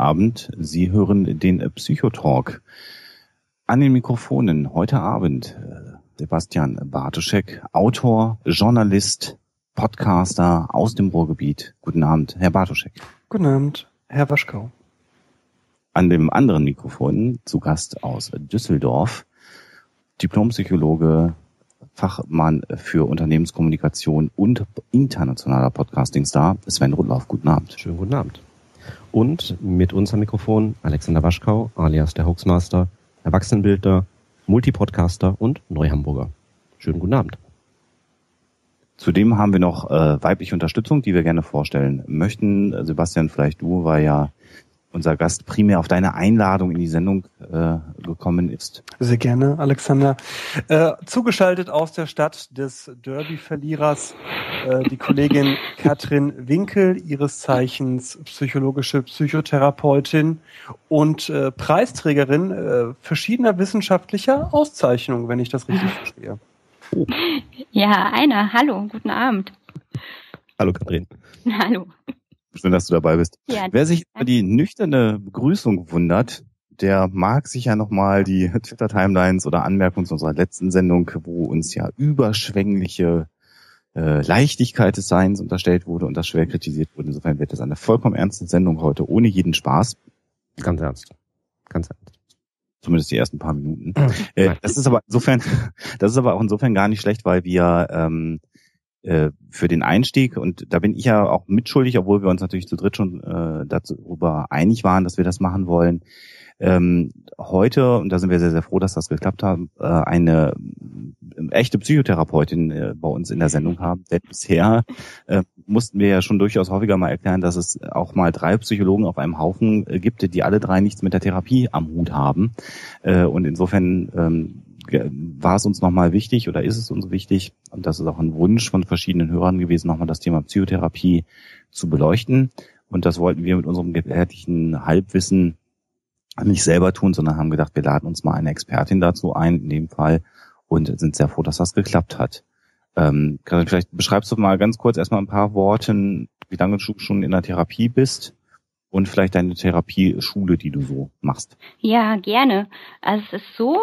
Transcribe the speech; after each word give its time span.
Abend. 0.00 0.50
Sie 0.58 0.90
hören 0.90 1.38
den 1.38 1.58
Psychotalk. 1.74 2.62
An 3.66 3.80
den 3.80 3.92
Mikrofonen 3.92 4.74
heute 4.74 4.98
Abend 4.98 5.56
äh, 5.60 5.90
Sebastian 6.18 6.80
Bartoschek, 6.84 7.62
Autor, 7.72 8.38
Journalist, 8.44 9.38
Podcaster 9.74 10.68
aus 10.74 10.94
dem 10.94 11.08
Ruhrgebiet. 11.08 11.74
Guten 11.80 12.02
Abend, 12.02 12.36
Herr 12.38 12.50
Bartoschek. 12.50 12.92
Guten 13.28 13.46
Abend, 13.46 13.88
Herr 14.08 14.28
Waschkau. 14.28 14.70
An 15.92 16.10
dem 16.10 16.30
anderen 16.30 16.64
Mikrofon 16.64 17.38
zu 17.44 17.60
Gast 17.60 18.02
aus 18.02 18.32
Düsseldorf, 18.34 19.26
Diplompsychologe, 20.20 21.34
Fachmann 21.94 22.62
für 22.76 23.08
Unternehmenskommunikation 23.08 24.30
und 24.34 24.66
internationaler 24.90 25.70
Podcastingstar 25.70 26.56
Sven 26.66 26.92
Rudloff. 26.92 27.28
Guten 27.28 27.48
Abend. 27.48 27.76
Schönen 27.78 27.98
guten 27.98 28.14
Abend. 28.14 28.40
Und 29.12 29.56
mit 29.60 29.92
uns 29.92 30.12
Mikrofon 30.12 30.76
Alexander 30.82 31.22
Waschkau, 31.22 31.70
alias 31.74 32.14
der 32.14 32.26
Hoaxmaster, 32.26 32.88
Erwachsenenbildner, 33.24 34.06
Multipodcaster 34.46 35.34
und 35.38 35.60
Neuhamburger. 35.68 36.30
Schönen 36.78 37.00
guten 37.00 37.14
Abend. 37.14 37.38
Zudem 38.96 39.38
haben 39.38 39.52
wir 39.52 39.60
noch 39.60 39.90
äh, 39.90 40.22
weibliche 40.22 40.54
Unterstützung, 40.54 41.02
die 41.02 41.14
wir 41.14 41.22
gerne 41.22 41.42
vorstellen 41.42 42.04
möchten. 42.06 42.84
Sebastian, 42.84 43.30
vielleicht 43.30 43.62
du, 43.62 43.84
weil 43.84 44.04
ja 44.04 44.30
unser 44.92 45.16
Gast 45.16 45.46
primär 45.46 45.78
auf 45.78 45.88
deine 45.88 46.14
Einladung 46.14 46.70
in 46.72 46.78
die 46.78 46.88
Sendung 46.88 47.24
äh, 47.52 47.78
gekommen 48.02 48.48
ist. 48.48 48.82
Sehr 48.98 49.16
gerne, 49.16 49.58
Alexander. 49.58 50.16
Äh, 50.68 50.92
zugeschaltet 51.06 51.70
aus 51.70 51.92
der 51.92 52.06
Stadt 52.06 52.56
des 52.56 52.90
Derby-Verlierers 53.04 54.14
äh, 54.68 54.82
die 54.88 54.96
Kollegin 54.96 55.56
Katrin 55.76 56.48
Winkel, 56.48 57.00
ihres 57.06 57.38
Zeichens 57.40 58.18
psychologische 58.24 59.02
Psychotherapeutin 59.02 60.40
und 60.88 61.28
äh, 61.30 61.52
Preisträgerin 61.52 62.50
äh, 62.50 62.94
verschiedener 63.00 63.58
wissenschaftlicher 63.58 64.52
Auszeichnungen, 64.52 65.28
wenn 65.28 65.38
ich 65.38 65.48
das 65.48 65.68
richtig 65.68 65.90
verstehe. 65.90 66.38
Ja, 67.70 68.10
einer. 68.12 68.52
Hallo, 68.52 68.88
guten 68.90 69.10
Abend. 69.10 69.52
Hallo, 70.58 70.72
Katrin. 70.72 71.06
Hallo. 71.58 71.86
Schön, 72.54 72.72
dass 72.72 72.86
du 72.86 72.94
dabei 72.94 73.16
bist. 73.16 73.38
Ja, 73.48 73.68
Wer 73.70 73.86
sich 73.86 74.04
über 74.14 74.24
die 74.24 74.42
nüchterne 74.42 75.18
Begrüßung 75.18 75.90
wundert, 75.92 76.44
der 76.70 77.08
mag 77.08 77.46
sich 77.46 77.66
ja 77.66 77.76
nochmal 77.76 78.24
die 78.24 78.48
Twitter-Timelines 78.62 79.46
oder 79.46 79.64
Anmerkungen 79.64 80.06
zu 80.06 80.14
unserer 80.14 80.32
letzten 80.32 80.70
Sendung, 80.70 81.10
wo 81.24 81.44
uns 81.44 81.74
ja 81.74 81.90
überschwängliche 81.96 83.28
äh, 83.94 84.22
Leichtigkeit 84.22 84.96
des 84.96 85.08
Seins 85.08 85.40
unterstellt 85.40 85.86
wurde 85.86 86.06
und 86.06 86.14
das 86.14 86.26
schwer 86.26 86.46
kritisiert 86.46 86.90
wurde. 86.96 87.08
Insofern 87.08 87.38
wird 87.38 87.52
das 87.52 87.60
eine 87.60 87.76
vollkommen 87.76 88.14
ernste 88.14 88.46
Sendung 88.46 88.80
heute, 88.80 89.08
ohne 89.08 89.28
jeden 89.28 89.54
Spaß. 89.54 89.96
Ganz 90.56 90.80
ernst. 90.80 91.12
Ganz 91.68 91.88
ernst. 91.88 92.18
Zumindest 92.82 93.10
die 93.10 93.16
ersten 93.16 93.38
paar 93.38 93.52
Minuten. 93.52 93.94
äh, 94.34 94.54
das 94.62 94.76
ist 94.76 94.86
aber 94.86 95.02
insofern, 95.06 95.42
das 95.98 96.12
ist 96.12 96.18
aber 96.18 96.34
auch 96.34 96.40
insofern 96.40 96.74
gar 96.74 96.88
nicht 96.88 97.00
schlecht, 97.00 97.24
weil 97.24 97.44
wir 97.44 97.88
ähm, 97.90 98.40
äh, 99.02 99.30
für 99.50 99.68
den 99.68 99.82
Einstieg, 99.82 100.36
und 100.36 100.72
da 100.72 100.78
bin 100.78 100.94
ich 100.94 101.04
ja 101.04 101.28
auch 101.28 101.46
mitschuldig, 101.46 101.98
obwohl 101.98 102.22
wir 102.22 102.28
uns 102.28 102.40
natürlich 102.40 102.68
zu 102.68 102.76
dritt 102.76 102.96
schon 102.96 103.22
äh, 103.22 103.66
darüber 103.66 104.46
einig 104.50 104.84
waren, 104.84 105.04
dass 105.04 105.16
wir 105.16 105.24
das 105.24 105.40
machen 105.40 105.66
wollen, 105.66 106.02
ähm, 106.60 107.10
heute, 107.38 107.96
und 107.96 108.10
da 108.10 108.18
sind 108.18 108.28
wir 108.28 108.38
sehr, 108.38 108.50
sehr 108.50 108.62
froh, 108.62 108.78
dass 108.78 108.92
das 108.92 109.08
geklappt 109.08 109.42
hat, 109.42 109.58
äh, 109.78 109.84
eine 109.84 110.52
äh, 110.52 111.48
echte 111.52 111.78
Psychotherapeutin 111.78 112.70
äh, 112.70 112.94
bei 112.94 113.08
uns 113.08 113.30
in 113.30 113.38
der 113.38 113.48
Sendung 113.48 113.78
haben. 113.80 114.04
Denn 114.10 114.20
bisher 114.28 114.84
äh, 115.26 115.42
mussten 115.66 115.98
wir 115.98 116.08
ja 116.08 116.20
schon 116.20 116.38
durchaus 116.38 116.68
häufiger 116.68 116.98
mal 116.98 117.08
erklären, 117.08 117.40
dass 117.40 117.56
es 117.56 117.80
auch 117.82 118.14
mal 118.14 118.30
drei 118.30 118.58
Psychologen 118.58 119.06
auf 119.06 119.16
einem 119.16 119.38
Haufen 119.38 119.86
äh, 119.86 120.00
gibt, 120.00 120.34
die 120.34 120.42
alle 120.42 120.60
drei 120.60 120.80
nichts 120.80 121.00
mit 121.00 121.14
der 121.14 121.20
Therapie 121.20 121.68
am 121.72 121.88
Hut 121.88 122.12
haben. 122.12 122.52
Äh, 123.02 123.24
und 123.24 123.46
insofern 123.46 124.10
ähm, 124.14 124.62
war 124.88 125.56
es 125.56 125.66
uns 125.66 125.80
nochmal 125.80 126.12
wichtig 126.12 126.48
oder 126.48 126.62
ist 126.62 126.76
es 126.76 126.90
uns 126.90 127.10
wichtig, 127.10 127.52
und 127.70 127.86
das 127.86 128.00
ist 128.00 128.06
auch 128.06 128.18
ein 128.18 128.34
Wunsch 128.34 128.70
von 128.70 128.84
verschiedenen 128.84 129.30
Hörern 129.30 129.58
gewesen, 129.58 129.88
nochmal 129.88 130.06
das 130.06 130.20
Thema 130.20 130.42
Psychotherapie 130.42 131.24
zu 131.70 131.88
beleuchten. 131.88 132.50
Und 132.88 133.04
das 133.04 133.18
wollten 133.18 133.44
wir 133.44 133.56
mit 133.56 133.66
unserem 133.66 133.92
gefährlichen 133.92 134.84
Halbwissen 134.84 135.56
nicht 136.42 136.64
selber 136.64 136.92
tun, 136.92 137.14
sondern 137.14 137.36
haben 137.36 137.50
gedacht, 137.50 137.74
wir 137.74 137.82
laden 137.82 138.06
uns 138.06 138.24
mal 138.24 138.34
eine 138.34 138.50
Expertin 138.50 139.00
dazu 139.00 139.34
ein, 139.34 139.62
in 139.62 139.68
dem 139.68 139.88
Fall, 139.88 140.22
und 140.66 140.98
sind 140.98 141.14
sehr 141.14 141.28
froh, 141.28 141.42
dass 141.42 141.58
das 141.58 141.74
geklappt 141.74 142.18
hat. 142.18 142.44
Ähm, 142.96 143.38
vielleicht 143.44 143.88
beschreibst 143.92 144.32
du 144.32 144.36
mal 144.36 144.58
ganz 144.58 144.78
kurz 144.78 144.96
erstmal 144.96 145.20
ein 145.20 145.26
paar 145.26 145.54
Worten, 145.54 146.28
wie 146.48 146.56
lange 146.56 146.78
du 146.78 146.94
schon 146.98 147.22
in 147.22 147.30
der 147.30 147.42
Therapie 147.42 147.88
bist 147.88 148.34
und 148.90 149.08
vielleicht 149.08 149.36
deine 149.36 149.54
Therapieschule, 149.54 150.58
die 150.58 150.70
du 150.70 150.80
so 150.82 151.10
machst. 151.20 151.56
Ja, 151.78 152.16
gerne. 152.16 152.68
Also 153.00 153.24
es 153.30 153.42
ist 153.42 153.56
so, 153.56 153.78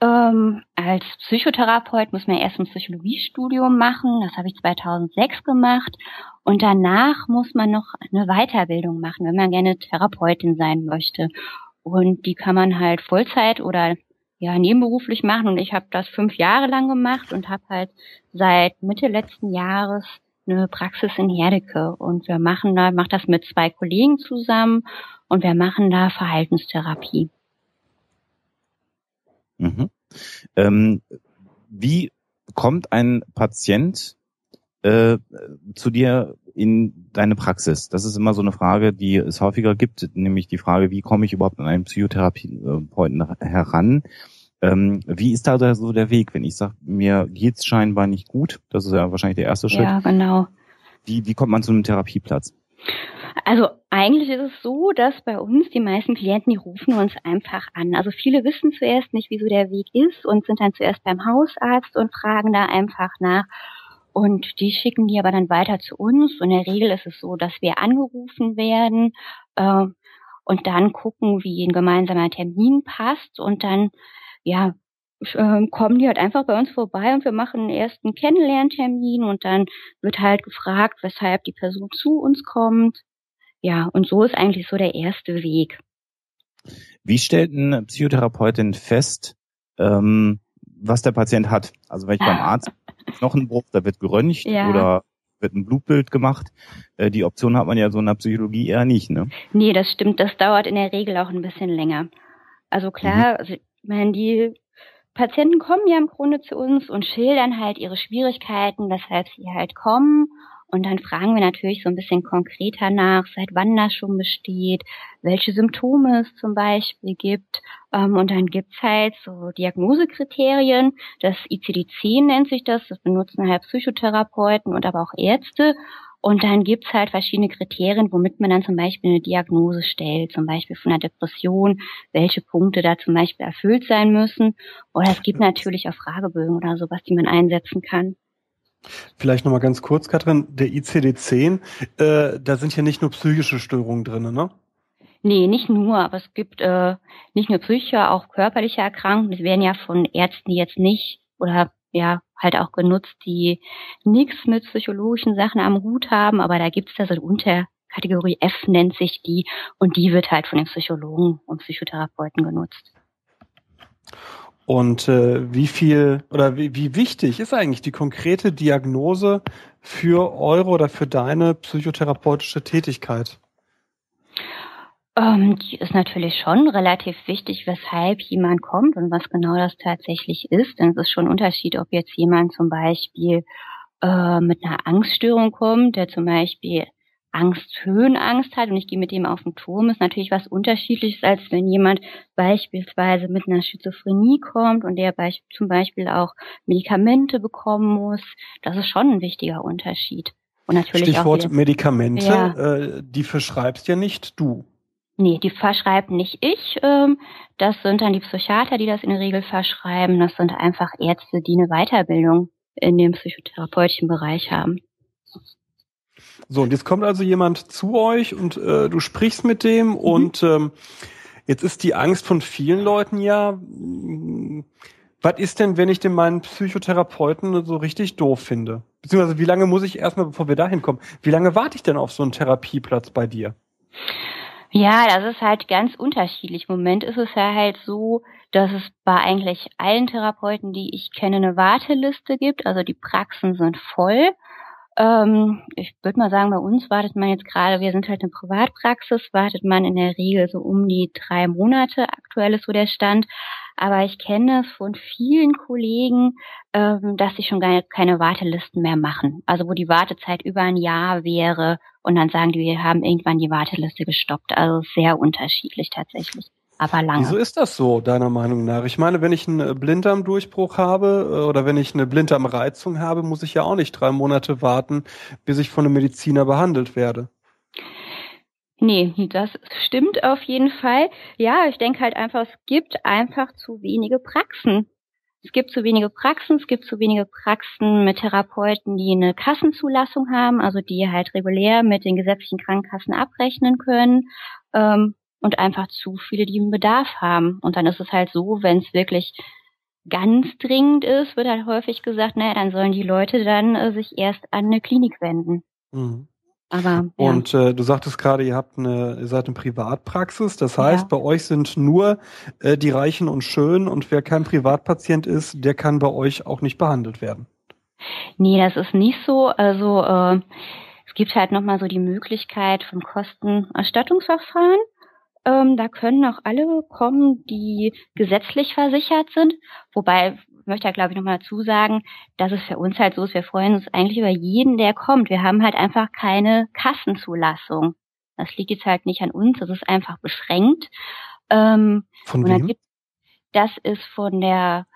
ähm, 0.00 0.62
als 0.74 1.04
Psychotherapeut 1.20 2.12
muss 2.12 2.26
man 2.26 2.38
erst 2.38 2.58
ein 2.58 2.66
Psychologiestudium 2.66 3.78
machen. 3.78 4.20
Das 4.22 4.36
habe 4.36 4.48
ich 4.48 4.56
2006 4.56 5.44
gemacht. 5.44 5.96
Und 6.42 6.62
danach 6.62 7.28
muss 7.28 7.54
man 7.54 7.70
noch 7.70 7.94
eine 8.00 8.26
Weiterbildung 8.26 9.00
machen, 9.00 9.26
wenn 9.26 9.36
man 9.36 9.52
gerne 9.52 9.78
Therapeutin 9.78 10.56
sein 10.56 10.84
möchte. 10.84 11.28
Und 11.82 12.26
die 12.26 12.34
kann 12.34 12.56
man 12.56 12.78
halt 12.78 13.00
Vollzeit 13.00 13.60
oder 13.60 13.96
ja 14.38 14.58
nebenberuflich 14.58 15.22
machen. 15.22 15.46
Und 15.46 15.58
ich 15.58 15.72
habe 15.72 15.86
das 15.90 16.08
fünf 16.08 16.34
Jahre 16.34 16.66
lang 16.66 16.88
gemacht 16.88 17.32
und 17.32 17.48
habe 17.48 17.62
halt 17.68 17.90
seit 18.32 18.82
Mitte 18.82 19.06
letzten 19.06 19.52
Jahres 19.52 20.04
eine 20.52 20.68
Praxis 20.68 21.12
in 21.16 21.30
Herdecke. 21.30 21.94
Und 21.96 22.28
wir 22.28 22.38
machen 22.38 22.76
da, 22.76 22.90
macht 22.90 23.12
das 23.12 23.26
mit 23.26 23.44
zwei 23.44 23.70
Kollegen 23.70 24.18
zusammen 24.18 24.84
und 25.28 25.42
wir 25.42 25.54
machen 25.54 25.90
da 25.90 26.10
Verhaltenstherapie. 26.10 27.30
Mhm. 29.58 29.90
Ähm, 30.56 31.02
wie 31.68 32.10
kommt 32.54 32.92
ein 32.92 33.22
Patient 33.34 34.16
äh, 34.82 35.18
zu 35.74 35.90
dir 35.90 36.36
in 36.54 37.10
deine 37.12 37.36
Praxis? 37.36 37.88
Das 37.88 38.04
ist 38.04 38.16
immer 38.16 38.34
so 38.34 38.40
eine 38.40 38.52
Frage, 38.52 38.92
die 38.92 39.16
es 39.16 39.40
häufiger 39.40 39.74
gibt, 39.74 40.10
nämlich 40.14 40.48
die 40.48 40.58
Frage, 40.58 40.90
wie 40.90 41.02
komme 41.02 41.26
ich 41.26 41.32
überhaupt 41.32 41.58
an 41.58 41.66
einen 41.66 41.84
Psychotherapeuten 41.84 43.36
heran? 43.40 44.02
Ähm, 44.62 45.00
wie 45.06 45.32
ist 45.32 45.46
da 45.46 45.74
so 45.74 45.92
der 45.92 46.10
Weg, 46.10 46.34
wenn 46.34 46.44
ich 46.44 46.56
sage, 46.56 46.74
mir 46.82 47.26
geht's 47.30 47.64
scheinbar 47.64 48.06
nicht 48.06 48.28
gut? 48.28 48.60
Das 48.68 48.84
ist 48.84 48.92
ja 48.92 49.10
wahrscheinlich 49.10 49.36
der 49.36 49.46
erste 49.46 49.68
Schritt. 49.68 49.82
Ja, 49.82 50.00
genau. 50.00 50.48
Wie, 51.04 51.24
wie 51.26 51.34
kommt 51.34 51.50
man 51.50 51.62
zu 51.62 51.72
einem 51.72 51.82
Therapieplatz? 51.82 52.52
Also 53.44 53.68
eigentlich 53.90 54.28
ist 54.28 54.52
es 54.52 54.62
so, 54.62 54.92
dass 54.92 55.20
bei 55.22 55.38
uns 55.38 55.70
die 55.70 55.80
meisten 55.80 56.14
Klienten, 56.14 56.52
die 56.52 56.56
rufen 56.56 56.94
uns 56.94 57.14
einfach 57.24 57.68
an. 57.74 57.94
Also 57.94 58.10
viele 58.10 58.44
wissen 58.44 58.72
zuerst 58.72 59.12
nicht, 59.12 59.30
wieso 59.30 59.46
der 59.46 59.70
Weg 59.70 59.86
ist 59.92 60.26
und 60.26 60.46
sind 60.46 60.60
dann 60.60 60.74
zuerst 60.74 61.02
beim 61.04 61.24
Hausarzt 61.24 61.96
und 61.96 62.14
fragen 62.14 62.52
da 62.52 62.66
einfach 62.66 63.10
nach. 63.18 63.44
Und 64.12 64.60
die 64.60 64.72
schicken 64.72 65.06
die 65.06 65.18
aber 65.18 65.32
dann 65.32 65.48
weiter 65.48 65.78
zu 65.78 65.96
uns. 65.96 66.40
Und 66.40 66.50
in 66.50 66.62
der 66.62 66.72
Regel 66.72 66.90
ist 66.90 67.06
es 67.06 67.18
so, 67.20 67.36
dass 67.36 67.52
wir 67.60 67.78
angerufen 67.78 68.56
werden 68.56 69.12
äh, 69.56 69.86
und 70.44 70.66
dann 70.66 70.92
gucken, 70.92 71.42
wie 71.44 71.64
ein 71.64 71.72
gemeinsamer 71.72 72.30
Termin 72.30 72.82
passt. 72.84 73.38
Und 73.38 73.62
dann, 73.62 73.90
ja, 74.42 74.74
äh, 75.20 75.66
kommen 75.70 75.98
die 75.98 76.06
halt 76.06 76.18
einfach 76.18 76.46
bei 76.46 76.58
uns 76.58 76.70
vorbei 76.70 77.12
und 77.14 77.24
wir 77.24 77.32
machen 77.32 77.60
einen 77.60 77.70
ersten 77.70 78.14
Kennenlerntermin 78.14 79.24
und 79.24 79.44
dann 79.44 79.66
wird 80.00 80.18
halt 80.18 80.42
gefragt, 80.42 81.00
weshalb 81.02 81.44
die 81.44 81.52
Person 81.52 81.88
zu 81.94 82.18
uns 82.18 82.42
kommt. 82.42 82.98
Ja, 83.60 83.88
und 83.92 84.06
so 84.06 84.22
ist 84.22 84.34
eigentlich 84.34 84.68
so 84.68 84.76
der 84.76 84.94
erste 84.94 85.42
Weg. 85.42 85.78
Wie 87.04 87.18
stellt 87.18 87.52
eine 87.52 87.82
Psychotherapeutin 87.82 88.74
fest, 88.74 89.36
ähm, 89.78 90.40
was 90.62 91.02
der 91.02 91.12
Patient 91.12 91.50
hat? 91.50 91.72
Also 91.88 92.06
wenn 92.06 92.14
ich 92.14 92.20
beim 92.20 92.38
Arzt 92.38 92.70
Knochenbruch, 93.18 93.64
da 93.72 93.84
wird 93.84 94.00
geröntgt 94.00 94.44
ja. 94.44 94.70
oder 94.70 95.04
wird 95.40 95.54
ein 95.54 95.64
Blutbild 95.64 96.10
gemacht. 96.10 96.48
Äh, 96.96 97.10
die 97.10 97.24
Option 97.24 97.56
hat 97.56 97.66
man 97.66 97.78
ja 97.78 97.90
so 97.90 97.98
in 97.98 98.06
der 98.06 98.14
Psychologie 98.14 98.68
eher 98.68 98.84
nicht, 98.84 99.10
ne? 99.10 99.28
Nee, 99.52 99.72
das 99.72 99.90
stimmt. 99.90 100.20
Das 100.20 100.36
dauert 100.36 100.66
in 100.66 100.74
der 100.74 100.92
Regel 100.92 101.16
auch 101.16 101.30
ein 101.30 101.42
bisschen 101.42 101.70
länger. 101.70 102.08
Also 102.68 102.90
klar, 102.90 103.32
mhm. 103.32 103.36
also, 103.38 103.56
ich 103.82 103.88
meine, 103.88 104.12
die 104.12 104.54
Patienten 105.14 105.58
kommen 105.58 105.86
ja 105.86 105.98
im 105.98 106.06
Grunde 106.06 106.40
zu 106.40 106.56
uns 106.56 106.88
und 106.88 107.04
schildern 107.04 107.60
halt 107.60 107.78
ihre 107.78 107.96
Schwierigkeiten, 107.96 108.88
weshalb 108.88 109.28
sie 109.28 109.46
halt 109.54 109.74
kommen. 109.74 110.28
Und 110.72 110.86
dann 110.86 111.00
fragen 111.00 111.34
wir 111.34 111.40
natürlich 111.40 111.82
so 111.82 111.88
ein 111.88 111.96
bisschen 111.96 112.22
konkreter 112.22 112.90
nach, 112.90 113.24
seit 113.34 113.48
wann 113.52 113.74
das 113.74 113.92
schon 113.92 114.16
besteht, 114.16 114.84
welche 115.20 115.52
Symptome 115.52 116.20
es 116.20 116.34
zum 116.36 116.54
Beispiel 116.54 117.16
gibt. 117.16 117.60
Ähm, 117.92 118.16
und 118.16 118.30
dann 118.30 118.46
gibt's 118.46 118.80
halt 118.80 119.14
so 119.24 119.50
Diagnosekriterien. 119.58 120.92
Das 121.20 121.36
ICD-10 121.50 122.26
nennt 122.26 122.48
sich 122.48 122.62
das. 122.62 122.86
Das 122.88 123.00
benutzen 123.00 123.48
halt 123.48 123.62
Psychotherapeuten 123.62 124.72
und 124.72 124.86
aber 124.86 125.02
auch 125.02 125.12
Ärzte. 125.16 125.74
Und 126.22 126.44
dann 126.44 126.64
gibt's 126.64 126.92
halt 126.92 127.10
verschiedene 127.10 127.48
Kriterien, 127.48 128.12
womit 128.12 128.40
man 128.40 128.50
dann 128.50 128.62
zum 128.62 128.76
Beispiel 128.76 129.10
eine 129.10 129.20
Diagnose 129.20 129.82
stellt, 129.82 130.32
zum 130.32 130.44
Beispiel 130.46 130.76
von 130.76 130.92
einer 130.92 130.98
Depression, 130.98 131.80
welche 132.12 132.42
Punkte 132.42 132.82
da 132.82 132.98
zum 132.98 133.14
Beispiel 133.14 133.46
erfüllt 133.46 133.84
sein 133.88 134.12
müssen. 134.12 134.54
Oder 134.92 135.10
es 135.10 135.22
gibt 135.22 135.40
natürlich 135.40 135.88
auch 135.88 135.94
Fragebögen 135.94 136.56
oder 136.56 136.76
sowas, 136.76 137.02
die 137.06 137.14
man 137.14 137.26
einsetzen 137.26 137.80
kann. 137.80 138.16
Vielleicht 139.16 139.44
nochmal 139.44 139.60
ganz 139.60 139.82
kurz, 139.82 140.08
Katrin, 140.08 140.46
der 140.50 140.68
ICD-10, 140.68 141.60
äh, 141.98 142.40
da 142.40 142.56
sind 142.56 142.74
ja 142.76 142.82
nicht 142.82 143.02
nur 143.02 143.10
psychische 143.10 143.58
Störungen 143.58 144.04
drin, 144.04 144.32
ne? 144.32 144.50
Nee, 145.22 145.46
nicht 145.48 145.68
nur, 145.68 145.98
aber 145.98 146.16
es 146.16 146.32
gibt 146.32 146.62
äh, 146.62 146.96
nicht 147.34 147.50
nur 147.50 147.58
psychische, 147.58 148.10
auch 148.10 148.30
körperliche 148.30 148.80
Erkrankungen. 148.80 149.34
Es 149.34 149.40
werden 149.40 149.60
ja 149.60 149.74
von 149.74 150.06
Ärzten, 150.06 150.50
die 150.50 150.56
jetzt 150.56 150.78
nicht 150.78 151.20
oder 151.38 151.72
ja 151.92 152.20
halt 152.36 152.56
auch 152.56 152.72
genutzt, 152.72 153.14
die 153.24 153.60
nichts 154.04 154.46
mit 154.46 154.64
psychologischen 154.64 155.34
Sachen 155.34 155.60
am 155.60 155.82
Hut 155.82 156.10
haben, 156.10 156.40
aber 156.40 156.58
da 156.58 156.70
gibt 156.70 156.90
es 156.90 156.96
ja 156.98 157.06
so 157.06 157.14
eine 157.14 157.20
Unterkategorie 157.20 158.38
F 158.40 158.66
nennt 158.66 158.96
sich 158.96 159.22
die 159.22 159.46
und 159.78 159.96
die 159.96 160.12
wird 160.12 160.30
halt 160.30 160.46
von 160.46 160.58
den 160.58 160.66
Psychologen 160.66 161.40
und 161.46 161.60
Psychotherapeuten 161.60 162.44
genutzt. 162.44 162.92
Und 164.66 165.08
äh, 165.08 165.52
wie 165.52 165.66
viel 165.66 166.22
oder 166.30 166.56
wie, 166.56 166.74
wie 166.76 166.94
wichtig 166.94 167.40
ist 167.40 167.52
eigentlich 167.52 167.82
die 167.82 167.90
konkrete 167.90 168.52
Diagnose 168.52 169.42
für 169.80 170.32
eure 170.32 170.70
oder 170.70 170.88
für 170.88 171.08
deine 171.08 171.54
psychotherapeutische 171.54 172.62
Tätigkeit? 172.62 173.40
Ähm, 175.20 175.56
die 175.56 175.76
ist 175.76 175.92
natürlich 175.92 176.38
schon 176.38 176.68
relativ 176.68 177.16
wichtig, 177.26 177.66
weshalb 177.66 178.20
jemand 178.22 178.62
kommt 178.62 178.96
und 178.96 179.10
was 179.10 179.28
genau 179.28 179.56
das 179.56 179.76
tatsächlich 179.76 180.50
ist. 180.50 180.78
Denn 180.78 180.90
es 180.90 180.96
ist 180.96 181.10
schon 181.10 181.26
ein 181.26 181.30
Unterschied, 181.30 181.76
ob 181.76 181.88
jetzt 181.90 182.16
jemand 182.16 182.52
zum 182.52 182.70
Beispiel 182.70 183.44
äh, 184.02 184.40
mit 184.40 184.64
einer 184.64 184.86
Angststörung 184.86 185.50
kommt, 185.50 185.96
der 185.96 186.08
zum 186.08 186.24
Beispiel 186.24 186.86
Angst, 187.32 187.84
Höhenangst 187.84 188.56
hat 188.56 188.70
und 188.70 188.76
ich 188.76 188.86
gehe 188.86 188.98
mit 188.98 189.12
dem 189.12 189.26
auf 189.26 189.42
den 189.42 189.54
Turm, 189.54 189.90
ist 189.90 190.00
natürlich 190.00 190.30
was 190.30 190.46
unterschiedliches, 190.46 191.22
als 191.22 191.40
wenn 191.50 191.68
jemand 191.68 192.00
beispielsweise 192.34 193.28
mit 193.28 193.46
einer 193.46 193.62
Schizophrenie 193.62 194.40
kommt 194.40 194.84
und 194.84 194.96
der 194.96 195.14
zum 195.54 195.68
Beispiel 195.68 196.08
auch 196.08 196.32
Medikamente 196.66 197.38
bekommen 197.38 197.94
muss. 197.94 198.22
Das 198.62 198.76
ist 198.76 198.88
schon 198.88 199.12
ein 199.12 199.20
wichtiger 199.20 199.62
Unterschied. 199.62 200.32
Und 200.66 200.76
natürlich 200.76 201.08
Stichwort 201.08 201.46
auch 201.46 201.50
Medikamente, 201.50 202.26
ja. 202.26 202.74
äh, 202.74 203.02
die 203.04 203.24
verschreibst 203.24 203.86
ja 203.86 203.96
nicht 203.96 204.38
du. 204.40 204.64
Nee, 205.20 205.38
die 205.38 205.50
verschreibt 205.50 206.10
nicht 206.10 206.38
ich. 206.40 206.78
Ähm, 206.82 207.18
das 207.58 207.76
sind 207.82 208.00
dann 208.00 208.14
die 208.14 208.20
Psychiater, 208.20 208.78
die 208.78 208.86
das 208.86 209.02
in 209.02 209.10
der 209.10 209.20
Regel 209.20 209.42
verschreiben. 209.42 210.18
Das 210.18 210.34
sind 210.34 210.50
einfach 210.50 210.92
Ärzte, 210.98 211.42
die 211.42 211.58
eine 211.58 211.68
Weiterbildung 211.68 212.48
in 212.74 212.96
dem 212.96 213.12
psychotherapeutischen 213.12 214.08
Bereich 214.08 214.50
haben. 214.50 214.78
So, 216.48 216.62
und 216.62 216.72
jetzt 216.72 216.86
kommt 216.86 217.04
also 217.04 217.22
jemand 217.22 217.70
zu 217.70 217.98
euch 217.98 218.34
und 218.34 218.56
äh, 218.56 218.88
du 218.88 218.98
sprichst 218.98 219.44
mit 219.44 219.62
dem 219.62 219.88
mhm. 219.88 219.96
und 219.96 220.42
ähm, 220.42 220.72
jetzt 221.44 221.62
ist 221.62 221.82
die 221.82 221.94
Angst 221.94 222.24
von 222.26 222.40
vielen 222.40 222.80
Leuten 222.80 223.18
ja, 223.18 223.60
was 225.20 225.34
ist 225.38 225.60
denn, 225.60 225.76
wenn 225.76 225.90
ich 225.90 226.00
den 226.00 226.14
meinen 226.14 226.40
Psychotherapeuten 226.40 227.66
so 227.66 227.76
richtig 227.76 228.16
doof 228.16 228.40
finde? 228.40 228.84
Beziehungsweise 229.02 229.38
wie 229.38 229.44
lange 229.44 229.66
muss 229.66 229.82
ich 229.82 229.98
erstmal, 229.98 230.26
bevor 230.26 230.48
wir 230.48 230.56
dahin 230.56 230.80
kommen, 230.80 231.00
wie 231.20 231.30
lange 231.30 231.54
warte 231.54 231.76
ich 231.76 231.82
denn 231.82 231.98
auf 231.98 232.10
so 232.10 232.22
einen 232.22 232.32
Therapieplatz 232.32 233.10
bei 233.10 233.26
dir? 233.26 233.54
Ja, 234.72 235.06
das 235.08 235.24
ist 235.34 235.40
halt 235.40 235.66
ganz 235.68 235.94
unterschiedlich. 235.96 236.68
Im 236.68 236.76
Moment 236.76 237.02
ist 237.04 237.16
es 237.18 237.34
ja 237.34 237.52
halt 237.54 237.76
so, 237.84 238.22
dass 238.52 238.70
es 238.72 238.82
bei 239.04 239.14
eigentlich 239.16 239.68
allen 239.78 240.06
Therapeuten, 240.06 240.72
die 240.72 240.94
ich 240.94 241.10
kenne, 241.12 241.36
eine 241.36 241.56
Warteliste 241.56 242.38
gibt. 242.38 242.66
Also 242.66 242.82
die 242.84 242.94
Praxen 242.94 243.54
sind 243.54 243.76
voll. 243.78 244.30
Ähm, 244.96 245.62
ich 245.76 245.94
würde 246.02 246.18
mal 246.18 246.30
sagen, 246.30 246.50
bei 246.50 246.58
uns 246.58 246.90
wartet 246.90 247.16
man 247.16 247.30
jetzt 247.30 247.44
gerade, 247.44 247.80
wir 247.80 247.92
sind 247.92 248.08
halt 248.08 248.22
eine 248.22 248.30
Privatpraxis, 248.30 249.28
wartet 249.32 249.64
man 249.64 249.84
in 249.84 249.96
der 249.96 250.16
Regel 250.18 250.48
so 250.48 250.58
um 250.58 250.88
die 250.88 251.10
drei 251.14 251.48
Monate. 251.48 252.04
Aktuell 252.08 252.54
ist 252.54 252.64
so 252.66 252.72
der 252.72 252.86
Stand. 252.86 253.26
Aber 253.76 254.04
ich 254.04 254.18
kenne 254.18 254.64
von 254.76 254.94
vielen 254.94 255.54
Kollegen, 255.54 256.34
ähm, 256.74 257.16
dass 257.16 257.34
sie 257.36 257.42
schon 257.42 257.60
gar 257.60 257.82
keine 257.82 258.18
Wartelisten 258.18 258.82
mehr 258.82 258.96
machen. 258.96 259.42
Also 259.46 259.66
wo 259.66 259.72
die 259.72 259.88
Wartezeit 259.88 260.42
über 260.42 260.62
ein 260.62 260.76
Jahr 260.76 261.24
wäre 261.24 261.78
und 262.02 262.14
dann 262.16 262.28
sagen 262.28 262.52
die, 262.52 262.60
wir 262.60 262.82
haben 262.82 263.04
irgendwann 263.04 263.38
die 263.38 263.50
Warteliste 263.50 264.04
gestoppt. 264.04 264.56
Also 264.56 264.82
sehr 264.94 265.18
unterschiedlich 265.18 265.90
tatsächlich 265.90 266.46
aber 266.80 267.02
lange. 267.02 267.20
Wieso 267.20 267.36
ist 267.36 267.58
das 267.58 267.76
so, 267.76 268.00
deiner 268.00 268.30
Meinung 268.30 268.64
nach? 268.64 268.84
Ich 268.84 268.96
meine, 268.96 269.20
wenn 269.20 269.32
ich 269.32 269.46
einen 269.46 269.78
Blinddarmdurchbruch 269.78 270.78
habe 270.78 271.28
äh, 271.30 271.46
oder 271.46 271.66
wenn 271.66 271.76
ich 271.76 271.92
eine 271.92 272.06
Blinddarmreizung 272.06 273.00
habe, 273.00 273.22
muss 273.22 273.42
ich 273.42 273.52
ja 273.52 273.62
auch 273.64 273.76
nicht 273.76 273.92
drei 273.92 274.10
Monate 274.12 274.62
warten, 274.62 275.04
bis 275.44 275.58
ich 275.58 275.68
von 275.68 275.84
einem 275.84 275.92
Mediziner 275.92 276.46
behandelt 276.46 276.96
werde. 276.96 277.28
Nee, 278.78 279.12
das 279.28 279.50
stimmt 279.84 280.24
auf 280.24 280.40
jeden 280.44 280.70
Fall. 280.70 281.10
Ja, 281.36 281.66
ich 281.68 281.76
denke 281.76 282.00
halt 282.00 282.16
einfach, 282.16 282.46
es 282.48 282.58
gibt 282.64 283.04
einfach 283.04 283.52
zu 283.56 283.82
wenige 283.82 284.18
Praxen. 284.18 284.88
Es 285.44 285.52
gibt 285.52 285.72
zu 285.72 285.84
wenige 285.84 286.08
Praxen, 286.08 286.56
es 286.56 286.66
gibt 286.66 286.86
zu 286.86 286.98
wenige 286.98 287.26
Praxen 287.26 288.04
mit 288.04 288.20
Therapeuten, 288.20 288.96
die 288.96 289.12
eine 289.12 289.34
Kassenzulassung 289.34 290.30
haben, 290.32 290.62
also 290.62 290.80
die 290.80 291.08
halt 291.10 291.34
regulär 291.34 291.82
mit 291.82 292.06
den 292.06 292.16
gesetzlichen 292.16 292.58
Krankenkassen 292.58 293.12
abrechnen 293.12 293.76
können. 293.76 294.30
Ähm, 294.72 295.14
und 295.40 295.58
einfach 295.58 295.88
zu 295.88 296.16
viele, 296.16 296.46
die 296.46 296.60
einen 296.60 296.70
Bedarf 296.70 297.08
haben. 297.16 297.58
Und 297.62 297.76
dann 297.76 297.86
ist 297.86 298.00
es 298.00 298.12
halt 298.12 298.30
so, 298.32 298.58
wenn 298.62 298.78
es 298.78 298.92
wirklich 298.92 299.34
ganz 300.08 300.46
dringend 300.58 301.04
ist, 301.04 301.36
wird 301.36 301.48
halt 301.48 301.66
häufig 301.66 302.02
gesagt, 302.02 302.36
naja, 302.36 302.54
dann 302.54 302.70
sollen 302.70 302.92
die 302.92 303.02
Leute 303.02 303.44
dann 303.44 303.74
äh, 303.74 303.92
sich 303.92 304.16
erst 304.16 304.40
an 304.50 304.66
eine 304.66 304.80
Klinik 304.80 305.20
wenden. 305.20 305.62
Mhm. 305.92 306.28
Aber, 306.72 306.88
ja. 306.90 307.10
Und 307.16 307.52
äh, 307.52 307.74
du 307.74 307.82
sagtest 307.82 308.16
gerade, 308.16 308.44
ihr 308.44 308.54
habt 308.54 308.78
eine, 308.78 309.18
ihr 309.20 309.26
seid 309.26 309.46
eine 309.46 309.54
Privatpraxis, 309.54 310.56
das 310.56 310.78
heißt, 310.78 311.02
ja. 311.02 311.08
bei 311.08 311.22
euch 311.22 311.44
sind 311.44 311.76
nur 311.76 312.18
äh, 312.60 312.78
die 312.78 312.90
Reichen 312.90 313.28
und 313.28 313.42
Schönen 313.42 313.88
und 313.88 314.10
wer 314.12 314.22
kein 314.22 314.44
Privatpatient 314.44 315.26
ist, 315.26 315.64
der 315.64 315.74
kann 315.74 315.98
bei 315.98 316.08
euch 316.08 316.46
auch 316.46 316.60
nicht 316.60 316.78
behandelt 316.78 317.20
werden. 317.20 317.46
Nee, 318.38 318.58
das 318.58 318.76
ist 318.76 318.94
nicht 318.94 319.18
so. 319.26 319.48
Also 319.48 320.02
äh, 320.02 320.40
es 321.06 321.14
gibt 321.14 321.34
halt 321.34 321.50
nochmal 321.50 321.80
so 321.80 321.86
die 321.86 321.98
Möglichkeit 321.98 322.84
vom 322.84 323.00
Kostenerstattungsverfahren. 323.00 324.78
Ähm, 325.44 325.76
da 325.76 325.88
können 325.88 326.24
auch 326.24 326.38
alle 326.44 326.82
kommen, 326.88 327.44
die 327.46 327.94
gesetzlich 328.14 328.74
versichert 328.74 329.30
sind. 329.30 329.54
Wobei, 329.94 330.38
ich 330.60 330.66
möchte 330.66 330.86
ja, 330.86 330.92
glaube 330.92 331.12
ich, 331.12 331.16
nochmal 331.16 331.38
dazu 331.38 331.62
sagen, 331.62 332.02
dass 332.36 332.52
es 332.52 332.62
für 332.64 332.78
uns 332.78 332.98
halt 332.98 333.14
so 333.14 333.24
ist, 333.24 333.34
wir 333.34 333.42
freuen 333.42 333.74
uns 333.74 333.88
eigentlich 333.92 334.18
über 334.18 334.28
jeden, 334.28 334.76
der 334.76 334.92
kommt. 334.92 335.30
Wir 335.30 335.42
haben 335.42 335.62
halt 335.62 335.74
einfach 335.74 336.12
keine 336.12 336.68
Kassenzulassung. 336.74 337.94
Das 338.36 338.54
liegt 338.56 338.70
jetzt 338.70 338.86
halt 338.86 339.06
nicht 339.06 339.22
an 339.22 339.30
uns, 339.30 339.58
das 339.58 339.70
ist 339.70 339.88
einfach 339.88 340.18
beschränkt. 340.18 340.88
Ähm, 341.48 342.04
von 342.26 342.46
wem? 342.46 342.66
Gibt, 342.66 342.80
das 343.52 343.70
ist 343.82 344.02
von 344.02 344.40
der, 344.40 344.86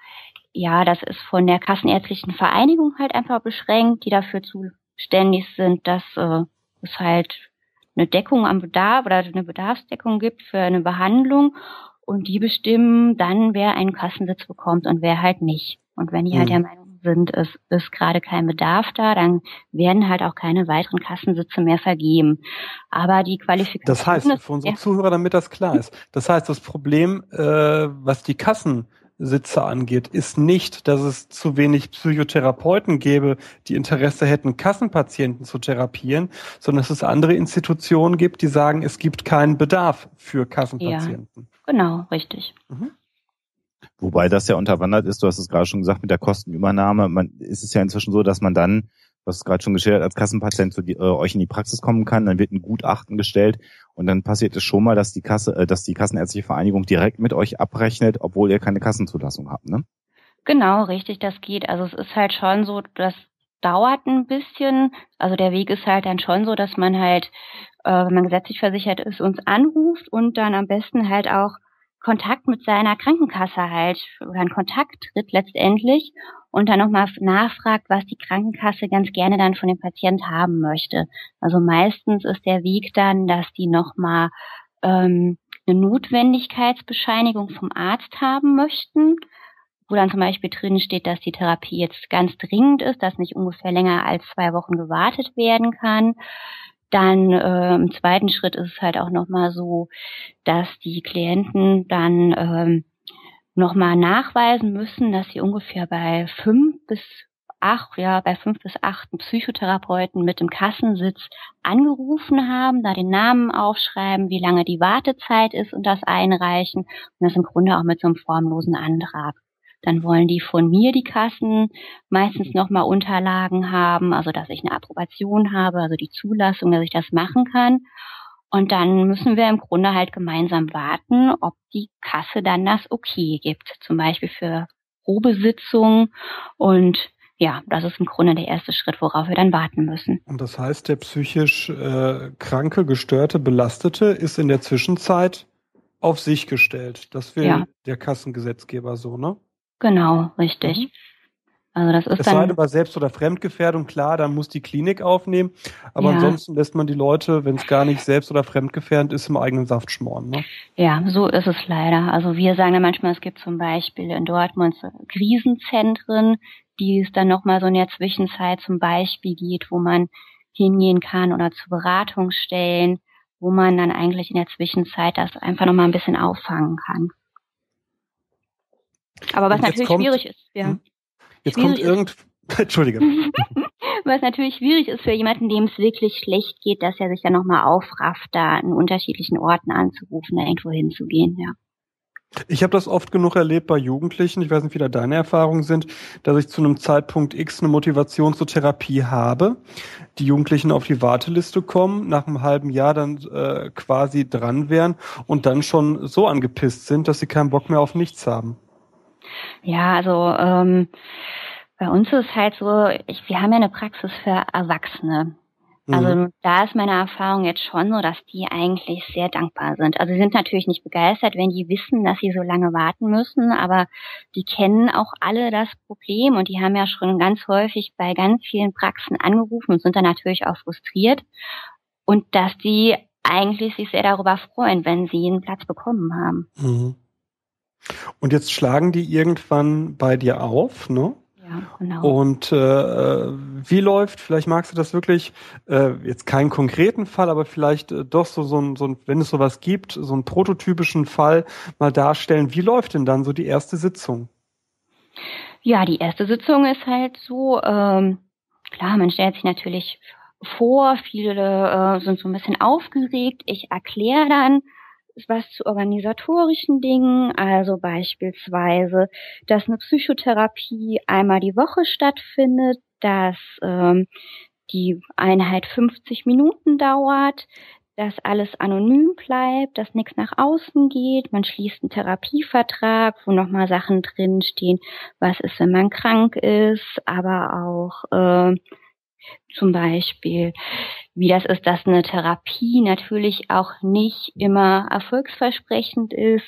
ja, 0.53 0.85
das 0.85 1.03
ist 1.03 1.21
von 1.21 1.47
der 1.47 1.59
Kassenärztlichen 1.59 2.33
Vereinigung 2.33 2.95
halt 2.99 3.15
einfach 3.15 3.41
beschränkt, 3.41 4.05
die 4.05 4.11
dafür 4.11 4.43
zuständig 4.43 5.47
sind, 5.57 5.87
dass 5.87 6.03
äh, 6.17 6.43
es 6.83 6.99
halt 6.99 7.51
eine 7.97 8.07
Deckung 8.07 8.47
am 8.47 8.61
Bedarf 8.61 9.07
oder 9.07 9.17
eine 9.17 9.45
Bedarfsdeckung 9.45 10.19
gibt 10.19 10.43
für 10.43 10.59
eine 10.59 10.81
Behandlung 10.81 11.55
und 12.01 12.29
die 12.29 12.39
bestimmen 12.39 13.17
dann, 13.17 13.55
wer 13.55 13.75
einen 13.75 13.93
Kassensitz 13.93 14.47
bekommt 14.47 14.87
und 14.87 15.03
wer 15.03 15.23
halt 15.23 15.43
nicht. 15.43 15.79
Und 15.97 16.13
wenn 16.13 16.25
die 16.25 16.39
halt 16.39 16.49
mhm. 16.49 16.55
halt 16.55 16.65
der 16.65 16.71
Meinung 16.71 16.85
sind, 17.03 17.35
es 17.35 17.49
ist 17.69 17.93
gerade 17.93 18.21
kein 18.21 18.47
Bedarf 18.47 18.87
da, 18.95 19.15
dann 19.15 19.43
werden 19.73 20.09
halt 20.09 20.23
auch 20.23 20.35
keine 20.35 20.67
weiteren 20.67 21.01
Kassensitze 21.01 21.61
mehr 21.61 21.79
vergeben. 21.79 22.41
Aber 22.91 23.23
die 23.23 23.39
Qualifikation. 23.39 23.85
Das 23.87 24.07
heißt, 24.07 24.43
für 24.43 24.53
unsere. 24.53 24.75
Zuhörer, 24.75 25.11
damit 25.11 25.35
das 25.35 25.51
klar 25.51 25.77
ist, 25.77 25.97
das 26.13 26.29
heißt, 26.29 26.49
das 26.49 26.61
Problem, 26.61 27.23
äh, 27.31 27.39
was 27.39 28.23
die 28.23 28.35
Kassen 28.35 28.87
Sitze 29.19 29.63
angeht, 29.63 30.09
ist 30.09 30.39
nicht, 30.39 30.89
dass 30.89 31.01
es 31.01 31.29
zu 31.29 31.57
wenig 31.57 31.93
Psychotherapeuten 31.93 32.99
gäbe, 32.99 33.37
die 33.69 33.77
Interesse 33.77 34.27
hätten, 34.27 34.57
Kassenpatienten 34.57 35.45
zu 35.45 35.59
therapieren, 35.59 36.31
sondern 36.59 36.83
dass 36.83 36.91
es 36.91 37.05
andere 37.05 37.35
Institutionen 37.35 38.17
gibt, 38.17 38.43
die 38.43 38.49
sagen, 38.49 38.83
es 38.83 38.99
gibt 38.99 39.25
keinen 39.25 39.57
Bedarf 39.57 40.09
für 40.17 40.47
Kassenpatienten. 40.47 41.29
Ja, 41.37 41.43
genau, 41.67 42.07
richtig. 42.11 42.55
Mhm. 42.69 42.91
Wobei 43.99 44.29
das 44.29 44.49
ja 44.49 44.57
unterwandert 44.57 45.07
ist, 45.07 45.23
du 45.23 45.27
hast 45.27 45.39
es 45.39 45.49
gerade 45.49 45.67
schon 45.67 45.81
gesagt, 45.81 46.03
mit 46.03 46.11
der 46.11 46.19
Kostenübernahme, 46.19 47.09
man 47.09 47.31
ist 47.39 47.63
es 47.63 47.73
ja 47.73 47.83
inzwischen 47.83 48.13
so, 48.13 48.23
dass 48.23 48.41
man 48.41 48.55
dann 48.55 48.91
was 49.25 49.45
gerade 49.45 49.63
schon 49.63 49.75
geschildert, 49.75 50.03
als 50.03 50.15
Kassenpatient 50.15 50.73
zu 50.75 50.83
die, 50.83 50.95
äh, 50.95 50.99
euch 50.99 51.35
in 51.35 51.41
die 51.41 51.47
Praxis 51.47 51.81
kommen 51.81 52.05
kann, 52.05 52.27
dann 52.27 52.39
wird 52.39 52.53
ein 52.53 52.63
Gutachten 52.63 53.17
gestellt 53.17 53.59
und 53.95 54.07
dann 54.07 54.23
passiert 54.23 54.57
es 54.57 54.63
schon 54.63 54.85
mal, 54.85 54.95
dass 54.95 55.13
die 55.13 55.23
Kasse, 55.23 55.55
äh, 55.57 55.67
dass 55.67 55.85
die 55.85 55.95
Kassenärztliche 55.95 56.47
Vereinigung 56.47 56.85
direkt 56.85 57.19
mit 57.19 57.33
euch 57.33 57.61
abrechnet, 57.61 58.19
obwohl 58.21 58.51
ihr 58.51 58.59
keine 58.59 58.81
Kassenzulassung 58.81 59.51
habt, 59.51 59.69
ne? 59.69 59.85
Genau, 60.45 60.85
richtig, 60.85 61.19
das 61.21 61.41
geht. 61.41 61.69
Also 61.69 61.85
es 61.85 61.95
ist 61.95 62.15
halt 62.15 62.35
schon 62.35 62.65
so, 62.65 62.83
das 62.95 63.15
dauert 63.63 64.07
ein 64.07 64.27
bisschen. 64.27 64.93
Also 65.19 65.37
der 65.37 65.53
Weg 65.53 65.71
ist 65.71 65.87
halt 65.87 66.05
dann 66.05 66.19
schon 66.19 66.45
so, 66.45 66.55
dass 66.55 66.77
man 66.77 66.99
halt, 66.99 67.31
äh, 67.85 68.05
wenn 68.05 68.15
man 68.15 68.25
gesetzlich 68.25 68.61
versichert 68.61 69.01
ist, 69.01 69.21
uns 69.21 69.39
anruft 69.47 70.07
und 70.13 70.37
dann 70.37 70.55
am 70.55 70.67
besten 70.67 71.09
halt 71.09 71.29
auch 71.29 71.53
Kontakt 72.01 72.47
mit 72.47 72.63
seiner 72.63 72.97
Krankenkasse 72.97 73.71
halt 73.71 73.99
oder 74.21 74.41
einen 74.41 74.51
Kontakt 74.51 75.07
tritt 75.15 75.33
letztendlich 75.33 76.13
und 76.55 76.69
dann 76.69 76.79
nochmal 76.79 77.09
nachfragt, 77.19 77.87
was 77.89 78.07
die 78.07 78.17
Krankenkasse 78.17 78.89
ganz 78.89 79.11
gerne 79.11 79.37
dann 79.37 79.57
von 79.57 79.69
dem 79.69 79.81
Patient 79.81 80.23
haben 80.31 80.61
möchte. 80.61 81.07
Also 81.41 81.59
meistens 81.59 82.25
ist 82.25 82.47
der 82.47 82.63
Weg 82.63 82.93
dann, 82.95 83.27
dass 83.27 83.53
die 83.55 83.67
nochmal 83.67 84.29
ähm, 84.81 85.37
eine 85.67 85.81
Notwendigkeitsbescheinigung 85.81 87.49
vom 87.51 87.73
Arzt 87.75 88.21
haben 88.21 88.55
möchten, 88.55 89.17
wo 89.89 89.97
dann 89.97 90.11
zum 90.13 90.21
Beispiel 90.21 90.49
drin 90.49 90.79
steht, 90.79 91.09
dass 91.09 91.19
die 91.19 91.33
Therapie 91.33 91.79
jetzt 91.79 92.09
ganz 92.09 92.39
dringend 92.39 92.83
ist, 92.83 93.03
dass 93.03 93.19
nicht 93.19 93.35
ungefähr 93.35 93.73
länger 93.73 94.07
als 94.07 94.23
zwei 94.33 94.53
Wochen 94.53 94.77
gewartet 94.77 95.37
werden 95.37 95.73
kann. 95.73 96.15
Dann 96.91 97.33
äh, 97.33 97.75
im 97.75 97.91
zweiten 97.91 98.29
Schritt 98.29 98.55
ist 98.55 98.75
es 98.75 98.81
halt 98.81 98.97
auch 98.97 99.11
nochmal 99.11 99.51
so, 99.51 99.89
dass 100.45 100.69
die 100.85 101.03
Klienten 101.03 101.89
dann 101.89 102.33
ähm, 102.39 102.85
nochmal 103.55 103.97
nachweisen 103.97 104.73
müssen, 104.73 105.13
dass 105.13 105.29
sie 105.29 105.41
ungefähr 105.41 105.87
bei 105.87 106.27
fünf 106.27 106.77
bis 106.87 107.01
acht, 107.61 107.97
ja, 107.97 108.21
bei 108.21 108.37
fünf 108.37 108.59
bis 108.61 108.75
acht 108.83 109.11
Psychotherapeuten 109.11 110.23
mit 110.23 110.41
dem 110.41 110.51
Kassensitz 110.51 111.29
angerufen 111.63 112.49
haben, 112.49 112.83
da 112.83 112.93
den 112.93 113.09
Namen 113.09 113.51
aufschreiben, 113.51 114.29
wie 114.29 114.41
lange 114.41 114.65
die 114.65 114.81
Wartezeit 114.81 115.55
ist 115.55 115.73
und 115.73 115.85
das 115.85 116.03
einreichen 116.03 116.83
und 116.83 117.29
das 117.29 117.37
im 117.37 117.43
Grunde 117.43 117.79
auch 117.79 117.85
mit 117.85 118.01
so 118.01 118.09
einem 118.09 118.17
formlosen 118.17 118.75
Antrag. 118.75 119.35
Dann 119.83 120.03
wollen 120.03 120.29
die 120.29 120.41
von 120.41 120.69
mir 120.69 120.93
die 120.93 121.05
Kassen 121.05 121.69
meistens 122.09 122.55
nochmal 122.55 122.85
Unterlagen 122.85 123.71
haben, 123.71 124.13
also 124.13 124.31
dass 124.31 124.49
ich 124.51 124.63
eine 124.65 124.73
Approbation 124.73 125.53
habe, 125.53 125.79
also 125.81 125.97
die 125.97 126.11
Zulassung, 126.11 126.71
dass 126.73 126.83
ich 126.83 126.91
das 126.91 127.13
machen 127.13 127.45
kann. 127.45 127.81
Und 128.55 128.71
dann 128.71 129.09
müssen 129.09 129.37
wir 129.37 129.49
im 129.49 129.59
Grunde 129.59 129.95
halt 129.95 130.13
gemeinsam 130.13 130.73
warten, 130.73 131.35
ob 131.41 131.55
die 131.73 131.91
Kasse 132.01 132.41
dann 132.41 132.65
das 132.65 132.83
Okay 132.89 133.41
gibt, 133.43 133.69
zum 133.81 133.97
Beispiel 133.97 134.29
für 134.29 134.69
Probesitzungen 135.03 136.15
und 136.57 136.97
ja, 137.37 137.65
das 137.67 137.83
ist 137.83 137.99
im 137.99 138.07
Grunde 138.07 138.37
der 138.37 138.47
erste 138.47 138.73
Schritt, 138.73 139.03
worauf 139.03 139.27
wir 139.27 139.35
dann 139.35 139.53
warten 139.53 139.87
müssen. 139.87 140.21
Und 140.27 140.41
das 140.41 140.57
heißt, 140.57 140.89
der 140.89 140.95
psychisch 140.95 141.69
äh, 141.69 142.31
kranke, 142.39 142.85
gestörte, 142.85 143.41
belastete 143.41 144.05
ist 144.05 144.39
in 144.39 144.47
der 144.47 144.61
Zwischenzeit 144.61 145.49
auf 145.99 146.21
sich 146.21 146.47
gestellt. 146.47 147.13
Das 147.13 147.35
will 147.35 147.47
ja. 147.47 147.65
der 147.87 147.97
Kassengesetzgeber 147.97 148.97
so, 148.97 149.17
ne? 149.17 149.37
Genau, 149.81 150.31
richtig. 150.39 150.79
Mhm. 150.79 150.91
Also 151.77 151.93
das 151.93 152.07
ist 152.07 152.21
es 152.21 152.27
dann. 152.27 152.37
sei 152.37 152.47
denn 152.47 152.57
bei 152.57 152.69
Selbst- 152.69 152.97
oder 152.97 153.11
Fremdgefährdung, 153.11 153.87
klar, 153.87 154.17
dann 154.17 154.33
muss 154.33 154.49
die 154.49 154.61
Klinik 154.61 155.03
aufnehmen. 155.03 155.51
Aber 155.93 156.11
ja. 156.11 156.17
ansonsten 156.17 156.55
lässt 156.55 156.77
man 156.77 156.87
die 156.87 156.95
Leute, 156.95 157.45
wenn 157.45 157.57
es 157.57 157.67
gar 157.67 157.85
nicht 157.85 158.01
selbst- 158.01 158.31
oder 158.31 158.45
fremdgefährdend 158.45 159.13
ist, 159.13 159.29
im 159.29 159.37
eigenen 159.37 159.67
Saft 159.67 159.91
schmoren. 159.91 160.31
Ne? 160.31 160.45
Ja, 160.77 161.03
so 161.09 161.27
ist 161.27 161.49
es 161.49 161.57
leider. 161.67 162.13
Also 162.13 162.37
wir 162.37 162.55
sagen 162.55 162.75
ja 162.75 162.81
manchmal, 162.81 163.13
es 163.13 163.21
gibt 163.21 163.41
zum 163.41 163.59
Beispiel 163.59 164.13
in 164.13 164.25
Dortmund 164.25 164.77
Krisenzentren, 165.09 166.37
die 166.79 167.01
es 167.01 167.11
dann 167.13 167.27
nochmal 167.27 167.61
so 167.61 167.67
in 167.67 167.75
der 167.75 167.89
Zwischenzeit 167.89 168.61
zum 168.61 168.79
Beispiel 168.79 169.35
geht, 169.35 169.67
wo 169.71 169.81
man 169.81 170.09
hingehen 170.53 171.01
kann 171.01 171.33
oder 171.33 171.51
zu 171.51 171.69
Beratungsstellen, 171.69 173.01
wo 173.41 173.51
man 173.51 173.77
dann 173.77 173.91
eigentlich 173.91 174.31
in 174.31 174.37
der 174.37 174.47
Zwischenzeit 174.47 175.19
das 175.19 175.37
einfach 175.37 175.67
nochmal 175.67 175.87
ein 175.87 175.93
bisschen 175.93 176.17
auffangen 176.17 176.77
kann. 176.77 177.09
Aber 179.33 179.51
was 179.51 179.61
natürlich 179.61 179.89
kommt, 179.89 180.03
schwierig 180.03 180.27
ist, 180.27 180.51
ja. 180.55 180.69
Hm? 180.69 180.81
Jetzt 181.45 181.57
kommt 181.57 181.79
irgend, 181.79 182.17
Entschuldige. 182.59 183.01
was 184.05 184.23
natürlich 184.23 184.57
schwierig 184.57 184.89
ist 184.89 185.03
für 185.03 185.13
jemanden, 185.13 185.49
dem 185.49 185.65
es 185.65 185.79
wirklich 185.79 186.19
schlecht 186.19 186.61
geht, 186.63 186.83
dass 186.83 186.99
er 187.01 187.09
sich 187.09 187.23
ja 187.23 187.31
nochmal 187.31 187.65
aufrafft, 187.65 188.29
da 188.33 188.57
an 188.57 188.73
unterschiedlichen 188.73 189.39
Orten 189.39 189.71
anzurufen, 189.71 190.37
da 190.37 190.43
irgendwo 190.43 190.71
hinzugehen, 190.71 191.37
ja. 191.39 191.53
Ich 192.49 192.65
habe 192.65 192.73
das 192.73 192.89
oft 192.89 193.13
genug 193.13 193.37
erlebt 193.37 193.69
bei 193.69 193.77
Jugendlichen, 193.77 194.43
ich 194.43 194.51
weiß 194.51 194.65
nicht, 194.65 194.75
wie 194.75 194.81
da 194.81 194.89
deine 194.89 195.15
Erfahrungen 195.15 195.63
sind, 195.63 195.87
dass 196.25 196.37
ich 196.37 196.49
zu 196.49 196.63
einem 196.63 196.79
Zeitpunkt 196.79 197.33
X 197.33 197.61
eine 197.61 197.69
Motivation 197.69 198.35
zur 198.35 198.49
Therapie 198.49 199.05
habe, 199.05 199.57
die 200.19 200.27
Jugendlichen 200.27 200.73
auf 200.73 200.85
die 200.85 201.01
Warteliste 201.01 201.63
kommen, 201.63 202.09
nach 202.09 202.27
einem 202.27 202.43
halben 202.43 202.71
Jahr 202.71 202.93
dann 202.93 203.19
äh, 203.33 203.71
quasi 203.73 204.29
dran 204.29 204.69
wären 204.69 204.97
und 205.27 205.47
dann 205.47 205.63
schon 205.63 206.09
so 206.09 206.27
angepisst 206.27 206.89
sind, 206.89 207.07
dass 207.07 207.21
sie 207.21 207.29
keinen 207.29 207.51
Bock 207.51 207.71
mehr 207.71 207.79
auf 207.79 207.95
nichts 207.95 208.27
haben. 208.27 208.57
Ja, 209.63 209.95
also 209.95 210.35
ähm, 210.39 210.89
bei 211.79 211.89
uns 211.89 212.13
ist 212.13 212.35
halt 212.35 212.55
so, 212.55 212.89
ich, 213.07 213.29
wir 213.29 213.41
haben 213.41 213.53
ja 213.53 213.57
eine 213.57 213.69
Praxis 213.69 214.13
für 214.23 214.45
Erwachsene. 214.53 215.37
Also 215.87 216.15
mhm. 216.15 216.33
da 216.41 216.65
ist 216.65 216.75
meine 216.75 216.93
Erfahrung 216.93 217.45
jetzt 217.45 217.63
schon 217.63 217.93
so, 217.93 218.01
dass 218.01 218.17
die 218.33 218.47
eigentlich 218.51 219.05
sehr 219.13 219.29
dankbar 219.29 219.75
sind. 219.77 220.01
Also 220.01 220.15
sie 220.15 220.19
sind 220.19 220.33
natürlich 220.33 220.67
nicht 220.67 220.83
begeistert, 220.83 221.35
wenn 221.37 221.51
die 221.51 221.69
wissen, 221.69 222.05
dass 222.05 222.19
sie 222.21 222.33
so 222.33 222.41
lange 222.41 222.73
warten 222.73 223.11
müssen, 223.11 223.53
aber 223.53 223.87
die 224.35 224.45
kennen 224.45 224.89
auch 224.89 225.13
alle 225.21 225.51
das 225.51 225.69
Problem 225.87 226.37
und 226.37 226.49
die 226.49 226.59
haben 226.59 226.75
ja 226.75 226.87
schon 226.87 227.19
ganz 227.19 227.47
häufig 227.49 227.93
bei 227.99 228.15
ganz 228.15 228.43
vielen 228.47 228.73
Praxen 228.73 229.21
angerufen 229.21 229.73
und 229.73 229.83
sind 229.83 229.95
dann 229.95 230.05
natürlich 230.05 230.47
auch 230.47 230.57
frustriert. 230.57 231.23
Und 232.07 232.35
dass 232.35 232.57
die 232.59 232.97
eigentlich 233.23 233.77
sich 233.77 233.91
sehr 233.91 234.03
darüber 234.03 234.39
freuen, 234.39 234.87
wenn 234.87 235.07
sie 235.07 235.27
einen 235.27 235.43
Platz 235.43 235.67
bekommen 235.67 236.15
haben. 236.15 236.49
Mhm. 236.57 236.95
Und 238.21 238.33
jetzt 238.33 238.53
schlagen 238.53 238.93
die 238.93 239.05
irgendwann 239.05 239.97
bei 239.97 240.17
dir 240.17 240.43
auf, 240.43 240.89
ne? 240.89 241.15
Ja, 241.47 241.63
genau. 241.79 242.21
Und 242.21 242.53
äh, 242.53 242.57
wie 242.57 243.81
läuft, 243.81 244.19
vielleicht 244.21 244.49
magst 244.49 244.73
du 244.73 244.77
das 244.77 244.95
wirklich, 244.95 245.33
äh, 245.69 245.91
jetzt 246.03 246.27
keinen 246.27 246.49
konkreten 246.49 247.05
Fall, 247.05 247.29
aber 247.29 247.45
vielleicht 247.45 247.93
äh, 247.93 248.05
doch 248.05 248.25
so, 248.25 248.43
so, 248.45 248.59
ein, 248.59 248.77
so 248.77 248.87
ein, 248.87 248.97
wenn 249.05 249.21
es 249.21 249.29
sowas 249.29 249.61
gibt, 249.61 249.93
so 249.93 250.15
einen 250.15 250.25
prototypischen 250.25 251.05
Fall 251.05 251.45
mal 251.79 251.93
darstellen. 251.93 252.55
Wie 252.55 252.63
läuft 252.63 252.95
denn 252.95 253.05
dann 253.05 253.25
so 253.25 253.35
die 253.35 253.45
erste 253.45 253.77
Sitzung? 253.77 254.29
Ja, 255.61 255.85
die 255.85 255.99
erste 255.99 256.27
Sitzung 256.27 256.65
ist 256.65 256.87
halt 256.87 257.19
so, 257.19 257.63
ähm, 257.63 258.19
klar, 258.71 258.97
man 258.97 259.11
stellt 259.11 259.35
sich 259.35 259.45
natürlich 259.45 260.01
vor, 260.57 260.97
viele 261.11 261.99
äh, 261.99 262.01
sind 262.01 262.19
so 262.19 262.29
ein 262.29 262.33
bisschen 262.33 262.61
aufgeregt. 262.61 263.43
Ich 263.47 263.71
erkläre 263.71 264.29
dann, 264.29 264.63
was 265.29 265.49
zu 265.51 265.67
organisatorischen 265.67 266.81
Dingen, 266.81 267.33
also 267.37 267.79
beispielsweise, 267.79 269.09
dass 269.47 269.69
eine 269.69 269.79
Psychotherapie 269.79 271.01
einmal 271.07 271.41
die 271.41 271.57
Woche 271.57 271.85
stattfindet, 271.85 272.79
dass 273.01 273.37
ähm, 273.63 274.07
die 274.73 275.01
Einheit 275.17 275.67
50 275.67 276.27
Minuten 276.27 276.79
dauert, 276.79 277.47
dass 277.97 278.19
alles 278.25 278.49
anonym 278.59 279.15
bleibt, 279.15 279.79
dass 279.79 279.95
nichts 279.95 280.17
nach 280.17 280.33
außen 280.37 280.89
geht. 280.89 281.33
Man 281.33 281.45
schließt 281.45 281.83
einen 281.83 281.91
Therapievertrag, 281.91 283.15
wo 283.25 283.33
nochmal 283.33 283.69
Sachen 283.69 284.03
drinstehen, 284.03 284.81
was 285.21 285.39
ist, 285.41 285.61
wenn 285.61 285.71
man 285.71 285.91
krank 285.91 286.37
ist, 286.37 287.01
aber 287.05 287.53
auch 287.65 288.05
äh, 288.11 288.55
zum 289.55 289.73
Beispiel, 289.73 290.53
wie 291.15 291.29
das 291.29 291.45
ist, 291.45 291.67
dass 291.67 291.87
eine 291.87 292.03
Therapie 292.03 292.81
natürlich 292.81 293.51
auch 293.51 293.71
nicht 293.83 294.33
immer 294.37 294.89
erfolgsversprechend 294.91 296.13
ist. 296.13 296.47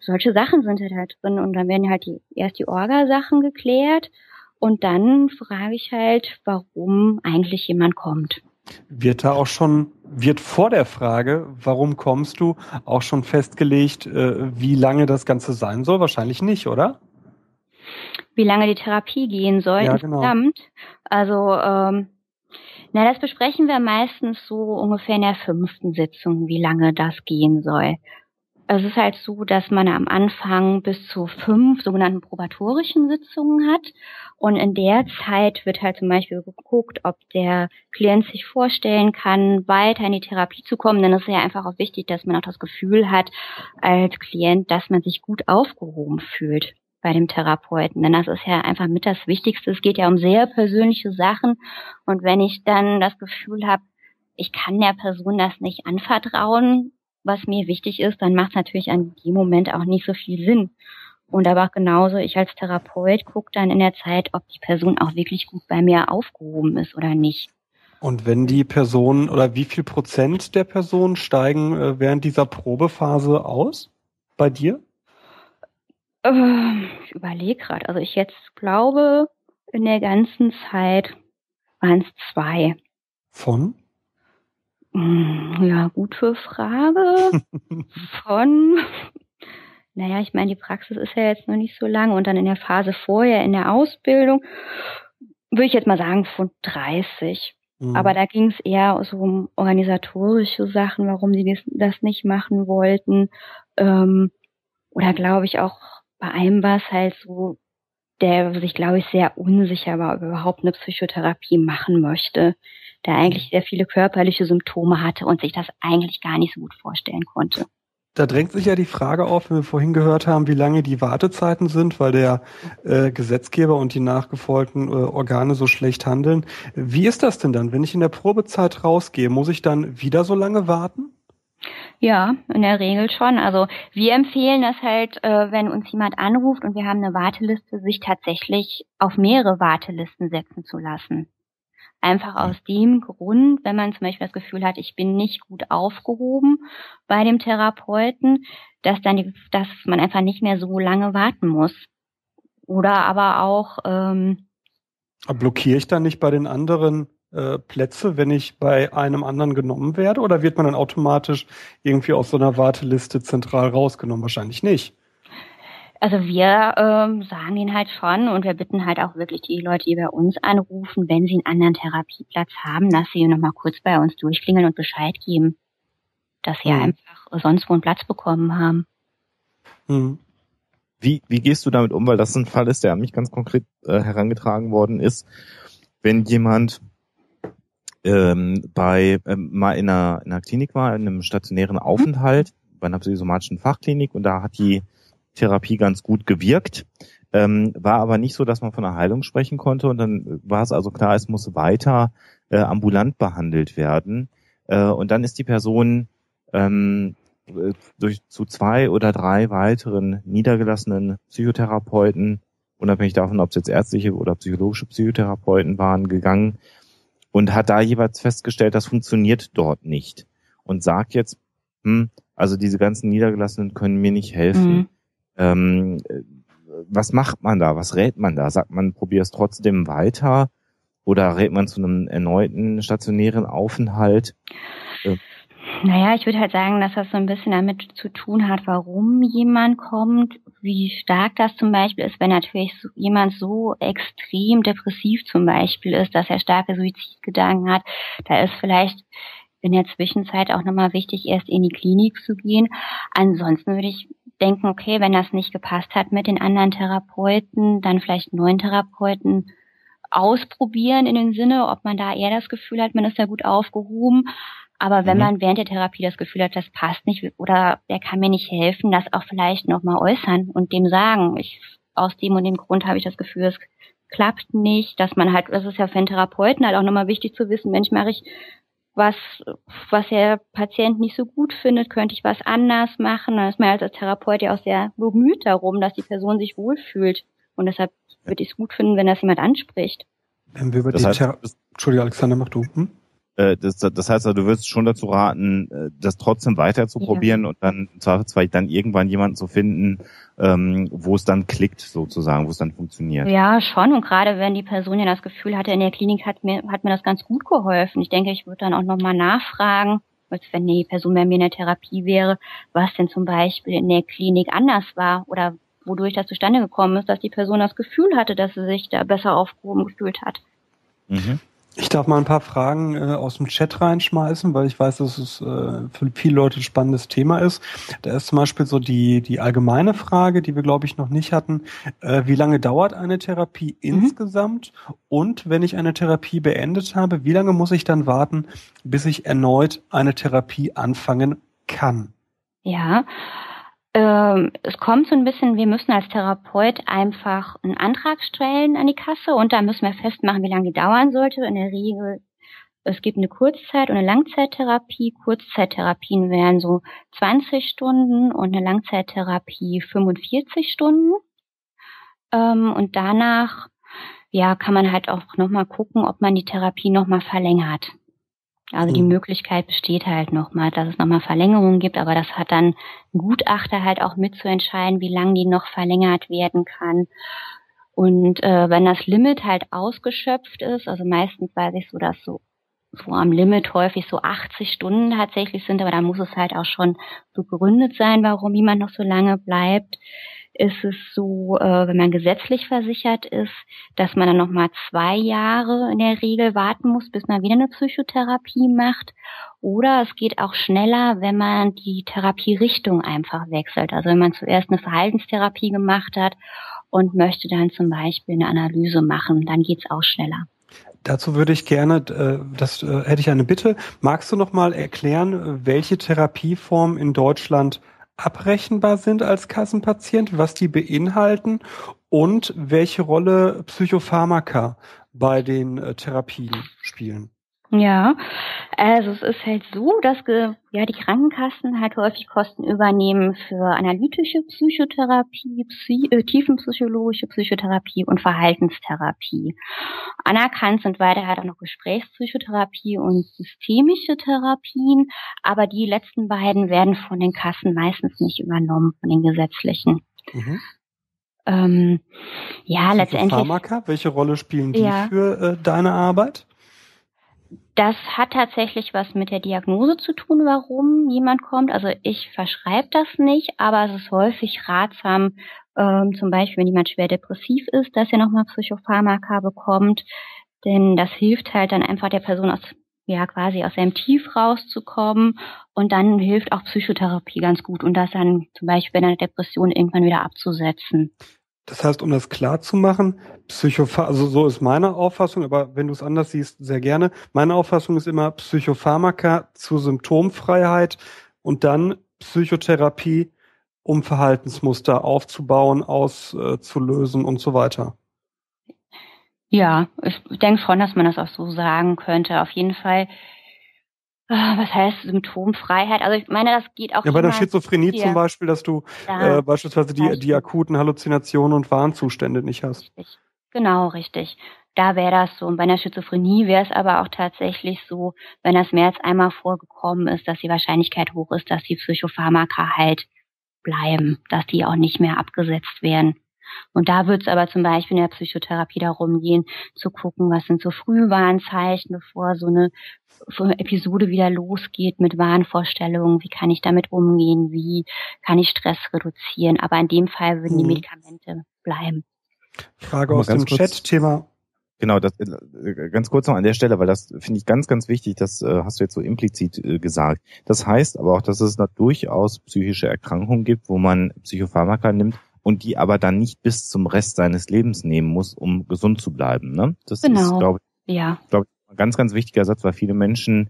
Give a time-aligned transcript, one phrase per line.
[0.00, 4.10] Solche Sachen sind halt, halt drin und dann werden halt die, erst die Orga-Sachen geklärt
[4.58, 8.42] und dann frage ich halt, warum eigentlich jemand kommt.
[8.88, 14.58] Wird da auch schon, wird vor der Frage, warum kommst du, auch schon festgelegt, äh,
[14.58, 16.00] wie lange das Ganze sein soll?
[16.00, 17.00] Wahrscheinlich nicht, oder?
[18.34, 20.16] Wie lange die Therapie gehen soll ja, genau.
[20.16, 20.56] insgesamt.
[20.56, 20.70] Genau.
[21.04, 22.08] Also ähm,
[22.92, 27.62] na, das besprechen wir meistens so ungefähr in der fünften Sitzung, wie lange das gehen
[27.62, 27.96] soll.
[28.70, 33.86] Es ist halt so, dass man am Anfang bis zu fünf sogenannten probatorischen Sitzungen hat.
[34.36, 39.66] Und in der Zeit wird halt zum Beispiel geguckt, ob der Klient sich vorstellen kann,
[39.66, 41.02] weiter in die Therapie zu kommen.
[41.02, 43.30] Denn es ist ja einfach auch wichtig, dass man auch das Gefühl hat
[43.80, 46.74] als Klient, dass man sich gut aufgehoben fühlt.
[47.00, 48.02] Bei dem Therapeuten.
[48.02, 49.70] Denn das ist ja einfach mit das Wichtigste.
[49.70, 51.56] Es geht ja um sehr persönliche Sachen.
[52.06, 53.82] Und wenn ich dann das Gefühl habe,
[54.34, 56.92] ich kann der Person das nicht anvertrauen,
[57.24, 60.44] was mir wichtig ist, dann macht es natürlich an dem Moment auch nicht so viel
[60.44, 60.70] Sinn.
[61.30, 64.98] Und aber auch genauso, ich als Therapeut gucke dann in der Zeit, ob die Person
[64.98, 67.50] auch wirklich gut bei mir aufgehoben ist oder nicht.
[68.00, 73.44] Und wenn die Person oder wie viel Prozent der Personen steigen äh, während dieser Probephase
[73.44, 73.90] aus
[74.36, 74.80] bei dir?
[76.28, 77.88] Äh, ich überlege gerade.
[77.88, 79.28] Also ich jetzt glaube,
[79.72, 81.16] in der ganzen Zeit
[81.80, 82.76] waren es zwei.
[83.30, 83.74] Von?
[84.92, 87.42] Hm, ja, gute Frage.
[88.24, 88.78] Von,
[89.94, 92.46] naja, ich meine, die Praxis ist ja jetzt noch nicht so lange und dann in
[92.46, 94.42] der Phase vorher, in der Ausbildung,
[95.50, 97.54] würde ich jetzt mal sagen, von 30.
[97.80, 97.96] Mhm.
[97.96, 102.66] Aber da ging es eher so um organisatorische Sachen, warum sie das, das nicht machen
[102.66, 103.28] wollten.
[103.76, 104.30] Ähm,
[104.90, 105.78] oder glaube ich auch,
[106.18, 107.58] bei einem war es halt so,
[108.20, 112.56] der sich, glaube ich, sehr unsicher war, ob er überhaupt eine Psychotherapie machen möchte
[113.06, 116.74] der eigentlich sehr viele körperliche Symptome hatte und sich das eigentlich gar nicht so gut
[116.74, 117.66] vorstellen konnte.
[118.14, 121.00] Da drängt sich ja die Frage auf, wenn wir vorhin gehört haben, wie lange die
[121.00, 122.42] Wartezeiten sind, weil der
[122.82, 126.44] äh, Gesetzgeber und die nachgefolgten äh, Organe so schlecht handeln.
[126.74, 129.28] Wie ist das denn dann, wenn ich in der Probezeit rausgehe?
[129.28, 131.12] Muss ich dann wieder so lange warten?
[132.00, 133.38] Ja, in der Regel schon.
[133.38, 137.80] Also wir empfehlen das halt, äh, wenn uns jemand anruft und wir haben eine Warteliste,
[137.80, 141.28] sich tatsächlich auf mehrere Wartelisten setzen zu lassen.
[142.00, 145.64] Einfach aus dem Grund, wenn man zum Beispiel das Gefühl hat, ich bin nicht gut
[145.68, 146.58] aufgehoben
[147.08, 148.44] bei dem Therapeuten,
[148.82, 151.74] dass dann, die, dass man einfach nicht mehr so lange warten muss.
[152.66, 153.78] Oder aber auch.
[153.84, 154.48] Ähm,
[155.26, 159.96] Blockiere ich dann nicht bei den anderen äh, Plätze, wenn ich bei einem anderen genommen
[159.96, 160.20] werde?
[160.20, 161.46] Oder wird man dann automatisch
[161.82, 164.22] irgendwie aus so einer Warteliste zentral rausgenommen?
[164.22, 164.94] Wahrscheinlich nicht.
[166.00, 169.84] Also wir ähm, sagen ihnen halt schon und wir bitten halt auch wirklich die Leute,
[169.84, 173.98] die bei uns anrufen, wenn sie einen anderen Therapieplatz haben, dass sie nochmal kurz bei
[173.98, 175.58] uns durchklingeln und Bescheid geben,
[176.42, 176.82] dass sie mhm.
[176.82, 178.86] einfach sonst wo einen Platz bekommen haben.
[179.88, 180.18] Mhm.
[181.00, 182.06] Wie, wie gehst du damit um?
[182.06, 185.26] Weil das ein Fall ist, der an mich ganz konkret äh, herangetragen worden ist.
[186.02, 186.80] Wenn jemand
[188.08, 191.82] ähm, bei ähm, mal in einer, in einer Klinik war, in einem stationären mhm.
[191.82, 194.82] Aufenthalt, bei einer psychosomatischen Fachklinik und da hat die
[195.34, 196.86] Therapie ganz gut gewirkt.
[197.32, 200.62] Ähm, war aber nicht so, dass man von einer Heilung sprechen konnte und dann war
[200.62, 202.12] es also klar, es muss weiter
[202.48, 204.30] äh, ambulant behandelt werden.
[204.66, 206.08] Äh, und dann ist die Person
[206.54, 207.16] ähm,
[207.98, 212.40] durch zu zwei oder drei weiteren niedergelassenen Psychotherapeuten,
[212.78, 216.58] unabhängig davon, ob es jetzt ärztliche oder psychologische Psychotherapeuten waren, gegangen
[217.30, 220.26] und hat da jeweils festgestellt, das funktioniert dort nicht
[220.64, 221.38] und sagt jetzt,
[221.84, 224.76] hm, also diese ganzen Niedergelassenen können mir nicht helfen.
[224.76, 224.88] Mhm.
[225.36, 225.98] Ähm,
[226.88, 227.76] was macht man da?
[227.76, 228.50] Was rät man da?
[228.50, 230.50] Sagt man, probier es trotzdem weiter?
[231.04, 234.36] Oder rät man zu einem erneuten stationären Aufenthalt?
[235.82, 239.22] Naja, ich würde halt sagen, dass das so ein bisschen damit zu tun hat, warum
[239.22, 245.46] jemand kommt, wie stark das zum Beispiel ist, wenn natürlich jemand so extrem depressiv zum
[245.46, 247.82] Beispiel ist, dass er starke Suizidgedanken hat,
[248.24, 248.98] da ist vielleicht
[249.60, 252.68] in der Zwischenzeit auch nochmal wichtig, erst in die Klinik zu gehen.
[253.12, 254.08] Ansonsten würde ich
[254.40, 259.46] denken, okay, wenn das nicht gepasst hat mit den anderen Therapeuten, dann vielleicht neuen Therapeuten
[260.10, 263.44] ausprobieren in dem Sinne, ob man da eher das Gefühl hat, man ist da gut
[263.44, 264.24] aufgehoben.
[264.78, 265.24] Aber wenn mhm.
[265.24, 268.50] man während der Therapie das Gefühl hat, das passt nicht oder der kann mir nicht
[268.50, 271.60] helfen, das auch vielleicht nochmal äußern und dem sagen, ich,
[271.94, 273.58] aus dem und dem Grund habe ich das Gefühl, es
[274.08, 277.34] klappt nicht, dass man halt, das ist ja für einen Therapeuten halt auch nochmal wichtig
[277.34, 278.22] zu wissen, Mensch, mache ich
[278.94, 279.14] was,
[279.90, 283.36] was der Patient nicht so gut findet, könnte ich was anders machen.
[283.36, 287.24] Da ist man als Therapeut ja auch sehr bemüht darum, dass die Person sich wohlfühlt.
[287.54, 287.92] Und deshalb
[288.24, 290.04] würde ich es gut finden, wenn das jemand anspricht.
[290.46, 292.64] Wenn wir über das die heißt, Entschuldige, Alexander, mach du.
[292.74, 292.90] Hm?
[293.38, 296.98] Äh, das, das heißt, also, du würdest schon dazu raten, äh, das trotzdem weiter zu
[296.98, 297.48] probieren ja.
[297.50, 299.98] und dann im Zweifelsfall dann irgendwann jemanden zu finden,
[300.38, 303.28] ähm, wo es dann klickt sozusagen, wo es dann funktioniert.
[303.28, 303.92] Ja, schon.
[303.92, 306.82] Und gerade wenn die Person ja das Gefühl hatte, in der Klinik hat mir, hat
[306.82, 308.02] mir das ganz gut geholfen.
[308.02, 311.42] Ich denke, ich würde dann auch nochmal nachfragen, als wenn die Person bei mir in
[311.42, 312.40] der Therapie wäre,
[312.72, 317.08] was denn zum Beispiel in der Klinik anders war oder wodurch das zustande gekommen ist,
[317.08, 320.40] dass die Person das Gefühl hatte, dass sie sich da besser aufgehoben gefühlt hat.
[321.06, 321.38] Mhm.
[321.80, 325.16] Ich darf mal ein paar Fragen äh, aus dem Chat reinschmeißen, weil ich weiß, dass
[325.16, 327.62] es äh, für viele Leute ein spannendes Thema ist.
[328.02, 331.32] Da ist zum Beispiel so die, die allgemeine Frage, die wir, glaube ich, noch nicht
[331.32, 331.62] hatten.
[332.00, 334.02] Äh, wie lange dauert eine Therapie mhm.
[334.02, 334.72] insgesamt?
[335.08, 338.46] Und wenn ich eine Therapie beendet habe, wie lange muss ich dann warten,
[338.82, 341.36] bis ich erneut eine Therapie anfangen
[341.68, 342.12] kann?
[342.64, 343.04] Ja,
[343.98, 348.86] Ähm, es kommt so ein bisschen, wir müssen als Therapeut einfach einen Antrag stellen an
[348.86, 351.44] die Kasse und da müssen wir festmachen, wie lange die dauern sollte.
[351.44, 352.20] In der Regel,
[352.84, 355.14] es gibt eine Kurzzeit- und eine Langzeittherapie.
[355.24, 356.82] Kurzzeittherapien wären so
[357.18, 361.14] 20 Stunden und eine Langzeittherapie 45 Stunden.
[362.30, 363.66] Ähm, und danach,
[364.30, 367.90] ja, kann man halt auch nochmal gucken, ob man die Therapie nochmal verlängert.
[368.72, 369.08] Also die mhm.
[369.08, 372.74] Möglichkeit besteht halt nochmal, dass es nochmal Verlängerungen gibt, aber das hat dann
[373.12, 377.06] Gutachter halt auch mitzuentscheiden, wie lange die noch verlängert werden kann.
[377.92, 382.40] Und äh, wenn das Limit halt ausgeschöpft ist, also meistens weiß ich so, dass so
[382.92, 386.64] so am Limit häufig so 80 Stunden tatsächlich sind, aber da muss es halt auch
[386.64, 386.96] schon
[387.34, 389.98] begründet sein, warum jemand noch so lange bleibt
[390.58, 393.52] ist es so, äh, wenn man gesetzlich versichert ist,
[393.96, 397.68] dass man dann nochmal zwei Jahre in der Regel warten muss, bis man wieder eine
[397.68, 399.14] Psychotherapie macht.
[399.60, 403.92] Oder es geht auch schneller, wenn man die Therapierichtung einfach wechselt.
[403.92, 406.36] Also wenn man zuerst eine Verhaltenstherapie gemacht hat
[406.90, 410.44] und möchte dann zum Beispiel eine Analyse machen, dann geht's auch schneller.
[411.04, 413.76] Dazu würde ich gerne, äh, das äh, hätte ich eine Bitte.
[414.00, 417.80] Magst du noch mal erklären, welche Therapieform in Deutschland
[418.18, 421.60] abrechenbar sind als Kassenpatient, was die beinhalten
[422.10, 424.76] und welche Rolle Psychopharmaka
[425.12, 427.30] bei den äh, Therapien spielen.
[427.70, 428.16] Ja,
[428.78, 430.16] also es ist halt so, dass
[430.70, 438.22] ja die Krankenkassen halt häufig Kosten übernehmen für analytische Psychotherapie, Psy äh, tiefenpsychologische Psychotherapie und
[438.22, 439.54] Verhaltenstherapie.
[440.24, 445.08] Anerkannt sind weiter halt auch noch Gesprächspsychotherapie und systemische Therapien,
[445.42, 450.00] aber die letzten beiden werden von den Kassen meistens nicht übernommen, von den gesetzlichen.
[450.32, 450.60] Mhm.
[451.44, 452.00] Ähm,
[452.64, 453.30] ja, letztendlich.
[453.30, 455.08] Pharmaka, welche Rolle spielen die ja.
[455.08, 456.46] für äh, deine Arbeit?
[457.74, 461.70] Das hat tatsächlich was mit der Diagnose zu tun, warum jemand kommt.
[461.70, 465.36] Also ich verschreibe das nicht, aber es ist häufig ratsam,
[465.76, 470.04] ähm, zum Beispiel, wenn jemand schwer depressiv ist, dass er nochmal Psychopharmaka bekommt.
[470.64, 472.60] Denn das hilft halt dann einfach der Person aus,
[473.06, 475.38] ja, quasi aus seinem Tief rauszukommen.
[475.72, 479.70] Und dann hilft auch Psychotherapie ganz gut und das dann zum Beispiel bei einer Depression
[479.70, 481.14] irgendwann wieder abzusetzen.
[481.68, 485.88] Das heißt, um das klar zu machen, Psychopha also so ist meine Auffassung, aber wenn
[485.88, 487.10] du es anders siehst, sehr gerne.
[487.34, 490.96] Meine Auffassung ist immer Psychopharmaka zur Symptomfreiheit
[491.42, 493.30] und dann Psychotherapie,
[493.82, 497.96] um Verhaltensmuster aufzubauen, auszulösen und so weiter.
[499.50, 502.40] Ja, ich denke schon, dass man das auch so sagen könnte.
[502.40, 503.08] Auf jeden Fall
[504.28, 506.02] was heißt Symptomfreiheit?
[506.02, 507.04] Also ich meine, das geht auch.
[507.04, 508.04] Ja, bei der Schizophrenie hier.
[508.04, 512.92] zum Beispiel, dass du äh, beispielsweise die, die akuten Halluzinationen und Warnzustände nicht hast.
[512.96, 513.18] Richtig.
[513.50, 514.36] Genau, richtig.
[514.74, 515.46] Da wäre das so.
[515.46, 519.30] Und bei einer Schizophrenie wäre es aber auch tatsächlich so, wenn das mehr als einmal
[519.30, 523.06] vorgekommen ist, dass die Wahrscheinlichkeit hoch ist, dass die Psychopharmaka halt
[523.62, 526.20] bleiben, dass die auch nicht mehr abgesetzt werden.
[526.72, 530.44] Und da wird es aber zum Beispiel in der Psychotherapie darum gehen, zu gucken, was
[530.46, 532.70] sind so Frühwarnzeichen, bevor so eine,
[533.28, 537.84] so eine Episode wieder losgeht mit Wahnvorstellungen, wie kann ich damit umgehen, wie
[538.24, 539.58] kann ich Stress reduzieren.
[539.60, 540.70] Aber in dem Fall würden die mhm.
[540.70, 542.04] Medikamente bleiben.
[542.76, 544.26] Frage aus dem Chat-Thema.
[544.80, 547.88] Genau, das, äh, ganz kurz noch an der Stelle, weil das finde ich ganz, ganz
[547.88, 550.22] wichtig, das äh, hast du jetzt so implizit äh, gesagt.
[550.44, 555.18] Das heißt aber auch, dass es da durchaus psychische Erkrankungen gibt, wo man Psychopharmaka nimmt,
[555.48, 559.10] und die aber dann nicht bis zum Rest seines Lebens nehmen muss, um gesund zu
[559.10, 559.52] bleiben.
[559.52, 559.76] Ne?
[559.86, 560.20] Das genau.
[560.20, 561.18] ist, glaube ich, ja.
[561.30, 563.48] glaub ich, ein ganz, ganz wichtiger Satz, weil viele Menschen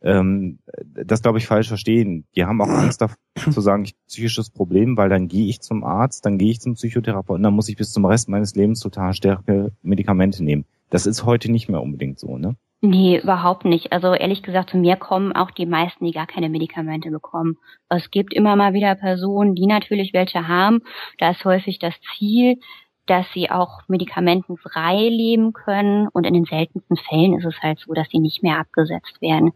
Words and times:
ähm, 0.00 0.60
das, 0.94 1.22
glaube 1.22 1.38
ich, 1.38 1.48
falsch 1.48 1.66
verstehen. 1.66 2.24
Die 2.36 2.44
haben 2.44 2.62
auch 2.62 2.68
Angst 2.68 3.00
davor 3.00 3.16
zu 3.52 3.60
sagen, 3.60 3.82
ich 3.82 3.90
habe 3.90 3.98
ein 3.98 4.06
psychisches 4.06 4.50
Problem, 4.50 4.96
weil 4.96 5.08
dann 5.08 5.26
gehe 5.26 5.48
ich 5.48 5.60
zum 5.60 5.82
Arzt, 5.82 6.24
dann 6.24 6.38
gehe 6.38 6.52
ich 6.52 6.60
zum 6.60 6.74
Psychotherapeuten, 6.74 7.42
dann 7.42 7.54
muss 7.54 7.68
ich 7.68 7.76
bis 7.76 7.92
zum 7.92 8.04
Rest 8.04 8.28
meines 8.28 8.54
Lebens 8.54 8.78
total 8.78 9.12
starke 9.12 9.72
Medikamente 9.82 10.44
nehmen. 10.44 10.66
Das 10.88 11.04
ist 11.04 11.24
heute 11.24 11.50
nicht 11.50 11.68
mehr 11.68 11.82
unbedingt 11.82 12.20
so, 12.20 12.38
ne? 12.38 12.54
Nee, 12.82 13.20
überhaupt 13.22 13.66
nicht. 13.66 13.92
Also 13.92 14.14
ehrlich 14.14 14.42
gesagt, 14.42 14.70
zu 14.70 14.78
mir 14.78 14.96
kommen 14.96 15.32
auch 15.32 15.50
die 15.50 15.66
meisten, 15.66 16.06
die 16.06 16.12
gar 16.12 16.26
keine 16.26 16.48
Medikamente 16.48 17.10
bekommen. 17.10 17.58
Es 17.90 18.10
gibt 18.10 18.32
immer 18.32 18.56
mal 18.56 18.72
wieder 18.72 18.94
Personen, 18.94 19.54
die 19.54 19.66
natürlich 19.66 20.14
welche 20.14 20.48
haben. 20.48 20.80
Da 21.18 21.30
ist 21.30 21.44
häufig 21.44 21.78
das 21.78 21.94
Ziel, 22.16 22.58
dass 23.04 23.26
sie 23.34 23.50
auch 23.50 23.82
medikamentenfrei 23.88 25.08
leben 25.08 25.52
können. 25.52 26.08
Und 26.08 26.24
in 26.24 26.32
den 26.32 26.46
seltensten 26.46 26.96
Fällen 26.96 27.38
ist 27.38 27.44
es 27.44 27.60
halt 27.60 27.80
so, 27.80 27.92
dass 27.92 28.08
sie 28.08 28.18
nicht 28.18 28.42
mehr 28.42 28.58
abgesetzt 28.58 29.20
werden. 29.20 29.52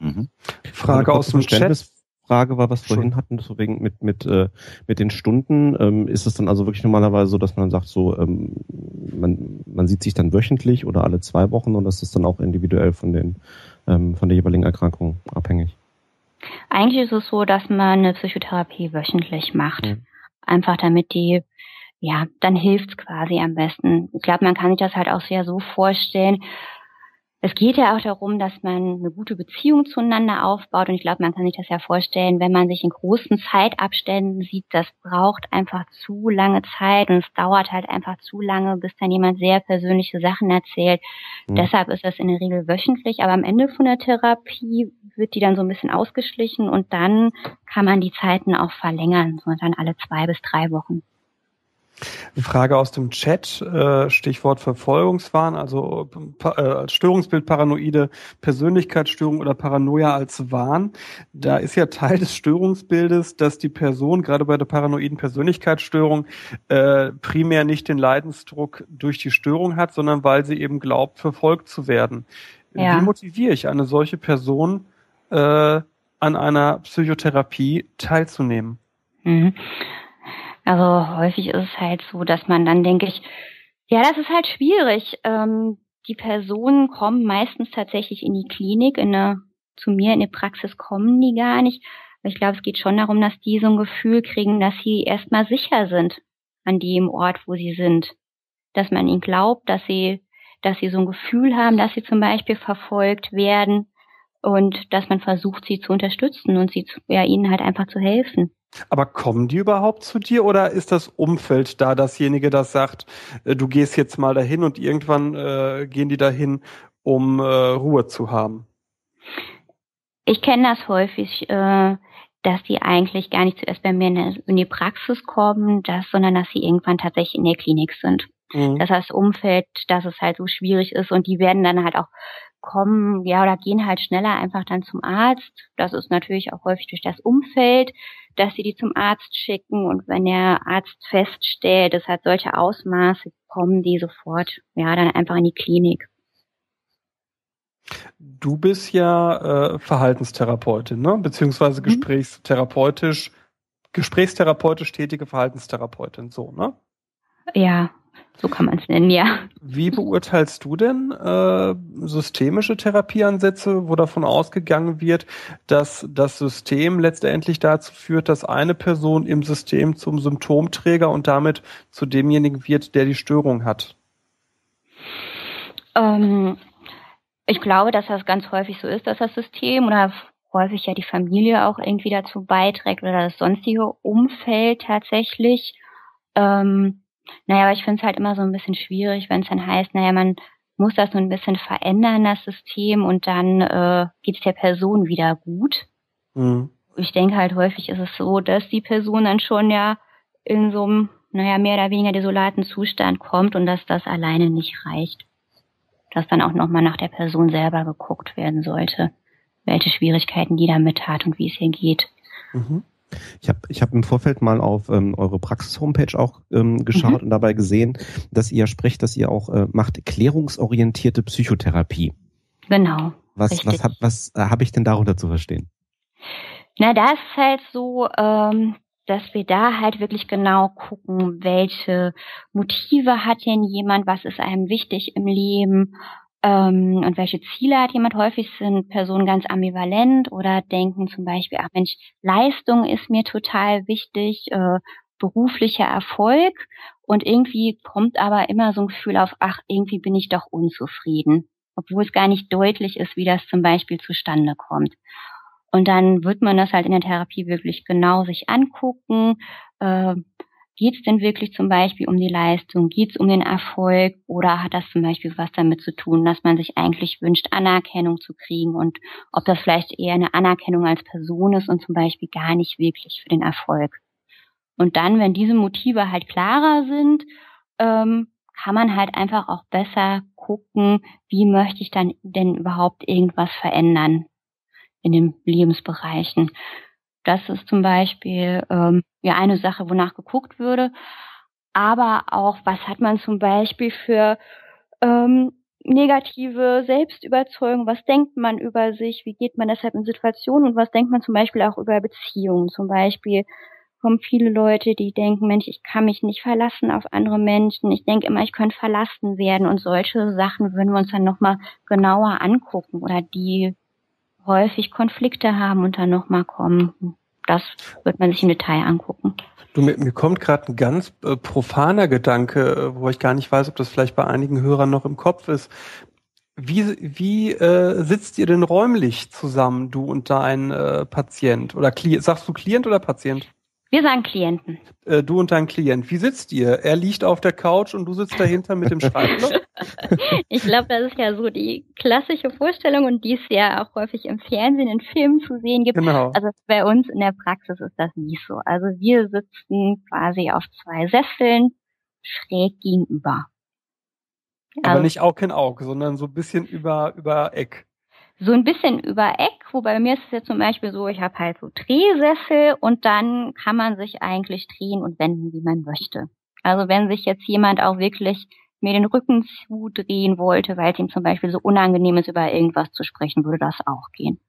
Mhm. 0.00 0.28
Frage 0.72 1.12
aus 1.12 1.28
dem 1.28 1.40
Chat. 1.40 1.93
Frage 2.26 2.56
war, 2.56 2.70
was 2.70 2.86
vorhin 2.86 3.16
hatten, 3.16 3.38
so 3.38 3.58
wegen 3.58 3.82
mit 3.82 4.02
mit 4.02 4.24
äh, 4.26 4.48
mit 4.86 4.98
den 4.98 5.10
Stunden. 5.10 5.76
Ähm, 5.78 6.08
ist 6.08 6.26
es 6.26 6.34
dann 6.34 6.48
also 6.48 6.66
wirklich 6.66 6.82
normalerweise 6.82 7.30
so, 7.30 7.38
dass 7.38 7.56
man 7.56 7.70
sagt, 7.70 7.86
so 7.86 8.16
ähm, 8.18 8.52
man 9.12 9.60
man 9.66 9.86
sieht 9.86 10.02
sich 10.02 10.14
dann 10.14 10.32
wöchentlich 10.32 10.86
oder 10.86 11.04
alle 11.04 11.20
zwei 11.20 11.50
Wochen 11.50 11.74
und 11.74 11.84
das 11.84 12.02
ist 12.02 12.16
dann 12.16 12.24
auch 12.24 12.40
individuell 12.40 12.92
von 12.92 13.12
den 13.12 13.36
ähm, 13.86 14.14
von 14.14 14.28
der 14.28 14.36
jeweiligen 14.36 14.64
Erkrankung 14.64 15.18
abhängig? 15.34 15.76
Eigentlich 16.70 17.04
ist 17.04 17.12
es 17.12 17.28
so, 17.28 17.44
dass 17.44 17.68
man 17.68 18.00
eine 18.00 18.14
Psychotherapie 18.14 18.92
wöchentlich 18.92 19.54
macht, 19.54 19.84
mhm. 19.84 20.02
einfach 20.46 20.76
damit 20.76 21.12
die 21.12 21.42
ja, 22.00 22.26
dann 22.40 22.54
hilft's 22.54 22.98
quasi 22.98 23.38
am 23.38 23.54
besten. 23.54 24.10
Ich 24.12 24.20
glaube, 24.20 24.44
man 24.44 24.54
kann 24.54 24.72
sich 24.72 24.78
das 24.78 24.94
halt 24.94 25.08
auch 25.08 25.22
sehr 25.22 25.44
so 25.44 25.58
vorstellen, 25.58 26.42
es 27.44 27.54
geht 27.54 27.76
ja 27.76 27.94
auch 27.94 28.00
darum, 28.00 28.38
dass 28.38 28.54
man 28.62 29.00
eine 29.00 29.10
gute 29.10 29.36
Beziehung 29.36 29.84
zueinander 29.84 30.46
aufbaut. 30.46 30.88
Und 30.88 30.94
ich 30.94 31.02
glaube, 31.02 31.22
man 31.22 31.34
kann 31.34 31.44
sich 31.44 31.54
das 31.54 31.68
ja 31.68 31.78
vorstellen, 31.78 32.40
wenn 32.40 32.52
man 32.52 32.68
sich 32.68 32.82
in 32.82 32.88
großen 32.88 33.36
Zeitabständen 33.36 34.40
sieht, 34.40 34.64
das 34.70 34.86
braucht 35.02 35.44
einfach 35.50 35.84
zu 35.90 36.30
lange 36.30 36.62
Zeit 36.78 37.10
und 37.10 37.16
es 37.16 37.32
dauert 37.34 37.70
halt 37.70 37.86
einfach 37.90 38.16
zu 38.20 38.40
lange, 38.40 38.78
bis 38.78 38.96
dann 38.98 39.10
jemand 39.10 39.38
sehr 39.38 39.60
persönliche 39.60 40.20
Sachen 40.20 40.50
erzählt. 40.50 41.02
Mhm. 41.46 41.56
Deshalb 41.56 41.90
ist 41.90 42.02
das 42.02 42.18
in 42.18 42.28
der 42.28 42.40
Regel 42.40 42.66
wöchentlich, 42.66 43.20
aber 43.20 43.34
am 43.34 43.44
Ende 43.44 43.68
von 43.68 43.84
der 43.84 43.98
Therapie 43.98 44.90
wird 45.14 45.34
die 45.34 45.40
dann 45.40 45.54
so 45.54 45.60
ein 45.60 45.68
bisschen 45.68 45.90
ausgeschlichen 45.90 46.70
und 46.70 46.94
dann 46.94 47.30
kann 47.66 47.84
man 47.84 48.00
die 48.00 48.12
Zeiten 48.12 48.54
auch 48.54 48.72
verlängern, 48.72 49.38
so 49.44 49.50
dann 49.60 49.74
alle 49.74 49.94
zwei 50.08 50.26
bis 50.26 50.40
drei 50.40 50.70
Wochen. 50.70 51.02
Frage 52.42 52.76
aus 52.76 52.90
dem 52.90 53.10
Chat, 53.10 53.62
äh, 53.62 54.10
Stichwort 54.10 54.60
Verfolgungswahn, 54.60 55.54
also 55.54 56.10
äh, 56.44 56.88
Störungsbild 56.88 57.46
paranoide 57.46 58.10
Persönlichkeitsstörung 58.40 59.38
oder 59.38 59.54
Paranoia 59.54 60.14
als 60.14 60.50
Wahn. 60.50 60.92
Da 61.32 61.56
ist 61.56 61.76
ja 61.76 61.86
Teil 61.86 62.18
des 62.18 62.34
Störungsbildes, 62.34 63.36
dass 63.36 63.58
die 63.58 63.68
Person 63.68 64.22
gerade 64.22 64.44
bei 64.44 64.56
der 64.56 64.64
paranoiden 64.64 65.16
Persönlichkeitsstörung 65.16 66.26
äh, 66.68 67.12
primär 67.12 67.64
nicht 67.64 67.88
den 67.88 67.98
Leidensdruck 67.98 68.84
durch 68.88 69.18
die 69.18 69.30
Störung 69.30 69.76
hat, 69.76 69.94
sondern 69.94 70.24
weil 70.24 70.44
sie 70.44 70.60
eben 70.60 70.80
glaubt, 70.80 71.20
verfolgt 71.20 71.68
zu 71.68 71.86
werden. 71.86 72.26
Ja. 72.74 72.98
Wie 72.98 73.04
motiviere 73.04 73.52
ich 73.52 73.68
eine 73.68 73.84
solche 73.84 74.16
Person, 74.16 74.86
äh, 75.30 75.80
an 76.20 76.36
einer 76.36 76.78
Psychotherapie 76.78 77.86
teilzunehmen? 77.98 78.78
Mhm. 79.22 79.54
Also 80.64 81.16
häufig 81.16 81.48
ist 81.48 81.54
es 81.56 81.80
halt 81.80 82.02
so, 82.10 82.24
dass 82.24 82.48
man 82.48 82.64
dann 82.64 82.82
denke 82.82 83.06
ich, 83.06 83.22
ja, 83.88 84.02
das 84.02 84.16
ist 84.16 84.30
halt 84.30 84.46
schwierig. 84.46 85.18
Ähm, 85.24 85.78
die 86.08 86.14
Personen 86.14 86.88
kommen 86.88 87.24
meistens 87.24 87.70
tatsächlich 87.70 88.22
in 88.22 88.34
die 88.34 88.48
Klinik, 88.48 88.98
in 88.98 89.14
eine, 89.14 89.42
zu 89.76 89.90
mir 89.90 90.14
in 90.14 90.20
die 90.20 90.26
Praxis 90.26 90.76
kommen 90.76 91.20
die 91.20 91.34
gar 91.34 91.62
nicht. 91.62 91.82
Ich 92.22 92.36
glaube, 92.36 92.56
es 92.56 92.62
geht 92.62 92.78
schon 92.78 92.96
darum, 92.96 93.20
dass 93.20 93.38
die 93.40 93.58
so 93.58 93.66
ein 93.66 93.76
Gefühl 93.76 94.22
kriegen, 94.22 94.58
dass 94.58 94.74
sie 94.82 95.02
erstmal 95.02 95.46
sicher 95.46 95.88
sind 95.88 96.20
an 96.64 96.78
dem 96.78 97.10
Ort, 97.10 97.40
wo 97.46 97.54
sie 97.54 97.74
sind. 97.74 98.10
Dass 98.72 98.90
man 98.90 99.06
ihnen 99.08 99.20
glaubt, 99.20 99.68
dass 99.68 99.84
sie, 99.86 100.24
dass 100.62 100.78
sie 100.78 100.88
so 100.88 100.98
ein 100.98 101.06
Gefühl 101.06 101.54
haben, 101.54 101.76
dass 101.76 101.92
sie 101.92 102.02
zum 102.02 102.20
Beispiel 102.20 102.56
verfolgt 102.56 103.32
werden 103.32 103.92
und 104.40 104.92
dass 104.92 105.08
man 105.10 105.20
versucht, 105.20 105.66
sie 105.66 105.80
zu 105.80 105.92
unterstützen 105.92 106.56
und 106.56 106.70
sie 106.70 106.84
zu, 106.84 107.00
ja, 107.08 107.24
ihnen 107.24 107.50
halt 107.50 107.60
einfach 107.60 107.86
zu 107.86 107.98
helfen. 107.98 108.54
Aber 108.88 109.06
kommen 109.06 109.48
die 109.48 109.56
überhaupt 109.56 110.04
zu 110.04 110.18
dir 110.18 110.44
oder 110.44 110.70
ist 110.70 110.92
das 110.92 111.08
Umfeld 111.08 111.80
da 111.80 111.94
dasjenige, 111.94 112.50
das 112.50 112.72
sagt, 112.72 113.06
äh, 113.44 113.56
du 113.56 113.68
gehst 113.68 113.96
jetzt 113.96 114.18
mal 114.18 114.34
dahin 114.34 114.64
und 114.64 114.78
irgendwann 114.78 115.34
äh, 115.34 115.86
gehen 115.88 116.08
die 116.08 116.16
dahin, 116.16 116.62
um 117.02 117.38
äh, 117.38 117.42
Ruhe 117.42 118.06
zu 118.06 118.30
haben? 118.30 118.66
Ich 120.24 120.40
kenne 120.40 120.74
das 120.74 120.88
häufig, 120.88 121.48
äh, 121.50 121.96
dass 122.42 122.62
die 122.64 122.80
eigentlich 122.82 123.30
gar 123.30 123.44
nicht 123.44 123.58
zuerst 123.58 123.82
bei 123.82 123.92
mir 123.92 124.08
in, 124.08 124.42
in 124.46 124.56
die 124.56 124.64
Praxis 124.64 125.24
kommen, 125.24 125.82
das, 125.82 126.06
sondern 126.10 126.34
dass 126.34 126.48
sie 126.52 126.62
irgendwann 126.62 126.98
tatsächlich 126.98 127.36
in 127.36 127.44
der 127.44 127.56
Klinik 127.56 127.92
sind. 128.00 128.26
Mhm. 128.52 128.78
Das 128.78 128.90
heißt 128.90 129.12
Umfeld, 129.12 129.66
dass 129.88 130.04
es 130.04 130.20
halt 130.20 130.36
so 130.36 130.46
schwierig 130.46 130.92
ist 130.92 131.10
und 131.10 131.26
die 131.26 131.38
werden 131.38 131.64
dann 131.64 131.84
halt 131.84 131.96
auch 131.96 132.08
kommen, 132.60 133.26
ja, 133.26 133.42
oder 133.42 133.58
gehen 133.58 133.86
halt 133.86 134.00
schneller 134.00 134.34
einfach 134.36 134.64
dann 134.64 134.82
zum 134.82 135.04
Arzt. 135.04 135.52
Das 135.76 135.92
ist 135.92 136.10
natürlich 136.10 136.52
auch 136.52 136.64
häufig 136.64 136.86
durch 136.86 137.02
das 137.02 137.20
Umfeld 137.20 137.92
dass 138.36 138.54
sie 138.54 138.62
die 138.62 138.74
zum 138.74 138.92
Arzt 138.94 139.36
schicken 139.36 139.86
und 139.86 140.06
wenn 140.08 140.24
der 140.24 140.66
Arzt 140.66 140.96
feststellt, 141.08 141.94
es 141.94 142.06
hat 142.06 142.22
solche 142.24 142.54
Ausmaße, 142.54 143.32
kommen 143.48 143.82
die 143.82 143.98
sofort, 143.98 144.60
ja, 144.74 144.94
dann 144.96 145.10
einfach 145.10 145.36
in 145.36 145.44
die 145.44 145.52
Klinik. 145.52 146.08
Du 148.18 148.56
bist 148.56 148.92
ja 148.92 149.74
äh, 149.74 149.78
Verhaltenstherapeutin, 149.78 151.00
ne? 151.00 151.18
beziehungsweise 151.18 151.80
mhm. 151.80 151.84
Gesprächstherapeutisch, 151.84 153.30
Gesprächstherapeutisch 153.92 154.92
tätige 154.92 155.26
Verhaltenstherapeutin, 155.26 156.30
so, 156.30 156.50
ne? 156.50 156.74
Ja, 157.54 157.90
so 158.36 158.48
kann 158.48 158.66
man 158.66 158.78
es 158.78 158.88
nennen, 158.88 159.10
ja. 159.10 159.38
Wie 159.62 159.90
beurteilst 159.90 160.64
du 160.64 160.76
denn 160.76 161.12
äh, 161.12 161.74
systemische 162.06 162.76
Therapieansätze, 162.76 163.88
wo 163.88 163.96
davon 163.96 164.24
ausgegangen 164.24 165.00
wird, 165.00 165.24
dass 165.66 166.06
das 166.10 166.38
System 166.38 166.98
letztendlich 166.98 167.58
dazu 167.58 167.94
führt, 167.94 168.28
dass 168.28 168.44
eine 168.44 168.74
Person 168.74 169.26
im 169.26 169.42
System 169.42 169.96
zum 169.96 170.18
Symptomträger 170.18 171.10
und 171.10 171.26
damit 171.26 171.62
zu 171.90 172.06
demjenigen 172.06 172.66
wird, 172.68 172.94
der 172.94 173.04
die 173.04 173.14
Störung 173.14 173.64
hat? 173.64 173.96
Ähm, 175.94 176.58
ich 177.46 177.60
glaube, 177.60 177.92
dass 177.92 178.06
das 178.08 178.26
ganz 178.26 178.50
häufig 178.50 178.78
so 178.80 178.88
ist, 178.88 179.06
dass 179.06 179.18
das 179.18 179.32
System 179.34 179.86
oder 179.86 180.12
häufig 180.52 180.86
ja 180.86 180.94
die 180.94 181.02
Familie 181.02 181.66
auch 181.66 181.78
irgendwie 181.78 182.10
dazu 182.10 182.44
beiträgt 182.44 183.02
oder 183.02 183.24
das 183.24 183.38
sonstige 183.38 183.92
Umfeld 184.02 184.82
tatsächlich. 184.82 185.74
Ähm, 186.34 187.03
naja, 187.46 187.62
aber 187.62 187.72
ich 187.72 187.84
finde 187.84 188.00
es 188.00 188.06
halt 188.06 188.16
immer 188.16 188.34
so 188.34 188.42
ein 188.42 188.52
bisschen 188.52 188.74
schwierig, 188.74 189.28
wenn 189.30 189.42
es 189.42 189.48
dann 189.48 189.66
heißt, 189.66 189.94
naja, 189.94 190.12
man 190.12 190.36
muss 190.76 190.94
das 190.94 191.10
so 191.12 191.18
ein 191.18 191.28
bisschen 191.28 191.56
verändern, 191.56 192.24
das 192.24 192.42
System, 192.44 193.04
und 193.04 193.26
dann 193.26 193.60
äh, 193.60 194.06
geht 194.22 194.36
es 194.36 194.42
der 194.42 194.52
Person 194.52 195.06
wieder 195.06 195.36
gut. 195.36 195.86
Mhm. 196.34 196.70
Ich 196.96 197.12
denke 197.12 197.36
halt 197.36 197.54
häufig 197.54 197.88
ist 197.88 197.98
es 197.98 198.16
so, 198.16 198.40
dass 198.40 198.68
die 198.68 198.80
Person 198.80 199.24
dann 199.24 199.40
schon 199.40 199.70
ja 199.70 199.98
in 200.44 200.72
so 200.72 200.84
einem, 200.84 201.08
naja, 201.32 201.58
mehr 201.58 201.74
oder 201.74 201.90
weniger 201.90 202.12
desolaten 202.12 202.64
Zustand 202.64 203.18
kommt 203.18 203.56
und 203.56 203.66
dass 203.66 203.84
das 203.86 204.06
alleine 204.06 204.50
nicht 204.50 204.74
reicht. 204.84 205.24
Dass 206.12 206.28
dann 206.28 206.42
auch 206.42 206.52
nochmal 206.52 206.82
nach 206.82 206.96
der 206.96 207.08
Person 207.08 207.48
selber 207.50 207.84
geguckt 207.84 208.36
werden 208.36 208.62
sollte, 208.62 209.12
welche 209.64 209.90
Schwierigkeiten 209.90 210.56
die 210.56 210.68
damit 210.68 211.08
hat 211.08 211.26
und 211.26 211.38
wie 211.38 211.48
es 211.48 211.60
ihr 211.60 211.70
geht. 211.70 212.08
Mhm. 212.52 212.84
Ich 213.40 213.48
habe 213.48 213.60
ich 213.68 213.82
hab 213.82 213.92
im 213.92 214.02
Vorfeld 214.02 214.42
mal 214.42 214.60
auf 214.60 214.88
ähm, 214.88 215.14
eure 215.16 215.38
Praxis-Homepage 215.38 216.18
auch 216.18 216.40
ähm, 216.52 216.84
geschaut 216.84 217.22
mhm. 217.22 217.26
und 217.26 217.30
dabei 217.30 217.52
gesehen, 217.52 217.98
dass 218.32 218.50
ihr 218.50 218.66
sprecht, 218.66 219.02
dass 219.02 219.16
ihr 219.16 219.30
auch 219.30 219.48
äh, 219.48 219.66
macht 219.72 220.04
klärungsorientierte 220.04 221.22
Psychotherapie. 221.22 222.12
Genau. 222.68 223.12
Was, 223.34 223.52
richtig. 223.52 223.66
was, 223.66 223.84
hab, 223.84 223.92
was 224.00 224.32
äh, 224.34 224.40
habe 224.40 224.62
ich 224.62 224.72
denn 224.72 224.84
darunter 224.84 225.16
zu 225.16 225.28
verstehen? 225.28 225.68
Na, 226.78 226.92
das 226.92 227.12
ist 227.12 227.36
halt 227.36 227.60
so, 227.72 228.08
ähm, 228.16 228.76
dass 229.06 229.22
wir 229.32 229.44
da 229.44 229.80
halt 229.80 230.00
wirklich 230.00 230.28
genau 230.28 230.70
gucken, 230.70 231.42
welche 231.42 232.14
Motive 232.52 233.24
hat 233.24 233.44
denn 233.46 233.62
jemand, 233.64 234.06
was 234.06 234.24
ist 234.24 234.40
einem 234.40 234.68
wichtig 234.68 235.12
im 235.14 235.26
Leben 235.26 235.94
ähm, 236.44 236.96
und 236.98 237.16
welche 237.16 237.40
Ziele 237.40 237.80
hat 237.80 237.92
jemand? 237.92 238.14
Häufig 238.14 238.50
sind 238.58 238.90
Personen 238.90 239.24
ganz 239.24 239.46
ambivalent 239.48 240.30
oder 240.30 240.60
denken 240.60 241.08
zum 241.08 241.24
Beispiel, 241.24 241.58
ach 241.60 241.68
Mensch, 241.72 241.96
Leistung 242.20 242.84
ist 242.84 243.08
mir 243.08 243.24
total 243.24 243.88
wichtig, 243.88 244.48
äh, 244.50 244.78
beruflicher 245.18 245.86
Erfolg 245.86 246.52
und 247.06 247.24
irgendwie 247.24 247.78
kommt 247.82 248.18
aber 248.18 248.50
immer 248.50 248.74
so 248.74 248.82
ein 248.82 248.88
Gefühl 248.88 249.16
auf, 249.16 249.34
ach, 249.38 249.60
irgendwie 249.68 249.98
bin 249.98 250.14
ich 250.14 250.28
doch 250.28 250.44
unzufrieden, 250.50 251.48
obwohl 251.76 252.02
es 252.02 252.12
gar 252.12 252.28
nicht 252.28 252.52
deutlich 252.52 252.98
ist, 252.98 253.16
wie 253.16 253.24
das 253.24 253.46
zum 253.46 253.62
Beispiel 253.62 253.98
zustande 253.98 254.54
kommt. 254.54 254.92
Und 255.72 255.88
dann 255.88 256.24
wird 256.24 256.42
man 256.42 256.58
das 256.58 256.74
halt 256.74 256.84
in 256.84 256.92
der 256.92 257.00
Therapie 257.00 257.46
wirklich 257.46 257.86
genau 257.86 258.24
sich 258.24 258.50
angucken, 258.50 259.36
äh, 259.80 260.14
Geht 260.76 260.96
es 260.96 261.02
denn 261.02 261.20
wirklich 261.20 261.52
zum 261.52 261.68
Beispiel 261.68 262.08
um 262.08 262.16
die 262.16 262.28
Leistung? 262.28 262.88
Geht 262.88 263.10
es 263.10 263.16
um 263.16 263.28
den 263.28 263.42
Erfolg? 263.42 264.16
Oder 264.26 264.62
hat 264.62 264.74
das 264.74 264.84
zum 264.90 265.02
Beispiel 265.02 265.32
was 265.36 265.52
damit 265.52 265.80
zu 265.82 265.94
tun, 265.94 266.24
dass 266.24 266.42
man 266.42 266.56
sich 266.56 266.76
eigentlich 266.76 267.22
wünscht, 267.22 267.46
Anerkennung 267.52 268.18
zu 268.20 268.34
kriegen 268.34 268.74
und 268.74 268.98
ob 269.32 269.44
das 269.44 269.60
vielleicht 269.60 269.96
eher 270.00 270.14
eine 270.14 270.34
Anerkennung 270.34 270.84
als 270.84 271.02
Person 271.04 271.52
ist 271.54 271.68
und 271.68 271.80
zum 271.82 271.94
Beispiel 271.94 272.28
gar 272.28 272.56
nicht 272.56 272.78
wirklich 272.80 273.20
für 273.22 273.28
den 273.28 273.42
Erfolg? 273.42 273.98
Und 274.78 274.96
dann, 274.96 275.18
wenn 275.20 275.34
diese 275.34 275.54
Motive 275.54 276.10
halt 276.12 276.28
klarer 276.28 276.84
sind, 276.86 277.24
ähm, 277.78 278.28
kann 278.62 278.74
man 278.74 278.96
halt 278.96 279.14
einfach 279.16 279.48
auch 279.48 279.64
besser 279.70 280.22
gucken, 280.36 281.00
wie 281.28 281.46
möchte 281.46 281.82
ich 281.82 281.90
dann 281.90 282.14
denn 282.22 282.56
überhaupt 282.56 283.08
irgendwas 283.08 283.50
verändern 283.60 284.26
in 285.02 285.12
den 285.12 285.34
Lebensbereichen. 285.44 286.50
Das 287.24 287.40
ist 287.48 287.66
zum 287.68 287.82
Beispiel 287.82 288.62
ähm, 288.70 289.02
ja 289.22 289.34
eine 289.34 289.56
Sache, 289.56 289.88
wonach 289.88 290.14
geguckt 290.14 290.58
würde. 290.58 290.92
Aber 291.72 292.24
auch, 292.30 292.58
was 292.64 292.78
hat 292.86 293.00
man 293.00 293.18
zum 293.18 293.38
Beispiel 293.38 293.90
für 293.90 294.38
ähm, 295.02 295.52
negative 295.84 296.84
Selbstüberzeugung, 296.86 297.86
was 297.86 298.04
denkt 298.04 298.36
man 298.36 298.58
über 298.58 298.94
sich, 298.94 299.22
wie 299.26 299.34
geht 299.34 299.58
man 299.58 299.68
deshalb 299.68 299.94
in 299.94 300.04
Situationen? 300.04 300.70
Und 300.70 300.76
was 300.76 300.90
denkt 300.90 301.10
man 301.10 301.22
zum 301.22 301.34
Beispiel 301.34 301.62
auch 301.62 301.78
über 301.78 302.00
Beziehungen. 302.00 302.68
Zum 302.68 302.88
Beispiel 302.88 303.44
kommen 304.00 304.20
viele 304.20 304.50
Leute, 304.50 304.94
die 304.94 305.12
denken, 305.12 305.46
Mensch, 305.46 305.66
ich 305.68 305.82
kann 305.82 306.04
mich 306.04 306.22
nicht 306.22 306.42
verlassen 306.42 306.90
auf 306.90 307.04
andere 307.12 307.38
Menschen, 307.38 307.90
ich 307.90 308.04
denke 308.04 308.26
immer, 308.26 308.42
ich 308.42 308.52
könnte 308.52 308.76
verlassen 308.76 309.38
werden. 309.38 309.66
Und 309.66 309.80
solche 309.80 310.32
Sachen 310.34 310.74
würden 310.74 310.92
wir 310.92 310.98
uns 311.00 311.10
dann 311.10 311.24
nochmal 311.24 311.58
genauer 311.86 312.40
angucken 312.42 313.02
oder 313.02 313.22
die 313.22 313.76
häufig 314.46 314.90
Konflikte 314.90 315.58
haben 315.58 315.84
und 315.84 315.98
dann 315.98 316.10
nochmal 316.10 316.44
kommen. 316.44 317.16
Das 317.46 317.62
wird 318.04 318.18
man 318.18 318.30
sich 318.30 318.42
im 318.42 318.48
Detail 318.48 318.84
angucken. 318.84 319.34
Du, 319.74 319.82
mir, 319.82 319.98
mir 319.98 320.12
kommt 320.12 320.40
gerade 320.40 320.68
ein 320.68 320.76
ganz 320.76 321.12
äh, 321.24 321.36
profaner 321.36 322.06
Gedanke, 322.06 322.60
äh, 322.60 322.94
wo 322.94 323.08
ich 323.08 323.18
gar 323.18 323.34
nicht 323.34 323.50
weiß, 323.50 323.68
ob 323.68 323.76
das 323.76 323.88
vielleicht 323.88 324.14
bei 324.14 324.24
einigen 324.24 324.60
Hörern 324.60 324.88
noch 324.88 325.04
im 325.04 325.16
Kopf 325.16 325.48
ist. 325.48 325.70
Wie, 326.56 326.96
wie 327.00 327.52
äh, 327.52 328.04
sitzt 328.04 328.38
ihr 328.38 328.46
denn 328.46 328.62
räumlich 328.62 329.32
zusammen, 329.32 329.90
du 329.90 330.04
und 330.04 330.30
dein 330.30 330.70
äh, 330.70 331.04
Patient? 331.04 331.74
Oder 331.74 331.90
Kli 331.90 332.20
sagst 332.20 332.46
du 332.46 332.52
Klient 332.52 332.86
oder 332.86 333.00
Patient? 333.00 333.48
Wir 333.90 334.02
sagen 334.02 334.22
Klienten. 334.24 334.78
Äh, 335.04 335.22
du 335.22 335.38
und 335.38 335.52
dein 335.52 335.66
Klient. 335.66 336.10
Wie 336.10 336.16
sitzt 336.16 336.52
ihr? 336.52 336.80
Er 336.82 336.96
liegt 336.96 337.22
auf 337.22 337.40
der 337.40 337.52
Couch 337.52 337.94
und 337.94 338.06
du 338.06 338.14
sitzt 338.14 338.38
dahinter 338.40 338.74
mit 338.74 338.90
dem 338.90 339.00
Schreibblock? 339.00 339.62
ich 340.48 340.62
glaube, 340.62 340.88
das 340.88 341.12
ist 341.12 341.18
ja 341.18 341.34
so 341.36 341.48
die 341.50 341.86
klassische 341.96 342.50
Vorstellung 342.50 343.04
und 343.04 343.24
die 343.24 343.34
es 343.34 343.40
ja 343.50 343.84
auch 343.84 343.94
häufig 343.94 344.24
im 344.24 344.40
Fernsehen, 344.40 344.88
in 344.88 345.00
Filmen 345.00 345.40
zu 345.40 345.58
sehen 345.60 345.84
gibt. 345.84 345.98
Genau. 345.98 346.32
Also 346.34 346.48
bei 346.66 346.84
uns 346.84 347.08
in 347.08 347.20
der 347.20 347.32
Praxis 347.32 347.78
ist 347.80 347.94
das 347.96 348.10
nicht 348.16 348.42
so. 348.46 348.60
Also 348.64 348.86
wir 348.98 349.28
sitzen 349.28 350.04
quasi 350.10 350.50
auf 350.50 350.64
zwei 350.82 351.06
Sesseln 351.06 351.70
schräg 352.22 352.80
gegenüber. 352.80 353.46
Aber 354.82 354.90
also, 354.90 355.02
nicht 355.02 355.20
Aug 355.20 355.40
in 355.40 355.52
Aug, 355.52 355.82
sondern 355.82 356.16
so 356.16 356.24
ein 356.24 356.34
bisschen 356.34 356.66
über, 356.66 357.14
über 357.16 357.56
Eck. 357.56 357.86
So 358.40 358.52
ein 358.52 358.64
bisschen 358.64 358.98
über 358.98 359.34
Eck, 359.38 359.64
wobei 359.72 359.94
bei 359.94 360.00
mir 360.00 360.14
ist 360.14 360.22
es 360.26 360.32
jetzt 360.32 360.46
zum 360.46 360.58
Beispiel 360.58 360.90
so, 360.90 361.06
ich 361.06 361.20
habe 361.20 361.38
halt 361.38 361.58
so 361.60 361.70
Drehsessel 361.74 362.76
und 362.80 363.04
dann 363.04 363.54
kann 363.54 363.76
man 363.76 363.96
sich 363.96 364.22
eigentlich 364.22 364.66
drehen 364.66 365.02
und 365.02 365.18
wenden, 365.18 365.52
wie 365.52 365.62
man 365.62 365.82
möchte. 365.82 366.28
Also 366.62 366.88
wenn 366.88 367.08
sich 367.08 367.24
jetzt 367.24 367.46
jemand 367.46 367.80
auch 367.80 367.98
wirklich 367.98 368.48
mir 368.80 368.92
den 368.92 369.04
Rücken 369.04 369.46
zudrehen 369.66 370.36
wollte, 370.36 370.76
weil 370.76 370.92
es 370.92 370.98
ihm 370.98 371.08
zum 371.08 371.22
Beispiel 371.22 371.50
so 371.50 371.58
unangenehm 371.62 372.16
ist, 372.16 372.28
über 372.28 372.52
irgendwas 372.52 372.90
zu 372.92 373.04
sprechen, 373.04 373.44
würde 373.44 373.58
das 373.58 373.76
auch 373.86 374.10
gehen. 374.12 374.40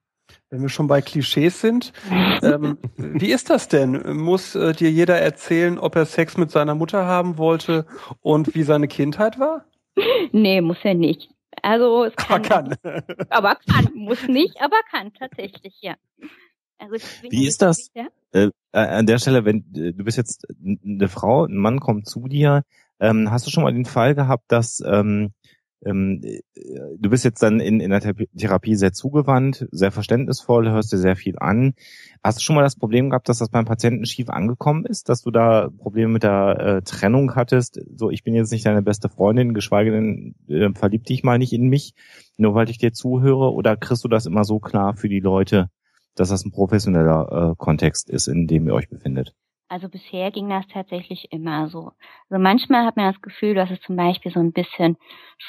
Wenn 0.50 0.62
wir 0.62 0.70
schon 0.70 0.88
bei 0.88 1.02
Klischees 1.02 1.62
sind, 1.62 1.94
ähm, 2.42 2.78
wie 2.98 3.32
ist 3.32 3.50
das 3.50 3.68
denn? 3.68 4.18
Muss 4.18 4.56
äh, 4.56 4.74
dir 4.74 4.90
jeder 4.90 5.20
erzählen, 5.20 5.78
ob 5.78 5.96
er 5.96 6.06
Sex 6.06 6.38
mit 6.38 6.50
seiner 6.50 6.76
Mutter 6.76 7.06
haben 7.06 7.38
wollte 7.38 7.86
und 8.22 8.56
wie 8.56 8.64
seine 8.64 8.88
Kindheit 8.88 9.40
war? 9.40 9.66
Nee, 10.32 10.62
muss 10.62 10.78
er 10.84 10.96
nicht. 10.96 11.35
Also 11.62 12.06
es 12.06 12.16
kann. 12.16 12.46
Aber 12.46 12.76
kann. 12.82 13.04
Aber 13.30 13.56
kann. 13.56 13.90
Muss 13.94 14.28
nicht, 14.28 14.62
aber 14.62 14.78
kann 14.90 15.14
tatsächlich, 15.14 15.76
ja. 15.82 15.96
Also 16.78 16.96
Wie 17.30 17.48
ist 17.48 17.62
das? 17.62 17.92
Ja? 17.94 18.08
Äh, 18.32 18.52
an 18.72 19.06
der 19.06 19.20
Stelle, 19.20 19.46
wenn 19.46 19.60
äh, 19.76 19.94
du 19.94 20.04
bist 20.04 20.18
jetzt 20.18 20.46
eine 20.64 21.08
Frau, 21.08 21.46
ein 21.46 21.56
Mann 21.56 21.80
kommt 21.80 22.08
zu 22.08 22.28
dir, 22.28 22.64
ähm, 23.00 23.32
hast 23.32 23.48
du 23.48 23.52
schon 23.52 23.64
mal 23.64 23.74
den 23.74 23.86
Fall 23.86 24.16
gehabt, 24.16 24.46
dass 24.50 24.82
ähm, 24.86 25.34
ähm, 25.86 26.22
äh, 26.24 26.42
du 27.00 27.10
bist 27.10 27.24
jetzt 27.24 27.42
dann 27.44 27.60
in, 27.60 27.80
in 27.80 27.92
der 27.92 28.02
Therapie 28.38 28.76
sehr 28.76 28.92
zugewandt, 28.92 29.68
sehr 29.72 29.92
verständnisvoll, 29.92 30.70
hörst 30.70 30.92
dir 30.92 30.98
sehr 30.98 31.16
viel 31.16 31.36
an. 31.38 31.74
Hast 32.24 32.40
du 32.40 32.44
schon 32.44 32.56
mal 32.56 32.64
das 32.64 32.76
Problem 32.76 33.10
gehabt, 33.10 33.30
dass 33.30 33.38
das 33.38 33.50
beim 33.50 33.66
Patienten 33.66 34.06
schief 34.06 34.30
angekommen 34.30 34.86
ist, 34.86 35.10
dass 35.10 35.22
du 35.22 35.32
da 35.32 35.70
Probleme 35.78 36.12
mit 36.12 36.24
der 36.24 36.60
äh, 36.60 36.82
Trennung 36.82 37.36
hattest? 37.36 37.80
So, 37.96 38.10
ich 38.10 38.24
bin 38.24 38.34
jetzt 38.34 38.52
nicht 38.52 38.66
deine 38.66 38.82
beste 38.82 39.10
Freundin, 39.10 39.54
geschweige 39.54 39.92
denn 39.92 40.36
äh, 40.48 40.70
verlieb 40.74 41.06
dich 41.06 41.24
mal 41.24 41.38
nicht 41.38 41.54
in 41.54 41.70
mich, 41.70 41.94
nur 42.38 42.56
weil 42.56 42.70
ich 42.70 42.80
dir 42.80 42.92
zuhöre, 42.92 43.54
oder 43.54 43.78
kriegst 43.78 44.04
du 44.04 44.08
das 44.08 44.26
immer 44.26 44.44
so 44.44 44.60
klar 44.60 44.96
für 44.96 45.10
die 45.10 45.20
Leute, 45.20 45.70
dass 46.16 46.30
das 46.30 46.46
ein 46.46 46.52
professioneller 46.52 47.52
äh, 47.52 47.56
Kontext 47.58 48.10
ist, 48.10 48.28
in 48.28 48.48
dem 48.48 48.68
ihr 48.68 48.74
euch 48.74 48.90
befindet? 48.90 49.36
Also 49.68 49.90
bisher 49.90 50.30
ging 50.32 50.50
das 50.50 50.68
tatsächlich 50.68 51.32
immer 51.32 51.68
so. 51.70 51.92
Also 52.30 52.42
manchmal 52.42 52.86
hat 52.86 52.98
man 52.98 53.12
das 53.12 53.22
Gefühl, 53.22 53.56
dass 53.56 53.72
es 53.72 53.82
zum 53.82 53.96
Beispiel 53.96 54.32
so 54.32 54.40
ein 54.40 54.54
bisschen 54.54 54.98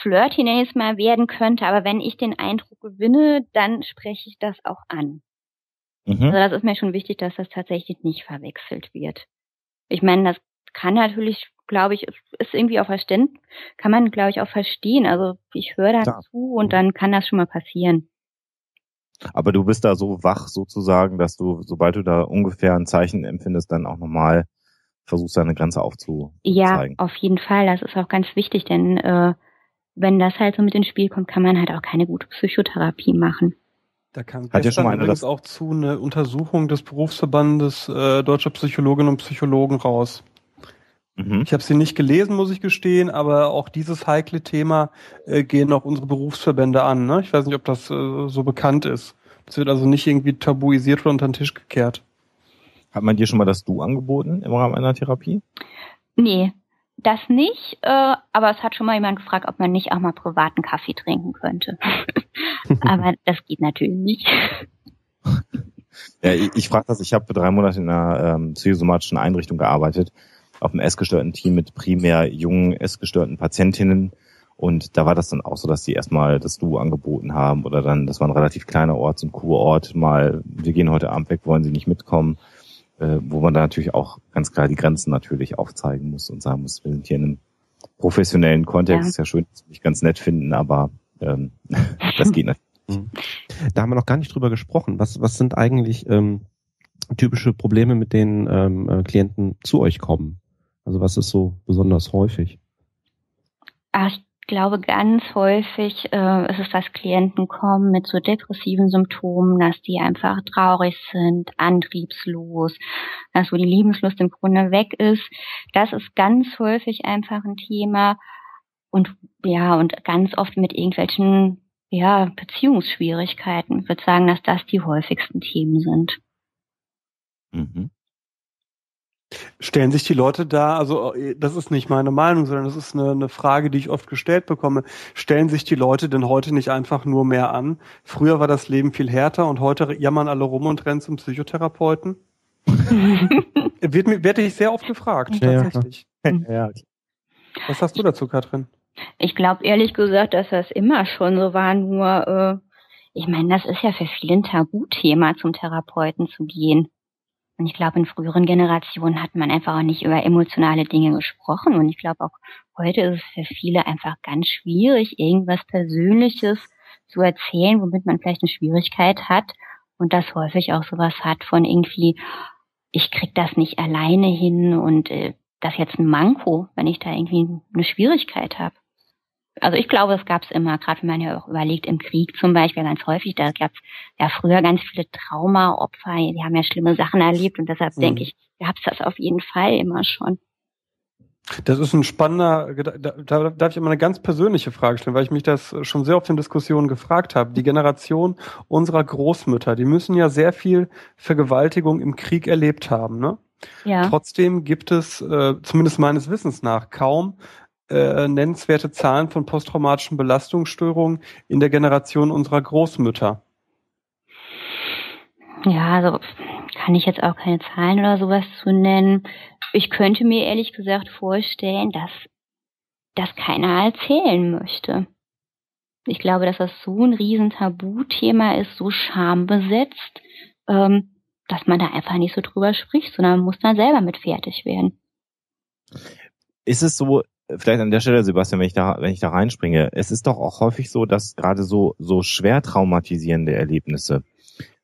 flirty 0.01 0.43
mal 0.75 0.97
werden 0.97 1.27
könnte, 1.27 1.67
aber 1.67 1.85
wenn 1.85 2.01
ich 2.01 2.17
den 2.17 2.39
Eindruck 2.39 2.81
gewinne, 2.81 3.47
dann 3.53 3.83
spreche 3.83 4.31
ich 4.31 4.39
das 4.39 4.57
auch 4.65 4.81
an. 4.89 5.23
Mhm. 6.07 6.23
Also 6.23 6.33
das 6.33 6.53
ist 6.53 6.65
mir 6.65 6.77
schon 6.77 6.95
wichtig, 6.95 7.19
dass 7.19 7.35
das 7.37 7.49
tatsächlich 7.51 7.99
nicht 8.03 8.25
verwechselt 8.25 8.93
wird. 8.95 9.27
Ich 9.89 10.03
meine, 10.03 10.25
das 10.25 10.37
kann 10.73 10.95
natürlich, 10.95 11.49
glaube 11.67 11.95
ich, 11.95 12.05
ist 12.05 12.55
irgendwie 12.55 12.81
auch 12.81 12.87
verständlich, 12.87 13.41
kann 13.77 13.91
man, 13.91 14.11
glaube 14.11 14.31
ich, 14.31 14.41
auch 14.41 14.49
verstehen. 14.49 15.07
Also 15.07 15.39
ich 15.53 15.77
höre 15.77 16.03
dazu 16.05 16.55
und 16.55 16.73
dann 16.73 16.95
kann 16.95 17.13
das 17.13 17.29
schon 17.29 17.39
mal 17.39 17.47
passieren. 17.47 18.09
Aber 19.33 19.53
du 19.53 19.65
bist 19.65 19.85
da 19.85 19.95
so 19.95 20.23
wach 20.23 20.49
sozusagen, 20.49 21.19
dass 21.19 21.37
du, 21.37 21.63
sobald 21.63 21.97
du 21.97 22.03
da 22.03 22.23
ungefähr 22.23 22.75
ein 22.75 22.87
Zeichen 22.87 23.25
empfindest, 23.25 23.71
dann 23.73 23.87
auch 23.87 23.97
nochmal 23.97 24.45
versuchst, 25.07 25.37
deine 25.37 25.55
Grenze 25.55 25.83
aufzuzeigen. 25.83 26.33
Ja, 26.43 26.87
auf 26.99 27.15
jeden 27.17 27.39
Fall. 27.39 27.67
Das 27.67 27.83
ist 27.83 27.97
auch 27.97 28.09
ganz 28.09 28.27
wichtig, 28.35 28.65
denn 28.65 28.99
äh, 28.99 29.35
wenn 29.95 30.19
das 30.19 30.39
halt 30.39 30.57
so 30.57 30.63
mit 30.63 30.75
ins 30.75 30.89
Spiel 30.89 31.09
kommt, 31.09 31.29
kann 31.29 31.43
man 31.43 31.59
halt 31.59 31.71
auch 31.71 31.83
keine 31.83 32.07
gute 32.07 32.27
Psychotherapie 32.27 33.15
machen. 33.15 33.55
Da 34.13 34.23
kam 34.23 34.51
Hat 34.51 34.65
ja 34.65 34.73
schon 34.73 34.85
mal 34.85 34.95
übrigens 34.95 35.25
auch 35.25 35.41
zu 35.41 35.71
eine 35.71 35.99
Untersuchung 35.99 36.69
des 36.69 36.83
Berufsverbandes 36.83 37.89
äh, 37.89 38.23
deutscher 38.23 38.51
Psychologinnen 38.51 39.11
und 39.11 39.19
Psychologen 39.19 39.77
raus. 39.77 40.23
Mhm. 41.17 41.43
Ich 41.43 41.53
habe 41.53 41.63
sie 41.63 41.75
nicht 41.75 41.97
gelesen, 41.97 42.37
muss 42.37 42.51
ich 42.51 42.61
gestehen, 42.61 43.11
aber 43.11 43.49
auch 43.49 43.69
dieses 43.69 44.07
heikle 44.07 44.43
Thema 44.43 44.91
äh, 45.25 45.45
gehen 45.45 45.73
auch 45.73 45.85
unsere 45.85 46.07
Berufsverbände 46.07 46.83
an. 46.83 47.07
Ne? 47.07 47.21
Ich 47.23 47.33
weiß 47.33 47.47
nicht, 47.47 47.55
ob 47.55 47.65
das 47.65 47.91
äh, 47.91 48.29
so 48.29 48.43
bekannt 48.43 48.85
ist. 48.85 49.17
Das 49.47 49.57
wird 49.57 49.69
also 49.69 49.87
nicht 49.87 50.07
irgendwie 50.07 50.35
tabuisiert 50.35 51.01
oder 51.01 51.11
unter 51.11 51.27
den 51.27 51.33
Tisch 51.33 51.55
gekehrt. 51.55 52.03
Hat 52.91 53.03
man 53.03 53.17
dir 53.17 53.27
schon 53.27 53.39
mal 53.39 53.45
das 53.45 53.65
Du 53.65 53.81
angeboten 53.81 54.43
im 54.43 54.53
Rahmen 54.53 54.75
einer 54.75 54.95
Therapie? 54.95 55.41
Nee, 56.17 56.53
das 56.99 57.21
nicht, 57.29 57.79
äh, 57.83 58.15
aber 58.33 58.51
es 58.51 58.63
hat 58.63 58.75
schon 58.75 58.87
mal 58.87 58.95
jemand 58.95 59.19
gefragt, 59.19 59.47
ob 59.49 59.59
man 59.59 59.73
nicht 59.73 59.93
auch 59.93 59.99
mal 59.99 60.13
privaten 60.13 60.63
Kaffee 60.63 60.95
trinken 60.95 61.33
könnte. 61.33 61.79
aber 62.81 63.15
das 63.25 63.39
geht 63.47 63.61
natürlich 63.61 63.95
nicht. 63.95 64.27
Ja, 66.23 66.33
ich, 66.33 66.51
ich 66.55 66.69
frage 66.69 66.87
das, 66.89 67.01
ich 67.01 67.13
habe 67.15 67.27
für 67.27 67.33
drei 67.33 67.51
Monate 67.51 67.81
in 67.81 67.89
einer 67.89 68.35
ähm, 68.35 68.55
psychosomatischen 68.55 69.19
Einrichtung 69.19 69.59
gearbeitet 69.59 70.13
auf 70.61 70.73
einem 70.73 70.81
essgestörten 70.81 71.33
Team 71.33 71.55
mit 71.55 71.75
primär 71.75 72.33
jungen 72.33 72.73
essgestörten 72.73 73.37
Patientinnen. 73.37 74.13
Und 74.57 74.97
da 74.97 75.05
war 75.05 75.15
das 75.15 75.29
dann 75.29 75.43
auch 75.43 75.57
so, 75.57 75.69
dass 75.69 75.83
die 75.83 75.93
erstmal 75.93 76.41
das 76.41 76.57
Du 76.57 76.79
angeboten 76.79 77.35
haben 77.35 77.65
oder 77.65 77.83
dann, 77.83 78.07
das 78.07 78.21
war 78.21 78.29
ein 78.29 78.33
relativ 78.33 78.67
kleiner 78.67 78.97
Ort, 78.97 79.19
so 79.19 79.27
ein 79.27 79.33
Kurort, 79.33 79.95
mal, 79.95 80.43
wir 80.45 80.73
gehen 80.73 80.91
heute 80.91 81.11
Abend 81.11 81.29
weg, 81.29 81.41
wollen 81.45 81.63
Sie 81.63 81.71
nicht 81.71 81.87
mitkommen, 81.87 82.39
äh, 82.99 83.19
wo 83.21 83.41
man 83.41 83.53
da 83.53 83.61
natürlich 83.61 83.93
auch 83.93 84.19
ganz 84.33 84.53
klar 84.53 84.67
die 84.67 84.75
Grenzen 84.75 85.11
natürlich 85.11 85.59
aufzeigen 85.59 86.11
muss 86.11 86.31
und 86.31 86.43
sagen 86.43 86.63
muss, 86.63 86.83
wir 86.85 86.93
sind 86.93 87.07
hier 87.07 87.17
in 87.17 87.25
einem 87.25 87.39
professionellen 87.99 88.65
Kontext, 88.65 89.05
ja. 89.05 89.09
ist 89.09 89.17
ja 89.19 89.25
schön, 89.27 89.47
dass 89.53 89.65
wir 89.65 89.69
mich 89.69 89.83
ganz 89.83 90.01
nett 90.01 90.19
finden, 90.19 90.55
aber 90.55 90.91
ähm, 91.21 91.53
das 92.19 92.33
geht 92.33 92.47
natürlich. 92.47 92.67
Mhm. 92.89 93.11
Da 93.75 93.83
haben 93.83 93.91
wir 93.91 93.97
noch 93.97 94.07
gar 94.07 94.17
nicht 94.17 94.35
drüber 94.35 94.49
gesprochen. 94.49 94.99
Was, 94.99 95.21
was 95.21 95.37
sind 95.37 95.57
eigentlich 95.59 96.09
ähm, 96.09 96.43
typische 97.17 97.53
Probleme, 97.53 97.95
mit 97.95 98.13
denen 98.13 98.47
ähm, 98.51 98.89
äh, 98.89 99.03
Klienten 99.03 99.57
zu 99.63 99.81
euch 99.81 99.99
kommen? 99.99 100.41
Also 100.87 101.01
was 101.01 101.17
ist 101.17 101.29
so 101.31 101.61
besonders 101.67 102.13
häufig? 102.13 102.61
Ach, 103.91 104.13
ich 104.13 104.25
glaube 104.47 104.79
ganz 104.79 105.25
häufig 105.35 106.13
äh, 106.13 106.51
ist 106.51 106.61
es, 106.61 106.71
dass 106.71 106.93
Klienten 106.93 107.49
kommen 107.49 107.91
mit 107.91 108.07
so 108.07 108.21
depressiven 108.21 108.89
Symptomen, 108.89 109.59
dass 109.59 109.83
die 109.83 109.99
einfach 109.99 110.39
traurig 110.45 110.97
sind, 111.11 111.51
antriebslos, 111.57 112.79
dass 113.33 113.51
wo 113.51 113.57
die 113.57 113.65
Lebenslust 113.65 114.21
im 114.21 114.31
Grunde 114.31 114.71
weg 114.71 114.95
ist. 115.01 115.29
Das 115.73 115.93
ist 115.93 116.15
ganz 116.15 116.47
häufig 116.61 117.05
einfach 117.05 117.45
ein 117.45 117.57
Thema 117.57 118.17
und 118.91 119.13
ja 119.45 119.75
und 119.77 120.05
ganz 120.05 120.39
oft 120.39 120.57
mit 120.57 120.73
irgendwelchen 120.73 121.69
ja 121.91 122.31
Beziehungsschwierigkeiten. 122.37 123.81
Ich 123.81 123.89
würde 123.89 124.05
sagen, 124.05 124.29
dass 124.29 124.43
das 124.43 124.65
die 124.67 124.81
häufigsten 124.81 125.41
Themen 125.41 125.81
sind. 125.81 126.19
Mhm. 127.51 127.91
Stellen 129.59 129.91
sich 129.91 130.05
die 130.05 130.15
Leute 130.15 130.47
da, 130.47 130.79
also 130.79 131.13
äh, 131.15 131.35
das 131.37 131.57
ist 131.57 131.71
nicht 131.71 131.89
meine 131.89 132.13
Meinung, 132.13 132.47
sondern 132.47 132.65
das 132.65 132.77
ist 132.77 132.95
eine, 132.95 133.11
eine, 133.11 133.29
Frage, 133.29 133.71
die 133.71 133.79
ich 133.79 133.91
oft 133.91 134.09
gestellt 134.09 134.47
bekomme. 134.47 134.85
Stellen 135.15 135.49
sich 135.49 135.65
die 135.65 135.75
Leute 135.75 136.09
denn 136.09 136.29
heute 136.29 136.55
nicht 136.55 136.69
einfach 136.69 137.05
nur 137.05 137.25
mehr 137.25 137.53
an? 137.53 137.79
Früher 138.05 138.39
war 138.39 138.47
das 138.47 138.69
Leben 138.69 138.93
viel 138.93 139.11
härter 139.11 139.49
und 139.49 139.59
heute 139.59 139.97
jammern 139.99 140.29
alle 140.29 140.45
rum 140.45 140.67
und 140.67 140.87
rennen 140.87 141.01
zum 141.01 141.17
Psychotherapeuten? 141.17 142.17
wird, 142.67 144.25
werde 144.25 144.43
ich 144.43 144.55
sehr 144.55 144.73
oft 144.73 144.87
gefragt, 144.87 145.41
tatsächlich. 145.41 146.07
Ja. 146.49 146.71
Was 147.69 147.83
hast 147.83 147.99
du 147.99 148.03
dazu, 148.03 148.29
Katrin? 148.29 148.67
Ich 149.19 149.35
glaube 149.35 149.65
ehrlich 149.65 149.95
gesagt, 149.95 150.35
dass 150.35 150.49
das 150.51 150.71
immer 150.71 151.05
schon 151.07 151.37
so 151.37 151.53
war, 151.53 151.75
nur 151.75 152.63
äh, 152.63 152.67
ich 153.15 153.29
meine, 153.29 153.49
das 153.49 153.65
ist 153.65 153.83
ja 153.83 153.93
für 153.93 154.07
viele 154.07 154.35
ein 154.35 154.43
Tabuthema, 154.43 155.35
zum 155.37 155.53
Therapeuten 155.53 156.29
zu 156.29 156.45
gehen. 156.45 156.89
Und 157.59 157.67
ich 157.67 157.75
glaube, 157.75 157.99
in 157.99 158.07
früheren 158.07 158.45
Generationen 158.45 159.23
hat 159.23 159.35
man 159.35 159.51
einfach 159.51 159.79
auch 159.79 159.83
nicht 159.83 160.03
über 160.03 160.23
emotionale 160.23 160.85
Dinge 160.85 161.15
gesprochen. 161.15 161.75
Und 161.75 161.89
ich 161.89 161.99
glaube, 161.99 162.25
auch 162.25 162.37
heute 162.77 163.01
ist 163.03 163.23
es 163.37 163.49
für 163.49 163.55
viele 163.55 163.87
einfach 163.87 164.17
ganz 164.23 164.49
schwierig, 164.49 165.19
irgendwas 165.19 165.65
Persönliches 165.67 166.59
zu 167.09 167.23
erzählen, 167.23 167.81
womit 167.81 168.05
man 168.05 168.19
vielleicht 168.19 168.43
eine 168.43 168.51
Schwierigkeit 168.51 169.29
hat. 169.29 169.53
Und 169.97 170.13
das 170.13 170.35
häufig 170.35 170.73
auch 170.75 170.85
sowas 170.85 171.15
hat 171.21 171.45
von 171.45 171.65
irgendwie, 171.65 172.21
ich 172.91 173.11
krieg 173.11 173.35
das 173.35 173.57
nicht 173.57 173.79
alleine 173.79 174.29
hin 174.29 174.77
und 174.77 175.11
äh, 175.11 175.35
das 175.61 175.79
jetzt 175.79 175.99
ein 175.99 176.07
Manko, 176.07 176.69
wenn 176.75 176.87
ich 176.87 176.99
da 176.99 177.13
irgendwie 177.13 177.49
eine 177.73 177.85
Schwierigkeit 177.85 178.59
habe 178.59 178.75
also 179.61 179.77
ich 179.77 179.89
glaube, 179.89 180.15
es 180.15 180.25
gab 180.25 180.45
es 180.45 180.51
immer, 180.51 180.79
gerade 180.79 181.03
wenn 181.03 181.09
man 181.09 181.21
ja 181.21 181.39
auch 181.39 181.49
überlegt, 181.49 181.87
im 181.87 181.99
Krieg 181.99 182.37
zum 182.39 182.53
Beispiel 182.53 182.83
ganz 182.83 183.07
häufig, 183.07 183.35
da 183.35 183.53
gab 183.53 183.73
es 183.73 183.81
ja 184.19 184.29
früher 184.29 184.63
ganz 184.63 184.83
viele 184.83 185.07
Traumaopfer, 185.11 186.17
die 186.17 186.43
haben 186.45 186.55
ja 186.55 186.63
schlimme 186.63 186.95
Sachen 186.95 187.21
erlebt 187.21 187.59
und 187.59 187.69
deshalb 187.69 187.97
mhm. 187.97 188.01
denke 188.03 188.23
ich, 188.23 188.37
gab 188.61 188.77
es 188.77 188.83
das 188.85 189.01
auf 189.01 189.19
jeden 189.19 189.41
Fall 189.41 189.75
immer 189.75 190.05
schon. 190.05 190.39
Das 191.65 191.79
ist 191.79 191.93
ein 191.93 192.03
spannender, 192.03 192.75
da, 192.75 193.13
da 193.13 193.51
darf 193.51 193.71
ich 193.71 193.77
immer 193.77 193.87
eine 193.87 193.99
ganz 193.99 194.21
persönliche 194.21 194.73
Frage 194.73 194.99
stellen, 194.99 195.15
weil 195.15 195.23
ich 195.23 195.31
mich 195.31 195.45
das 195.45 195.77
schon 195.83 196.05
sehr 196.05 196.17
oft 196.17 196.29
in 196.29 196.37
Diskussionen 196.37 196.89
gefragt 196.89 197.37
habe. 197.37 197.53
Die 197.53 197.63
Generation 197.63 198.35
unserer 198.67 199.05
Großmütter, 199.05 199.77
die 199.77 199.85
müssen 199.85 200.17
ja 200.17 200.29
sehr 200.29 200.53
viel 200.53 200.89
Vergewaltigung 201.15 202.01
im 202.01 202.17
Krieg 202.17 202.49
erlebt 202.49 202.91
haben, 202.91 203.21
ne? 203.21 203.39
Ja. 203.85 204.09
Trotzdem 204.09 204.65
gibt 204.65 204.91
es, 204.91 205.21
äh, 205.23 205.55
zumindest 205.63 205.99
meines 205.99 206.29
Wissens 206.29 206.63
nach, 206.63 206.91
kaum 206.91 207.39
äh, 207.89 208.29
nennenswerte 208.29 208.91
Zahlen 208.91 209.29
von 209.31 209.47
posttraumatischen 209.47 210.17
Belastungsstörungen 210.17 211.23
in 211.49 211.61
der 211.61 211.71
Generation 211.71 212.31
unserer 212.31 212.61
Großmütter. 212.61 213.43
Ja, 215.65 215.97
also 215.97 216.21
kann 216.75 216.95
ich 216.95 217.07
jetzt 217.07 217.23
auch 217.23 217.37
keine 217.37 217.59
Zahlen 217.59 218.01
oder 218.01 218.19
sowas 218.19 218.45
zu 218.63 218.73
nennen. 218.73 219.25
Ich 219.73 219.91
könnte 219.91 220.25
mir 220.25 220.45
ehrlich 220.45 220.73
gesagt 220.73 221.09
vorstellen, 221.09 221.91
dass 221.91 222.11
das 223.15 223.35
keiner 223.35 223.85
erzählen 223.85 224.51
möchte. 224.51 225.07
Ich 226.07 226.19
glaube, 226.19 226.47
dass 226.47 226.59
das 226.59 226.71
so 226.85 227.05
ein 227.05 227.15
riesen 227.15 227.51
Tabuthema 227.51 228.55
ist, 228.55 228.77
so 228.77 228.91
schambesetzt, 228.91 230.21
ähm, 230.69 231.17
dass 231.49 231.67
man 231.67 231.79
da 231.79 231.87
einfach 231.87 232.15
nicht 232.15 232.35
so 232.35 232.41
drüber 232.41 232.75
spricht, 232.75 233.15
sondern 233.15 233.39
man 233.39 233.45
muss 233.47 233.59
dann 233.59 233.77
selber 233.77 234.01
mit 234.01 234.19
fertig 234.19 234.65
werden. 234.65 235.01
Ist 236.65 236.83
es 236.83 236.97
so, 236.97 237.23
vielleicht 237.57 237.81
an 237.81 237.91
der 237.91 238.01
Stelle, 238.01 238.25
Sebastian, 238.25 238.61
wenn 238.61 238.67
ich 238.67 238.73
da, 238.73 238.97
wenn 239.01 239.13
ich 239.13 239.21
da 239.21 239.29
reinspringe, 239.29 239.91
es 239.93 240.11
ist 240.11 240.27
doch 240.27 240.39
auch 240.39 240.61
häufig 240.61 240.91
so, 240.91 241.07
dass 241.07 241.37
gerade 241.37 241.63
so, 241.63 241.95
so 241.99 242.23
schwer 242.23 242.63
traumatisierende 242.63 243.55
Erlebnisse 243.55 244.25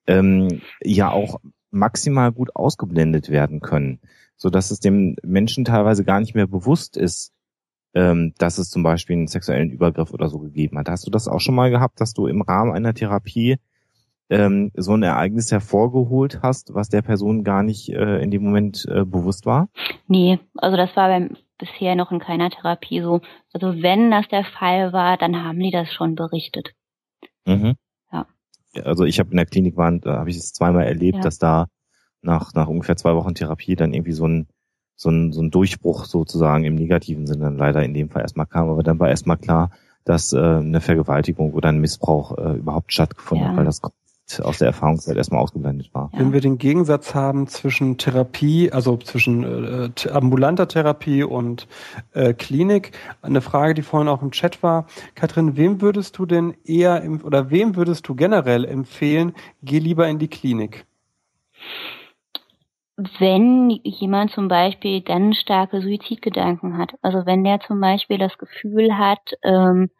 ähm, 0.07 0.61
ja 0.83 1.11
auch 1.11 1.41
maximal 1.71 2.33
gut 2.33 2.55
ausgeblendet 2.55 3.31
werden 3.31 3.61
können, 3.61 4.01
so 4.37 4.51
dass 4.51 4.71
es 4.71 4.81
dem 4.81 5.17
Menschen 5.23 5.65
teilweise 5.65 6.05
gar 6.05 6.21
nicht 6.21 6.35
mehr 6.35 6.47
bewusst 6.47 6.97
ist, 6.97 7.33
ähm, 7.95 8.33
dass 8.39 8.59
es 8.59 8.71
zum 8.71 8.83
Beispiel 8.83 9.17
einen 9.17 9.27
sexuellen 9.27 9.71
Übergriff 9.71 10.13
oder 10.13 10.29
so 10.29 10.39
gegeben 10.39 10.79
hat. 10.79 10.89
Hast 10.89 11.07
du 11.07 11.11
das 11.11 11.29
auch 11.29 11.41
schon 11.41 11.55
mal 11.55 11.71
gehabt, 11.71 12.01
dass 12.01 12.15
du 12.15 12.27
im 12.27 12.43
Rahmen 12.43 12.73
einer 12.73 12.95
Therapie 12.95 13.57
ähm, 14.31 14.71
so 14.75 14.95
ein 14.95 15.03
Ereignis 15.03 15.53
hervorgeholt 15.53 16.41
hast, 16.43 16.75
was 16.75 16.89
der 16.89 17.03
Person 17.03 17.45
gar 17.45 17.63
nicht 17.63 17.91
äh, 17.91 18.23
in 18.23 18.31
dem 18.31 18.43
Moment 18.43 18.87
äh, 18.89 19.05
bewusst 19.05 19.45
war? 19.47 19.69
Nee, 20.09 20.39
also 20.57 20.77
das 20.77 20.95
war 20.97 21.09
beim 21.09 21.37
bisher 21.63 21.95
noch 21.95 22.11
in 22.11 22.19
keiner 22.19 22.51
Therapie 22.51 23.01
so. 23.01 23.21
Also 23.53 23.83
wenn 23.83 24.11
das 24.11 24.27
der 24.29 24.45
Fall 24.45 24.93
war, 24.93 25.17
dann 25.17 25.45
haben 25.45 25.61
die 25.61 25.71
das 25.71 25.93
schon 25.93 26.17
berichtet. 26.17 26.75
Mhm. 27.47 27.75
Ja. 28.13 28.27
Also 28.83 29.05
ich 29.05 29.21
habe 29.21 29.31
in 29.31 29.37
der 29.37 29.47
Klinik 29.47 29.77
waren, 29.77 30.01
habe 30.05 30.31
ich 30.31 30.37
es 30.37 30.53
zweimal 30.53 30.85
erlebt, 30.85 31.19
ja. 31.19 31.23
dass 31.23 31.39
da 31.39 31.67
nach 32.21 32.53
nach 32.55 32.69
ungefähr 32.69 32.97
zwei 32.97 33.15
Wochen 33.15 33.35
Therapie 33.35 33.77
dann 33.77 33.95
irgendwie 33.95 34.13
so 34.13 34.27
ein 34.27 34.49
so 34.97 35.11
ein, 35.11 35.33
so 35.33 35.41
ein 35.41 35.51
Durchbruch 35.51 36.05
sozusagen 36.05 36.65
im 36.65 36.75
negativen 36.75 37.27
Sinne 37.27 37.45
dann 37.45 37.57
leider 37.57 37.83
in 37.83 37.95
dem 37.95 38.11
Fall 38.11 38.23
erstmal 38.23 38.47
kam. 38.47 38.69
Aber 38.69 38.83
dann 38.83 39.01
war 39.01 39.09
erstmal 39.09 39.39
klar, 39.39 39.71
dass 40.05 40.33
äh, 40.33 40.39
eine 40.39 40.81
Vergewaltigung 40.81 41.55
oder 41.55 41.69
ein 41.69 41.81
Missbrauch 41.81 42.37
äh, 42.39 42.53
überhaupt 42.53 42.93
stattgefunden 42.93 43.45
ja. 43.45 43.51
hat, 43.51 43.57
weil 43.57 43.65
das 43.65 43.81
aus 44.41 44.59
der 44.59 44.69
Erfahrungszeit 44.69 45.17
erstmal 45.17 45.41
ausgeblendet 45.41 45.93
war. 45.93 46.11
Wenn 46.15 46.33
wir 46.33 46.41
den 46.41 46.59
Gegensatz 46.59 47.15
haben 47.15 47.47
zwischen 47.47 47.99
Therapie, 47.99 48.71
also 48.73 48.97
zwischen 48.97 49.45
äh, 49.45 50.11
ambulanter 50.11 50.69
Therapie 50.69 51.23
und 51.23 51.67
äh, 52.13 52.33
Klinik, 52.35 52.93
eine 53.23 53.41
Frage, 53.41 53.75
die 53.75 53.83
vorhin 53.83 54.09
auch 54.09 54.23
im 54.23 54.31
Chat 54.31 54.63
war, 54.63 54.87
Katrin, 55.15 55.57
wem 55.57 55.81
würdest 55.81 56.19
du 56.19 56.27
denn 56.27 56.55
eher 56.65 57.03
im, 57.03 57.23
oder 57.25 57.51
wem 57.51 57.77
würdest 57.77 58.09
du 58.09 58.15
generell 58.15 58.65
empfehlen, 58.65 59.35
geh 59.63 59.79
lieber 59.79 60.09
in 60.09 60.19
die 60.19 60.29
Klinik? 60.29 60.87
Wenn 62.97 63.71
jemand 63.83 64.33
zum 64.33 64.49
Beispiel 64.49 65.01
ganz 65.01 65.39
starke 65.39 65.81
Suizidgedanken 65.81 66.77
hat, 66.77 66.93
also 67.01 67.25
wenn 67.25 67.43
der 67.43 67.61
zum 67.61 67.81
Beispiel 67.81 68.19
das 68.19 68.37
Gefühl 68.39 68.97
hat, 68.99 69.33
ähm, 69.43 69.91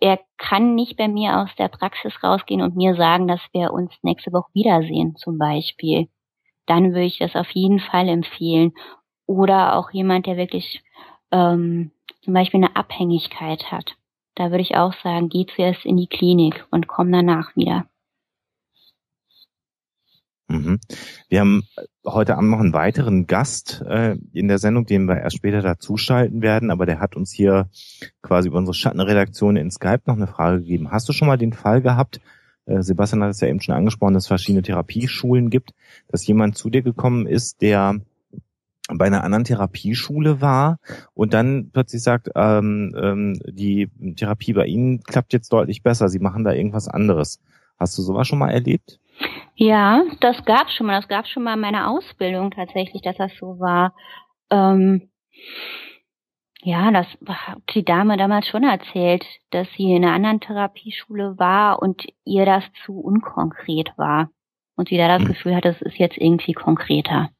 er 0.00 0.20
kann 0.38 0.74
nicht 0.74 0.96
bei 0.96 1.08
mir 1.08 1.38
aus 1.38 1.50
der 1.58 1.68
Praxis 1.68 2.22
rausgehen 2.22 2.62
und 2.62 2.76
mir 2.76 2.94
sagen, 2.94 3.28
dass 3.28 3.40
wir 3.52 3.72
uns 3.72 3.92
nächste 4.02 4.32
Woche 4.32 4.50
wiedersehen, 4.54 5.16
zum 5.16 5.38
Beispiel. 5.38 6.08
Dann 6.66 6.90
würde 6.90 7.04
ich 7.04 7.18
das 7.18 7.34
auf 7.36 7.50
jeden 7.50 7.80
Fall 7.80 8.08
empfehlen. 8.08 8.72
Oder 9.26 9.76
auch 9.76 9.90
jemand, 9.92 10.26
der 10.26 10.36
wirklich 10.36 10.82
ähm, 11.30 11.90
zum 12.22 12.34
Beispiel 12.34 12.64
eine 12.64 12.76
Abhängigkeit 12.76 13.70
hat. 13.70 13.96
Da 14.34 14.50
würde 14.50 14.62
ich 14.62 14.76
auch 14.76 14.94
sagen, 15.02 15.28
geh 15.28 15.46
zuerst 15.46 15.84
in 15.84 15.96
die 15.96 16.08
Klinik 16.08 16.66
und 16.70 16.86
komm 16.86 17.12
danach 17.12 17.54
wieder. 17.56 17.86
Mhm. 20.48 20.80
Wir 21.28 21.40
haben 21.40 21.62
heute 22.04 22.36
Abend 22.36 22.50
noch 22.50 22.60
einen 22.60 22.72
weiteren 22.72 23.26
Gast 23.26 23.82
äh, 23.86 24.16
in 24.32 24.48
der 24.48 24.58
Sendung, 24.58 24.86
den 24.86 25.06
wir 25.06 25.18
erst 25.18 25.36
später 25.36 25.62
dazuschalten 25.62 26.42
werden, 26.42 26.70
aber 26.70 26.86
der 26.86 27.00
hat 27.00 27.16
uns 27.16 27.32
hier 27.32 27.70
quasi 28.22 28.48
über 28.48 28.58
unsere 28.58 28.74
Schattenredaktion 28.74 29.56
in 29.56 29.70
Skype 29.70 30.02
noch 30.06 30.16
eine 30.16 30.26
Frage 30.26 30.58
gegeben. 30.58 30.90
Hast 30.90 31.08
du 31.08 31.12
schon 31.12 31.28
mal 31.28 31.38
den 31.38 31.52
Fall 31.52 31.80
gehabt, 31.80 32.20
äh, 32.66 32.82
Sebastian 32.82 33.22
hat 33.22 33.30
es 33.30 33.40
ja 33.40 33.48
eben 33.48 33.60
schon 33.60 33.74
angesprochen, 33.74 34.14
dass 34.14 34.24
es 34.24 34.28
verschiedene 34.28 34.62
Therapieschulen 34.62 35.50
gibt, 35.50 35.72
dass 36.08 36.26
jemand 36.26 36.56
zu 36.56 36.70
dir 36.70 36.82
gekommen 36.82 37.26
ist, 37.26 37.62
der 37.62 38.00
bei 38.88 39.06
einer 39.06 39.24
anderen 39.24 39.44
Therapieschule 39.44 40.40
war 40.40 40.78
und 41.14 41.34
dann 41.34 41.70
plötzlich 41.72 42.02
sagt, 42.02 42.30
ähm, 42.34 42.94
ähm, 43.00 43.40
die 43.46 43.88
Therapie 44.16 44.52
bei 44.52 44.66
Ihnen 44.66 45.02
klappt 45.02 45.32
jetzt 45.32 45.52
deutlich 45.52 45.82
besser, 45.82 46.08
Sie 46.08 46.18
machen 46.18 46.44
da 46.44 46.52
irgendwas 46.52 46.88
anderes. 46.88 47.40
Hast 47.78 47.96
du 47.96 48.02
sowas 48.02 48.26
schon 48.28 48.38
mal 48.38 48.50
erlebt? 48.50 49.00
Ja, 49.54 50.02
das 50.20 50.44
gab 50.44 50.70
schon 50.70 50.86
mal. 50.86 50.96
Das 50.96 51.08
gab 51.08 51.26
schon 51.26 51.42
mal 51.42 51.54
in 51.54 51.60
meiner 51.60 51.90
Ausbildung 51.90 52.50
tatsächlich, 52.50 53.02
dass 53.02 53.16
das 53.16 53.32
so 53.38 53.58
war. 53.60 53.94
Ähm, 54.50 55.10
ja, 56.64 56.90
das 56.92 57.06
hat 57.26 57.58
die 57.74 57.84
Dame 57.84 58.16
damals 58.16 58.46
schon 58.46 58.62
erzählt, 58.62 59.24
dass 59.50 59.66
sie 59.76 59.92
in 59.94 60.04
einer 60.04 60.14
anderen 60.14 60.40
Therapieschule 60.40 61.38
war 61.38 61.82
und 61.82 62.06
ihr 62.24 62.46
das 62.46 62.64
zu 62.84 63.00
unkonkret 63.00 63.92
war. 63.96 64.30
Und 64.76 64.88
sie 64.88 64.96
da 64.96 65.08
das 65.08 65.22
mhm. 65.22 65.28
Gefühl 65.28 65.56
hat, 65.56 65.64
es 65.64 65.82
ist 65.82 65.98
jetzt 65.98 66.16
irgendwie 66.16 66.52
konkreter. 66.52 67.30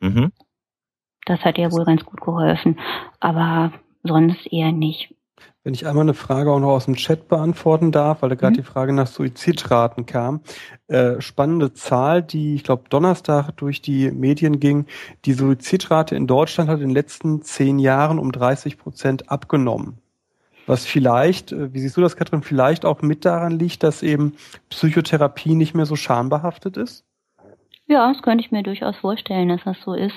Mhm. 0.00 0.32
Das 1.24 1.40
hat 1.40 1.58
ihr 1.58 1.72
wohl 1.72 1.84
ganz 1.84 2.04
gut 2.04 2.20
geholfen. 2.20 2.78
Aber 3.18 3.72
sonst 4.02 4.46
eher 4.52 4.72
nicht. 4.72 5.14
Wenn 5.62 5.74
ich 5.74 5.86
einmal 5.86 6.02
eine 6.02 6.14
Frage 6.14 6.50
auch 6.50 6.60
noch 6.60 6.70
aus 6.70 6.86
dem 6.86 6.96
Chat 6.96 7.28
beantworten 7.28 7.92
darf, 7.92 8.22
weil 8.22 8.30
da 8.30 8.34
gerade 8.34 8.52
mhm. 8.52 8.62
die 8.62 8.62
Frage 8.62 8.92
nach 8.92 9.06
Suizidraten 9.06 10.06
kam. 10.06 10.40
Äh, 10.88 11.20
spannende 11.20 11.74
Zahl, 11.74 12.22
die 12.22 12.54
ich 12.54 12.64
glaube 12.64 12.84
Donnerstag 12.88 13.52
durch 13.56 13.82
die 13.82 14.10
Medien 14.10 14.60
ging. 14.60 14.86
Die 15.24 15.32
Suizidrate 15.32 16.16
in 16.16 16.26
Deutschland 16.26 16.70
hat 16.70 16.80
in 16.80 16.88
den 16.88 16.94
letzten 16.94 17.42
zehn 17.42 17.78
Jahren 17.78 18.18
um 18.18 18.32
30 18.32 18.78
Prozent 18.78 19.30
abgenommen. 19.30 19.98
Was 20.66 20.86
vielleicht, 20.86 21.52
äh, 21.52 21.74
wie 21.74 21.80
siehst 21.80 21.96
du 21.96 22.00
das, 22.00 22.16
Katrin, 22.16 22.42
vielleicht 22.42 22.84
auch 22.84 23.02
mit 23.02 23.24
daran 23.24 23.58
liegt, 23.58 23.82
dass 23.82 24.02
eben 24.02 24.34
Psychotherapie 24.68 25.54
nicht 25.54 25.74
mehr 25.74 25.86
so 25.86 25.96
schambehaftet 25.96 26.76
ist? 26.76 27.04
Ja, 27.86 28.12
das 28.12 28.22
könnte 28.22 28.44
ich 28.44 28.52
mir 28.52 28.62
durchaus 28.62 28.96
vorstellen, 28.96 29.48
dass 29.48 29.64
das 29.64 29.80
so 29.80 29.94
ist. 29.94 30.14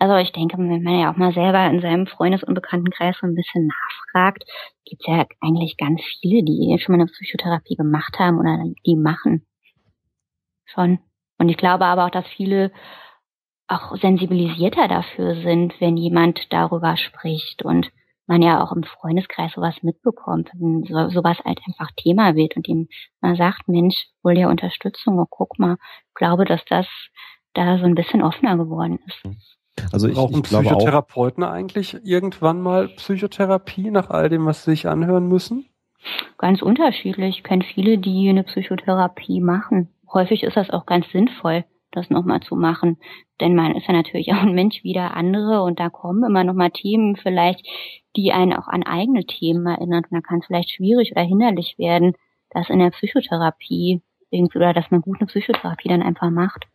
Also 0.00 0.16
ich 0.16 0.32
denke, 0.32 0.56
wenn 0.56 0.82
man 0.82 0.98
ja 0.98 1.12
auch 1.12 1.16
mal 1.18 1.34
selber 1.34 1.66
in 1.66 1.82
seinem 1.82 2.06
Freundes- 2.06 2.42
und 2.42 2.54
Bekanntenkreis 2.54 3.18
so 3.20 3.26
ein 3.26 3.34
bisschen 3.34 3.66
nachfragt, 3.66 4.44
gibt 4.86 5.02
es 5.02 5.06
ja 5.06 5.26
eigentlich 5.42 5.76
ganz 5.76 6.00
viele, 6.20 6.42
die 6.42 6.74
schon 6.80 6.96
mal 6.96 7.02
eine 7.02 7.10
Psychotherapie 7.10 7.76
gemacht 7.76 8.18
haben 8.18 8.38
oder 8.38 8.64
die 8.86 8.96
machen. 8.96 9.46
Schon. 10.64 11.00
Und 11.36 11.50
ich 11.50 11.58
glaube 11.58 11.84
aber 11.84 12.06
auch, 12.06 12.10
dass 12.10 12.26
viele 12.28 12.72
auch 13.68 13.94
sensibilisierter 13.96 14.88
dafür 14.88 15.34
sind, 15.34 15.78
wenn 15.82 15.98
jemand 15.98 16.50
darüber 16.50 16.96
spricht 16.96 17.62
und 17.62 17.90
man 18.26 18.40
ja 18.40 18.64
auch 18.64 18.72
im 18.72 18.84
Freundeskreis 18.84 19.52
sowas 19.52 19.82
mitbekommt, 19.82 20.48
wenn 20.54 20.82
so, 20.84 21.10
sowas 21.10 21.36
halt 21.44 21.60
einfach 21.66 21.90
Thema 21.96 22.34
wird 22.36 22.56
und 22.56 22.66
ihm 22.68 22.88
man 23.20 23.36
sagt, 23.36 23.68
Mensch, 23.68 24.06
hol 24.24 24.34
dir 24.34 24.48
Unterstützung 24.48 25.18
und 25.18 25.28
guck 25.28 25.58
mal, 25.58 25.76
ich 26.08 26.14
glaube, 26.14 26.46
dass 26.46 26.64
das 26.64 26.86
da 27.52 27.76
so 27.76 27.84
ein 27.84 27.94
bisschen 27.94 28.22
offener 28.22 28.56
geworden 28.56 28.98
ist. 29.06 29.59
Also 29.92 30.08
ich, 30.08 30.14
Brauchen 30.14 30.36
ich 30.36 30.42
Psychotherapeuten 30.42 31.44
auch, 31.44 31.50
eigentlich 31.50 31.96
irgendwann 32.04 32.60
mal 32.60 32.88
Psychotherapie 32.88 33.90
nach 33.90 34.10
all 34.10 34.28
dem, 34.28 34.46
was 34.46 34.64
sie 34.64 34.72
sich 34.72 34.88
anhören 34.88 35.28
müssen? 35.28 35.66
Ganz 36.38 36.62
unterschiedlich. 36.62 37.38
Ich 37.38 37.42
kenne 37.44 37.64
viele, 37.64 37.98
die 37.98 38.28
eine 38.28 38.44
Psychotherapie 38.44 39.40
machen. 39.40 39.88
Häufig 40.12 40.42
ist 40.42 40.56
das 40.56 40.70
auch 40.70 40.86
ganz 40.86 41.10
sinnvoll, 41.10 41.64
das 41.90 42.10
nochmal 42.10 42.40
zu 42.40 42.56
machen. 42.56 42.98
Denn 43.40 43.54
man 43.54 43.74
ist 43.74 43.86
ja 43.86 43.92
natürlich 43.92 44.32
auch 44.32 44.42
ein 44.42 44.54
Mensch 44.54 44.82
wie 44.82 44.92
der 44.92 45.16
andere 45.16 45.62
und 45.62 45.78
da 45.78 45.88
kommen 45.88 46.24
immer 46.24 46.44
nochmal 46.44 46.70
Themen 46.70 47.16
vielleicht, 47.16 47.66
die 48.16 48.32
einen 48.32 48.54
auch 48.54 48.68
an 48.68 48.82
eigene 48.82 49.24
Themen 49.24 49.66
erinnern. 49.66 50.04
Und 50.04 50.12
da 50.12 50.20
kann 50.20 50.40
es 50.40 50.46
vielleicht 50.46 50.70
schwierig 50.70 51.12
oder 51.12 51.22
hinderlich 51.22 51.76
werden, 51.78 52.14
das 52.50 52.70
in 52.70 52.78
der 52.78 52.90
Psychotherapie 52.90 54.02
irgendwie 54.30 54.58
oder 54.58 54.72
dass 54.72 54.90
man 54.90 55.02
gut 55.02 55.18
eine 55.20 55.26
Psychotherapie 55.26 55.88
dann 55.88 56.02
einfach 56.02 56.30
macht. 56.30 56.66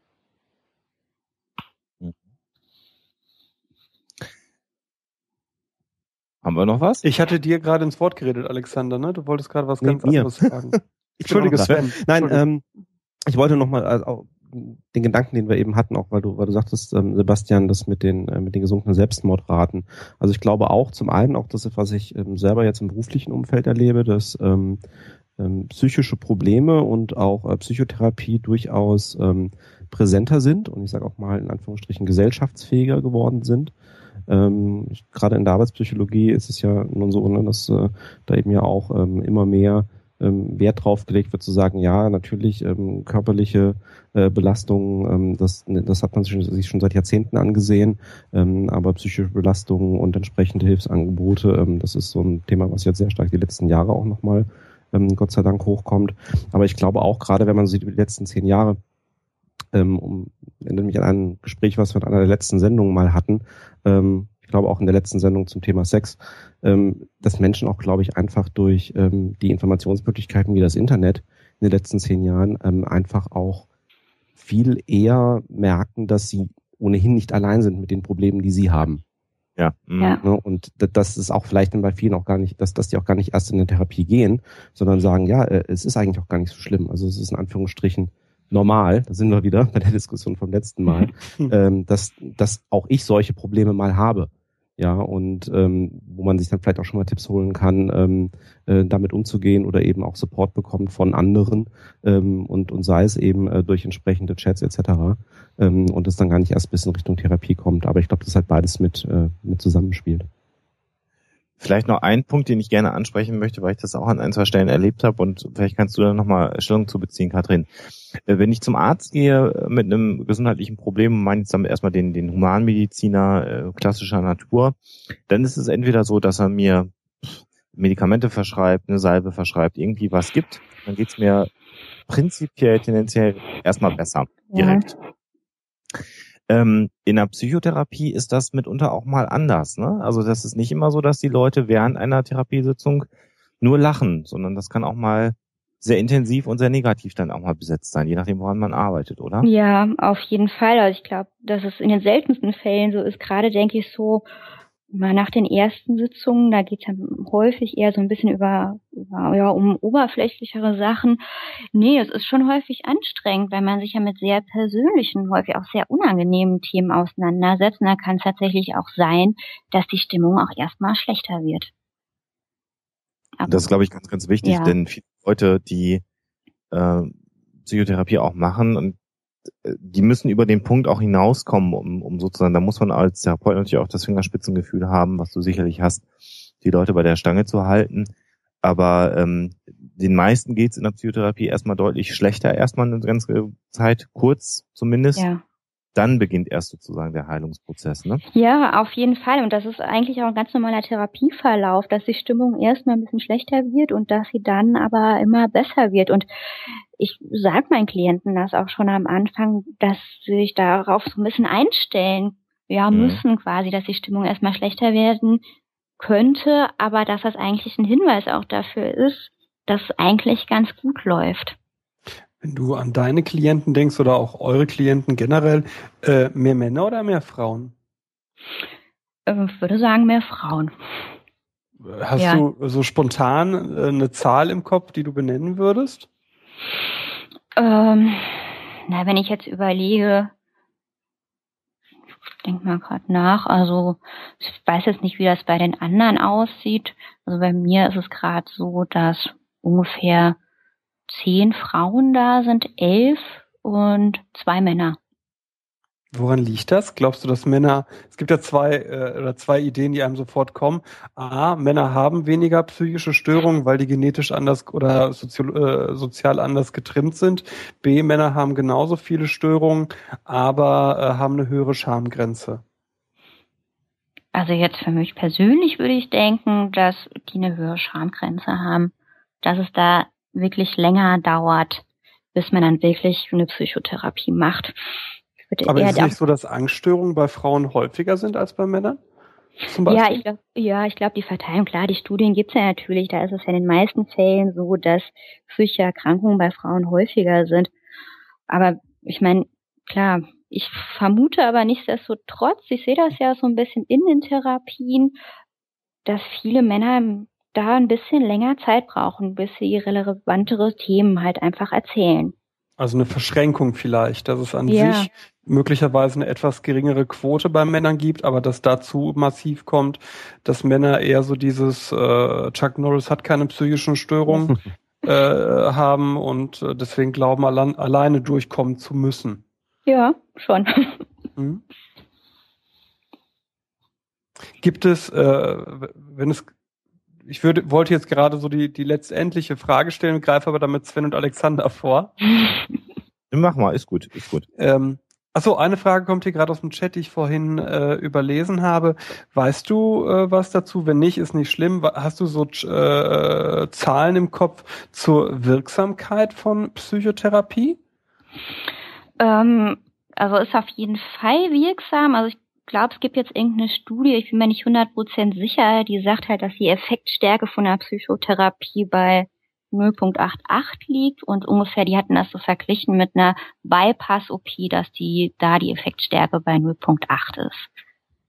Haben 6.45 6.57
wir 6.57 6.67
noch 6.67 6.79
was? 6.79 7.03
Ich 7.03 7.19
hatte 7.19 7.39
dir 7.39 7.59
gerade 7.59 7.83
ins 7.83 7.99
Wort 7.99 8.15
geredet, 8.15 8.47
Alexander, 8.47 8.99
ne? 8.99 9.13
Du 9.13 9.25
wolltest 9.25 9.49
gerade 9.49 9.67
was 9.67 9.79
ganz 9.79 10.03
nee, 10.03 10.19
anderes 10.19 10.35
sagen. 10.35 10.69
Entschuldige, 11.17 11.57
Sven. 11.57 11.91
Nein, 12.05 12.27
ähm, 12.29 12.61
ich 13.27 13.35
wollte 13.35 13.57
noch 13.57 13.65
mal 13.65 13.83
also, 13.83 14.27
den 14.53 15.01
Gedanken, 15.01 15.35
den 15.35 15.49
wir 15.49 15.57
eben 15.57 15.75
hatten, 15.75 15.95
auch 15.95 16.11
weil 16.11 16.21
du, 16.21 16.37
weil 16.37 16.45
du 16.45 16.51
sagtest, 16.51 16.93
ähm, 16.93 17.15
Sebastian, 17.15 17.67
das 17.67 17.87
mit 17.87 18.03
den, 18.03 18.27
äh, 18.27 18.39
mit 18.39 18.53
den 18.53 18.61
gesunkenen 18.61 18.93
Selbstmordraten. 18.93 19.85
Also 20.19 20.33
ich 20.33 20.39
glaube 20.39 20.69
auch 20.69 20.91
zum 20.91 21.09
einen 21.09 21.35
auch 21.35 21.47
das, 21.47 21.67
was 21.75 21.91
ich 21.91 22.15
ähm, 22.15 22.37
selber 22.37 22.63
jetzt 22.63 22.79
im 22.79 22.89
beruflichen 22.89 23.31
Umfeld 23.31 23.65
erlebe, 23.65 24.03
dass 24.03 24.37
ähm, 24.39 24.77
ähm, 25.39 25.67
psychische 25.69 26.15
Probleme 26.15 26.83
und 26.83 27.17
auch 27.17 27.49
äh, 27.49 27.57
Psychotherapie 27.57 28.37
durchaus 28.37 29.17
ähm, 29.19 29.49
präsenter 29.89 30.41
sind 30.41 30.69
und 30.69 30.83
ich 30.83 30.91
sage 30.91 31.05
auch 31.05 31.17
mal 31.17 31.39
in 31.39 31.49
Anführungsstrichen 31.49 32.05
gesellschaftsfähiger 32.05 33.01
geworden 33.01 33.41
sind. 33.41 33.73
Ähm, 34.27 34.87
Gerade 35.11 35.35
in 35.35 35.45
der 35.45 35.53
Arbeitspsychologie 35.53 36.31
ist 36.31 36.49
es 36.49 36.61
ja 36.61 36.83
nun 36.83 37.11
so, 37.11 37.27
ne, 37.27 37.43
dass 37.43 37.69
äh, 37.69 37.89
da 38.25 38.35
eben 38.35 38.51
ja 38.51 38.61
auch 38.61 38.91
ähm, 38.91 39.21
immer 39.21 39.45
mehr 39.45 39.85
ähm, 40.19 40.59
Wert 40.59 40.83
drauf 40.83 41.05
gelegt 41.05 41.33
wird 41.33 41.43
zu 41.43 41.51
sagen, 41.51 41.79
ja, 41.79 42.09
natürlich 42.09 42.63
ähm, 42.63 43.03
körperliche 43.03 43.75
äh, 44.13 44.29
Belastungen, 44.29 45.11
ähm, 45.11 45.37
das, 45.37 45.67
ne, 45.67 45.83
das 45.83 46.03
hat 46.03 46.15
man 46.15 46.23
sich 46.23 46.67
schon 46.67 46.79
seit 46.79 46.93
Jahrzehnten 46.93 47.37
angesehen, 47.37 47.99
ähm, 48.31 48.69
aber 48.69 48.93
psychische 48.93 49.29
Belastungen 49.29 49.99
und 49.99 50.15
entsprechende 50.15 50.65
Hilfsangebote, 50.65 51.49
ähm, 51.51 51.79
das 51.79 51.95
ist 51.95 52.11
so 52.11 52.21
ein 52.21 52.43
Thema, 52.47 52.71
was 52.71 52.85
jetzt 52.85 52.97
sehr 52.97 53.11
stark 53.11 53.31
die 53.31 53.37
letzten 53.37 53.67
Jahre 53.67 53.91
auch 53.91 54.05
nochmal 54.05 54.45
ähm, 54.93 55.15
Gott 55.15 55.31
sei 55.31 55.43
Dank 55.43 55.65
hochkommt. 55.65 56.13
Aber 56.51 56.65
ich 56.65 56.75
glaube 56.75 57.01
auch, 57.01 57.19
gerade 57.19 57.45
wenn 57.45 57.55
man 57.55 57.67
sieht, 57.67 57.83
die 57.83 57.87
letzten 57.87 58.25
zehn 58.25 58.45
Jahre, 58.45 58.77
ähm, 59.75 59.99
um, 59.99 60.27
erinnere 60.63 60.85
mich 60.85 60.97
an 60.97 61.03
ein 61.03 61.39
Gespräch, 61.41 61.77
was 61.77 61.93
wir 61.93 62.01
in 62.01 62.07
einer 62.07 62.19
der 62.19 62.27
letzten 62.27 62.59
Sendungen 62.59 62.93
mal 62.93 63.13
hatten, 63.13 63.41
ähm, 63.83 64.27
ich 64.41 64.47
glaube 64.47 64.69
auch 64.69 64.79
in 64.79 64.85
der 64.85 64.93
letzten 64.93 65.19
Sendung 65.19 65.47
zum 65.47 65.61
Thema 65.61 65.85
Sex, 65.85 66.17
ähm, 66.61 67.07
dass 67.19 67.39
Menschen 67.39 67.67
auch, 67.67 67.77
glaube 67.77 68.03
ich, 68.03 68.15
einfach 68.15 68.47
durch 68.47 68.93
ähm, 68.95 69.37
die 69.41 69.49
Informationsmöglichkeiten 69.49 70.53
wie 70.53 70.59
das 70.59 70.75
Internet 70.75 71.23
in 71.59 71.65
den 71.65 71.71
letzten 71.71 71.99
zehn 71.99 72.23
Jahren 72.23 72.57
ähm, 72.63 72.85
einfach 72.85 73.31
auch 73.31 73.67
viel 74.35 74.83
eher 74.85 75.41
merken, 75.49 76.05
dass 76.05 76.29
sie 76.29 76.47
ohnehin 76.77 77.15
nicht 77.15 77.33
allein 77.33 77.63
sind 77.63 77.79
mit 77.79 77.89
den 77.89 78.03
Problemen, 78.03 78.43
die 78.43 78.51
sie 78.51 78.69
haben. 78.69 79.03
Ja. 79.57 79.73
Mhm. 79.87 80.01
ja. 80.01 80.19
Ne, 80.23 80.39
und 80.39 80.71
das 80.77 81.17
ist 81.17 81.31
auch 81.31 81.45
vielleicht 81.45 81.73
dann 81.73 81.81
bei 81.81 81.91
vielen 81.91 82.13
auch 82.13 82.25
gar 82.25 82.37
nicht, 82.37 82.61
dass, 82.61 82.73
dass 82.75 82.89
die 82.89 82.97
auch 82.97 83.05
gar 83.05 83.15
nicht 83.15 83.33
erst 83.33 83.49
in 83.49 83.57
eine 83.57 83.65
Therapie 83.65 84.05
gehen, 84.05 84.41
sondern 84.73 84.99
sagen, 84.99 85.25
ja, 85.25 85.43
äh, 85.43 85.63
es 85.67 85.85
ist 85.85 85.97
eigentlich 85.97 86.19
auch 86.19 86.27
gar 86.27 86.37
nicht 86.37 86.51
so 86.51 86.59
schlimm. 86.59 86.89
Also 86.91 87.07
es 87.07 87.17
ist 87.17 87.31
in 87.31 87.37
Anführungsstrichen 87.37 88.11
normal, 88.55 89.03
da 89.03 89.13
sind 89.13 89.29
wir 89.29 89.43
wieder 89.43 89.65
bei 89.65 89.79
der 89.79 89.91
Diskussion 89.91 90.35
vom 90.35 90.51
letzten 90.51 90.83
Mal, 90.83 91.09
ähm, 91.39 91.85
dass, 91.85 92.11
dass 92.19 92.63
auch 92.71 92.87
ich 92.89 93.05
solche 93.05 93.33
Probleme 93.33 93.73
mal 93.73 93.95
habe. 93.95 94.29
Ja, 94.77 94.95
und 94.95 95.49
ähm, 95.53 96.01
wo 96.05 96.25
man 96.25 96.37
sich 96.37 96.49
dann 96.49 96.59
vielleicht 96.59 96.81
auch 96.81 96.83
schon 96.83 96.97
mal 96.97 97.05
Tipps 97.05 97.29
holen 97.29 97.53
kann, 97.53 97.89
ähm, 97.95 98.31
äh, 98.65 98.83
damit 98.83 99.13
umzugehen 99.13 99.65
oder 99.65 99.81
eben 99.81 100.03
auch 100.03 100.17
Support 100.17 100.53
bekommt 100.53 100.91
von 100.91 101.13
anderen 101.13 101.67
ähm, 102.03 102.45
und, 102.45 102.73
und 102.73 102.83
sei 102.83 103.05
es 103.05 103.15
eben 103.15 103.47
äh, 103.47 103.63
durch 103.63 103.85
entsprechende 103.85 104.35
Chats 104.35 104.61
etc. 104.61 105.15
Ähm, 105.57 105.89
und 105.89 106.07
es 106.07 106.17
dann 106.17 106.29
gar 106.29 106.39
nicht 106.39 106.51
erst 106.51 106.71
bis 106.71 106.85
in 106.85 106.91
Richtung 106.91 107.15
Therapie 107.15 107.55
kommt. 107.55 107.85
Aber 107.85 108.01
ich 108.01 108.09
glaube, 108.09 108.25
das 108.25 108.35
halt 108.35 108.47
beides 108.47 108.81
mit, 108.81 109.05
äh, 109.05 109.29
mit 109.43 109.61
zusammenspielt. 109.61 110.25
Vielleicht 111.57 111.87
noch 111.87 112.01
ein 112.01 112.25
Punkt, 112.25 112.49
den 112.49 112.59
ich 112.59 112.69
gerne 112.69 112.91
ansprechen 112.91 113.39
möchte, 113.39 113.61
weil 113.61 113.71
ich 113.71 113.77
das 113.77 113.95
auch 113.95 114.07
an 114.07 114.19
ein, 114.19 114.33
zwei 114.33 114.45
Stellen 114.45 114.67
erlebt 114.67 115.03
habe 115.03 115.21
und 115.21 115.49
vielleicht 115.55 115.77
kannst 115.77 115.97
du 115.97 116.01
da 116.01 116.13
nochmal 116.13 116.59
Stellung 116.61 116.87
zu 116.87 116.99
beziehen, 116.99 117.29
Katrin. 117.29 117.65
Äh, 118.25 118.37
wenn 118.37 118.51
ich 118.51 118.61
zum 118.61 118.75
Arzt 118.75 119.13
gehe 119.13 119.51
äh, 119.51 119.69
mit 119.69 119.85
einem 119.85 120.27
gesundheitlichen 120.27 120.75
Problem, 120.75 121.23
meine 121.23 121.43
ich 121.43 121.47
dann 121.47 121.65
erstmal 121.65 121.91
den, 121.91 122.13
den 122.13 122.31
Humanmediziner 122.31 123.47
äh, 123.47 123.71
klassischer 123.73 124.21
Natur, 124.21 124.75
dann 125.27 125.45
ist 125.45 125.57
es 125.57 125.67
entweder 125.69 126.03
so, 126.03 126.19
dass 126.19 126.39
er 126.39 126.49
mir 126.49 126.89
Medikamente 127.73 128.29
verschreibt, 128.29 128.89
eine 128.89 128.99
Salbe 128.99 129.31
verschreibt, 129.31 129.77
irgendwie 129.77 130.11
was 130.11 130.33
gibt, 130.33 130.61
dann 130.85 130.95
geht's 130.95 131.17
mir 131.17 131.47
prinzipiell 132.07 132.79
tendenziell 132.79 133.35
erstmal 133.63 133.95
besser, 133.95 134.25
direkt. 134.49 134.97
Ja. 135.01 135.13
Ähm, 136.47 136.89
in 137.05 137.15
der 137.15 137.27
Psychotherapie 137.27 138.13
ist 138.13 138.31
das 138.31 138.53
mitunter 138.53 138.91
auch 138.91 139.05
mal 139.05 139.27
anders. 139.27 139.77
Ne? 139.77 139.99
Also 140.01 140.23
das 140.23 140.45
ist 140.45 140.55
nicht 140.55 140.71
immer 140.71 140.91
so, 140.91 141.01
dass 141.01 141.19
die 141.19 141.27
Leute 141.27 141.67
während 141.67 141.97
einer 141.97 142.23
Therapiesitzung 142.23 143.05
nur 143.59 143.79
lachen, 143.79 144.25
sondern 144.25 144.55
das 144.55 144.69
kann 144.69 144.83
auch 144.83 144.93
mal 144.93 145.33
sehr 145.79 145.99
intensiv 145.99 146.47
und 146.47 146.57
sehr 146.57 146.69
negativ 146.69 147.13
dann 147.13 147.31
auch 147.31 147.39
mal 147.39 147.53
besetzt 147.53 147.91
sein, 147.91 148.07
je 148.07 148.15
nachdem, 148.15 148.39
woran 148.39 148.57
man 148.57 148.73
arbeitet, 148.73 149.21
oder? 149.21 149.43
Ja, 149.45 149.87
auf 149.97 150.19
jeden 150.19 150.49
Fall. 150.49 150.79
Also 150.79 150.97
ich 150.97 151.03
glaube, 151.03 151.29
dass 151.41 151.63
es 151.63 151.79
in 151.79 151.89
den 151.89 152.01
seltensten 152.01 152.53
Fällen 152.53 152.91
so 152.91 153.01
ist. 153.01 153.19
Gerade 153.19 153.51
denke 153.51 153.77
ich 153.77 153.91
so, 153.91 154.23
nach 154.97 155.29
den 155.29 155.45
ersten 155.45 155.97
Sitzungen, 155.97 156.51
da 156.51 156.61
geht 156.61 156.81
es 156.81 156.87
ja 156.87 156.93
häufig 157.31 157.77
eher 157.77 157.91
so 157.91 158.01
ein 158.01 158.07
bisschen 158.07 158.29
über, 158.29 158.79
über 158.91 159.35
ja, 159.35 159.49
um 159.49 159.75
oberflächlichere 159.75 160.77
Sachen. 160.77 161.17
Nee, 161.73 161.99
es 161.99 162.09
ist 162.09 162.25
schon 162.25 162.49
häufig 162.49 162.85
anstrengend, 162.85 163.51
weil 163.51 163.61
man 163.61 163.79
sich 163.79 163.93
ja 163.93 163.99
mit 163.99 164.17
sehr 164.19 164.41
persönlichen, 164.41 165.29
häufig 165.31 165.55
auch 165.55 165.65
sehr 165.71 165.85
unangenehmen 165.89 166.61
Themen 166.61 166.91
auseinandersetzt. 166.91 167.81
Und 167.81 167.87
da 167.87 167.95
kann 167.95 168.17
es 168.17 168.23
tatsächlich 168.23 168.75
auch 168.75 168.87
sein, 168.95 169.35
dass 169.71 169.85
die 169.87 169.97
Stimmung 169.97 170.37
auch 170.37 170.55
erstmal 170.55 170.95
schlechter 170.95 171.41
wird. 171.43 171.71
Aber, 173.37 173.49
das 173.49 173.63
ist, 173.63 173.67
glaube 173.67 173.83
ich, 173.83 173.89
ganz, 173.89 174.07
ganz 174.07 174.29
wichtig, 174.29 174.53
ja. 174.53 174.63
denn 174.63 174.87
viele 174.87 175.05
Leute, 175.25 175.59
die 175.59 176.01
äh, 176.71 177.01
Psychotherapie 177.65 178.17
auch 178.17 178.33
machen 178.33 178.77
und 178.77 178.95
die 179.63 180.01
müssen 180.01 180.29
über 180.29 180.45
den 180.45 180.63
Punkt 180.63 180.87
auch 180.87 181.01
hinauskommen, 181.01 181.73
um, 181.73 182.01
um 182.01 182.19
sozusagen, 182.19 182.53
da 182.53 182.59
muss 182.59 182.79
man 182.79 182.91
als 182.91 183.21
Therapeut 183.21 183.55
natürlich 183.55 183.77
auch 183.77 183.87
das 183.87 184.05
Fingerspitzengefühl 184.05 184.87
haben, 184.87 185.19
was 185.19 185.31
du 185.31 185.41
sicherlich 185.41 185.81
hast, 185.81 186.03
die 186.63 186.71
Leute 186.71 186.93
bei 186.93 187.03
der 187.03 187.15
Stange 187.15 187.45
zu 187.45 187.65
halten. 187.65 188.05
Aber 188.61 189.15
ähm, 189.17 189.51
den 189.67 190.15
meisten 190.15 190.55
geht's 190.55 190.77
in 190.77 190.83
der 190.83 190.91
Psychotherapie 190.91 191.45
erstmal 191.45 191.75
deutlich 191.75 192.15
schlechter, 192.15 192.55
erstmal 192.55 192.87
eine 192.87 192.99
ganze 192.99 193.51
Zeit, 193.71 194.07
kurz 194.13 194.63
zumindest. 194.73 195.19
Ja 195.19 195.43
dann 195.95 196.19
beginnt 196.19 196.51
erst 196.51 196.69
sozusagen 196.69 197.13
der 197.13 197.27
Heilungsprozess, 197.27 198.05
ne? 198.05 198.19
Ja, 198.33 198.81
auf 198.81 198.91
jeden 198.93 199.15
Fall. 199.15 199.41
Und 199.41 199.53
das 199.53 199.65
ist 199.65 199.81
eigentlich 199.81 200.21
auch 200.21 200.27
ein 200.27 200.35
ganz 200.35 200.53
normaler 200.53 200.81
Therapieverlauf, 200.81 201.87
dass 201.87 202.03
die 202.05 202.13
Stimmung 202.13 202.59
erstmal 202.59 202.95
ein 202.95 203.01
bisschen 203.01 203.21
schlechter 203.21 203.57
wird 203.57 203.91
und 203.91 204.11
dass 204.11 204.27
sie 204.29 204.41
dann 204.41 204.75
aber 204.75 205.19
immer 205.21 205.47
besser 205.47 205.91
wird. 205.91 206.11
Und 206.11 206.25
ich 206.97 207.17
sage 207.31 207.67
meinen 207.69 207.85
Klienten 207.85 208.35
das 208.35 208.53
auch 208.53 208.69
schon 208.69 208.89
am 208.89 209.07
Anfang, 209.07 209.63
dass 209.79 209.97
sie 210.23 210.35
sich 210.35 210.53
darauf 210.53 211.03
so 211.05 211.21
ein 211.21 211.23
bisschen 211.23 211.45
einstellen, 211.45 212.37
ja, 212.67 212.91
mhm. 212.91 212.97
müssen 212.97 213.37
quasi, 213.37 213.69
dass 213.69 213.85
die 213.85 213.93
Stimmung 213.93 214.25
erstmal 214.25 214.53
schlechter 214.53 214.93
werden 214.93 215.41
könnte, 215.97 216.67
aber 216.77 217.05
dass 217.05 217.21
das 217.21 217.35
eigentlich 217.35 217.77
ein 217.77 217.85
Hinweis 217.85 218.27
auch 218.27 218.45
dafür 218.45 218.93
ist, 218.93 219.31
dass 219.65 219.81
eigentlich 219.97 220.47
ganz 220.47 220.75
gut 220.75 221.05
läuft. 221.05 221.57
Wenn 222.45 222.53
du 222.53 222.75
an 222.75 222.93
deine 222.93 223.23
Klienten 223.23 223.73
denkst 223.73 223.99
oder 223.99 224.17
auch 224.17 224.39
eure 224.39 224.67
Klienten 224.67 225.15
generell, 225.15 225.63
äh, 226.03 226.29
mehr 226.35 226.53
Männer 226.53 226.85
oder 226.85 227.01
mehr 227.01 227.21
Frauen? 227.21 227.73
Ähm, 229.25 229.49
ich 229.49 229.59
würde 229.59 229.79
sagen, 229.79 230.05
mehr 230.05 230.21
Frauen. 230.21 230.69
Hast 232.01 232.21
ja. 232.21 232.35
du 232.35 232.55
so 232.67 232.83
spontan 232.83 233.75
äh, 233.75 233.87
eine 233.87 234.11
Zahl 234.11 234.51
im 234.51 234.63
Kopf, 234.63 234.91
die 234.91 235.01
du 235.01 235.11
benennen 235.11 235.57
würdest? 235.57 236.07
Ähm, 237.55 238.13
na, 238.89 239.07
wenn 239.07 239.17
ich 239.17 239.29
jetzt 239.29 239.47
überlege, 239.47 240.29
ich 241.89 242.43
denke 242.45 242.63
mal 242.63 242.77
gerade 242.77 243.11
nach, 243.11 243.47
also 243.47 243.95
ich 244.37 244.61
weiß 244.67 244.85
jetzt 244.85 245.01
nicht, 245.01 245.17
wie 245.17 245.25
das 245.25 245.43
bei 245.45 245.57
den 245.57 245.81
anderen 245.81 246.19
aussieht. 246.19 246.93
Also 247.25 247.39
bei 247.39 247.53
mir 247.53 247.89
ist 247.89 247.95
es 247.95 248.11
gerade 248.11 248.45
so, 248.53 248.83
dass 248.83 249.31
ungefähr 249.61 250.35
zehn 251.07 251.53
Frauen 251.53 252.13
da 252.13 252.43
sind, 252.43 252.69
elf 252.77 253.19
und 253.61 254.19
zwei 254.33 254.61
Männer. 254.61 254.97
Woran 256.17 256.39
liegt 256.39 256.71
das? 256.71 256.95
Glaubst 256.95 257.23
du, 257.23 257.27
dass 257.27 257.45
Männer, 257.45 257.85
es 258.09 258.17
gibt 258.17 258.31
ja 258.31 258.39
zwei 258.39 258.75
äh, 258.77 259.17
oder 259.17 259.35
zwei 259.35 259.59
Ideen, 259.59 259.91
die 259.91 260.03
einem 260.03 260.15
sofort 260.15 260.53
kommen. 260.53 260.81
A, 261.15 261.55
Männer 261.55 261.93
haben 261.93 262.25
weniger 262.25 262.63
psychische 262.63 263.13
Störungen, 263.13 263.65
weil 263.65 263.77
die 263.77 263.87
genetisch 263.87 264.31
anders 264.31 264.65
oder 264.73 265.13
sozial, 265.13 265.55
äh, 265.91 265.95
sozial 265.95 266.39
anders 266.39 266.73
getrimmt 266.73 267.15
sind. 267.15 267.43
B, 267.81 268.03
Männer 268.03 268.33
haben 268.33 268.55
genauso 268.55 268.95
viele 268.95 269.27
Störungen, 269.27 269.89
aber 270.23 270.97
äh, 270.99 271.17
haben 271.17 271.39
eine 271.39 271.49
höhere 271.49 271.73
Schamgrenze. 271.73 272.63
Also 274.31 274.53
jetzt 274.53 274.77
für 274.77 274.91
mich 274.91 275.15
persönlich 275.15 275.79
würde 275.79 275.93
ich 275.93 276.09
denken, 276.09 276.71
dass 276.71 276.95
die 277.29 277.37
eine 277.37 277.55
höhere 277.55 277.77
Schamgrenze 277.77 278.59
haben. 278.59 278.91
Dass 279.41 279.57
es 279.59 279.71
da 279.73 280.07
wirklich 280.35 280.77
länger 280.77 281.17
dauert, 281.19 281.83
bis 282.33 282.51
man 282.51 282.61
dann 282.61 282.81
wirklich 282.81 283.29
eine 283.31 283.45
Psychotherapie 283.45 284.31
macht. 284.31 284.73
Aber 285.67 285.81
ist 285.81 285.97
es 285.97 286.03
nicht 286.03 286.15
so, 286.15 286.25
dass 286.25 286.43
Angststörungen 286.43 287.15
bei 287.15 287.27
Frauen 287.27 287.73
häufiger 287.73 288.17
sind 288.17 288.35
als 288.35 288.55
bei 288.55 288.65
Männern? 288.65 288.99
Ja, 289.77 290.11
ich 290.11 290.23
glaube, 290.23 290.39
ja, 290.55 290.85
ich 290.85 290.95
glaube, 290.95 291.13
die 291.15 291.21
Verteilung, 291.21 291.63
klar, 291.63 291.87
die 291.87 291.95
Studien 291.95 292.33
gibt's 292.33 292.55
ja 292.55 292.65
natürlich, 292.65 293.07
da 293.07 293.23
ist 293.23 293.31
es 293.31 293.41
ja 293.43 293.53
in 293.53 293.61
den 293.61 293.65
meisten 293.65 294.05
Fällen 294.05 294.53
so, 294.53 294.75
dass 294.75 295.01
psychische 295.47 295.83
Erkrankungen 295.83 296.37
bei 296.37 296.51
Frauen 296.51 296.89
häufiger 296.89 297.45
sind. 297.45 297.69
Aber 298.47 298.81
ich 299.01 299.21
meine, 299.21 299.45
klar, 299.87 300.21
ich 300.49 300.69
vermute 300.97 301.45
aber 301.45 301.63
nichtsdestotrotz, 301.63 302.65
ich 302.69 302.83
sehe 302.83 302.95
das 302.95 303.17
ja 303.19 303.35
so 303.35 303.47
ein 303.47 303.55
bisschen 303.55 303.85
in 303.87 304.01
den 304.05 304.21
Therapien, 304.21 305.13
dass 306.03 306.21
viele 306.41 306.61
Männer 306.61 307.25
da 307.55 307.75
ein 307.75 307.87
bisschen 307.87 308.21
länger 308.21 308.57
Zeit 308.57 308.87
brauchen, 308.87 309.35
bis 309.35 309.49
sie 309.59 309.77
relevantere 309.77 310.75
Themen 310.75 311.23
halt 311.23 311.41
einfach 311.41 311.71
erzählen. 311.71 312.33
Also 312.77 312.97
eine 312.97 313.05
Verschränkung 313.05 313.73
vielleicht, 313.73 314.27
dass 314.27 314.39
es 314.39 314.53
an 314.53 314.67
ja. 314.67 314.91
sich 314.91 315.11
möglicherweise 315.45 316.15
eine 316.15 316.27
etwas 316.27 316.61
geringere 316.61 317.05
Quote 317.05 317.49
bei 317.49 317.63
Männern 317.63 317.97
gibt, 317.97 318.25
aber 318.25 318.41
dass 318.41 318.61
dazu 318.61 319.13
massiv 319.15 319.65
kommt, 319.65 319.99
dass 320.43 320.63
Männer 320.63 320.99
eher 320.99 321.23
so 321.23 321.35
dieses 321.35 321.91
äh, 321.91 322.51
Chuck 322.51 322.77
Norris 322.77 323.09
hat 323.09 323.23
keine 323.23 323.45
psychischen 323.45 323.95
Störungen 323.95 324.59
äh, 325.03 325.09
haben 325.09 326.17
und 326.17 326.61
äh, 326.61 326.75
deswegen 326.75 327.13
glauben, 327.13 327.45
allein, 327.45 327.75
alleine 327.75 328.19
durchkommen 328.21 328.77
zu 328.77 328.93
müssen. 328.93 329.45
Ja, 329.85 330.15
schon. 330.35 330.67
Hm? 331.37 331.63
Gibt 334.61 334.85
es, 334.85 335.09
äh, 335.09 335.57
wenn 335.95 336.31
es 336.31 336.45
ich 337.27 337.43
würde, 337.43 337.69
wollte 337.71 337.93
jetzt 337.93 338.07
gerade 338.07 338.37
so 338.37 338.49
die, 338.49 338.71
die 338.71 338.83
letztendliche 338.83 339.57
Frage 339.57 339.91
stellen, 339.91 340.21
greife 340.21 340.47
aber 340.47 340.59
damit 340.59 340.85
Sven 340.85 341.05
und 341.05 341.15
Alexander 341.15 341.69
vor. 341.69 342.13
Mach 343.31 343.55
mal, 343.55 343.75
ist 343.75 343.87
gut, 343.87 344.07
ist 344.07 344.31
gut. 344.31 344.47
Ähm, 344.57 344.99
Achso, 345.35 345.55
eine 345.57 345.75
Frage 345.75 346.05
kommt 346.05 346.23
hier 346.23 346.31
gerade 346.31 346.49
aus 346.49 346.61
dem 346.61 346.69
Chat, 346.69 346.95
die 346.95 347.01
ich 347.01 347.09
vorhin 347.09 347.57
äh, 347.57 347.95
überlesen 347.95 348.61
habe. 348.61 348.95
Weißt 349.33 349.69
du 349.69 350.07
äh, 350.07 350.31
was 350.31 350.51
dazu? 350.51 350.85
Wenn 350.85 350.99
nicht, 350.99 351.17
ist 351.17 351.33
nicht 351.33 351.51
schlimm. 351.51 351.83
Hast 351.83 352.21
du 352.21 352.25
so 352.25 352.45
äh, 352.45 353.69
Zahlen 353.69 354.15
im 354.15 354.31
Kopf 354.31 354.63
zur 354.93 355.43
Wirksamkeit 355.43 356.33
von 356.33 356.73
Psychotherapie? 356.73 357.77
Ähm, 359.19 359.75
also 360.15 360.37
ist 360.37 360.55
auf 360.55 360.69
jeden 360.69 360.99
Fall 361.19 361.51
wirksam. 361.51 362.15
Also 362.15 362.29
ich 362.29 362.44
glaube, 362.65 362.93
es 362.93 362.99
gibt 362.99 363.15
jetzt 363.15 363.35
irgendeine 363.35 363.69
Studie, 363.69 364.15
ich 364.15 364.29
bin 364.29 364.39
mir 364.39 364.47
nicht 364.47 364.65
100% 364.65 365.35
sicher, 365.35 365.83
die 365.83 366.01
sagt 366.01 366.29
halt, 366.29 366.41
dass 366.41 366.53
die 366.55 366.69
Effektstärke 366.69 367.47
von 367.47 367.65
der 367.65 367.77
Psychotherapie 367.77 368.85
bei 368.85 369.27
0.88 369.71 370.37
liegt 370.87 371.23
und 371.23 371.47
ungefähr, 371.47 371.85
die 371.85 371.97
hatten 371.97 372.15
das 372.15 372.31
so 372.31 372.37
verglichen 372.37 372.97
mit 372.97 373.11
einer 373.15 373.35
Bypass-OP, 373.63 374.47
dass 374.69 374.91
die 374.91 375.35
da 375.37 375.59
die 375.59 375.71
Effektstärke 375.71 376.39
bei 376.39 376.55
0.8 376.55 377.47
ist. 377.47 377.69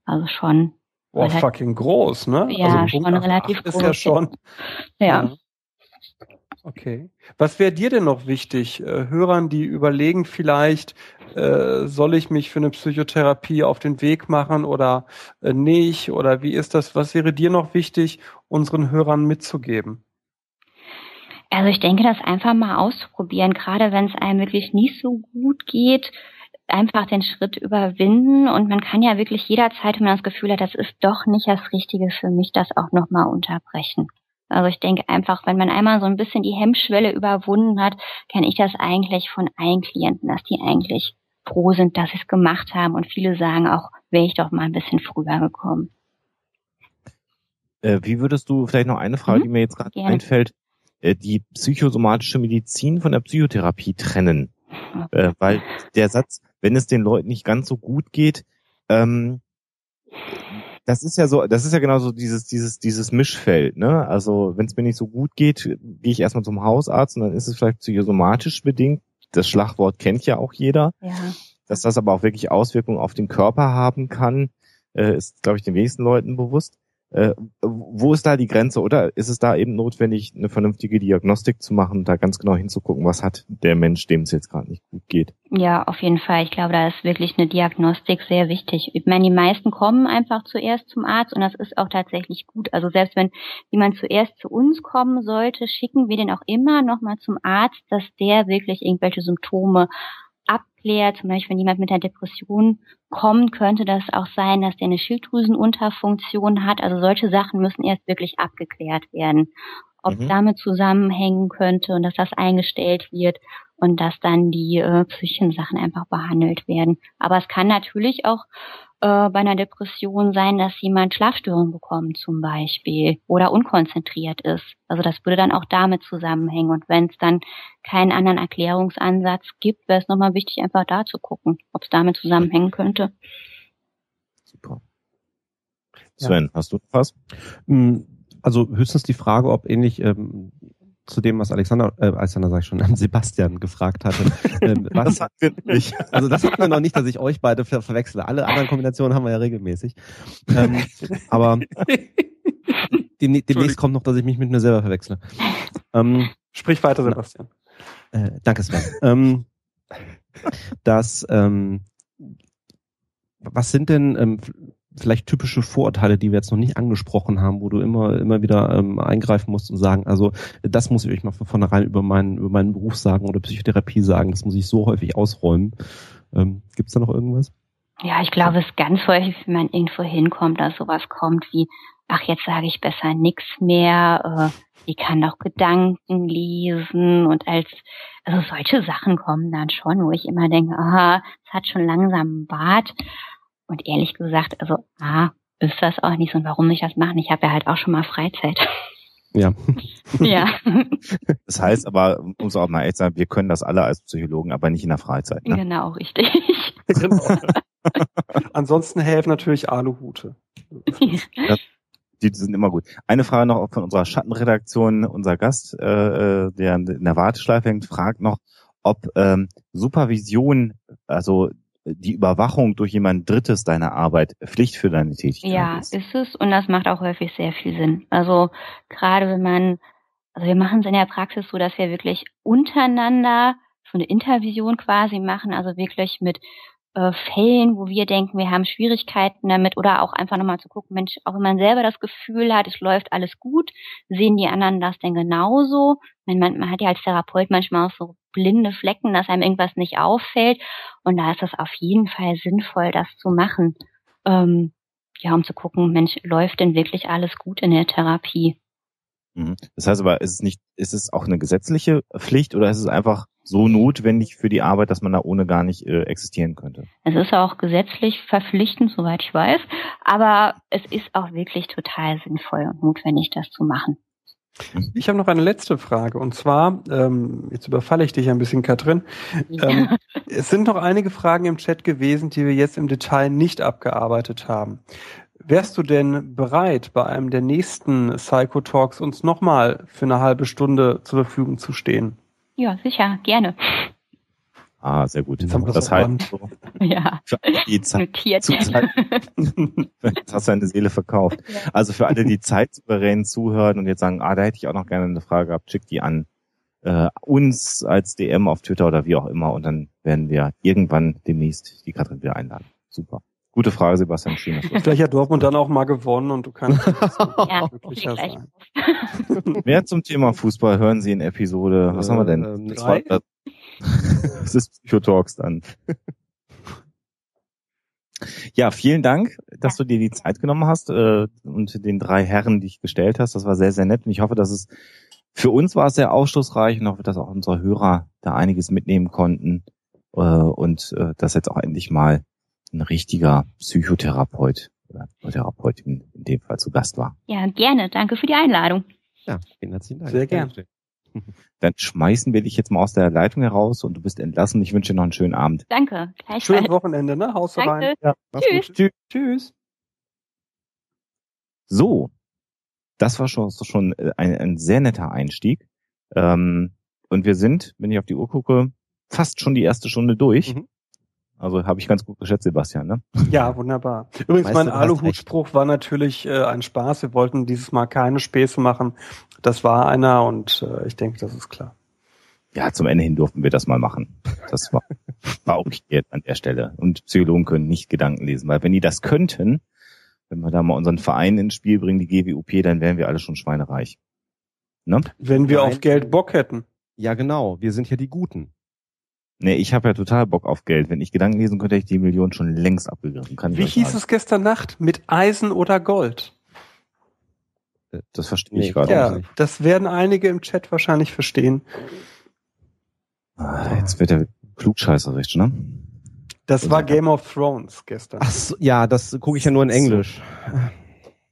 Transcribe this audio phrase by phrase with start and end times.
[0.05, 0.73] Also schon.
[1.11, 2.47] Boah, fucking groß, ne?
[2.49, 3.75] Ja, also schon relativ groß.
[3.75, 4.29] Ist ja schon.
[4.99, 5.07] ja.
[5.07, 5.37] ja.
[6.67, 7.09] Okay.
[7.37, 8.81] Was wäre dir denn noch wichtig?
[8.81, 10.95] Äh, Hörern, die überlegen vielleicht,
[11.33, 15.05] äh, soll ich mich für eine Psychotherapie auf den Weg machen oder
[15.41, 16.11] äh, nicht?
[16.11, 16.93] Oder wie ist das?
[16.93, 20.03] Was wäre dir noch wichtig, unseren Hörern mitzugeben?
[21.49, 25.65] Also ich denke, das einfach mal auszuprobieren, gerade wenn es einem wirklich nicht so gut
[25.67, 26.11] geht,
[26.67, 30.59] einfach den Schritt überwinden und man kann ja wirklich jederzeit, wenn man das Gefühl hat,
[30.59, 34.07] das ist doch nicht das Richtige für mich, das auch nochmal unterbrechen.
[34.49, 37.97] Also ich denke einfach, wenn man einmal so ein bisschen die Hemmschwelle überwunden hat,
[38.29, 42.27] kenne ich das eigentlich von allen Klienten, dass die eigentlich froh sind, dass sie es
[42.27, 42.95] gemacht haben.
[42.95, 45.91] Und viele sagen auch, wäre ich doch mal ein bisschen früher gekommen.
[47.81, 49.43] Äh, wie würdest du, vielleicht noch eine Frage, mhm.
[49.43, 50.53] die mir jetzt gerade einfällt,
[51.01, 54.53] äh, die psychosomatische Medizin von der Psychotherapie trennen?
[54.93, 55.07] Okay.
[55.11, 55.61] Äh, weil
[55.95, 58.45] der Satz, wenn es den Leuten nicht ganz so gut geht,
[58.89, 59.41] ähm,
[60.87, 64.07] das ist ja so, das ist ja genau so dieses, dieses, dieses Mischfeld, ne?
[64.07, 67.33] Also wenn es mir nicht so gut geht, gehe ich erstmal zum Hausarzt und dann
[67.33, 69.01] ist es vielleicht psychosomatisch bedingt.
[69.33, 70.91] Das Schlagwort kennt ja auch jeder.
[71.01, 71.13] Ja.
[71.67, 74.49] Dass das aber auch wirklich Auswirkungen auf den Körper haben kann,
[74.93, 76.77] äh, ist, glaube ich, den wenigsten Leuten bewusst.
[77.09, 81.61] Äh, wo ist da die Grenze, oder ist es da eben notwendig, eine vernünftige Diagnostik
[81.61, 84.83] zu machen, da ganz genau hinzugucken, was hat der Mensch, dem es jetzt gerade nicht
[84.91, 85.33] gut geht?
[85.49, 86.43] Ja, auf jeden Fall.
[86.43, 88.91] Ich glaube, da ist wirklich eine Diagnostik sehr wichtig.
[88.93, 92.73] Ich meine, die meisten kommen einfach zuerst zum Arzt und das ist auch tatsächlich gut.
[92.73, 93.31] Also selbst wenn
[93.71, 98.03] jemand zuerst zu uns kommen sollte, schicken wir den auch immer nochmal zum Arzt, dass
[98.19, 99.87] der wirklich irgendwelche Symptome
[100.47, 101.17] abklärt.
[101.17, 102.79] Zum Beispiel, wenn jemand mit einer Depression
[103.09, 106.81] kommt, könnte das auch sein, dass der eine Schilddrüsenunterfunktion hat.
[106.81, 109.53] Also solche Sachen müssen erst wirklich abgeklärt werden.
[110.03, 110.27] Ob mhm.
[110.27, 113.37] damit zusammenhängen könnte und dass das eingestellt wird
[113.77, 116.97] und dass dann die äh, psychischen Sachen einfach behandelt werden.
[117.19, 118.45] Aber es kann natürlich auch
[118.99, 124.63] äh, bei einer Depression sein, dass jemand Schlafstörungen bekommt zum Beispiel oder unkonzentriert ist.
[124.87, 126.71] Also das würde dann auch damit zusammenhängen.
[126.71, 127.41] Und wenn es dann
[127.83, 132.17] keinen anderen Erklärungsansatz gibt, wäre es nochmal wichtig, einfach da zu gucken, ob es damit
[132.17, 133.13] zusammenhängen könnte.
[134.45, 134.81] Super.
[136.15, 136.51] Sven, ja.
[136.55, 137.13] hast du was?
[137.67, 137.99] Mm,
[138.41, 140.51] also höchstens die Frage, ob ähnlich ähm,
[141.07, 144.23] zu dem, was Alexander, äh, Alexander sag ich schon, Sebastian gefragt hatte.
[144.61, 145.93] Ähm, was, das hatten wir nicht.
[146.11, 148.27] Also das hatten wir noch nicht, dass ich euch beide ver verwechsle.
[148.27, 149.95] Alle anderen Kombinationen haben wir ja regelmäßig.
[150.49, 150.83] Ähm,
[151.29, 151.59] aber
[153.21, 155.19] dem, demnächst kommt noch, dass ich mich mit mir selber verwechsle.
[155.93, 157.49] Ähm, Sprich weiter, Sebastian.
[158.11, 158.81] Äh, danke, Sven.
[159.01, 159.45] ähm,
[160.83, 161.81] das, ähm,
[163.39, 164.39] was sind denn ähm,
[164.97, 168.75] vielleicht typische Vorurteile, die wir jetzt noch nicht angesprochen haben, wo du immer immer wieder
[168.75, 170.31] ähm, eingreifen musst und sagen, also
[170.63, 174.01] das muss ich euch mal von vornherein über meinen über meinen Beruf sagen oder Psychotherapie
[174.01, 175.73] sagen, das muss ich so häufig ausräumen.
[176.33, 177.53] Ähm, Gibt es da noch irgendwas?
[178.01, 181.67] Ja, ich glaube, es ist ganz häufig, wenn man irgendwo hinkommt, dass sowas kommt wie,
[182.07, 187.67] ach, jetzt sage ich besser nix mehr, äh, ich kann doch Gedanken lesen und als,
[188.23, 192.19] also solche Sachen kommen dann schon, wo ich immer denke, aha, es hat schon langsam
[192.21, 192.93] einen Bart.
[193.67, 196.37] Und ehrlich gesagt, also A, ist das auch nicht so.
[196.37, 197.17] Und warum nicht das machen?
[197.17, 198.57] Ich habe ja halt auch schon mal Freizeit.
[199.33, 199.53] Ja.
[200.19, 200.47] ja.
[201.45, 204.69] Das heißt aber, es auch mal echt sagen, wir können das alle als Psychologen, aber
[204.69, 205.47] nicht in der Freizeit.
[205.47, 205.55] Ne?
[205.55, 206.31] Genau, richtig.
[206.87, 207.21] Genau.
[208.53, 210.37] Ansonsten helfen natürlich Aluhute.
[211.35, 211.57] Ja,
[212.21, 212.85] die sind immer gut.
[213.07, 215.03] Eine Frage noch von unserer Schattenredaktion.
[215.03, 218.37] Unser Gast, äh, äh der in der Warteschleife hängt, fragt noch,
[218.83, 220.75] ob ähm, Supervision,
[221.07, 221.49] also
[221.95, 225.93] die Überwachung durch jemand Drittes deiner Arbeit Pflicht für deine Tätigkeit ja, ist.
[225.93, 228.05] Ja, ist es und das macht auch häufig sehr viel Sinn.
[228.09, 228.49] Also
[228.89, 229.79] gerade wenn man,
[230.33, 233.55] also wir machen es in der Praxis so, dass wir wirklich untereinander
[233.91, 236.39] so eine Intervision quasi machen, also wirklich mit
[236.93, 240.95] äh, Fällen, wo wir denken, wir haben Schwierigkeiten damit oder auch einfach nochmal zu gucken,
[240.95, 243.71] Mensch, auch wenn man selber das Gefühl hat, es läuft alles gut,
[244.09, 245.97] sehen die anderen das denn genauso?
[246.25, 249.97] Man, man hat ja als Therapeut manchmal auch so blinde Flecken, dass einem irgendwas nicht
[249.97, 250.61] auffällt
[251.03, 253.75] und da ist es auf jeden Fall sinnvoll, das zu machen.
[254.25, 254.73] Ähm,
[255.19, 258.61] ja, um zu gucken, Mensch, läuft denn wirklich alles gut in der Therapie?
[259.33, 259.55] Mhm.
[259.75, 262.87] Das heißt aber, ist es nicht, ist es auch eine gesetzliche Pflicht oder ist es
[262.87, 266.83] einfach so notwendig für die Arbeit, dass man da ohne gar nicht äh, existieren könnte?
[267.03, 269.61] Es ist auch gesetzlich verpflichtend, soweit ich weiß,
[270.03, 273.97] aber es ist auch wirklich total sinnvoll und notwendig, das zu machen.
[274.93, 278.61] Ich habe noch eine letzte Frage und zwar, ähm, jetzt überfalle ich dich ein bisschen,
[278.61, 279.03] Katrin.
[279.61, 279.97] Ähm,
[280.27, 284.47] es sind noch einige Fragen im Chat gewesen, die wir jetzt im Detail nicht abgearbeitet
[284.47, 284.79] haben.
[285.39, 290.45] Wärst du denn bereit, bei einem der nächsten Psycho Talks uns nochmal für eine halbe
[290.45, 292.17] Stunde zur Verfügung zu stehen?
[292.55, 293.55] Ja, sicher, gerne.
[294.87, 295.41] Ah, sehr gut.
[295.41, 296.39] Jetzt haben wir das das heißt, so,
[296.79, 298.29] Ja, für alle, die Zeit, Zeit,
[300.01, 301.41] jetzt hast du deine Seele verkauft.
[301.45, 301.71] Ja.
[301.73, 304.85] Also für alle, die zeitsouverän zuhören und jetzt sagen, ah, da hätte ich auch noch
[304.85, 306.25] gerne eine Frage gehabt, schickt die an
[306.83, 311.19] äh, uns als DM auf Twitter oder wie auch immer und dann werden wir irgendwann
[311.27, 312.63] demnächst die Katrin wieder einladen.
[312.87, 313.21] Super.
[313.51, 314.37] Gute Frage, Sebastian.
[314.37, 316.87] Schön, dass du Vielleicht hat Dortmund dann auch mal gewonnen und du kannst
[317.49, 318.47] Ja, glücklicher sein.
[319.65, 322.45] Mehr zum Thema Fußball hören Sie in Episode, was haben wir denn?
[322.45, 323.03] Ähm, drei?
[324.41, 325.61] Das ist Psychotalks dann.
[328.53, 332.61] Ja, vielen Dank, dass du dir die Zeit genommen hast äh, und den drei Herren,
[332.61, 333.35] die ich gestellt hast.
[333.35, 334.67] Das war sehr, sehr nett und ich hoffe, dass es
[335.33, 339.09] für uns war es sehr aufschlussreich und hoffe, dass auch unsere Hörer da einiges mitnehmen
[339.09, 339.63] konnten
[340.13, 342.23] äh, und äh, dass jetzt auch endlich mal
[342.73, 347.15] ein richtiger Psychotherapeut oder Therapeutin in dem Fall zu Gast war.
[347.27, 347.89] Ja, gerne.
[347.89, 348.85] Danke für die Einladung.
[349.25, 350.11] Ja, vielen herzlichen Dank.
[350.11, 350.51] Sehr gern.
[351.59, 354.61] Dann schmeißen wir dich jetzt mal aus der Leitung heraus und du bist entlassen.
[354.61, 355.65] Ich wünsche dir noch einen schönen Abend.
[355.69, 356.13] Danke.
[356.39, 356.69] Schönes.
[356.69, 357.33] Wochenende, ne?
[357.33, 357.81] Haust du rein.
[357.81, 357.95] Danke.
[358.01, 358.13] Ja.
[358.31, 358.67] Mach's Tschüss.
[358.67, 358.75] gut.
[358.75, 358.91] Tschüss.
[359.11, 359.53] Tschüss.
[361.69, 362.11] So,
[362.97, 365.67] das war schon, schon äh, ein, ein sehr netter Einstieg.
[366.15, 366.73] Ähm,
[367.09, 368.71] und wir sind, wenn ich auf die Uhr gucke,
[369.09, 370.55] fast schon die erste Stunde durch.
[370.55, 370.67] Mhm.
[371.39, 372.87] Also habe ich ganz gut geschätzt, Sebastian.
[372.87, 373.01] Ne?
[373.29, 374.09] Ja, wunderbar.
[374.21, 377.03] Übrigens, Weißt mein Aluhutspruch war natürlich äh, ein Spaß.
[377.03, 378.93] Wir wollten dieses Mal keine Späße machen.
[379.41, 381.75] Das war einer und äh, ich denke, das ist klar.
[382.55, 384.19] Ja, zum Ende hin durften wir das mal machen.
[384.49, 384.81] Das war,
[385.45, 386.73] war okay an der Stelle.
[386.77, 389.61] Und Psychologen können nicht Gedanken lesen, weil wenn die das könnten,
[390.29, 393.19] wenn wir da mal unseren Verein ins Spiel bringen, die GWUP, dann wären wir alle
[393.19, 393.99] schon schweinereich.
[394.85, 395.01] Ne?
[395.19, 395.67] Wenn wir Nein.
[395.67, 396.65] auf Geld Bock hätten.
[396.95, 397.61] Ja, genau.
[397.61, 398.53] Wir sind ja die Guten.
[399.39, 400.89] Nee, ich habe ja total Bock auf Geld.
[400.89, 403.35] Wenn ich Gedanken lesen könnte, hätte ich die Million schon längst abgegriffen.
[403.35, 403.97] Kann Wie hieß sagen.
[403.97, 404.79] es gestern Nacht?
[404.79, 406.33] Mit Eisen oder Gold?
[408.13, 409.29] Das verstehe Nee, ich gerade Ja, nicht?
[409.35, 411.61] das werden einige im Chat wahrscheinlich verstehen.
[413.35, 415.51] Ah, jetzt wird er klugscheißerisch, ne?
[416.47, 418.19] Das war Game of Thrones gestern.
[418.23, 420.21] Ach so, ja, das gucke ich ja nur in Englisch.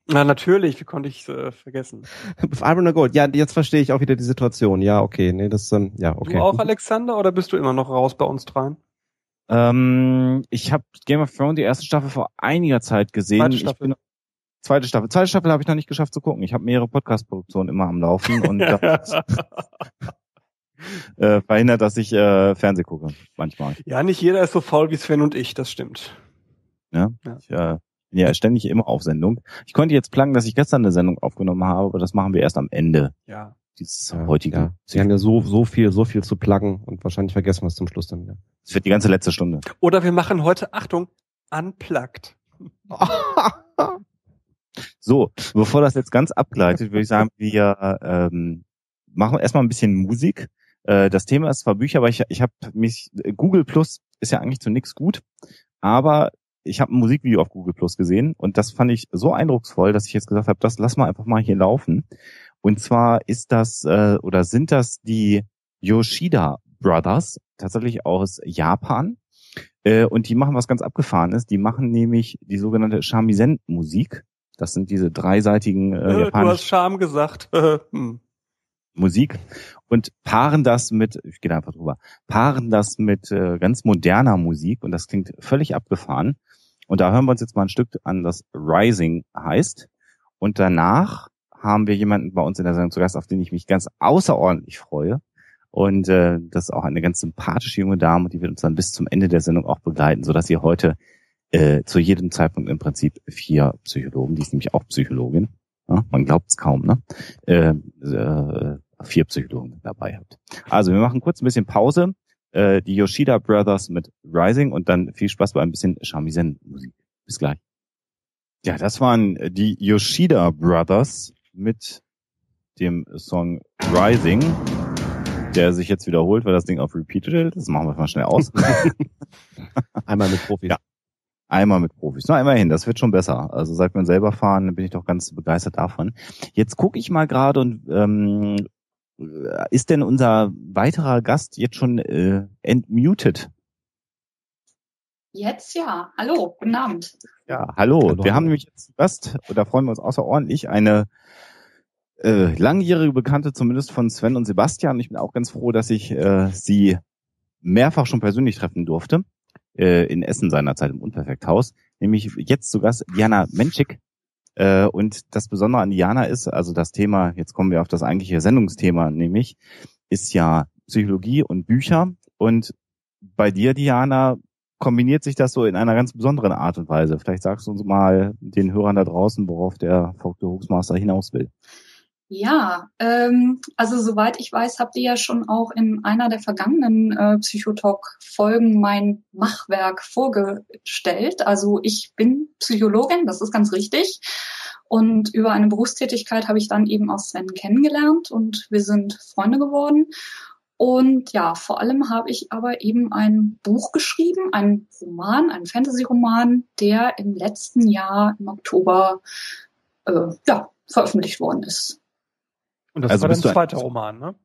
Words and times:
Na 0.07 0.23
natürlich, 0.23 0.79
wie 0.79 0.83
konnte 0.83 1.09
ich 1.09 1.27
äh, 1.27 1.51
vergessen? 1.51 2.05
Iron 2.61 2.93
Gold. 2.93 3.15
Ja, 3.15 3.27
jetzt 3.33 3.53
verstehe 3.53 3.81
ich 3.81 3.91
auch 3.91 4.01
wieder 4.01 4.15
die 4.15 4.23
Situation. 4.23 4.81
Ja, 4.81 5.01
okay. 5.01 5.33
Nee, 5.33 5.49
das, 5.49 5.71
ähm, 5.71 5.93
ja, 5.97 6.15
okay. 6.15 6.33
Du 6.33 6.41
auch, 6.41 6.59
Alexander, 6.59 7.17
oder 7.17 7.31
bist 7.31 7.53
du 7.53 7.57
immer 7.57 7.73
noch 7.73 7.89
raus 7.89 8.15
bei 8.15 8.25
uns 8.25 8.45
dreien? 8.45 8.77
Ähm, 9.49 10.43
ich 10.49 10.71
habe 10.71 10.83
Game 11.05 11.21
of 11.21 11.35
Thrones 11.35 11.55
die 11.55 11.63
erste 11.63 11.85
Staffel 11.85 12.09
vor 12.09 12.29
einiger 12.37 12.81
Zeit 12.81 13.13
gesehen. 13.13 13.39
Zweite 13.39 13.55
Ich 13.55 13.61
Staffel. 13.61 13.87
bin, 13.87 13.95
zweite 14.61 14.87
Staffel. 14.87 15.09
Zweite 15.09 15.27
Staffel 15.27 15.51
habe 15.51 15.63
ich 15.63 15.67
noch 15.67 15.75
nicht 15.75 15.87
geschafft 15.87 16.13
zu 16.13 16.21
gucken. 16.21 16.43
Ich 16.43 16.53
habe 16.53 16.63
mehrere 16.63 16.87
Podcast-Produktionen 16.87 17.69
immer 17.69 17.85
am 17.85 17.99
Laufen 17.99 18.45
und 18.47 18.59
das 18.81 19.13
äh, 21.17 21.41
verhindert, 21.41 21.81
dass 21.81 21.97
ich 21.97 22.13
äh, 22.13 22.53
Fernseh 22.55 22.83
gucke. 22.83 23.07
Manchmal. 23.37 23.75
ja, 23.85 24.03
nicht 24.03 24.21
jeder 24.21 24.43
ist 24.43 24.53
so 24.53 24.61
faul 24.61 24.91
wie 24.91 24.97
Sven 24.97 25.21
und 25.21 25.33
ich, 25.35 25.53
das 25.55 25.71
stimmt. 25.71 26.15
Ne? 26.91 27.15
Ja. 27.25 27.37
Ich 27.39 27.49
äh, 27.49 27.77
bin 28.15 28.25
ja 28.25 28.33
ständig 28.33 28.65
immer 28.65 28.87
auf 28.87 29.03
Sendung. 29.03 29.41
Ich 29.67 29.73
konnte 29.73 29.93
jetzt 29.93 30.09
planen, 30.09 30.33
dass 30.33 30.45
ich 30.45 30.55
gestern 30.55 30.83
eine 30.83 30.93
Sendung 30.93 31.19
aufgenommen 31.19 31.65
habe, 31.65 31.89
aber 31.89 31.99
das 31.99 32.13
machen 32.13 32.33
wir 32.33 32.41
erst 32.41 32.57
am 32.57 32.69
Ende 32.71 33.13
Ja. 33.27 33.55
dieses 33.77 34.11
ja, 34.11 34.25
heutigen. 34.25 34.55
Ja. 34.55 34.73
Sie 34.85 35.01
haben 35.01 35.09
ja 35.09 35.17
so, 35.17 35.41
so 35.41 35.65
viel, 35.65 35.91
so 35.91 36.05
viel 36.05 36.23
zu 36.23 36.37
pluggen 36.37 36.81
und 36.85 37.03
wahrscheinlich 37.03 37.33
vergessen 37.33 37.63
wir 37.63 37.67
es 37.67 37.75
zum 37.75 37.89
Schluss 37.89 38.07
dann 38.07 38.21
wieder. 38.23 38.37
Das 38.63 38.73
wird 38.73 38.85
die 38.85 38.89
ganze 38.89 39.09
letzte 39.09 39.33
Stunde. 39.33 39.59
Oder 39.81 40.01
wir 40.03 40.13
machen 40.13 40.43
heute, 40.43 40.73
Achtung, 40.73 41.09
unplugged. 41.51 42.35
So, 44.99 45.31
bevor 45.53 45.81
das 45.81 45.93
jetzt 45.93 46.11
ganz 46.11 46.31
abgleitet, 46.31 46.91
würde 46.91 47.01
ich 47.01 47.07
sagen, 47.07 47.29
wir 47.37 47.97
ähm, 48.01 48.65
machen 49.13 49.39
erstmal 49.39 49.63
ein 49.63 49.69
bisschen 49.69 49.93
Musik. 49.93 50.49
Äh, 50.83 51.09
das 51.09 51.25
Thema 51.25 51.49
ist 51.49 51.59
zwar 51.61 51.75
Bücher, 51.75 51.99
aber 51.99 52.09
ich, 52.09 52.23
ich 52.27 52.41
habe 52.41 52.51
mich, 52.73 53.09
Google 53.37 53.63
Plus 53.63 54.01
ist 54.19 54.33
ja 54.33 54.39
eigentlich 54.41 54.59
zu 54.59 54.69
nichts 54.69 54.93
gut, 54.93 55.21
aber 55.79 56.31
ich 56.65 56.81
habe 56.81 56.93
ein 56.93 56.99
Musikvideo 56.99 57.41
auf 57.41 57.49
Google 57.49 57.73
Plus 57.73 57.95
gesehen 57.95 58.33
und 58.37 58.57
das 58.57 58.71
fand 58.71 58.91
ich 58.91 59.07
so 59.11 59.31
eindrucksvoll, 59.31 59.93
dass 59.93 60.07
ich 60.07 60.13
jetzt 60.13 60.27
gesagt 60.27 60.47
habe, 60.47 60.59
das 60.59 60.79
lass 60.79 60.97
mal 60.97 61.07
einfach 61.07 61.25
mal 61.25 61.41
hier 61.41 61.55
laufen. 61.55 62.05
Und 62.61 62.79
zwar 62.79 63.21
ist 63.27 63.51
das 63.51 63.85
äh, 63.85 64.17
oder 64.21 64.43
sind 64.43 64.71
das 64.71 64.99
die 65.01 65.43
Yoshida 65.79 66.57
Brothers, 66.79 67.39
tatsächlich 67.57 68.05
aus 68.05 68.39
Japan. 68.43 69.17
Äh, 69.83 70.05
und 70.05 70.27
die 70.27 70.35
machen 70.35 70.55
was 70.55 70.67
ganz 70.67 70.81
abgefahrenes. 70.81 71.45
Die 71.45 71.59
machen 71.59 71.91
nämlich 71.91 72.37
die 72.41 72.57
sogenannte 72.57 73.03
Shamisen-Musik. 73.03 74.23
Das 74.57 74.73
sind 74.73 74.89
diese 74.89 75.11
dreiseitigen 75.11 75.93
äh, 75.93 75.97
Äh, 75.97 76.01
du 76.01 76.09
hast 76.09 76.19
japanischen 76.19 76.65
Scham 76.65 76.97
gesagt. 76.97 77.49
hm. 77.91 78.19
Musik 78.95 79.37
und 79.87 80.11
paaren 80.23 80.63
das 80.63 80.91
mit, 80.91 81.19
ich 81.23 81.41
gehe 81.41 81.49
da 81.49 81.57
einfach 81.57 81.73
drüber, 81.73 81.97
paaren 82.27 82.69
das 82.69 82.97
mit 82.97 83.29
äh, 83.31 83.59
ganz 83.59 83.83
moderner 83.83 84.37
Musik 84.37 84.83
und 84.83 84.91
das 84.91 85.07
klingt 85.07 85.33
völlig 85.39 85.75
abgefahren. 85.75 86.37
Und 86.87 87.01
da 87.01 87.11
hören 87.11 87.25
wir 87.25 87.31
uns 87.31 87.41
jetzt 87.41 87.55
mal 87.55 87.63
ein 87.63 87.69
Stück 87.69 87.89
an, 88.03 88.23
das 88.23 88.43
Rising 88.53 89.23
heißt. 89.35 89.87
Und 90.39 90.59
danach 90.59 91.29
haben 91.51 91.87
wir 91.87 91.95
jemanden 91.95 92.33
bei 92.33 92.41
uns 92.41 92.59
in 92.59 92.65
der 92.65 92.73
Sendung 92.73 92.91
zu 92.91 92.99
Gast, 92.99 93.17
auf 93.17 93.27
den 93.27 93.41
ich 93.41 93.51
mich 93.51 93.65
ganz 93.65 93.87
außerordentlich 93.99 94.77
freue. 94.77 95.21
Und 95.71 96.07
äh, 96.07 96.39
das 96.41 96.65
ist 96.65 96.73
auch 96.73 96.83
eine 96.83 97.01
ganz 97.01 97.19
sympathische 97.19 97.81
junge 97.81 97.97
Dame, 97.97 98.29
die 98.29 98.39
wird 98.39 98.51
uns 98.51 98.61
dann 98.61 98.75
bis 98.75 98.91
zum 98.91 99.07
Ende 99.09 99.27
der 99.27 99.41
Sendung 99.41 99.65
auch 99.65 99.79
begleiten, 99.79 100.23
sodass 100.23 100.49
ihr 100.49 100.61
heute 100.61 100.95
äh, 101.51 101.83
zu 101.83 101.99
jedem 101.99 102.31
Zeitpunkt 102.31 102.69
im 102.69 102.79
Prinzip 102.79 103.19
vier 103.27 103.73
Psychologen, 103.83 104.35
die 104.35 104.41
ist 104.41 104.53
nämlich 104.53 104.73
auch 104.73 104.85
Psychologin, 104.87 105.49
ja, 105.87 106.03
man 106.11 106.25
glaubt 106.25 106.49
es 106.49 106.57
kaum, 106.57 106.81
ne? 106.85 107.01
Äh, 107.45 107.73
äh, 108.01 108.77
vier 109.03 109.25
Psychologen 109.25 109.81
dabei 109.83 110.17
habt. 110.17 110.39
Also 110.69 110.91
wir 110.91 110.99
machen 110.99 111.19
kurz 111.19 111.41
ein 111.41 111.45
bisschen 111.45 111.65
Pause. 111.65 112.13
Äh, 112.55 112.81
die 112.81 112.95
Yoshida 112.95 113.37
Brothers 113.37 113.89
mit 113.89 114.11
Rising 114.23 114.71
und 114.71 114.87
dann 114.87 115.13
viel 115.13 115.29
Spaß 115.29 115.53
bei 115.53 115.61
ein 115.61 115.71
bisschen 115.71 115.97
Shamisen-Musik. 116.01 116.93
Bis 117.25 117.37
gleich. 117.37 117.59
Ja, 118.63 118.77
das 118.77 119.01
waren 119.01 119.37
die 119.51 119.75
Yoshida 119.79 120.51
Brothers 120.51 121.33
mit 121.53 122.01
dem 122.79 123.05
Song 123.15 123.61
Rising, 123.91 124.41
der 125.53 125.73
sich 125.73 125.89
jetzt 125.89 126.07
wiederholt, 126.07 126.45
weil 126.45 126.53
das 126.53 126.65
Ding 126.65 126.79
auf 126.79 126.95
Repeat 126.95 127.25
steht. 127.25 127.55
Das 127.55 127.67
machen 127.67 127.87
wir 127.87 127.93
mal 127.93 128.07
schnell 128.07 128.25
aus. 128.25 128.51
Einmal 130.05 130.29
mit 130.29 130.45
Profis. 130.45 130.69
Ja. 130.69 130.77
Einmal 131.47 131.79
mit 131.79 131.95
Profis. 131.95 132.25
Na, 132.27 132.41
immerhin, 132.41 132.69
das 132.69 132.87
wird 132.87 132.99
schon 132.99 133.11
besser. 133.11 133.53
Also 133.53 133.73
seit 133.73 133.93
wir 133.93 134.05
selber 134.05 134.31
fahren, 134.31 134.73
bin 134.75 134.85
ich 134.85 134.91
doch 134.91 135.05
ganz 135.05 135.33
begeistert 135.33 135.77
davon. 135.77 136.13
Jetzt 136.53 136.75
gucke 136.77 136.97
ich 136.97 137.09
mal 137.11 137.27
gerade 137.27 137.59
und 137.59 137.83
ähm, 137.89 138.57
ist 139.71 139.89
denn 139.89 140.03
unser 140.03 140.51
weiterer 140.53 141.21
Gast 141.21 141.57
jetzt 141.57 141.75
schon 141.75 141.99
äh, 141.99 142.47
entmuted? 142.61 143.49
Jetzt 145.31 145.75
ja. 145.75 146.13
Hallo, 146.17 146.55
guten 146.59 146.75
Abend. 146.75 147.17
Ja, 147.47 147.73
hallo. 147.75 148.01
hallo. 148.07 148.23
Wir 148.23 148.33
haben 148.33 148.45
nämlich 148.45 148.65
jetzt 148.65 148.95
Gast, 148.95 149.37
und 149.47 149.57
da 149.57 149.65
freuen 149.65 149.85
wir 149.85 149.91
uns 149.91 149.99
außerordentlich, 149.99 150.69
eine 150.69 151.07
äh, 152.23 152.55
langjährige 152.55 153.13
Bekannte 153.13 153.53
zumindest 153.53 153.91
von 153.91 154.09
Sven 154.09 154.35
und 154.35 154.45
Sebastian. 154.45 154.99
Ich 154.99 155.09
bin 155.09 155.17
auch 155.17 155.33
ganz 155.33 155.51
froh, 155.51 155.71
dass 155.71 155.89
ich 155.89 156.11
äh, 156.11 156.49
sie 156.51 156.97
mehrfach 157.61 158.05
schon 158.05 158.21
persönlich 158.21 158.55
treffen 158.55 158.85
durfte 158.85 159.23
äh, 159.77 160.05
in 160.05 160.23
Essen 160.23 160.49
seinerzeit 160.49 160.91
im 160.91 161.01
Unperfekthaus. 161.01 161.73
Nämlich 161.99 162.31
jetzt 162.37 162.71
zu 162.71 162.79
Gast 162.79 163.03
Diana 163.15 163.45
Menschik. 163.51 163.99
Äh, 164.55 164.85
und 164.85 165.21
das 165.35 165.47
Besondere 165.47 165.81
an 165.81 165.91
Diana 165.91 166.25
ist, 166.25 166.47
also 166.47 166.73
das 166.73 166.91
Thema, 166.91 167.33
jetzt 167.35 167.53
kommen 167.53 167.71
wir 167.71 167.81
auf 167.81 167.87
das 167.87 168.03
eigentliche 168.03 168.41
Sendungsthema, 168.41 169.11
nämlich 169.11 169.57
ist 170.09 170.33
ja 170.33 170.65
Psychologie 170.87 171.43
und 171.43 171.65
Bücher. 171.65 172.11
Und 172.37 172.73
bei 173.21 173.51
dir, 173.51 173.73
Diana, 173.73 174.37
kombiniert 174.77 175.23
sich 175.23 175.35
das 175.35 175.53
so 175.53 175.65
in 175.65 175.75
einer 175.75 175.95
ganz 175.95 176.13
besonderen 176.13 176.51
Art 176.51 176.77
und 176.77 176.89
Weise. 176.89 177.17
Vielleicht 177.17 177.43
sagst 177.43 177.67
du 177.67 177.71
uns 177.71 177.83
mal 177.83 178.33
den 178.39 178.73
Hörern 178.73 178.95
da 178.95 179.03
draußen, 179.03 179.47
worauf 179.47 179.77
der 179.77 180.13
Vogte 180.19 180.47
Hochsmaster 180.47 180.95
hinaus 180.95 181.33
will. 181.33 181.49
Ja, 182.27 182.89
ähm, 182.97 183.61
also 183.77 184.01
soweit 184.01 184.39
ich 184.39 184.51
weiß, 184.51 184.79
habt 184.79 184.95
ihr 184.95 185.03
ja 185.03 185.17
schon 185.17 185.47
auch 185.47 185.69
in 185.69 186.03
einer 186.03 186.27
der 186.27 186.39
vergangenen 186.39 187.11
äh, 187.11 187.37
Psychotalk-Folgen 187.37 188.81
mein 188.81 189.23
Machwerk 189.31 190.01
vorgestellt. 190.01 191.45
Also 191.45 191.79
ich 191.83 192.13
bin 192.15 192.49
Psychologin, 192.59 193.27
das 193.27 193.41
ist 193.41 193.51
ganz 193.51 193.71
richtig. 193.73 194.21
Und 194.87 195.35
über 195.35 195.51
eine 195.51 195.67
Berufstätigkeit 195.67 196.47
habe 196.47 196.57
ich 196.57 196.67
dann 196.67 196.87
eben 196.87 197.11
auch 197.11 197.19
Sven 197.19 197.47
kennengelernt 197.47 198.31
und 198.31 198.65
wir 198.71 198.81
sind 198.81 199.19
Freunde 199.33 199.59
geworden. 199.59 200.07
Und 200.77 201.31
ja, 201.31 201.53
vor 201.53 201.79
allem 201.79 202.09
habe 202.09 202.31
ich 202.31 202.51
aber 202.51 202.81
eben 202.81 203.13
ein 203.13 203.59
Buch 203.61 203.91
geschrieben, 203.91 204.49
ein 204.51 204.87
Roman, 204.99 205.51
ein 205.51 205.67
Fantasy-Roman, 205.67 206.65
der 206.79 207.19
im 207.19 207.35
letzten 207.35 207.87
Jahr 207.87 208.35
im 208.39 208.47
Oktober 208.47 209.21
äh, 210.05 210.29
ja, 210.47 210.69
veröffentlicht 210.87 211.39
worden 211.39 211.63
ist. 211.63 212.01
Und 212.95 213.03
das 213.03 213.11
also 213.11 213.23
war 213.23 213.29
dein 213.29 213.41
zweiter 213.41 213.77
Roman, 213.77 214.19
ne? 214.19 214.35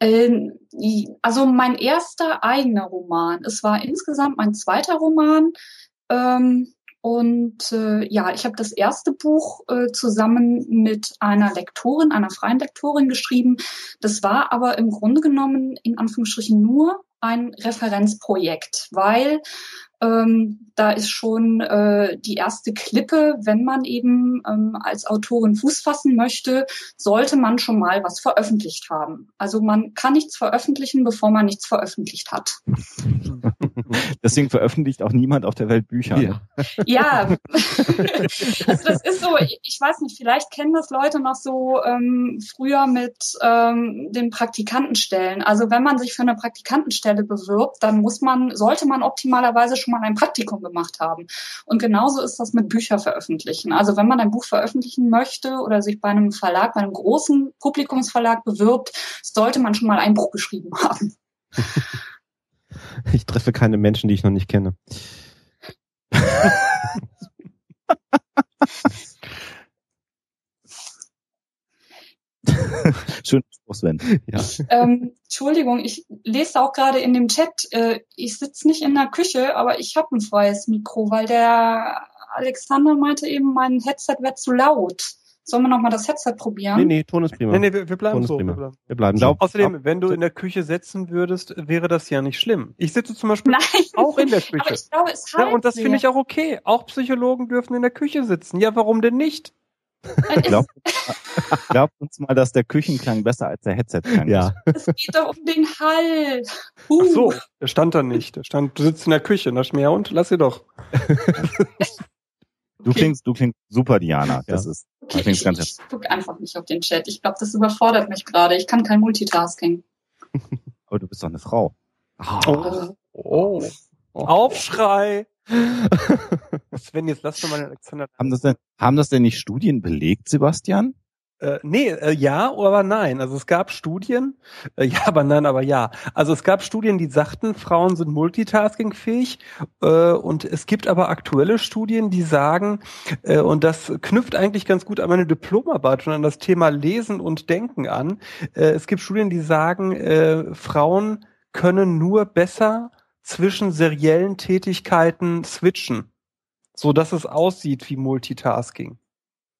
Ähm, 0.00 0.58
also 1.22 1.46
mein 1.46 1.74
erster 1.74 2.44
eigener 2.44 2.84
Roman. 2.84 3.42
Es 3.44 3.62
war 3.62 3.82
insgesamt 3.82 4.36
mein 4.36 4.54
zweiter 4.54 4.96
Roman. 4.96 5.52
Ähm, 6.08 6.74
und 7.00 7.72
äh, 7.72 8.12
ja, 8.12 8.32
ich 8.32 8.44
habe 8.44 8.56
das 8.56 8.72
erste 8.72 9.12
Buch 9.12 9.60
äh, 9.68 9.90
zusammen 9.92 10.66
mit 10.68 11.14
einer 11.20 11.54
Lektorin, 11.54 12.12
einer 12.12 12.30
freien 12.30 12.58
Lektorin 12.58 13.08
geschrieben. 13.08 13.56
Das 14.00 14.22
war 14.22 14.52
aber 14.52 14.78
im 14.78 14.90
Grunde 14.90 15.20
genommen 15.20 15.76
in 15.84 15.96
Anführungsstrichen 15.96 16.60
nur 16.60 17.04
ein 17.20 17.54
Referenzprojekt, 17.54 18.88
weil 18.90 19.40
ähm, 20.00 20.70
da 20.74 20.92
ist 20.92 21.10
schon 21.10 21.60
äh, 21.60 22.18
die 22.18 22.34
erste 22.34 22.72
Klippe, 22.72 23.34
wenn 23.42 23.64
man 23.64 23.84
eben 23.84 24.42
ähm, 24.48 24.76
als 24.80 25.06
Autorin 25.06 25.56
Fuß 25.56 25.80
fassen 25.80 26.14
möchte, 26.14 26.66
sollte 26.96 27.36
man 27.36 27.58
schon 27.58 27.80
mal 27.80 28.04
was 28.04 28.20
veröffentlicht 28.20 28.88
haben. 28.90 29.28
Also 29.38 29.60
man 29.60 29.94
kann 29.94 30.12
nichts 30.12 30.36
veröffentlichen, 30.36 31.02
bevor 31.02 31.30
man 31.30 31.46
nichts 31.46 31.66
veröffentlicht 31.66 32.30
hat. 32.30 32.60
Deswegen 34.22 34.50
veröffentlicht 34.50 35.02
auch 35.02 35.12
niemand 35.12 35.44
auf 35.44 35.54
der 35.56 35.68
Welt 35.68 35.88
Bücher. 35.88 36.18
Ja, 36.18 36.40
ja. 36.86 37.28
also 37.50 38.84
das 38.84 39.02
ist 39.02 39.20
so, 39.20 39.36
ich 39.38 39.78
weiß 39.80 40.00
nicht, 40.00 40.16
vielleicht 40.16 40.50
kennen 40.52 40.72
das 40.72 40.90
Leute 40.90 41.20
noch 41.20 41.34
so 41.34 41.82
ähm, 41.84 42.38
früher 42.54 42.86
mit 42.86 43.16
ähm, 43.42 44.08
den 44.10 44.30
Praktikantenstellen. 44.30 45.42
Also 45.42 45.70
wenn 45.70 45.82
man 45.82 45.98
sich 45.98 46.14
für 46.14 46.22
eine 46.22 46.36
Praktikantenstelle 46.36 47.24
bewirbt, 47.24 47.78
dann 47.80 48.00
muss 48.00 48.20
man, 48.20 48.54
sollte 48.54 48.86
man 48.86 49.02
optimalerweise 49.02 49.76
schon 49.76 49.88
schon 49.88 49.98
mal 50.00 50.06
ein 50.06 50.14
Praktikum 50.14 50.62
gemacht 50.62 51.00
haben. 51.00 51.26
Und 51.64 51.80
genauso 51.80 52.20
ist 52.22 52.36
das 52.38 52.52
mit 52.52 52.68
Bücher 52.68 52.98
veröffentlichen. 52.98 53.72
Also 53.72 53.96
wenn 53.96 54.06
man 54.06 54.20
ein 54.20 54.30
Buch 54.30 54.44
veröffentlichen 54.44 55.10
möchte 55.10 55.58
oder 55.64 55.82
sich 55.82 56.00
bei 56.00 56.10
einem 56.10 56.32
Verlag, 56.32 56.74
bei 56.74 56.80
einem 56.80 56.92
großen 56.92 57.52
Publikumsverlag 57.60 58.44
bewirbt, 58.44 58.92
sollte 59.22 59.60
man 59.60 59.74
schon 59.74 59.88
mal 59.88 59.98
ein 59.98 60.14
Buch 60.14 60.30
geschrieben 60.30 60.70
haben. 60.82 61.16
Ich 63.12 63.26
treffe 63.26 63.52
keine 63.52 63.76
Menschen, 63.76 64.08
die 64.08 64.14
ich 64.14 64.22
noch 64.22 64.30
nicht 64.30 64.48
kenne. 64.48 64.74
Schön 73.24 73.42
Sven. 73.72 73.98
Ja. 74.26 74.40
Ähm, 74.70 75.12
Entschuldigung, 75.24 75.80
ich 75.80 76.06
lese 76.24 76.60
auch 76.60 76.72
gerade 76.72 76.98
in 76.98 77.12
dem 77.12 77.28
Chat, 77.28 77.68
äh, 77.72 78.00
ich 78.16 78.38
sitze 78.38 78.66
nicht 78.66 78.82
in 78.82 78.94
der 78.94 79.08
Küche, 79.08 79.56
aber 79.56 79.78
ich 79.78 79.96
habe 79.96 80.16
ein 80.16 80.20
freies 80.20 80.68
Mikro, 80.68 81.10
weil 81.10 81.26
der 81.26 82.08
Alexander 82.34 82.94
meinte 82.94 83.26
eben, 83.26 83.52
mein 83.52 83.80
Headset 83.80 84.16
wäre 84.20 84.34
zu 84.34 84.52
laut. 84.52 85.17
Sollen 85.48 85.62
wir 85.62 85.70
nochmal 85.70 85.90
das 85.90 86.06
Headset 86.06 86.34
probieren? 86.36 86.76
Nee, 86.76 86.84
nee, 86.84 87.04
Ton 87.04 87.24
ist 87.24 87.34
prima. 87.34 87.52
Nee, 87.52 87.58
nee, 87.58 87.72
wir, 87.72 87.88
wir 87.88 87.96
bleiben 87.96 88.22
so. 88.26 88.38
Wir 88.38 88.44
bleiben, 88.44 88.76
wir 88.86 88.96
bleiben 88.96 89.16
so. 89.16 89.34
Außerdem, 89.38 89.82
wenn 89.82 89.98
du 89.98 90.10
in 90.10 90.20
der 90.20 90.28
Küche 90.28 90.62
sitzen 90.62 91.08
würdest, 91.08 91.54
wäre 91.56 91.88
das 91.88 92.10
ja 92.10 92.20
nicht 92.20 92.38
schlimm. 92.38 92.74
Ich 92.76 92.92
sitze 92.92 93.14
zum 93.14 93.30
Beispiel 93.30 93.52
Nein, 93.52 93.84
auch 93.96 94.18
in 94.18 94.28
der 94.28 94.40
Küche. 94.42 94.60
Aber 94.60 94.74
ich 94.74 94.90
glaube, 94.90 95.10
es 95.10 95.32
ja, 95.32 95.46
und 95.48 95.64
das 95.64 95.76
finde 95.76 95.96
ich 95.96 96.06
auch 96.06 96.16
okay. 96.16 96.60
Auch 96.64 96.84
Psychologen 96.84 97.48
dürfen 97.48 97.74
in 97.74 97.80
der 97.80 97.90
Küche 97.90 98.24
sitzen. 98.24 98.60
Ja, 98.60 98.76
warum 98.76 99.00
denn 99.00 99.16
nicht? 99.16 99.54
Glaubt, 100.42 100.68
glaubt 101.70 101.94
uns 101.98 102.18
mal, 102.18 102.34
dass 102.34 102.52
der 102.52 102.64
Küchenklang 102.64 103.24
besser 103.24 103.48
als 103.48 103.62
der 103.62 103.74
Headset-Klang 103.74 104.28
ja. 104.28 104.52
ist. 104.66 104.86
Es 104.88 104.96
geht 104.96 105.14
doch 105.14 105.34
um 105.34 105.44
den 105.46 105.64
Hall. 105.64 106.42
Uh. 106.90 107.02
Ach 107.02 107.06
so, 107.06 107.32
der 107.60 107.66
stand 107.68 107.94
da 107.94 108.02
nicht. 108.02 108.36
Der 108.36 108.44
stand, 108.44 108.78
du 108.78 108.82
sitzt 108.82 109.06
in 109.06 109.12
der 109.12 109.20
Küche. 109.20 109.50
Da 109.50 109.62
mehr 109.72 109.92
und 109.92 110.10
lass 110.10 110.28
sie 110.28 110.36
doch. 110.36 110.64
Du 112.88 112.94
klingst, 112.94 113.26
du 113.26 113.34
klingst 113.34 113.58
super, 113.68 113.98
Diana. 113.98 114.42
Das 114.46 114.64
ja. 114.64 114.70
ist, 114.70 114.86
okay, 115.02 115.30
ich, 115.30 115.44
ganz 115.44 115.58
ich 115.58 115.76
guck 115.90 116.10
einfach 116.10 116.38
nicht 116.38 116.56
auf 116.56 116.64
den 116.64 116.80
Chat. 116.80 117.06
Ich 117.06 117.20
glaube, 117.20 117.36
das 117.38 117.52
überfordert 117.52 118.08
mich 118.08 118.24
gerade. 118.24 118.56
Ich 118.56 118.66
kann 118.66 118.82
kein 118.82 119.00
Multitasking. 119.00 119.84
Aber 120.86 120.98
du 120.98 121.06
bist 121.06 121.22
doch 121.22 121.28
eine 121.28 121.38
Frau. 121.38 121.76
Oh. 122.46 122.94
oh. 123.12 123.62
oh. 124.14 124.24
Aufschrei. 124.24 125.26
Sven, 126.78 127.08
jetzt 127.08 127.22
lass 127.24 127.42
doch 127.42 127.50
mal 127.50 127.58
den 127.58 127.66
Alexander. 127.66 128.06
Haben 128.18 128.30
das 128.30 128.40
denn, 128.40 128.54
haben 128.78 128.96
das 128.96 129.10
denn 129.10 129.20
nicht 129.20 129.38
Studien 129.38 129.82
belegt, 129.82 130.30
Sebastian? 130.30 130.94
Äh, 131.40 131.60
nee, 131.62 131.88
äh, 131.90 132.12
ja, 132.12 132.50
aber 132.50 132.82
nein. 132.82 133.20
Also 133.20 133.36
es 133.36 133.46
gab 133.46 133.70
Studien, 133.70 134.36
äh, 134.76 134.86
ja, 134.86 135.06
aber 135.06 135.22
nein, 135.22 135.46
aber 135.46 135.62
ja. 135.62 135.90
Also 136.12 136.32
es 136.32 136.42
gab 136.42 136.62
Studien, 136.62 136.98
die 136.98 137.06
sagten, 137.06 137.54
Frauen 137.54 137.94
sind 137.94 138.08
multitaskingfähig 138.08 139.38
äh, 139.80 140.12
und 140.12 140.44
es 140.44 140.66
gibt 140.66 140.88
aber 140.88 141.08
aktuelle 141.08 141.58
Studien, 141.58 142.10
die 142.10 142.22
sagen, 142.22 142.80
äh, 143.22 143.38
und 143.38 143.62
das 143.62 143.92
knüpft 144.02 144.34
eigentlich 144.34 144.66
ganz 144.66 144.84
gut 144.84 144.98
an 144.98 145.08
meine 145.08 145.26
Diplomarbeit 145.26 146.06
und 146.08 146.12
an 146.12 146.22
das 146.22 146.38
Thema 146.38 146.70
Lesen 146.70 147.20
und 147.20 147.48
Denken 147.50 147.86
an. 147.86 148.18
Äh, 148.54 148.70
es 148.70 148.88
gibt 148.88 149.00
Studien, 149.00 149.30
die 149.30 149.40
sagen, 149.40 149.92
äh, 149.92 150.54
Frauen 150.54 151.24
können 151.52 151.98
nur 151.98 152.24
besser 152.24 152.90
zwischen 153.22 153.70
seriellen 153.70 154.38
Tätigkeiten 154.38 155.44
switchen, 155.44 156.10
so 156.74 156.92
dass 156.92 157.12
es 157.12 157.26
aussieht 157.26 157.88
wie 157.90 157.96
Multitasking. 157.96 158.98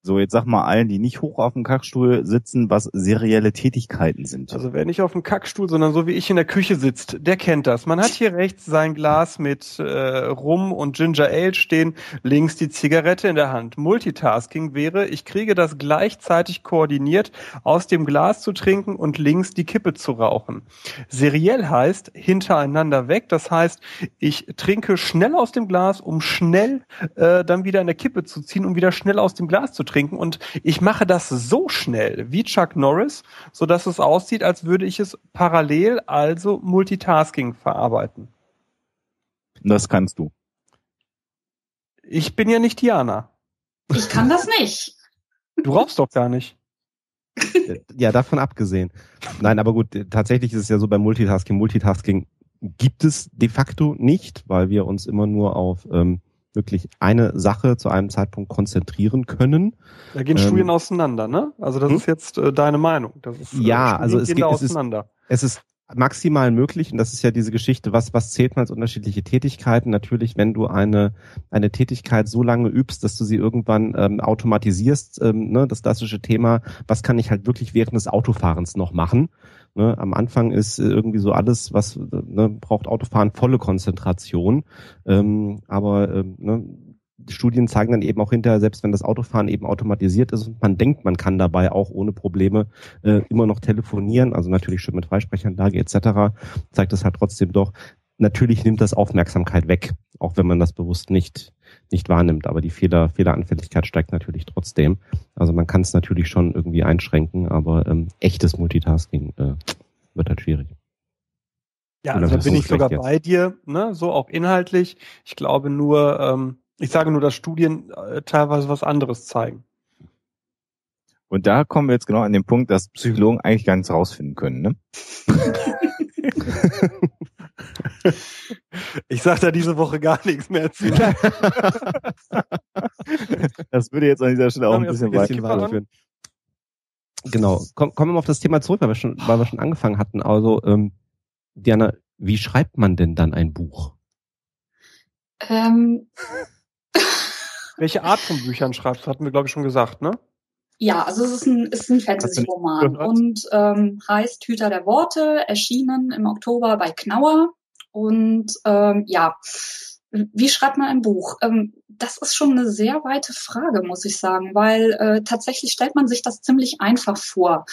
So, 0.01 0.17
jetzt 0.17 0.31
sag 0.31 0.45
mal 0.45 0.63
allen, 0.63 0.87
die 0.87 0.97
nicht 0.97 1.21
hoch 1.21 1.39
auf 1.39 1.53
dem 1.53 1.65
Kackstuhl 1.65 2.25
sitzen, 2.25 2.69
was 2.69 2.85
serielle 2.93 3.51
Tätigkeiten 3.51 4.25
sind. 4.25 4.53
Also 4.53 4.71
wer 4.71 4.85
nicht 4.85 5.01
auf 5.01 5.11
dem 5.11 5.23
Kackstuhl, 5.23 5.67
sondern 5.67 5.91
so 5.91 6.07
wie 6.07 6.13
ich 6.13 6.29
in 6.29 6.37
der 6.37 6.45
Küche 6.45 6.77
sitzt, 6.77 7.17
der 7.19 7.35
kennt 7.35 7.67
das. 7.67 7.85
Man 7.85 7.99
hat 7.99 8.11
hier 8.11 8.33
rechts 8.33 8.65
sein 8.65 8.93
Glas 8.93 9.39
mit 9.39 9.77
äh, 9.77 9.83
Rum 9.83 10.71
und 10.71 10.95
Ginger 10.95 11.27
Ale 11.27 11.53
stehen, 11.53 11.95
links 12.23 12.55
die 12.55 12.69
Zigarette 12.69 13.27
in 13.27 13.35
der 13.35 13.51
Hand. 13.51 13.77
Multitasking 13.77 14.73
wäre, 14.73 15.05
ich 15.05 15.25
kriege 15.25 15.53
das 15.53 15.77
gleichzeitig 15.77 16.63
koordiniert, 16.63 17.33
aus 17.63 17.87
dem 17.87 18.05
Glas 18.05 18.41
zu 18.41 18.53
trinken 18.53 18.95
und 18.95 19.17
links 19.17 19.53
die 19.53 19.65
Kippe 19.65 19.93
zu 19.93 20.13
rauchen. 20.13 20.61
Seriell 21.09 21.65
heißt 21.65 22.11
hintereinander 22.15 23.09
weg. 23.09 23.27
Das 23.27 23.51
heißt, 23.51 23.81
ich 24.17 24.47
trinke 24.55 24.95
schnell 24.95 25.35
aus 25.35 25.51
dem 25.51 25.67
Glas, 25.67 25.99
um 25.99 26.21
schnell 26.21 26.83
äh, 27.15 27.43
dann 27.43 27.65
wieder 27.65 27.81
in 27.81 27.87
der 27.87 27.97
Kippe 27.97 28.23
zu 28.23 28.41
ziehen, 28.41 28.65
um 28.65 28.77
wieder 28.77 28.93
schnell 28.93 29.19
aus 29.19 29.33
dem 29.33 29.49
Glas 29.49 29.73
zu 29.73 29.88
trinken 29.89 30.17
und 30.17 30.39
ich 30.63 30.81
mache 30.81 31.05
das 31.05 31.29
so 31.29 31.69
schnell 31.69 32.31
wie 32.31 32.43
Chuck 32.43 32.75
Norris, 32.75 33.23
so 33.51 33.65
dass 33.65 33.85
es 33.85 33.99
aussieht, 33.99 34.43
als 34.43 34.63
würde 34.63 34.85
ich 34.85 34.99
es 34.99 35.17
parallel, 35.33 35.99
also 36.01 36.59
Multitasking 36.63 37.53
verarbeiten. 37.53 38.27
Das 39.63 39.89
kannst 39.89 40.19
du. 40.19 40.31
Ich 42.03 42.35
bin 42.35 42.49
ja 42.49 42.59
nicht 42.59 42.81
Diana. 42.81 43.29
Ich 43.93 44.09
kann 44.09 44.29
das 44.29 44.47
nicht. 44.59 44.95
Du 45.63 45.73
rauchst 45.73 45.99
doch 45.99 46.09
gar 46.09 46.29
nicht. 46.29 46.57
Ja, 47.95 48.11
davon 48.11 48.39
abgesehen. 48.39 48.91
Nein, 49.41 49.59
aber 49.59 49.73
gut, 49.73 49.87
tatsächlich 50.09 50.53
ist 50.53 50.61
es 50.61 50.69
ja 50.69 50.79
so 50.79 50.87
beim 50.87 51.01
Multitasking. 51.01 51.57
Multitasking 51.57 52.27
gibt 52.61 53.03
es 53.03 53.29
de 53.31 53.49
facto 53.49 53.95
nicht, 53.97 54.43
weil 54.47 54.69
wir 54.69 54.85
uns 54.85 55.05
immer 55.05 55.27
nur 55.27 55.55
auf 55.55 55.87
ähm, 55.91 56.21
wirklich 56.59 56.89
eine 56.99 57.31
Sache 57.39 57.77
zu 57.77 57.89
einem 57.89 58.09
Zeitpunkt 58.09 58.49
konzentrieren 58.49 59.25
können. 59.25 59.75
Da 60.13 60.23
gehen 60.23 60.37
ähm, 60.37 60.43
Studien 60.43 60.69
auseinander, 60.69 61.27
ne? 61.27 61.53
Also 61.59 61.79
das 61.79 61.89
hm? 61.89 61.97
ist 61.97 62.05
jetzt 62.05 62.37
äh, 62.37 62.51
deine 62.51 62.77
Meinung. 62.77 63.13
Ist, 63.39 63.53
äh, 63.53 63.61
ja, 63.61 63.95
also 63.95 64.19
es 64.19 64.27
geht 64.27 64.45
es 64.51 64.61
ist, 64.61 64.77
es 65.29 65.43
ist 65.43 65.61
maximal 65.95 66.51
möglich, 66.51 66.91
und 66.91 66.97
das 66.97 67.13
ist 67.13 67.23
ja 67.23 67.31
diese 67.31 67.51
Geschichte, 67.51 67.91
was, 67.93 68.13
was 68.13 68.31
zählt 68.31 68.55
man 68.55 68.63
als 68.63 68.71
unterschiedliche 68.71 69.23
Tätigkeiten? 69.23 69.89
Natürlich, 69.89 70.37
wenn 70.37 70.53
du 70.53 70.67
eine, 70.67 71.13
eine 71.49 71.71
Tätigkeit 71.71 72.27
so 72.27 72.43
lange 72.43 72.69
übst, 72.69 73.03
dass 73.03 73.17
du 73.17 73.23
sie 73.23 73.37
irgendwann 73.37 73.95
ähm, 73.97 74.19
automatisierst, 74.19 75.21
ähm, 75.23 75.51
ne, 75.51 75.67
das 75.67 75.81
klassische 75.81 76.21
Thema, 76.21 76.61
was 76.87 77.01
kann 77.01 77.17
ich 77.17 77.31
halt 77.31 77.47
wirklich 77.47 77.73
während 77.73 77.95
des 77.95 78.07
Autofahrens 78.07 78.75
noch 78.75 78.91
machen? 78.91 79.29
Ne, 79.79 79.97
am 79.97 80.13
Anfang 80.13 80.51
ist 80.51 80.77
irgendwie 80.77 81.19
so 81.19 81.31
alles, 81.31 81.71
was 81.71 81.95
ne, 81.95 82.49
braucht 82.49 82.85
Autofahren 82.85 83.31
volle 83.31 83.57
Konzentration. 83.57 84.65
Ähm, 85.05 85.61
aber 85.69 86.13
ähm, 86.13 86.35
ne, 86.37 86.65
Studien 87.29 87.69
zeigen 87.69 87.93
dann 87.93 88.01
eben 88.01 88.19
auch 88.19 88.31
hinterher, 88.31 88.59
selbst 88.59 88.83
wenn 88.83 88.91
das 88.91 89.03
Autofahren 89.03 89.47
eben 89.47 89.65
automatisiert 89.65 90.33
ist 90.33 90.47
und 90.49 90.61
man 90.61 90.77
denkt, 90.77 91.05
man 91.05 91.15
kann 91.15 91.37
dabei 91.37 91.71
auch 91.71 91.91
ohne 91.91 92.11
Probleme 92.11 92.67
äh, 93.03 93.21
immer 93.29 93.47
noch 93.47 93.61
telefonieren, 93.61 94.33
also 94.33 94.49
natürlich 94.49 94.81
schon 94.81 94.95
mit 94.95 95.05
Freisprechanlage 95.05 95.79
etc., 95.79 96.35
zeigt 96.73 96.91
das 96.91 97.05
halt 97.05 97.15
trotzdem 97.15 97.53
doch, 97.53 97.71
natürlich 98.17 98.65
nimmt 98.65 98.81
das 98.81 98.93
Aufmerksamkeit 98.93 99.69
weg, 99.69 99.93
auch 100.19 100.35
wenn 100.35 100.45
man 100.45 100.59
das 100.59 100.73
bewusst 100.73 101.09
nicht, 101.09 101.53
nicht 101.91 102.09
wahrnimmt. 102.09 102.47
Aber 102.47 102.61
die 102.61 102.69
Fehler, 102.69 103.09
Fehleranfälligkeit 103.09 103.87
steigt 103.87 104.11
natürlich 104.11 104.45
trotzdem. 104.45 104.97
Also 105.35 105.53
man 105.53 105.67
kann 105.67 105.81
es 105.81 105.93
natürlich 105.93 106.27
schon 106.27 106.53
irgendwie 106.53 106.83
einschränken, 106.83 107.47
aber 107.47 107.87
ähm, 107.87 108.09
echtes 108.19 108.57
Multitasking 108.57 109.33
äh, 109.37 109.53
wird 110.13 110.29
halt 110.29 110.41
schwierig. 110.41 110.67
Ja, 112.05 112.13
also 112.13 112.37
da 112.37 112.43
bin 112.43 112.55
ich 112.55 112.67
sogar 112.67 112.89
jetzt. 112.91 113.01
bei 113.01 113.19
dir, 113.19 113.57
ne? 113.65 113.93
so 113.93 114.11
auch 114.11 114.29
inhaltlich. 114.29 114.97
Ich 115.25 115.35
glaube 115.35 115.69
nur, 115.69 116.19
ähm, 116.19 116.59
ich 116.79 116.91
sage 116.91 117.11
nur, 117.11 117.19
dass 117.21 117.35
Studien 117.35 117.91
äh, 117.91 118.21
teilweise 118.21 118.69
was 118.69 118.83
anderes 118.83 119.25
zeigen. 119.25 119.65
Und 121.27 121.45
da 121.45 121.63
kommen 121.63 121.89
wir 121.89 121.93
jetzt 121.93 122.07
genau 122.07 122.21
an 122.21 122.33
den 122.33 122.45
Punkt, 122.45 122.71
dass 122.71 122.87
Psychologen 122.89 123.39
eigentlich 123.41 123.65
gar 123.65 123.75
nichts 123.75 123.91
rausfinden 123.91 124.35
können, 124.35 124.61
ne? 124.61 124.75
Ich 129.07 129.21
sag 129.21 129.39
da 129.39 129.51
diese 129.51 129.77
Woche 129.77 129.99
gar 129.99 130.19
nichts 130.25 130.49
mehr 130.49 130.71
zu. 130.71 130.89
das 133.71 133.91
würde 133.91 134.07
jetzt 134.07 134.21
an 134.21 134.29
dieser 134.29 134.49
Stelle 134.49 134.69
auch 134.69 134.75
ein 134.75 134.85
bisschen, 134.85 135.11
bisschen 135.11 135.43
weiterführen. 135.43 135.87
Genau. 137.25 137.61
Komm, 137.75 137.93
kommen 137.93 138.09
wir 138.09 138.13
mal 138.13 138.19
auf 138.19 138.25
das 138.25 138.39
Thema 138.39 138.61
zurück, 138.61 138.81
weil 138.81 138.89
wir 138.89 138.95
schon, 138.95 139.17
weil 139.25 139.37
wir 139.39 139.45
schon 139.45 139.59
angefangen 139.59 139.97
hatten. 139.97 140.21
Also, 140.21 140.63
ähm, 140.63 140.93
Diana, 141.55 141.93
wie 142.17 142.37
schreibt 142.37 142.77
man 142.77 142.95
denn 142.95 143.15
dann 143.15 143.33
ein 143.33 143.53
Buch? 143.53 143.95
Ähm, 145.49 146.09
welche 147.77 148.03
Art 148.03 148.19
von 148.19 148.37
Büchern 148.43 148.73
schreibst 148.73 149.05
du? 149.05 149.09
Hatten 149.09 149.23
wir, 149.23 149.31
glaube 149.31 149.47
ich, 149.47 149.51
schon 149.51 149.63
gesagt, 149.63 150.01
ne? 150.01 150.19
Ja, 150.81 151.03
also 151.03 151.25
es 151.25 151.31
ist 151.31 151.45
ein, 151.45 151.65
ist 151.65 151.89
ein 151.89 151.99
Fantasy-Roman 151.99 152.95
und 152.95 153.41
ähm, 153.51 153.99
heißt 154.07 154.45
Hüter 154.45 154.69
der 154.69 154.85
Worte, 154.85 155.43
erschienen 155.45 156.11
im 156.11 156.25
Oktober 156.25 156.77
bei 156.77 156.91
Knauer. 156.91 157.49
Und 157.91 158.53
ähm, 158.65 159.03
ja, 159.05 159.35
wie 160.11 160.47
schreibt 160.47 160.77
man 160.77 160.87
ein 160.87 161.01
Buch? 161.01 161.35
Ähm, 161.41 161.73
das 161.89 162.17
ist 162.17 162.33
schon 162.33 162.51
eine 162.51 162.69
sehr 162.69 163.03
weite 163.03 163.33
Frage, 163.33 163.85
muss 163.85 164.05
ich 164.05 164.17
sagen, 164.17 164.55
weil 164.55 164.91
äh, 164.93 165.21
tatsächlich 165.21 165.73
stellt 165.73 165.95
man 165.95 166.07
sich 166.07 166.21
das 166.21 166.41
ziemlich 166.41 166.79
einfach 166.79 167.17
vor. 167.17 167.65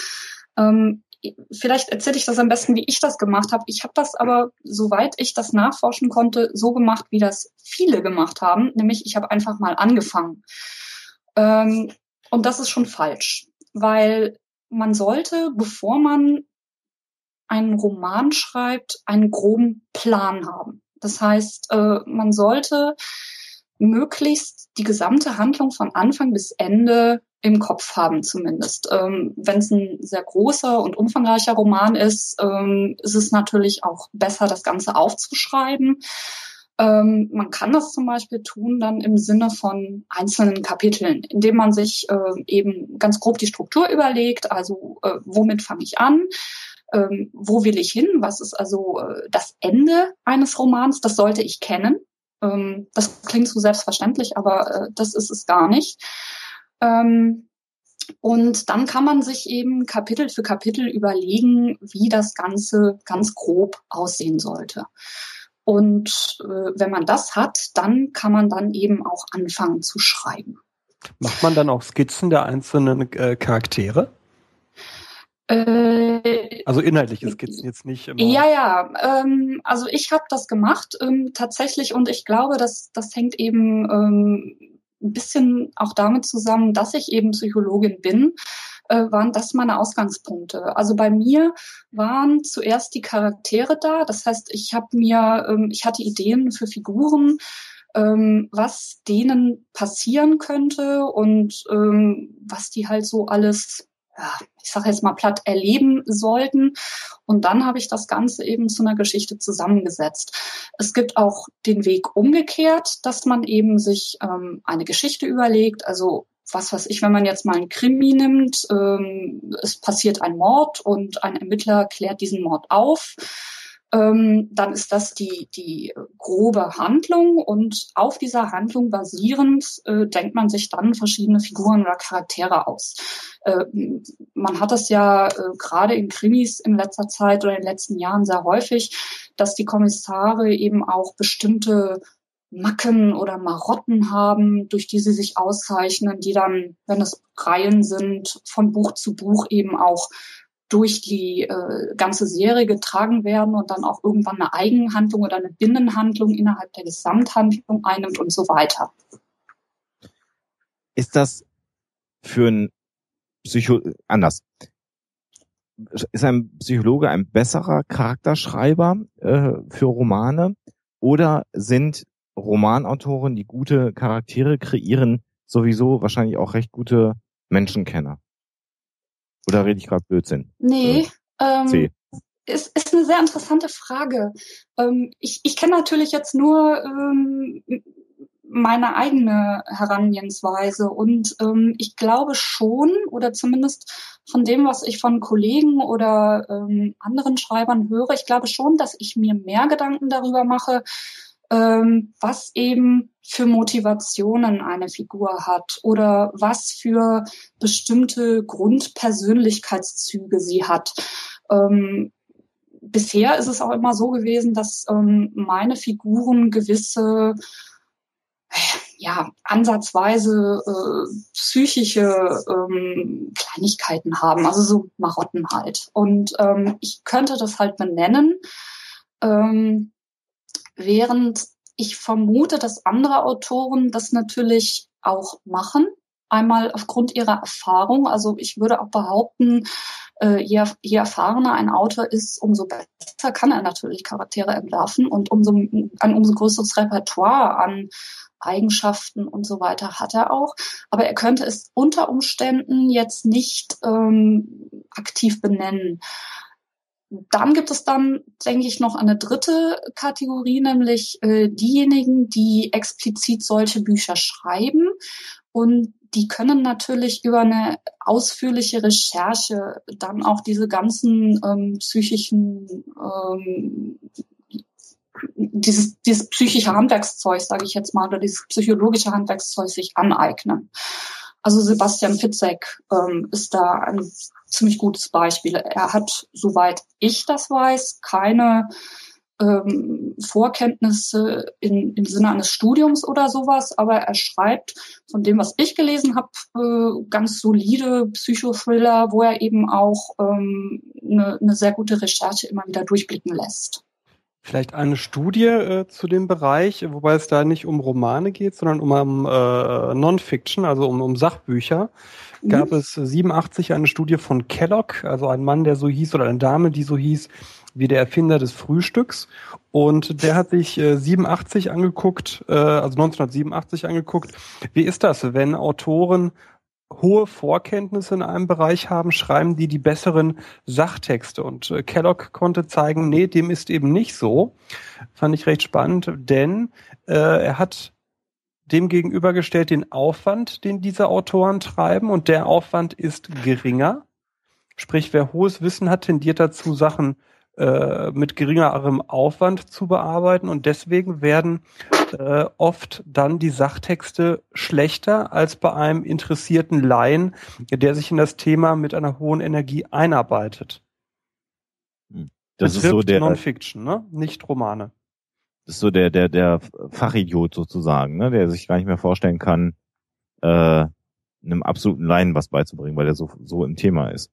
Ähm, 0.59 1.05
vielleicht 1.53 1.91
erzähle 1.91 2.17
ich 2.17 2.25
das 2.25 2.41
am 2.41 2.49
besten, 2.49 2.75
wie 2.75 2.85
ich 2.89 2.99
das 2.99 3.19
gemacht 3.19 3.53
habe. 3.53 3.63
Ich 3.69 3.85
habe 3.85 3.93
das 3.95 4.17
aber, 4.17 4.51
soweit 4.65 5.15
ich 5.19 5.33
das 5.33 5.53
nachforschen 5.53 6.09
konnte, 6.09 6.51
so 6.55 6.73
gemacht, 6.73 7.05
wie 7.11 7.21
das 7.21 7.53
viele 7.63 8.03
gemacht 8.03 8.41
haben. 8.41 8.73
Nämlich, 8.75 9.07
ich 9.07 9.15
habe 9.15 9.31
einfach 9.31 9.61
mal 9.61 9.75
angefangen. 9.75 10.43
Ähm, 11.37 11.93
und 12.31 12.47
das 12.47 12.61
ist 12.61 12.70
schon 12.70 12.87
falsch, 12.87 13.47
weil 13.72 14.39
man 14.68 14.95
sollte, 14.95 15.51
bevor 15.55 15.99
man 15.99 16.45
einen 17.49 17.74
Roman 17.74 18.33
schreibt, 18.33 19.01
einen 19.07 19.31
groben 19.31 19.87
Plan 19.93 20.47
haben. 20.47 20.83
Das 21.01 21.20
heißt, 21.20 21.68
äh, 21.70 22.01
man 22.07 22.33
sollte 22.33 22.97
möglichst 23.79 24.70
die 24.79 24.85
gesamte 24.85 25.39
Handlung 25.39 25.70
von 25.70 25.95
Anfang 25.95 26.33
bis 26.33 26.51
Ende 26.53 27.22
im 27.43 27.61
Kopf 27.61 27.95
haben 27.97 28.22
zumindest. 28.22 28.89
Ähm, 28.91 29.35
Wenn 29.37 29.59
es 29.59 29.70
ein 29.70 29.99
sehr 30.01 30.22
großer 30.22 30.81
und 30.81 30.97
umfangreicher 30.97 31.53
Roman 31.53 31.95
ist, 31.95 32.37
ähm, 32.41 32.97
ist 33.03 33.14
es 33.14 33.31
natürlich 33.31 33.85
auch 33.85 34.09
besser, 34.12 34.49
das 34.49 34.62
Ganze 34.62 34.97
aufzuschreiben. 34.97 36.01
Ähm, 36.79 37.31
man 37.33 37.51
kann 37.51 37.72
das 37.72 37.93
zum 37.93 38.07
Beispiel 38.07 38.43
tun 38.43 38.79
dann 38.81 39.01
im 39.01 39.16
Sinne 39.16 39.51
von 39.51 40.05
einzelnen 40.09 40.62
Kapiteln, 40.62 41.22
indem 41.24 41.57
man 41.57 41.72
sich 41.72 42.07
äh, 42.11 42.43
eben 42.47 42.99
ganz 42.99 43.18
grob 43.18 43.39
die 43.39 43.47
Struktur 43.47 43.89
überlegt, 43.89 44.53
also 44.53 44.99
äh, 45.03 45.14
womit 45.24 45.62
fange 45.62 45.85
ich 45.85 45.99
an, 45.99 46.27
ähm, 46.93 47.31
wo 47.33 47.64
will 47.64 47.79
ich 47.79 47.93
hin, 47.93 48.09
was 48.16 48.41
ist 48.41 48.55
also 48.55 48.99
äh, 49.01 49.29
das 49.31 49.57
Ende 49.61 50.12
eines 50.24 50.59
Romans, 50.59 51.01
das 51.01 51.16
sollte 51.16 51.43
ich 51.43 51.61
kennen. 51.61 51.99
Ähm, 52.43 52.89
das 52.95 53.22
klingt 53.22 53.49
so 53.49 53.59
selbstverständlich, 53.59 54.37
aber 54.37 54.70
äh, 54.70 54.89
das 54.95 55.14
ist 55.14 55.31
es 55.31 55.47
gar 55.47 55.68
nicht. 55.68 56.03
Ähm, 56.83 57.49
und 58.20 58.68
dann 58.68 58.87
kann 58.87 59.05
man 59.05 59.22
sich 59.22 59.49
eben 59.49 59.87
Kapitel 59.87 60.29
für 60.29 60.43
Kapitel 60.43 60.87
überlegen, 60.89 61.79
wie 61.81 62.09
das 62.09 62.35
Ganze 62.35 62.99
ganz 63.05 63.35
grob 63.35 63.83
aussehen 63.89 64.39
sollte. 64.39 64.85
Und 65.67 66.39
äh, 66.45 66.71
wenn 66.77 66.93
man 66.93 67.07
das 67.07 67.35
hat, 67.35 67.71
dann 67.75 68.12
kann 68.12 68.31
man 68.31 68.49
dann 68.49 68.71
eben 68.73 69.05
auch 69.05 69.27
anfangen 69.33 69.83
zu 69.83 69.99
schreiben. 69.99 70.61
Macht 71.19 71.43
man 71.43 71.57
dann 71.57 71.69
auch 71.69 71.83
Skizzen 71.83 72.31
der 72.31 72.47
einzelnen 72.47 73.11
äh, 73.12 73.35
Charaktere? 73.35 74.12
Äh, 75.49 76.62
also 76.67 76.81
inhaltliche 76.81 77.29
Skizzen 77.29 77.64
jetzt 77.64 77.85
nicht 77.85 78.07
immer. 78.07 78.23
Ja, 78.23 78.49
ja. 78.49 79.23
Ähm, 79.23 79.61
also 79.64 79.89
ich 79.91 80.12
habe 80.12 80.23
das 80.29 80.47
gemacht 80.47 80.97
ähm, 81.01 81.33
tatsächlich 81.35 81.95
und 81.95 82.09
ich 82.09 82.25
glaube, 82.25 82.59
dass 82.59 82.93
das 82.93 83.17
hängt 83.17 83.35
eben 83.41 83.91
ähm, 83.91 84.57
ein 85.03 85.12
bisschen 85.12 85.73
auch 85.75 85.95
damit 85.95 86.27
zusammen, 86.27 86.75
dass 86.75 86.95
ich 86.95 87.11
eben 87.11 87.33
Psychologin 87.33 88.01
bin, 88.01 88.35
äh, 88.89 89.11
waren 89.11 89.32
das 89.32 89.55
meine 89.55 89.78
Ausgangspunkte. 89.78 90.76
Also 90.76 90.97
bei 90.97 91.11
mir 91.11 91.55
waren 91.91 92.45
zuerst 92.45 92.95
die 92.95 93.01
Charaktere 93.01 93.78
da. 93.80 94.05
Das 94.05 94.26
heißt, 94.26 94.49
ich 94.53 94.74
habe 94.74 94.87
mir, 94.93 95.47
ähm, 95.49 95.68
ich 95.70 95.84
hatte 95.84 96.03
Ideen 96.03 96.53
für 96.53 96.66
Figuren, 96.66 97.39
ähm, 97.95 98.49
was 98.53 99.03
denen 99.09 99.66
passieren 99.72 100.39
könnte 100.39 101.05
und 101.05 101.64
ähm, 101.70 102.37
was 102.47 102.70
die 102.70 102.89
halt 102.89 103.07
so 103.07 103.26
alles 103.26 103.89
ja, 104.18 104.32
ich 104.62 104.70
sage 104.70 104.89
jetzt 104.89 105.03
mal 105.03 105.12
platt, 105.12 105.43
erleben 105.45 106.03
sollten. 106.07 106.72
Und 107.26 107.45
dann 107.45 107.66
habe 107.66 107.78
ich 107.78 107.89
das 107.89 108.07
Ganze 108.07 108.45
eben 108.45 108.68
zu 108.68 108.82
einer 108.82 108.95
Geschichte 108.95 109.39
zusammengesetzt. 109.39 110.70
Es 110.78 110.93
gibt 110.93 111.16
auch 111.16 111.47
den 111.66 111.84
Weg 111.84 112.16
umgekehrt, 112.16 113.01
dass 113.03 113.26
man 113.26 113.43
eben 113.43 113.78
sich 113.78 114.16
ähm, 114.22 114.62
eine 114.64 114.84
Geschichte 114.84 115.26
überlegt. 115.26 115.87
Also 115.87 116.26
was 116.53 116.73
weiß 116.73 116.87
ich, 116.87 117.03
wenn 117.03 117.13
man 117.13 117.25
jetzt 117.25 117.45
mal 117.45 117.57
einen 117.57 117.69
Krimi 117.69 118.13
nimmt, 118.13 118.67
ähm, 118.71 119.53
es 119.63 119.81
passiert 119.81 120.23
ein 120.23 120.37
Mord 120.37 120.81
und 120.81 121.23
ein 121.25 121.37
Ermittler 121.37 121.87
klärt 121.87 122.21
diesen 122.21 122.43
Mord 122.43 122.67
auf 122.71 123.17
ähm, 123.93 124.49
dann 124.53 124.73
ist 124.73 124.91
das 124.91 125.15
die, 125.15 125.49
die 125.55 125.95
grobe 126.19 126.77
Handlung 126.77 127.39
und 127.39 127.89
auf 127.95 128.19
dieser 128.19 128.51
Handlung 128.51 128.91
basierend 128.91 129.81
äh, 129.85 130.07
denkt 130.07 130.35
man 130.35 130.49
sich 130.49 130.69
dann 130.69 130.95
verschiedene 130.95 131.39
Figuren 131.39 131.83
oder 131.83 131.95
Charaktere 131.95 132.67
aus. 132.67 132.97
Äh, 133.43 133.65
man 134.35 134.59
hat 134.59 134.73
das 134.73 134.89
ja 134.89 135.29
äh, 135.29 135.57
gerade 135.57 135.95
in 135.95 136.09
Krimis 136.09 136.59
in 136.59 136.77
letzter 136.77 137.07
Zeit 137.07 137.45
oder 137.45 137.55
in 137.55 137.63
den 137.63 137.71
letzten 137.71 137.99
Jahren 137.99 138.25
sehr 138.25 138.43
häufig, 138.43 138.97
dass 139.37 139.55
die 139.55 139.65
Kommissare 139.65 140.53
eben 140.53 140.83
auch 140.83 141.15
bestimmte 141.15 142.01
Macken 142.51 143.13
oder 143.13 143.39
Marotten 143.39 144.11
haben, 144.11 144.69
durch 144.69 144.87
die 144.87 145.01
sie 145.01 145.13
sich 145.13 145.37
auszeichnen, 145.37 146.21
die 146.21 146.33
dann, 146.33 146.77
wenn 146.87 147.01
es 147.01 147.23
Reihen 147.37 147.83
sind, 147.83 148.41
von 148.45 148.73
Buch 148.73 148.93
zu 148.93 149.15
Buch 149.17 149.47
eben 149.51 149.77
auch 149.77 150.09
durch 150.69 151.01
die 151.01 151.43
äh, 151.43 151.95
ganze 151.97 152.27
Serie 152.27 152.67
getragen 152.67 153.25
werden 153.25 153.55
und 153.55 153.71
dann 153.71 153.85
auch 153.85 154.03
irgendwann 154.03 154.37
eine 154.37 154.53
Eigenhandlung 154.53 155.23
oder 155.23 155.37
eine 155.37 155.53
Binnenhandlung 155.53 156.35
innerhalb 156.35 156.73
der 156.73 156.85
Gesamthandlung 156.85 157.85
einnimmt 157.85 158.19
und 158.19 158.33
so 158.33 158.43
weiter. 158.49 158.93
Ist 160.95 161.15
das 161.15 161.45
für 162.25 162.49
ein 162.49 162.71
Psycho 163.45 163.81
anders. 164.09 164.41
Ist 166.11 166.25
ein 166.25 166.57
Psychologe 166.59 167.11
ein 167.11 167.31
besserer 167.31 167.83
Charakterschreiber 167.85 168.97
äh, 169.21 169.53
für 169.69 169.85
Romane 169.85 170.57
oder 171.01 171.45
sind 171.53 172.05
Romanautoren, 172.37 173.37
die 173.37 173.45
gute 173.45 173.93
Charaktere 173.93 174.59
kreieren, 174.59 175.22
sowieso 175.47 176.03
wahrscheinlich 176.03 176.37
auch 176.37 176.55
recht 176.55 176.72
gute 176.72 177.14
Menschenkenner? 177.49 178.18
Oder 179.49 179.64
rede 179.64 179.78
ich 179.78 179.87
gerade 179.87 180.05
Blödsinn? 180.09 180.53
Nee, 180.59 181.07
ähm, 181.41 181.68
C. 181.68 181.91
Ist, 182.47 182.76
ist 182.76 182.95
eine 182.95 183.05
sehr 183.05 183.18
interessante 183.18 183.68
Frage. 183.68 184.32
Ähm, 184.78 185.11
ich 185.18 185.41
ich 185.43 185.57
kenne 185.57 185.76
natürlich 185.76 186.12
jetzt 186.12 186.34
nur 186.34 186.84
ähm, 186.84 187.62
meine 188.49 188.97
eigene 188.97 189.64
Herangehensweise 189.66 190.89
und 190.89 191.34
ähm, 191.41 191.74
ich 191.78 191.97
glaube 191.97 192.34
schon 192.34 192.91
oder 193.11 193.32
zumindest 193.32 193.93
von 194.28 194.45
dem, 194.45 194.66
was 194.66 194.82
ich 194.82 194.99
von 194.99 195.20
Kollegen 195.20 195.80
oder 195.80 196.47
ähm, 196.49 196.95
anderen 196.99 197.37
Schreibern 197.37 197.89
höre, 197.89 198.11
ich 198.11 198.26
glaube 198.26 198.47
schon, 198.47 198.76
dass 198.76 198.95
ich 198.99 199.16
mir 199.16 199.34
mehr 199.34 199.66
Gedanken 199.66 200.09
darüber 200.09 200.45
mache, 200.45 200.82
ähm, 201.51 202.15
was 202.21 202.51
eben 202.55 203.15
für 203.23 203.47
Motivationen 203.47 204.61
eine 204.61 204.89
Figur 204.89 205.47
hat 205.47 205.81
oder 205.83 206.33
was 206.35 206.73
für 206.73 207.25
bestimmte 207.61 208.45
Grundpersönlichkeitszüge 208.45 210.41
sie 210.41 210.65
hat. 210.65 210.93
Ähm, 211.51 212.13
bisher 212.81 213.39
ist 213.39 213.49
es 213.49 213.61
auch 213.61 213.73
immer 213.73 213.95
so 213.95 214.11
gewesen, 214.11 214.55
dass 214.55 214.85
ähm, 214.89 215.33
meine 215.35 215.77
Figuren 215.77 216.51
gewisse 216.51 217.35
ja, 218.99 219.31
ansatzweise 219.45 220.63
äh, 220.67 221.15
psychische 221.35 222.45
ähm, 222.49 223.33
Kleinigkeiten 223.37 224.23
haben, 224.23 224.47
also 224.47 224.63
so 224.63 224.91
Marotten 224.97 225.47
halt. 225.53 225.89
Und 225.93 226.33
ähm, 226.39 226.77
ich 226.81 227.03
könnte 227.05 227.37
das 227.39 227.59
halt 227.59 227.77
benennen. 227.77 228.39
Ähm, 229.21 229.93
während 230.77 231.47
ich 231.77 231.97
vermute, 231.97 232.59
dass 232.59 232.87
andere 232.87 233.24
Autoren 233.24 233.91
das 233.91 234.12
natürlich 234.12 234.89
auch 235.03 235.41
machen. 235.45 235.87
Einmal 236.29 236.72
aufgrund 236.72 237.14
ihrer 237.14 237.41
Erfahrung. 237.41 238.09
Also 238.09 238.35
ich 238.39 238.59
würde 238.59 238.81
auch 238.81 238.89
behaupten, 238.89 239.64
äh, 240.20 240.43
je, 240.43 240.64
je 240.83 240.97
erfahrener 240.97 241.53
ein 241.53 241.68
Autor 241.68 242.11
ist, 242.11 242.41
umso 242.41 242.66
besser 242.66 243.33
kann 243.33 243.53
er 243.53 243.62
natürlich 243.62 244.03
Charaktere 244.03 244.55
entwerfen 244.55 245.07
und 245.07 245.31
umso, 245.31 245.53
ein 245.53 246.14
umso 246.14 246.33
größeres 246.33 246.77
Repertoire 246.77 247.59
an 247.59 247.89
Eigenschaften 248.41 249.27
und 249.29 249.47
so 249.47 249.61
weiter 249.61 249.99
hat 249.99 250.14
er 250.14 250.31
auch. 250.31 250.55
Aber 250.91 251.05
er 251.07 251.14
könnte 251.14 251.45
es 251.45 251.70
unter 251.74 252.09
Umständen 252.09 252.91
jetzt 252.91 253.24
nicht 253.24 253.77
ähm, 253.85 254.70
aktiv 254.91 255.41
benennen. 255.41 256.01
Dann 257.09 257.55
gibt 257.55 257.71
es 257.71 257.85
dann, 257.85 258.21
denke 258.45 258.67
ich, 258.67 258.81
noch 258.81 258.97
eine 258.97 259.17
dritte 259.17 259.81
Kategorie, 259.95 260.61
nämlich 260.61 261.19
äh, 261.23 261.49
diejenigen, 261.49 262.29
die 262.29 262.73
explizit 262.73 263.45
solche 263.45 263.81
Bücher 263.81 264.17
schreiben. 264.17 264.89
Und 265.53 265.95
die 266.15 266.29
können 266.29 266.63
natürlich 266.63 267.25
über 267.25 267.41
eine 267.41 267.79
ausführliche 268.01 268.83
Recherche 268.83 269.83
dann 269.99 270.23
auch 270.25 270.41
diese 270.41 270.67
ganzen 270.67 271.41
ähm, 271.45 271.77
psychischen, 271.79 272.85
ähm, 273.01 273.99
dieses, 275.37 276.01
dieses 276.03 276.29
psychische 276.31 276.73
Handwerkszeug, 276.73 277.41
sage 277.41 277.65
ich 277.65 277.75
jetzt 277.75 277.95
mal, 277.95 278.09
oder 278.09 278.19
dieses 278.19 278.47
psychologische 278.49 279.13
Handwerkszeug 279.13 279.69
sich 279.69 279.93
aneignen. 279.95 280.71
Also 281.47 281.61
Sebastian 281.61 282.19
Fitzek 282.19 282.83
ähm, 282.91 283.29
ist 283.31 283.55
da 283.55 283.75
ein 283.75 284.01
ziemlich 284.47 284.79
gutes 284.79 285.11
Beispiel. 285.11 285.55
Er 285.55 285.93
hat, 285.93 286.27
soweit 286.33 286.83
ich 286.99 287.25
das 287.25 287.49
weiß, 287.49 288.01
keine 288.03 288.69
ähm, 289.41 290.17
Vorkenntnisse 290.21 291.47
in, 291.61 291.95
im 291.95 292.05
Sinne 292.05 292.31
eines 292.31 292.51
Studiums 292.51 293.07
oder 293.07 293.29
sowas, 293.29 293.79
aber 293.79 293.95
er 293.95 294.15
schreibt 294.15 294.75
von 295.09 295.23
dem, 295.23 295.39
was 295.39 295.55
ich 295.57 295.77
gelesen 295.77 296.17
habe, 296.17 296.31
äh, 296.57 297.07
ganz 297.11 297.39
solide 297.39 298.07
Psychothriller, 298.07 299.13
wo 299.13 299.23
er 299.23 299.41
eben 299.41 299.71
auch 299.71 300.17
ähm, 300.19 300.83
eine, 301.01 301.39
eine 301.41 301.55
sehr 301.55 301.71
gute 301.71 302.03
Recherche 302.03 302.49
immer 302.49 302.65
wieder 302.67 302.85
durchblicken 302.85 303.33
lässt. 303.33 303.86
Vielleicht 304.47 304.75
eine 304.75 304.97
Studie 304.97 305.47
äh, 305.47 305.89
zu 305.89 306.07
dem 306.07 306.29
Bereich, 306.29 306.87
wobei 306.89 307.15
es 307.15 307.27
da 307.27 307.45
nicht 307.45 307.67
um 307.67 307.81
Romane 307.81 308.31
geht, 308.31 308.55
sondern 308.55 308.79
um, 308.79 308.93
um 308.93 309.27
äh, 309.27 309.93
Non-Fiction, 309.93 310.65
also 310.65 310.89
um, 310.89 311.03
um 311.03 311.17
Sachbücher. 311.17 311.91
Mhm. 312.43 312.49
Gab 312.49 312.71
es 312.71 312.95
87 312.95 313.73
eine 313.73 313.89
Studie 313.89 314.19
von 314.19 314.47
Kellogg, 314.47 315.03
also 315.03 315.27
ein 315.27 315.43
Mann, 315.43 315.65
der 315.65 315.75
so 315.75 315.89
hieß, 315.89 316.15
oder 316.15 316.27
eine 316.27 316.39
Dame, 316.39 316.71
die 316.71 316.85
so 316.85 316.97
hieß, 316.97 317.29
wie 317.75 317.89
der 317.89 317.99
Erfinder 317.99 318.39
des 318.39 318.53
Frühstücks. 318.53 319.27
Und 319.73 320.23
der 320.23 320.37
hat 320.37 320.51
sich 320.51 320.79
äh, 320.79 320.97
87 320.97 321.73
angeguckt, 321.73 322.45
äh, 322.49 322.53
also 322.53 323.03
1987 323.03 323.89
angeguckt. 323.89 324.31
Wie 324.75 324.83
ist 324.83 325.03
das, 325.03 325.35
wenn 325.35 325.57
Autoren 325.57 326.31
hohe 326.93 327.26
Vorkenntnisse 327.26 328.14
in 328.14 328.22
einem 328.22 328.47
Bereich 328.47 328.91
haben, 328.91 329.12
schreiben 329.12 329.57
die 329.57 329.68
die 329.68 329.78
besseren 329.78 330.39
Sachtexte. 330.64 331.43
Und 331.43 331.70
äh, 331.70 331.82
Kellogg 331.82 332.32
konnte 332.32 332.66
zeigen, 332.66 333.09
nee, 333.09 333.26
dem 333.26 333.51
ist 333.51 333.70
eben 333.70 333.93
nicht 333.93 334.14
so. 334.14 334.55
Fand 335.12 335.34
ich 335.34 335.47
recht 335.47 335.62
spannend, 335.62 336.11
denn 336.16 336.72
äh, 337.07 337.14
er 337.14 337.59
hat 337.59 337.93
dem 338.66 338.89
gegenübergestellt 338.89 339.70
den 339.70 339.93
Aufwand, 339.93 340.64
den 340.64 340.80
diese 340.80 341.09
Autoren 341.09 341.61
treiben, 341.61 342.11
und 342.11 342.28
der 342.28 342.47
Aufwand 342.47 342.95
ist 342.95 343.30
geringer. 343.45 344.05
Sprich, 344.76 345.12
wer 345.12 345.32
hohes 345.32 345.62
Wissen 345.62 345.89
hat, 345.89 346.03
tendiert 346.03 346.41
dazu, 346.41 346.74
Sachen 346.74 347.16
äh, 347.57 348.11
mit 348.11 348.37
geringerem 348.37 349.01
Aufwand 349.01 349.70
zu 349.70 349.87
bearbeiten 349.87 350.49
und 350.49 350.66
deswegen 350.66 351.22
werden 351.22 351.61
äh, 352.15 352.47
oft 352.57 353.03
dann 353.07 353.39
die 353.39 353.51
Sachtexte 353.51 354.43
schlechter 354.53 355.33
als 355.33 355.57
bei 355.57 355.73
einem 355.73 356.05
interessierten 356.05 356.83
Laien, 356.83 357.35
der 357.71 357.95
sich 357.95 358.11
in 358.11 358.17
das 358.17 358.37
Thema 358.37 358.77
mit 358.77 358.95
einer 358.95 359.19
hohen 359.19 359.41
Energie 359.41 359.85
einarbeitet. 359.91 360.83
Hm. 362.13 362.31
Das, 362.59 362.75
das 362.75 362.85
ist 362.85 362.91
so 362.91 363.03
der 363.03 363.21
Non-Fiction, 363.21 363.85
ne? 363.85 364.05
Nicht 364.11 364.49
Romane. 364.49 364.91
Das 365.67 365.77
ist 365.77 365.81
so 365.81 365.91
der 365.91 366.11
der 366.11 366.29
der 366.29 366.61
Fachidiot 366.91 367.55
sozusagen, 367.55 368.17
ne? 368.17 368.31
Der 368.31 368.49
sich 368.49 368.69
gar 368.69 368.77
nicht 368.77 368.87
mehr 368.87 368.99
vorstellen 368.99 369.39
kann, 369.39 369.75
äh, 370.43 370.87
einem 371.45 371.63
absoluten 371.63 372.05
Laien 372.05 372.35
was 372.35 372.49
beizubringen, 372.49 372.97
weil 372.97 373.07
er 373.07 373.15
so 373.15 373.31
so 373.45 373.65
im 373.65 373.77
Thema 373.77 374.09
ist. 374.09 374.31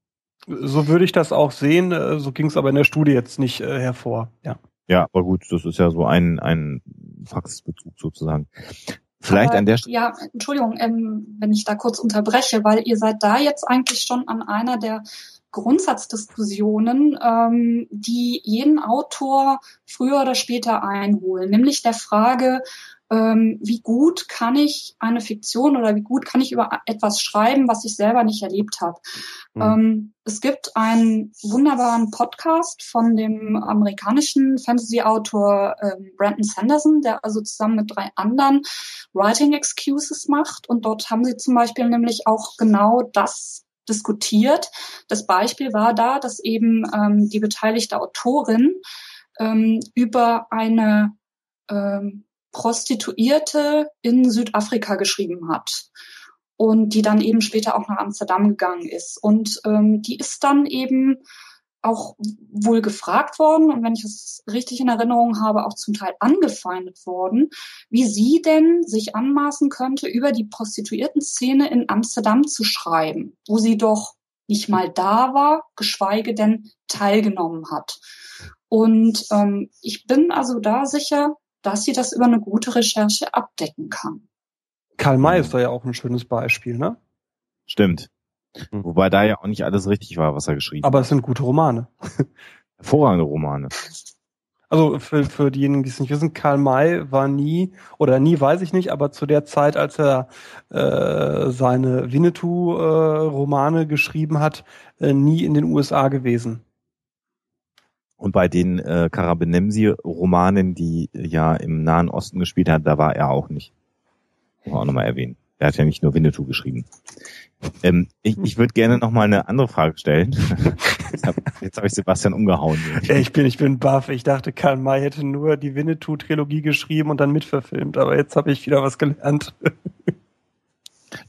So 0.47 0.87
würde 0.87 1.05
ich 1.05 1.11
das 1.11 1.31
auch 1.31 1.51
sehen. 1.51 1.91
Äh, 1.91 2.19
so 2.19 2.31
ging 2.31 2.47
es 2.47 2.57
aber 2.57 2.69
in 2.69 2.75
der 2.75 2.83
Studie 2.83 3.13
jetzt 3.13 3.39
nicht 3.39 3.61
äh, 3.61 3.79
hervor. 3.79 4.31
Ja. 4.43 4.59
Ja, 4.87 5.07
aber 5.13 5.23
gut, 5.23 5.45
das 5.49 5.63
ist 5.63 5.79
ja 5.79 5.89
so 5.91 6.05
ein, 6.05 6.39
ein 6.39 6.81
Praxisbezug 7.25 7.93
sozusagen. 7.97 8.47
Vielleicht 9.19 9.51
aber, 9.51 9.59
an 9.59 9.65
der 9.65 9.77
Stelle. 9.77 9.93
Ja, 9.93 10.13
Entschuldigung, 10.33 10.75
ähm, 10.79 11.37
wenn 11.39 11.53
ich 11.53 11.63
da 11.63 11.75
kurz 11.75 11.99
unterbreche, 11.99 12.63
weil 12.63 12.85
ihr 12.85 12.97
seid 12.97 13.23
da 13.23 13.37
jetzt 13.37 13.63
eigentlich 13.63 14.01
schon 14.01 14.27
an 14.27 14.41
einer 14.41 14.77
der 14.77 15.03
Grundsatzdiskussionen, 15.51 17.17
ähm, 17.23 17.87
die 17.89 18.41
jeden 18.43 18.79
Autor 18.79 19.59
früher 19.85 20.21
oder 20.21 20.35
später 20.35 20.83
einholen, 20.83 21.49
nämlich 21.51 21.83
der 21.83 21.93
Frage, 21.93 22.63
ähm, 23.13 23.59
wie 23.61 23.79
gut 23.79 24.27
kann 24.27 24.55
ich 24.55 24.95
eine 24.97 25.21
Fiktion 25.21 25.77
oder 25.77 25.95
wie 25.95 26.01
gut 26.01 26.25
kann 26.25 26.41
ich 26.41 26.51
über 26.51 26.81
etwas 26.87 27.21
schreiben, 27.21 27.67
was 27.67 27.85
ich 27.85 27.95
selber 27.95 28.23
nicht 28.23 28.41
erlebt 28.41 28.81
habe. 28.81 28.99
Mhm. 29.53 29.61
Ähm, 29.61 30.13
es 30.23 30.41
gibt 30.41 30.75
einen 30.75 31.31
wunderbaren 31.43 32.09
Podcast 32.09 32.81
von 32.81 33.15
dem 33.15 33.55
amerikanischen 33.55 34.57
Fantasy-Autor 34.57 35.75
ähm, 35.81 36.11
Brandon 36.17 36.43
Sanderson, 36.43 37.01
der 37.01 37.23
also 37.23 37.41
zusammen 37.41 37.75
mit 37.75 37.95
drei 37.95 38.09
anderen 38.15 38.63
Writing 39.13 39.53
Excuses 39.53 40.27
macht. 40.27 40.67
Und 40.67 40.85
dort 40.85 41.11
haben 41.11 41.23
sie 41.23 41.37
zum 41.37 41.53
Beispiel 41.53 41.87
nämlich 41.87 42.25
auch 42.25 42.57
genau 42.57 43.03
das 43.13 43.63
diskutiert. 43.87 44.71
Das 45.07 45.27
Beispiel 45.27 45.71
war 45.71 45.93
da, 45.93 46.17
dass 46.17 46.39
eben 46.39 46.83
ähm, 46.95 47.29
die 47.29 47.39
beteiligte 47.39 48.01
Autorin 48.01 48.73
ähm, 49.39 49.81
über 49.93 50.47
eine 50.51 51.11
ähm, 51.69 52.25
Prostituierte 52.53 53.89
in 54.01 54.29
Südafrika 54.29 54.95
geschrieben 54.95 55.49
hat 55.49 55.89
und 56.55 56.93
die 56.93 57.01
dann 57.01 57.19
eben 57.19 57.41
später 57.41 57.75
auch 57.75 57.89
nach 57.89 57.97
Amsterdam 57.97 58.47
gegangen 58.47 58.87
ist. 58.87 59.17
Und 59.21 59.59
ähm, 59.65 60.01
die 60.01 60.17
ist 60.17 60.43
dann 60.43 60.65
eben 60.65 61.17
auch 61.81 62.15
wohl 62.49 62.81
gefragt 62.81 63.39
worden 63.39 63.69
und 63.69 63.83
wenn 63.83 63.93
ich 63.93 64.05
es 64.05 64.41
richtig 64.49 64.79
in 64.79 64.87
Erinnerung 64.87 65.41
habe, 65.41 65.65
auch 65.65 65.73
zum 65.73 65.93
Teil 65.93 66.13
angefeindet 66.19 67.05
worden, 67.05 67.49
wie 67.89 68.05
sie 68.05 68.41
denn 68.41 68.83
sich 68.83 69.15
anmaßen 69.15 69.69
könnte, 69.69 70.07
über 70.07 70.31
die 70.31 70.45
Prostituierten-Szene 70.45 71.69
in 71.69 71.89
Amsterdam 71.89 72.47
zu 72.47 72.63
schreiben, 72.63 73.35
wo 73.47 73.57
sie 73.57 73.77
doch 73.77 74.13
nicht 74.47 74.69
mal 74.69 74.89
da 74.89 75.33
war, 75.33 75.63
geschweige 75.75 76.33
denn 76.33 76.71
teilgenommen 76.87 77.69
hat. 77.69 77.99
Und 78.69 79.25
ähm, 79.31 79.69
ich 79.81 80.07
bin 80.07 80.31
also 80.31 80.59
da 80.59 80.85
sicher, 80.85 81.35
dass 81.63 81.83
sie 81.83 81.93
das 81.93 82.13
über 82.13 82.25
eine 82.25 82.39
gute 82.39 82.75
Recherche 82.75 83.33
abdecken 83.33 83.89
kann. 83.89 84.27
Karl 84.97 85.17
May 85.17 85.39
ist 85.39 85.53
da 85.53 85.59
ja 85.59 85.69
auch 85.69 85.83
ein 85.85 85.93
schönes 85.93 86.25
Beispiel, 86.25 86.77
ne? 86.77 86.97
Stimmt. 87.65 88.09
Hm. 88.69 88.83
Wobei 88.83 89.09
da 89.09 89.23
ja 89.23 89.39
auch 89.39 89.47
nicht 89.47 89.63
alles 89.63 89.87
richtig 89.87 90.17
war, 90.17 90.35
was 90.35 90.47
er 90.47 90.55
geschrieben 90.55 90.85
Aber 90.85 90.99
es 90.99 91.09
sind 91.09 91.23
gute 91.23 91.43
Romane. 91.43 91.87
Hervorragende 92.77 93.25
Romane. 93.25 93.69
Also 94.69 94.97
für, 94.97 95.23
für 95.23 95.51
diejenigen, 95.51 95.83
die 95.83 95.89
es 95.89 95.99
nicht 95.99 96.09
wissen, 96.09 96.33
Karl 96.33 96.57
May 96.57 97.11
war 97.11 97.27
nie, 97.27 97.73
oder 97.99 98.19
nie 98.19 98.39
weiß 98.39 98.61
ich 98.61 98.73
nicht, 98.73 98.91
aber 98.91 99.11
zu 99.11 99.27
der 99.27 99.45
Zeit, 99.45 99.77
als 99.77 99.99
er 99.99 100.29
äh, 100.69 101.51
seine 101.51 102.11
Winnetou-Romane 102.11 103.81
äh, 103.81 103.85
geschrieben 103.85 104.39
hat, 104.39 104.63
äh, 104.99 105.13
nie 105.13 105.43
in 105.43 105.53
den 105.53 105.65
USA 105.65 106.07
gewesen. 106.07 106.65
Und 108.23 108.31
bei 108.31 108.47
den 108.47 108.79
äh, 108.79 109.09
Karabenemsi-Romanen, 109.11 110.75
die 110.75 111.09
ja 111.11 111.57
im 111.57 111.83
Nahen 111.83 112.07
Osten 112.07 112.39
gespielt 112.39 112.69
hat, 112.69 112.87
da 112.87 112.97
war 112.97 113.13
er 113.17 113.29
auch 113.29 113.49
nicht. 113.49 113.73
Muss 114.63 114.75
auch 114.75 114.85
nochmal 114.85 115.07
erwähnen. 115.07 115.35
Er 115.59 115.67
hat 115.67 115.75
ja 115.75 115.83
nicht 115.83 116.03
nur 116.03 116.13
Winnetou 116.13 116.45
geschrieben. 116.45 116.85
Ähm, 117.83 118.07
ich 118.21 118.37
ich 118.37 118.57
würde 118.57 118.71
gerne 118.71 118.97
noch 118.97 119.11
mal 119.11 119.23
eine 119.23 119.49
andere 119.49 119.67
Frage 119.67 119.97
stellen. 119.97 120.31
jetzt 121.11 121.27
habe 121.27 121.41
hab 121.45 121.83
ich 121.83 121.91
Sebastian 121.91 122.33
umgehauen. 122.33 122.79
Ich 123.09 123.33
bin, 123.33 123.45
ich 123.45 123.57
bin 123.57 123.77
baff. 123.77 124.07
Ich 124.07 124.23
dachte, 124.23 124.53
Karl 124.53 124.77
May 124.77 125.01
hätte 125.01 125.25
nur 125.25 125.57
die 125.57 125.75
Winnetou-Trilogie 125.75 126.61
geschrieben 126.61 127.09
und 127.09 127.19
dann 127.19 127.31
mitverfilmt. 127.31 127.97
Aber 127.97 128.15
jetzt 128.15 128.37
habe 128.37 128.53
ich 128.53 128.65
wieder 128.65 128.81
was 128.81 128.97
gelernt. 128.97 129.53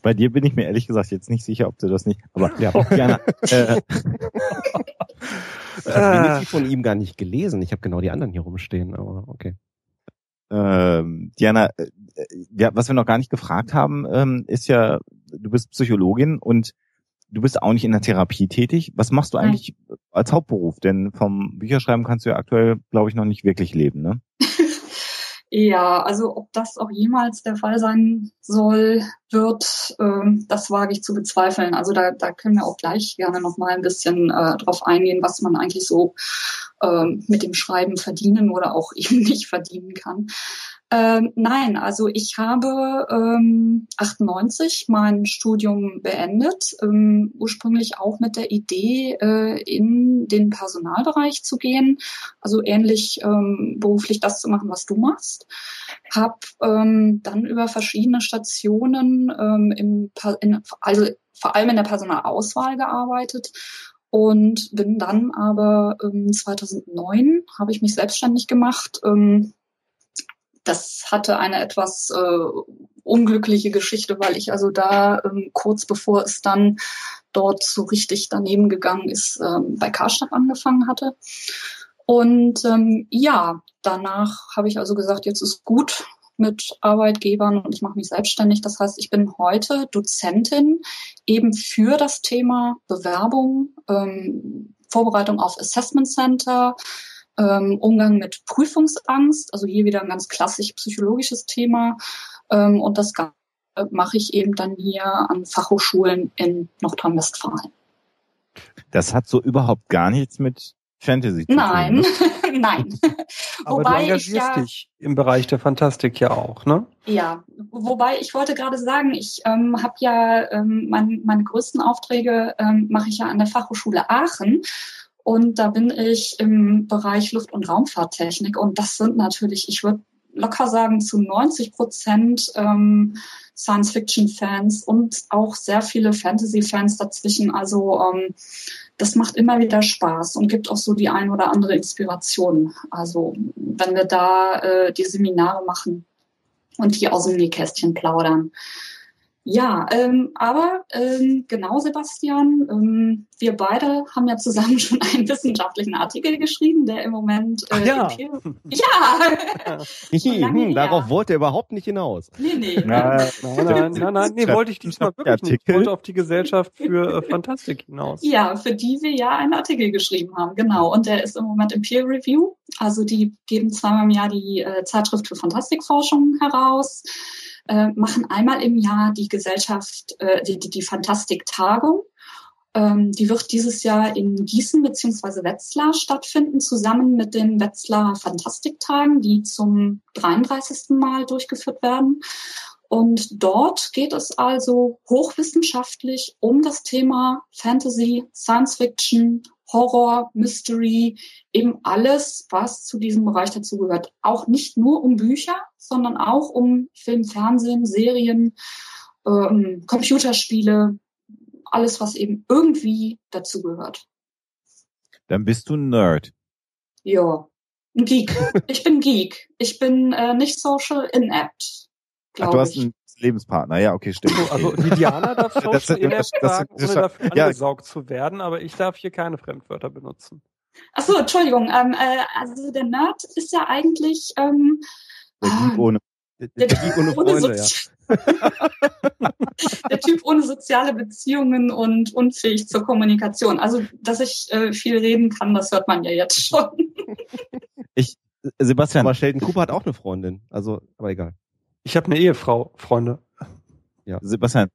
Bei 0.02 0.14
dir 0.14 0.32
bin 0.32 0.44
ich 0.44 0.54
mir 0.54 0.64
ehrlich 0.64 0.86
gesagt 0.86 1.10
jetzt 1.10 1.30
nicht 1.30 1.44
sicher, 1.44 1.68
ob 1.68 1.78
du 1.78 1.88
das 1.88 2.06
nicht. 2.06 2.20
Aber 2.32 2.52
ja, 2.60 2.70
gerne. 2.70 3.20
Äh, 3.50 3.82
ich 5.86 5.94
habe 5.94 6.42
äh, 6.42 6.44
von 6.44 6.70
ihm 6.70 6.82
gar 6.82 6.94
nicht 6.94 7.16
gelesen. 7.16 7.62
Ich 7.62 7.72
habe 7.72 7.80
genau 7.80 8.00
die 8.00 8.10
anderen 8.10 8.32
hier 8.32 8.42
rumstehen, 8.42 8.94
aber 8.94 9.24
okay. 9.26 9.54
Ähm, 10.50 11.32
Diana, 11.38 11.70
äh, 11.76 11.86
ja, 12.56 12.70
was 12.74 12.88
wir 12.88 12.94
noch 12.94 13.06
gar 13.06 13.18
nicht 13.18 13.30
gefragt 13.30 13.74
haben, 13.74 14.06
ähm, 14.12 14.44
ist 14.46 14.68
ja, 14.68 14.98
du 15.32 15.50
bist 15.50 15.70
Psychologin 15.70 16.38
und 16.38 16.72
du 17.30 17.40
bist 17.40 17.62
auch 17.62 17.72
nicht 17.72 17.84
in 17.84 17.92
der 17.92 18.00
Therapie 18.00 18.48
tätig. 18.48 18.92
Was 18.94 19.10
machst 19.10 19.34
du 19.34 19.38
eigentlich 19.38 19.74
Nein. 19.88 19.98
als 20.10 20.32
Hauptberuf? 20.32 20.78
Denn 20.80 21.10
vom 21.12 21.58
Bücherschreiben 21.58 22.04
kannst 22.04 22.24
du 22.24 22.30
ja 22.30 22.36
aktuell, 22.36 22.76
glaube 22.90 23.08
ich, 23.08 23.14
noch 23.14 23.24
nicht 23.24 23.44
wirklich 23.44 23.74
leben, 23.74 24.02
ne? 24.02 24.20
Ja, 25.56 26.02
also 26.02 26.36
ob 26.36 26.52
das 26.52 26.78
auch 26.78 26.90
jemals 26.90 27.44
der 27.44 27.54
Fall 27.54 27.78
sein 27.78 28.32
soll, 28.40 29.04
wird, 29.30 29.94
ähm, 30.00 30.46
das 30.48 30.68
wage 30.68 30.92
ich 30.92 31.04
zu 31.04 31.14
bezweifeln. 31.14 31.74
Also 31.74 31.92
da, 31.92 32.10
da 32.10 32.32
können 32.32 32.56
wir 32.56 32.64
auch 32.64 32.76
gleich 32.76 33.14
gerne 33.16 33.40
noch 33.40 33.56
mal 33.56 33.70
ein 33.70 33.80
bisschen 33.80 34.30
äh, 34.30 34.56
drauf 34.56 34.84
eingehen, 34.84 35.22
was 35.22 35.42
man 35.42 35.54
eigentlich 35.54 35.86
so 35.86 36.16
ähm, 36.82 37.22
mit 37.28 37.44
dem 37.44 37.54
Schreiben 37.54 37.96
verdienen 37.96 38.50
oder 38.50 38.74
auch 38.74 38.90
eben 38.96 39.20
nicht 39.20 39.46
verdienen 39.46 39.94
kann. 39.94 40.26
Ähm, 40.94 41.32
nein, 41.34 41.76
also 41.76 42.06
ich 42.06 42.38
habe 42.38 43.08
ähm, 43.10 43.88
98 43.96 44.84
mein 44.86 45.26
Studium 45.26 46.02
beendet, 46.02 46.76
ähm, 46.82 47.32
ursprünglich 47.36 47.98
auch 47.98 48.20
mit 48.20 48.36
der 48.36 48.52
Idee, 48.52 49.18
äh, 49.20 49.60
in 49.62 50.28
den 50.28 50.50
Personalbereich 50.50 51.42
zu 51.42 51.56
gehen, 51.56 51.98
also 52.40 52.62
ähnlich 52.62 53.18
ähm, 53.24 53.78
beruflich 53.80 54.20
das 54.20 54.40
zu 54.40 54.48
machen, 54.48 54.70
was 54.70 54.86
du 54.86 54.94
machst. 54.94 55.48
Hab 56.12 56.44
ähm, 56.62 57.22
dann 57.24 57.44
über 57.44 57.66
verschiedene 57.66 58.20
Stationen 58.20 59.32
ähm, 59.36 59.72
im, 59.76 60.12
in, 60.42 60.62
also 60.80 61.06
vor 61.32 61.56
allem 61.56 61.70
in 61.70 61.76
der 61.76 61.82
Personalauswahl 61.82 62.76
gearbeitet 62.76 63.50
und 64.10 64.70
bin 64.70 65.00
dann 65.00 65.32
aber 65.32 65.96
ähm, 66.04 66.32
2009 66.32 67.42
habe 67.58 67.72
ich 67.72 67.82
mich 67.82 67.96
selbstständig 67.96 68.46
gemacht. 68.46 69.00
Ähm, 69.04 69.54
das 70.64 71.04
hatte 71.10 71.38
eine 71.38 71.62
etwas 71.62 72.10
äh, 72.10 72.62
unglückliche 73.04 73.70
Geschichte, 73.70 74.18
weil 74.18 74.36
ich 74.36 74.50
also 74.50 74.70
da 74.70 75.20
ähm, 75.24 75.50
kurz 75.52 75.86
bevor 75.86 76.22
es 76.22 76.40
dann 76.40 76.78
dort 77.32 77.62
so 77.62 77.84
richtig 77.84 78.28
daneben 78.30 78.68
gegangen 78.68 79.08
ist, 79.08 79.40
ähm, 79.40 79.76
bei 79.78 79.90
Karstadt 79.90 80.32
angefangen 80.32 80.88
hatte. 80.88 81.16
Und 82.06 82.64
ähm, 82.64 83.06
ja, 83.10 83.62
danach 83.82 84.56
habe 84.56 84.68
ich 84.68 84.78
also 84.78 84.94
gesagt, 84.94 85.26
jetzt 85.26 85.42
ist 85.42 85.64
gut 85.64 86.04
mit 86.36 86.76
Arbeitgebern 86.80 87.58
und 87.58 87.74
ich 87.74 87.82
mache 87.82 87.96
mich 87.96 88.08
selbstständig. 88.08 88.60
Das 88.60 88.78
heißt, 88.80 88.98
ich 88.98 89.10
bin 89.10 89.32
heute 89.38 89.86
Dozentin 89.92 90.80
eben 91.26 91.52
für 91.52 91.96
das 91.96 92.22
Thema 92.22 92.76
Bewerbung, 92.88 93.70
ähm, 93.88 94.74
Vorbereitung 94.88 95.40
auf 95.40 95.58
Assessment 95.58 96.08
Center, 96.08 96.74
ähm, 97.38 97.78
Umgang 97.80 98.18
mit 98.18 98.44
Prüfungsangst, 98.46 99.52
also 99.52 99.66
hier 99.66 99.84
wieder 99.84 100.02
ein 100.02 100.08
ganz 100.08 100.28
klassisch 100.28 100.72
psychologisches 100.74 101.46
Thema. 101.46 101.96
Ähm, 102.50 102.80
und 102.80 102.98
das 102.98 103.12
Ganze 103.12 103.34
mache 103.90 104.16
ich 104.16 104.34
eben 104.34 104.54
dann 104.54 104.76
hier 104.76 105.04
an 105.04 105.46
Fachhochschulen 105.46 106.30
in 106.36 106.68
Nordrhein-Westfalen. 106.80 107.72
Das 108.90 109.14
hat 109.14 109.26
so 109.26 109.42
überhaupt 109.42 109.88
gar 109.88 110.10
nichts 110.10 110.38
mit 110.38 110.74
Fantasy 111.00 111.46
zu 111.46 111.54
Nein, 111.54 112.02
tun, 112.02 112.52
ne? 112.52 112.58
nein. 112.60 112.98
Aber 113.64 113.78
wobei 113.78 113.98
du 113.98 114.02
engagierst 114.04 114.28
ich 114.28 114.34
ja, 114.34 114.60
dich 114.60 114.90
im 114.98 115.14
Bereich 115.14 115.46
der 115.46 115.58
Fantastik 115.58 116.18
ja 116.20 116.30
auch, 116.30 116.64
ne? 116.64 116.86
Ja, 117.04 117.44
wobei 117.70 118.18
ich 118.20 118.32
wollte 118.34 118.54
gerade 118.54 118.78
sagen, 118.78 119.12
ich 119.12 119.42
ähm, 119.44 119.82
habe 119.82 119.94
ja 119.98 120.50
ähm, 120.50 120.86
mein, 120.88 121.20
meine 121.24 121.44
größten 121.44 121.80
Aufträge 121.80 122.54
ähm, 122.58 122.86
mache 122.90 123.08
ich 123.08 123.18
ja 123.18 123.26
an 123.26 123.38
der 123.38 123.46
Fachhochschule 123.46 124.08
Aachen 124.08 124.62
und 125.24 125.58
da 125.58 125.68
bin 125.68 125.90
ich 125.90 126.38
im 126.38 126.86
Bereich 126.86 127.32
Luft- 127.32 127.52
und 127.52 127.68
Raumfahrttechnik. 127.68 128.58
Und 128.58 128.78
das 128.78 128.98
sind 128.98 129.16
natürlich, 129.16 129.68
ich 129.68 129.82
würde 129.82 130.00
locker 130.34 130.68
sagen, 130.68 131.00
zu 131.00 131.18
90 131.20 131.72
Prozent 131.72 132.52
ähm, 132.56 133.16
Science-Fiction-Fans 133.56 134.84
und 134.84 135.22
auch 135.30 135.54
sehr 135.54 135.80
viele 135.80 136.12
Fantasy-Fans 136.12 136.98
dazwischen. 136.98 137.54
Also 137.54 138.00
ähm, 138.00 138.34
das 138.98 139.14
macht 139.14 139.36
immer 139.36 139.58
wieder 139.60 139.80
Spaß 139.80 140.36
und 140.36 140.48
gibt 140.48 140.70
auch 140.70 140.76
so 140.76 140.92
die 140.92 141.08
ein 141.08 141.30
oder 141.30 141.50
andere 141.50 141.74
Inspiration. 141.74 142.74
Also 142.90 143.34
wenn 143.56 143.94
wir 143.94 144.04
da 144.04 144.58
äh, 144.58 144.92
die 144.92 145.04
Seminare 145.04 145.64
machen 145.64 146.04
und 146.76 146.94
hier 146.94 147.14
aus 147.14 147.24
dem 147.24 147.36
Nähkästchen 147.36 147.94
plaudern. 147.94 148.52
Ja, 149.46 149.84
ähm, 149.92 150.30
aber 150.34 150.86
ähm, 150.92 151.44
genau, 151.48 151.78
Sebastian, 151.78 152.66
ähm, 152.70 153.26
wir 153.38 153.54
beide 153.54 154.06
haben 154.16 154.26
ja 154.26 154.38
zusammen 154.38 154.78
schon 154.78 154.98
einen 155.02 155.28
wissenschaftlichen 155.28 155.94
Artikel 155.94 156.38
geschrieben, 156.38 156.86
der 156.86 157.02
im 157.02 157.10
Moment 157.10 157.62
äh, 157.64 157.74
Ach 157.74 157.84
ja. 157.84 158.08
ja. 160.12 160.48
hm, 160.48 160.74
darauf 160.74 161.10
wollte 161.10 161.34
er 161.34 161.36
überhaupt 161.36 161.72
nicht 161.72 161.84
hinaus. 161.84 162.30
Nee, 162.38 162.54
nee. 162.56 162.82
Nein, 162.86 163.28
nein, 163.42 163.66
nein, 163.66 163.92
nein, 163.92 164.14
nein 164.14 164.32
nee, 164.34 164.48
wollte 164.48 164.72
ich 164.72 164.78
diesmal 164.78 165.12
wirklich 165.14 165.42
nicht. 165.42 165.62
Ich 165.66 165.74
wollte 165.74 165.90
auf 165.90 166.00
die 166.00 166.14
Gesellschaft 166.14 166.78
für 166.78 167.18
äh, 167.18 167.22
Fantastik 167.22 167.82
hinaus. 167.82 168.20
Ja, 168.22 168.56
für 168.56 168.74
die 168.74 168.98
wir 169.02 169.14
ja 169.14 169.36
einen 169.36 169.52
Artikel 169.52 169.90
geschrieben 169.90 170.34
haben, 170.38 170.56
genau. 170.56 170.90
Und 170.90 171.04
der 171.04 171.22
ist 171.22 171.36
im 171.36 171.44
Moment 171.44 171.72
im 171.72 171.82
Peer 171.82 172.06
Review. 172.06 172.54
Also 172.78 173.04
die 173.04 173.36
geben 173.46 173.70
zweimal 173.70 174.04
im 174.04 174.10
Jahr 174.10 174.30
die 174.30 174.60
äh, 174.60 174.84
Zeitschrift 174.84 175.28
für 175.28 175.36
Fantastikforschung 175.36 176.38
heraus 176.40 177.02
äh, 177.68 177.88
machen 177.94 178.26
einmal 178.30 178.62
im 178.62 178.76
Jahr 178.76 179.12
die 179.12 179.28
Gesellschaft, 179.28 180.14
äh, 180.18 180.42
die, 180.42 180.58
die, 180.58 180.70
die 180.70 180.82
Fantastik-Tagung. 180.82 182.02
Ähm, 182.74 183.12
die 183.12 183.28
wird 183.28 183.52
dieses 183.52 183.82
Jahr 183.84 184.16
in 184.16 184.44
Gießen 184.44 184.82
beziehungsweise 184.82 185.44
Wetzlar 185.44 185.94
stattfinden, 185.94 186.60
zusammen 186.60 187.14
mit 187.14 187.34
den 187.34 187.60
Wetzlar 187.60 188.16
Fantastiktagen, 188.16 189.20
die 189.20 189.42
zum 189.42 190.00
33. 190.14 190.90
Mal 190.90 191.24
durchgeführt 191.24 191.82
werden. 191.82 192.20
Und 192.88 193.42
dort 193.42 193.92
geht 193.92 194.12
es 194.12 194.36
also 194.38 195.00
hochwissenschaftlich 195.08 196.36
um 196.40 196.62
das 196.62 196.82
Thema 196.82 197.42
Fantasy, 197.50 198.24
Science 198.32 198.76
Fiction, 198.76 199.42
Horror, 199.74 200.30
Mystery, 200.32 201.18
eben 201.52 201.80
alles, 201.82 202.46
was 202.50 202.84
zu 202.84 202.98
diesem 202.98 203.26
Bereich 203.26 203.50
dazugehört. 203.50 204.12
Auch 204.22 204.46
nicht 204.46 204.78
nur 204.78 205.04
um 205.04 205.16
Bücher, 205.16 205.56
sondern 205.76 206.16
auch 206.16 206.48
um 206.48 206.88
Film, 206.94 207.24
Fernsehen, 207.24 207.84
Serien, 207.84 208.54
ähm, 209.26 209.84
Computerspiele, 209.86 210.98
alles, 211.66 212.00
was 212.00 212.14
eben 212.14 212.46
irgendwie 212.48 213.18
dazugehört. 213.30 214.06
Dann 215.26 215.44
bist 215.44 215.68
du 215.68 215.74
ein 215.74 215.90
Nerd. 215.90 216.32
Ja, 217.02 217.48
ein 217.96 218.04
Geek. 218.04 218.34
Ich 218.66 218.82
bin 218.82 219.00
Geek. 219.00 219.50
Ich 219.58 219.78
bin 219.78 220.12
äh, 220.12 220.34
nicht 220.34 220.60
social 220.60 221.08
inept. 221.12 221.88
Ach, 222.40 222.50
du 222.50 222.58
hast 222.58 222.76
einen 222.76 222.94
Lebenspartner, 223.20 223.78
ja, 223.78 223.94
okay, 223.94 224.12
stimmt. 224.12 224.38
Okay. 224.38 224.50
Also 224.50 224.72
die 224.76 224.90
Diana 224.90 225.34
darf 225.34 225.52
Social 225.54 225.98
inept 225.98 226.30
sagen, 226.40 226.68
ohne 226.72 226.94
dafür 226.94 227.30
ja. 227.34 227.44
angesaugt 227.44 227.84
zu 227.84 228.08
werden, 228.08 228.40
aber 228.40 228.62
ich 228.62 228.74
darf 228.76 228.96
hier 228.96 229.10
keine 229.10 229.38
Fremdwörter 229.38 229.90
benutzen. 229.90 230.42
Ach 230.92 231.02
so, 231.02 231.16
Entschuldigung. 231.16 231.68
Ähm, 231.68 231.92
äh, 231.92 232.24
also 232.34 232.72
der 232.72 232.84
Nerd 232.84 233.22
ist 233.36 233.52
ja 233.52 233.66
eigentlich 233.68 234.32
ähm, 234.36 234.80
der 235.42 235.50
Geek 235.50 235.78
ohne 235.78 235.98
der, 236.40 236.48
der, 236.56 236.66
der 236.66 236.78
Geek 236.78 236.98
ohne 236.98 237.12
Freunde, 237.12 237.56
ja. 237.56 237.64
der 239.90 240.00
Typ 240.00 240.20
ohne 240.24 240.42
soziale 240.42 240.92
Beziehungen 240.94 241.70
und 241.70 242.12
unfähig 242.12 242.68
zur 242.68 242.84
Kommunikation. 242.84 243.58
Also, 243.58 243.82
dass 244.00 244.20
ich 244.20 244.48
äh, 244.50 244.72
viel 244.72 244.98
reden 244.98 245.30
kann, 245.30 245.54
das 245.54 245.70
hört 245.70 245.88
man 245.88 246.04
ja 246.04 246.10
jetzt 246.10 246.48
schon. 246.48 246.94
Ich, 247.94 248.16
Sebastian. 248.58 249.06
Aber 249.06 249.14
Sheldon 249.14 249.40
Cooper 249.40 249.62
hat 249.62 249.70
auch 249.70 249.84
eine 249.84 249.94
Freundin. 249.94 250.42
Also, 250.50 250.82
aber 250.98 251.10
egal. 251.10 251.34
Ich 251.84 251.96
habe 251.96 252.06
eine 252.06 252.18
Ehefrau, 252.18 252.72
Freunde. 252.76 253.18
Ja. 254.06 254.18
Sebastian, 254.22 254.68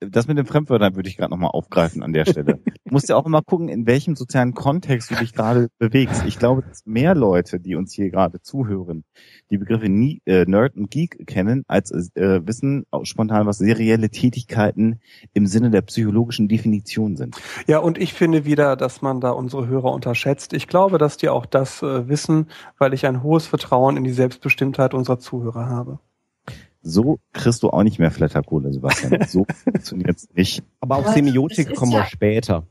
das 0.00 0.28
mit 0.28 0.38
den 0.38 0.46
Fremdwörtern 0.46 0.94
würde 0.94 1.08
ich 1.08 1.16
gerade 1.16 1.30
nochmal 1.30 1.50
aufgreifen 1.52 2.02
an 2.02 2.12
der 2.12 2.24
Stelle. 2.26 2.60
Du 2.64 2.94
musst 2.94 3.08
ja 3.08 3.16
auch 3.16 3.24
immer 3.24 3.40
gucken, 3.42 3.68
in 3.68 3.86
welchem 3.86 4.16
sozialen 4.16 4.52
Kontext 4.52 5.10
du 5.10 5.14
dich 5.14 5.32
gerade 5.32 5.68
bewegst. 5.78 6.24
Ich 6.26 6.38
glaube, 6.38 6.62
dass 6.62 6.84
mehr 6.84 7.14
Leute, 7.14 7.60
die 7.60 7.76
uns 7.76 7.92
hier 7.92 8.10
gerade 8.10 8.42
zuhören, 8.42 9.04
die 9.50 9.58
Begriffe 9.58 9.88
Nie 9.88 10.20
äh, 10.26 10.44
Nerd 10.44 10.76
und 10.76 10.90
Geek 10.90 11.26
kennen, 11.26 11.64
als 11.66 11.92
äh, 12.14 12.46
wissen 12.46 12.84
spontan, 13.04 13.46
was 13.46 13.58
serielle 13.58 14.10
Tätigkeiten 14.10 15.00
im 15.32 15.46
Sinne 15.46 15.70
der 15.70 15.82
psychologischen 15.82 16.48
Definition 16.48 17.16
sind. 17.16 17.36
Ja, 17.66 17.78
und 17.78 17.96
ich 17.96 18.12
finde 18.12 18.44
wieder, 18.44 18.76
dass 18.76 19.02
man 19.02 19.20
da 19.20 19.30
unsere 19.30 19.66
Hörer 19.66 19.92
unterschätzt. 19.92 20.52
Ich 20.52 20.66
glaube, 20.66 20.98
dass 20.98 21.16
die 21.16 21.28
auch 21.28 21.46
das 21.46 21.82
äh, 21.82 22.08
wissen, 22.08 22.48
weil 22.78 22.92
ich 22.92 23.06
ein 23.06 23.22
hohes 23.22 23.46
Vertrauen 23.46 23.96
in 23.96 24.04
die 24.04 24.12
Selbstbestimmtheit 24.12 24.94
unserer 24.94 25.18
Zuhörer 25.18 25.68
habe. 25.68 26.00
So 26.82 27.18
kriegst 27.32 27.62
du 27.62 27.70
auch 27.70 27.82
nicht 27.82 27.98
mehr 27.98 28.10
Flatterkohle, 28.10 28.72
Sebastian. 28.72 29.22
So 29.28 29.46
funktioniert's 29.64 30.28
nicht. 30.34 30.62
Aber 30.80 30.96
auf 30.96 31.08
Semiotik 31.08 31.74
kommen 31.74 31.92
wir 31.92 32.04
später. 32.04 32.66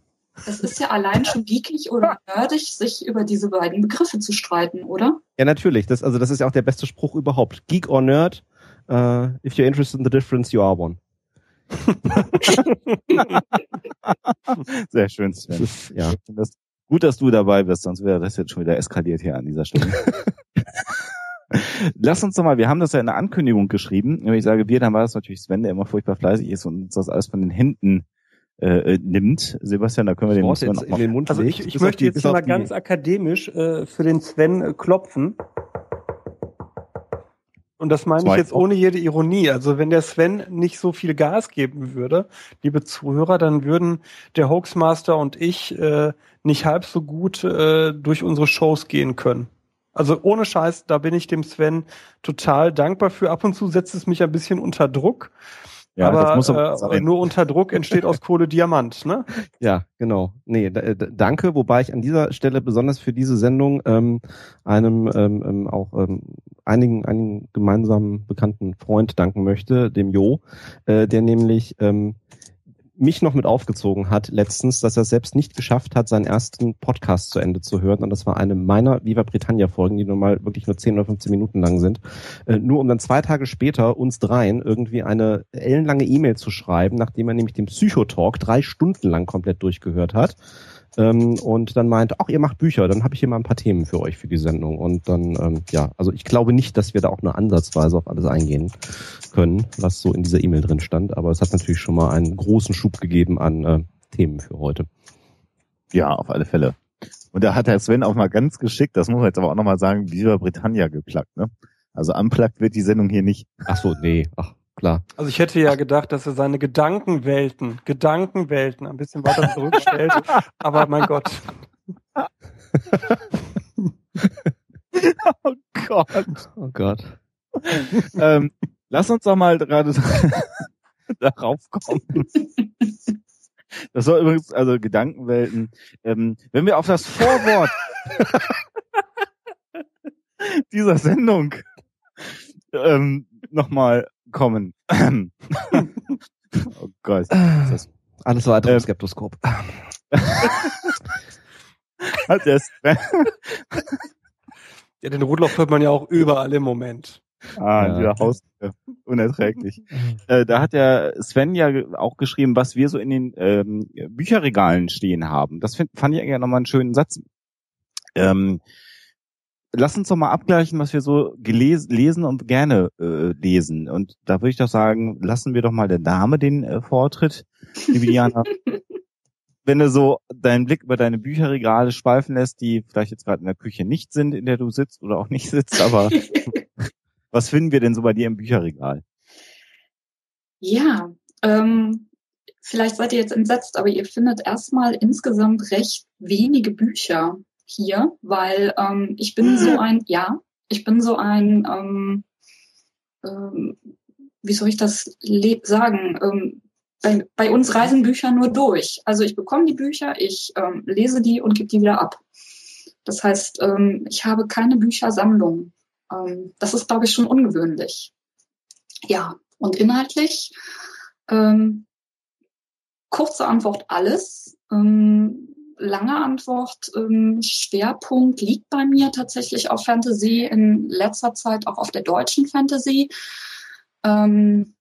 Es 0.47 0.61
ist 0.61 0.79
ja 0.79 0.89
allein 0.89 1.25
schon 1.25 1.45
geekig 1.45 1.91
oder 1.91 2.17
nerdig, 2.33 2.75
sich 2.75 3.05
über 3.05 3.23
diese 3.23 3.49
beiden 3.49 3.81
Begriffe 3.81 4.19
zu 4.19 4.31
streiten, 4.31 4.83
oder? 4.83 5.19
Ja, 5.37 5.45
natürlich. 5.45 5.85
Das, 5.85 6.03
also 6.03 6.17
das 6.17 6.29
ist 6.29 6.39
ja 6.39 6.47
auch 6.47 6.51
der 6.51 6.61
beste 6.61 6.87
Spruch 6.87 7.15
überhaupt. 7.15 7.67
Geek 7.67 7.89
or 7.89 8.01
Nerd, 8.01 8.43
uh, 8.89 9.29
if 9.43 9.55
you're 9.55 9.67
interested 9.67 9.99
in 9.99 10.05
the 10.05 10.09
difference, 10.09 10.51
you 10.51 10.61
are 10.61 10.77
one. 10.77 10.97
Sehr 14.89 15.09
schön, 15.09 15.33
Sven. 15.33 15.63
Ist, 15.63 15.91
ja. 15.91 16.13
Das, 16.27 16.51
gut, 16.87 17.03
dass 17.03 17.17
du 17.17 17.31
dabei 17.31 17.63
bist, 17.63 17.83
sonst 17.83 18.03
wäre 18.03 18.19
das 18.19 18.37
jetzt 18.37 18.51
schon 18.51 18.63
wieder 18.63 18.77
eskaliert 18.77 19.21
hier 19.21 19.35
an 19.35 19.45
dieser 19.45 19.65
Stelle. 19.65 19.91
Lass 21.99 22.23
uns 22.23 22.35
doch 22.35 22.43
mal, 22.43 22.57
wir 22.57 22.69
haben 22.69 22.79
das 22.79 22.93
ja 22.93 22.99
in 22.99 23.07
der 23.07 23.15
Ankündigung 23.15 23.67
geschrieben. 23.67 24.21
Wenn 24.23 24.33
ich 24.33 24.43
sage 24.43 24.67
wir, 24.67 24.79
dann 24.79 24.93
war 24.93 25.01
das 25.01 25.15
natürlich 25.15 25.41
Sven, 25.41 25.63
der 25.63 25.71
immer 25.71 25.85
furchtbar 25.85 26.15
fleißig 26.15 26.49
ist 26.49 26.65
und 26.65 26.83
uns 26.83 26.95
das 26.95 27.09
alles 27.09 27.27
von 27.27 27.41
den 27.41 27.49
Händen 27.49 28.05
äh, 28.57 28.97
nimmt. 29.01 29.57
Sebastian, 29.61 30.05
da 30.05 30.15
können 30.15 30.31
wir 30.31 30.35
den, 30.35 30.43
Wort 30.43 30.61
jetzt 30.61 30.83
in 30.83 30.95
den 30.97 31.11
Mund 31.11 31.29
Also 31.29 31.41
ich, 31.41 31.65
ich 31.65 31.79
möchte 31.79 32.05
jetzt 32.05 32.23
mal 32.23 32.41
ganz 32.41 32.71
akademisch 32.71 33.47
äh, 33.49 33.85
für 33.85 34.03
den 34.03 34.21
Sven 34.21 34.61
äh, 34.61 34.73
klopfen. 34.73 35.35
Und 37.77 37.87
das 37.87 38.05
meine 38.05 38.29
ich 38.29 38.35
jetzt 38.35 38.51
ohne 38.51 38.73
jede 38.73 38.99
Ironie. 38.99 39.49
Also 39.49 39.77
wenn 39.77 39.89
der 39.89 40.01
Sven 40.01 40.43
nicht 40.49 40.79
so 40.79 40.91
viel 40.91 41.15
Gas 41.15 41.47
geben 41.47 41.93
würde, 41.93 42.27
liebe 42.61 42.83
Zuhörer, 42.83 43.37
dann 43.37 43.63
würden 43.63 43.99
der 44.35 44.49
Hoaxmaster 44.49 45.17
und 45.17 45.41
ich 45.41 45.79
äh, 45.79 46.11
nicht 46.43 46.65
halb 46.65 46.83
so 46.83 47.01
gut 47.01 47.45
äh, 47.45 47.93
durch 47.93 48.21
unsere 48.21 48.47
Shows 48.47 48.89
gehen 48.89 49.15
können. 49.15 49.47
Also 49.93 50.19
ohne 50.21 50.45
Scheiß, 50.45 50.85
da 50.85 50.97
bin 50.97 51.13
ich 51.13 51.27
dem 51.27 51.43
Sven 51.43 51.85
total 52.21 52.71
dankbar 52.71 53.09
für. 53.09 53.31
Ab 53.31 53.43
und 53.43 53.53
zu 53.53 53.67
setzt 53.67 53.95
es 53.95 54.07
mich 54.07 54.21
ein 54.23 54.31
bisschen 54.31 54.59
unter 54.59 54.87
Druck. 54.87 55.31
Ja, 55.95 56.07
aber, 56.07 56.23
das 56.23 56.47
muss 56.47 56.91
äh, 56.91 57.01
nur 57.01 57.19
unter 57.19 57.45
Druck 57.45 57.73
entsteht 57.73 58.05
aus 58.05 58.21
Kohle 58.21 58.47
Diamant, 58.47 59.05
ne? 59.05 59.25
Ja, 59.59 59.83
genau. 59.97 60.33
Nee, 60.45 60.67
äh, 60.67 60.95
danke, 60.95 61.55
wobei 61.55 61.81
ich 61.81 61.93
an 61.93 62.01
dieser 62.01 62.31
Stelle 62.31 62.61
besonders 62.61 62.99
für 62.99 63.11
diese 63.11 63.35
Sendung 63.35 63.81
ähm, 63.85 64.21
einem 64.63 65.11
ähm, 65.13 65.43
ähm, 65.45 65.67
auch 65.67 65.91
ähm, 65.93 66.21
einigen, 66.63 67.03
einigen 67.03 67.49
gemeinsamen 67.51 68.25
bekannten 68.27 68.75
Freund 68.75 69.19
danken 69.19 69.43
möchte, 69.43 69.91
dem 69.91 70.11
Jo, 70.11 70.39
äh, 70.85 71.05
der 71.05 71.21
nämlich 71.21 71.75
ähm, 71.79 72.15
mich 72.99 73.21
noch 73.21 73.33
mit 73.33 73.45
aufgezogen 73.45 74.09
hat 74.09 74.29
letztens, 74.29 74.81
dass 74.81 74.97
er 74.97 75.05
selbst 75.05 75.35
nicht 75.35 75.55
geschafft 75.55 75.95
hat, 75.95 76.09
seinen 76.09 76.25
ersten 76.25 76.75
Podcast 76.75 77.31
zu 77.31 77.39
Ende 77.39 77.61
zu 77.61 77.81
hören. 77.81 78.03
Und 78.03 78.09
das 78.09 78.25
war 78.25 78.37
eine 78.37 78.55
meiner 78.55 79.03
Viva 79.03 79.23
Britannia 79.23 79.67
Folgen, 79.67 79.97
die 79.97 80.05
nun 80.05 80.19
mal 80.19 80.43
wirklich 80.43 80.67
nur 80.67 80.77
10 80.77 80.95
oder 80.95 81.05
15 81.05 81.31
Minuten 81.31 81.61
lang 81.61 81.79
sind. 81.79 81.99
Äh, 82.45 82.59
nur 82.59 82.79
um 82.79 82.87
dann 82.87 82.99
zwei 82.99 83.21
Tage 83.21 83.45
später 83.45 83.97
uns 83.97 84.19
dreien 84.19 84.61
irgendwie 84.61 85.03
eine 85.03 85.45
ellenlange 85.51 86.03
E-Mail 86.03 86.35
zu 86.35 86.51
schreiben, 86.51 86.97
nachdem 86.97 87.29
er 87.29 87.33
nämlich 87.33 87.53
den 87.53 87.67
Psychotalk 87.67 88.39
drei 88.39 88.61
Stunden 88.61 89.09
lang 89.09 89.25
komplett 89.25 89.63
durchgehört 89.63 90.13
hat 90.13 90.35
ähm, 90.97 91.35
und 91.35 91.77
dann 91.77 91.87
meint, 91.87 92.19
ach, 92.19 92.29
ihr 92.29 92.39
macht 92.39 92.57
Bücher, 92.57 92.87
dann 92.87 93.03
habe 93.03 93.13
ich 93.13 93.19
hier 93.19 93.29
mal 93.29 93.37
ein 93.37 93.43
paar 93.43 93.55
Themen 93.55 93.85
für 93.85 93.99
euch 93.99 94.17
für 94.17 94.27
die 94.27 94.37
Sendung. 94.37 94.77
Und 94.77 95.07
dann, 95.07 95.35
ähm, 95.39 95.61
ja, 95.71 95.91
also 95.97 96.11
ich 96.11 96.23
glaube 96.23 96.53
nicht, 96.53 96.77
dass 96.77 96.93
wir 96.93 97.01
da 97.01 97.09
auch 97.09 97.21
nur 97.21 97.37
ansatzweise 97.37 97.97
auf 97.97 98.07
alles 98.07 98.25
eingehen 98.25 98.71
können, 99.31 99.65
was 99.77 100.01
so 100.01 100.13
in 100.13 100.23
dieser 100.23 100.43
E-Mail 100.43 100.61
drin 100.61 100.79
stand, 100.79 101.15
aber 101.15 101.31
es 101.31 101.41
hat 101.41 101.51
natürlich 101.51 101.79
schon 101.79 101.95
mal 101.95 102.11
einen 102.11 102.35
großen 102.35 102.73
Schub 102.73 102.99
gegeben 102.99 103.39
an 103.39 103.63
äh, 103.65 103.83
Themen 104.11 104.39
für 104.39 104.57
heute. 104.59 104.85
Ja, 105.93 106.13
auf 106.13 106.29
alle 106.29 106.45
Fälle. 106.45 106.75
Und 107.31 107.43
da 107.43 107.55
hat 107.55 107.67
Herr 107.67 107.79
Sven 107.79 108.03
auch 108.03 108.15
mal 108.15 108.27
ganz 108.27 108.57
geschickt, 108.57 108.97
das 108.97 109.07
muss 109.07 109.17
man 109.17 109.25
jetzt 109.25 109.37
aber 109.37 109.51
auch 109.51 109.55
nochmal 109.55 109.77
sagen, 109.77 110.11
Viva 110.11 110.37
Britannia 110.37 110.87
geplagt, 110.87 111.35
ne? 111.37 111.47
Also 111.93 112.13
unplugged 112.13 112.61
wird 112.61 112.75
die 112.75 112.81
Sendung 112.81 113.09
hier 113.09 113.23
nicht. 113.23 113.47
Ach 113.65 113.75
so, 113.75 113.95
nee, 114.01 114.27
ach, 114.35 114.53
klar. 114.79 115.03
Also 115.17 115.29
ich 115.29 115.37
hätte 115.39 115.59
ja 115.59 115.75
gedacht, 115.75 116.11
dass 116.11 116.25
er 116.25 116.33
seine 116.33 116.57
Gedankenwelten, 116.57 117.79
Gedankenwelten 117.85 118.87
ein 118.87 118.97
bisschen 118.97 119.23
weiter 119.23 119.53
zurückstellt, 119.53 120.11
aber 120.57 120.87
mein 120.87 121.05
Gott. 121.05 121.29
oh 125.43 125.53
Gott. 125.87 126.49
Oh 126.55 126.69
Gott. 126.73 127.03
ähm, 128.15 128.51
lass 128.89 129.09
uns 129.09 129.23
doch 129.23 129.35
mal 129.35 129.57
gerade 129.57 129.93
darauf 131.19 131.59
kommen. 131.69 132.27
Das 133.93 134.05
soll 134.05 134.21
übrigens, 134.21 134.51
also 134.53 134.79
Gedankenwelten, 134.79 135.71
ähm, 136.03 136.37
wenn 136.51 136.65
wir 136.65 136.77
auf 136.77 136.87
das 136.87 137.05
Vorwort 137.05 137.69
dieser 140.71 140.97
Sendung 140.97 141.53
ähm, 142.73 143.27
nochmal 143.51 144.07
kommen. 144.31 144.73
oh 144.91 146.89
Gott. 147.03 147.27
Das 147.29 147.89
Alles 148.23 148.47
weitere 148.47 148.73
ähm, 148.73 148.79
Skeptoskop. 148.79 149.37
Hat 152.27 152.45
der 152.45 152.61
ja, 155.01 155.09
den 155.09 155.21
Rudloff 155.21 155.57
hört 155.57 155.69
man 155.69 155.81
ja 155.81 155.89
auch 155.89 156.09
überall 156.09 156.53
im 156.53 156.63
Moment. 156.63 157.21
Ah, 157.57 157.87
ja. 157.87 157.97
dieser 157.97 158.15
Haus 158.19 158.41
unerträglich. 159.05 159.81
äh, 160.27 160.45
da 160.45 160.61
hat 160.61 160.73
der 160.73 161.13
Sven 161.21 161.55
ja 161.55 161.71
auch 161.97 162.17
geschrieben, 162.17 162.55
was 162.55 162.75
wir 162.75 162.89
so 162.89 162.99
in 162.99 163.09
den 163.09 163.33
ähm, 163.37 163.89
Bücherregalen 164.09 164.89
stehen 164.89 165.29
haben. 165.29 165.61
Das 165.61 165.75
find, 165.75 165.89
fand 165.95 166.15
ich 166.15 166.23
ja 166.23 166.37
nochmal 166.37 166.57
einen 166.57 166.65
schönen 166.65 166.93
Satz. 166.93 167.21
Ähm, 168.15 168.59
lass 169.73 169.97
uns 169.97 170.07
doch 170.07 170.15
mal 170.15 170.31
abgleichen, 170.31 170.79
was 170.79 170.93
wir 170.93 171.01
so 171.01 171.35
gelesen, 171.37 171.91
lesen 171.91 172.23
und 172.23 172.47
gerne 172.47 172.89
äh, 172.99 173.33
lesen. 173.33 173.89
Und 173.89 174.15
da 174.25 174.41
würde 174.41 174.49
ich 174.49 174.57
doch 174.57 174.67
sagen, 174.67 175.19
lassen 175.21 175.53
wir 175.53 175.61
doch 175.61 175.71
mal 175.71 175.87
der 175.87 175.99
Dame 175.99 176.39
den 176.39 176.63
äh, 176.63 176.81
Vortritt, 176.81 177.45
liebe 177.87 178.05
Diana. 178.05 178.43
Wenn 179.65 179.79
du 179.79 179.89
so 179.89 180.17
deinen 180.33 180.65
Blick 180.65 180.83
über 180.83 180.97
deine 180.97 181.19
Bücherregale 181.19 181.91
schweifen 181.91 182.35
lässt, 182.35 182.59
die 182.61 182.83
vielleicht 182.89 183.11
jetzt 183.11 183.25
gerade 183.25 183.41
in 183.41 183.45
der 183.45 183.55
Küche 183.55 183.85
nicht 183.85 184.13
sind, 184.13 184.33
in 184.33 184.45
der 184.45 184.57
du 184.57 184.71
sitzt 184.71 185.03
oder 185.03 185.17
auch 185.17 185.29
nicht 185.29 185.49
sitzt, 185.49 185.79
aber 185.81 186.09
was 187.31 187.49
finden 187.49 187.71
wir 187.71 187.79
denn 187.79 187.93
so 187.93 188.01
bei 188.01 188.13
dir 188.13 188.25
im 188.25 188.37
Bücherregal? 188.37 189.03
Ja, 190.59 191.13
ähm, 191.43 192.09
vielleicht 192.61 192.95
seid 192.95 193.13
ihr 193.13 193.19
jetzt 193.19 193.31
entsetzt, 193.31 193.77
aber 193.77 193.89
ihr 193.89 194.05
findet 194.05 194.45
erstmal 194.45 194.95
insgesamt 194.95 195.69
recht 195.71 196.05
wenige 196.17 196.71
Bücher 196.71 197.37
hier, 197.69 198.17
weil 198.21 198.73
ähm, 198.77 199.15
ich 199.17 199.35
bin 199.35 199.57
so 199.57 199.71
mhm. 199.71 199.79
ein, 199.79 200.01
ja, 200.07 200.39
ich 200.69 200.83
bin 200.83 201.01
so 201.01 201.17
ein, 201.17 201.67
ähm, 201.69 202.23
ähm, 203.23 203.77
wie 204.41 204.53
soll 204.53 204.69
ich 204.69 204.77
das 204.77 205.17
sagen? 205.63 206.19
Ähm, 206.21 206.61
bei, 207.01 207.27
bei 207.35 207.51
uns 207.51 207.75
reisen 207.75 208.01
Bücher 208.01 208.31
nur 208.31 208.49
durch. 208.49 209.01
Also 209.05 209.23
ich 209.23 209.35
bekomme 209.35 209.65
die 209.65 209.73
Bücher, 209.73 210.19
ich 210.19 210.51
ähm, 210.55 210.83
lese 210.85 211.21
die 211.21 211.41
und 211.41 211.53
gebe 211.53 211.67
die 211.67 211.81
wieder 211.81 212.01
ab. 212.01 212.19
Das 213.05 213.23
heißt, 213.23 213.61
ähm, 213.61 214.05
ich 214.09 214.25
habe 214.25 214.47
keine 214.47 214.77
Büchersammlung. 214.77 215.71
Ähm, 216.11 216.53
das 216.59 216.73
ist, 216.73 216.87
glaube 216.87 217.05
ich, 217.05 217.11
schon 217.11 217.27
ungewöhnlich. 217.27 218.13
Ja, 219.05 219.35
und 219.59 219.75
inhaltlich, 219.75 220.51
ähm, 221.29 221.85
kurze 223.09 223.47
Antwort 223.47 223.85
alles. 223.87 224.57
Ähm, 224.71 225.55
lange 225.79 226.15
Antwort. 226.15 226.91
Ähm, 226.95 227.41
Schwerpunkt 227.41 228.41
liegt 228.41 228.69
bei 228.69 228.85
mir 228.85 229.11
tatsächlich 229.11 229.71
auf 229.71 229.85
Fantasy, 229.85 230.45
in 230.45 230.89
letzter 230.89 231.33
Zeit 231.33 231.67
auch 231.67 231.77
auf 231.77 231.91
der 231.91 232.03
deutschen 232.03 232.47
Fantasy. 232.47 233.09
Ähm, 234.03 234.75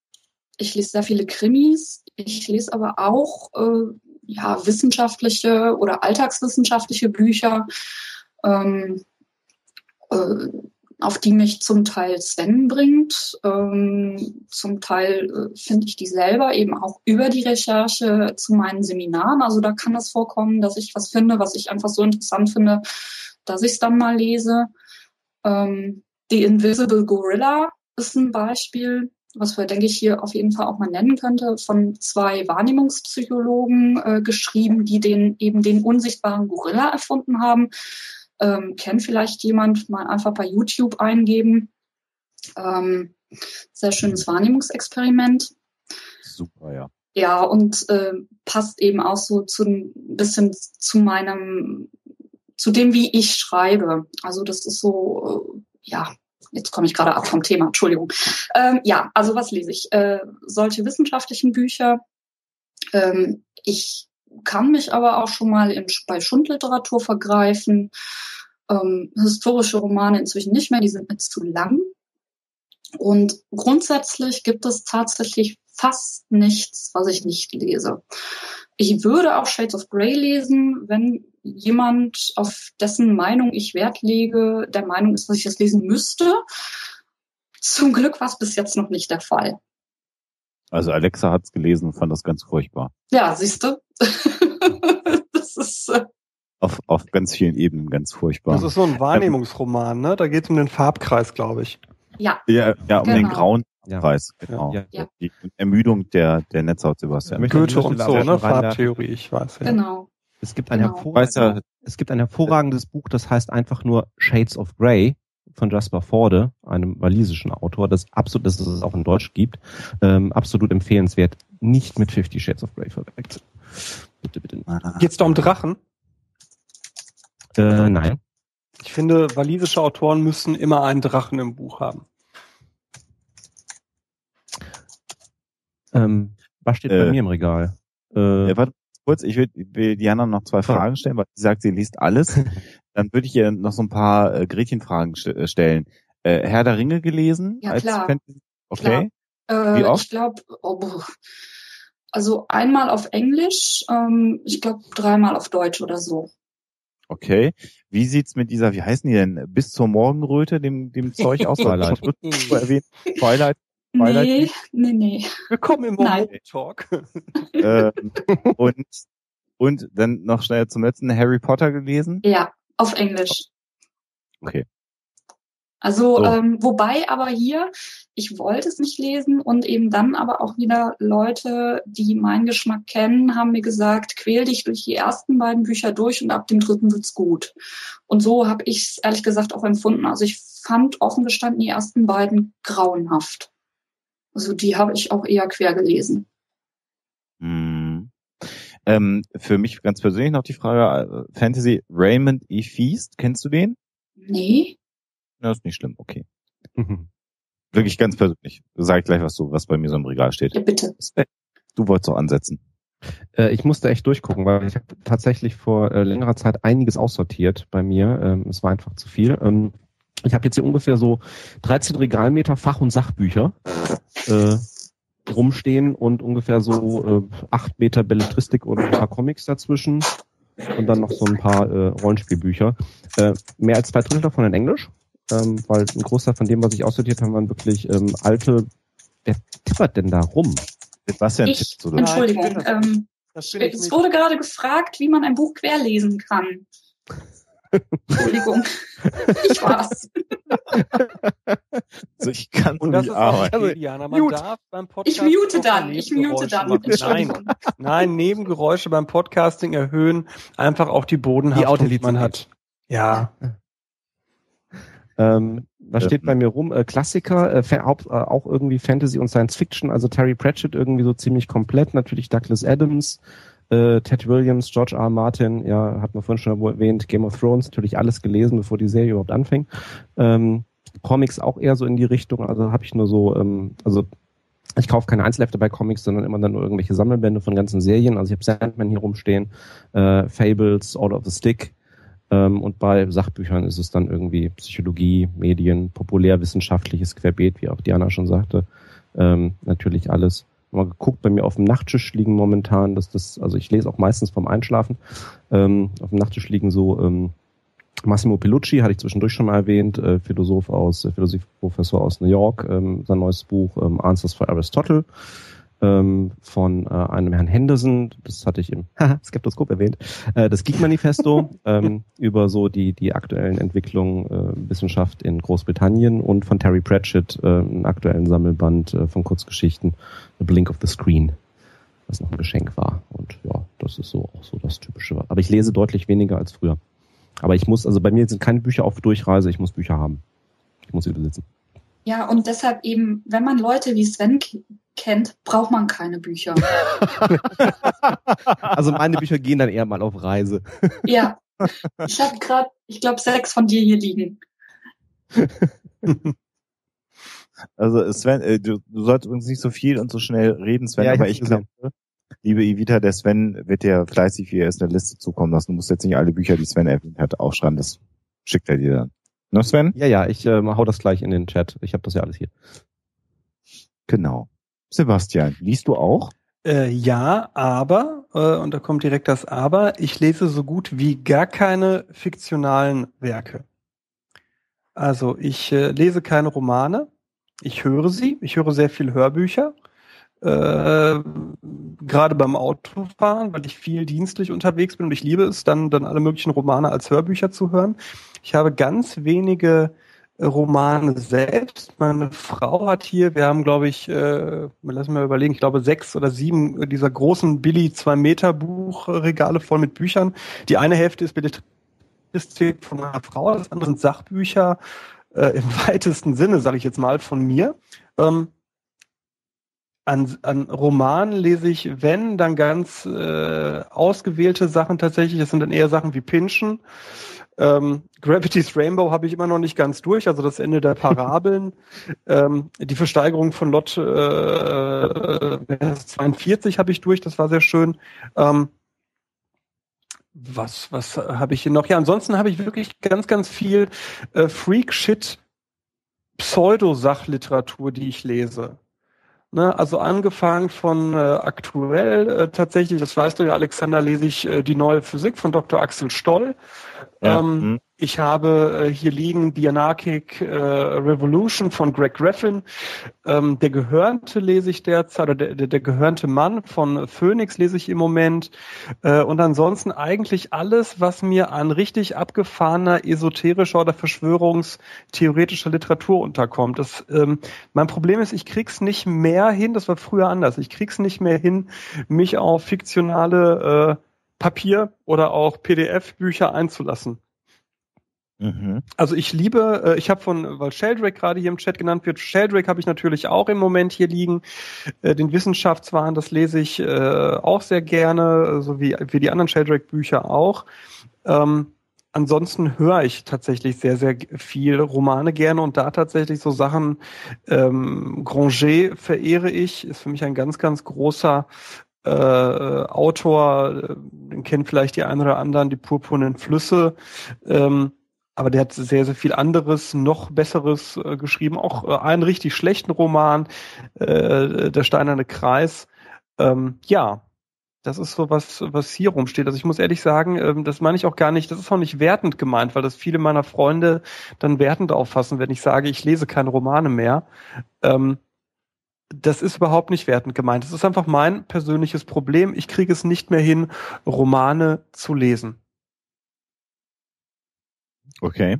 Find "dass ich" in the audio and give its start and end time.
20.60-20.94, 23.44-23.72, 85.28-85.44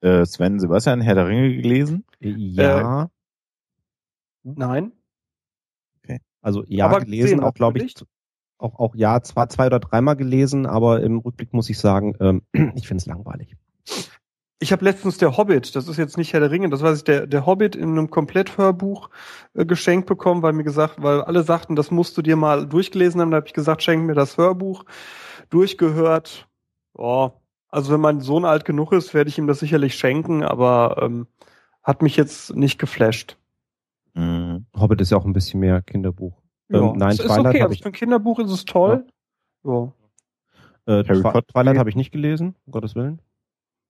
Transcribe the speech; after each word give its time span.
Äh, 0.00 0.24
Sven 0.26 0.60
Sebastian, 0.60 1.00
Herr 1.00 1.14
der 1.14 1.26
Ringe 1.26 1.56
gelesen? 1.56 2.04
Ja. 2.20 3.04
Äh, 3.04 3.08
nein. 4.42 4.92
Okay. 6.02 6.20
Also 6.40 6.64
ja, 6.68 6.86
aber 6.86 7.00
gelesen, 7.00 7.40
auch 7.40 7.54
glaube 7.54 7.82
ich, 7.82 7.94
auch, 8.58 8.78
auch 8.78 8.94
ja, 8.94 9.22
zwar 9.22 9.48
zwei 9.48 9.66
oder 9.66 9.80
dreimal 9.80 10.16
gelesen, 10.16 10.66
aber 10.66 11.02
im 11.02 11.18
Rückblick 11.18 11.52
muss 11.52 11.70
ich 11.70 11.78
sagen, 11.78 12.14
ähm, 12.20 12.42
ich 12.76 12.86
finde 12.86 13.00
es 13.00 13.06
langweilig. 13.06 13.56
Ich 14.60 14.72
habe 14.72 14.84
letztens 14.84 15.18
der 15.18 15.36
Hobbit, 15.36 15.74
das 15.74 15.88
ist 15.88 15.96
jetzt 15.96 16.16
nicht 16.16 16.32
Herr 16.32 16.40
der 16.40 16.50
Ringe, 16.50 16.70
das 16.70 16.80
weiß 16.80 16.98
ich, 16.98 17.04
der, 17.04 17.26
der 17.26 17.44
Hobbit 17.44 17.76
in 17.76 17.90
einem 17.90 18.10
Kompletthörbuch 18.10 19.10
äh, 19.54 19.66
geschenkt 19.66 20.06
bekommen, 20.06 20.42
weil 20.42 20.52
mir 20.52 20.64
gesagt, 20.64 21.02
weil 21.02 21.22
alle 21.22 21.42
sagten, 21.42 21.76
das 21.76 21.90
musst 21.90 22.16
du 22.16 22.22
dir 22.22 22.36
mal 22.36 22.66
durchgelesen 22.66 23.20
haben, 23.20 23.30
da 23.30 23.38
habe 23.38 23.46
ich 23.46 23.52
gesagt, 23.52 23.82
schenk 23.82 24.04
mir 24.04 24.14
das 24.14 24.38
Hörbuch, 24.38 24.84
durchgehört. 25.50 26.48
Oh, 26.94 27.32
also 27.68 27.92
wenn 27.92 28.00
mein 28.00 28.20
Sohn 28.20 28.44
alt 28.44 28.64
genug 28.64 28.92
ist, 28.92 29.12
werde 29.12 29.28
ich 29.28 29.38
ihm 29.38 29.48
das 29.48 29.58
sicherlich 29.58 29.96
schenken, 29.96 30.44
aber 30.44 31.02
ähm, 31.02 31.26
hat 31.82 32.02
mich 32.02 32.16
jetzt 32.16 32.54
nicht 32.54 32.78
geflasht. 32.78 33.36
Mhm. 34.14 34.66
Hobbit 34.76 35.00
ist 35.00 35.10
ja 35.10 35.18
auch 35.18 35.24
ein 35.24 35.32
bisschen 35.32 35.60
mehr 35.60 35.82
Kinderbuch. 35.82 36.40
Ja, 36.68 36.78
ähm, 36.78 36.92
nein, 36.96 37.10
ist 37.10 37.22
Twilight 37.22 37.46
okay, 37.46 37.62
also 37.62 37.74
für 37.74 37.86
ein 37.86 37.92
Kinderbuch 37.92 38.38
ist 38.38 38.50
es 38.50 38.64
toll. 38.64 39.04
Ja. 39.64 39.72
ja. 39.72 41.00
Äh, 41.00 41.04
Harry 41.08 41.22
Potter 41.22 41.46
Twilight 41.46 41.78
habe 41.78 41.90
ich 41.90 41.96
nicht 41.96 42.12
gelesen, 42.12 42.54
um 42.66 42.72
Gottes 42.72 42.94
Willen. 42.94 43.20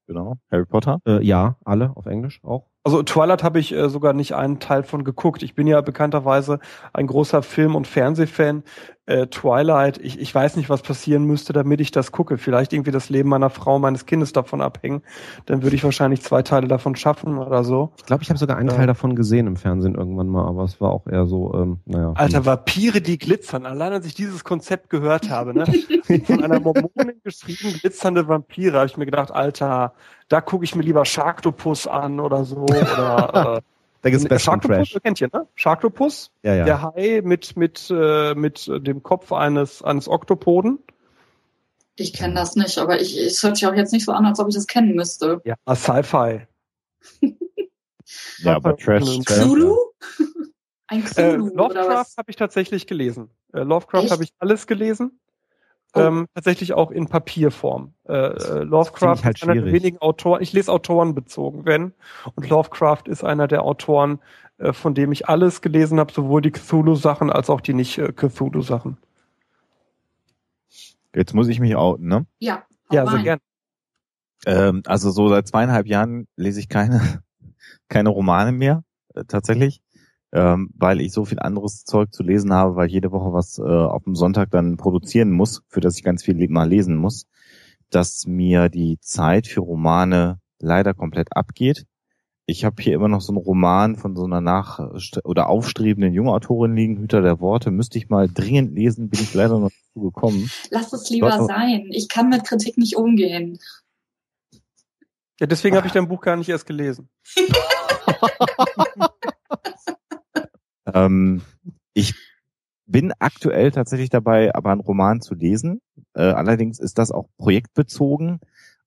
Genau. 0.07 0.37
Harry 0.51 0.67
Potter? 0.67 0.99
Äh, 1.07 1.25
ja, 1.25 1.57
alle 1.65 1.97
auf 1.97 2.07
Englisch 2.07 2.41
auch. 2.43 2.67
Also 2.85 3.03
Twilight 3.03 3.43
habe 3.43 3.59
ich 3.59 3.73
äh, 3.73 3.89
sogar 3.89 4.13
nicht 4.13 4.35
einen 4.35 4.61
Teil 4.61 4.83
von 4.83 5.05
geguckt. 5.05 5.43
Ich 5.43 5.55
bin 5.55 5.67
ja 5.67 5.81
bekannterweise 5.81 6.59
ein 6.93 7.07
großer 7.07 7.43
Film- 7.43 7.77
und 7.77 7.87
Fernsehfan. 7.87 8.63
Äh, 9.07 9.27
Twilight, 9.27 9.99
ich, 9.99 10.19
ich 10.19 10.35
weiß 10.35 10.57
nicht, 10.57 10.71
was 10.71 10.83
passieren 10.83 11.25
müsste, 11.25 11.53
damit 11.53 11.81
ich 11.81 11.91
das 11.91 12.11
gucke. 12.11 12.39
Vielleicht 12.39 12.73
irgendwie 12.73 12.91
das 12.91 13.11
Leben 13.11 13.29
meiner 13.29 13.51
Frau, 13.51 13.79
meines 13.79 14.07
Kindes 14.07 14.33
davon 14.33 14.63
abhängen. 14.63 15.03
Dann 15.47 15.63
würde 15.63 15.77
ich 15.77 15.85
wahrscheinlich 15.85 16.23
zwei 16.23 16.43
Teile 16.43 16.69
davon 16.69 16.97
schaffen 16.97 17.37
oder 17.39 17.65
so. 17.65 17.93
Ich 17.99 18.07
glaube, 18.07 18.23
ich 18.23 18.31
habe 18.31 18.39
sogar 18.39 18.57
einen 18.57 18.71
ja. 18.71 18.77
Teil 18.77 18.87
davon 18.87 19.15
gesehen 19.15 19.47
im 19.47 19.57
Fernsehen 19.57 19.95
irgendwann 19.95 20.29
mal, 20.29 20.47
aber 20.47 20.65
es 20.65 20.81
war 20.81 20.91
auch 20.91 21.07
eher 21.07 21.27
so, 21.27 21.53
ähm, 21.55 21.81
naja. 21.85 22.13
Alter, 22.15 22.47
Vampire, 22.47 23.01
die 23.01 23.19
glitzern. 23.19 23.67
Allein 23.67 23.93
als 23.93 24.07
ich 24.07 24.15
dieses 24.15 24.43
Konzept 24.43 24.89
gehört 24.89 25.29
habe, 25.29 25.53
ne? 25.53 25.67
Von 26.25 26.43
einer 26.43 26.61
Mormonin 26.61 27.21
geschrieben, 27.23 27.79
glitzernde 27.81 28.27
Vampire, 28.27 28.79
habe 28.79 28.87
ich 28.87 28.97
mir 28.97 29.07
gedacht, 29.07 29.31
Alter, 29.31 29.93
da 30.29 30.41
gucke 30.41 30.65
ich 30.65 30.75
mir 30.75 30.83
lieber 30.83 31.05
Sharktopus 31.05 31.87
an 31.87 32.21
oder 32.21 32.45
so. 32.45 32.63
Oder, 32.63 33.57
äh, 33.59 33.74
da 34.05 34.11
gibt's 34.11 34.29
Best 34.29 34.45
Sharktopus, 34.45 35.01
kennt 35.03 35.21
ihr, 35.23 35.31
ne? 35.33 35.49
Sharktopus, 35.55 36.31
ja, 36.43 36.55
ja. 36.55 36.65
der 36.67 36.83
Hai 36.83 37.23
mit 37.25 37.57
mit 37.57 37.91
äh, 37.91 38.35
mit 38.35 38.67
dem 38.69 39.03
Kopf 39.03 39.33
eines 39.33 39.83
eines 39.83 40.09
Oktopoden. 40.09 40.79
Ich 41.97 42.13
kenne 42.13 42.35
das 42.35 42.55
nicht, 42.55 42.77
aber 42.77 43.01
ich, 43.01 43.17
es 43.17 43.43
hört 43.43 43.57
sich 43.57 43.67
auch 43.67 43.73
jetzt 43.75 43.93
nicht 43.93 44.05
so 44.05 44.13
an, 44.13 44.27
als 44.27 44.39
ob 44.41 44.49
ich 44.49 44.55
das 44.55 44.67
kennen 44.67 44.95
müsste. 44.95 45.41
Ja, 45.45 45.55
Sci-Fi. 45.75 46.47
ja, 48.41 48.57
aber 48.57 48.77
Trash. 48.77 49.21
Cthulhu? 49.25 49.75
Ein 50.87 51.05
Cthulhu 51.05 51.49
äh, 51.49 51.55
Lovecraft 51.55 52.17
habe 52.19 52.31
ich 52.31 52.37
tatsächlich 52.37 52.87
gelesen. 52.87 53.31
Äh, 53.55 53.63
Lovecraft 53.63 54.11
habe 54.11 54.23
ich 54.23 54.35
alles 54.39 54.67
gelesen. 54.67 55.19
Oh. 55.95 56.01
Ähm, 56.01 56.27
tatsächlich 56.35 56.75
auch 56.75 56.91
in 56.91 57.07
Papierform. 57.07 57.95
Äh, 58.09 58.15
äh 58.15 58.65
Lovecraft 58.65 59.25
halt 59.25 59.37
ist 59.37 59.45
einer 59.45 59.55
der 59.55 59.73
wenigen 59.73 59.99
Autoren, 59.99 60.43
ich 60.43 60.53
lese 60.53 60.73
Autoren 60.73 61.15
bezogen, 61.15 61.65
wenn. 61.67 61.93
Und 62.35 62.49
Lovecraft 62.49 63.05
ist 63.07 63.23
einer 63.23 63.47
der 63.47 63.63
Autoren, 63.63 64.19
äh, 64.59 64.73
von 64.73 64.95
dem 64.95 65.13
ich 65.13 65.29
alles 65.29 65.63
gelesen 65.63 66.01
habe, 66.01 66.13
sowohl 66.13 66.43
die 66.43 66.51
Cthulhu-Sachen 66.51 67.31
als 67.31 67.49
auch 67.49 67.61
die 67.61 67.75
nicht 67.75 67.99
äh, 67.99 68.13
Cthulhu-Sachen. 68.13 68.97
Jetzt 71.15 71.33
muss 71.33 71.47
ich 71.47 71.61
mich 71.61 71.77
outen, 71.77 72.09
ne? 72.09 72.27
Ja. 72.41 72.65
Ja, 72.91 73.07
sehr 73.07 73.23
gern. 73.23 73.39
Ähm, 74.47 74.83
also 74.87 75.11
so 75.11 75.29
seit 75.29 75.47
zweieinhalb 75.47 75.87
Jahren 75.87 76.27
lese 76.37 76.59
ich 76.59 76.69
keine, 76.69 77.23
keine 77.89 78.09
Romane 78.09 78.51
mehr, 78.51 78.83
äh, 79.15 79.25
tatsächlich 79.25 79.81
ähm, 80.35 80.71
weil 80.77 81.01
ich 81.01 81.13
so 81.13 81.25
viel 81.25 81.39
anderes 81.39 81.85
Zeug 81.85 82.13
zu 82.13 82.25
lesen 82.25 82.53
habe, 82.53 82.75
weil 82.75 82.89
ich 82.89 82.93
jede 82.93 83.13
Woche 83.13 83.33
was 83.33 83.59
äh, 83.59 83.63
auf 83.63 84.03
dem 84.03 84.17
Sonntag 84.17 84.51
dann 84.51 84.77
produzieren 84.77 85.31
muss, 85.31 85.63
für 85.69 85.81
das 85.81 85.97
ich 85.97 86.03
ganz 86.03 86.25
viel 86.25 86.49
mal 86.49 86.69
lesen 86.69 86.97
muss, 86.97 87.27
dass 87.89 88.27
mir 88.27 88.69
die 88.69 88.99
Zeit 89.01 89.47
für 89.47 89.61
Romane 89.61 90.41
leider 90.59 90.93
komplett 90.93 91.37
abgeht. 91.37 91.87
Ich 92.47 92.65
habe 92.65 92.83
hier 92.83 92.95
immer 92.95 93.07
noch 93.09 93.21
so 93.21 93.33
einen 93.33 93.39
Roman 93.39 93.95
von 93.95 94.17
so 94.17 94.25
einer 94.25 94.41
nach 94.41 94.81
oder 95.23 95.49
aufstrebenden 95.49 96.13
jungen 96.13 96.31
Autorin 96.31 96.75
liegen, 96.75 96.99
Hüter 96.99 97.23
der 97.23 97.39
Worte, 97.41 97.71
müsste 97.71 97.97
ich 97.97 98.09
mal 98.09 98.29
dringend 98.29 98.75
lesen, 98.75 99.09
bin 99.09 99.21
ich 99.21 99.33
leider 99.35 99.61
noch 99.61 99.71
dazu 99.71 100.11
gekommen. 100.11 100.51
Lass 100.71 100.93
es 100.93 101.09
lieber 101.11 101.45
sein. 101.45 101.87
Ich 101.91 102.09
kann 102.09 102.29
mit 102.29 102.45
Kritik 102.45 102.77
nicht 102.77 102.97
umgehen. 102.97 103.61
Ja, 105.39 105.47
deswegen 105.47 105.77
habe 105.77 105.87
ich 105.87 105.93
dein 105.93 106.09
Buch 106.09 106.21
gar 106.21 106.37
nicht 106.37 106.49
erst 106.49 106.67
gelesen. 106.67 107.09
Ähm, 110.95 111.43
ich 111.93 112.15
bin 112.87 113.13
aktuell 113.19 113.71
tatsächlich 113.71 114.11
dabei, 114.11 114.55
aber 114.55 114.71
einen 114.71 114.81
Roman 114.81 115.21
zu 115.21 115.35
lesen. 115.35 115.81
Äh, 116.15 116.23
allerdings 116.23 116.79
ist 116.79 116.99
das 116.99 117.11
auch 117.11 117.29
projektbezogen. 117.39 118.41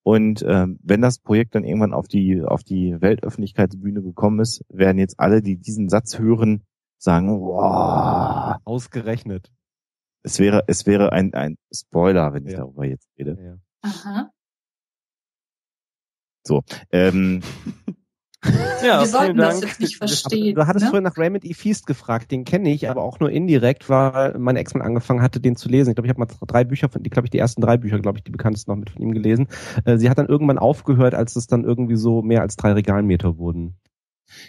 Und 0.04 0.42
äh, 0.42 0.68
wenn 0.82 1.02
das 1.02 1.20
Projekt 1.20 1.56
dann 1.56 1.66
irgendwann 1.66 1.94
auf 1.94 2.08
die 2.08 2.42
auf 2.42 2.64
die 2.64 2.96
Weltöffentlichkeitsbühne 3.02 4.02
gekommen 4.02 4.40
ist, 4.40 4.64
werden 4.70 5.00
jetzt 5.00 5.20
alle, 5.20 5.42
die 5.42 5.58
diesen 5.58 5.90
Satz 5.90 6.18
hören, 6.18 6.64
sagen, 6.98 7.42
wow, 7.42 8.56
ausgerechnet. 8.64 9.52
Es 10.24 10.40
wäre 10.40 10.64
es 10.68 10.86
wäre 10.86 11.12
ein 11.12 11.34
ein 11.34 11.58
Spoiler, 11.74 12.34
wenn 12.34 12.46
ich 12.46 12.54
ja. 12.54 12.60
darüber 12.60 12.86
jetzt 12.86 13.10
rede. 13.18 13.38
Ja. 13.42 13.58
Aha. 13.82 14.32
So, 16.46 16.64
ähm, 16.92 17.42
Ja, 18.86 19.00
wir 19.00 19.08
sollten 19.08 19.38
das 19.38 19.62
jetzt 19.62 19.80
nicht 19.80 19.98
verstehen. 19.98 20.56
Du 20.56 20.68
hattest 20.68 20.86
ne? 20.86 20.90
vorhin 20.90 21.04
nach 21.04 21.18
Raymond 21.18 21.46
E. 21.46 21.54
Feast 21.54 21.88
gefragt, 21.88 22.32
den 22.32 22.46
kenne 22.46 22.72
ich, 22.72 22.90
aber 22.90 23.04
auch 23.04 23.20
nur 23.20 23.32
indirekt, 23.32 23.90
weil 23.90 24.38
mein 24.38 24.56
Ex-Mann 24.56 24.86
angefangen 24.86 25.22
hatte, 25.22 25.40
den 25.40 25.56
zu 25.56 25.70
lesen. 25.70 25.90
Ich 25.90 25.96
glaube, 25.96 26.08
ich 26.08 26.10
habe 26.10 26.20
mal 26.20 26.48
drei 26.48 26.64
Bücher 26.64 26.90
von, 26.90 27.04
die 27.04 27.10
glaube 27.10 27.26
ich, 27.26 27.32
die 27.32 27.40
ersten 27.40 27.62
drei 27.62 27.78
Bücher, 27.78 28.00
glaube 28.00 28.20
ich, 28.20 28.24
die 28.24 28.32
bekanntesten 28.32 28.72
noch 28.72 28.78
mit 28.78 28.90
von 28.90 29.02
ihm 29.02 29.12
gelesen. 29.12 29.48
Äh, 29.86 29.98
sie 29.98 30.10
hat 30.10 30.18
dann 30.18 30.28
irgendwann 30.28 30.58
aufgehört, 30.58 31.16
als 31.16 31.36
es 31.36 31.48
dann 31.48 31.64
irgendwie 31.64 31.96
so 31.96 32.22
mehr 32.22 32.42
als 32.42 32.56
drei 32.56 32.74
Regalmeter 32.74 33.38
wurden. 33.38 33.78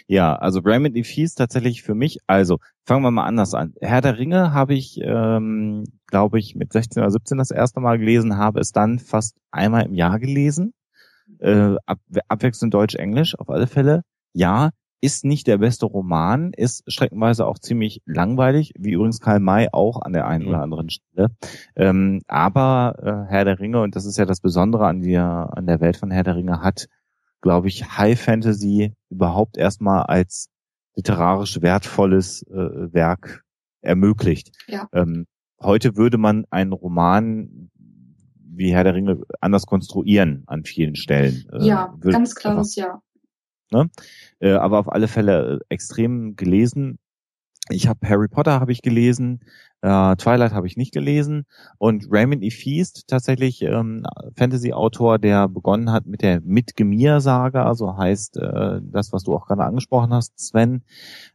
Ja, 0.07 0.35
also 0.35 0.59
Raymond 0.59 0.95
E. 0.95 1.03
Feast 1.03 1.37
tatsächlich 1.37 1.83
für 1.83 1.95
mich, 1.95 2.19
also 2.27 2.59
fangen 2.85 3.03
wir 3.03 3.11
mal 3.11 3.25
anders 3.25 3.53
an. 3.53 3.73
Herr 3.81 4.01
der 4.01 4.17
Ringe 4.17 4.53
habe 4.53 4.73
ich, 4.73 4.99
ähm, 5.01 5.85
glaube 6.07 6.39
ich, 6.39 6.55
mit 6.55 6.73
16 6.73 7.01
oder 7.01 7.11
17 7.11 7.37
das 7.37 7.51
erste 7.51 7.79
Mal 7.79 7.97
gelesen, 7.97 8.37
habe 8.37 8.59
es 8.59 8.71
dann 8.71 8.99
fast 8.99 9.37
einmal 9.51 9.85
im 9.85 9.93
Jahr 9.93 10.19
gelesen 10.19 10.73
äh, 11.39 11.75
ab, 11.85 11.99
abwechselnd 12.27 12.73
Deutsch-Englisch 12.73 13.37
auf 13.37 13.49
alle 13.49 13.67
Fälle. 13.67 14.03
Ja, 14.33 14.71
ist 15.01 15.23
nicht 15.23 15.47
der 15.47 15.57
beste 15.57 15.85
Roman, 15.85 16.51
ist 16.51 16.83
streckenweise 16.91 17.45
auch 17.45 17.57
ziemlich 17.59 18.01
langweilig, 18.05 18.73
wie 18.77 18.91
übrigens 18.91 19.21
Karl 19.21 19.39
May 19.39 19.69
auch 19.71 20.01
an 20.01 20.13
der 20.13 20.27
einen 20.27 20.47
oder 20.47 20.61
anderen 20.61 20.89
Stelle. 20.89 21.29
Ähm, 21.75 22.21
aber 22.27 22.95
äh, 23.01 23.31
Herr 23.31 23.45
der 23.45 23.59
Ringe, 23.59 23.81
und 23.81 23.95
das 23.95 24.05
ist 24.05 24.17
ja 24.17 24.25
das 24.25 24.41
Besondere 24.41 24.87
an 24.87 25.01
der, 25.01 25.51
an 25.53 25.65
der 25.67 25.79
Welt 25.79 25.97
von 25.97 26.11
Herr 26.11 26.23
der 26.23 26.35
Ringe, 26.35 26.61
hat, 26.61 26.87
glaube 27.41 27.69
ich, 27.69 27.97
High 27.97 28.19
Fantasy 28.19 28.93
überhaupt 29.09 29.57
erstmal 29.57 30.03
als 30.03 30.49
literarisch 30.95 31.61
wertvolles 31.61 32.43
äh, 32.43 32.93
Werk 32.93 33.43
ermöglicht. 33.81 34.51
Ja. 34.67 34.89
Ähm, 34.91 35.27
heute 35.61 35.95
würde 35.95 36.17
man 36.17 36.45
einen 36.49 36.73
Roman 36.73 37.69
wie 38.59 38.73
Herr 38.73 38.83
der 38.83 38.93
Ringe 38.93 39.23
anders 39.39 39.65
konstruieren 39.65 40.43
an 40.45 40.65
vielen 40.65 40.95
Stellen. 40.95 41.45
Äh, 41.51 41.65
ja, 41.65 41.97
äh, 42.03 42.11
ganz 42.11 42.35
klares 42.35 42.75
Ja. 42.75 43.01
Ne? 43.71 43.89
Äh, 44.39 44.51
aber 44.51 44.79
auf 44.79 44.91
alle 44.91 45.07
Fälle 45.07 45.59
äh, 45.69 45.73
extrem 45.73 46.35
gelesen. 46.35 46.99
Ich 47.71 47.87
habe 47.87 48.07
Harry 48.07 48.27
Potter 48.27 48.59
habe 48.59 48.71
ich 48.71 48.81
gelesen, 48.81 49.41
äh, 49.81 50.15
Twilight 50.15 50.53
habe 50.53 50.65
ich 50.65 50.75
nicht 50.75 50.91
gelesen 50.91 51.45
und 51.77 52.07
Raymond 52.09 52.43
E. 52.43 52.49
Feast 52.49 53.07
tatsächlich 53.07 53.61
ähm, 53.61 54.05
Fantasy-Autor, 54.35 55.19
der 55.19 55.47
begonnen 55.47 55.91
hat 55.91 56.07
mit 56.07 56.23
der 56.23 56.41
Mitgemir-Saga, 56.41 57.65
also 57.65 57.95
heißt 57.95 58.37
äh, 58.37 58.79
das, 58.81 59.13
was 59.13 59.23
du 59.23 59.35
auch 59.35 59.45
gerade 59.45 59.63
angesprochen 59.65 60.13
hast, 60.13 60.39
Sven. 60.39 60.83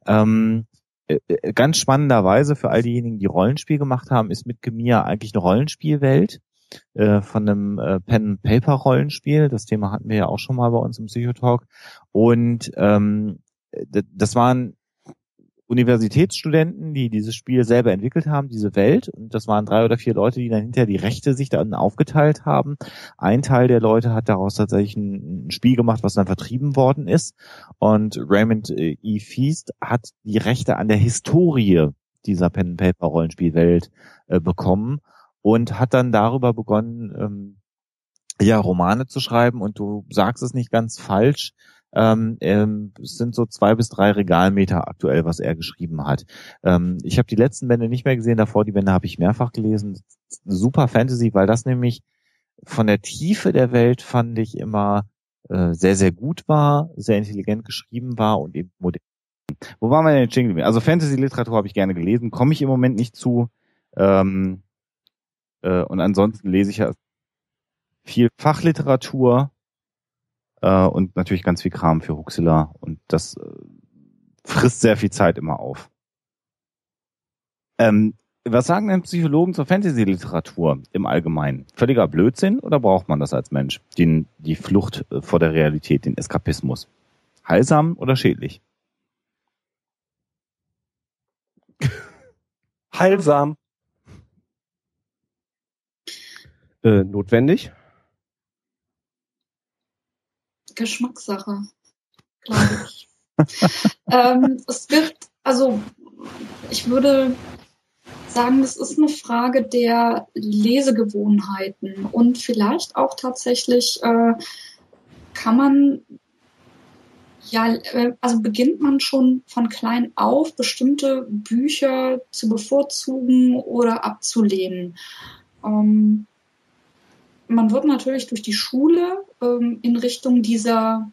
Ähm, 0.06 0.66
äh, 1.06 1.20
äh 1.28 1.52
ganz 1.52 1.78
spannenderweise 1.78 2.56
für 2.56 2.70
all 2.70 2.82
diejenigen, 2.82 3.20
die 3.20 3.26
Rollenspiel 3.26 3.78
gemacht 3.78 4.10
haben, 4.10 4.32
ist 4.32 4.44
Mitgemir 4.44 5.04
eigentlich 5.04 5.34
eine 5.34 5.42
Rollenspielwelt 5.42 6.40
äh, 6.94 7.20
von 7.20 7.48
einem 7.48 7.78
äh, 7.78 8.00
Pen-Paper-Rollenspiel. 8.00 9.48
Das 9.48 9.64
Thema 9.64 9.92
hatten 9.92 10.08
wir 10.08 10.16
ja 10.16 10.26
auch 10.26 10.38
schon 10.38 10.56
mal 10.56 10.70
bei 10.70 10.78
uns 10.78 10.98
im 10.98 11.06
Psychotalk. 11.06 11.66
Und 12.12 12.70
ähm, 12.76 13.40
das 13.90 14.34
waren 14.34 14.76
Universitätsstudenten, 15.66 16.92
die 16.92 17.08
dieses 17.08 17.34
Spiel 17.34 17.64
selber 17.64 17.92
entwickelt 17.92 18.26
haben, 18.26 18.48
diese 18.48 18.76
Welt. 18.76 19.08
Und 19.08 19.34
das 19.34 19.46
waren 19.48 19.64
drei 19.64 19.84
oder 19.84 19.96
vier 19.96 20.14
Leute, 20.14 20.40
die 20.40 20.48
dann 20.48 20.62
hinterher 20.62 20.86
die 20.86 20.96
Rechte 20.96 21.34
sich 21.34 21.48
dann 21.48 21.72
aufgeteilt 21.72 22.44
haben. 22.44 22.76
Ein 23.16 23.42
Teil 23.42 23.68
der 23.68 23.80
Leute 23.80 24.12
hat 24.12 24.28
daraus 24.28 24.54
tatsächlich 24.54 24.96
ein, 24.96 25.50
Spiel 25.50 25.76
gemacht, 25.76 26.02
was 26.02 26.14
dann 26.14 26.26
vertrieben 26.26 26.76
worden 26.76 27.08
ist. 27.08 27.34
Und 27.78 28.18
Raymond 28.18 28.70
äh, 28.70 28.96
E. 29.02 29.18
Feast 29.20 29.72
hat 29.80 30.10
die 30.22 30.38
Rechte 30.38 30.76
an 30.76 30.88
der 30.88 30.98
Historie 30.98 31.88
dieser 32.26 32.50
Pen-Paper-Rollenspielwelt 32.50 33.90
äh, 34.28 34.40
bekommen 34.40 35.00
und 35.44 35.78
hat 35.78 35.92
dann 35.92 36.10
darüber 36.10 36.54
begonnen, 36.54 37.14
ähm, 37.18 37.56
ja, 38.40 38.58
Romane 38.58 39.06
zu 39.06 39.20
schreiben 39.20 39.60
und 39.60 39.78
du 39.78 40.06
sagst 40.08 40.42
es 40.42 40.54
nicht 40.54 40.70
ganz 40.70 40.98
falsch. 40.98 41.52
Ähm, 41.92 42.38
ähm, 42.40 42.92
es 43.00 43.18
sind 43.18 43.34
so 43.34 43.44
zwei 43.44 43.74
bis 43.74 43.90
drei 43.90 44.10
Regalmeter 44.12 44.88
aktuell, 44.88 45.26
was 45.26 45.40
er 45.40 45.54
geschrieben 45.54 46.06
hat. 46.06 46.24
Ähm, 46.64 46.96
ich 47.02 47.18
habe 47.18 47.26
die 47.26 47.36
letzten 47.36 47.68
Bände 47.68 47.90
nicht 47.90 48.06
mehr 48.06 48.16
gesehen, 48.16 48.38
davor 48.38 48.64
die 48.64 48.72
Bände 48.72 48.90
habe 48.90 49.04
ich 49.04 49.18
mehrfach 49.18 49.52
gelesen. 49.52 50.00
Super 50.46 50.88
Fantasy, 50.88 51.34
weil 51.34 51.46
das 51.46 51.66
nämlich 51.66 52.02
von 52.64 52.86
der 52.86 53.02
Tiefe 53.02 53.52
der 53.52 53.70
Welt 53.70 54.00
fand 54.00 54.38
ich 54.38 54.56
immer 54.56 55.04
äh, 55.50 55.74
sehr, 55.74 55.94
sehr 55.94 56.10
gut 56.10 56.48
war, 56.48 56.88
sehr 56.96 57.18
intelligent 57.18 57.66
geschrieben 57.66 58.18
war 58.18 58.40
und 58.40 58.56
eben 58.56 58.72
modern. 58.78 59.02
Wo 59.78 59.90
waren 59.90 60.06
wir 60.06 60.12
denn 60.12 60.22
jetzt 60.22 60.32
stehen 60.32 60.58
Also 60.62 60.80
Fantasy-Literatur 60.80 61.54
habe 61.54 61.66
ich 61.66 61.74
gerne 61.74 61.92
gelesen, 61.94 62.30
komme 62.30 62.54
ich 62.54 62.62
im 62.62 62.68
Moment 62.68 62.96
nicht 62.96 63.14
zu. 63.14 63.50
Ähm, 63.96 64.63
äh, 65.64 65.82
und 65.82 66.00
ansonsten 66.00 66.50
lese 66.50 66.70
ich 66.70 66.76
ja 66.76 66.92
viel 68.04 68.28
Fachliteratur 68.38 69.50
äh, 70.60 70.84
und 70.86 71.16
natürlich 71.16 71.42
ganz 71.42 71.62
viel 71.62 71.70
Kram 71.70 72.02
für 72.02 72.16
Huxilla. 72.16 72.74
Und 72.80 73.00
das 73.08 73.36
äh, 73.38 73.50
frisst 74.44 74.82
sehr 74.82 74.96
viel 74.96 75.10
Zeit 75.10 75.38
immer 75.38 75.58
auf. 75.58 75.90
Ähm, 77.78 78.14
was 78.46 78.66
sagen 78.66 78.88
denn 78.88 79.00
Psychologen 79.02 79.54
zur 79.54 79.64
Fantasy-Literatur 79.64 80.82
im 80.92 81.06
Allgemeinen? 81.06 81.66
Völliger 81.74 82.06
Blödsinn 82.08 82.60
oder 82.60 82.78
braucht 82.78 83.08
man 83.08 83.18
das 83.18 83.32
als 83.32 83.50
Mensch? 83.50 83.80
Den, 83.96 84.26
die 84.36 84.56
Flucht 84.56 85.06
äh, 85.10 85.22
vor 85.22 85.38
der 85.38 85.54
Realität, 85.54 86.04
den 86.04 86.18
Eskapismus. 86.18 86.88
Heilsam 87.48 87.96
oder 87.96 88.16
schädlich? 88.16 88.60
Heilsam. 92.94 93.56
Äh, 96.84 97.02
notwendig? 97.02 97.72
Geschmackssache, 100.74 101.62
glaube 102.42 102.80
ich. 102.84 103.08
ähm, 104.10 104.62
es 104.68 104.86
gibt, 104.86 105.30
also 105.44 105.80
ich 106.70 106.88
würde 106.88 107.34
sagen, 108.28 108.60
das 108.60 108.76
ist 108.76 108.98
eine 108.98 109.08
Frage 109.08 109.62
der 109.62 110.28
Lesegewohnheiten 110.34 112.04
und 112.06 112.36
vielleicht 112.36 112.96
auch 112.96 113.16
tatsächlich 113.16 114.00
äh, 114.02 114.34
kann 115.32 115.56
man 115.56 116.02
ja, 117.48 117.74
äh, 117.74 118.12
also 118.20 118.40
beginnt 118.40 118.80
man 118.80 119.00
schon 119.00 119.42
von 119.46 119.70
klein 119.70 120.12
auf, 120.16 120.54
bestimmte 120.54 121.26
Bücher 121.30 122.20
zu 122.30 122.48
bevorzugen 122.48 123.56
oder 123.56 124.04
abzulehnen. 124.04 124.96
Ähm, 125.64 126.26
man 127.48 127.70
wird 127.70 127.84
natürlich 127.84 128.26
durch 128.26 128.42
die 128.42 128.52
Schule 128.52 129.24
ähm, 129.42 129.78
in 129.82 129.96
Richtung 129.96 130.42
dieser, 130.42 131.10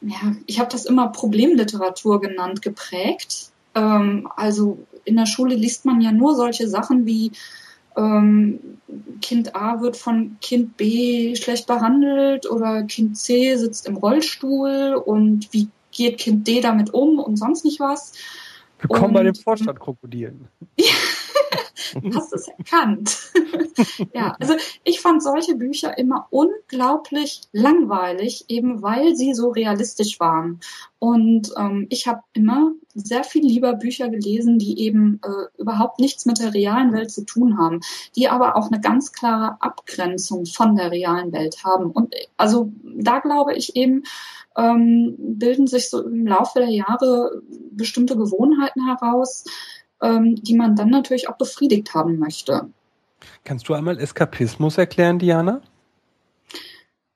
ja, 0.00 0.36
ich 0.46 0.58
habe 0.58 0.70
das 0.70 0.84
immer 0.84 1.08
Problemliteratur 1.08 2.20
genannt, 2.20 2.62
geprägt. 2.62 3.50
Ähm, 3.74 4.28
also 4.36 4.78
in 5.04 5.16
der 5.16 5.26
Schule 5.26 5.54
liest 5.54 5.84
man 5.84 6.00
ja 6.00 6.12
nur 6.12 6.34
solche 6.34 6.68
Sachen 6.68 7.06
wie 7.06 7.32
ähm, 7.96 8.78
Kind 9.20 9.54
A 9.54 9.80
wird 9.80 9.96
von 9.96 10.36
Kind 10.40 10.76
B 10.76 11.36
schlecht 11.36 11.66
behandelt 11.66 12.50
oder 12.50 12.82
Kind 12.82 13.16
C 13.16 13.56
sitzt 13.56 13.86
im 13.86 13.96
Rollstuhl 13.96 15.00
und 15.04 15.52
wie 15.52 15.68
geht 15.92 16.18
Kind 16.18 16.46
D 16.46 16.60
damit 16.60 16.92
um 16.92 17.18
und 17.18 17.36
sonst 17.36 17.64
nicht 17.64 17.78
was. 17.78 18.12
Willkommen 18.80 19.08
und, 19.08 19.14
bei 19.14 19.22
den 19.22 19.34
Vorstadtkrokodilen. 19.34 20.48
hast 22.14 22.32
es 22.32 22.48
erkannt. 22.48 23.32
ja, 24.14 24.36
also 24.40 24.54
ich 24.84 25.00
fand 25.00 25.22
solche 25.22 25.54
Bücher 25.54 25.96
immer 25.98 26.26
unglaublich 26.30 27.42
langweilig, 27.52 28.44
eben 28.48 28.82
weil 28.82 29.16
sie 29.16 29.34
so 29.34 29.50
realistisch 29.50 30.20
waren. 30.20 30.60
Und 30.98 31.52
ähm, 31.56 31.86
ich 31.90 32.06
habe 32.06 32.22
immer 32.32 32.72
sehr 32.94 33.24
viel 33.24 33.44
lieber 33.44 33.74
Bücher 33.74 34.08
gelesen, 34.08 34.58
die 34.58 34.80
eben 34.80 35.20
äh, 35.22 35.60
überhaupt 35.60 36.00
nichts 36.00 36.24
mit 36.26 36.38
der 36.38 36.54
realen 36.54 36.92
Welt 36.92 37.10
zu 37.10 37.24
tun 37.24 37.58
haben, 37.58 37.80
die 38.16 38.28
aber 38.28 38.56
auch 38.56 38.70
eine 38.70 38.80
ganz 38.80 39.12
klare 39.12 39.60
Abgrenzung 39.60 40.46
von 40.46 40.76
der 40.76 40.90
realen 40.90 41.32
Welt 41.32 41.64
haben. 41.64 41.90
Und 41.90 42.14
also 42.36 42.72
da 42.82 43.18
glaube 43.18 43.54
ich 43.54 43.76
eben, 43.76 44.04
ähm, 44.56 45.16
bilden 45.18 45.66
sich 45.66 45.90
so 45.90 46.06
im 46.06 46.26
Laufe 46.26 46.60
der 46.60 46.70
Jahre 46.70 47.42
bestimmte 47.72 48.16
Gewohnheiten 48.16 48.86
heraus, 48.86 49.44
ähm, 50.02 50.36
die 50.36 50.54
man 50.54 50.76
dann 50.76 50.90
natürlich 50.90 51.28
auch 51.28 51.36
befriedigt 51.36 51.94
haben 51.94 52.18
möchte. 52.18 52.68
Kannst 53.44 53.68
du 53.68 53.74
einmal 53.74 53.98
Eskapismus 53.98 54.78
erklären, 54.78 55.18
Diana? 55.18 55.62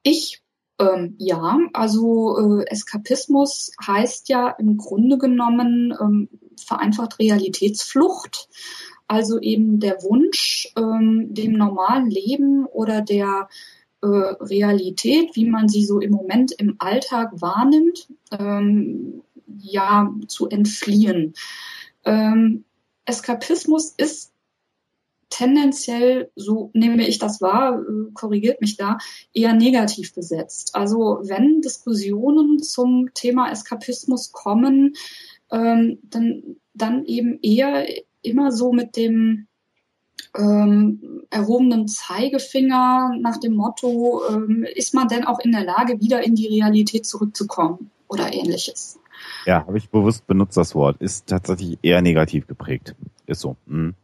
Ich 0.03 0.43
ähm, 0.81 1.15
ja, 1.19 1.59
also 1.73 2.61
äh, 2.61 2.67
Eskapismus 2.67 3.73
heißt 3.85 4.29
ja 4.29 4.51
im 4.51 4.77
Grunde 4.77 5.19
genommen 5.19 5.93
ähm, 6.01 6.29
vereinfacht 6.57 7.19
Realitätsflucht, 7.19 8.49
also 9.09 9.41
eben 9.41 9.81
der 9.81 10.03
Wunsch, 10.03 10.73
ähm, 10.77 11.35
dem 11.35 11.55
normalen 11.55 12.09
Leben 12.11 12.67
oder 12.67 13.01
der 13.01 13.49
äh, 14.03 14.07
Realität, 14.07 15.35
wie 15.35 15.47
man 15.47 15.69
sie 15.69 15.85
so 15.85 15.99
im 15.99 16.13
Moment 16.13 16.53
im 16.53 16.77
Alltag 16.79 17.33
wahrnimmt, 17.33 18.09
ähm, 18.31 19.23
ja 19.59 20.15
zu 20.29 20.49
entfliehen. 20.49 21.35
Ähm, 22.05 22.65
Eskapismus 23.09 23.95
ist 23.97 24.33
tendenziell, 25.31 26.31
so 26.37 26.71
nehme 26.75 27.07
ich 27.07 27.19
das 27.19 27.41
wahr, 27.41 27.81
äh, 27.81 28.13
korrigiert 28.13 28.61
mich 28.61 28.77
da, 28.77 28.99
eher 29.33 29.55
negativ 29.55 30.15
besetzt. 30.15 30.75
Also 30.75 31.21
wenn 31.23 31.61
Diskussionen 31.61 32.63
zum 32.63 33.11
Thema 33.15 33.51
Eskapismus 33.51 34.33
kommen, 34.33 34.95
ähm, 35.51 35.99
dann, 36.03 36.57
dann 36.75 37.05
eben 37.05 37.39
eher 37.43 37.87
immer 38.23 38.53
so 38.53 38.73
mit 38.73 38.97
dem 38.97 39.47
ähm, 40.37 41.25
erhobenen 41.31 41.89
Zeigefinger 41.89 43.13
nach 43.19 43.39
dem 43.39 43.55
Motto, 43.55 44.23
ähm, 44.31 44.67
ist 44.75 44.95
man 44.95 45.09
denn 45.09 45.25
auch 45.25 45.41
in 45.41 45.53
der 45.53 45.65
Lage, 45.65 46.01
wieder 46.01 46.23
in 46.23 46.35
die 46.35 46.49
Realität 46.49 47.07
zurückzukommen 47.07 47.91
oder 48.09 48.33
ähnliches. 48.33 48.99
Ja, 49.49 49.67
habe 49.67 49.79
ich 49.79 49.89
bewusst 49.89 50.27
benutzt 50.27 50.59
das 50.59 50.75
Wort. 50.75 51.01
Ist 51.01 51.27
tatsächlich 51.27 51.79
eher 51.81 52.03
negativ 52.03 52.47
geprägt. 52.47 52.95
Ist 53.25 53.41
so. 53.41 53.57
Mhm. 53.65 53.95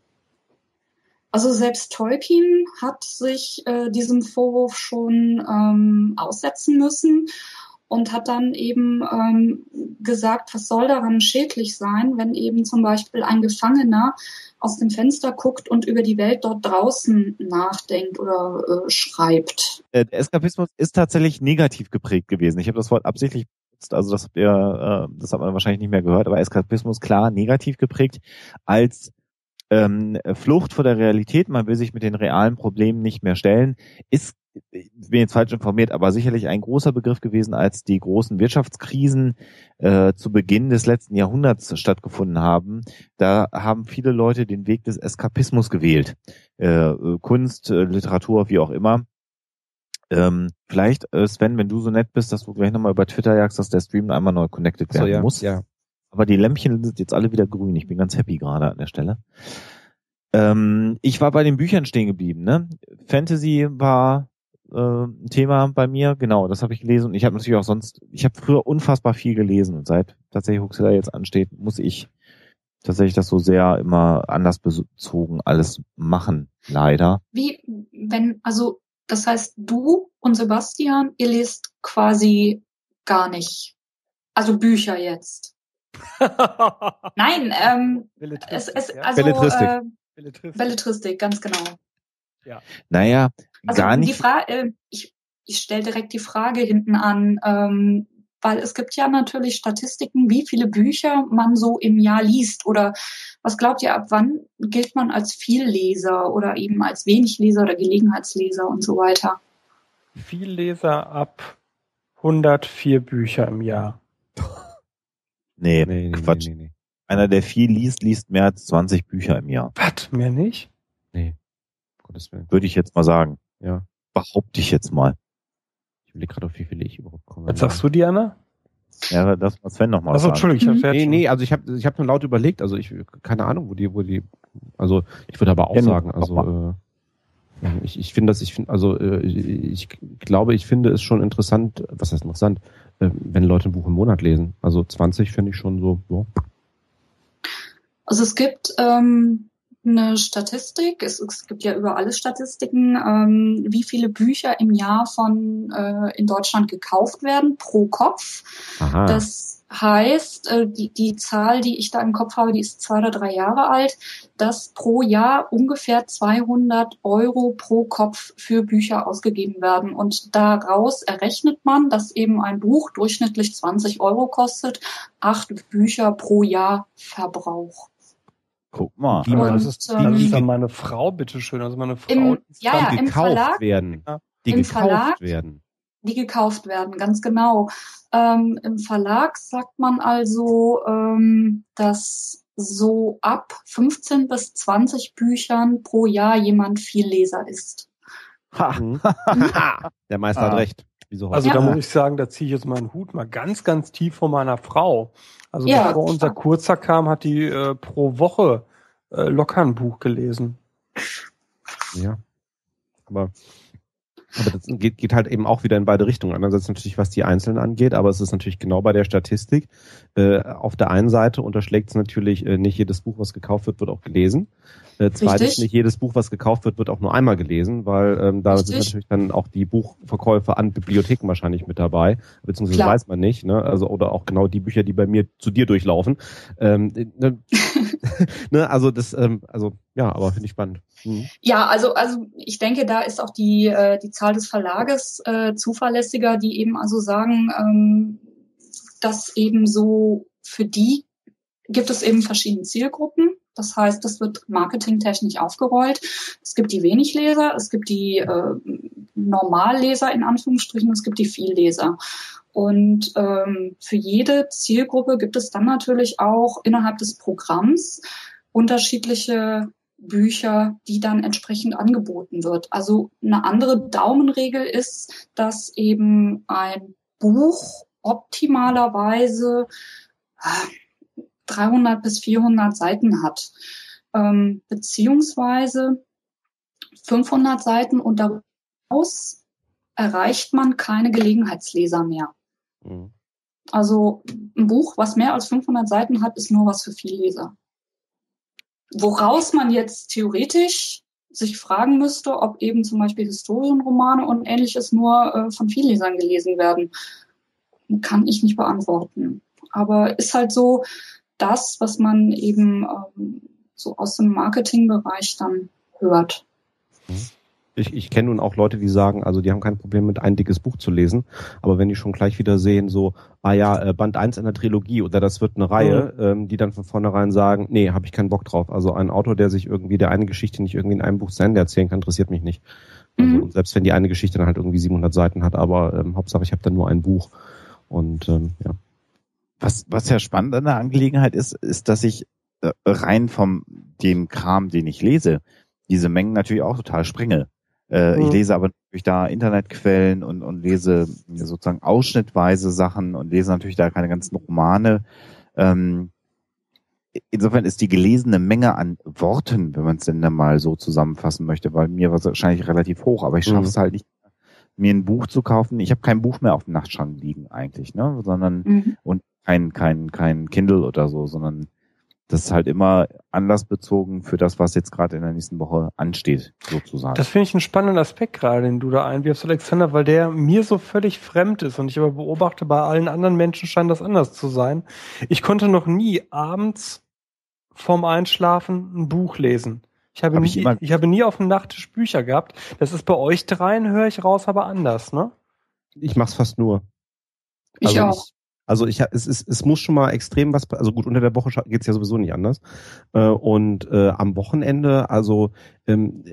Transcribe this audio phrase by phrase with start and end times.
[1.30, 7.26] Also selbst Tolkien hat sich äh, diesem Vorwurf schon ähm, aussetzen müssen
[7.88, 9.66] und hat dann eben ähm,
[10.00, 14.14] gesagt, was soll daran schädlich sein, wenn eben zum Beispiel ein Gefangener
[14.60, 19.84] aus dem Fenster guckt und über die Welt dort draußen nachdenkt oder äh, schreibt.
[19.92, 22.58] Äh, der Eskapismus ist tatsächlich negativ geprägt gewesen.
[22.60, 23.44] Ich habe das Wort absichtlich
[23.92, 27.30] also das habt ihr, äh, das hat man wahrscheinlich nicht mehr gehört, aber Eskapismus klar
[27.30, 28.20] negativ geprägt
[28.64, 29.12] als
[29.70, 33.76] ähm, Flucht vor der Realität, man will sich mit den realen Problemen nicht mehr stellen,
[34.10, 34.36] ist,
[34.70, 39.34] ich bin jetzt falsch informiert, aber sicherlich ein großer Begriff gewesen, als die großen Wirtschaftskrisen
[39.78, 42.82] äh, zu Beginn des letzten Jahrhunderts stattgefunden haben.
[43.16, 46.14] Da haben viele Leute den Weg des Eskapismus gewählt.
[46.58, 49.04] Äh, Kunst, äh, Literatur, wie auch immer.
[50.10, 53.36] Ähm, vielleicht, äh, Sven, wenn du so nett bist, dass du gleich nochmal über Twitter
[53.36, 55.40] jagst, dass der Stream einmal neu connected werden so, ja, muss.
[55.40, 55.62] Ja.
[56.10, 57.74] Aber die Lämpchen sind jetzt alle wieder grün.
[57.74, 59.18] Ich bin ganz happy gerade an der Stelle.
[60.32, 62.44] Ähm, ich war bei den Büchern stehen geblieben.
[62.44, 62.68] Ne?
[63.06, 64.28] Fantasy war
[64.72, 66.16] äh, ein Thema bei mir.
[66.16, 67.06] Genau, das habe ich gelesen.
[67.06, 69.76] Und ich habe natürlich auch sonst, ich habe früher unfassbar viel gelesen.
[69.76, 72.08] Und seit tatsächlich Huxilla jetzt ansteht, muss ich
[72.82, 76.48] tatsächlich das so sehr immer anders bezogen alles machen.
[76.68, 77.22] Leider.
[77.32, 77.60] Wie,
[77.92, 82.62] wenn, also das heißt, du und Sebastian, ihr lest quasi
[83.04, 83.76] gar nicht.
[84.34, 85.54] Also Bücher jetzt.
[87.16, 88.10] Nein, ähm,
[88.48, 89.68] es, es, also, Belletristik.
[89.68, 89.80] Äh,
[90.16, 90.58] Belletristik.
[90.58, 91.64] Belletristik, ganz genau.
[92.44, 92.62] Ja.
[92.88, 93.30] Naja,
[93.66, 94.08] also gar nicht.
[94.08, 95.14] Die Frage, äh, ich,
[95.44, 98.06] ich stelle direkt die Frage hinten an, ähm,
[98.44, 102.92] weil es gibt ja natürlich Statistiken, wie viele Bücher man so im Jahr liest oder
[103.42, 108.68] was glaubt ihr, ab wann gilt man als Vielleser oder eben als Wenigleser oder Gelegenheitsleser
[108.68, 109.40] und so weiter?
[110.14, 111.58] Vielleser ab
[112.16, 114.00] 104 Bücher im Jahr.
[115.56, 116.48] Nee, nee, nee Quatsch.
[116.48, 116.70] Nee, nee,
[117.06, 119.72] Einer, der viel liest, liest mehr als 20 Bücher im Jahr.
[119.76, 120.12] Was?
[120.12, 120.70] Mehr nicht?
[121.12, 121.34] Nee.
[122.02, 122.50] Gottes Willen.
[122.50, 123.38] Würde ich jetzt mal sagen.
[123.60, 123.86] Ja.
[124.12, 125.14] Behaupte ich jetzt mal.
[126.14, 127.48] Ich will gerade auf wie viele ich überhaupt komme.
[127.48, 128.36] Was sagst du, Diana?
[129.10, 130.32] Ja, das muss Sven nochmal sagen.
[130.32, 132.76] Achso, Entschuldigung, ich hab Nee, nee, also ich habe ich hab nur laut überlegt, also
[132.76, 134.22] ich, keine Ahnung, wo die, wo die,
[134.78, 136.76] also ich würde aber auch ja, sagen, also
[137.62, 139.88] äh, ich, ich finde das, ich finde, also äh, ich
[140.20, 142.60] glaube, ich finde es schon interessant, was heißt interessant,
[143.00, 144.54] äh, wenn Leute ein Buch im Monat lesen.
[144.62, 146.26] Also 20 finde ich schon so, so.
[148.06, 149.48] Also es gibt ähm,
[149.86, 151.02] eine Statistik.
[151.02, 156.18] Es, es, gibt ja über alle Statistiken, ähm, wie viele Bücher im Jahr von äh,
[156.18, 158.42] in Deutschland gekauft werden pro Kopf.
[158.80, 159.06] Aha.
[159.06, 162.98] Das heißt, äh, die, die Zahl, die ich da im Kopf habe, die ist zwei
[162.98, 163.96] oder drei Jahre alt,
[164.36, 169.94] dass pro Jahr ungefähr 200 Euro pro Kopf für Bücher ausgegeben werden.
[169.94, 174.80] Und daraus errechnet man, dass eben ein Buch durchschnittlich 20 Euro kostet,
[175.20, 177.88] acht Bücher pro Jahr Verbrauch.
[178.74, 179.22] Guck mal.
[179.22, 181.62] Die, und, das, ist, das ist dann meine Frau, bitteschön.
[181.62, 184.04] Also meine Frau, im, ja, ja, gekauft Verlag, werden.
[184.44, 185.62] Die gekauft Verlag, werden.
[186.02, 187.68] Die gekauft werden, ganz genau.
[188.12, 196.06] Ähm, Im Verlag sagt man also, ähm, dass so ab 15 bis 20 Büchern pro
[196.06, 197.88] Jahr jemand viel Leser ist.
[198.58, 198.72] Ha.
[198.80, 199.00] Mhm.
[200.10, 200.50] Der Meister ah.
[200.50, 200.84] hat recht.
[201.10, 201.54] Wieso also ja.
[201.54, 204.28] da muss ich sagen, da ziehe ich jetzt meinen Hut mal ganz, ganz tief vor
[204.28, 205.12] meiner Frau.
[205.52, 208.64] Also ja, bevor unser Kurzer kam, hat die äh, pro Woche
[209.10, 210.58] äh, locker ein Buch gelesen.
[211.94, 212.18] Ja.
[213.06, 213.30] Aber
[214.38, 216.34] aber das geht, geht halt eben auch wieder in beide Richtungen.
[216.34, 219.68] Einerseits natürlich, was die Einzelnen angeht, aber es ist natürlich genau bei der Statistik.
[220.14, 223.80] Äh, auf der einen Seite unterschlägt es natürlich, äh, nicht jedes Buch, was gekauft wird,
[223.80, 224.48] wird auch gelesen.
[224.98, 225.64] Äh, zweitens, Richtig.
[225.64, 228.78] nicht jedes Buch, was gekauft wird, wird auch nur einmal gelesen, weil ähm, da sind
[228.78, 232.94] natürlich dann auch die Buchverkäufe an Bibliotheken wahrscheinlich mit dabei, beziehungsweise Klar.
[232.94, 233.62] weiß man nicht, ne?
[233.62, 236.18] Also oder auch genau die Bücher, die bei mir zu dir durchlaufen.
[236.58, 237.38] Ähm, ne,
[238.50, 238.70] ne?
[238.70, 240.80] Also das, ähm, also ja, aber finde ich spannend.
[241.04, 241.28] Mhm.
[241.40, 245.54] Ja, also also ich denke, da ist auch die äh, die Zahl des Verlages äh,
[245.54, 248.18] zuverlässiger, die eben also sagen, ähm,
[249.00, 251.04] dass eben so für die
[251.68, 253.36] gibt es eben verschiedene Zielgruppen.
[253.54, 256.00] Das heißt, das wird marketingtechnisch aufgerollt.
[256.42, 258.54] Es gibt die Wenigleser, es gibt die äh,
[259.14, 261.98] Normalleser in Anführungsstrichen, es gibt die Vielleser.
[262.52, 268.00] Und ähm, für jede Zielgruppe gibt es dann natürlich auch innerhalb des Programms
[268.52, 272.72] unterschiedliche Bücher, die dann entsprechend angeboten wird.
[272.72, 279.66] Also eine andere Daumenregel ist, dass eben ein Buch optimalerweise
[281.46, 283.50] 300 bis 400 Seiten hat,
[284.14, 286.04] ähm, beziehungsweise
[287.04, 289.44] 500 Seiten und daraus
[289.94, 292.34] erreicht man keine Gelegenheitsleser mehr.
[292.82, 293.12] Mhm.
[293.70, 294.22] Also
[294.56, 297.56] ein Buch, was mehr als 500 Seiten hat, ist nur was für Vielleser.
[298.92, 305.34] Woraus man jetzt theoretisch sich fragen müsste, ob eben zum Beispiel Historienromane und ähnliches nur
[305.34, 306.92] äh, von Viellesern gelesen werden,
[308.02, 309.42] kann ich nicht beantworten.
[309.70, 310.84] Aber ist halt so,
[311.38, 313.42] das, was man eben ähm,
[313.74, 316.44] so aus dem Marketingbereich dann hört.
[317.08, 317.28] Mhm.
[317.76, 320.36] Ich, ich kenne nun auch Leute, die sagen, also die haben kein Problem mit ein
[320.36, 321.24] dickes Buch zu lesen,
[321.60, 325.02] aber wenn die schon gleich wieder sehen, so, ah ja, äh, Band 1 einer Trilogie
[325.02, 326.22] oder das wird eine Reihe, mhm.
[326.22, 328.70] ähm, die dann von vornherein sagen, nee, habe ich keinen Bock drauf.
[328.70, 331.42] Also ein Autor, der sich irgendwie der eine Geschichte nicht irgendwie in einem Buch zu
[331.42, 332.62] Ende erzählen kann, interessiert mich nicht.
[333.18, 333.50] Also mhm.
[333.50, 336.52] selbst wenn die eine Geschichte dann halt irgendwie 700 Seiten hat, aber ähm, Hauptsache ich
[336.52, 337.30] habe dann nur ein Buch
[337.88, 338.72] und ähm, ja.
[339.60, 342.26] Was, was ja spannend an der Angelegenheit ist, ist, dass ich
[342.60, 343.64] äh, rein vom
[344.02, 345.40] dem Kram, den ich lese,
[345.88, 347.48] diese Mengen natürlich auch total springe.
[347.90, 348.22] Äh, mhm.
[348.22, 353.76] Ich lese aber natürlich da Internetquellen und, und lese sozusagen ausschnittweise Sachen und lese natürlich
[353.76, 355.04] da keine ganzen Romane.
[355.56, 356.10] Ähm,
[357.30, 361.46] insofern ist die gelesene Menge an Worten, wenn man es denn dann mal so zusammenfassen
[361.46, 363.80] möchte, weil mir war es wahrscheinlich relativ hoch, aber ich schaffe es mhm.
[363.80, 364.06] halt nicht,
[364.76, 365.78] mir ein Buch zu kaufen.
[365.78, 368.20] Ich habe kein Buch mehr auf dem Nachtschrank liegen eigentlich, ne?
[368.24, 368.96] Sondern mhm.
[369.04, 371.68] und kein, kein, kein Kindle oder so, sondern
[372.28, 376.54] das ist halt immer anlassbezogen für das, was jetzt gerade in der nächsten Woche ansteht,
[376.60, 377.14] sozusagen.
[377.14, 380.64] Das finde ich einen spannenden Aspekt gerade, den du da einwirfst, Alexander, weil der mir
[380.64, 384.32] so völlig fremd ist und ich aber beobachte, bei allen anderen Menschen scheint das anders
[384.32, 384.84] zu sein.
[385.28, 387.02] Ich konnte noch nie abends
[387.74, 389.82] vorm Einschlafen ein Buch lesen.
[390.14, 392.54] Ich habe, Hab nie, ich, ich, habe nie auf dem Nachttisch Bücher gehabt.
[392.78, 395.32] Das ist bei euch dreien, höre ich raus, aber anders, ne?
[395.94, 396.82] Ich mach's fast nur.
[397.80, 398.26] Ich also auch.
[398.66, 401.50] Also ich es, es, es muss schon mal extrem was, also gut, unter der Woche
[401.66, 402.60] geht's ja sowieso nicht anders.
[403.12, 405.50] Äh, und äh, am Wochenende, also,
[405.86, 406.24] ähm,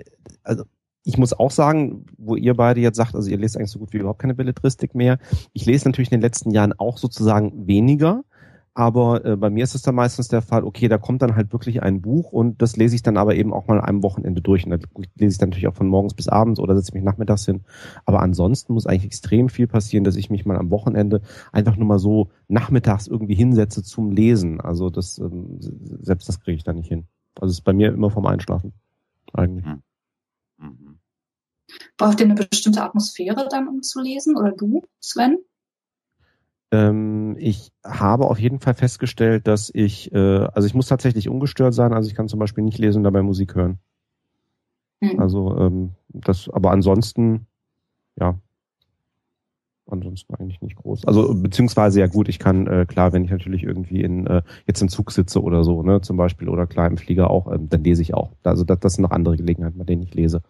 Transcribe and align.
also 0.44 0.64
ich 1.03 1.18
muss 1.18 1.34
auch 1.34 1.52
sagen, 1.52 2.06
wo 2.18 2.36
ihr 2.36 2.53
beide 2.56 2.80
jetzt 2.80 2.98
sagt, 2.98 3.16
also 3.16 3.30
ihr 3.30 3.38
lest 3.38 3.58
eigentlich 3.58 3.72
so 3.72 3.80
gut 3.80 3.91
wie 3.94 3.98
überhaupt 3.98 4.20
keine 4.20 4.36
Belletristik 4.36 4.94
mehr. 4.94 5.18
Ich 5.53 5.66
lese 5.66 5.88
natürlich 5.88 6.12
in 6.12 6.20
den 6.20 6.22
letzten 6.22 6.52
Jahren 6.52 6.74
auch 6.74 6.98
sozusagen 6.98 7.68
weniger. 7.68 8.24
Aber 8.73 9.26
äh, 9.26 9.35
bei 9.35 9.49
mir 9.49 9.65
ist 9.65 9.76
es 9.76 9.81
dann 9.81 9.95
meistens 9.95 10.30
der 10.30 10.41
Fall, 10.41 10.64
okay, 10.64 10.88
da 10.88 10.98
kommt 10.98 11.22
dann 11.22 11.35
halt 11.35 11.52
wirklich 11.52 11.84
ein 11.84 12.02
Buch 12.02 12.31
und 12.31 12.61
das 12.61 12.77
lese 12.77 12.95
ich 12.95 13.03
dann 13.03 13.18
aber 13.18 13.35
eben 13.35 13.53
auch 13.53 13.68
mal 13.68 13.81
am 13.81 14.02
Wochenende 14.02 14.41
durch. 14.41 14.65
Und 14.65 14.72
da 14.72 14.77
lese 15.15 15.34
ich 15.34 15.38
dann 15.38 15.49
natürlich 15.49 15.68
auch 15.68 15.76
von 15.76 15.88
morgens 15.88 16.14
bis 16.14 16.30
abends 16.30 16.57
oder 16.57 16.76
setze 16.76 16.93
mich 16.93 17.03
nachmittags 17.03 17.45
hin. 17.45 17.65
Aber 18.06 18.22
ansonsten 18.22 18.73
muss 18.73 18.88
eigentlich 18.88 19.06
extrem 19.06 19.49
viel 19.49 19.68
passieren, 19.68 20.06
dass 20.06 20.15
ich 20.15 20.30
mich 20.30 20.45
mal 20.45 20.57
am 20.57 20.69
Wochenende 20.69 21.22
einfach 21.52 21.76
nur 21.76 21.88
mal 21.88 21.99
so 21.99 22.30
nachmittags 22.48 23.07
irgendwie 23.07 23.35
hinsetze 23.35 23.84
zum 23.84 24.11
Lesen. 24.11 24.61
Also 24.61 24.89
das, 24.89 25.18
ähm, 25.18 25.57
selbst 25.60 26.30
das 26.30 26.39
kriege 26.39 26.56
ich 26.56 26.64
da 26.64 26.72
nicht 26.72 26.88
hin. 26.88 27.07
Also 27.35 27.52
es 27.52 27.57
ist 27.57 27.65
bei 27.65 27.73
mir 27.73 27.91
immer 27.91 28.10
vom 28.10 28.26
Einschlafen. 28.26 28.72
Eigentlich. 29.34 29.65
Mhm. 29.65 29.84
mhm. 30.60 30.98
Braucht 31.98 32.19
ihr 32.19 32.26
eine 32.26 32.35
bestimmte 32.35 32.84
Atmosphäre 32.84 33.48
dann, 33.49 33.68
um 33.68 33.81
zu 33.81 34.02
lesen? 34.02 34.38
Oder 34.38 34.52
du, 34.52 34.84
Sven? 34.99 35.39
Ähm, 36.72 37.35
ich 37.38 37.72
habe 37.85 38.27
auf 38.27 38.39
jeden 38.39 38.60
Fall 38.60 38.73
festgestellt, 38.73 39.48
dass 39.48 39.69
ich, 39.73 40.11
äh, 40.14 40.18
also 40.18 40.65
ich 40.65 40.73
muss 40.73 40.88
tatsächlich 40.88 41.27
ungestört 41.27 41.73
sein, 41.73 41.93
also 41.93 42.10
ich 42.10 42.15
kann 42.15 42.30
zum 42.30 42.39
Beispiel 42.39 42.64
nicht 42.64 42.77
lesen 42.77 42.99
und 42.99 43.03
dabei 43.03 43.22
Musik 43.22 43.56
hören. 43.56 43.80
Mhm. 45.02 45.19
Also 45.19 45.57
ähm, 45.57 45.91
das, 46.10 46.49
aber 46.49 46.72
ansonsten, 46.72 47.48
ja, 48.19 48.39
ansonsten 49.91 50.35
eigentlich 50.35 50.61
nicht 50.61 50.76
groß. 50.76 51.05
Also 51.05 51.34
beziehungsweise 51.34 51.99
ja 51.99 52.07
gut, 52.07 52.30
ich 52.30 52.39
kann 52.39 52.68
äh, 52.68 52.85
klar, 52.85 53.13
wenn 53.13 53.23
ich 53.23 53.31
natürlich 53.31 53.63
irgendwie 53.63 54.01
in 54.01 54.27
äh, 54.27 54.41
jetzt 54.68 54.81
im 54.81 54.89
Zug 54.89 55.11
sitze 55.11 55.41
oder 55.41 55.63
so, 55.63 55.84
ne, 55.84 56.01
zum 56.01 56.18
Beispiel 56.18 56.49
oder 56.49 56.68
klar 56.68 56.88
im 56.88 56.97
Flieger 56.97 57.30
auch, 57.30 57.51
ähm, 57.51 57.69
dann 57.69 57.84
lese 57.84 58.01
ich 58.01 58.13
auch. 58.13 58.31
Also 58.43 58.63
das, 58.63 58.80
das 58.80 58.93
sind 58.93 59.03
noch 59.03 59.11
andere 59.11 59.38
Gelegenheiten, 59.38 59.77
bei 59.77 59.85
denen 59.85 60.03
ich 60.03 60.13
lese. 60.13 60.41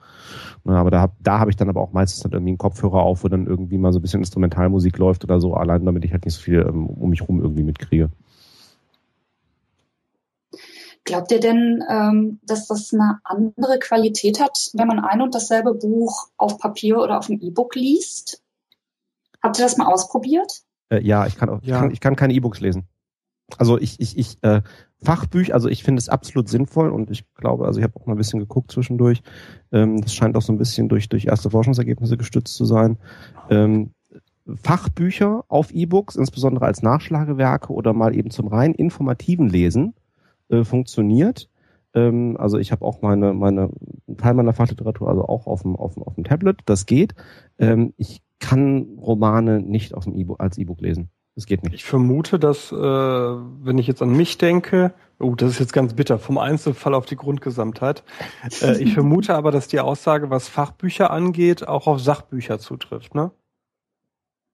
Ja, 0.66 0.74
aber 0.74 0.92
da 0.92 1.02
hab, 1.02 1.16
da 1.20 1.40
habe 1.40 1.52
ich 1.52 1.58
dann 1.58 1.70
aber 1.70 1.82
auch 1.82 1.94
meistens 1.94 2.24
dann 2.24 2.32
irgendwie 2.32 2.52
einen 2.52 2.58
Kopfhörer 2.58 3.02
auf, 3.02 3.24
wo 3.24 3.28
dann 3.28 3.48
irgendwie 3.48 3.78
mal 3.78 3.94
so 3.94 4.00
ein 4.00 4.02
bisschen 4.02 4.22
Instrumentalmusik 4.22 4.98
läuft 4.98 5.24
oder 5.24 5.40
so, 5.40 5.54
allein 5.54 5.86
damit 5.86 6.06
ich 6.06 6.12
halt 6.12 6.26
nicht 6.26 6.36
so 6.36 6.42
viel 6.42 6.60
ähm, 6.60 6.88
um 6.88 7.10
mich 7.10 7.28
rum 7.28 7.42
irgendwie 7.42 7.64
mitkriege. 7.64 8.10
Glaubt 11.04 11.32
ihr 11.32 11.40
denn, 11.40 11.84
ähm, 11.90 12.40
dass 12.44 12.68
das 12.68 12.94
eine 12.94 13.20
andere 13.24 13.80
Qualität 13.80 14.40
hat, 14.40 14.70
wenn 14.74 14.88
man 14.88 15.00
ein 15.00 15.22
und 15.22 15.34
dasselbe 15.34 15.74
Buch 15.74 16.28
auf 16.38 16.60
Papier 16.60 17.00
oder 17.00 17.18
auf 17.18 17.28
dem 17.28 17.42
E-Book 17.42 17.76
liest? 17.76 18.41
Habt 19.42 19.58
ihr 19.60 19.66
das 19.66 19.78
mal 19.78 19.88
ausprobiert? 19.88 20.62
Äh, 20.90 21.02
ja, 21.04 21.26
ich 21.26 21.38
kann 21.38 21.50
auch, 21.50 21.62
ja. 21.64 21.76
ich 21.76 21.82
kann, 21.82 21.92
ich 21.92 22.00
kann 22.00 22.16
keine 22.16 22.34
E-Books 22.34 22.60
lesen. 22.60 22.88
Also 23.58 23.78
ich, 23.78 24.00
ich, 24.00 24.18
ich, 24.18 24.38
äh, 24.44 24.62
Fachbücher, 25.04 25.54
also 25.54 25.68
ich 25.68 25.84
finde 25.84 26.00
es 26.00 26.10
absolut 26.10 26.48
sinnvoll 26.48 26.90
und 26.90 27.10
ich 27.10 27.26
glaube, 27.34 27.66
also 27.66 27.80
ich 27.80 27.84
habe 27.84 28.00
auch 28.00 28.06
mal 28.06 28.14
ein 28.14 28.18
bisschen 28.18 28.40
geguckt 28.40 28.72
zwischendurch. 28.72 29.24
Ähm, 29.72 30.02
das 30.02 30.14
scheint 30.14 30.38
auch 30.38 30.42
so 30.42 30.54
ein 30.54 30.58
bisschen 30.58 30.90
durch, 30.90 31.10
durch 31.10 31.26
erste 31.26 31.50
Forschungsergebnisse 31.50 32.18
gestützt 32.18 32.56
zu 32.56 32.66
sein. 32.66 32.98
Ähm, 33.50 33.92
Fachbücher 34.64 35.44
auf 35.48 35.72
E-Books, 35.72 36.16
insbesondere 36.16 36.66
als 36.66 36.82
Nachschlagewerke 36.82 37.74
oder 37.74 37.94
mal 37.94 38.16
eben 38.16 38.32
zum 38.32 38.48
rein 38.48 38.74
informativen 38.74 39.50
Lesen, 39.50 39.94
äh, 40.50 40.64
funktioniert. 40.64 41.50
Ähm, 41.94 42.38
also 42.38 42.58
ich 42.58 42.72
habe 42.72 42.86
auch 42.86 43.02
meine, 43.02 43.34
meine, 43.34 43.70
Teil 44.18 44.34
meiner 44.34 44.54
Fachliteratur 44.54 45.10
also 45.10 45.26
auch 45.26 45.48
auf 45.48 45.64
dem, 45.64 45.76
auf 45.76 45.96
dem, 45.96 46.04
auf 46.04 46.16
dem 46.16 46.24
Tablet, 46.24 46.60
das 46.66 46.86
geht. 46.86 47.16
Ähm, 47.58 47.94
ich 47.98 48.22
kann 48.42 48.98
Romane 49.00 49.62
nicht 49.62 49.94
auf 49.94 50.04
dem 50.04 50.16
e 50.16 50.26
als 50.38 50.58
E-Book 50.58 50.82
lesen. 50.82 51.10
Das 51.36 51.46
geht 51.46 51.64
nicht. 51.64 51.76
Ich 51.76 51.86
vermute, 51.86 52.40
dass, 52.40 52.74
äh, 52.74 52.76
wenn 52.76 53.78
ich 53.78 53.88
jetzt 53.88 54.02
an 54.02 54.10
mich 54.10 54.38
denke, 54.38 54.94
oh, 55.18 55.36
das 55.36 55.52
ist 55.52 55.60
jetzt 55.60 55.72
ganz 55.72 55.94
bitter, 55.94 56.20
vom 56.20 56.38
Einzelfall 56.38 56.94
auf 56.94 57.06
die 57.06 57.16
Grundgesamtheit. 57.16 58.04
Äh, 58.62 58.78
ich 58.84 58.94
vermute 58.94 59.36
aber, 59.36 59.52
dass 59.52 59.70
die 59.70 59.80
Aussage, 59.80 60.30
was 60.30 60.50
Fachbücher 60.50 61.10
angeht, 61.10 61.66
auch 61.66 61.88
auf 61.88 62.02
Sachbücher 62.02 62.60
zutrifft, 62.60 63.16
ne? 63.16 63.32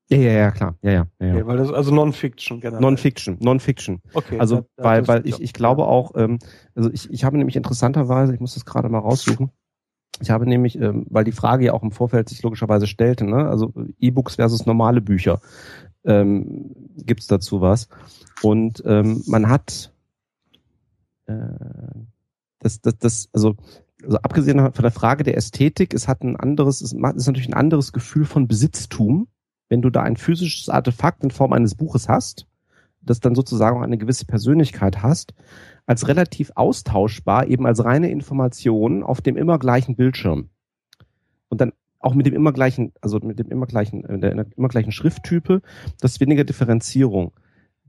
Ja, 0.09 0.17
ja, 0.17 0.31
ja, 0.31 0.51
klar. 0.51 0.75
Ja, 0.81 0.91
ja. 0.91 1.07
ja, 1.19 1.33
okay, 1.33 1.47
weil 1.47 1.57
das 1.57 1.71
also 1.71 1.93
Non-Fiction 1.93 2.61
generell. 2.61 2.79
Non-Fiction, 2.79 3.37
Non-Fiction. 3.41 4.01
Okay. 4.13 4.39
Also, 4.39 4.55
da, 4.55 4.63
da 4.77 4.83
weil, 4.83 5.07
weil 5.07 5.27
ich, 5.27 5.41
ich 5.41 5.51
glaube 5.51 5.85
auch, 5.85 6.11
ähm, 6.15 6.39
also 6.75 6.89
ich, 6.91 7.09
ich 7.09 7.25
habe 7.25 7.37
nämlich 7.37 7.57
interessanterweise, 7.57 8.33
ich 8.33 8.39
muss 8.39 8.53
das 8.53 8.63
gerade 8.63 8.87
mal 8.87 8.99
raussuchen, 8.99 9.51
ich 10.19 10.29
habe 10.29 10.47
nämlich, 10.47 10.79
ähm, 10.79 11.05
weil 11.09 11.23
die 11.23 11.31
Frage 11.31 11.65
ja 11.65 11.73
auch 11.73 11.83
im 11.83 11.91
Vorfeld 11.91 12.29
sich 12.29 12.41
logischerweise 12.41 12.87
stellte, 12.87 13.25
ne? 13.25 13.47
also 13.47 13.73
E-Books 13.99 14.35
versus 14.35 14.65
normale 14.65 15.01
Bücher, 15.01 15.41
ähm, 16.05 16.75
gibt 16.97 17.29
dazu 17.31 17.61
was. 17.61 17.89
Und 18.41 18.83
ähm, 18.85 19.23
man 19.27 19.49
hat 19.49 19.91
äh, 21.25 21.35
das, 22.59 22.81
das, 22.81 22.97
das, 22.97 23.29
also, 23.33 23.55
also 24.03 24.17
abgesehen 24.17 24.59
von 24.59 24.83
der 24.83 24.91
Frage 24.91 25.23
der 25.23 25.37
Ästhetik, 25.37 25.93
es 25.93 26.07
hat 26.07 26.23
ein 26.23 26.35
anderes, 26.35 26.81
es 26.81 26.93
ist 26.93 26.99
natürlich 26.99 27.49
ein 27.49 27.53
anderes 27.53 27.93
Gefühl 27.93 28.25
von 28.25 28.47
Besitztum, 28.47 29.27
wenn 29.69 29.81
du 29.81 29.89
da 29.89 30.01
ein 30.01 30.17
physisches 30.17 30.69
Artefakt 30.69 31.23
in 31.23 31.31
Form 31.31 31.53
eines 31.53 31.75
Buches 31.75 32.09
hast, 32.09 32.47
das 33.09 33.19
dann 33.19 33.35
sozusagen 33.35 33.77
auch 33.77 33.83
eine 33.83 33.97
gewisse 33.97 34.25
Persönlichkeit 34.25 35.01
hast, 35.01 35.33
als 35.85 36.07
relativ 36.07 36.51
austauschbar, 36.55 37.47
eben 37.47 37.65
als 37.65 37.83
reine 37.83 38.11
Information 38.11 39.03
auf 39.03 39.21
dem 39.21 39.37
immer 39.37 39.57
gleichen 39.57 39.95
Bildschirm. 39.95 40.49
Und 41.49 41.61
dann 41.61 41.71
auch 41.99 42.13
mit 42.13 42.25
dem 42.25 42.33
immer 42.33 42.53
gleichen, 42.53 42.93
also 43.01 43.19
mit 43.19 43.39
dem 43.39 43.49
immer 43.49 43.65
gleichen, 43.65 44.05
äh, 44.05 44.19
der 44.19 44.45
immer 44.55 44.67
gleichen 44.67 44.91
Schrifttype, 44.91 45.61
das 45.99 46.19
weniger 46.19 46.43
Differenzierung. 46.43 47.31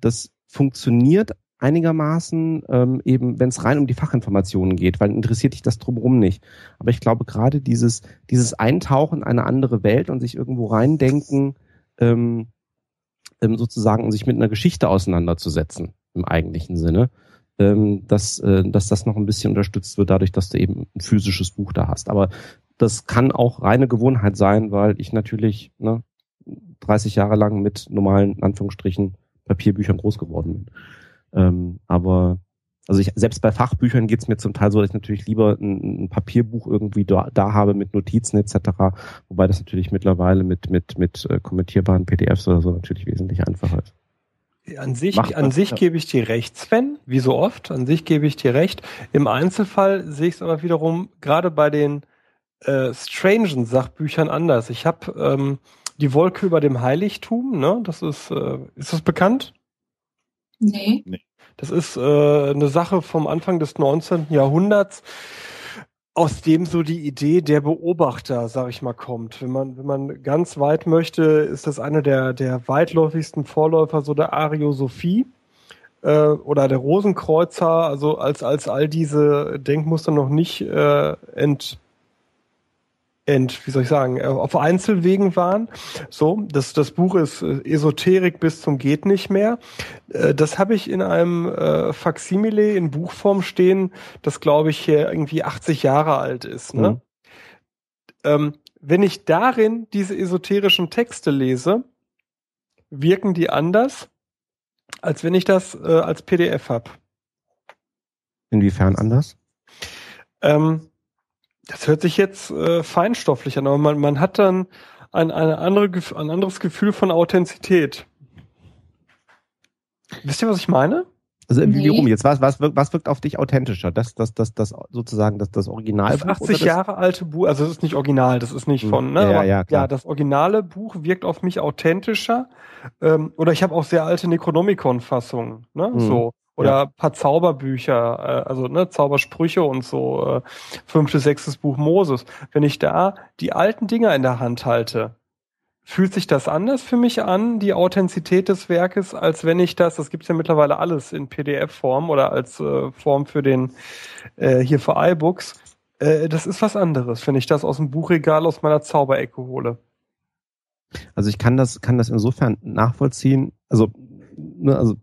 Das 0.01 0.31
funktioniert 0.47 1.32
einigermaßen 1.59 2.62
ähm, 2.69 3.03
eben, 3.05 3.40
wenn 3.40 3.49
es 3.49 3.65
rein 3.65 3.78
um 3.78 3.86
die 3.86 3.95
Fachinformationen 3.95 4.77
geht, 4.77 5.01
weil 5.01 5.11
interessiert 5.11 5.55
dich 5.55 5.62
das 5.62 5.78
drumherum 5.78 6.19
nicht. 6.19 6.45
Aber 6.78 6.90
ich 6.90 7.01
glaube 7.01 7.24
gerade 7.24 7.61
dieses, 7.61 8.03
dieses 8.31 8.55
Eintauchen 8.55 9.19
in 9.19 9.24
eine 9.24 9.45
andere 9.45 9.82
Welt 9.82 10.09
und 10.09 10.20
sich 10.20 10.36
irgendwo 10.36 10.66
reindenken, 10.66 11.57
ähm, 11.99 12.47
ähm, 13.43 13.56
sozusagen 13.56 14.10
sich 14.12 14.27
mit 14.27 14.36
einer 14.36 14.48
Geschichte 14.48 14.89
auseinanderzusetzen 14.89 15.93
im 16.15 16.24
eigentlichen 16.24 16.77
Sinne, 16.77 17.10
ähm, 17.59 18.06
dass, 18.06 18.39
äh, 18.40 18.62
dass 18.69 18.89
das 18.89 19.06
noch 19.06 19.16
ein 19.16 19.27
bisschen 19.27 19.51
unterstützt 19.51 19.98
wird, 19.98 20.10
dadurch, 20.10 20.32
dass 20.32 20.48
du 20.48 20.59
eben 20.59 20.86
ein 20.94 21.01
physisches 21.01 21.51
Buch 21.51 21.73
da 21.73 21.89
hast. 21.89 22.10
Aber 22.10 22.31
das 22.77 23.06
kann 23.06 23.32
auch 23.32 23.62
reine 23.62 23.89
Gewohnheit 23.89 24.36
sein, 24.36 24.70
weil 24.70 25.01
ich 25.01 25.12
natürlich 25.12 25.73
ne, 25.78 26.02
30 26.81 27.16
Jahre 27.16 27.36
lang 27.36 27.60
mit 27.62 27.86
normalen, 27.90 28.35
in 28.35 28.43
Anführungsstrichen, 28.43 29.15
Papierbüchern 29.44 29.97
groß 29.97 30.19
geworden 30.19 30.65
bin. 30.65 30.66
Ähm, 31.32 31.81
aber 31.86 32.39
also 32.89 33.02
ich, 33.02 33.12
selbst 33.15 33.40
bei 33.40 33.52
Fachbüchern 33.52 34.06
geht 34.06 34.23
es 34.23 34.28
mir 34.28 34.39
zum 34.39 34.55
Teil 34.55 34.73
so, 34.73 34.81
dass 34.81 34.89
ich 34.89 34.94
natürlich 34.94 35.27
lieber 35.27 35.59
ein, 35.60 36.05
ein 36.05 36.09
Papierbuch 36.09 36.66
irgendwie 36.66 37.05
da, 37.05 37.28
da, 37.35 37.52
habe 37.52 37.74
mit 37.74 37.93
Notizen 37.93 38.39
etc. 38.39 38.70
Wobei 39.28 39.47
das 39.47 39.60
natürlich 39.60 39.93
mittlerweile 39.93 40.43
mit, 40.43 40.70
mit, 40.70 40.98
mit 40.98 41.27
äh, 41.28 41.39
kommentierbaren 41.39 42.06
PDFs 42.06 42.48
oder 42.48 42.62
so 42.62 42.70
natürlich 42.70 43.06
wesentlich 43.06 43.47
einfacher 43.47 43.82
ist. 43.82 43.94
An 44.78 44.94
sich, 44.94 45.36
an 45.36 45.51
sich 45.51 45.74
gebe 45.74 45.97
ich 45.97 46.06
dir 46.06 46.28
recht, 46.28 46.56
Sven, 46.56 46.98
wie 47.06 47.20
so 47.20 47.36
oft. 47.36 47.70
An 47.70 47.86
sich 47.86 48.05
gebe 48.05 48.27
ich 48.27 48.36
dir 48.36 48.55
recht. 48.55 48.82
Im 49.12 49.27
Einzelfall 49.27 50.10
sehe 50.10 50.28
ich 50.28 50.36
es 50.36 50.43
aber 50.43 50.62
wiederum 50.62 51.10
gerade 51.20 51.51
bei 51.51 51.70
den 51.70 52.02
äh, 52.60 52.93
strangen 52.94 53.66
Sachbüchern 53.66 54.28
anders. 54.28 54.69
Ich 54.70 54.86
habe 54.86 55.12
ähm, 55.19 55.59
die 55.98 56.12
Wolke 56.15 56.47
über 56.47 56.60
dem 56.60 56.81
Heiligtum, 56.81 57.59
ne? 57.59 57.81
Das 57.82 58.02
ist, 58.02 58.31
äh, 58.31 58.59
ist 58.77 58.93
das 58.93 59.02
bekannt? 59.02 59.52
Nee. 60.59 61.02
nee. 61.06 61.20
Das 61.59 61.70
ist 61.70 61.97
äh, 61.97 62.01
eine 62.01 62.68
Sache 62.68 63.02
vom 63.02 63.26
Anfang 63.26 63.59
des 63.59 63.78
19. 63.78 64.28
Jahrhunderts 64.30 65.02
aus 66.14 66.40
dem 66.40 66.66
so 66.66 66.82
die 66.82 67.06
Idee 67.06 67.43
der 67.43 67.60
Beobachter, 67.60 68.48
sag 68.48 68.70
ich 68.70 68.80
mal, 68.80 68.93
kommt. 68.93 69.43
Wenn 69.43 69.51
man, 69.51 69.76
wenn 69.76 69.86
man 69.86 70.22
ganz 70.22 70.59
weit 70.59 70.86
möchte, 70.86 71.22
ist 71.22 71.66
das 71.66 71.78
eine 71.78 72.02
der, 72.02 72.32
der 72.32 72.66
weitläufigsten 72.66 73.44
Vorläufer 73.44 74.02
so 74.02 74.14
der 74.14 74.32
Ariosophie 74.32 75.26
äh, 76.02 76.26
oder 76.26 76.68
der 76.68 76.78
Rosenkreuzer, 76.78 77.68
also 77.68 78.18
als, 78.18 78.43
als 78.43 78.68
all 78.68 78.89
diese 78.89 79.59
Denkmuster 79.59 80.12
noch 80.12 80.28
nicht 80.28 80.60
äh, 80.60 81.12
ent, 81.35 81.78
ent, 83.28 83.66
wie 83.66 83.70
soll 83.70 83.82
ich 83.82 83.88
sagen, 83.88 84.16
äh, 84.16 84.24
auf 84.24 84.56
Einzelwegen 84.56 85.36
waren. 85.36 85.68
So, 86.10 86.46
das, 86.50 86.72
das 86.72 86.90
Buch 86.92 87.14
ist 87.14 87.42
äh, 87.42 87.60
Esoterik 87.64 88.40
bis 88.40 88.62
zum 88.62 88.78
geht 88.78 89.05
nicht 89.05 89.30
mehr. 89.30 89.59
Äh, 90.09 90.34
das 90.34 90.59
habe 90.59 90.74
ich 90.74 90.90
in 90.90 91.02
einem 91.02 91.46
äh, 91.46 91.92
Faksimile 91.92 92.74
in 92.74 92.90
Buchform 92.90 93.42
stehen, 93.42 93.92
das 94.22 94.40
glaube 94.40 94.70
ich 94.70 94.78
hier 94.78 95.10
irgendwie 95.10 95.44
80 95.44 95.82
Jahre 95.82 96.18
alt 96.18 96.44
ist. 96.44 96.74
Ne? 96.74 96.90
Mhm. 96.90 97.00
Ähm, 98.24 98.52
wenn 98.80 99.02
ich 99.02 99.24
darin 99.24 99.86
diese 99.92 100.16
esoterischen 100.16 100.88
Texte 100.88 101.30
lese, 101.30 101.84
wirken 102.90 103.34
die 103.34 103.50
anders, 103.50 104.09
als 105.02 105.22
wenn 105.22 105.34
ich 105.34 105.44
das 105.44 105.74
äh, 105.74 106.00
als 106.00 106.22
PDF 106.22 106.70
habe. 106.70 106.90
Inwiefern 108.50 108.96
anders? 108.96 109.36
Ähm, 110.40 110.88
das 111.69 111.86
hört 111.86 112.01
sich 112.01 112.16
jetzt 112.16 112.51
äh, 112.51 112.82
feinstofflich 112.82 113.57
an, 113.59 113.66
aber 113.66 113.78
man, 113.78 113.99
man 113.99 114.19
hat 114.19 114.39
dann 114.39 114.66
ein, 115.12 115.31
eine 115.31 115.59
andere, 115.59 115.90
ein 116.16 116.31
anderes 116.31 116.61
Gefühl 116.61 116.93
von 116.93 117.11
Authentizität. 117.11 118.07
Wisst 120.24 120.43
ihr, 120.43 120.49
was 120.49 120.59
ich 120.59 120.69
meine? 120.69 121.05
Also 121.47 121.65
nee. 121.65 121.74
wie 121.74 121.89
rum 121.89 122.09
jetzt? 122.09 122.24
Was, 122.24 122.40
was, 122.40 122.61
wirkt, 122.61 122.77
was 122.77 122.93
wirkt 122.93 123.09
auf 123.09 123.20
dich 123.20 123.39
authentischer? 123.39 123.90
Das, 123.90 124.15
das, 124.15 124.35
das, 124.35 124.55
das 124.55 124.74
sozusagen 124.90 125.39
das, 125.39 125.51
das 125.51 125.69
Original. 125.69 126.12
Das 126.12 126.27
80 126.27 126.61
Jahre 126.61 126.97
alte 126.97 127.27
Buch, 127.27 127.47
also 127.47 127.65
es 127.65 127.70
ist 127.70 127.82
nicht 127.82 127.95
original, 127.95 128.39
das 128.39 128.53
ist 128.53 128.66
nicht 128.66 128.82
hm. 128.82 128.90
von, 128.90 129.12
ne? 129.12 129.23
Ja, 129.31 129.43
ja, 129.43 129.65
klar. 129.65 129.82
ja, 129.82 129.86
das 129.86 130.05
originale 130.05 130.62
Buch 130.62 130.97
wirkt 131.01 131.24
auf 131.24 131.43
mich 131.43 131.61
authentischer. 131.61 132.49
Ähm, 133.01 133.32
oder 133.36 133.53
ich 133.53 133.62
habe 133.62 133.74
auch 133.74 133.85
sehr 133.85 134.05
alte 134.05 134.28
Necronomicon-Fassungen, 134.28 135.66
ne? 135.74 135.86
Hm. 135.86 136.01
So. 136.01 136.32
Oder 136.59 136.70
ja. 136.70 136.86
paar 136.86 137.12
Zauberbücher, 137.12 137.94
äh, 138.44 138.48
also 138.48 138.66
ne, 138.66 138.90
Zaubersprüche 138.90 139.62
und 139.62 139.85
so, 139.85 140.26
äh, 140.26 140.40
fünftes, 140.86 141.22
sechstes 141.22 141.56
Buch 141.56 141.76
Moses. 141.76 142.24
Wenn 142.51 142.64
ich 142.64 142.80
da 142.80 143.14
die 143.39 143.52
alten 143.52 143.86
Dinger 143.86 144.12
in 144.12 144.22
der 144.22 144.40
Hand 144.40 144.66
halte, 144.66 145.14
fühlt 145.85 146.12
sich 146.12 146.26
das 146.26 146.48
anders 146.48 146.82
für 146.82 146.97
mich 146.97 147.22
an, 147.22 147.60
die 147.60 147.74
Authentizität 147.74 148.48
des 148.48 148.68
Werkes, 148.68 149.14
als 149.14 149.44
wenn 149.44 149.60
ich 149.60 149.76
das, 149.76 149.94
das 149.94 150.10
gibt's 150.10 150.26
ja 150.26 150.35
mittlerweile 150.35 150.80
alles 150.80 151.12
in 151.12 151.28
PDF-Form 151.28 152.10
oder 152.10 152.32
als 152.32 152.59
äh, 152.59 152.90
Form 152.90 153.26
für 153.26 153.43
den, 153.43 153.70
äh, 154.35 154.59
hier 154.59 154.80
für 154.80 154.94
iBooks. 154.97 155.60
Äh, 156.01 156.28
das 156.28 156.44
ist 156.48 156.60
was 156.60 156.74
anderes, 156.74 157.24
wenn 157.28 157.36
ich 157.36 157.47
das 157.47 157.64
aus 157.64 157.76
dem 157.76 157.93
Buchregal 157.93 158.44
aus 158.47 158.62
meiner 158.62 158.82
Zauberecke 158.82 159.36
hole. 159.36 159.78
Also 161.14 161.30
ich 161.30 161.39
kann 161.39 161.56
das, 161.56 161.80
kann 161.80 161.98
das 161.98 162.09
insofern 162.09 162.56
nachvollziehen. 162.62 163.52
Also, 163.68 163.93
ne, 164.59 164.76
also 164.76 164.97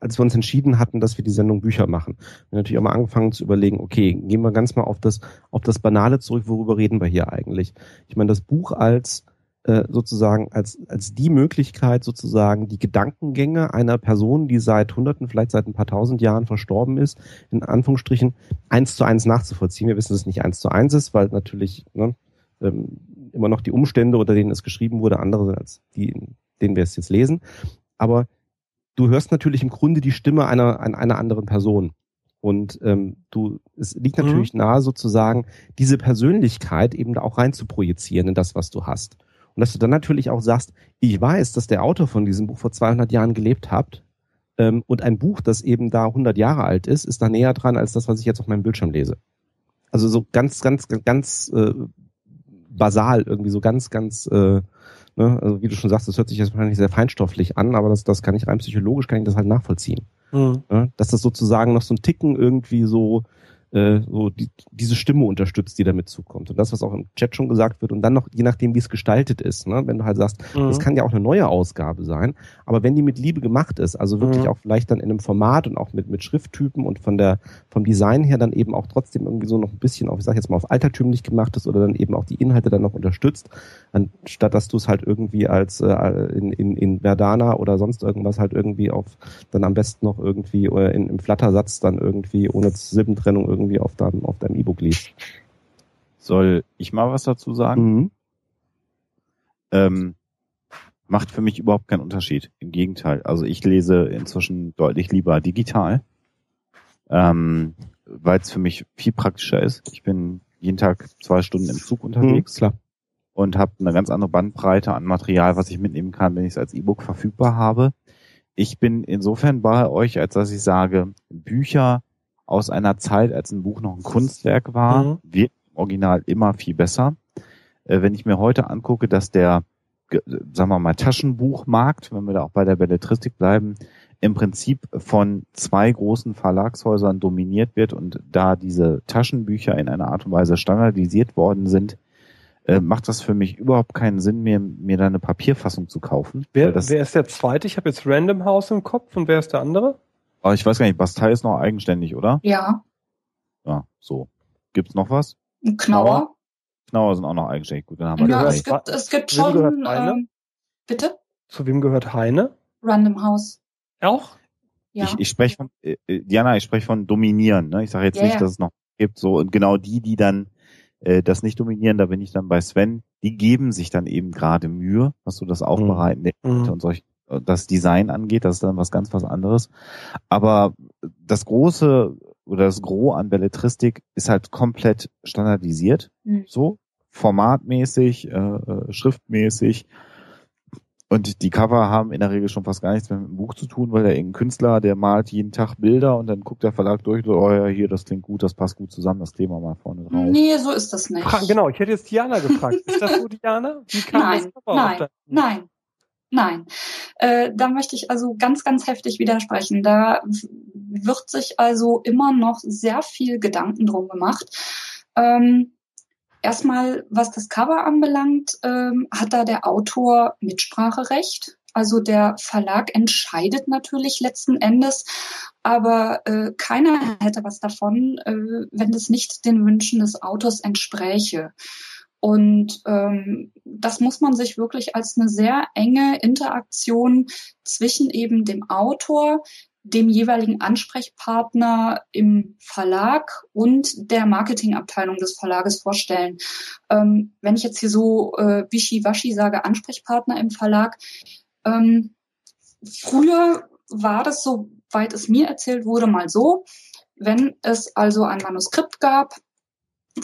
als 0.00 0.18
wir 0.18 0.22
uns 0.22 0.34
entschieden 0.34 0.78
hatten, 0.78 1.00
dass 1.00 1.16
wir 1.18 1.24
die 1.24 1.30
Sendung 1.30 1.60
Bücher 1.60 1.86
machen, 1.86 2.16
haben 2.18 2.46
wir 2.50 2.58
natürlich 2.58 2.78
auch 2.78 2.82
mal 2.82 2.92
angefangen 2.92 3.32
zu 3.32 3.44
überlegen, 3.44 3.80
okay, 3.80 4.12
gehen 4.14 4.42
wir 4.42 4.52
ganz 4.52 4.76
mal 4.76 4.84
auf 4.84 5.00
das, 5.00 5.20
auf 5.50 5.62
das 5.62 5.78
Banale 5.78 6.18
zurück, 6.18 6.44
worüber 6.46 6.76
reden 6.76 7.00
wir 7.00 7.08
hier 7.08 7.32
eigentlich? 7.32 7.74
Ich 8.08 8.16
meine, 8.16 8.28
das 8.28 8.40
Buch 8.40 8.72
als 8.72 9.24
äh, 9.64 9.84
sozusagen 9.88 10.50
als, 10.52 10.78
als 10.88 11.14
die 11.14 11.28
Möglichkeit, 11.30 12.02
sozusagen 12.02 12.68
die 12.68 12.78
Gedankengänge 12.78 13.74
einer 13.74 13.98
Person, 13.98 14.48
die 14.48 14.60
seit 14.60 14.96
Hunderten, 14.96 15.28
vielleicht 15.28 15.50
seit 15.50 15.66
ein 15.66 15.74
paar 15.74 15.86
tausend 15.86 16.22
Jahren 16.22 16.46
verstorben 16.46 16.96
ist, 16.96 17.18
in 17.50 17.62
Anführungsstrichen 17.62 18.34
eins 18.68 18.96
zu 18.96 19.04
eins 19.04 19.26
nachzuvollziehen. 19.26 19.88
Wir 19.88 19.96
wissen, 19.96 20.14
dass 20.14 20.20
es 20.20 20.26
nicht 20.26 20.42
eins 20.42 20.60
zu 20.60 20.70
eins 20.70 20.94
ist, 20.94 21.12
weil 21.12 21.28
natürlich 21.28 21.84
ne, 21.92 22.14
ähm, 22.62 22.98
immer 23.32 23.48
noch 23.48 23.60
die 23.60 23.72
Umstände, 23.72 24.16
unter 24.16 24.34
denen 24.34 24.50
es 24.50 24.62
geschrieben 24.62 25.00
wurde, 25.00 25.18
andere 25.18 25.44
sind 25.44 25.58
als 25.58 25.82
die, 25.94 26.14
denen 26.62 26.76
wir 26.76 26.82
es 26.82 26.96
jetzt 26.96 27.10
lesen. 27.10 27.40
Aber 27.98 28.26
du 28.98 29.08
hörst 29.08 29.30
natürlich 29.30 29.62
im 29.62 29.70
Grunde 29.70 30.00
die 30.00 30.10
Stimme 30.10 30.46
einer, 30.46 30.80
einer 30.80 31.18
anderen 31.18 31.46
Person. 31.46 31.92
Und 32.40 32.78
ähm, 32.82 33.24
du, 33.30 33.60
es 33.76 33.94
liegt 33.94 34.18
mhm. 34.18 34.26
natürlich 34.26 34.54
mhm. 34.54 34.58
nahe, 34.58 34.82
sozusagen, 34.82 35.46
diese 35.78 35.98
Persönlichkeit 35.98 36.94
eben 36.94 37.14
da 37.14 37.22
auch 37.22 37.38
rein 37.38 37.52
zu 37.52 37.66
projizieren 37.66 38.28
in 38.28 38.34
das, 38.34 38.54
was 38.54 38.70
du 38.70 38.86
hast. 38.86 39.16
Und 39.54 39.60
dass 39.60 39.72
du 39.72 39.78
dann 39.78 39.90
natürlich 39.90 40.30
auch 40.30 40.40
sagst, 40.40 40.72
ich 41.00 41.20
weiß, 41.20 41.52
dass 41.52 41.66
der 41.66 41.82
Autor 41.82 42.06
von 42.06 42.24
diesem 42.24 42.46
Buch 42.46 42.58
vor 42.58 42.72
200 42.72 43.10
Jahren 43.12 43.34
gelebt 43.34 43.70
hat. 43.70 44.04
Ähm, 44.56 44.82
und 44.86 45.02
ein 45.02 45.18
Buch, 45.18 45.40
das 45.40 45.62
eben 45.62 45.90
da 45.90 46.06
100 46.06 46.36
Jahre 46.36 46.64
alt 46.64 46.88
ist, 46.88 47.04
ist 47.04 47.22
da 47.22 47.28
näher 47.28 47.54
dran 47.54 47.76
als 47.76 47.92
das, 47.92 48.08
was 48.08 48.18
ich 48.20 48.26
jetzt 48.26 48.40
auf 48.40 48.48
meinem 48.48 48.62
Bildschirm 48.64 48.90
lese. 48.90 49.16
Also 49.90 50.08
so 50.08 50.26
ganz, 50.32 50.60
ganz, 50.60 50.86
ganz 50.88 51.50
äh, 51.54 51.72
basal, 52.78 53.22
irgendwie 53.22 53.50
so 53.50 53.60
ganz, 53.60 53.90
ganz, 53.90 54.26
äh, 54.26 54.62
ne, 55.16 55.38
also 55.42 55.60
wie 55.62 55.68
du 55.68 55.74
schon 55.74 55.90
sagst, 55.90 56.08
das 56.08 56.18
hört 56.18 56.28
sich 56.28 56.38
jetzt 56.38 56.52
wahrscheinlich 56.54 56.78
sehr 56.78 56.88
feinstofflich 56.88 57.58
an, 57.58 57.74
aber 57.74 57.88
das, 57.88 58.04
das 58.04 58.22
kann 58.22 58.34
ich 58.34 58.46
rein 58.46 58.58
psychologisch, 58.58 59.06
kann 59.06 59.18
ich 59.18 59.24
das 59.24 59.36
halt 59.36 59.46
nachvollziehen. 59.46 60.06
Mhm. 60.32 60.62
Ne? 60.70 60.92
Dass 60.96 61.08
das 61.08 61.20
sozusagen 61.20 61.74
noch 61.74 61.82
so 61.82 61.94
ein 61.94 62.02
Ticken 62.02 62.36
irgendwie 62.36 62.84
so 62.84 63.24
äh, 63.72 64.00
so 64.08 64.30
die, 64.30 64.50
diese 64.70 64.96
Stimme 64.96 65.26
unterstützt, 65.26 65.78
die 65.78 65.84
damit 65.84 66.08
zukommt. 66.08 66.50
Und 66.50 66.58
das, 66.58 66.72
was 66.72 66.82
auch 66.82 66.92
im 66.92 67.06
Chat 67.16 67.36
schon 67.36 67.48
gesagt 67.48 67.82
wird, 67.82 67.92
und 67.92 68.02
dann 68.02 68.14
noch, 68.14 68.28
je 68.32 68.42
nachdem, 68.42 68.74
wie 68.74 68.78
es 68.78 68.88
gestaltet 68.88 69.40
ist, 69.40 69.66
ne? 69.66 69.82
wenn 69.86 69.98
du 69.98 70.04
halt 70.04 70.16
sagst, 70.16 70.42
mhm. 70.54 70.68
das 70.68 70.78
kann 70.78 70.96
ja 70.96 71.04
auch 71.04 71.10
eine 71.10 71.20
neue 71.20 71.46
Ausgabe 71.48 72.04
sein, 72.04 72.34
aber 72.64 72.82
wenn 72.82 72.94
die 72.94 73.02
mit 73.02 73.18
Liebe 73.18 73.40
gemacht 73.40 73.78
ist, 73.78 73.96
also 73.96 74.20
wirklich 74.20 74.44
mhm. 74.44 74.48
auch 74.48 74.56
vielleicht 74.58 74.90
dann 74.90 75.00
in 75.00 75.10
einem 75.10 75.18
Format 75.18 75.66
und 75.66 75.76
auch 75.76 75.92
mit, 75.92 76.08
mit 76.08 76.24
Schrifttypen 76.24 76.86
und 76.86 76.98
von 76.98 77.18
der, 77.18 77.40
vom 77.68 77.84
Design 77.84 78.24
her 78.24 78.38
dann 78.38 78.52
eben 78.52 78.74
auch 78.74 78.86
trotzdem 78.86 79.24
irgendwie 79.26 79.46
so 79.46 79.58
noch 79.58 79.72
ein 79.72 79.78
bisschen 79.78 80.08
auf, 80.08 80.18
ich 80.18 80.24
sag 80.24 80.36
jetzt 80.36 80.48
mal, 80.48 80.56
auf 80.56 80.70
altertümlich 80.70 81.22
gemacht 81.22 81.56
ist 81.56 81.66
oder 81.66 81.80
dann 81.80 81.94
eben 81.94 82.14
auch 82.14 82.24
die 82.24 82.36
Inhalte 82.36 82.70
dann 82.70 82.82
noch 82.82 82.94
unterstützt, 82.94 83.50
anstatt 83.92 84.54
dass 84.54 84.68
du 84.68 84.78
es 84.78 84.88
halt 84.88 85.02
irgendwie 85.04 85.46
als 85.46 85.80
äh, 85.82 85.94
in, 86.34 86.52
in, 86.52 86.76
in 86.76 87.00
Verdana 87.00 87.56
oder 87.56 87.76
sonst 87.76 88.02
irgendwas 88.02 88.38
halt 88.38 88.54
irgendwie 88.54 88.90
auf, 88.90 89.18
dann 89.50 89.64
am 89.64 89.74
besten 89.74 90.06
noch 90.06 90.18
irgendwie 90.18 90.70
oder 90.70 90.94
in, 90.94 91.08
im 91.08 91.18
Flattersatz 91.18 91.80
dann 91.80 91.98
irgendwie 91.98 92.48
ohne 92.48 92.70
Silbentrennung 92.70 93.46
irgendwie 93.48 93.57
auf 93.80 93.94
deinem 93.96 94.24
auf 94.24 94.38
deinem 94.38 94.56
E-Book 94.56 94.80
liest. 94.80 95.12
Soll 96.18 96.64
ich 96.76 96.92
mal 96.92 97.10
was 97.10 97.22
dazu 97.22 97.54
sagen? 97.54 97.94
Mhm. 97.94 98.10
Ähm, 99.70 100.14
macht 101.06 101.30
für 101.30 101.40
mich 101.40 101.58
überhaupt 101.58 101.88
keinen 101.88 102.00
Unterschied. 102.00 102.50
Im 102.58 102.70
Gegenteil. 102.70 103.22
Also 103.22 103.44
ich 103.44 103.64
lese 103.64 104.04
inzwischen 104.04 104.76
deutlich 104.76 105.10
lieber 105.10 105.40
digital, 105.40 106.02
ähm, 107.10 107.74
weil 108.04 108.40
es 108.40 108.50
für 108.50 108.58
mich 108.58 108.84
viel 108.96 109.12
praktischer 109.12 109.62
ist. 109.62 109.82
Ich 109.92 110.02
bin 110.02 110.40
jeden 110.60 110.76
Tag 110.76 111.08
zwei 111.22 111.42
Stunden 111.42 111.68
im 111.68 111.76
Zug 111.76 112.04
unterwegs. 112.04 112.56
Mhm, 112.56 112.58
klar. 112.58 112.72
Und 113.32 113.56
habe 113.56 113.72
eine 113.78 113.92
ganz 113.92 114.10
andere 114.10 114.28
Bandbreite 114.28 114.94
an 114.94 115.04
Material, 115.04 115.56
was 115.56 115.70
ich 115.70 115.78
mitnehmen 115.78 116.10
kann, 116.10 116.34
wenn 116.34 116.44
ich 116.44 116.52
es 116.52 116.58
als 116.58 116.74
E-Book 116.74 117.02
verfügbar 117.02 117.54
habe. 117.54 117.92
Ich 118.54 118.80
bin 118.80 119.04
insofern 119.04 119.62
bei 119.62 119.88
euch, 119.88 120.18
als 120.18 120.34
dass 120.34 120.50
ich 120.50 120.60
sage, 120.60 121.14
Bücher 121.30 122.02
aus 122.48 122.70
einer 122.70 122.96
Zeit, 122.96 123.32
als 123.32 123.52
ein 123.52 123.62
Buch 123.62 123.82
noch 123.82 123.94
ein 123.94 124.02
Kunstwerk 124.02 124.72
war, 124.72 125.04
mhm. 125.04 125.18
wird 125.22 125.52
im 125.70 125.76
Original 125.76 126.22
immer 126.24 126.54
viel 126.54 126.74
besser. 126.74 127.14
Äh, 127.84 128.00
wenn 128.00 128.14
ich 128.14 128.24
mir 128.24 128.38
heute 128.38 128.70
angucke, 128.70 129.06
dass 129.06 129.30
der, 129.30 129.64
sagen 130.10 130.70
wir 130.70 130.78
mal, 130.78 130.94
Taschenbuchmarkt, 130.94 132.10
wenn 132.10 132.24
wir 132.24 132.32
da 132.32 132.42
auch 132.42 132.50
bei 132.50 132.64
der 132.64 132.76
Belletristik 132.76 133.36
bleiben, 133.36 133.74
im 134.20 134.32
Prinzip 134.32 134.80
von 134.96 135.44
zwei 135.52 135.92
großen 135.92 136.34
Verlagshäusern 136.34 137.20
dominiert 137.20 137.76
wird 137.76 137.92
und 137.92 138.18
da 138.32 138.56
diese 138.56 139.02
Taschenbücher 139.06 139.76
in 139.76 139.88
einer 139.88 140.08
Art 140.08 140.24
und 140.24 140.32
Weise 140.32 140.56
standardisiert 140.56 141.36
worden 141.36 141.66
sind, 141.66 141.98
äh, 142.64 142.80
macht 142.80 143.08
das 143.08 143.20
für 143.20 143.34
mich 143.34 143.58
überhaupt 143.58 143.92
keinen 143.92 144.20
Sinn 144.20 144.42
mehr, 144.42 144.58
mir 144.58 144.96
da 144.96 145.06
eine 145.06 145.18
Papierfassung 145.18 145.88
zu 145.88 146.00
kaufen. 146.00 146.46
Wer, 146.54 146.74
wer 146.74 147.02
ist 147.02 147.14
der 147.14 147.26
zweite? 147.26 147.66
Ich 147.66 147.76
habe 147.76 147.90
jetzt 147.90 148.06
Random 148.06 148.46
House 148.46 148.70
im 148.70 148.82
Kopf 148.82 149.16
und 149.16 149.28
wer 149.28 149.38
ist 149.38 149.52
der 149.52 149.60
andere? 149.60 149.98
Aber 150.40 150.54
ich 150.54 150.64
weiß 150.64 150.78
gar 150.78 150.86
nicht, 150.86 150.98
Bastei 150.98 151.32
ist 151.32 151.44
noch 151.44 151.58
eigenständig, 151.58 152.14
oder? 152.14 152.40
Ja. 152.42 152.84
Ja, 153.64 153.86
so. 154.00 154.28
Gibt's 154.72 154.94
noch 154.94 155.10
was? 155.10 155.36
Ein 155.64 155.76
Knauer. 155.76 156.36
Knauer 156.88 157.16
sind 157.16 157.24
auch 157.24 157.34
noch 157.34 157.48
eigenständig. 157.48 157.86
Gut, 157.86 158.00
dann 158.00 158.08
haben 158.08 158.20
wir 158.20 158.28
Ja, 158.28 158.46
es 158.46 158.64
gibt, 158.64 158.88
es 158.88 159.10
gibt 159.10 159.30
schon, 159.32 159.84
ähm, 159.86 160.28
bitte? 160.86 161.18
Zu 161.48 161.66
wem 161.66 161.80
gehört 161.80 162.12
Heine? 162.14 162.56
Random 162.82 163.22
House. 163.22 163.60
Auch? 164.00 164.36
Ja. 164.92 165.04
Ich, 165.04 165.18
ich 165.18 165.28
spreche 165.28 165.56
von, 165.56 165.70
äh, 165.82 165.96
äh, 166.06 166.20
Diana, 166.22 166.56
ich 166.56 166.64
spreche 166.64 166.86
von 166.86 167.06
dominieren. 167.06 167.68
Ne? 167.68 167.84
Ich 167.84 167.90
sage 167.90 168.06
jetzt 168.06 168.16
yeah. 168.16 168.26
nicht, 168.26 168.40
dass 168.40 168.52
es 168.52 168.58
noch 168.58 168.70
gibt. 168.96 169.18
So 169.18 169.36
und 169.36 169.52
genau 169.52 169.76
die, 169.76 170.00
die 170.00 170.16
dann 170.16 170.48
äh, 171.00 171.22
das 171.22 171.42
nicht 171.42 171.60
dominieren, 171.60 171.98
da 171.98 172.06
bin 172.06 172.20
ich 172.20 172.32
dann 172.32 172.48
bei 172.48 172.60
Sven. 172.60 173.02
Die 173.22 173.36
geben 173.36 173.72
sich 173.72 173.90
dann 173.90 174.06
eben 174.06 174.32
gerade 174.32 174.68
Mühe, 174.68 175.14
was 175.24 175.36
so 175.36 175.46
das 175.46 175.62
Aufbereiten 175.62 176.20
mhm. 176.20 176.24
der 176.24 176.32
mhm. 176.42 176.68
und 176.70 176.82
solche 176.82 177.02
das 177.42 177.66
Design 177.66 178.10
angeht, 178.10 178.44
das 178.44 178.56
ist 178.56 178.62
dann 178.62 178.76
was 178.76 178.90
ganz 178.90 179.12
was 179.12 179.24
anderes. 179.24 179.70
Aber 180.28 180.74
das 181.20 181.44
große 181.44 182.16
oder 182.44 182.64
das 182.64 182.80
Gros 182.82 183.16
an 183.16 183.28
Belletristik 183.28 184.02
ist 184.14 184.28
halt 184.28 184.50
komplett 184.50 185.10
standardisiert, 185.22 186.10
mhm. 186.24 186.44
so 186.46 186.78
formatmäßig, 187.10 188.28
äh, 188.28 188.30
äh, 188.30 188.92
schriftmäßig. 188.92 189.86
Und 191.10 191.40
die 191.40 191.48
Cover 191.48 191.88
haben 191.88 192.12
in 192.12 192.20
der 192.20 192.30
Regel 192.30 192.50
schon 192.50 192.64
fast 192.64 192.82
gar 192.82 192.92
nichts 192.92 193.08
mehr 193.08 193.18
mit 193.18 193.30
dem 193.30 193.36
Buch 193.36 193.54
zu 193.54 193.66
tun, 193.66 193.92
weil 193.92 194.02
der 194.02 194.14
irgendein 194.14 194.38
Künstler, 194.38 194.80
der 194.82 194.94
malt 194.94 195.32
jeden 195.32 195.52
Tag 195.52 195.76
Bilder 195.78 196.18
und 196.18 196.26
dann 196.26 196.40
guckt 196.40 196.62
der 196.62 196.72
Verlag 196.72 197.02
durch, 197.02 197.24
so, 197.24 197.32
oh 197.32 197.50
ja, 197.50 197.66
hier, 197.66 197.88
das 197.88 198.04
klingt 198.04 198.22
gut, 198.22 198.42
das 198.42 198.52
passt 198.52 198.76
gut 198.76 198.92
zusammen, 198.92 199.20
das 199.20 199.32
Thema 199.32 199.58
mal 199.58 199.74
vorne 199.74 200.04
drauf. 200.04 200.26
Nee, 200.26 200.58
so 200.58 200.70
ist 200.70 200.92
das 200.92 201.08
nicht. 201.08 201.26
Genau, 201.48 201.70
ich 201.70 201.78
hätte 201.78 201.92
jetzt 201.92 202.10
Diana 202.10 202.38
gefragt. 202.40 202.76
ist 202.84 203.00
das 203.00 203.16
so, 203.16 203.26
Diana? 203.26 203.82
Wie 203.88 204.02
kam 204.02 204.20
nein, 204.20 204.44
das 204.44 204.52
Cover 204.52 204.76
nein, 204.76 205.06
nein. 205.26 205.62
Nein, 206.30 206.66
äh, 207.16 207.50
da 207.54 207.68
möchte 207.68 207.96
ich 207.96 208.10
also 208.10 208.34
ganz, 208.38 208.62
ganz 208.62 208.86
heftig 208.86 209.18
widersprechen. 209.18 209.82
Da 209.82 210.20
wird 210.24 211.30
sich 211.30 211.58
also 211.58 212.00
immer 212.04 212.32
noch 212.32 212.58
sehr 212.62 213.02
viel 213.02 213.38
Gedanken 213.38 213.86
drum 213.86 214.08
gemacht. 214.08 214.46
Ähm, 215.16 215.72
erstmal, 216.42 217.06
was 217.08 217.30
das 217.30 217.48
Cover 217.48 217.84
anbelangt, 217.84 218.58
ähm, 218.62 219.08
hat 219.10 219.32
da 219.32 219.44
der 219.44 219.66
Autor 219.66 220.36
Mitspracherecht. 220.40 221.56
Also 221.72 222.00
der 222.00 222.34
Verlag 222.40 222.94
entscheidet 222.94 223.68
natürlich 223.68 224.20
letzten 224.20 224.56
Endes, 224.56 225.04
aber 225.62 226.22
äh, 226.24 226.52
keiner 226.56 227.18
hätte 227.22 227.44
was 227.44 227.60
davon, 227.60 228.18
äh, 228.24 228.66
wenn 228.72 228.92
es 228.92 229.08
nicht 229.08 229.44
den 229.44 229.64
Wünschen 229.64 230.00
des 230.00 230.20
Autors 230.20 230.60
entspräche. 230.60 231.52
Und 232.20 232.80
ähm, 232.86 233.52
das 233.64 234.00
muss 234.00 234.20
man 234.20 234.34
sich 234.34 234.58
wirklich 234.58 234.96
als 234.96 235.16
eine 235.16 235.28
sehr 235.28 235.66
enge 235.74 236.18
Interaktion 236.20 237.26
zwischen 237.64 238.10
eben 238.10 238.44
dem 238.44 238.68
Autor, 238.68 239.42
dem 239.84 240.08
jeweiligen 240.08 240.60
Ansprechpartner 240.60 242.02
im 242.12 242.56
Verlag 242.60 243.44
und 243.52 244.10
der 244.10 244.26
Marketingabteilung 244.26 245.16
des 245.16 245.38
Verlages 245.38 245.80
vorstellen. 245.80 246.38
Ähm, 246.90 247.34
wenn 247.40 247.56
ich 247.56 247.62
jetzt 247.62 247.78
hier 247.78 247.90
so 247.90 248.32
äh, 248.36 248.66
wischiwaschi 248.70 249.32
sage, 249.32 249.64
Ansprechpartner 249.64 250.38
im 250.40 250.50
Verlag, 250.50 250.98
ähm, 251.64 252.14
früher 252.84 253.68
war 253.88 254.24
das, 254.24 254.42
soweit 254.42 255.12
es 255.12 255.28
mir 255.28 255.46
erzählt 255.46 255.86
wurde, 255.86 256.06
mal 256.06 256.28
so, 256.28 256.64
wenn 257.16 257.56
es 257.62 257.96
also 257.96 258.24
ein 258.24 258.42
Manuskript 258.42 259.00
gab, 259.00 259.34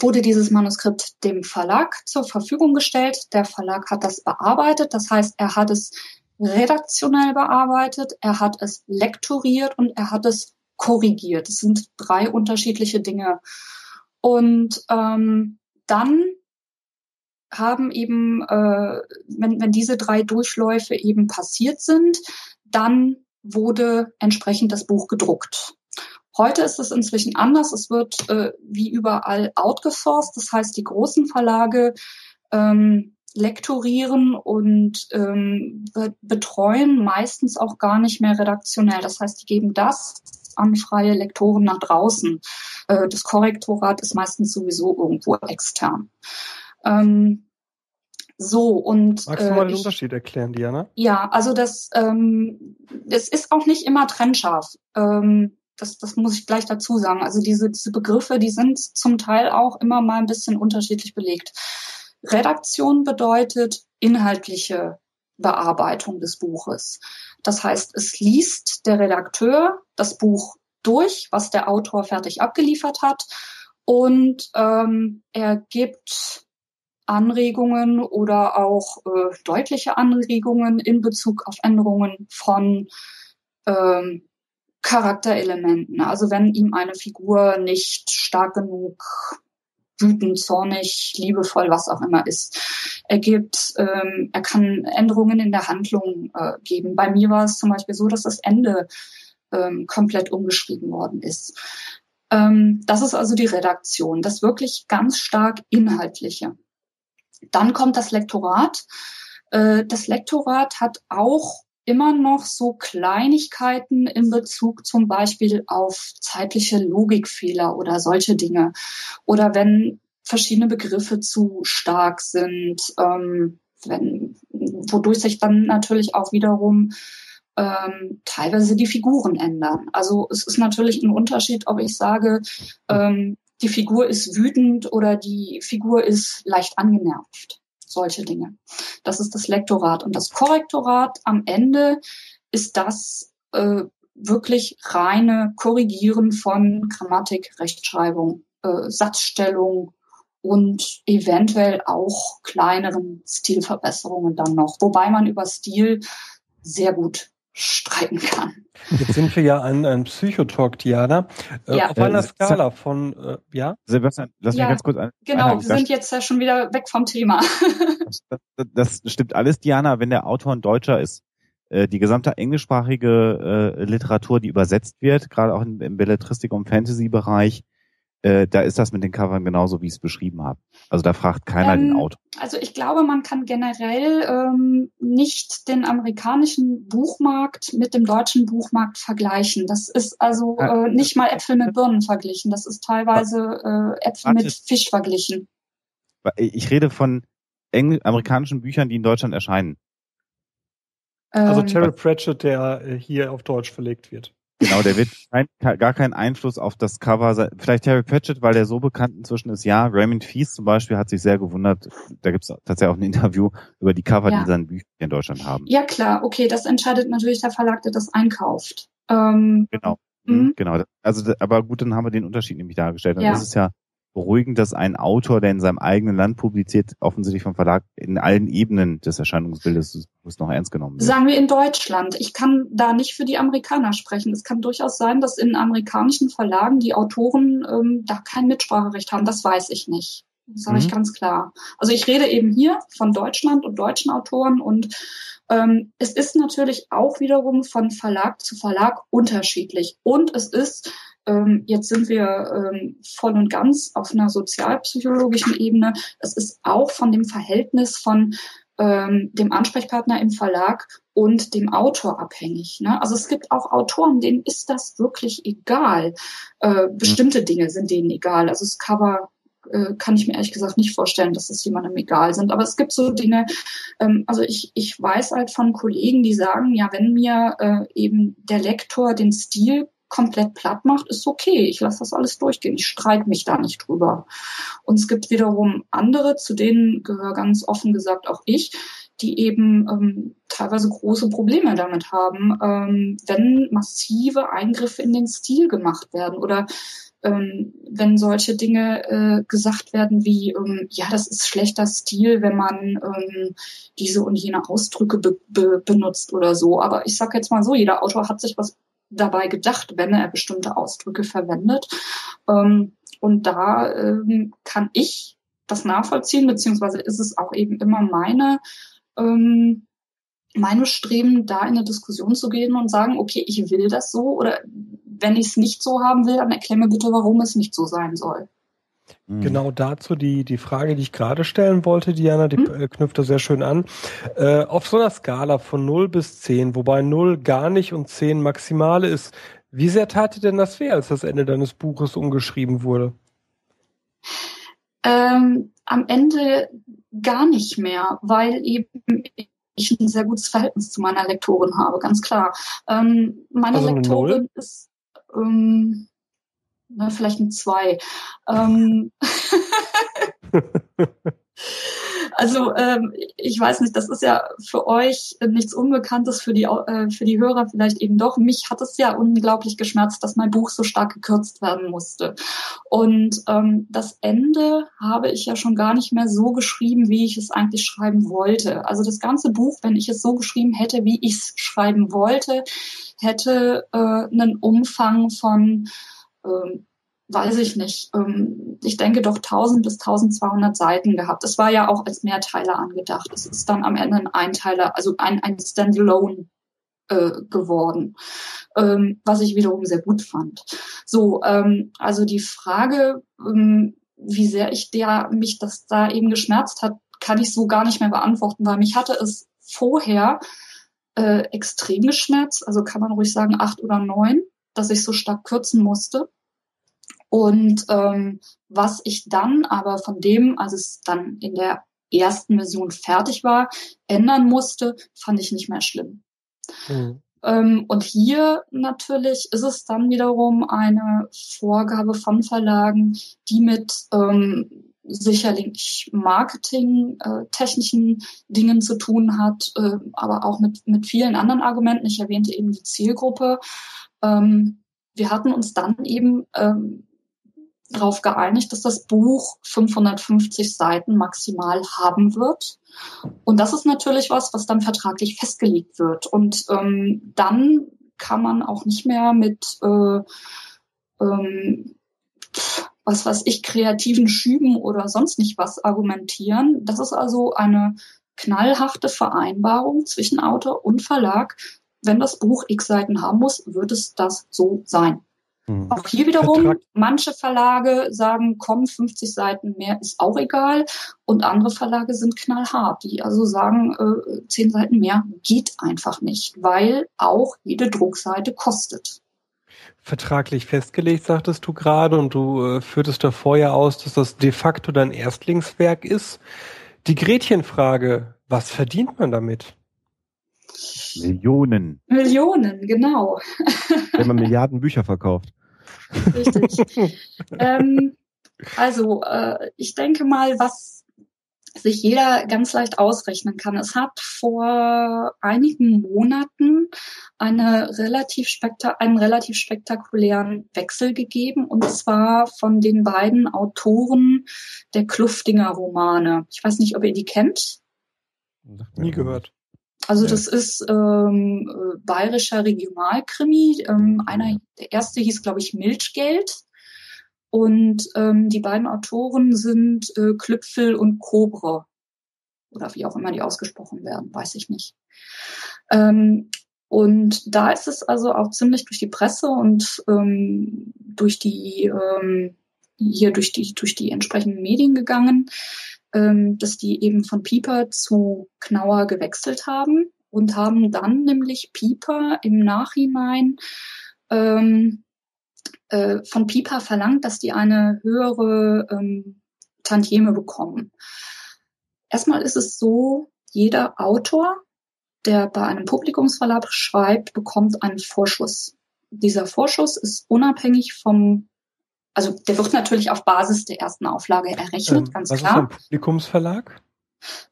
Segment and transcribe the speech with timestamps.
[0.01, 3.33] wurde dieses Manuskript dem Verlag zur Verfügung gestellt.
[3.33, 5.91] Der Verlag hat das bearbeitet, das heißt, er hat es
[6.39, 11.47] redaktionell bearbeitet, er hat es lektoriert und er hat es korrigiert.
[11.47, 13.39] Das sind drei unterschiedliche Dinge.
[14.21, 16.23] Und ähm, dann
[17.53, 22.19] haben eben, äh, wenn, wenn diese drei Durchläufe eben passiert sind,
[22.65, 25.75] dann wurde entsprechend das Buch gedruckt.
[26.37, 27.71] Heute ist es inzwischen anders.
[27.71, 30.35] Es wird äh, wie überall outgesourced.
[30.35, 31.93] Das heißt, die großen Verlage
[32.51, 39.01] ähm, lektorieren und ähm, be betreuen meistens auch gar nicht mehr redaktionell.
[39.01, 40.21] Das heißt, die geben das
[40.55, 42.39] an freie Lektoren nach draußen.
[42.87, 46.09] Äh, das Korrektorat ist meistens sowieso irgendwo extern.
[46.83, 47.49] Ähm,
[48.37, 50.89] so und magst du mal äh, den Unterschied erklären, Diana?
[50.95, 52.77] Ja, also das ähm,
[53.09, 54.73] es ist auch nicht immer trennscharf.
[54.95, 57.21] Ähm, das, das muss ich gleich dazu sagen.
[57.21, 61.53] Also diese, diese Begriffe, die sind zum Teil auch immer mal ein bisschen unterschiedlich belegt.
[62.23, 64.99] Redaktion bedeutet inhaltliche
[65.37, 66.99] Bearbeitung des Buches.
[67.43, 73.25] Das heißt, es liest der Redakteur das Buch durch, was der Autor fertig abgeliefert hat,
[73.85, 76.45] und ähm, er gibt
[77.05, 82.87] Anregungen oder auch äh, deutliche Anregungen in Bezug auf Änderungen von
[83.67, 84.27] ähm,
[84.85, 85.99] Charakterelementen.
[85.99, 89.03] Also wenn ihm eine Figur nicht stark genug
[89.99, 93.03] wütend, zornig, liebevoll, was auch immer ist.
[93.07, 96.95] Er gibt, ähm, er kann Änderungen in der Handlung äh, geben.
[96.95, 98.87] Bei mir war es zum Beispiel so, dass das Ende
[99.51, 101.57] ähm, komplett umgeschrieben worden ist.
[102.29, 106.55] Ähm, das ist also die Redaktion, das wirklich ganz stark inhaltliche.
[107.49, 108.85] Dann kommt das Lektorat.
[109.49, 116.79] Äh, das Lektorat hat auch immer noch so Kleinigkeiten in Bezug zum Beispiel auf zeitliche
[116.79, 118.73] Logikfehler oder solche Dinge.
[119.25, 126.91] Oder wenn verschiedene Begriffe zu stark sind, ähm, wenn, wodurch sich dann natürlich auch wiederum
[127.55, 129.87] ähm, teilweise die Figuren ändern.
[129.93, 132.41] Also es ist natürlich ein Unterschied, ob ich sage,
[132.89, 137.61] ähm, die Figur ist wütend oder die Figur ist leicht angenervt
[137.95, 138.55] solche Dinge.
[139.03, 140.03] Das ist das Lektorat.
[140.03, 141.99] Und das Korrektorat am Ende
[142.51, 149.93] ist das äh, wirklich reine Korrigieren von Grammatik, Rechtschreibung, äh, Satzstellung
[150.41, 154.77] und eventuell auch kleineren Stilverbesserungen dann noch.
[154.79, 156.01] Wobei man über Stil
[156.61, 158.53] sehr gut streiten kann.
[158.91, 161.27] Jetzt sind wir ja an einem Psychotalk, Diana.
[161.67, 161.89] Äh, ja.
[161.89, 163.75] Auf einer Skala von, äh, ja?
[163.85, 165.11] Sebastian, lass ja, mich ganz kurz ein.
[165.25, 167.39] Genau, wir sind jetzt ja schon wieder weg vom Thema.
[168.73, 171.23] das, das, stimmt alles, Diana, wenn der Autor ein Deutscher ist.
[171.69, 176.67] Äh, die gesamte englischsprachige äh, Literatur, die übersetzt wird, gerade auch im, im Belletristik- und
[176.67, 177.63] Fantasy-Bereich,
[178.25, 180.59] äh, da ist das mit den Covern genauso, wie ich es beschrieben habe.
[180.89, 182.19] Also da fragt keiner ähm, den Autor.
[182.39, 188.97] Also ich glaube, man kann generell ähm, nicht den amerikanischen Buchmarkt mit dem deutschen Buchmarkt
[188.97, 189.67] vergleichen.
[189.67, 192.49] Das ist also äh, nicht mal Äpfel mit Birnen verglichen.
[192.49, 194.43] Das ist teilweise äh, Äpfel Warte.
[194.45, 195.47] mit Fisch verglichen.
[196.35, 197.27] Ich rede von
[197.71, 199.77] Engl amerikanischen Büchern, die in Deutschland erscheinen.
[201.29, 204.33] Also ähm, Terry Pratchett, der äh, hier auf Deutsch verlegt wird.
[204.59, 207.49] Genau, der wird kein, gar keinen Einfluss auf das Cover sein.
[207.57, 209.65] Vielleicht Harry Patchett, weil der so bekannt inzwischen ist.
[209.65, 211.89] Ja, Raymond Fies zum Beispiel hat sich sehr gewundert.
[212.21, 213.49] Da gibt es tatsächlich auch ein Interview
[213.81, 214.41] über die Cover, ja.
[214.41, 215.65] die seine Bücher in Deutschland haben.
[215.67, 216.23] Ja, klar.
[216.23, 218.87] Okay, das entscheidet natürlich der Verlag, der das einkauft.
[219.09, 219.97] Ähm, genau.
[220.23, 220.53] Mhm.
[220.55, 220.81] Genau.
[221.01, 223.17] Also, aber gut, dann haben wir den Unterschied nämlich dargestellt.
[223.17, 223.31] Und ja.
[223.31, 223.71] das ist ja
[224.15, 228.47] beruhigend, dass ein Autor, der in seinem eigenen Land publiziert, offensichtlich vom Verlag in allen
[228.47, 231.03] Ebenen des Erscheinungsbildes muss noch ernst genommen wird.
[231.03, 232.15] Sagen wir in Deutschland.
[232.19, 234.31] Ich kann da nicht für die Amerikaner sprechen.
[234.31, 239.25] Es kann durchaus sein, dass in amerikanischen Verlagen die Autoren ähm, da kein Mitspracherecht haben.
[239.25, 240.23] Das weiß ich nicht.
[240.47, 240.85] Das sage mhm.
[240.85, 241.53] ich ganz klar.
[241.77, 244.95] Also ich rede eben hier von Deutschland und deutschen Autoren und
[245.49, 249.97] ähm, es ist natürlich auch wiederum von Verlag zu Verlag unterschiedlich.
[250.03, 250.91] Und es ist
[251.25, 255.93] ähm, jetzt sind wir ähm, voll und ganz auf einer sozialpsychologischen Ebene.
[256.19, 258.35] Es ist auch von dem Verhältnis von
[258.77, 262.79] ähm, dem Ansprechpartner im Verlag und dem Autor abhängig.
[262.81, 263.01] Ne?
[263.01, 266.13] Also es gibt auch Autoren, denen ist das wirklich egal.
[266.59, 268.49] Äh, bestimmte Dinge sind denen egal.
[268.49, 269.29] Also das Cover
[269.71, 272.51] äh, kann ich mir ehrlich gesagt nicht vorstellen, dass es jemandem egal sind.
[272.51, 273.45] Aber es gibt so Dinge,
[273.99, 278.35] ähm, also ich, ich weiß halt von Kollegen, die sagen, ja, wenn mir äh, eben
[278.43, 281.65] der Lektor den Stil komplett platt macht, ist okay.
[281.65, 282.75] Ich lasse das alles durchgehen.
[282.75, 284.27] Ich streite mich da nicht drüber.
[284.83, 288.71] Und es gibt wiederum andere, zu denen gehöre ganz offen gesagt auch ich,
[289.21, 295.67] die eben ähm, teilweise große Probleme damit haben, ähm, wenn massive Eingriffe in den Stil
[295.67, 296.65] gemacht werden oder
[297.23, 302.55] ähm, wenn solche Dinge äh, gesagt werden wie, ähm, ja, das ist schlechter Stil, wenn
[302.55, 303.55] man ähm,
[303.97, 306.81] diese und jene Ausdrücke be be benutzt oder so.
[306.81, 308.77] Aber ich sage jetzt mal so, jeder Autor hat sich was
[309.09, 311.87] dabei gedacht, wenn er bestimmte Ausdrücke verwendet.
[312.49, 315.37] Ähm, und da ähm, kann ich
[315.67, 318.59] das nachvollziehen, beziehungsweise ist es auch eben immer meine,
[319.17, 319.87] ähm,
[320.55, 324.37] meine Streben, da in eine Diskussion zu gehen und sagen, okay, ich will das so
[324.37, 324.59] oder
[325.05, 327.85] wenn ich es nicht so haben will, dann erkläre mir bitte, warum es nicht so
[327.85, 328.47] sein soll.
[329.27, 329.41] Mhm.
[329.41, 332.89] Genau dazu die, die Frage, die ich gerade stellen wollte, Diana, die mhm.
[332.89, 333.85] knüpft da sehr schön an.
[334.35, 338.41] Äh, auf so einer Skala von 0 bis 10, wobei 0 gar nicht und 10
[338.41, 339.33] maximale ist,
[339.71, 343.13] wie sehr tat dir denn das weh, als das Ende deines Buches umgeschrieben wurde?
[345.03, 346.69] Ähm, am Ende
[347.21, 348.87] gar nicht mehr, weil eben
[349.75, 352.53] ich ein sehr gutes Verhältnis zu meiner Lektorin habe, ganz klar.
[352.87, 354.89] Ähm, meine also Lektorin ist
[355.35, 356.07] ähm,
[356.89, 357.97] na, vielleicht ein zwei.
[358.47, 359.11] Ähm,
[362.37, 367.09] Also ähm, ich weiß nicht, das ist ja für euch nichts Unbekanntes, für die, äh,
[367.09, 368.37] für die Hörer vielleicht eben doch.
[368.37, 372.35] Mich hat es ja unglaublich geschmerzt, dass mein Buch so stark gekürzt werden musste.
[372.89, 377.37] Und ähm, das Ende habe ich ja schon gar nicht mehr so geschrieben, wie ich
[377.37, 378.85] es eigentlich schreiben wollte.
[378.85, 382.65] Also das ganze Buch, wenn ich es so geschrieben hätte, wie ich es schreiben wollte,
[383.21, 385.87] hätte äh, einen Umfang von
[386.45, 386.85] ähm,
[387.27, 391.43] weiß ich nicht, ähm, ich denke doch 1000 bis 1200 Seiten gehabt.
[391.43, 393.31] Es war ja auch als Mehrteiler angedacht.
[393.33, 396.47] Es ist dann am Ende ein Einteiler, also ein, ein Standalone
[397.07, 398.15] äh, geworden,
[398.75, 400.63] ähm, was ich wiederum sehr gut fand.
[401.05, 406.81] So, ähm, also die Frage, ähm, wie sehr ich der mich das da eben geschmerzt
[406.81, 410.39] hat, kann ich so gar nicht mehr beantworten, weil mich hatte es vorher
[411.15, 414.41] äh, extrem geschmerzt, also kann man ruhig sagen acht oder neun,
[414.75, 416.29] dass ich so stark kürzen musste.
[417.29, 418.39] Und ähm,
[418.69, 421.83] was ich dann aber von dem, als es dann in der
[422.13, 423.69] ersten Version fertig war,
[424.07, 426.23] ändern musste, fand ich nicht mehr schlimm.
[426.87, 427.21] Mhm.
[427.43, 431.27] Ähm, und hier natürlich ist es dann wiederum eine
[431.59, 433.17] Vorgabe von Verlagen,
[433.49, 440.81] die mit ähm, sicherlich Marketing, äh, technischen Dingen zu tun hat, äh, aber auch mit,
[440.87, 442.07] mit vielen anderen Argumenten.
[442.07, 443.59] Ich erwähnte eben die Zielgruppe.
[444.21, 444.83] Ähm,
[445.15, 447.07] wir hatten uns dann eben ähm,
[447.89, 452.79] darauf geeinigt, dass das Buch 550 Seiten maximal haben wird.
[453.43, 456.25] Und das ist natürlich was, was dann vertraglich festgelegt wird.
[456.25, 457.87] Und ähm, dann
[458.17, 460.19] kann man auch nicht mehr mit äh,
[461.21, 461.95] ähm,
[463.05, 466.83] was weiß ich, kreativen Schüben oder sonst nicht was argumentieren.
[466.83, 467.95] Das ist also eine
[468.35, 471.55] knallharte Vereinbarung zwischen Autor und Verlag.
[472.05, 475.21] Wenn das Buch x Seiten haben muss, wird es das so sein.
[475.67, 475.91] Mhm.
[475.91, 476.81] Auch hier wiederum, Vertrag.
[476.93, 480.85] manche Verlage sagen, komm, 50 Seiten mehr ist auch egal.
[481.25, 486.61] Und andere Verlage sind knallhart, die also sagen, äh, 10 Seiten mehr geht einfach nicht,
[486.61, 489.21] weil auch jede Druckseite kostet.
[490.01, 494.51] Vertraglich festgelegt, sagtest du gerade, und du äh, führtest da vorher aus, dass das de
[494.51, 496.39] facto dein Erstlingswerk ist.
[497.07, 499.75] Die Gretchenfrage, was verdient man damit?
[501.21, 502.01] Millionen.
[502.07, 503.39] Millionen, genau.
[504.13, 505.53] Wenn man Milliarden Bücher verkauft.
[506.33, 507.19] Richtig.
[507.59, 508.15] ähm,
[508.77, 510.95] also, äh, ich denke mal, was
[511.77, 513.75] sich jeder ganz leicht ausrechnen kann.
[513.75, 516.87] Es hat vor einigen Monaten
[517.37, 518.49] eine relativ
[518.99, 524.45] einen relativ spektakulären Wechsel gegeben, und zwar von den beiden Autoren
[524.93, 526.45] der Kluftinger Romane.
[526.49, 527.79] Ich weiß nicht, ob ihr die kennt.
[528.95, 529.51] Nie gehört.
[530.07, 533.85] Also das ist ähm, äh, bayerischer Regionalkrimi.
[533.87, 536.55] Ähm, einer, der erste hieß, glaube ich, Milchgeld.
[537.49, 541.85] Und ähm, die beiden Autoren sind äh, Klüpfel und Kobre.
[542.71, 544.93] Oder wie auch immer die ausgesprochen werden, weiß ich nicht.
[545.89, 546.49] Ähm,
[546.87, 552.55] und da ist es also auch ziemlich durch die Presse und ähm, durch die ähm,
[552.97, 555.49] hier durch die durch die entsprechenden Medien gegangen,
[556.15, 562.39] ähm, dass die eben von Pieper zu Knauer gewechselt haben und haben dann nämlich Pieper
[562.41, 563.57] im Nachhinein
[564.31, 565.03] ähm,
[565.89, 569.41] äh, von Pieper verlangt, dass die eine höhere ähm,
[569.83, 570.91] Tantieme bekommen.
[572.09, 574.55] Erstmal ist es so, jeder Autor,
[575.25, 578.77] der bei einem Publikumsverlag schreibt, bekommt einen Vorschuss.
[579.09, 581.49] Dieser Vorschuss ist unabhängig vom
[582.15, 585.55] also der wird natürlich auf Basis der ersten Auflage errechnet, ähm, ganz was klar.
[585.55, 586.81] Was ist ein Publikumsverlag?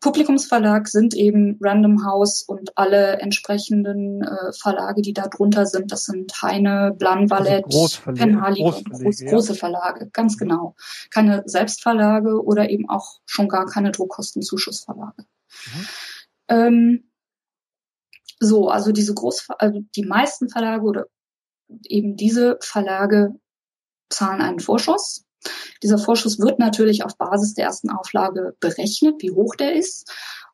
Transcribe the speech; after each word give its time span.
Publikumsverlag 0.01 0.87
sind 0.87 1.15
eben 1.15 1.57
Random 1.61 2.05
House 2.05 2.43
und 2.43 2.77
alle 2.77 3.17
entsprechenden 3.17 4.21
äh, 4.21 4.53
Verlage, 4.53 5.01
die 5.01 5.13
da 5.13 5.27
drunter 5.27 5.65
sind. 5.65 5.91
Das 5.91 6.05
sind 6.05 6.41
Heine, 6.41 6.95
Blanvalet, 6.97 7.65
also 7.65 7.89
Penhaligon, 8.13 8.83
groß, 8.83 9.25
große 9.25 9.55
Verlage, 9.55 10.09
ganz 10.11 10.37
genau. 10.37 10.75
Keine 11.09 11.43
Selbstverlage 11.45 12.43
oder 12.43 12.69
eben 12.69 12.89
auch 12.89 13.19
schon 13.25 13.49
gar 13.49 13.65
keine 13.65 13.91
Druckkostenzuschussverlage. 13.91 15.23
Mhm. 15.65 15.87
Ähm, 16.49 17.03
so, 18.39 18.69
also 18.69 18.91
diese 18.91 19.13
Groß, 19.13 19.47
also 19.57 19.81
die 19.95 20.05
meisten 20.05 20.49
Verlage 20.49 20.83
oder 20.83 21.05
eben 21.85 22.15
diese 22.15 22.57
Verlage 22.61 23.33
zahlen 24.13 24.41
einen 24.41 24.59
Vorschuss. 24.59 25.25
Dieser 25.81 25.97
Vorschuss 25.97 26.39
wird 26.39 26.59
natürlich 26.59 27.03
auf 27.03 27.17
Basis 27.17 27.53
der 27.53 27.65
ersten 27.65 27.89
Auflage 27.89 28.55
berechnet, 28.59 29.21
wie 29.21 29.31
hoch 29.31 29.55
der 29.55 29.75
ist. 29.75 30.09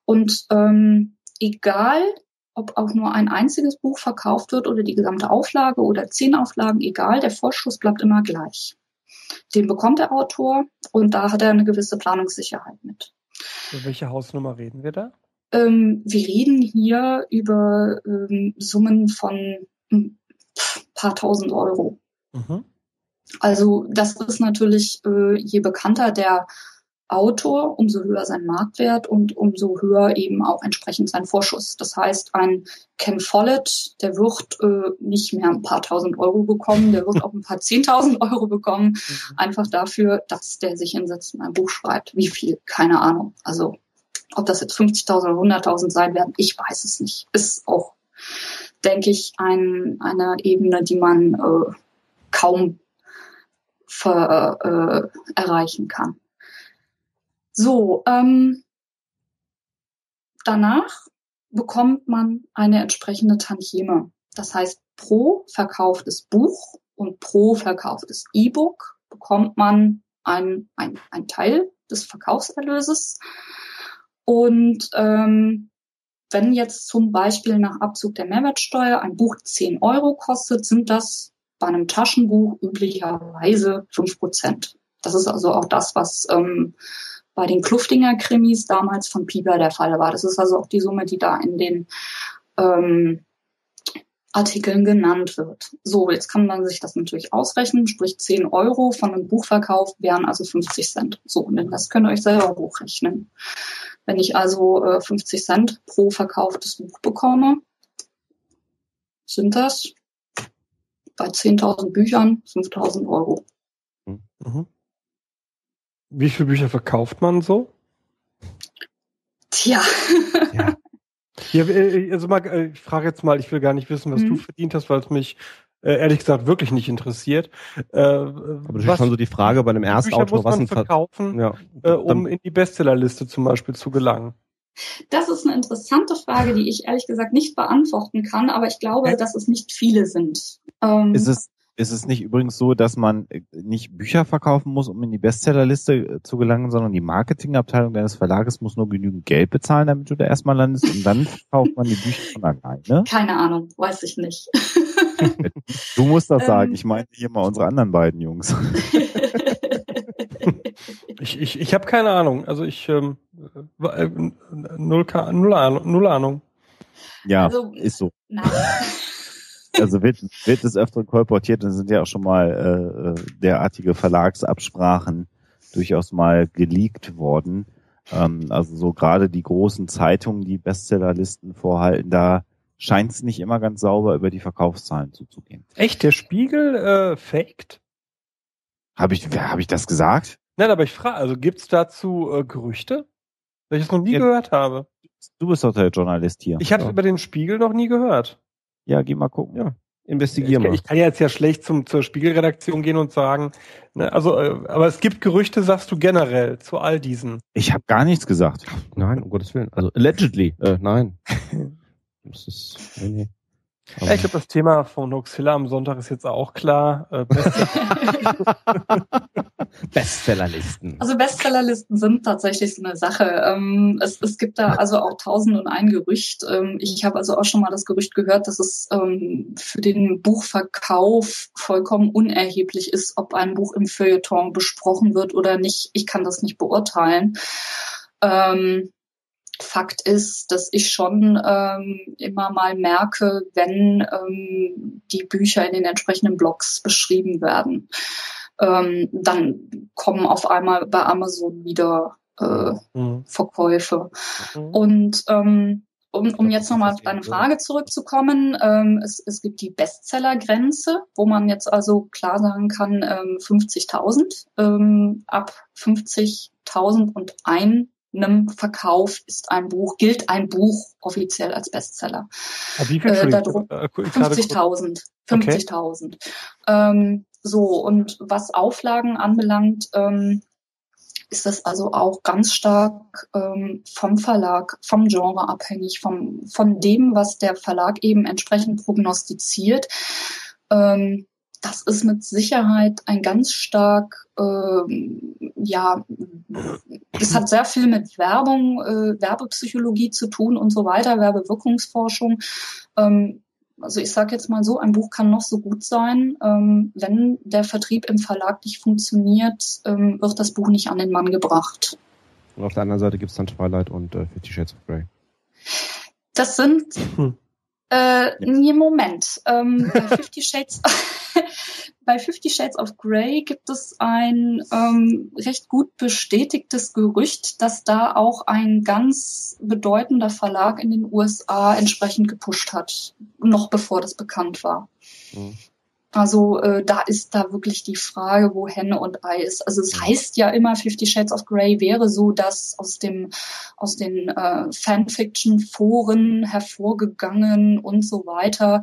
Und 0.06 0.46
ähm, 0.50 1.18
egal, 1.40 2.02
ob 2.56 2.78
auch 2.78 2.94
nur 2.94 3.14
ein 3.14 3.28
einziges 3.28 3.78
Buch 3.78 4.00
verkauft 4.00 4.52
wird 4.52 4.68
oder 4.68 4.84
die 4.84 4.96
gesamte 4.96 5.30
Auflage 5.30 5.82
oder 5.82 6.08
zehn 6.08 6.36
Auflagen, 6.36 6.82
egal, 6.82 7.20
der 7.20 7.32
Vorschuss 7.32 7.78
bleibt 7.78 8.02
immer 8.02 8.24
gleich. 8.24 8.76
den 9.56 9.68
bekommt 9.68 10.00
der 10.00 10.12
Autor 10.12 10.66
und 10.92 11.14
da 11.14 11.32
hat 11.32 11.42
er 11.42 11.52
eine 11.52 11.64
gewisse 11.64 11.98
Planungssicherheit 11.98 12.84
mit. 12.84 13.14
Über 13.72 13.86
welche 13.86 14.10
Hausnummer 14.10 14.58
reden 14.58 14.84
wir 14.84 14.92
da? 14.92 15.14
Ähm, 15.52 16.02
wir 16.06 16.28
reden 16.28 16.62
hier 16.62 17.26
über 17.32 18.02
ähm, 18.06 18.54
Summen 18.58 19.08
von 19.08 19.68
ein 19.92 20.20
paar 20.94 21.16
tausend 21.16 21.52
Euro. 21.52 22.00
Mhm. 22.34 22.66
Also 23.40 23.86
das 23.90 24.16
ist 24.16 24.40
natürlich, 24.40 25.02
äh, 25.06 25.38
je 25.38 25.60
bekannter 25.60 26.12
der 26.12 26.48
Autor, 27.10 27.80
umso 27.80 28.04
höher 28.04 28.24
sein 28.24 28.46
Marktwert 28.46 29.08
und 29.08 29.36
umso 29.36 29.82
höher 29.82 30.16
eben 30.16 30.46
auch 30.46 30.62
entsprechend 30.62 31.10
sein 31.10 31.26
Vorschuss. 31.26 31.76
Das 31.76 31.98
heißt, 31.98 32.36
ein 32.36 32.66
Ken 33.00 33.20
Follett, 33.20 33.96
der 34.02 34.16
wird 34.16 34.58
äh, 34.62 34.92
nicht 35.00 35.34
mehr 35.34 35.50
ein 35.50 35.64
paar 35.64 35.82
tausend 35.82 36.20
Euro 36.20 36.44
bekommen, 36.44 36.92
der 36.92 37.08
wird 37.08 37.24
auch 37.24 37.34
ein 37.34 37.42
paar 37.42 37.60
zehntausend 37.60 38.22
Euro 38.22 38.46
bekommen, 38.46 38.90
mhm. 38.90 39.38
einfach 39.38 39.66
dafür, 39.68 40.24
dass 40.28 40.60
der 40.60 40.78
sich 40.78 40.92
hinsetzt 40.92 41.34
und 41.34 41.42
ein 41.42 41.54
Buch 41.54 41.70
schreibt. 41.70 42.16
Wie 42.16 42.28
viel? 42.28 42.60
Keine 42.68 43.02
Ahnung. 43.02 43.34
Also 43.44 43.78
ob 44.36 44.46
das 44.46 44.62
jetzt 44.62 44.78
50.000 44.78 45.36
oder 45.36 45.58
100.000 45.58 45.90
sein 45.90 46.14
werden, 46.14 46.34
ich 46.38 46.56
weiß 46.60 46.86
es 46.86 47.00
nicht. 47.00 47.28
Ist 47.34 47.68
auch, 47.68 47.94
denke 48.86 49.10
ich, 49.10 49.34
ein, 49.38 49.98
eine 50.00 50.36
Ebene, 50.44 50.84
die 50.84 50.98
man 50.98 51.34
äh, 51.34 51.74
kaum 52.30 52.80
ver, 53.90 54.60
äh, 54.64 55.32
erreichen 55.36 55.88
kann. 55.88 56.20
So, 57.52 58.04
ähm, 58.06 58.64
danach 60.46 61.08
bekommt 61.50 62.08
man 62.08 62.44
eine 62.54 62.82
entsprechende 62.82 63.38
Tantieme. 63.38 64.12
Das 64.36 64.54
heißt, 64.54 64.80
pro 64.96 65.46
verkauftes 65.52 66.22
Buch 66.22 66.76
und 66.96 67.20
pro 67.20 67.56
verkauftes 67.56 68.26
E-Book 68.34 68.98
bekommt 69.10 69.58
man 69.58 70.04
ein, 70.24 70.70
ein, 70.76 71.00
ein 71.10 71.28
Teil 71.28 71.72
des 71.90 72.06
Verkaufserlöses. 72.06 73.20
Und 74.26 74.90
ähm, 74.94 75.72
wenn 76.32 76.54
jetzt 76.54 76.88
zum 76.88 77.12
Beispiel 77.12 77.58
nach 77.58 77.82
Abzug 77.82 78.14
der 78.16 78.26
Mehrwertsteuer 78.26 79.02
ein 79.02 79.18
Buch 79.18 79.36
10 79.44 79.82
Euro 79.82 80.16
kostet, 80.16 80.66
sind 80.66 80.90
das 80.92 81.34
bei 81.60 81.68
einem 81.68 81.88
Taschenbuch 81.88 82.58
üblicherweise 82.62 83.86
5 83.92 84.20
Prozent. 84.20 84.78
Das 85.02 85.16
ist 85.16 85.28
also 85.28 85.54
auch 85.54 85.66
das, 85.66 85.96
was 85.96 86.28
ähm, 86.30 86.74
bei 87.36 87.46
den 87.46 87.62
Kluftinger 87.62 88.18
Krimis 88.18 88.66
damals 88.66 89.08
von 89.08 89.26
Pieper 89.26 89.58
der 89.58 89.72
Fall 89.72 89.98
war. 90.00 90.12
Das 90.12 90.24
ist 90.24 90.40
also 90.40 90.58
auch 90.58 90.68
die 90.68 90.82
Summe, 90.82 91.06
die 91.06 91.18
da 91.18 91.38
in 91.38 91.58
den 91.58 91.88
ähm, 92.58 93.26
Artikeln 94.32 94.86
genannt 94.86 95.38
wird. 95.38 95.72
So, 95.84 96.12
jetzt 96.12 96.28
kann 96.28 96.46
man 96.46 96.66
sich 96.66 96.80
das 96.80 96.96
natürlich 96.96 97.34
ausrechnen, 97.34 97.88
sprich 97.88 98.20
10 98.20 98.46
Euro 98.46 98.92
von 98.92 99.14
einem 99.14 99.28
Buchverkauf 99.28 99.96
wären 99.98 100.26
also 100.26 100.44
50 100.44 100.92
Cent. 100.92 101.22
So, 101.26 101.42
und 101.42 101.56
den 101.56 101.70
Rest 101.70 101.90
könnt 101.90 102.06
ihr 102.06 102.12
euch 102.12 102.22
selber 102.22 102.56
hochrechnen. 102.56 103.32
Wenn 104.06 104.18
ich 104.18 104.36
also 104.36 104.84
äh, 104.84 105.02
50 105.02 105.44
Cent 105.44 105.82
pro 105.86 106.12
verkauftes 106.12 106.78
Buch 106.78 107.00
bekomme, 107.02 107.58
sind 109.26 109.56
das 109.56 109.94
bei 111.20 111.28
10.000 111.28 111.92
Büchern 111.92 112.42
5.000 112.48 113.08
Euro. 113.08 113.46
Mhm. 114.06 114.66
Wie 116.10 116.30
viele 116.30 116.48
Bücher 116.48 116.70
verkauft 116.70 117.22
man 117.22 117.42
so? 117.42 117.72
Tja. 119.52 119.82
ja. 120.54 120.76
ja 121.52 121.66
äh, 121.66 122.12
also 122.12 122.28
mal, 122.28 122.46
äh, 122.48 122.68
ich 122.68 122.80
frage 122.80 123.06
jetzt 123.06 123.24
mal, 123.24 123.40
ich 123.40 123.52
will 123.52 123.60
gar 123.60 123.74
nicht 123.74 123.90
wissen, 123.90 124.12
was 124.12 124.22
mhm. 124.22 124.30
du 124.30 124.36
verdient 124.38 124.74
hast, 124.74 124.90
weil 124.90 125.00
es 125.00 125.10
mich 125.10 125.38
äh, 125.82 126.00
ehrlich 126.00 126.20
gesagt 126.20 126.48
wirklich 126.48 126.72
nicht 126.72 126.90
interessiert. 126.90 127.50
Äh, 127.92 128.00
Aber 128.00 128.80
das 128.80 128.86
ist 128.86 128.98
schon 128.98 129.10
so 129.10 129.16
die 129.16 129.26
Frage 129.26 129.64
bei 129.64 129.72
einem 129.72 129.84
Erstautor, 129.84 130.44
was 130.44 130.58
man 130.58 130.68
verkaufen, 130.68 131.40
ja. 131.40 131.54
äh, 131.84 131.92
um 131.92 132.28
in 132.28 132.40
die 132.44 132.52
Bestsellerliste 132.52 133.28
zum 133.28 133.44
Beispiel 133.44 133.76
zu 133.76 133.92
gelangen. 133.92 134.34
Das 135.10 135.30
ist 135.30 135.46
eine 135.46 135.56
interessante 135.56 136.16
Frage, 136.16 136.54
die 136.54 136.70
ich 136.70 136.86
ehrlich 136.86 137.08
gesagt 137.08 137.34
nicht 137.34 137.56
beantworten 137.56 138.24
kann, 138.24 138.50
aber 138.50 138.68
ich 138.68 138.80
glaube, 138.80 139.16
dass 139.16 139.36
es 139.36 139.48
nicht 139.48 139.72
viele 139.72 140.06
sind. 140.06 140.60
Ähm, 140.82 141.14
ist 141.14 141.28
es 141.28 141.50
ist 141.80 141.92
es 141.92 142.06
nicht 142.06 142.22
übrigens 142.22 142.58
so, 142.58 142.74
dass 142.74 142.98
man 142.98 143.26
äh, 143.30 143.42
nicht 143.54 143.98
Bücher 143.98 144.26
verkaufen 144.26 144.74
muss, 144.74 144.90
um 144.90 145.02
in 145.02 145.12
die 145.12 145.18
Bestsellerliste 145.18 145.94
äh, 145.94 146.20
zu 146.24 146.38
gelangen, 146.38 146.72
sondern 146.72 146.92
die 146.92 147.00
Marketingabteilung 147.00 147.94
deines 147.94 148.16
Verlages 148.16 148.60
muss 148.60 148.76
nur 148.76 148.90
genügend 148.90 149.26
Geld 149.26 149.50
bezahlen, 149.50 149.88
damit 149.88 150.10
du 150.10 150.16
da 150.16 150.26
erstmal 150.26 150.58
landest 150.58 150.94
und 150.94 151.06
dann 151.06 151.26
kauft 151.52 151.72
man 151.78 151.88
die 151.88 151.96
Bücher 151.96 152.34
von 152.34 152.44
alleine? 152.44 153.04
Keine 153.08 153.38
Ahnung, 153.38 153.70
weiß 153.78 154.04
ich 154.04 154.18
nicht. 154.18 154.50
du 155.96 156.04
musst 156.04 156.30
das 156.30 156.46
sagen. 156.46 156.72
Ähm. 156.72 156.76
Ich 156.76 156.84
meine 156.84 157.08
hier 157.12 157.30
mal 157.30 157.46
unsere 157.46 157.68
anderen 157.68 157.92
beiden 157.92 158.20
Jungs. 158.20 158.54
ich 161.20 161.40
ich, 161.40 161.60
ich 161.60 161.74
habe 161.74 161.86
keine 161.86 162.12
Ahnung. 162.12 162.48
Also 162.48 162.64
ich 162.64 162.90
ähm, 162.90 163.18
äh, 163.82 164.10
null, 164.78 165.06
null, 165.32 165.54
Ahnung, 165.54 165.92
null 165.92 166.08
Ahnung. 166.08 166.42
Ja, 167.26 167.46
also, 167.46 167.74
ist 167.74 167.98
so. 167.98 168.12
Nein 168.28 168.46
also 169.80 170.02
wird, 170.02 170.22
wird 170.46 170.64
des 170.64 170.76
Öfteren 170.76 171.06
kolportiert 171.06 171.64
und 171.64 171.72
sind 171.72 171.90
ja 171.90 172.02
auch 172.02 172.08
schon 172.08 172.22
mal 172.22 172.50
äh, 172.52 173.10
äh, 173.10 173.26
derartige 173.40 173.94
Verlagsabsprachen 173.94 175.28
durchaus 175.74 176.12
mal 176.12 176.48
geleakt 176.48 177.18
worden. 177.18 177.66
Ähm, 178.12 178.48
also 178.50 178.76
so 178.76 178.94
gerade 178.94 179.30
die 179.30 179.44
großen 179.44 179.88
Zeitungen, 179.88 180.44
die 180.44 180.58
Bestsellerlisten 180.58 181.54
vorhalten, 181.54 182.10
da 182.10 182.44
scheint 182.78 183.12
es 183.12 183.24
nicht 183.24 183.40
immer 183.40 183.60
ganz 183.60 183.82
sauber 183.82 184.16
über 184.16 184.30
die 184.30 184.40
Verkaufszahlen 184.40 185.14
zuzugehen. 185.14 185.66
Echt, 185.76 186.04
der 186.04 186.12
Spiegel 186.12 186.76
äh, 186.76 187.18
faked? 187.18 187.82
Habe 188.96 189.14
ich, 189.14 189.28
hab 189.30 189.60
ich 189.60 189.68
das 189.68 189.88
gesagt? 189.88 190.40
Nein, 190.60 190.72
aber 190.72 190.84
ich 190.84 190.92
frage, 190.92 191.16
also 191.16 191.38
gibt's 191.38 191.70
dazu 191.70 192.32
äh, 192.34 192.44
Gerüchte? 192.44 193.08
Weil 193.70 193.80
ich 193.80 193.86
es 193.86 193.92
noch 193.94 194.02
nie 194.02 194.12
ja, 194.12 194.20
gehört 194.20 194.52
habe. 194.52 194.88
Du 195.40 195.48
bist 195.48 195.64
doch 195.64 195.74
der 195.74 195.88
Journalist 195.88 196.44
hier. 196.44 196.58
Ich 196.60 196.74
habe 196.74 196.84
ja. 196.84 196.90
über 196.90 197.02
den 197.02 197.18
Spiegel 197.18 197.58
noch 197.58 197.72
nie 197.72 197.88
gehört. 197.88 198.42
Ja, 198.84 199.02
geh 199.02 199.16
mal 199.16 199.30
gucken. 199.30 199.56
Ja, 199.56 199.76
investigier 200.04 200.60
mal. 200.60 200.74
Ich, 200.74 200.84
kann 200.84 200.98
jetzt 200.98 201.20
ja 201.20 201.30
schlecht 201.30 201.64
zum, 201.64 201.86
zur 201.86 202.04
Spiegelredaktion 202.04 202.82
gehen 202.82 202.98
und 202.98 203.14
sagen, 203.14 203.54
ne, 203.94 204.12
also, 204.12 204.38
äh, 204.38 204.50
aber 204.68 204.88
es 204.88 205.00
gibt 205.00 205.22
Gerüchte, 205.22 205.64
sagst 205.64 205.90
du 205.92 205.98
generell, 205.98 206.60
zu 206.60 206.78
all 206.78 207.00
diesen. 207.00 207.40
Ich 207.54 207.72
habe 207.72 207.86
gar 207.88 208.04
nichts 208.04 208.28
gesagt. 208.28 208.66
Nein, 208.98 209.24
um 209.24 209.30
Gottes 209.30 209.54
Willen. 209.54 209.72
Also 209.72 209.92
allegedly, 209.94 210.56
äh, 210.60 210.78
nein. 210.82 211.18
das 212.24 212.48
ist, 212.50 213.00
nee, 213.02 213.10
nee. 213.10 213.30
Ja, 214.00 214.14
ich 214.14 214.22
glaube, 214.22 214.34
das 214.34 214.48
Thema 214.48 214.84
von 214.84 215.14
Hoaxilla 215.14 215.54
am 215.54 215.68
Sonntag 215.68 215.98
ist 215.98 216.10
jetzt 216.10 216.26
auch 216.26 216.54
klar. 216.54 217.08
Äh, 217.12 217.26
Bestsellerlisten. 219.94 220.96
Also 221.00 221.18
Bestsellerlisten 221.18 221.98
sind 221.98 222.24
tatsächlich 222.24 222.76
so 222.76 222.84
eine 222.84 222.96
Sache. 222.96 223.26
Ähm, 223.46 224.00
es, 224.02 224.22
es 224.22 224.38
gibt 224.38 224.60
da 224.60 224.74
also 224.74 225.00
auch 225.00 225.18
tausend 225.18 225.58
und 225.58 225.68
ein 225.68 225.88
Gerücht. 225.88 226.44
Ähm, 226.50 226.78
ich 226.80 227.04
habe 227.04 227.18
also 227.18 227.38
auch 227.38 227.46
schon 227.46 227.62
mal 227.62 227.72
das 227.72 227.86
Gerücht 227.86 228.16
gehört, 228.16 228.48
dass 228.48 228.60
es 228.60 228.88
ähm, 228.92 229.56
für 229.58 229.82
den 229.82 230.22
Buchverkauf 230.22 231.50
vollkommen 231.56 232.10
unerheblich 232.10 232.94
ist, 232.94 233.14
ob 233.18 233.34
ein 233.34 233.54
Buch 233.54 233.74
im 233.74 233.88
Feuilleton 233.88 234.54
besprochen 234.54 235.14
wird 235.14 235.34
oder 235.34 235.58
nicht. 235.58 235.90
Ich 235.94 236.06
kann 236.06 236.24
das 236.24 236.42
nicht 236.42 236.58
beurteilen. 236.58 237.34
Ähm, 238.22 238.92
Fakt 239.62 240.02
ist, 240.02 240.52
dass 240.52 240.70
ich 240.72 240.92
schon 240.92 241.42
ähm, 241.44 242.16
immer 242.18 242.52
mal 242.52 242.76
merke, 242.76 243.44
wenn 243.54 244.06
ähm, 244.12 245.02
die 245.12 245.24
Bücher 245.24 245.66
in 245.66 245.74
den 245.74 245.86
entsprechenden 245.86 246.38
Blogs 246.38 246.82
beschrieben 246.82 247.42
werden, 247.42 247.90
ähm, 248.60 249.10
dann 249.12 249.90
kommen 249.96 250.26
auf 250.26 250.50
einmal 250.50 250.86
bei 250.86 251.04
Amazon 251.04 251.64
wieder 251.64 252.18
äh, 252.40 252.74
mhm. 252.94 253.24
Verkäufe. 253.26 254.12
Mhm. 254.56 254.62
Und 254.72 255.24
ähm, 255.28 255.86
um, 256.12 256.34
um 256.34 256.50
jetzt 256.50 256.72
nochmal 256.72 256.94
auf 256.94 257.02
deine 257.02 257.22
Frage 257.22 257.58
zurückzukommen, 257.58 258.58
ähm, 258.62 259.00
es, 259.04 259.22
es 259.24 259.42
gibt 259.42 259.62
die 259.62 259.70
Bestsellergrenze, 259.70 261.04
wo 261.16 261.28
man 261.28 261.50
jetzt 261.50 261.72
also 261.72 262.08
klar 262.12 262.40
sagen 262.40 262.68
kann, 262.68 263.04
ähm, 263.04 263.38
50.000. 263.40 264.48
Ähm, 264.58 265.24
ab 265.28 265.54
50.000 265.78 267.14
und 267.14 267.36
ein 267.44 267.92
einem 268.14 268.50
Verkauf 268.50 269.22
ist 269.28 269.52
ein 269.52 269.70
Buch, 269.70 269.98
gilt 269.98 270.30
ein 270.30 270.50
Buch 270.50 270.88
offiziell 271.00 271.54
als 271.54 271.70
Bestseller. 271.70 272.28
wie 272.86 273.00
viel? 273.00 273.12
Äh, 273.12 273.88
50.000. 273.88 275.04
50.000. 275.28 276.06
Okay. 276.06 276.18
Ähm, 276.68 277.26
so, 277.42 277.64
und 277.84 278.18
was 278.20 278.54
Auflagen 278.54 279.16
anbelangt, 279.16 279.90
ähm, 279.94 280.42
ist 281.30 281.46
das 281.46 281.66
also 281.66 281.92
auch 281.94 282.24
ganz 282.24 282.54
stark 282.54 283.30
ähm, 283.36 283.84
vom 283.92 284.18
Verlag, 284.18 284.78
vom 284.82 285.08
Genre 285.08 285.48
abhängig, 285.48 286.00
vom, 286.00 286.48
von 286.48 286.80
dem, 286.80 287.14
was 287.14 287.38
der 287.38 287.56
Verlag 287.56 288.00
eben 288.02 288.26
entsprechend 288.26 288.84
prognostiziert. 288.84 289.88
Ähm, 290.72 291.28
das 291.62 291.82
ist 291.82 292.04
mit 292.04 292.24
Sicherheit 292.24 293.02
ein 293.06 293.22
ganz 293.22 293.52
stark, 293.52 294.28
äh, 294.38 295.10
ja, 295.56 296.06
es 297.12 297.36
hat 297.36 297.50
sehr 297.50 297.66
viel 297.66 297.88
mit 297.88 298.18
Werbung, 298.18 298.82
äh, 298.82 299.22
Werbepsychologie 299.22 300.10
zu 300.10 300.28
tun 300.28 300.58
und 300.58 300.72
so 300.72 300.86
weiter, 300.86 301.20
Werbewirkungsforschung. 301.20 302.40
Ähm, 302.98 303.42
also 303.82 304.00
ich 304.00 304.12
sage 304.12 304.34
jetzt 304.34 304.50
mal 304.50 304.64
so, 304.64 304.80
ein 304.80 304.92
Buch 304.92 305.10
kann 305.10 305.30
noch 305.30 305.42
so 305.42 305.60
gut 305.60 305.84
sein, 305.84 306.38
ähm, 306.42 306.92
wenn 306.96 307.40
der 307.44 307.64
Vertrieb 307.64 308.10
im 308.10 308.18
Verlag 308.18 308.64
nicht 308.66 308.80
funktioniert, 308.82 309.64
ähm, 309.86 310.22
wird 310.22 310.40
das 310.40 310.54
Buch 310.54 310.70
nicht 310.70 310.90
an 310.90 310.98
den 310.98 311.12
Mann 311.12 311.32
gebracht. 311.32 311.98
Und 312.56 312.66
auf 312.66 312.74
der 312.74 312.84
anderen 312.84 313.00
Seite 313.00 313.18
gibt 313.18 313.32
es 313.32 313.38
dann 313.38 313.48
Twilight 313.48 313.90
und 313.90 314.16
äh, 314.16 314.26
Fifty 314.34 314.52
Shades 314.52 314.74
of 314.74 314.86
Grey. 314.86 315.04
Das 316.34 316.56
sind 316.56 316.94
hm. 317.16 317.38
Äh, 317.90 318.32
nee, 318.40 318.74
Moment. 318.74 319.42
Ähm, 319.46 319.92
Fifty 320.10 320.42
Shades, 320.42 320.82
bei 322.10 322.18
Fifty 322.18 322.50
Shades 322.50 322.76
of 322.76 322.98
Grey 322.98 323.44
gibt 323.44 323.70
es 323.70 323.96
ein 324.00 324.64
ähm, 324.72 325.32
recht 325.38 325.70
gut 325.70 325.96
bestätigtes 325.96 326.94
Gerücht, 326.94 327.62
dass 327.62 327.84
da 327.84 328.16
auch 328.16 328.48
ein 328.48 328.84
ganz 328.84 329.58
bedeutender 329.62 330.32
Verlag 330.32 330.84
in 330.84 330.90
den 330.90 331.08
USA 331.14 331.76
entsprechend 331.76 332.28
gepusht 332.28 332.74
hat, 332.74 333.14
noch 333.38 333.70
bevor 333.70 334.02
das 334.02 334.16
bekannt 334.16 334.64
war. 334.64 334.90
Mhm. 335.34 335.54
Also 336.12 336.60
äh, 336.60 336.84
da 336.84 337.02
ist 337.02 337.36
da 337.36 337.52
wirklich 337.52 337.84
die 337.84 337.96
Frage, 337.96 338.56
wo 338.56 338.68
Henne 338.68 339.00
und 339.00 339.24
Ei 339.24 339.44
ist. 339.44 339.68
Also 339.68 339.82
es 339.82 340.02
heißt 340.02 340.38
ja 340.38 340.50
immer, 340.50 340.76
Fifty 340.76 341.06
Shades 341.06 341.32
of 341.32 341.46
Grey 341.46 341.80
wäre 341.80 342.10
so 342.10 342.32
das 342.32 342.74
aus 342.80 342.98
dem 342.98 343.30
aus 343.78 343.96
den 343.96 344.30
äh, 344.30 344.72
Fanfiction-Foren 344.72 346.46
hervorgegangen 346.46 347.78
und 347.78 348.02
so 348.02 348.26
weiter. 348.26 348.82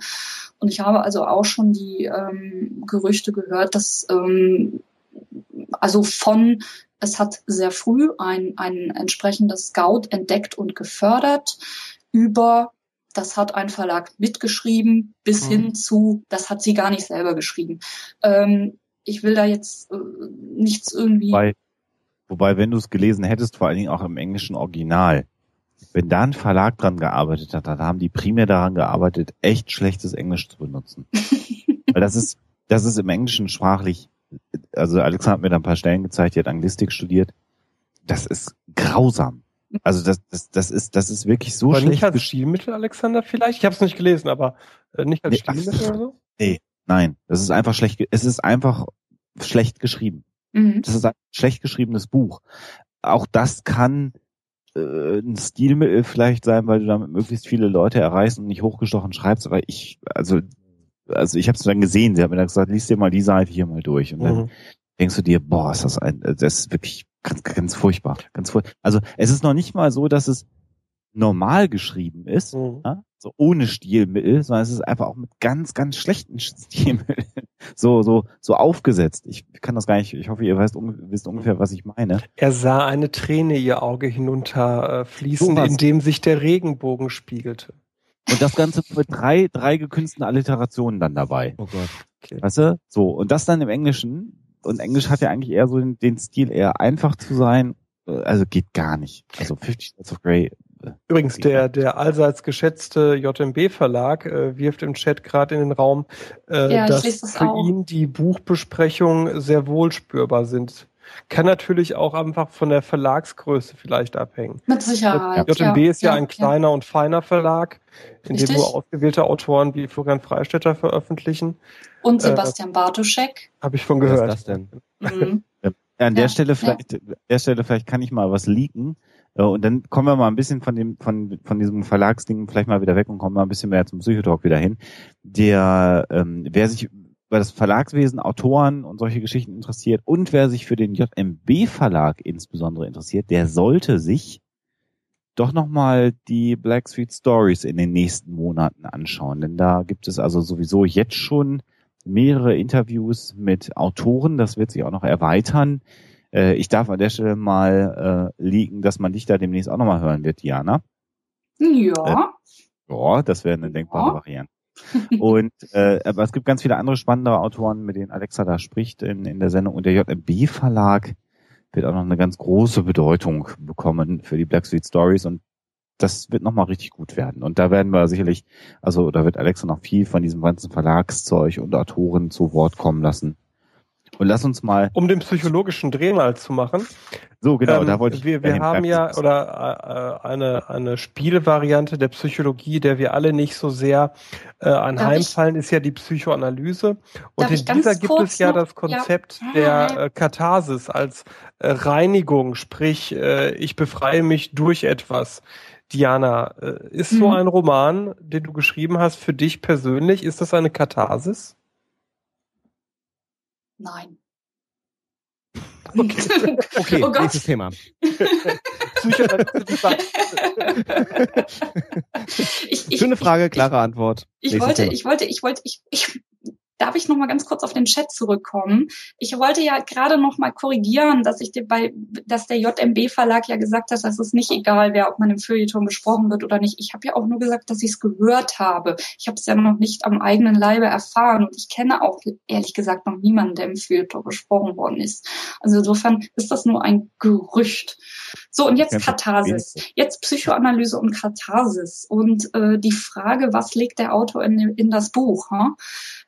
Und 0.61 0.69
ich 0.69 0.79
habe 0.81 1.03
also 1.03 1.27
auch 1.27 1.45
schon 1.45 1.73
die 1.73 2.05
ähm, 2.05 2.85
Gerüchte 2.87 3.33
gehört, 3.33 3.75
dass 3.75 4.07
ähm, 4.09 4.81
also 5.73 6.05
von 6.05 6.63
es 7.01 7.19
hat 7.19 7.43
sehr 7.47 7.73
früh 7.73 8.09
ein, 8.19 8.55
ein 8.57 8.91
entsprechendes 8.91 9.69
Scout 9.69 10.03
entdeckt 10.11 10.57
und 10.57 10.75
gefördert 10.77 11.59
über 12.13 12.73
das 13.17 13.37
hat 13.37 13.55
ein 13.55 13.69
Verlag 13.69 14.13
mitgeschrieben, 14.19 15.15
bis 15.25 15.47
mhm. 15.47 15.51
hin 15.51 15.75
zu, 15.75 16.25
das 16.29 16.51
hat 16.51 16.63
sie 16.63 16.75
gar 16.75 16.91
nicht 16.91 17.07
selber 17.07 17.35
geschrieben. 17.35 17.81
Ähm, 18.23 18.79
ich 19.05 19.23
will 19.23 19.35
da 19.35 19.45
jetzt 19.45 19.91
äh, 19.91 19.97
nichts 20.57 20.93
irgendwie. 20.93 21.29
Wobei, 21.31 21.55
wobei 22.29 22.57
wenn 22.57 22.71
du 22.71 22.77
es 22.77 22.91
gelesen 22.91 23.25
hättest, 23.25 23.57
vor 23.57 23.69
allen 23.69 23.77
Dingen 23.77 23.89
auch 23.89 24.03
im 24.03 24.17
englischen 24.17 24.57
Original, 24.57 25.27
wenn 25.93 26.09
da 26.09 26.23
ein 26.23 26.33
Verlag 26.33 26.79
dran 26.79 26.97
gearbeitet 26.97 27.55
hat, 27.55 27.67
dann 27.67 27.79
haben 27.79 27.99
die 27.99 28.09
primär 28.09 28.47
daran 28.47 28.75
gearbeitet, 28.75 29.35
echt 29.43 29.73
schlechtes 29.73 30.13
Englisch 30.13 30.49
zu 30.49 30.59
benutzen. 30.59 31.07
Weil 31.93 32.01
das 32.01 32.17
ist, 32.17 32.39
das 32.69 32.85
ist 32.85 32.99
im 32.99 33.09
Englischen 33.09 33.49
sprachlich, 33.49 34.09
also 34.75 35.01
Alexander 35.01 35.33
hat 35.35 35.41
mir 35.43 35.49
da 35.51 35.57
ein 35.57 35.63
paar 35.63 35.77
Stellen 35.77 36.03
gezeigt, 36.03 36.35
die 36.35 36.41
hat 36.41 36.49
Anglistik 36.49 36.93
studiert. 36.93 37.33
Das 38.05 38.27
ist 38.27 38.55
grausam. 38.75 39.43
Also 39.83 40.05
das, 40.05 40.21
das, 40.29 40.51
das 40.51 40.71
ist, 40.71 40.97
das 40.97 41.11
ist 41.11 41.27
wirklich 41.27 41.57
so 41.57 41.71
aber 41.71 41.79
schlecht. 41.79 41.93
Nicht 41.93 42.05
als 42.05 42.23
Stilmittel, 42.23 42.75
Alexander, 42.75 43.23
vielleicht? 43.23 43.59
Ich 43.59 43.65
habe 43.65 43.75
es 43.75 43.81
nicht 43.81 43.97
gelesen, 43.97 44.29
aber 44.29 44.57
äh, 44.97 45.05
nicht 45.05 45.25
als 45.25 45.33
nee, 45.33 45.39
Stilmittel 45.39 45.89
oder 45.89 45.99
so? 45.99 46.21
Nee, 46.39 46.61
nein. 46.87 47.17
Das 47.27 47.41
ist 47.41 47.51
einfach 47.51 47.75
schlecht. 47.75 48.03
Es 48.11 48.25
ist 48.25 48.43
einfach 48.43 48.87
schlecht 49.41 49.81
geschrieben. 49.81 50.25
Mhm. 50.53 50.83
Das 50.83 50.95
ist 50.95 51.05
ein 51.05 51.13
schlecht 51.33 51.63
geschriebenes 51.63 52.07
Buch. 52.07 52.41
Auch 53.03 53.27
das 53.31 53.65
kann 53.65 54.13
äh, 54.75 55.19
ein 55.19 55.37
Stilmittel 55.37 56.05
vielleicht 56.05 56.45
sein, 56.45 56.67
weil 56.67 56.81
du 56.81 56.87
damit 56.87 57.11
möglichst 57.11 57.49
viele 57.49 57.69
Leute 57.69 58.01
erreichst 58.01 58.39
und 58.39 58.47
nicht 58.47 58.63
hochgestochen 58.63 59.13
schreibst. 59.13 59.47
Aber 59.47 59.61
ich, 59.67 59.99
also, 60.15 60.41
also 61.09 61.39
ich 61.39 61.49
habe 61.49 61.57
es 61.57 61.65
dann 61.65 61.81
gesehen. 61.81 62.15
Sie 62.15 62.23
hat 62.23 62.31
mir 62.31 62.37
dann 62.37 62.47
gesagt, 62.47 62.71
liest 62.71 62.89
dir 62.89 62.97
mal 62.97 63.11
die 63.11 63.23
Seite 63.23 63.53
hier 63.53 63.67
mal 63.67 63.83
durch 63.83 64.15
und 64.15 64.21
mhm. 64.21 64.25
dann 64.25 64.51
denkst 65.01 65.17
du 65.17 65.23
dir, 65.23 65.41
boah, 65.41 65.73
ist 65.73 65.85
das 65.85 65.99
ein, 65.99 66.21
das 66.21 66.61
ist 66.61 66.73
wirklich 66.73 67.05
ganz, 67.27 67.43
ganz 67.43 67.75
furchtbar. 67.75 68.19
Ganz 68.33 68.51
furchtbar. 68.51 68.73
Also 68.83 69.01
es 69.17 69.31
ist 69.31 69.43
noch 69.43 69.55
nicht 69.55 69.75
mal 69.75 69.91
so, 69.91 70.09
dass 70.09 70.29
es 70.29 70.47
normal 71.13 71.69
geschrieben 71.69 72.27
ist, 72.27 72.55
mhm. 72.55 72.83
ja, 72.85 73.03
so 73.19 73.33
ohne 73.37 73.67
Stilmittel, 73.67 74.43
sondern 74.43 74.63
es 74.63 74.71
ist 74.71 74.87
einfach 74.87 75.07
auch 75.07 75.17
mit 75.17 75.31
ganz, 75.41 75.75
ganz 75.75 75.97
schlechten 75.97 76.39
Stilmitteln 76.41 77.27
so, 77.75 78.03
so, 78.03 78.25
so 78.41 78.55
aufgesetzt. 78.55 79.25
Ich 79.27 79.45
kann 79.61 79.75
das 79.75 79.87
gar 79.87 79.97
nicht, 79.97 80.13
ich 80.15 80.29
hoffe, 80.29 80.45
ihr 80.45 80.57
weißt, 80.57 80.77
wisst 80.77 81.27
ungefähr, 81.27 81.59
was 81.59 81.73
ich 81.73 81.85
meine. 81.85 82.21
Er 82.37 82.53
sah 82.53 82.87
eine 82.87 83.11
Träne 83.11 83.57
ihr 83.57 83.83
Auge 83.83 84.07
hinunter 84.07 85.01
äh, 85.01 85.05
fließen, 85.05 85.57
in 85.57 85.77
dem 85.77 86.01
sich 86.01 86.21
der 86.21 86.43
Regenbogen 86.43 87.11
spiegelte. 87.11 87.75
Und 88.31 88.43
das 88.43 88.55
Ganze 88.55 88.83
mit 88.95 89.07
drei, 89.11 89.49
drei 89.53 89.77
gekünstelten 89.77 90.25
Alliterationen 90.25 91.01
dann 91.01 91.15
dabei. 91.15 91.55
Oh 91.59 91.67
Gott. 91.67 91.89
Okay. 92.23 92.43
Weißt 92.43 92.59
du? 92.59 92.79
So. 92.89 93.11
Und 93.11 93.31
das 93.31 93.45
dann 93.45 93.61
im 93.61 93.69
Englischen, 93.69 94.46
und 94.67 94.81
Englisch 94.81 95.09
hat 95.09 95.21
ja 95.21 95.31
eigentlich 95.31 95.53
eher 95.53 95.69
so 95.69 95.79
den, 95.79 95.99
den 95.99 96.19
Stil, 96.19 96.51
eher 96.51 96.81
einfach 96.81 97.17
zu 97.17 97.35
sein. 97.35 97.75
Also 98.07 98.45
geht 98.49 98.73
gar 98.73 98.97
nicht. 98.97 99.25
Also 99.39 99.57
Fifty 99.57 99.87
Shades 99.87 100.13
of 100.13 100.23
Grey. 100.23 100.53
Äh, 100.83 100.91
Übrigens, 101.09 101.39
der, 101.39 101.69
der 101.69 101.97
allseits 101.97 102.43
geschätzte 102.43 103.15
JMB-Verlag 103.15 104.27
äh, 104.27 104.57
wirft 104.57 104.83
im 104.83 104.95
Chat 104.95 105.25
gerade 105.25 105.55
in 105.55 105.61
den 105.63 105.73
Raum, 105.73 106.07
äh, 106.49 106.73
ja, 106.73 106.87
dass 106.87 107.03
das 107.03 107.37
für 107.37 107.49
auch. 107.49 107.67
ihn 107.67 107.85
die 107.85 108.07
Buchbesprechungen 108.07 109.41
sehr 109.41 109.67
wohl 109.67 109.93
spürbar 109.93 110.45
sind. 110.45 110.89
Kann 111.29 111.47
natürlich 111.47 111.95
auch 111.95 112.15
einfach 112.15 112.51
von 112.51 112.69
der 112.69 112.83
Verlagsgröße 112.83 113.77
vielleicht 113.77 114.17
abhängen. 114.17 114.61
Mit 114.67 114.83
Sicherheit. 114.83 115.49
JMB 115.49 115.77
ja, 115.77 115.91
ist 115.91 116.03
ja, 116.03 116.11
ja 116.11 116.17
ein 116.17 116.29
kleiner 116.29 116.69
ja. 116.69 116.75
und 116.75 116.85
feiner 116.85 117.23
Verlag, 117.23 117.81
in 118.25 118.33
Richtig? 118.33 118.49
dem 118.49 118.57
nur 118.57 118.75
ausgewählte 118.75 119.25
Autoren 119.25 119.75
wie 119.75 119.89
Florian 119.89 120.21
Freistetter 120.21 120.75
veröffentlichen. 120.75 121.57
Und 122.03 122.23
äh, 122.23 122.29
Sebastian 122.29 122.71
äh, 122.71 122.73
Bartoschek. 122.73 123.51
Habe 123.61 123.77
ich 123.77 123.85
von 123.85 124.01
gehört. 124.01 124.29
Was 124.29 124.41
ist 124.41 124.49
das 124.49 124.57
denn? 124.57 124.69
Mhm. 124.99 125.45
An 125.99 126.15
der 126.15 126.29
Stelle 126.29 126.57
vielleicht, 126.57 126.95
an 126.95 127.17
der 127.31 127.39
Stelle 127.39 127.65
vielleicht 127.65 127.87
kann 127.87 128.03
ich 128.03 128.13
mal 128.13 128.31
was 128.31 128.47
leaken. 128.47 128.97
Äh, 129.35 129.43
und 129.43 129.63
dann 129.63 129.83
kommen 129.89 130.09
wir 130.09 130.17
mal 130.17 130.29
ein 130.29 130.37
bisschen 130.37 130.61
von 130.61 130.75
dem, 130.75 130.97
von, 130.99 131.39
von 131.45 131.59
diesem 131.59 131.85
Verlagsding 131.85 132.49
vielleicht 132.49 132.69
mal 132.69 132.81
wieder 132.81 132.97
weg 132.97 133.09
und 133.09 133.19
kommen 133.19 133.35
mal 133.35 133.43
ein 133.43 133.49
bisschen 133.49 133.71
mehr 133.71 133.87
zum 133.87 134.01
Psychotalk 134.01 134.45
wieder 134.45 134.59
hin. 134.59 134.77
Der, 135.23 136.07
ähm, 136.11 136.47
wer 136.51 136.69
sich 136.69 136.89
über 137.29 137.39
das 137.39 137.51
Verlagswesen, 137.51 138.21
Autoren 138.21 138.85
und 138.85 138.99
solche 138.99 139.21
Geschichten 139.21 139.55
interessiert 139.55 140.01
und 140.05 140.33
wer 140.33 140.49
sich 140.49 140.67
für 140.67 140.77
den 140.77 140.95
JMB-Verlag 140.95 142.21
insbesondere 142.25 142.87
interessiert, 142.87 143.31
der 143.31 143.49
sollte 143.49 143.99
sich 143.99 144.41
doch 145.35 145.53
nochmal 145.53 146.13
die 146.29 146.57
Black 146.57 146.89
Street 146.89 147.13
Stories 147.13 147.65
in 147.65 147.77
den 147.77 147.93
nächsten 147.93 148.33
Monaten 148.33 148.87
anschauen. 148.87 149.41
Denn 149.41 149.57
da 149.57 149.83
gibt 149.83 150.09
es 150.09 150.19
also 150.19 150.41
sowieso 150.41 150.85
jetzt 150.85 151.15
schon 151.15 151.63
mehrere 152.05 152.57
Interviews 152.57 153.35
mit 153.37 153.77
Autoren. 153.77 154.39
Das 154.39 154.57
wird 154.57 154.71
sich 154.71 154.83
auch 154.83 154.91
noch 154.91 155.05
erweitern. 155.05 155.83
Äh, 156.33 156.55
ich 156.55 156.69
darf 156.69 156.89
an 156.89 156.99
der 156.99 157.11
Stelle 157.11 157.37
mal 157.37 158.33
äh, 158.39 158.43
liegen, 158.43 158.81
dass 158.81 158.99
man 158.99 159.13
dich 159.13 159.27
da 159.27 159.37
demnächst 159.37 159.69
auch 159.69 159.77
nochmal 159.77 160.01
hören 160.01 160.25
wird, 160.25 160.43
Diana. 160.43 160.83
Ja. 161.59 162.35
Äh, 162.89 162.95
ja, 162.95 163.23
das 163.23 163.45
wäre 163.45 163.59
eine 163.59 163.71
denkbare 163.71 164.09
ja. 164.09 164.15
Variante. 164.15 164.53
und 165.21 165.53
äh, 165.73 166.01
aber 166.05 166.23
es 166.23 166.33
gibt 166.33 166.47
ganz 166.47 166.63
viele 166.63 166.77
andere 166.77 166.97
spannende 166.97 167.39
Autoren, 167.39 167.85
mit 167.85 167.97
denen 167.97 168.11
Alexa 168.11 168.45
da 168.45 168.59
spricht 168.59 169.03
in, 169.03 169.25
in 169.25 169.41
der 169.41 169.51
Sendung. 169.51 169.75
Und 169.75 169.87
der 169.87 169.95
JMB 169.95 170.49
Verlag 170.49 171.15
wird 171.73 171.87
auch 171.87 171.95
noch 171.95 172.03
eine 172.03 172.17
ganz 172.17 172.39
große 172.39 172.83
Bedeutung 172.83 173.49
bekommen 173.59 174.23
für 174.23 174.37
die 174.37 174.45
Black 174.45 174.67
Street 174.67 174.87
Stories. 174.87 175.27
Und 175.27 175.41
das 175.99 176.31
wird 176.31 176.43
nochmal 176.43 176.67
richtig 176.67 176.91
gut 176.91 177.17
werden. 177.17 177.43
Und 177.43 177.59
da 177.59 177.71
werden 177.71 177.93
wir 177.93 178.09
sicherlich, 178.09 178.45
also 178.83 179.11
da 179.11 179.25
wird 179.25 179.37
Alexa 179.37 179.67
noch 179.67 179.81
viel 179.81 180.07
von 180.07 180.23
diesem 180.23 180.43
ganzen 180.43 180.71
Verlagszeug 180.71 181.59
und 181.59 181.75
Autoren 181.75 182.31
zu 182.31 182.53
Wort 182.53 182.77
kommen 182.77 183.03
lassen. 183.03 183.37
Und 184.19 184.29
lass 184.29 184.45
uns 184.45 184.63
mal. 184.63 184.91
Um 184.95 185.09
den 185.09 185.21
psychologischen 185.21 185.91
Dreh 185.91 186.13
mal 186.13 186.37
zu 186.37 186.53
machen. 186.53 186.87
So, 187.41 187.59
genau, 187.59 187.81
ähm, 187.81 187.87
da 187.87 187.99
wollte 187.99 188.17
ich. 188.17 188.25
Wir, 188.25 188.43
wir 188.43 188.59
haben 188.59 188.85
ja, 188.85 189.15
oder 189.17 190.21
äh, 190.23 190.27
eine, 190.27 190.69
eine 190.69 190.97
Spielvariante 190.97 191.99
der 191.99 192.09
Psychologie, 192.09 192.81
der 192.81 192.99
wir 192.99 193.15
alle 193.15 193.33
nicht 193.33 193.57
so 193.57 193.69
sehr 193.69 194.13
äh, 194.59 194.69
anheimfallen, 194.69 195.55
ist 195.55 195.71
ja 195.71 195.81
die 195.81 195.93
Psychoanalyse. 195.93 196.97
Und 197.35 197.51
in 197.51 197.65
dieser 197.65 197.95
gibt 197.95 198.21
es 198.21 198.39
ja 198.39 198.53
das 198.53 198.75
Konzept 198.75 199.41
ja. 199.55 199.87
der 199.87 200.05
äh, 200.05 200.11
Katharsis 200.11 200.89
als 200.89 201.25
äh, 201.59 201.69
Reinigung, 201.69 202.55
sprich, 202.55 203.15
äh, 203.15 203.55
ich 203.55 203.77
befreie 203.77 204.23
mich 204.23 204.55
durch 204.55 204.85
etwas. 204.85 205.43
Diana, 205.93 206.55
äh, 206.61 206.89
ist 206.91 207.13
mhm. 207.13 207.19
so 207.19 207.33
ein 207.33 207.47
Roman, 207.47 208.15
den 208.19 208.43
du 208.43 208.53
geschrieben 208.53 208.99
hast, 208.99 209.17
für 209.17 209.33
dich 209.33 209.63
persönlich, 209.63 210.25
ist 210.25 210.41
das 210.41 210.53
eine 210.53 210.71
Katharsis? 210.71 211.57
Nein. 213.79 214.19
Okay, 215.95 216.59
okay 216.77 217.03
oh 217.03 217.09
nächstes 217.11 217.45
Thema. 217.45 217.71
ich, 222.69 222.91
ich, 222.91 222.99
Schöne 222.99 223.17
Frage, 223.17 223.51
klare 223.51 223.79
Antwort. 223.79 224.27
Ich 224.41 224.59
wollte, 224.61 224.83
Thema. 224.83 224.93
ich 224.93 225.05
wollte, 225.05 225.25
ich 225.25 225.43
wollte, 225.43 225.61
ich, 225.65 225.83
ich, 225.91 226.21
darf 226.79 226.95
ich 226.95 227.09
noch 227.09 227.17
mal 227.17 227.27
ganz 227.27 227.45
kurz 227.47 227.63
auf 227.63 227.73
den 227.73 227.85
Chat 227.85 228.11
zurückkommen? 228.11 228.89
Ich 229.19 229.39
wollte 229.39 229.63
ja 229.63 229.79
gerade 229.81 230.19
noch 230.19 230.39
mal 230.39 230.53
korrigieren, 230.53 231.23
dass 231.23 231.41
ich 231.41 231.53
bei, 231.67 231.93
dass 232.27 232.47
der 232.47 232.59
JMB 232.59 233.11
Verlag 233.11 233.49
ja 233.49 233.57
gesagt 233.57 233.91
hat, 233.91 234.05
dass 234.05 234.19
es 234.19 234.33
nicht 234.33 234.51
egal 234.51 234.93
wäre, 234.93 235.09
ob 235.09 235.19
man 235.19 235.31
im 235.31 235.39
Feuilleton 235.39 235.87
gesprochen 235.87 236.31
wird 236.31 236.45
oder 236.45 236.59
nicht. 236.59 236.79
Ich 236.79 236.93
habe 236.95 237.07
ja 237.07 237.17
auch 237.17 237.27
nur 237.27 237.39
gesagt, 237.39 237.71
dass 237.71 237.83
ich 237.83 237.91
es 237.91 238.01
gehört 238.01 238.59
habe. 238.59 238.97
Ich 239.19 239.27
habe 239.27 239.37
es 239.37 239.47
ja 239.47 239.55
noch 239.55 239.79
nicht 239.79 240.05
am 240.05 240.21
eigenen 240.21 240.55
Leibe 240.55 240.87
erfahren 240.87 241.45
und 241.45 241.57
ich 241.57 241.69
kenne 241.69 242.03
auch 242.03 242.21
ehrlich 242.47 242.75
gesagt 242.75 243.07
noch 243.07 243.17
niemanden, 243.17 243.55
der 243.55 243.67
im 243.67 243.77
Feuilleton 243.77 244.25
gesprochen 244.25 244.77
worden 244.77 244.99
ist. 244.99 245.29
Also 245.61 245.79
insofern 245.79 246.27
ist 246.37 246.51
das 246.51 246.65
nur 246.65 246.83
ein 246.83 247.11
Gerücht. 247.19 247.99
So 248.51 248.67
und 248.67 248.77
jetzt 248.77 248.99
Katharsis, 249.05 249.75
jetzt 249.95 250.23
Psychoanalyse 250.23 250.99
und 250.99 251.13
Katharsis 251.13 252.07
und 252.09 252.55
äh, 252.55 252.79
die 252.79 252.93
Frage, 252.93 253.53
was 253.53 253.75
legt 253.75 253.99
der 253.99 254.15
Autor 254.15 254.45
in, 254.45 254.75
in 254.77 254.91
das 254.91 255.11
Buch? 255.11 255.51
Huh? 255.51 255.75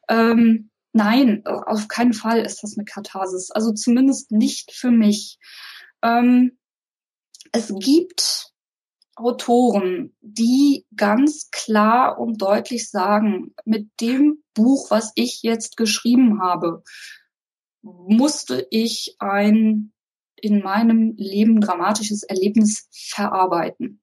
Ähm, 0.08 0.70
nein, 0.92 1.44
auf 1.46 1.88
keinen 1.88 2.12
Fall 2.12 2.40
ist 2.40 2.62
das 2.62 2.76
eine 2.76 2.84
Katharsis. 2.84 3.50
Also 3.50 3.72
zumindest 3.72 4.30
nicht 4.32 4.72
für 4.72 4.90
mich. 4.90 5.38
Ähm, 6.02 6.58
es 7.52 7.72
gibt 7.78 8.52
Autoren, 9.16 10.14
die 10.20 10.86
ganz 10.94 11.50
klar 11.50 12.18
und 12.18 12.40
deutlich 12.40 12.88
sagen, 12.88 13.54
mit 13.64 13.88
dem 14.00 14.42
Buch, 14.54 14.90
was 14.90 15.12
ich 15.16 15.42
jetzt 15.42 15.76
geschrieben 15.76 16.40
habe, 16.40 16.82
musste 17.82 18.66
ich 18.70 19.16
ein 19.18 19.92
in 20.40 20.62
meinem 20.62 21.14
Leben 21.16 21.60
dramatisches 21.60 22.22
Erlebnis 22.22 22.88
verarbeiten. 22.92 24.00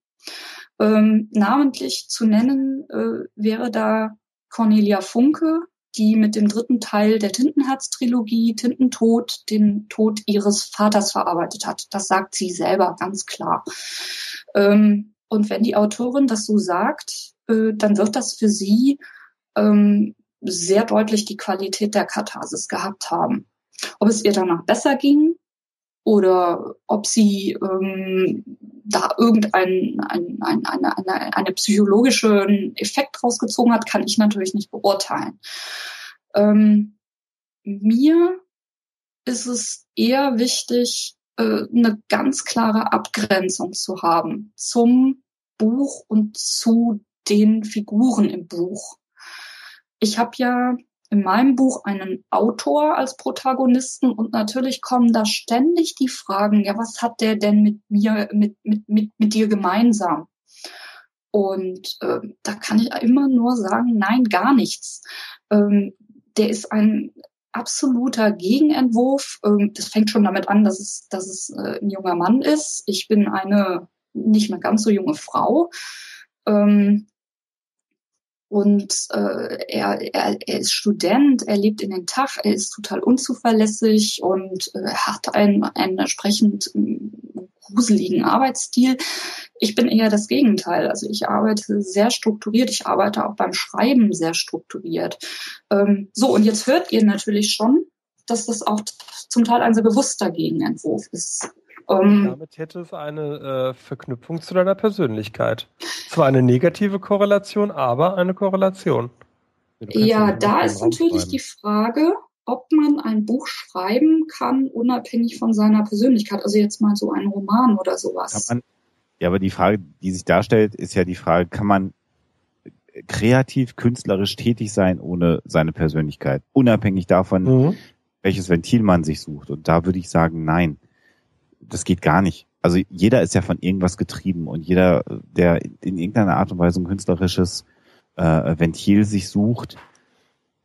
Ähm, 0.80 1.30
namentlich 1.32 2.07
zu 2.10 2.26
nennen 2.26 2.86
äh, 2.90 3.30
wäre 3.36 3.72
da 3.72 4.18
Cornelia 4.49 4.99
Funke, 4.99 5.61
die 5.97 6.15
mit 6.15 6.35
dem 6.35 6.47
dritten 6.47 6.80
Teil 6.80 7.19
der 7.19 7.31
Tintenherz-Trilogie 7.31 8.55
Tintentod 8.55 9.49
den 9.49 9.88
Tod 9.89 10.22
ihres 10.26 10.63
Vaters 10.63 11.11
verarbeitet 11.11 11.65
hat. 11.65 11.88
Das 11.91 12.07
sagt 12.07 12.35
sie 12.35 12.51
selber 12.51 12.95
ganz 12.99 13.26
klar. 13.26 13.63
Ähm, 14.55 15.13
und 15.27 15.49
wenn 15.49 15.63
die 15.63 15.76
Autorin 15.76 16.27
das 16.27 16.45
so 16.45 16.57
sagt, 16.57 17.34
äh, 17.47 17.73
dann 17.73 17.97
wird 17.97 18.15
das 18.15 18.35
für 18.35 18.49
sie 18.49 18.99
ähm, 19.55 20.15
sehr 20.41 20.85
deutlich 20.85 21.26
die 21.26 21.38
Qualität 21.38 21.95
der 21.95 22.05
Katharsis 22.05 22.67
gehabt 22.67 23.09
haben. 23.09 23.47
Ob 23.99 24.09
es 24.09 24.23
ihr 24.23 24.31
danach 24.31 24.63
besser 24.65 24.95
ging 24.95 25.35
oder 26.06 26.76
ob 26.86 27.07
sie 27.07 27.57
ähm, 27.61 28.44
da 28.86 29.10
irgendein 29.18 29.99
ein, 29.99 30.38
ein, 30.41 30.65
eine, 30.65 30.98
eine, 30.98 31.36
eine 31.36 31.52
psychologischen 31.53 32.76
Effekt 32.77 33.22
rausgezogen 33.23 33.73
hat, 33.73 33.90
kann 33.90 34.03
ich 34.03 34.18
natürlich 34.18 34.53
nicht 34.53 34.69
beurteilen. 34.69 35.40
Ähm, 36.36 36.99
mir 37.64 38.40
ist 39.26 39.48
es 39.48 39.88
eher 39.95 40.38
wichtig, 40.38 41.15
äh, 41.38 41.64
eine 41.76 41.99
ganz 42.07 42.45
klare 42.45 42.94
Abgrenzung 42.94 43.73
zu 43.73 44.03
haben 44.03 44.53
zum 44.56 45.23
Buch 45.57 46.03
und 46.07 46.38
zu 46.38 47.03
den 47.27 47.64
Figuren 47.64 48.30
im 48.30 48.48
Buch. 48.48 48.99
Ich 49.99 50.19
habe 50.19 50.32
ja 50.38 50.77
in 51.16 51.24
meinem 51.24 51.56
Buch 51.56 51.86
einen 51.86 52.26
Autor 52.30 52.98
als 52.98 53.16
Protagonisten 53.16 54.12
und 54.12 54.34
natürlich 54.34 54.82
kommen 54.82 55.14
da 55.14 55.26
ständig 55.26 55.96
die 55.96 56.10
Fragen, 56.10 56.66
ja, 56.66 56.78
was 56.78 57.02
hat 57.02 57.22
der 57.22 57.38
denn 57.38 57.62
mit 57.64 57.80
mir, 57.88 58.28
mit, 58.34 58.58
mit, 58.64 58.88
mit, 58.88 59.12
mit 59.18 59.34
dir 59.34 59.48
gemeinsam? 59.48 60.28
Und 61.32 61.98
äh, 62.02 62.20
da 62.44 62.54
kann 62.56 62.80
ich 62.80 62.94
immer 63.02 63.30
nur 63.30 63.56
sagen, 63.56 63.98
nein, 63.98 64.26
gar 64.26 64.54
nichts. 64.54 65.04
Ähm, 65.50 65.94
der 66.38 66.50
ist 66.50 66.72
ein 66.72 67.12
absoluter 67.54 68.32
Gegenentwurf. 68.32 69.40
Ähm, 69.46 69.72
das 69.74 69.88
fängt 69.88 70.10
schon 70.10 70.26
damit 70.26 70.50
an, 70.50 70.66
dass 70.66 70.80
es, 70.80 71.08
dass 71.10 71.28
es 71.28 71.50
äh, 71.50 71.80
ein 71.82 71.90
junger 71.90 72.16
Mann 72.16 72.42
ist. 72.42 72.84
Ich 72.88 73.08
bin 73.08 73.28
eine 73.28 73.88
nicht 74.14 74.50
mehr 74.50 74.60
ganz 74.60 74.84
so 74.84 74.90
junge 74.90 75.16
Frau. 75.16 75.70
Ähm, 76.46 77.08
und 78.47 79.07
äh, 79.11 79.65
er, 79.67 80.13
er, 80.13 80.38
er 80.45 80.59
ist 80.59 80.72
Student, 80.72 81.47
er 81.47 81.57
lebt 81.57 81.81
in 81.81 81.89
den 81.89 82.05
Tag, 82.05 82.38
er 82.43 82.53
ist 82.53 82.72
total 82.72 82.99
unzuverlässig 82.99 84.22
und 84.22 84.72
äh, 84.76 84.88
hat 84.88 85.34
einen, 85.34 85.63
einen 85.63 85.97
entsprechend 85.97 86.72
äh, 86.76 86.99
gruseligen 87.61 88.23
Arbeitsstil. 88.23 88.97
Ich 89.59 89.73
bin 89.73 89.88
eher 89.88 90.09
das 90.09 90.27
Gegenteil. 90.27 90.88
Also 90.88 91.09
ich 91.09 91.27
arbeite 91.27 91.81
sehr 91.81 92.11
strukturiert, 92.11 92.69
ich 92.69 92.85
arbeite 92.85 93.27
auch 93.27 93.35
beim 93.35 93.53
Schreiben 93.53 94.13
sehr 94.13 94.35
strukturiert. 94.35 95.17
Ähm, 95.72 96.09
so, 96.13 96.34
und 96.34 96.43
jetzt 96.43 96.67
hört 96.67 96.91
ihr 96.91 97.03
natürlich 97.03 97.53
schon, 97.53 97.85
dass 98.27 98.45
das 98.45 98.61
auch 98.61 98.81
zum 99.30 99.43
Teil 99.43 99.61
ein 99.61 99.73
sehr 99.73 99.84
bewusster 99.84 100.31
Gegenentwurf 100.31 101.07
ist. 101.11 101.49
Ähm, 101.90 102.26
damit 102.26 102.57
hätte 102.57 102.82
es 102.82 102.94
eine 102.94 103.72
äh, 103.72 103.74
Verknüpfung 103.74 104.41
zu 104.41 104.53
deiner 104.53 104.76
Persönlichkeit. 104.76 105.68
Zwar 106.10 106.26
eine 106.26 106.41
negative 106.41 106.99
Korrelation, 106.99 107.72
aber 107.72 108.18
eine 108.18 108.34
Korrelation. 108.34 109.10
Ja, 109.80 110.32
da 110.32 110.62
ist 110.62 110.82
natürlich 110.82 111.28
die 111.28 111.40
Frage, 111.40 112.14
ob 112.45 112.72
man 112.72 112.99
ein 112.99 113.26
Buch 113.26 113.48
schreiben 113.48 114.26
kann, 114.28 114.68
unabhängig 114.68 115.38
von 115.38 115.53
seiner 115.53 115.84
Persönlichkeit. 115.84 116.44
Also 116.44 116.57
jetzt 116.57 116.82
mal 116.82 116.95
so 116.95 117.12
ein 117.12 117.28
Roman 117.28 117.78
oder 117.78 117.98
sowas. 117.98 118.49
Man, 118.49 118.62
ja, 119.20 119.28
aber 119.28 119.40
die 119.40 119.49
Frage, 119.49 119.80
die 120.02 120.12
sich 120.12 120.26
darstellt, 120.26 120.76
ist 120.76 120.94
ja 120.94 121.03
die 121.03 121.16
Frage, 121.16 121.49
kann 121.49 121.68
man 121.68 121.94
kreativ, 123.07 123.76
künstlerisch 123.76 124.36
tätig 124.38 124.72
sein 124.72 125.02
ohne 125.02 125.41
seine 125.44 125.74
Persönlichkeit, 125.74 126.44
unabhängig 126.53 127.07
davon, 127.07 127.44
mhm. 127.44 127.78
welches 128.22 128.49
Ventil 128.49 128.84
man 128.84 129.03
sich 129.03 129.20
sucht. 129.20 129.49
Und 129.49 129.68
da 129.68 129.86
würde 129.86 129.99
ich 129.99 130.10
sagen, 130.10 130.45
nein 130.45 130.78
das 131.70 131.84
geht 131.84 132.02
gar 132.02 132.22
nicht. 132.22 132.48
Also 132.62 132.80
jeder 132.90 133.22
ist 133.22 133.36
ja 133.36 133.42
von 133.42 133.60
irgendwas 133.60 133.98
getrieben 133.98 134.48
und 134.48 134.64
jeder, 134.64 135.04
der 135.08 135.64
in 135.82 135.98
irgendeiner 135.98 136.38
Art 136.38 136.52
und 136.52 136.58
Weise 136.58 136.82
ein 136.82 136.88
künstlerisches 136.88 137.66
äh, 138.16 138.58
Ventil 138.58 139.04
sich 139.06 139.30
sucht, 139.30 139.78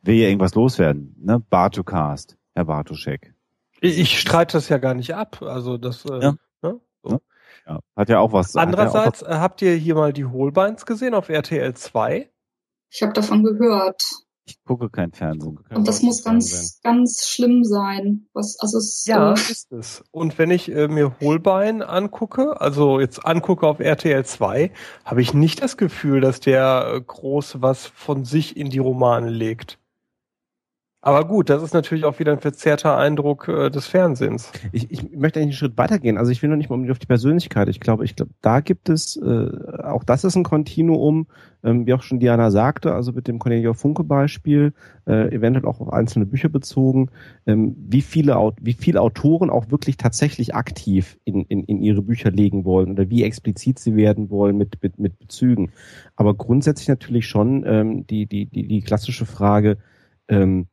will 0.01 0.15
ja 0.15 0.27
irgendwas 0.27 0.55
loswerden. 0.55 1.15
Ne? 1.19 1.39
Bartocast, 1.49 2.37
Herr 2.55 2.65
Bartoschek. 2.65 3.33
Ich, 3.81 3.99
ich 3.99 4.19
streite 4.19 4.57
das 4.57 4.69
ja 4.69 4.77
gar 4.77 4.93
nicht 4.93 5.13
ab. 5.13 5.41
Also 5.41 5.77
das 5.77 6.05
äh, 6.05 6.21
ja. 6.21 6.35
ne? 6.61 6.79
so. 7.03 7.21
ja. 7.67 7.79
hat 7.95 8.09
ja 8.09 8.19
auch 8.19 8.33
was. 8.33 8.55
Andererseits, 8.55 9.23
auch 9.23 9.29
was. 9.29 9.39
habt 9.39 9.61
ihr 9.61 9.75
hier 9.75 9.95
mal 9.95 10.13
die 10.13 10.25
Holbeins 10.25 10.85
gesehen 10.85 11.13
auf 11.13 11.29
RTL 11.29 11.73
2? 11.73 12.29
Ich 12.89 13.01
habe 13.01 13.13
davon 13.13 13.43
gehört. 13.43 14.03
Ich 14.51 14.63
gucke 14.65 14.89
kein 14.89 15.13
Fernsehen. 15.13 15.59
Und 15.73 15.87
das 15.87 16.01
muss 16.01 16.23
ganz, 16.23 16.81
ganz 16.83 17.25
schlimm 17.27 17.63
sein. 17.63 18.27
Was, 18.33 18.57
also 18.59 18.79
es, 18.79 19.05
ja, 19.05 19.31
äh, 19.31 19.33
ist 19.33 19.71
es. 19.71 20.03
Und 20.11 20.37
wenn 20.37 20.51
ich 20.51 20.69
äh, 20.69 20.87
mir 20.89 21.15
Holbein 21.21 21.81
angucke, 21.81 22.59
also 22.59 22.99
jetzt 22.99 23.25
angucke 23.25 23.65
auf 23.65 23.79
RTL 23.79 24.25
2, 24.25 24.71
habe 25.05 25.21
ich 25.21 25.33
nicht 25.33 25.63
das 25.63 25.77
Gefühl, 25.77 26.19
dass 26.19 26.41
der 26.41 26.93
äh, 26.95 27.01
groß 27.01 27.61
was 27.61 27.85
von 27.85 28.25
sich 28.25 28.57
in 28.57 28.69
die 28.69 28.79
Romane 28.79 29.29
legt. 29.29 29.79
Aber 31.03 31.27
gut, 31.27 31.49
das 31.49 31.63
ist 31.63 31.73
natürlich 31.73 32.05
auch 32.05 32.19
wieder 32.19 32.31
ein 32.31 32.39
verzerrter 32.39 32.95
Eindruck 32.95 33.47
äh, 33.47 33.71
des 33.71 33.87
Fernsehens. 33.87 34.51
Ich, 34.71 34.91
ich 34.91 35.09
möchte 35.11 35.39
eigentlich 35.39 35.53
einen 35.53 35.53
Schritt 35.53 35.77
weitergehen. 35.77 36.19
Also 36.19 36.31
ich 36.31 36.43
will 36.43 36.49
noch 36.51 36.57
nicht 36.57 36.69
mal 36.69 36.91
auf 36.91 36.99
die 36.99 37.07
Persönlichkeit. 37.07 37.69
Ich 37.69 37.79
glaube, 37.79 38.05
ich 38.05 38.15
glaube, 38.15 38.33
da 38.41 38.59
gibt 38.59 38.87
es, 38.87 39.17
äh, 39.17 39.49
auch 39.83 40.03
das 40.03 40.23
ist 40.23 40.35
ein 40.35 40.43
Kontinuum, 40.43 41.25
ähm, 41.63 41.87
wie 41.87 41.95
auch 41.95 42.03
schon 42.03 42.19
Diana 42.19 42.51
sagte, 42.51 42.93
also 42.93 43.13
mit 43.13 43.27
dem 43.27 43.39
Cornelia 43.39 43.73
Funke 43.73 44.03
Beispiel, 44.03 44.73
äh, 45.07 45.33
eventuell 45.33 45.65
auch 45.65 45.81
auf 45.81 45.91
einzelne 45.91 46.27
Bücher 46.27 46.49
bezogen, 46.49 47.09
ähm, 47.47 47.75
wie 47.79 48.01
viele 48.01 48.35
wie 48.61 48.73
viele 48.73 49.01
Autoren 49.01 49.49
auch 49.49 49.71
wirklich 49.71 49.97
tatsächlich 49.97 50.53
aktiv 50.53 51.17
in, 51.25 51.45
in, 51.45 51.63
in 51.63 51.81
ihre 51.81 52.03
Bücher 52.03 52.29
legen 52.29 52.63
wollen 52.63 52.91
oder 52.91 53.09
wie 53.09 53.23
explizit 53.23 53.79
sie 53.79 53.95
werden 53.95 54.29
wollen 54.29 54.55
mit 54.55 54.77
mit, 54.83 54.99
mit 54.99 55.17
Bezügen. 55.17 55.71
Aber 56.15 56.35
grundsätzlich 56.35 56.89
natürlich 56.89 57.27
schon 57.27 57.63
ähm, 57.65 58.05
die 58.05 58.27
die 58.27 58.45
die 58.45 58.67
die 58.67 58.81
klassische 58.81 59.25
Frage. 59.25 59.77
Ähm, 60.27 60.67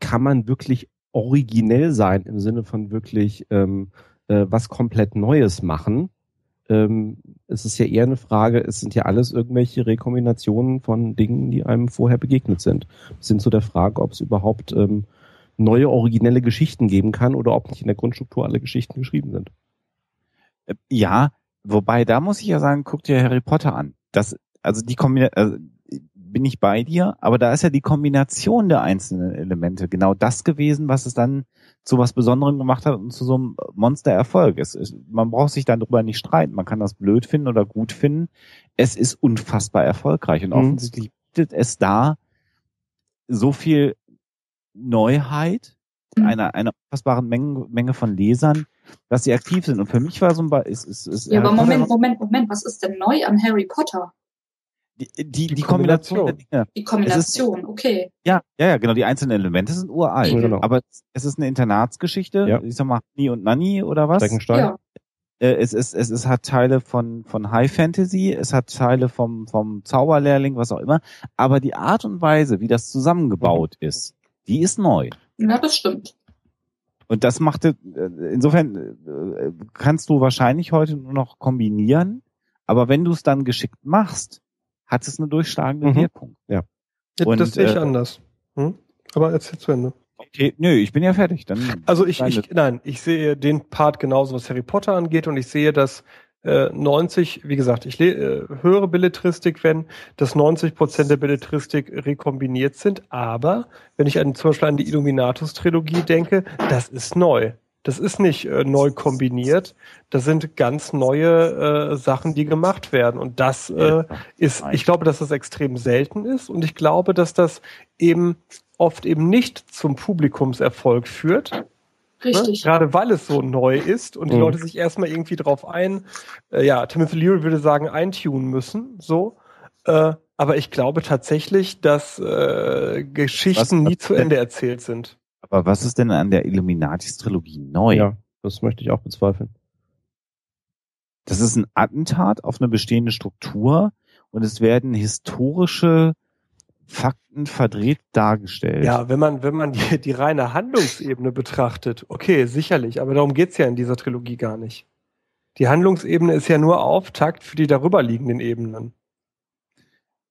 kann 0.00 0.22
man 0.22 0.48
wirklich 0.48 0.88
originell 1.12 1.92
sein 1.92 2.22
im 2.22 2.38
Sinne 2.38 2.64
von 2.64 2.90
wirklich 2.90 3.46
ähm, 3.50 3.90
äh, 4.28 4.46
was 4.48 4.68
komplett 4.68 5.16
Neues 5.16 5.62
machen. 5.62 6.10
Ähm, 6.68 7.18
es 7.48 7.64
ist 7.64 7.78
ja 7.78 7.86
eher 7.86 8.04
eine 8.04 8.16
Frage, 8.16 8.62
es 8.64 8.80
sind 8.80 8.94
ja 8.94 9.02
alles 9.02 9.32
irgendwelche 9.32 9.86
Rekombinationen 9.86 10.80
von 10.80 11.16
Dingen, 11.16 11.50
die 11.50 11.66
einem 11.66 11.88
vorher 11.88 12.18
begegnet 12.18 12.60
sind. 12.60 12.86
Bis 13.18 13.28
hin 13.28 13.40
zu 13.40 13.50
der 13.50 13.60
Frage, 13.60 14.00
ob 14.00 14.12
es 14.12 14.20
überhaupt 14.20 14.72
ähm, 14.72 15.04
neue 15.56 15.90
originelle 15.90 16.40
Geschichten 16.40 16.88
geben 16.88 17.12
kann 17.12 17.34
oder 17.34 17.54
ob 17.54 17.70
nicht 17.70 17.82
in 17.82 17.88
der 17.88 17.96
Grundstruktur 17.96 18.44
alle 18.44 18.60
Geschichten 18.60 19.00
geschrieben 19.00 19.32
sind. 19.32 19.50
Äh, 20.66 20.74
ja, 20.88 21.32
wobei 21.64 22.04
da 22.04 22.20
muss 22.20 22.40
ich 22.40 22.46
ja 22.46 22.60
sagen, 22.60 22.84
guck 22.84 23.02
dir 23.02 23.22
Harry 23.22 23.40
Potter 23.40 23.74
an. 23.74 23.94
Das, 24.12 24.36
also 24.62 24.82
die 24.82 24.96
Kombination, 24.96 25.36
also 25.36 25.56
bin 26.32 26.44
ich 26.44 26.60
bei 26.60 26.82
dir, 26.82 27.16
aber 27.20 27.38
da 27.38 27.52
ist 27.52 27.62
ja 27.62 27.70
die 27.70 27.80
Kombination 27.80 28.68
der 28.68 28.82
einzelnen 28.82 29.34
Elemente 29.34 29.88
genau 29.88 30.14
das 30.14 30.44
gewesen, 30.44 30.88
was 30.88 31.06
es 31.06 31.14
dann 31.14 31.44
zu 31.84 31.98
was 31.98 32.12
Besonderem 32.12 32.58
gemacht 32.58 32.86
hat 32.86 32.94
und 32.94 33.12
zu 33.12 33.24
so 33.24 33.34
einem 33.34 33.56
Monstererfolg. 33.74 34.58
Es 34.58 34.74
ist, 34.74 34.94
man 35.08 35.30
braucht 35.30 35.52
sich 35.52 35.64
dann 35.64 35.80
darüber 35.80 36.02
nicht 36.02 36.18
streiten. 36.18 36.54
Man 36.54 36.64
kann 36.64 36.80
das 36.80 36.94
blöd 36.94 37.26
finden 37.26 37.48
oder 37.48 37.64
gut 37.66 37.92
finden. 37.92 38.28
Es 38.76 38.96
ist 38.96 39.14
unfassbar 39.14 39.84
erfolgreich 39.84 40.44
und 40.44 40.50
mhm. 40.50 40.56
offensichtlich 40.56 41.10
bietet 41.32 41.52
es 41.52 41.78
da 41.78 42.16
so 43.28 43.52
viel 43.52 43.96
Neuheit, 44.74 45.76
Mhm. 46.16 46.26
einer, 46.26 46.54
einer 46.56 46.72
unfassbaren 46.90 47.28
Menge, 47.28 47.66
Menge 47.70 47.94
von 47.94 48.16
Lesern, 48.16 48.66
dass 49.08 49.22
sie 49.22 49.32
aktiv 49.32 49.64
sind. 49.64 49.78
Und 49.78 49.86
für 49.86 50.00
mich 50.00 50.20
war 50.20 50.34
so 50.34 50.42
ein, 50.42 50.50
Be- 50.50 50.64
ist, 50.66 50.84
ist, 50.84 51.06
ist 51.06 51.26
Ja, 51.30 51.38
aber 51.40 51.52
Moment, 51.52 51.88
Moment, 51.88 52.20
Moment, 52.20 52.50
was 52.50 52.64
ist 52.64 52.82
denn 52.82 52.98
neu 52.98 53.24
an 53.24 53.40
Harry 53.40 53.64
Potter? 53.66 54.12
Die, 55.00 55.08
die, 55.16 55.46
die, 55.48 55.54
Die 55.54 55.62
Kombination 55.62 56.26
der 56.26 56.34
Kombination. 56.34 56.48
Dinge. 56.52 56.66
Die 56.76 56.84
Kombination, 56.84 57.64
okay. 57.64 58.12
Ja, 58.24 58.42
ja, 58.58 58.66
ja, 58.68 58.76
genau. 58.78 58.94
Die 58.94 59.04
einzelnen 59.04 59.40
Elemente 59.40 59.72
sind 59.72 59.90
uralt. 59.90 60.34
Mhm. 60.34 60.40
Genau. 60.42 60.60
Aber 60.60 60.80
es 61.12 61.24
ist 61.24 61.38
eine 61.38 61.48
Internatsgeschichte. 61.48 62.46
Ja. 62.48 62.62
Ich 62.62 62.76
sag 62.76 62.86
mal, 62.86 63.00
Honey 63.16 63.30
und 63.30 63.42
Nanny 63.42 63.82
oder 63.82 64.08
was? 64.08 64.22
Steckenstein. 64.22 64.58
Ja. 64.58 64.76
Äh, 65.40 65.54
es 65.54 65.72
ist, 65.72 65.94
es 65.94 66.10
ist, 66.10 66.26
hat 66.26 66.42
Teile 66.42 66.80
von, 66.80 67.24
von 67.24 67.50
High 67.50 67.72
Fantasy, 67.72 68.32
es 68.32 68.52
hat 68.52 68.72
Teile 68.72 69.08
vom, 69.08 69.48
vom 69.48 69.82
Zauberlehrling, 69.84 70.56
was 70.56 70.70
auch 70.70 70.78
immer. 70.80 71.00
Aber 71.36 71.60
die 71.60 71.74
Art 71.74 72.04
und 72.04 72.20
Weise, 72.20 72.60
wie 72.60 72.68
das 72.68 72.90
zusammengebaut 72.90 73.76
Mhm. 73.80 73.88
ist, 73.88 74.14
die 74.46 74.60
ist 74.60 74.78
neu. 74.78 75.08
Ja, 75.38 75.58
das 75.58 75.76
stimmt. 75.76 76.14
Und 77.08 77.24
das 77.24 77.40
machte, 77.40 77.76
äh, 77.96 78.32
insofern 78.32 78.76
äh, 78.76 79.52
kannst 79.74 80.10
du 80.10 80.20
wahrscheinlich 80.20 80.72
heute 80.72 80.96
nur 80.96 81.12
noch 81.12 81.38
kombinieren. 81.38 82.22
Aber 82.66 82.88
wenn 82.88 83.04
du 83.04 83.10
es 83.10 83.24
dann 83.24 83.44
geschickt 83.44 83.78
machst, 83.82 84.42
hat 84.90 85.06
es 85.06 85.18
eine 85.18 85.28
durchschlagende 85.28 85.88
Mhm. 85.88 85.94
Wirkung. 85.96 86.36
Ja, 86.48 86.62
Und, 87.24 87.40
das 87.40 87.52
sehe 87.52 87.66
ich 87.66 87.76
äh, 87.76 87.78
anders. 87.78 88.20
Hm? 88.56 88.74
Aber 89.14 89.32
erzähl 89.32 89.58
zu 89.58 89.72
Ende. 89.72 89.92
Okay, 90.18 90.54
nö, 90.58 90.72
ich 90.74 90.92
bin 90.92 91.02
ja 91.02 91.14
fertig. 91.14 91.46
Dann 91.46 91.82
Also 91.86 92.06
ich, 92.06 92.20
ich, 92.20 92.50
nein, 92.50 92.80
ich 92.84 93.00
sehe 93.00 93.36
den 93.36 93.70
Part 93.70 93.98
genauso, 94.00 94.34
was 94.34 94.50
Harry 94.50 94.62
Potter 94.62 94.94
angeht 94.94 95.26
und 95.26 95.36
ich 95.36 95.46
sehe, 95.46 95.72
dass 95.72 96.04
äh, 96.42 96.68
90, 96.72 97.48
wie 97.48 97.56
gesagt, 97.56 97.86
ich 97.86 97.98
äh, 98.00 98.42
höre 98.62 98.88
Belletristik, 98.88 99.62
wenn 99.64 99.86
dass 100.16 100.34
90 100.34 100.74
Prozent 100.74 101.10
der 101.10 101.16
Belletristik 101.16 101.90
rekombiniert 101.90 102.74
sind, 102.76 103.02
aber 103.10 103.68
wenn 103.96 104.06
ich 104.06 104.18
an, 104.18 104.34
zum 104.34 104.50
Beispiel 104.50 104.68
an 104.68 104.76
die 104.76 104.88
Illuminatus-Trilogie 104.88 106.02
denke, 106.02 106.44
das 106.68 106.88
ist 106.88 107.16
neu. 107.16 107.52
Das 107.82 107.98
ist 107.98 108.20
nicht 108.20 108.44
äh, 108.44 108.64
neu 108.64 108.90
kombiniert, 108.90 109.74
das 110.10 110.24
sind 110.24 110.54
ganz 110.56 110.92
neue 110.92 111.92
äh, 111.92 111.96
Sachen, 111.96 112.34
die 112.34 112.44
gemacht 112.44 112.92
werden 112.92 113.18
und 113.18 113.40
das 113.40 113.70
äh, 113.70 114.04
ist, 114.36 114.62
ich 114.72 114.84
glaube, 114.84 115.04
dass 115.06 115.18
das 115.20 115.30
extrem 115.30 115.76
selten 115.78 116.26
ist 116.26 116.50
und 116.50 116.62
ich 116.62 116.74
glaube, 116.74 117.14
dass 117.14 117.32
das 117.32 117.62
eben 117.98 118.36
oft 118.76 119.06
eben 119.06 119.28
nicht 119.30 119.58
zum 119.74 119.96
Publikumserfolg 119.96 121.08
führt, 121.08 121.52
Ne? 122.22 122.32
Richtig. 122.32 122.62
Gerade 122.62 122.92
weil 122.92 123.10
es 123.12 123.26
so 123.26 123.40
neu 123.40 123.78
ist 123.78 124.14
und 124.18 124.30
die 124.30 124.34
Mhm. 124.34 124.42
Leute 124.42 124.58
sich 124.58 124.76
erstmal 124.76 125.08
irgendwie 125.08 125.36
drauf 125.36 125.66
ein, 125.66 126.04
äh, 126.52 126.62
ja, 126.66 126.84
Timothy 126.84 127.16
Leary 127.16 127.42
würde 127.42 127.58
sagen, 127.58 127.88
eintunen 127.88 128.46
müssen, 128.48 128.96
so. 128.98 129.38
Äh, 129.86 130.12
aber 130.36 130.56
ich 130.58 130.70
glaube 130.70 131.00
tatsächlich, 131.00 131.80
dass 131.80 132.18
äh, 132.18 133.04
Geschichten 133.04 133.60
Was- 133.86 133.88
nie 133.90 133.96
zu 133.96 134.12
Ende 134.12 134.36
erzählt 134.36 134.82
sind. 134.82 135.16
Aber 135.40 135.64
was 135.64 135.84
ist 135.84 135.98
denn 135.98 136.10
an 136.10 136.30
der 136.30 136.44
Illuminatis-Trilogie 136.44 137.58
neu? 137.58 137.94
Ja, 137.94 138.16
das 138.42 138.62
möchte 138.62 138.82
ich 138.82 138.90
auch 138.90 139.00
bezweifeln. 139.00 139.50
Das 141.24 141.40
ist 141.40 141.56
ein 141.56 141.66
Attentat 141.74 142.44
auf 142.44 142.60
eine 142.60 142.68
bestehende 142.68 143.12
Struktur 143.12 143.92
und 144.30 144.44
es 144.44 144.60
werden 144.60 144.94
historische 144.94 146.14
Fakten 146.86 147.46
verdreht 147.46 148.00
dargestellt. 148.12 148.84
Ja, 148.84 149.08
wenn 149.08 149.20
man, 149.20 149.42
wenn 149.42 149.54
man 149.54 149.72
die, 149.72 150.00
die 150.00 150.10
reine 150.10 150.52
Handlungsebene 150.52 151.30
betrachtet, 151.30 152.04
okay, 152.08 152.46
sicherlich, 152.46 153.00
aber 153.00 153.14
darum 153.14 153.34
geht's 153.34 153.58
ja 153.58 153.66
in 153.66 153.76
dieser 153.76 153.96
Trilogie 153.96 154.36
gar 154.36 154.56
nicht. 154.56 154.86
Die 155.58 155.68
Handlungsebene 155.68 156.34
ist 156.34 156.48
ja 156.48 156.58
nur 156.58 156.82
Auftakt 156.82 157.44
für 157.44 157.56
die 157.56 157.66
darüberliegenden 157.66 158.40
Ebenen. 158.40 158.92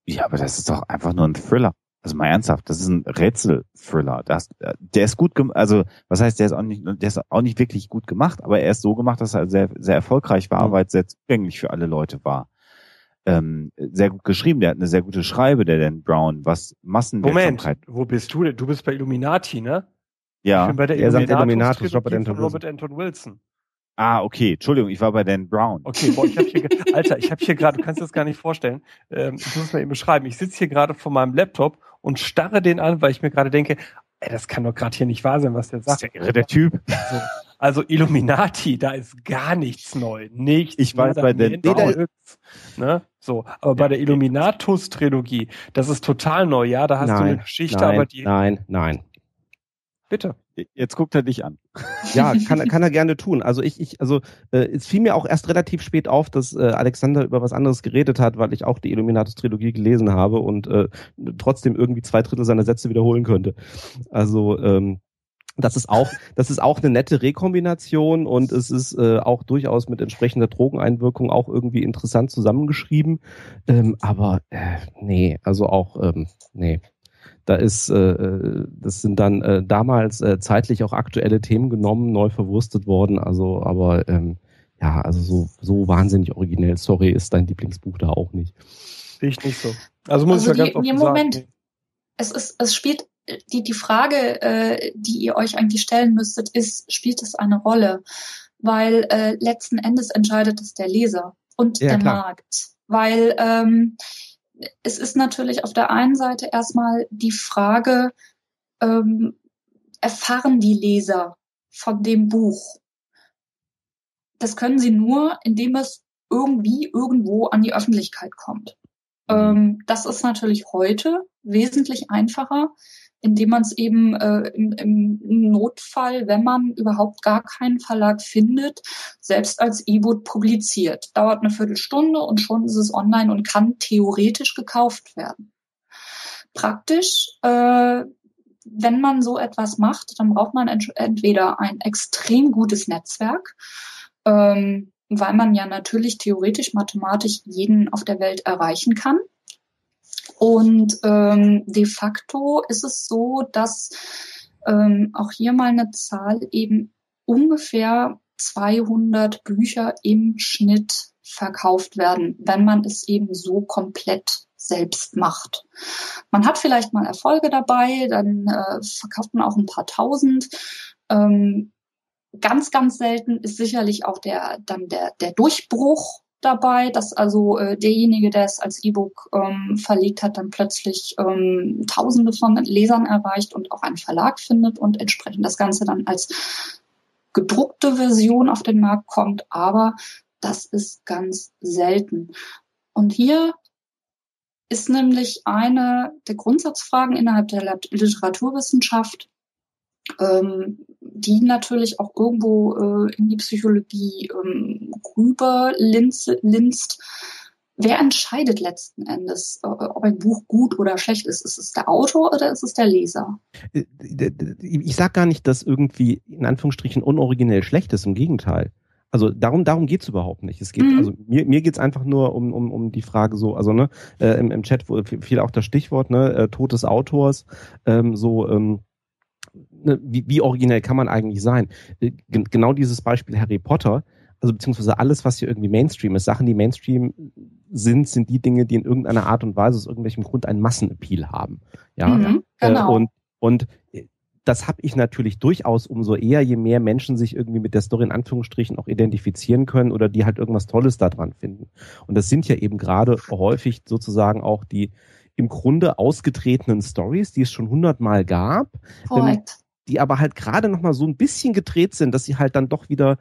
Ja, 0.06 0.26
aber 0.26 0.38
das 0.38 0.58
ist 0.58 0.70
doch 0.70 0.84
einfach 0.84 1.14
nur 1.14 1.28
ein 1.28 1.34
Thriller. 1.34 1.74
Also 2.02 2.16
mal 2.16 2.28
ernsthaft, 2.28 2.70
das 2.70 2.80
ist 2.80 2.88
ein 2.88 3.04
Rätsel-Thriller. 3.06 4.22
Das, 4.26 4.50
äh, 4.60 4.74
der 4.80 5.04
ist 5.04 5.18
gut 5.18 5.36
gemacht, 5.36 5.58
also 5.58 5.84
was 6.08 6.22
heißt, 6.22 6.40
der 6.40 6.46
ist 6.46 6.54
auch 6.54 6.62
nicht, 6.62 6.84
der 6.86 7.08
ist 7.08 7.20
auch 7.30 7.42
nicht 7.42 7.60
wirklich 7.60 7.90
gut 7.90 8.08
gemacht, 8.08 8.42
aber 8.44 8.60
er 8.62 8.72
ist 8.72 8.82
so 8.82 8.96
gemacht, 8.96 9.20
dass 9.20 9.34
er 9.34 9.50
sehr, 9.50 9.70
sehr 9.78 9.96
erfolgreich 9.96 10.50
war, 10.50 10.68
Mhm. 10.68 10.72
weil 10.72 10.86
es 10.86 10.92
sehr 10.94 11.08
zugänglich 11.08 11.60
für 11.60 11.72
alle 11.72 11.88
Leute 11.88 12.24
war. 12.24 12.50
Ähm, 13.26 13.72
sehr 13.78 14.10
gut 14.10 14.24
geschrieben, 14.24 14.62
der 14.62 14.70
hat 14.72 14.78
eine 14.78 14.88
sehr 14.88 15.02
gute 15.02 15.24
Schreibe, 15.24 15.66
der 15.66 15.78
Dan 15.78 16.02
Brown, 16.04 16.46
was 16.46 16.74
Moment, 16.82 16.94
Massenwirksamkeit. 17.64 17.80
wo 17.88 18.06
bist 18.06 18.34
du 18.34 18.44
denn? 18.44 18.56
Du 18.56 18.66
bist 18.66 18.86
bei 18.86 18.94
Illuminati, 18.94 19.60
ne? 19.60 19.86
Ich 20.42 20.50
Ja. 20.52 20.68
bin 20.68 20.78
bei 20.78 20.86
der 20.88 20.98
er 20.98 21.12
sagt 21.12 21.30
Illuminatus, 21.30 21.82
Illuminatus, 21.82 21.96
Robert 21.96 22.14
Anton 22.14 22.36
von 22.36 22.44
Robert 22.46 22.66
Anton 22.66 22.96
Wilson. 22.98 23.40
Ah, 23.98 24.24
okay, 24.24 24.54
Entschuldigung, 24.54 24.90
ich 24.90 25.02
war 25.02 25.12
bei 25.12 25.26
Dan 25.26 25.50
Brown. 25.50 25.82
Okay, 25.84 26.10
boah, 26.12 26.26
ich 26.26 26.38
habe 26.38 26.48
hier, 26.48 26.70
Alter, 26.94 27.18
ich 27.20 27.30
habe 27.30 27.44
hier 27.44 27.56
gerade, 27.56 27.78
du 27.78 27.84
kannst 27.84 28.00
dir 28.00 28.06
das 28.06 28.14
gar 28.14 28.24
nicht 28.24 28.38
vorstellen. 28.40 28.82
Ähm, 29.12 29.36
ich 29.36 29.46
muss 29.54 29.66
es 29.66 29.74
mal 29.74 29.82
eben 29.82 29.90
beschreiben. 29.90 30.26
Ich 30.26 30.38
sitze 30.38 30.58
hier 30.60 30.70
gerade 30.70 30.94
vor 30.94 31.12
meinem 31.12 31.34
Laptop 31.36 31.78
und 32.02 32.20
starre 32.20 32.62
den 32.62 32.80
an, 32.80 33.02
weil 33.02 33.12
ich 33.12 33.22
mir 33.22 33.30
gerade 33.30 33.50
denke, 33.50 33.78
ey, 34.20 34.30
das 34.30 34.48
kann 34.48 34.64
doch 34.64 34.74
gerade 34.74 34.96
hier 34.96 35.06
nicht 35.06 35.24
wahr 35.24 35.40
sein, 35.40 35.54
was 35.54 35.70
der 35.70 35.80
Das 35.80 35.96
ist 35.96 36.00
sagt. 36.02 36.14
der 36.16 36.22
irre, 36.22 36.34
der 36.34 36.46
Typ. 36.46 36.80
Also, 36.88 37.26
also 37.58 37.84
Illuminati, 37.88 38.78
da 38.78 38.92
ist 38.92 39.26
gar 39.26 39.56
nichts 39.56 39.94
neu, 39.96 40.30
nichts. 40.32 40.76
Ich 40.78 40.96
weiß, 40.96 41.16
bei 41.18 41.34
nix, 41.34 41.68
ne? 42.78 43.02
So, 43.20 43.44
aber 43.60 43.76
bei 43.76 43.88
der 43.90 44.00
Illuminatus-Trilogie, 44.00 45.50
das 45.74 45.90
ist 45.90 46.04
total 46.06 46.46
neu, 46.46 46.64
ja. 46.64 46.88
Da 46.88 47.00
hast 47.00 47.10
du 47.10 47.16
eine 47.16 47.38
Geschichte, 47.38 47.84
nein, 47.84 47.96
aber 47.96 48.06
die. 48.06 48.24
nein, 48.24 48.64
nein. 48.68 49.04
Bitte. 50.08 50.36
Jetzt 50.74 50.96
guckt 50.96 51.16
er 51.16 51.24
dich 51.24 51.46
an. 51.46 51.58
Ja, 52.14 52.34
kann, 52.48 52.68
kann 52.68 52.84
er 52.84 52.90
gerne 52.90 53.18
tun. 53.18 53.42
Also 53.42 53.62
ich, 53.62 53.80
ich, 53.80 54.02
also 54.02 54.22
äh, 54.52 54.60
es 54.60 54.88
fiel 54.88 55.02
mir 55.02 55.16
auch 55.16 55.26
erst 55.26 55.48
relativ 55.50 55.82
spät 55.82 56.08
auf, 56.08 56.30
dass 56.30 56.56
äh, 56.56 56.62
Alexander 56.62 57.24
über 57.24 57.42
was 57.42 57.54
anderes 57.54 57.82
geredet 57.82 58.20
hat, 58.20 58.38
weil 58.38 58.54
ich 58.54 58.66
auch 58.66 58.80
die 58.80 58.92
Illuminatus-Trilogie 58.92 59.74
gelesen 59.74 60.12
habe 60.12 60.40
und 60.40 60.68
äh, 60.68 60.88
trotzdem 61.38 61.76
irgendwie 61.76 62.02
zwei 62.02 62.22
Drittel 62.22 62.46
seiner 62.46 62.64
Sätze 62.64 62.90
wiederholen 62.90 63.24
könnte. 63.24 63.56
Also 64.10 64.60
ähm, 64.60 65.00
das 65.60 65.76
ist 65.76 65.90
auch, 65.90 66.10
das 66.36 66.50
ist 66.50 66.62
auch 66.62 66.80
eine 66.80 66.90
nette 66.90 67.22
Rekombination 67.22 68.26
und 68.28 68.52
es 68.52 68.72
ist 68.72 68.94
äh, 68.98 69.20
auch 69.20 69.44
durchaus 69.44 69.90
mit 69.90 70.02
entsprechender 70.02 70.48
Drogeneinwirkung 70.48 71.30
auch 71.30 71.50
irgendwie 71.50 71.84
interessant 71.84 72.32
zusammengeschrieben. 72.32 73.20
Ähm, 73.68 73.96
aber 74.00 74.40
äh, 74.50 74.78
nee, 75.02 75.38
also 75.44 75.68
auch 75.68 76.02
ähm, 76.02 76.28
nee. 76.54 76.80
Da 77.50 77.56
ist, 77.56 77.90
äh, 77.90 78.64
das 78.80 79.02
sind 79.02 79.20
dann 79.20 79.42
äh, 79.42 79.64
damals 79.64 80.22
äh, 80.22 80.38
zeitlich 80.40 80.84
auch 80.84 80.94
aktuelle 80.94 81.42
Themen 81.42 81.72
genommen, 81.72 82.12
neu 82.12 82.30
verwurstet 82.30 82.86
worden. 82.86 83.18
Also, 83.18 83.64
aber 83.64 84.08
ähm, 84.08 84.38
ja, 84.80 85.02
also 85.02 85.20
so, 85.20 85.50
so 85.60 85.88
wahnsinnig 85.88 86.36
originell. 86.36 86.78
Sorry, 86.78 87.10
ist 87.10 87.34
dein 87.34 87.48
Lieblingsbuch 87.48 87.98
da 87.98 88.10
auch 88.10 88.34
nicht. 88.34 88.54
Sehe 89.20 89.30
ich 89.30 89.44
nicht 89.44 89.58
so. 89.60 89.74
Also 90.08 90.28
muss 90.28 90.48
Also 90.48 90.52
ich 90.52 90.58
ja 90.60 90.66
die- 90.66 90.74
ganz 90.74 90.88
offen 90.90 91.00
Moment. 91.00 91.34
sagen. 91.34 91.48
es 92.18 92.32
ist, 92.32 92.56
es 92.60 92.76
spielt 92.76 93.08
die, 93.52 93.64
die 93.64 93.74
Frage, 93.74 94.42
äh, 94.44 94.92
die 94.94 95.18
ihr 95.18 95.36
euch 95.36 95.58
eigentlich 95.58 95.82
stellen 95.82 96.14
müsstet, 96.14 96.50
ist, 96.50 96.94
spielt 96.94 97.24
es 97.24 97.34
eine 97.34 97.58
Rolle? 97.58 98.04
Weil 98.60 99.08
äh, 99.10 99.38
letzten 99.40 99.80
Endes 99.80 100.12
entscheidet 100.12 100.62
es 100.62 100.76
der 100.76 100.88
Leser 100.88 101.36
und 101.58 101.80
Ja, 101.80 101.90
der 101.90 101.98
klar. 101.98 102.16
Markt. 102.16 102.70
Weil 102.88 103.34
ähm, 103.40 103.98
es 104.84 104.98
ist 104.98 105.16
natürlich 105.16 105.64
auf 105.64 105.74
der 105.74 105.90
einen 105.90 106.16
Seite 106.16 106.50
erstmal 106.52 107.08
die 107.10 107.32
Frage, 107.32 108.12
ähm, 108.82 109.38
erfahren 110.02 110.60
die 110.60 110.74
Leser 110.74 111.38
von 111.70 112.04
dem 112.04 112.30
Buch? 112.30 112.78
Das 114.38 114.56
können 114.56 114.80
sie 114.80 114.92
nur, 114.92 115.38
indem 115.44 115.76
es 115.76 116.04
irgendwie 116.30 116.90
irgendwo 116.94 117.48
an 117.48 117.62
die 117.62 117.74
Öffentlichkeit 117.74 118.36
kommt. 118.36 118.78
Ähm, 119.28 119.80
das 119.86 120.06
ist 120.06 120.24
natürlich 120.24 120.66
heute 120.72 121.22
wesentlich 121.44 122.10
einfacher, 122.10 122.70
indem 123.22 123.50
man 123.50 123.62
es 123.62 123.78
eben 123.78 124.16
äh, 124.16 124.50
im, 124.54 124.72
im 124.74 125.52
Notfall, 125.52 126.28
wenn 126.28 126.44
man 126.44 126.74
überhaupt 126.78 127.22
gar 127.22 127.44
keinen 127.44 127.80
Verlag 127.80 128.22
findet, 128.22 128.82
selbst 129.20 129.62
als 129.62 129.84
E-Book 129.86 130.24
publiziert. 130.24 131.10
Dauert 131.14 131.42
eine 131.42 131.52
Viertelstunde 131.52 132.20
und 132.20 132.40
schon 132.40 132.66
ist 132.66 132.76
es 132.76 132.94
online 132.94 133.32
und 133.32 133.48
kann 133.48 133.78
theoretisch 133.80 134.56
gekauft 134.56 135.16
werden. 135.18 135.52
Praktisch, 136.54 137.30
äh, 137.42 138.04
wenn 138.66 139.02
man 139.02 139.22
so 139.22 139.38
etwas 139.38 139.78
macht, 139.78 140.20
dann 140.20 140.34
braucht 140.34 140.54
man 140.54 140.68
ent 140.68 140.92
entweder 140.96 141.60
ein 141.60 141.80
extrem 141.82 142.52
gutes 142.52 142.88
Netzwerk, 142.88 143.56
ähm, 144.26 144.92
weil 145.10 145.34
man 145.34 145.56
ja 145.56 145.66
natürlich 145.66 146.18
theoretisch 146.18 146.74
mathematisch 146.74 147.42
jeden 147.46 147.92
auf 147.92 148.04
der 148.04 148.20
Welt 148.20 148.42
erreichen 148.46 148.96
kann. 148.96 149.20
Und 150.40 150.98
ähm, 151.04 151.64
de 151.66 151.86
facto 151.86 152.64
ist 152.70 152.86
es 152.86 153.06
so, 153.06 153.44
dass 153.52 153.90
ähm, 154.66 155.12
auch 155.14 155.32
hier 155.32 155.52
mal 155.52 155.68
eine 155.68 155.92
Zahl 155.92 156.40
eben 156.52 156.94
ungefähr 157.26 158.20
200 158.38 159.44
Bücher 159.44 159.96
im 160.02 160.36
Schnitt 160.38 161.10
verkauft 161.22 161.98
werden, 161.98 162.38
wenn 162.40 162.64
man 162.64 162.86
es 162.86 163.06
eben 163.08 163.34
so 163.34 163.62
komplett 163.62 164.46
selbst 164.56 165.18
macht. 165.18 165.66
Man 166.32 166.46
hat 166.46 166.58
vielleicht 166.58 166.94
mal 166.94 167.06
Erfolge 167.06 167.50
dabei, 167.50 168.08
dann 168.10 168.48
äh, 168.48 168.82
verkauft 168.82 169.34
man 169.34 169.44
auch 169.44 169.58
ein 169.58 169.66
paar 169.66 169.86
tausend. 169.86 170.48
Ähm, 171.10 171.74
ganz, 172.40 172.72
ganz 172.72 172.98
selten 172.98 173.40
ist 173.40 173.58
sicherlich 173.58 174.06
auch 174.06 174.20
der 174.20 174.60
dann 174.66 174.88
der, 174.88 175.12
der 175.20 175.34
Durchbruch, 175.34 176.22
dabei, 176.42 176.90
dass 176.90 177.14
also 177.14 177.58
äh, 177.58 177.78
derjenige, 177.78 178.30
der 178.30 178.46
es 178.46 178.60
als 178.60 178.84
E-Book 178.84 179.30
ähm, 179.34 179.78
verlegt 179.78 180.24
hat, 180.24 180.38
dann 180.38 180.50
plötzlich 180.50 181.16
ähm, 181.18 181.86
Tausende 181.88 182.34
von 182.34 182.56
Lesern 182.56 183.06
erreicht 183.06 183.54
und 183.54 183.72
auch 183.72 183.82
einen 183.82 183.98
Verlag 183.98 184.40
findet 184.40 184.80
und 184.80 185.00
entsprechend 185.00 185.46
das 185.46 185.58
Ganze 185.58 185.86
dann 185.86 186.08
als 186.08 186.80
gedruckte 187.34 187.96
Version 187.96 188.50
auf 188.50 188.64
den 188.64 188.80
Markt 188.80 189.08
kommt. 189.08 189.46
Aber 189.50 189.96
das 190.42 190.66
ist 190.66 191.06
ganz 191.06 191.52
selten. 191.62 192.32
Und 192.94 193.14
hier 193.14 193.54
ist 194.70 194.90
nämlich 194.90 195.42
eine 195.46 196.14
der 196.28 196.36
Grundsatzfragen 196.36 197.16
innerhalb 197.16 197.48
der 197.50 197.80
Literaturwissenschaft, 197.92 199.30
ähm, 200.20 200.86
die 201.22 201.42
natürlich 201.42 202.00
auch 202.00 202.12
irgendwo 202.18 202.76
äh, 202.76 203.16
in 203.16 203.30
die 203.30 203.38
Psychologie 203.38 204.30
ähm, 204.34 204.92
rüber 205.18 205.74
linst, 205.78 206.32
linst. 206.42 207.02
Wer 207.82 208.00
entscheidet 208.00 208.60
letzten 208.60 209.06
Endes, 209.08 209.62
äh, 209.64 209.68
ob 209.68 210.04
ein 210.04 210.20
Buch 210.20 210.44
gut 210.48 210.78
oder 210.80 210.98
schlecht 210.98 211.26
ist? 211.28 211.46
Ist 211.46 211.58
es 211.58 211.72
der 211.72 211.88
Autor 211.88 212.34
oder 212.34 212.52
ist 212.52 212.64
es 212.64 212.74
der 212.74 212.86
Leser? 212.86 213.40
Äh, 213.74 213.86
ich 214.60 214.96
sage 214.96 215.14
gar 215.14 215.26
nicht, 215.26 215.48
dass 215.48 215.64
irgendwie 215.64 216.22
in 216.28 216.46
Anführungsstrichen 216.46 217.02
unoriginell 217.02 217.64
schlecht 217.64 217.94
ist, 217.94 218.06
im 218.06 218.16
Gegenteil. 218.16 218.72
Also 219.12 219.32
darum, 219.32 219.64
darum 219.64 219.88
geht's 219.88 220.08
überhaupt 220.08 220.44
nicht. 220.44 220.62
Es 220.62 220.72
geht, 220.72 220.84
mhm. 220.84 220.98
also 220.98 221.14
mir, 221.26 221.46
mir 221.46 221.62
geht's 221.62 221.80
einfach 221.80 222.04
nur 222.04 222.36
um, 222.36 222.54
um, 222.54 222.72
um 222.72 222.92
die 222.92 223.02
Frage 223.02 223.38
so, 223.38 223.56
also 223.56 223.74
ne, 223.74 223.90
äh, 224.20 224.40
im, 224.40 224.52
im 224.52 224.62
Chat 224.64 224.86
fiel 224.86 225.40
auch 225.40 225.50
das 225.50 225.66
Stichwort, 225.66 226.12
ne, 226.12 226.34
äh, 226.34 226.48
Tod 226.48 226.74
des 226.74 226.86
Autors, 226.86 227.46
ähm, 227.86 228.16
so, 228.16 228.48
ähm, 228.48 228.82
wie, 229.84 230.24
wie 230.28 230.42
originell 230.42 230.82
kann 230.82 230.98
man 230.98 231.08
eigentlich 231.08 231.42
sein? 231.42 231.68
Äh, 232.00 232.12
genau 232.30 232.74
dieses 232.74 233.02
Beispiel 233.02 233.40
Harry 233.40 233.60
Potter, 233.60 234.04
also 234.42 234.54
beziehungsweise 234.54 234.98
alles, 235.00 235.26
was 235.26 235.38
hier 235.38 235.48
irgendwie 235.48 235.70
Mainstream 235.70 236.16
ist, 236.16 236.26
Sachen, 236.26 236.46
die 236.46 236.54
Mainstream 236.54 237.14
sind, 237.72 238.08
sind 238.08 238.30
die 238.30 238.40
Dinge, 238.40 238.66
die 238.66 238.76
in 238.76 238.86
irgendeiner 238.86 239.28
Art 239.28 239.44
und 239.44 239.56
Weise 239.56 239.78
aus 239.78 239.86
irgendwelchem 239.86 240.24
Grund 240.24 240.46
einen 240.46 240.62
Massenappeal 240.62 241.30
haben. 241.30 241.60
Ja, 241.96 242.08
mhm, 242.08 242.44
genau. 242.60 242.92
Äh, 242.92 242.96
und 242.96 243.10
und 243.40 243.68
das 244.50 244.68
habe 244.68 244.80
ich 244.82 244.96
natürlich 244.96 245.38
durchaus 245.40 245.86
umso 245.86 246.16
eher, 246.16 246.42
je 246.42 246.56
mehr 246.56 246.80
Menschen 246.80 247.18
sich 247.18 247.36
irgendwie 247.36 247.60
mit 247.60 247.74
der 247.74 247.82
Story 247.82 248.06
in 248.06 248.12
Anführungsstrichen 248.12 248.78
auch 248.80 248.88
identifizieren 248.88 249.66
können 249.66 249.92
oder 249.92 250.10
die 250.10 250.26
halt 250.26 250.40
irgendwas 250.40 250.66
Tolles 250.66 250.98
daran 250.98 251.34
finden. 251.34 251.70
Und 252.08 252.16
das 252.16 252.30
sind 252.30 252.48
ja 252.48 252.56
eben 252.56 252.78
gerade 252.78 253.18
häufig 253.30 253.84
sozusagen 253.88 254.42
auch 254.42 254.66
die 254.66 254.92
im 255.36 255.50
Grunde 255.50 256.00
ausgetretenen 256.00 256.82
Stories, 256.82 257.32
die 257.32 257.44
es 257.44 257.52
schon 257.52 257.70
hundertmal 257.70 258.26
gab, 258.26 258.70
die 259.90 260.00
aber 260.00 260.20
halt 260.20 260.36
gerade 260.36 260.70
noch 260.70 260.82
mal 260.82 260.94
so 260.94 261.06
ein 261.06 261.18
bisschen 261.18 261.52
gedreht 261.54 261.96
sind, 261.96 262.14
dass 262.14 262.24
sie 262.24 262.38
halt 262.38 262.56
dann 262.56 262.70
doch 262.70 262.88
wieder 262.90 263.18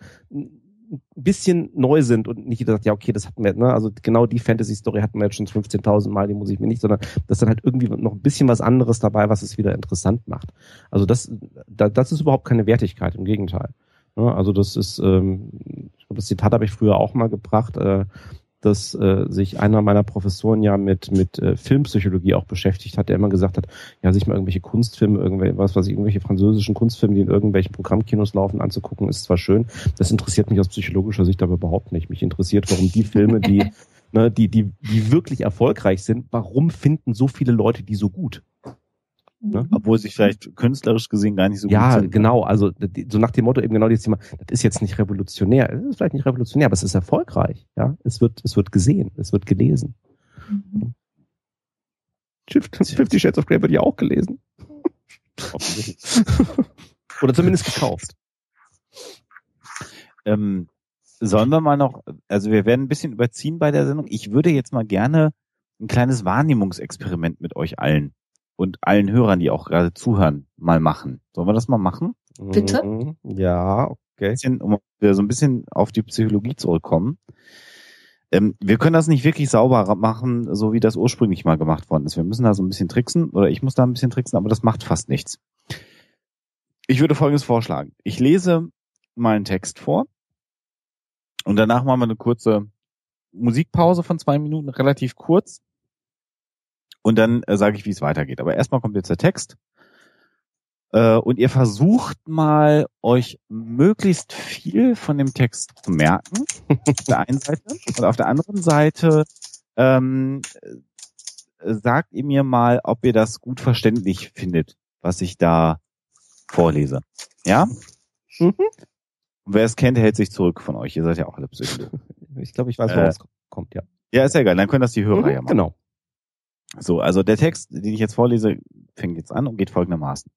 ein 0.91 1.01
bisschen 1.15 1.71
neu 1.75 2.03
sind 2.03 2.29
und 2.29 2.47
nicht 2.47 2.61
jeder 2.61 2.73
sagt, 2.73 2.85
ja, 2.85 2.93
okay, 2.93 3.13
das 3.13 3.27
hatten 3.27 3.43
wir, 3.43 3.53
ne, 3.55 3.73
also 3.73 3.91
genau 4.03 4.27
die 4.27 4.39
Fantasy-Story 4.39 5.01
hatten 5.01 5.19
wir 5.19 5.25
jetzt 5.25 5.37
schon 5.37 5.47
15.000 5.47 6.11
Mal, 6.11 6.29
die 6.29 6.35
muss 6.35 6.51
ich 6.51 6.61
mir 6.61 6.67
nicht, 6.67 6.81
sondern 6.81 7.01
das 7.27 7.37
ist 7.37 7.43
dann 7.43 7.49
halt 7.49 7.61
irgendwie 7.63 7.89
noch 7.89 8.13
ein 8.13 8.21
bisschen 8.21 8.49
was 8.49 8.61
anderes 8.61 8.99
dabei, 8.99 9.29
was 9.29 9.43
es 9.43 9.59
wieder 9.59 9.75
interessant 9.75 10.27
macht. 10.29 10.49
Also 10.91 11.05
das, 11.05 11.31
das 11.67 12.13
ist 12.13 12.21
überhaupt 12.21 12.47
keine 12.47 12.67
Wertigkeit, 12.67 13.15
im 13.17 13.25
Gegenteil. 13.25 13.71
Ne, 14.17 14.35
also 14.35 14.53
das 14.53 14.77
ist, 14.77 14.99
ähm, 14.99 15.51
das 16.09 16.27
Zitat 16.27 16.53
habe 16.53 16.65
ich 16.65 16.71
früher 16.71 16.97
auch 16.97 17.15
mal 17.15 17.29
gebracht, 17.29 17.77
äh, 17.77 18.05
dass 18.61 18.95
äh, 18.95 19.27
sich 19.29 19.61
einer 19.61 19.83
meiner 19.83 20.03
Professoren 20.03 20.63
ja 20.63 20.77
mit 20.77 21.11
mit 21.11 21.39
äh, 21.39 21.57
Filmpsychologie 21.57 22.35
auch 22.35 22.45
beschäftigt 22.45 22.99
hat, 22.99 23.09
der 23.09 23.17
immer 23.17 23.29
gesagt 23.29 23.57
hat, 23.57 23.67
ja, 24.03 24.13
sich 24.13 24.27
mal 24.27 24.35
irgendwelche 24.35 24.61
Kunstfilme, 24.61 25.19
irgendwelche, 25.19 25.57
was 25.57 25.77
weiß 25.77 25.87
ich, 25.87 25.93
irgendwelche 25.93 26.21
französischen 26.21 26.75
Kunstfilme, 26.75 27.15
die 27.15 27.21
in 27.23 27.29
irgendwelchen 27.29 27.73
Programmkinos 27.73 28.35
laufen, 28.35 28.61
anzugucken, 28.61 29.09
ist 29.09 29.25
zwar 29.25 29.39
schön, 29.39 29.67
das 29.97 30.11
interessiert 30.11 30.51
mich 30.51 30.61
aus 30.61 30.69
psychologischer 30.69 31.25
Sicht 31.25 31.43
aber 31.43 31.55
überhaupt 31.55 31.93
nicht. 31.93 32.11
Mich 32.11 32.23
interessiert, 32.23 32.71
warum 32.71 32.91
die 32.91 33.05
Filme, 33.05 33.41
die 33.41 33.65
ne, 34.13 34.31
die 34.31 34.49
die 34.49 34.73
die 34.81 35.13
wirklich 35.13 35.43
erfolgreich 35.43 36.03
sind, 36.03 36.27
warum 36.31 36.71
finden 36.71 37.15
so 37.15 37.29
viele 37.29 37.53
Leute 37.53 37.83
die 37.83 37.95
so 37.95 38.11
gut? 38.11 38.43
Ne? 39.41 39.63
Mhm. 39.63 39.69
Obwohl 39.71 39.99
sich 39.99 40.15
vielleicht 40.15 40.55
künstlerisch 40.57 41.09
gesehen 41.09 41.37
gar 41.37 41.49
nicht 41.49 41.61
so 41.61 41.69
ja, 41.69 41.95
gut. 41.95 42.05
Ja, 42.05 42.09
genau. 42.11 42.43
Also 42.43 42.73
so 43.09 43.19
nach 43.19 43.31
dem 43.31 43.45
Motto 43.45 43.61
eben 43.61 43.73
genau 43.73 43.89
dieses 43.89 44.05
Thema, 44.05 44.17
das 44.17 44.47
ist 44.51 44.63
jetzt 44.65 44.83
nicht 44.83 44.99
revolutionär. 44.99 45.73
Es 45.73 45.85
ist 45.85 45.97
vielleicht 45.97 46.15
nicht 46.15 46.27
revolutionär, 46.27 46.67
aber 46.67 46.75
es 46.75 46.83
ist 46.83 46.95
erfolgreich. 46.95 47.67
Ja, 47.77 47.97
es 48.05 48.21
wird, 48.21 48.41
es 48.45 48.57
wird 48.57 48.73
gesehen, 48.73 49.13
es 49.17 49.33
wird 49.33 49.47
gelesen. 49.47 49.95
Mhm. 50.49 50.95
Fifty 52.51 53.21
Shades 53.21 53.39
of 53.39 53.47
Grey 53.47 53.61
wird 53.61 53.73
ja 53.73 53.81
auch 53.81 53.97
gelesen. 53.97 54.41
Oder 57.23 57.35
zumindest 57.35 57.67
gekauft. 57.67 58.15
Ähm, 60.25 60.69
sollen 61.21 61.51
wir 61.51 61.61
mal 61.61 61.77
noch, 61.77 62.03
also 62.27 62.51
wir 62.51 62.65
werden 62.65 62.83
ein 62.83 62.89
bisschen 62.89 63.13
überziehen 63.13 63.59
bei 63.59 63.71
der 63.71 63.87
Sendung. 63.87 64.07
Ich 64.09 64.33
würde 64.33 64.51
jetzt 64.51 64.73
mal 64.73 64.85
gerne 64.85 65.33
ein 65.81 65.89
kleines 65.89 66.25
Wahrnehmungsexperiment 66.25 67.41
mit 67.41 67.55
euch 67.55 67.79
allen 67.79 68.15
und 68.59 68.79
allen 68.81 69.09
Hörern, 69.11 69.39
die 69.39 69.51
auch 69.51 69.67
gerade 69.67 69.95
zuhören, 69.95 70.49
mal 70.57 70.81
machen. 70.81 71.21
Sollen 71.33 71.47
wir 71.47 71.53
das 71.53 71.69
mal 71.69 71.79
machen? 71.79 72.17
Bitte? 72.41 72.85
Mhm. 72.85 73.17
Ja, 73.23 73.89
okay. 73.89 74.31
Bisschen, 74.31 74.61
um 74.61 74.79
so 75.01 75.23
ein 75.23 75.29
bisschen 75.29 75.65
auf 75.71 75.93
die 75.93 76.03
Psychologie 76.03 76.57
zurückkommen. 76.57 77.19
Ähm, 78.33 78.57
wir 78.59 78.77
können 78.79 78.95
das 78.95 79.07
nicht 79.07 79.23
wirklich 79.23 79.49
sauber 79.49 79.95
machen, 79.95 80.53
so 80.57 80.73
wie 80.73 80.81
das 80.81 80.97
ursprünglich 80.97 81.45
mal 81.45 81.57
gemacht 81.57 81.89
worden 81.89 82.05
ist. 82.05 82.17
Wir 82.17 82.25
müssen 82.25 82.43
da 82.43 82.53
so 82.53 82.65
ein 82.65 82.69
bisschen 82.69 82.89
tricksen 82.89 83.31
oder 83.31 83.49
ich 83.49 83.63
muss 83.63 83.77
da 83.77 83.85
ein 83.85 83.93
bisschen 83.93 84.11
tricksen, 84.11 84.37
aber 84.37 84.49
das 84.49 84.65
macht 84.65 84.83
fast 84.83 85.09
nichts. 85.09 85.39
Ich 86.89 87.01
würde 87.01 87.15
Folgendes 87.15 87.45
vorschlagen. 87.45 87.93
Ich 88.03 88.19
lese 88.19 88.69
mal 89.15 89.37
einen 89.37 89.45
Text 89.45 89.79
vor 89.79 90.07
und 91.45 91.55
danach 91.55 91.85
machen 91.85 92.01
wir 92.01 92.05
eine 92.05 92.17
kurze 92.17 92.67
Musikpause 93.31 94.03
von 94.03 94.19
zwei 94.19 94.41
Minuten, 94.41 94.69
relativ 94.69 95.15
kurz. 95.15 95.63
Und 97.09 97.15
dann 97.15 97.43
äh, 97.45 97.57
sage 97.57 97.75
ich, 97.75 97.87
wie 97.87 97.91
es 97.91 98.03
weitergeht. 98.03 98.39
Aber 98.39 98.55
erstmal 98.55 98.83
kommt 98.83 98.95
jetzt 98.95 99.09
der 99.09 99.17
Text. 99.17 99.57
Äh, 100.93 101.15
und 101.15 101.39
ihr 101.39 101.49
versucht 101.49 102.19
mal, 102.29 102.85
euch 103.01 103.41
möglichst 103.49 104.35
viel 104.35 104.95
von 104.95 105.17
dem 105.17 105.33
Text 105.33 105.73
zu 105.83 105.91
merken. 105.91 106.45
auf 106.69 107.05
der 107.09 107.21
einen 107.21 107.39
Seite. 107.39 107.63
Und 107.97 108.05
auf 108.05 108.17
der 108.17 108.27
anderen 108.27 108.61
Seite 108.61 109.25
ähm, 109.79 110.43
äh, 110.61 111.73
sagt 111.73 112.13
ihr 112.13 112.25
mir 112.25 112.43
mal, 112.43 112.79
ob 112.85 113.03
ihr 113.07 113.15
das 113.15 113.41
gut 113.41 113.61
verständlich 113.61 114.33
findet, 114.35 114.77
was 115.01 115.23
ich 115.23 115.39
da 115.39 115.81
vorlese. 116.51 117.01
Ja? 117.47 117.69
Mhm. 118.39 118.53
Und 119.45 119.55
wer 119.55 119.65
es 119.65 119.77
kennt, 119.77 119.97
hält 119.97 120.17
sich 120.17 120.31
zurück 120.31 120.61
von 120.61 120.77
euch. 120.77 120.95
Ihr 120.95 121.05
seid 121.05 121.17
ja 121.17 121.25
auch 121.25 121.39
alle 121.39 121.49
Psychologen. 121.49 122.03
Ich 122.37 122.53
glaube, 122.53 122.69
ich 122.69 122.79
weiß, 122.79 122.95
woraus 122.95 123.19
äh, 123.19 123.25
kommt, 123.49 123.75
ja. 123.75 123.81
Ja, 124.13 124.27
ist 124.27 124.35
ja 124.35 124.43
egal. 124.43 124.57
Dann 124.57 124.69
können 124.69 124.83
das 124.83 124.93
die 124.93 125.07
Hörer 125.07 125.23
mhm, 125.23 125.29
ja 125.29 125.41
machen. 125.41 125.57
Genau. 125.57 125.75
So, 126.77 127.01
also 127.01 127.23
der 127.23 127.37
Text, 127.37 127.71
den 127.71 127.95
ich 127.95 128.01
jetzt 128.01 128.15
vorlese, 128.15 128.59
fängt 128.95 129.17
jetzt 129.17 129.33
an 129.33 129.47
und 129.47 129.57
geht 129.57 129.71
folgendermaßen. 129.71 130.31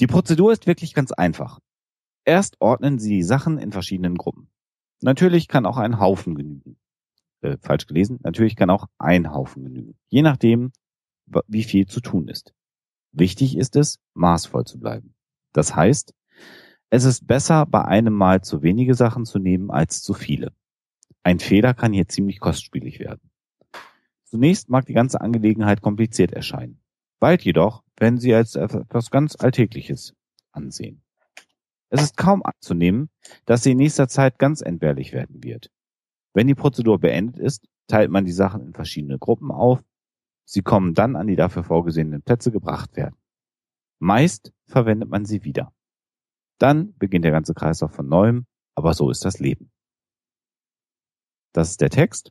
Die 0.00 0.06
Prozedur 0.06 0.52
ist 0.52 0.66
wirklich 0.66 0.94
ganz 0.94 1.10
einfach. 1.10 1.58
Erst 2.24 2.60
ordnen 2.60 2.98
Sie 2.98 3.16
die 3.16 3.22
Sachen 3.22 3.58
in 3.58 3.72
verschiedenen 3.72 4.16
Gruppen. 4.16 4.50
Natürlich 5.00 5.48
kann 5.48 5.66
auch 5.66 5.76
ein 5.76 5.98
Haufen 5.98 6.34
genügen. 6.34 6.76
Äh, 7.40 7.56
falsch 7.60 7.86
gelesen. 7.86 8.18
Natürlich 8.22 8.56
kann 8.56 8.70
auch 8.70 8.86
ein 8.98 9.32
Haufen 9.32 9.64
genügen. 9.64 9.96
Je 10.08 10.22
nachdem, 10.22 10.72
wie 11.46 11.64
viel 11.64 11.86
zu 11.86 12.00
tun 12.00 12.28
ist. 12.28 12.54
Wichtig 13.12 13.56
ist 13.56 13.76
es, 13.76 13.98
maßvoll 14.14 14.64
zu 14.64 14.78
bleiben. 14.78 15.14
Das 15.52 15.74
heißt, 15.74 16.14
es 16.90 17.04
ist 17.04 17.26
besser, 17.26 17.66
bei 17.66 17.84
einem 17.84 18.14
Mal 18.14 18.42
zu 18.42 18.62
wenige 18.62 18.94
Sachen 18.94 19.24
zu 19.24 19.38
nehmen 19.38 19.70
als 19.70 20.02
zu 20.02 20.14
viele. 20.14 20.52
Ein 21.22 21.38
Fehler 21.38 21.74
kann 21.74 21.92
hier 21.92 22.08
ziemlich 22.08 22.40
kostspielig 22.40 22.98
werden. 23.00 23.27
Zunächst 24.30 24.68
mag 24.68 24.84
die 24.84 24.92
ganze 24.92 25.22
Angelegenheit 25.22 25.80
kompliziert 25.80 26.32
erscheinen. 26.32 26.82
Bald 27.18 27.42
jedoch 27.42 27.82
werden 27.96 28.18
sie 28.18 28.34
als 28.34 28.56
etwas 28.56 29.10
ganz 29.10 29.36
Alltägliches 29.36 30.14
ansehen. 30.52 31.02
Es 31.88 32.02
ist 32.02 32.18
kaum 32.18 32.42
anzunehmen, 32.42 33.08
dass 33.46 33.62
sie 33.62 33.72
in 33.72 33.78
nächster 33.78 34.06
Zeit 34.08 34.38
ganz 34.38 34.60
entbehrlich 34.60 35.14
werden 35.14 35.42
wird. 35.42 35.70
Wenn 36.34 36.46
die 36.46 36.54
Prozedur 36.54 37.00
beendet 37.00 37.38
ist, 37.38 37.66
teilt 37.86 38.10
man 38.10 38.26
die 38.26 38.32
Sachen 38.32 38.60
in 38.60 38.74
verschiedene 38.74 39.18
Gruppen 39.18 39.50
auf. 39.50 39.82
Sie 40.44 40.60
kommen 40.60 40.92
dann 40.92 41.16
an 41.16 41.26
die 41.26 41.36
dafür 41.36 41.64
vorgesehenen 41.64 42.22
Plätze 42.22 42.52
gebracht 42.52 42.96
werden. 42.96 43.16
Meist 43.98 44.52
verwendet 44.66 45.08
man 45.08 45.24
sie 45.24 45.42
wieder. 45.44 45.72
Dann 46.58 46.94
beginnt 46.98 47.24
der 47.24 47.32
ganze 47.32 47.54
Kreislauf 47.54 47.92
von 47.92 48.08
neuem, 48.08 48.46
aber 48.74 48.92
so 48.92 49.10
ist 49.10 49.24
das 49.24 49.38
Leben. 49.38 49.70
Das 51.52 51.70
ist 51.70 51.80
der 51.80 51.90
Text. 51.90 52.30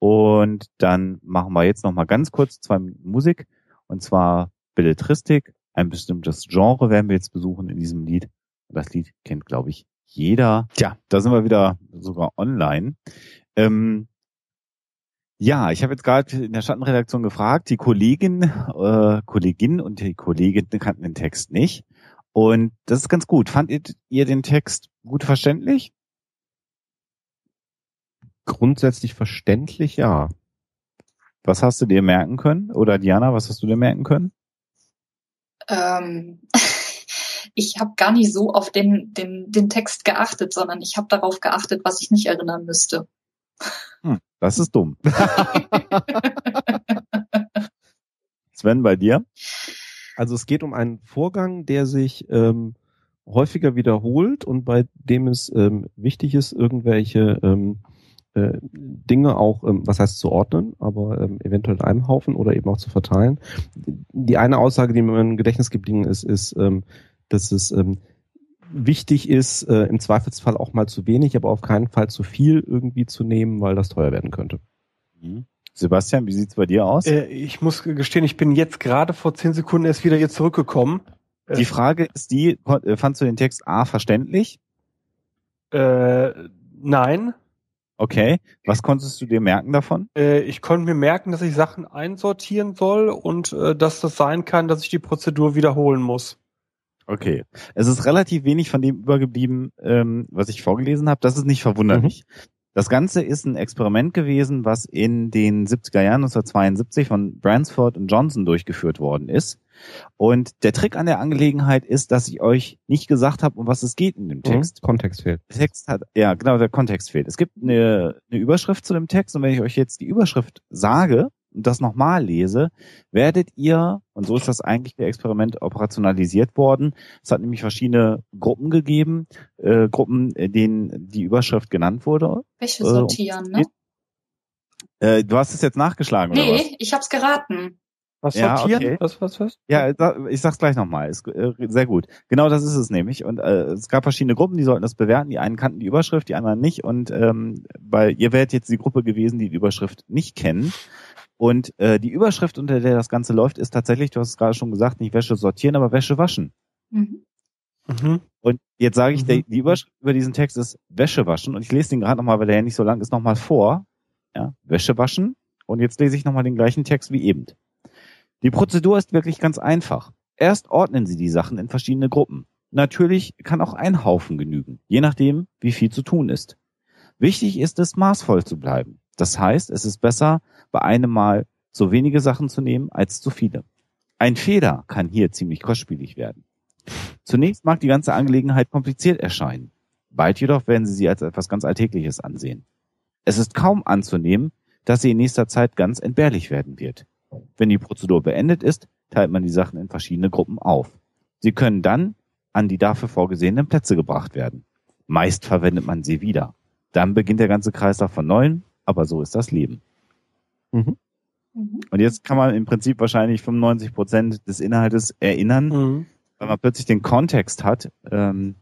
Und 0.00 0.66
dann 0.78 1.18
machen 1.22 1.52
wir 1.52 1.64
jetzt 1.64 1.84
noch 1.84 1.92
mal 1.92 2.06
ganz 2.06 2.32
kurz 2.32 2.60
zwei 2.60 2.78
Minuten 2.78 3.08
Musik. 3.08 3.46
Und 3.86 4.02
zwar 4.02 4.50
Belletristik. 4.74 5.54
Ein 5.74 5.90
bestimmtes 5.90 6.46
Genre 6.48 6.90
werden 6.90 7.08
wir 7.08 7.16
jetzt 7.16 7.32
besuchen 7.32 7.68
in 7.68 7.78
diesem 7.78 8.06
Lied. 8.06 8.28
Das 8.68 8.92
Lied 8.92 9.12
kennt, 9.24 9.46
glaube 9.46 9.70
ich, 9.70 9.84
jeder. 10.06 10.68
Tja, 10.74 10.96
da 11.08 11.20
sind 11.20 11.32
wir 11.32 11.44
wieder 11.44 11.78
sogar 11.92 12.32
online. 12.36 12.94
Ähm, 13.56 14.08
ja, 15.38 15.70
ich 15.70 15.82
habe 15.82 15.92
jetzt 15.92 16.02
gerade 16.02 16.44
in 16.44 16.52
der 16.52 16.62
Schattenredaktion 16.62 17.22
gefragt, 17.22 17.70
die 17.70 17.76
Kollegin, 17.76 18.42
äh, 18.42 19.22
Kollegin 19.26 19.80
und 19.80 20.00
die 20.00 20.14
Kollegin 20.14 20.68
kannten 20.70 21.02
den 21.02 21.14
Text 21.14 21.50
nicht. 21.50 21.84
Und 22.32 22.72
das 22.86 23.00
ist 23.00 23.08
ganz 23.08 23.26
gut. 23.26 23.50
Fandet 23.50 23.96
ihr 24.08 24.24
den 24.24 24.42
Text 24.42 24.88
gut 25.04 25.24
verständlich? 25.24 25.92
Grundsätzlich 28.44 29.14
verständlich, 29.14 29.96
ja. 29.96 30.28
Was 31.44 31.62
hast 31.62 31.80
du 31.80 31.86
dir 31.86 32.02
merken 32.02 32.36
können? 32.36 32.70
Oder 32.70 32.98
Diana, 32.98 33.32
was 33.32 33.48
hast 33.48 33.62
du 33.62 33.66
dir 33.66 33.76
merken 33.76 34.04
können? 34.04 34.32
Ähm, 35.68 36.40
ich 37.54 37.76
habe 37.78 37.92
gar 37.96 38.12
nicht 38.12 38.32
so 38.32 38.52
auf 38.52 38.70
den, 38.70 39.14
den, 39.14 39.50
den 39.50 39.68
Text 39.68 40.04
geachtet, 40.04 40.52
sondern 40.52 40.82
ich 40.82 40.96
habe 40.96 41.08
darauf 41.08 41.40
geachtet, 41.40 41.82
was 41.84 42.02
ich 42.02 42.10
nicht 42.10 42.26
erinnern 42.26 42.64
müsste. 42.64 43.08
Hm, 44.02 44.18
das 44.40 44.58
ist 44.58 44.72
dumm. 44.72 44.96
Sven, 48.52 48.82
bei 48.82 48.96
dir? 48.96 49.24
Also 50.16 50.34
es 50.34 50.44
geht 50.44 50.62
um 50.62 50.74
einen 50.74 51.00
Vorgang, 51.04 51.64
der 51.64 51.86
sich 51.86 52.28
ähm, 52.28 52.74
häufiger 53.26 53.74
wiederholt 53.74 54.44
und 54.44 54.64
bei 54.64 54.86
dem 54.94 55.28
es 55.28 55.50
ähm, 55.54 55.88
wichtig 55.96 56.34
ist, 56.34 56.52
irgendwelche 56.52 57.40
ähm, 57.42 57.78
äh, 58.34 58.58
Dinge 58.62 59.36
auch, 59.36 59.64
ähm, 59.64 59.82
was 59.86 59.98
heißt 59.98 60.18
zu 60.18 60.30
ordnen, 60.30 60.74
aber 60.78 61.20
ähm, 61.20 61.38
eventuell 61.42 61.76
in 61.78 61.82
einem 61.82 62.08
Haufen 62.08 62.36
oder 62.36 62.54
eben 62.54 62.68
auch 62.70 62.76
zu 62.76 62.90
verteilen. 62.90 63.40
Die 63.74 64.36
eine 64.36 64.58
Aussage, 64.58 64.92
die 64.92 65.02
mir 65.02 65.20
im 65.20 65.36
Gedächtnis 65.36 65.70
geblieben 65.70 66.04
ist, 66.04 66.24
ist, 66.24 66.54
ähm, 66.56 66.84
dass 67.28 67.52
es 67.52 67.72
ähm, 67.72 67.98
wichtig 68.72 69.28
ist, 69.28 69.64
äh, 69.64 69.84
im 69.84 69.98
Zweifelsfall 69.98 70.56
auch 70.56 70.72
mal 70.72 70.86
zu 70.86 71.06
wenig, 71.06 71.36
aber 71.36 71.50
auf 71.50 71.60
keinen 71.60 71.88
Fall 71.88 72.08
zu 72.08 72.22
viel 72.22 72.60
irgendwie 72.60 73.06
zu 73.06 73.24
nehmen, 73.24 73.60
weil 73.60 73.74
das 73.74 73.88
teuer 73.88 74.12
werden 74.12 74.30
könnte. 74.30 74.60
Mhm. 75.20 75.46
Sebastian, 75.74 76.26
wie 76.26 76.32
sieht's 76.32 76.54
bei 76.54 76.66
dir 76.66 76.84
aus? 76.84 77.06
Äh, 77.06 77.24
ich 77.26 77.62
muss 77.62 77.82
gestehen, 77.82 78.24
ich 78.24 78.36
bin 78.36 78.52
jetzt 78.52 78.80
gerade 78.80 79.12
vor 79.12 79.34
zehn 79.34 79.52
Sekunden 79.52 79.86
erst 79.86 80.04
wieder 80.04 80.16
hier 80.16 80.28
zurückgekommen. 80.28 81.00
Die 81.56 81.64
Frage 81.64 82.06
ist 82.14 82.30
die, 82.30 82.60
äh, 82.64 82.96
fandst 82.96 83.20
du 83.20 83.24
den 83.24 83.36
Text 83.36 83.66
A 83.66 83.84
verständlich? 83.84 84.60
Äh, 85.72 86.30
nein. 86.80 87.34
Okay. 88.00 88.38
Was 88.64 88.82
konntest 88.82 89.20
du 89.20 89.26
dir 89.26 89.42
merken 89.42 89.72
davon? 89.72 90.08
Äh, 90.16 90.40
ich 90.40 90.62
konnte 90.62 90.86
mir 90.86 90.94
merken, 90.94 91.32
dass 91.32 91.42
ich 91.42 91.54
Sachen 91.54 91.86
einsortieren 91.86 92.74
soll 92.74 93.10
und 93.10 93.52
äh, 93.52 93.76
dass 93.76 94.00
das 94.00 94.16
sein 94.16 94.46
kann, 94.46 94.68
dass 94.68 94.82
ich 94.82 94.88
die 94.88 94.98
Prozedur 94.98 95.54
wiederholen 95.54 96.00
muss. 96.00 96.38
Okay. 97.06 97.44
Es 97.74 97.88
ist 97.88 98.06
relativ 98.06 98.44
wenig 98.44 98.70
von 98.70 98.80
dem 98.80 99.00
übergeblieben, 99.00 99.72
ähm, 99.82 100.26
was 100.30 100.48
ich 100.48 100.62
vorgelesen 100.62 101.10
habe. 101.10 101.20
Das 101.20 101.36
ist 101.36 101.44
nicht 101.44 101.60
verwunderlich. 101.60 102.24
Mhm. 102.26 102.48
Das 102.72 102.88
Ganze 102.88 103.20
ist 103.20 103.44
ein 103.44 103.56
Experiment 103.56 104.14
gewesen, 104.14 104.64
was 104.64 104.86
in 104.86 105.30
den 105.30 105.66
70er 105.66 106.00
Jahren 106.00 106.22
1972 106.22 107.06
von 107.06 107.38
Bransford 107.38 107.98
und 107.98 108.06
Johnson 108.06 108.46
durchgeführt 108.46 108.98
worden 108.98 109.28
ist. 109.28 109.58
Und 110.16 110.62
der 110.62 110.72
Trick 110.72 110.96
an 110.96 111.06
der 111.06 111.20
Angelegenheit 111.20 111.84
ist, 111.84 112.12
dass 112.12 112.28
ich 112.28 112.40
euch 112.40 112.78
nicht 112.86 113.08
gesagt 113.08 113.42
habe, 113.42 113.58
um 113.58 113.66
was 113.66 113.82
es 113.82 113.96
geht 113.96 114.16
in 114.16 114.28
dem 114.28 114.38
mhm. 114.38 114.42
Text. 114.42 114.82
Mhm, 114.82 114.86
Kontext 114.86 115.22
fehlt. 115.22 115.40
Der 115.50 115.58
Text 115.58 115.88
hat, 115.88 116.02
ja, 116.14 116.34
genau, 116.34 116.58
der 116.58 116.68
Kontext 116.68 117.10
fehlt. 117.10 117.28
Es 117.28 117.36
gibt 117.36 117.52
eine, 117.60 118.20
eine 118.30 118.40
Überschrift 118.40 118.84
zu 118.84 118.94
dem 118.94 119.08
Text 119.08 119.36
und 119.36 119.42
wenn 119.42 119.52
ich 119.52 119.60
euch 119.60 119.76
jetzt 119.76 120.00
die 120.00 120.06
Überschrift 120.06 120.62
sage, 120.70 121.28
und 121.52 121.66
das 121.66 121.80
nochmal 121.80 122.24
lese, 122.24 122.68
werdet 123.10 123.48
ihr, 123.56 124.00
und 124.12 124.26
so 124.26 124.36
ist 124.36 124.48
das 124.48 124.60
eigentlich 124.60 124.94
der 124.94 125.08
Experiment 125.08 125.60
operationalisiert 125.62 126.56
worden, 126.56 126.94
es 127.22 127.30
hat 127.30 127.40
nämlich 127.40 127.60
verschiedene 127.60 128.22
Gruppen 128.38 128.70
gegeben, 128.70 129.26
äh, 129.56 129.88
Gruppen, 129.88 130.34
äh, 130.36 130.48
denen 130.48 131.08
die 131.08 131.22
Überschrift 131.22 131.70
genannt 131.70 132.06
wurde. 132.06 132.42
Welche 132.58 132.84
sortieren, 132.84 133.52
äh, 133.52 133.58
ne? 133.58 133.64
Äh, 135.00 135.24
du 135.24 135.36
hast 135.36 135.54
es 135.54 135.62
jetzt 135.62 135.76
nachgeschlagen, 135.76 136.34
nee, 136.34 136.42
oder 136.42 136.52
was? 136.52 136.64
Nee, 136.64 136.76
ich 136.78 136.92
hab's 136.92 137.08
geraten. 137.08 137.80
Was 138.22 138.34
sortieren? 138.34 138.82
Ja, 138.82 138.88
okay. 138.88 138.96
Was, 139.00 139.20
was, 139.20 139.40
was? 139.40 139.58
Ja, 139.68 139.92
ich 140.28 140.40
sag's 140.40 140.58
gleich 140.58 140.76
nochmal. 140.76 141.08
Ist 141.08 141.26
äh, 141.26 141.52
sehr 141.68 141.86
gut. 141.86 142.06
Genau 142.28 142.48
das 142.48 142.62
ist 142.62 142.76
es 142.76 142.90
nämlich. 142.90 143.24
Und 143.24 143.38
äh, 143.38 143.72
es 143.72 143.88
gab 143.88 144.04
verschiedene 144.04 144.34
Gruppen, 144.34 144.58
die 144.58 144.62
sollten 144.62 144.82
das 144.82 144.94
bewerten. 144.94 145.30
Die 145.30 145.38
einen 145.38 145.56
kannten 145.56 145.80
die 145.80 145.86
Überschrift, 145.86 146.28
die 146.28 146.34
anderen 146.34 146.60
nicht. 146.60 146.84
Und 146.84 147.10
ähm, 147.10 147.64
weil 147.78 148.14
ihr 148.20 148.32
wärt 148.32 148.52
jetzt 148.52 148.70
die 148.70 148.76
Gruppe 148.76 149.02
gewesen, 149.02 149.38
die 149.38 149.48
die 149.48 149.56
Überschrift 149.56 150.04
nicht 150.08 150.36
kennen. 150.36 150.72
Und 151.38 151.72
äh, 151.78 151.98
die 151.98 152.10
Überschrift, 152.10 152.58
unter 152.58 152.80
der 152.80 152.94
das 152.94 153.08
Ganze 153.08 153.32
läuft, 153.32 153.56
ist 153.56 153.70
tatsächlich, 153.70 154.10
du 154.10 154.20
hast 154.20 154.28
es 154.28 154.36
gerade 154.36 154.52
schon 154.52 154.70
gesagt, 154.70 155.00
nicht 155.00 155.14
Wäsche 155.14 155.36
sortieren, 155.36 155.74
aber 155.74 155.90
Wäsche 155.90 156.18
waschen. 156.18 156.52
Mhm. 156.90 157.24
Mhm. 157.88 158.20
Und 158.42 158.60
jetzt 158.78 158.96
sage 158.96 159.14
ich, 159.14 159.22
mhm. 159.22 159.26
der, 159.28 159.42
die 159.46 159.58
Überschrift 159.58 159.94
über 160.00 160.12
diesen 160.12 160.34
Text 160.34 160.58
ist 160.58 160.78
Wäsche 160.90 161.26
waschen. 161.26 161.54
Und 161.54 161.62
ich 161.62 161.72
lese 161.72 161.90
den 161.90 162.00
gerade 162.00 162.18
nochmal, 162.18 162.38
weil 162.38 162.46
der 162.46 162.56
ja 162.56 162.62
nicht 162.62 162.74
so 162.74 162.82
lang 162.82 163.00
ist, 163.00 163.12
nochmal 163.12 163.36
vor. 163.36 163.86
Ja, 164.36 164.52
Wäsche 164.64 164.98
waschen. 164.98 165.34
Und 165.66 165.80
jetzt 165.80 165.98
lese 166.00 166.16
ich 166.16 166.24
nochmal 166.24 166.44
den 166.44 166.56
gleichen 166.56 166.84
Text 166.84 167.10
wie 167.10 167.22
eben. 167.22 167.46
Die 168.42 168.50
Prozedur 168.50 168.96
ist 168.96 169.12
wirklich 169.12 169.38
ganz 169.38 169.58
einfach. 169.58 170.12
Erst 170.36 170.70
ordnen 170.70 171.06
Sie 171.06 171.16
die 171.16 171.28
Sachen 171.28 171.58
in 171.58 171.68
verschiedene 171.68 172.08
Gruppen. 172.08 172.46
Natürlich 172.70 173.34
kann 173.42 173.60
auch 173.60 173.74
ein 173.74 174.04
Haufen 174.04 174.38
genügen, 174.38 174.80
je 174.86 175.00
nachdem, 175.00 175.46
wie 175.60 175.72
viel 175.72 175.90
zu 175.90 176.02
tun 176.02 176.28
ist. 176.28 176.56
Wichtig 177.18 177.58
ist 177.58 177.78
es, 177.78 177.96
maßvoll 177.96 178.44
zu 178.44 178.58
bleiben. 178.58 179.00
Das 179.16 179.38
heißt, 179.38 179.70
es 179.70 179.84
ist 179.84 179.98
besser, 179.98 180.40
bei 180.70 180.80
einem 180.80 181.10
Mal 181.10 181.46
so 181.72 181.92
wenige 181.92 182.20
Sachen 182.20 182.48
zu 182.48 182.62
nehmen 182.62 182.90
als 182.90 183.20
zu 183.20 183.30
viele. 183.30 183.64
Ein 184.18 184.36
Fehler 184.36 184.84
kann 184.86 185.08
hier 185.08 185.32
ziemlich 185.32 185.60
kostspielig 185.60 186.16
werden. 186.16 186.44
Zunächst 187.24 187.64
mag 187.64 187.80
die 187.80 187.88
ganze 187.88 188.14
Angelegenheit 188.14 188.70
kompliziert 188.70 189.20
erscheinen. 189.20 189.72
Bald 190.08 190.40
jedoch 190.40 190.66
werden 190.66 190.86
Sie 190.86 190.94
sie 190.94 191.08
als 191.08 191.22
etwas 191.22 191.48
ganz 191.48 191.64
Alltägliches 191.64 192.20
ansehen. 192.20 192.64
Es 193.24 193.38
ist 193.38 193.54
kaum 193.54 193.82
anzunehmen, 193.84 194.52
dass 194.84 195.02
sie 195.02 195.10
in 195.10 195.18
nächster 195.18 195.46
Zeit 195.46 195.76
ganz 195.76 196.00
entbehrlich 196.00 196.50
werden 196.50 196.80
wird. 196.80 197.06
Wenn 197.56 197.68
die 197.68 197.78
Prozedur 197.78 198.22
beendet 198.22 198.62
ist, 198.62 198.88
teilt 199.10 199.30
man 199.30 199.42
die 199.42 199.50
Sachen 199.50 199.78
in 199.78 199.88
verschiedene 199.88 200.30
Gruppen 200.30 200.58
auf. 200.58 200.90
Sie 201.40 201.52
können 201.52 201.82
dann 201.82 202.14
an 202.52 202.68
die 202.68 202.78
dafür 202.78 203.08
vorgesehenen 203.08 203.66
Plätze 203.66 203.96
gebracht 203.96 204.34
werden. 204.34 204.64
Meist 205.06 205.44
verwendet 205.44 205.86
man 205.86 206.02
sie 206.02 206.20
wieder. 206.20 206.54
Dann 206.92 207.14
beginnt 207.14 207.40
der 207.40 207.48
ganze 207.48 207.72
Kreislauf 207.72 208.12
von 208.12 208.26
neuem 208.26 208.62
aber 208.90 209.04
so 209.04 209.22
ist 209.22 209.34
das 209.34 209.50
Leben. 209.50 209.80
Mhm. 210.72 210.96
mhm. 211.54 211.80
Und 211.90 212.00
jetzt 212.00 212.24
kann 212.24 212.36
man 212.36 212.54
im 212.54 212.64
Prinzip 212.64 213.00
wahrscheinlich 213.00 213.40
95 213.40 213.94
Prozent 213.94 214.48
des 214.48 214.60
Inhaltes 214.60 215.14
erinnern, 215.20 215.68
mhm. 215.68 216.06
weil 216.38 216.48
man 216.48 216.58
plötzlich 216.58 216.86
den 216.86 217.00
Kontext 217.00 217.64
hat 217.64 217.90
ähm, 218.10 218.56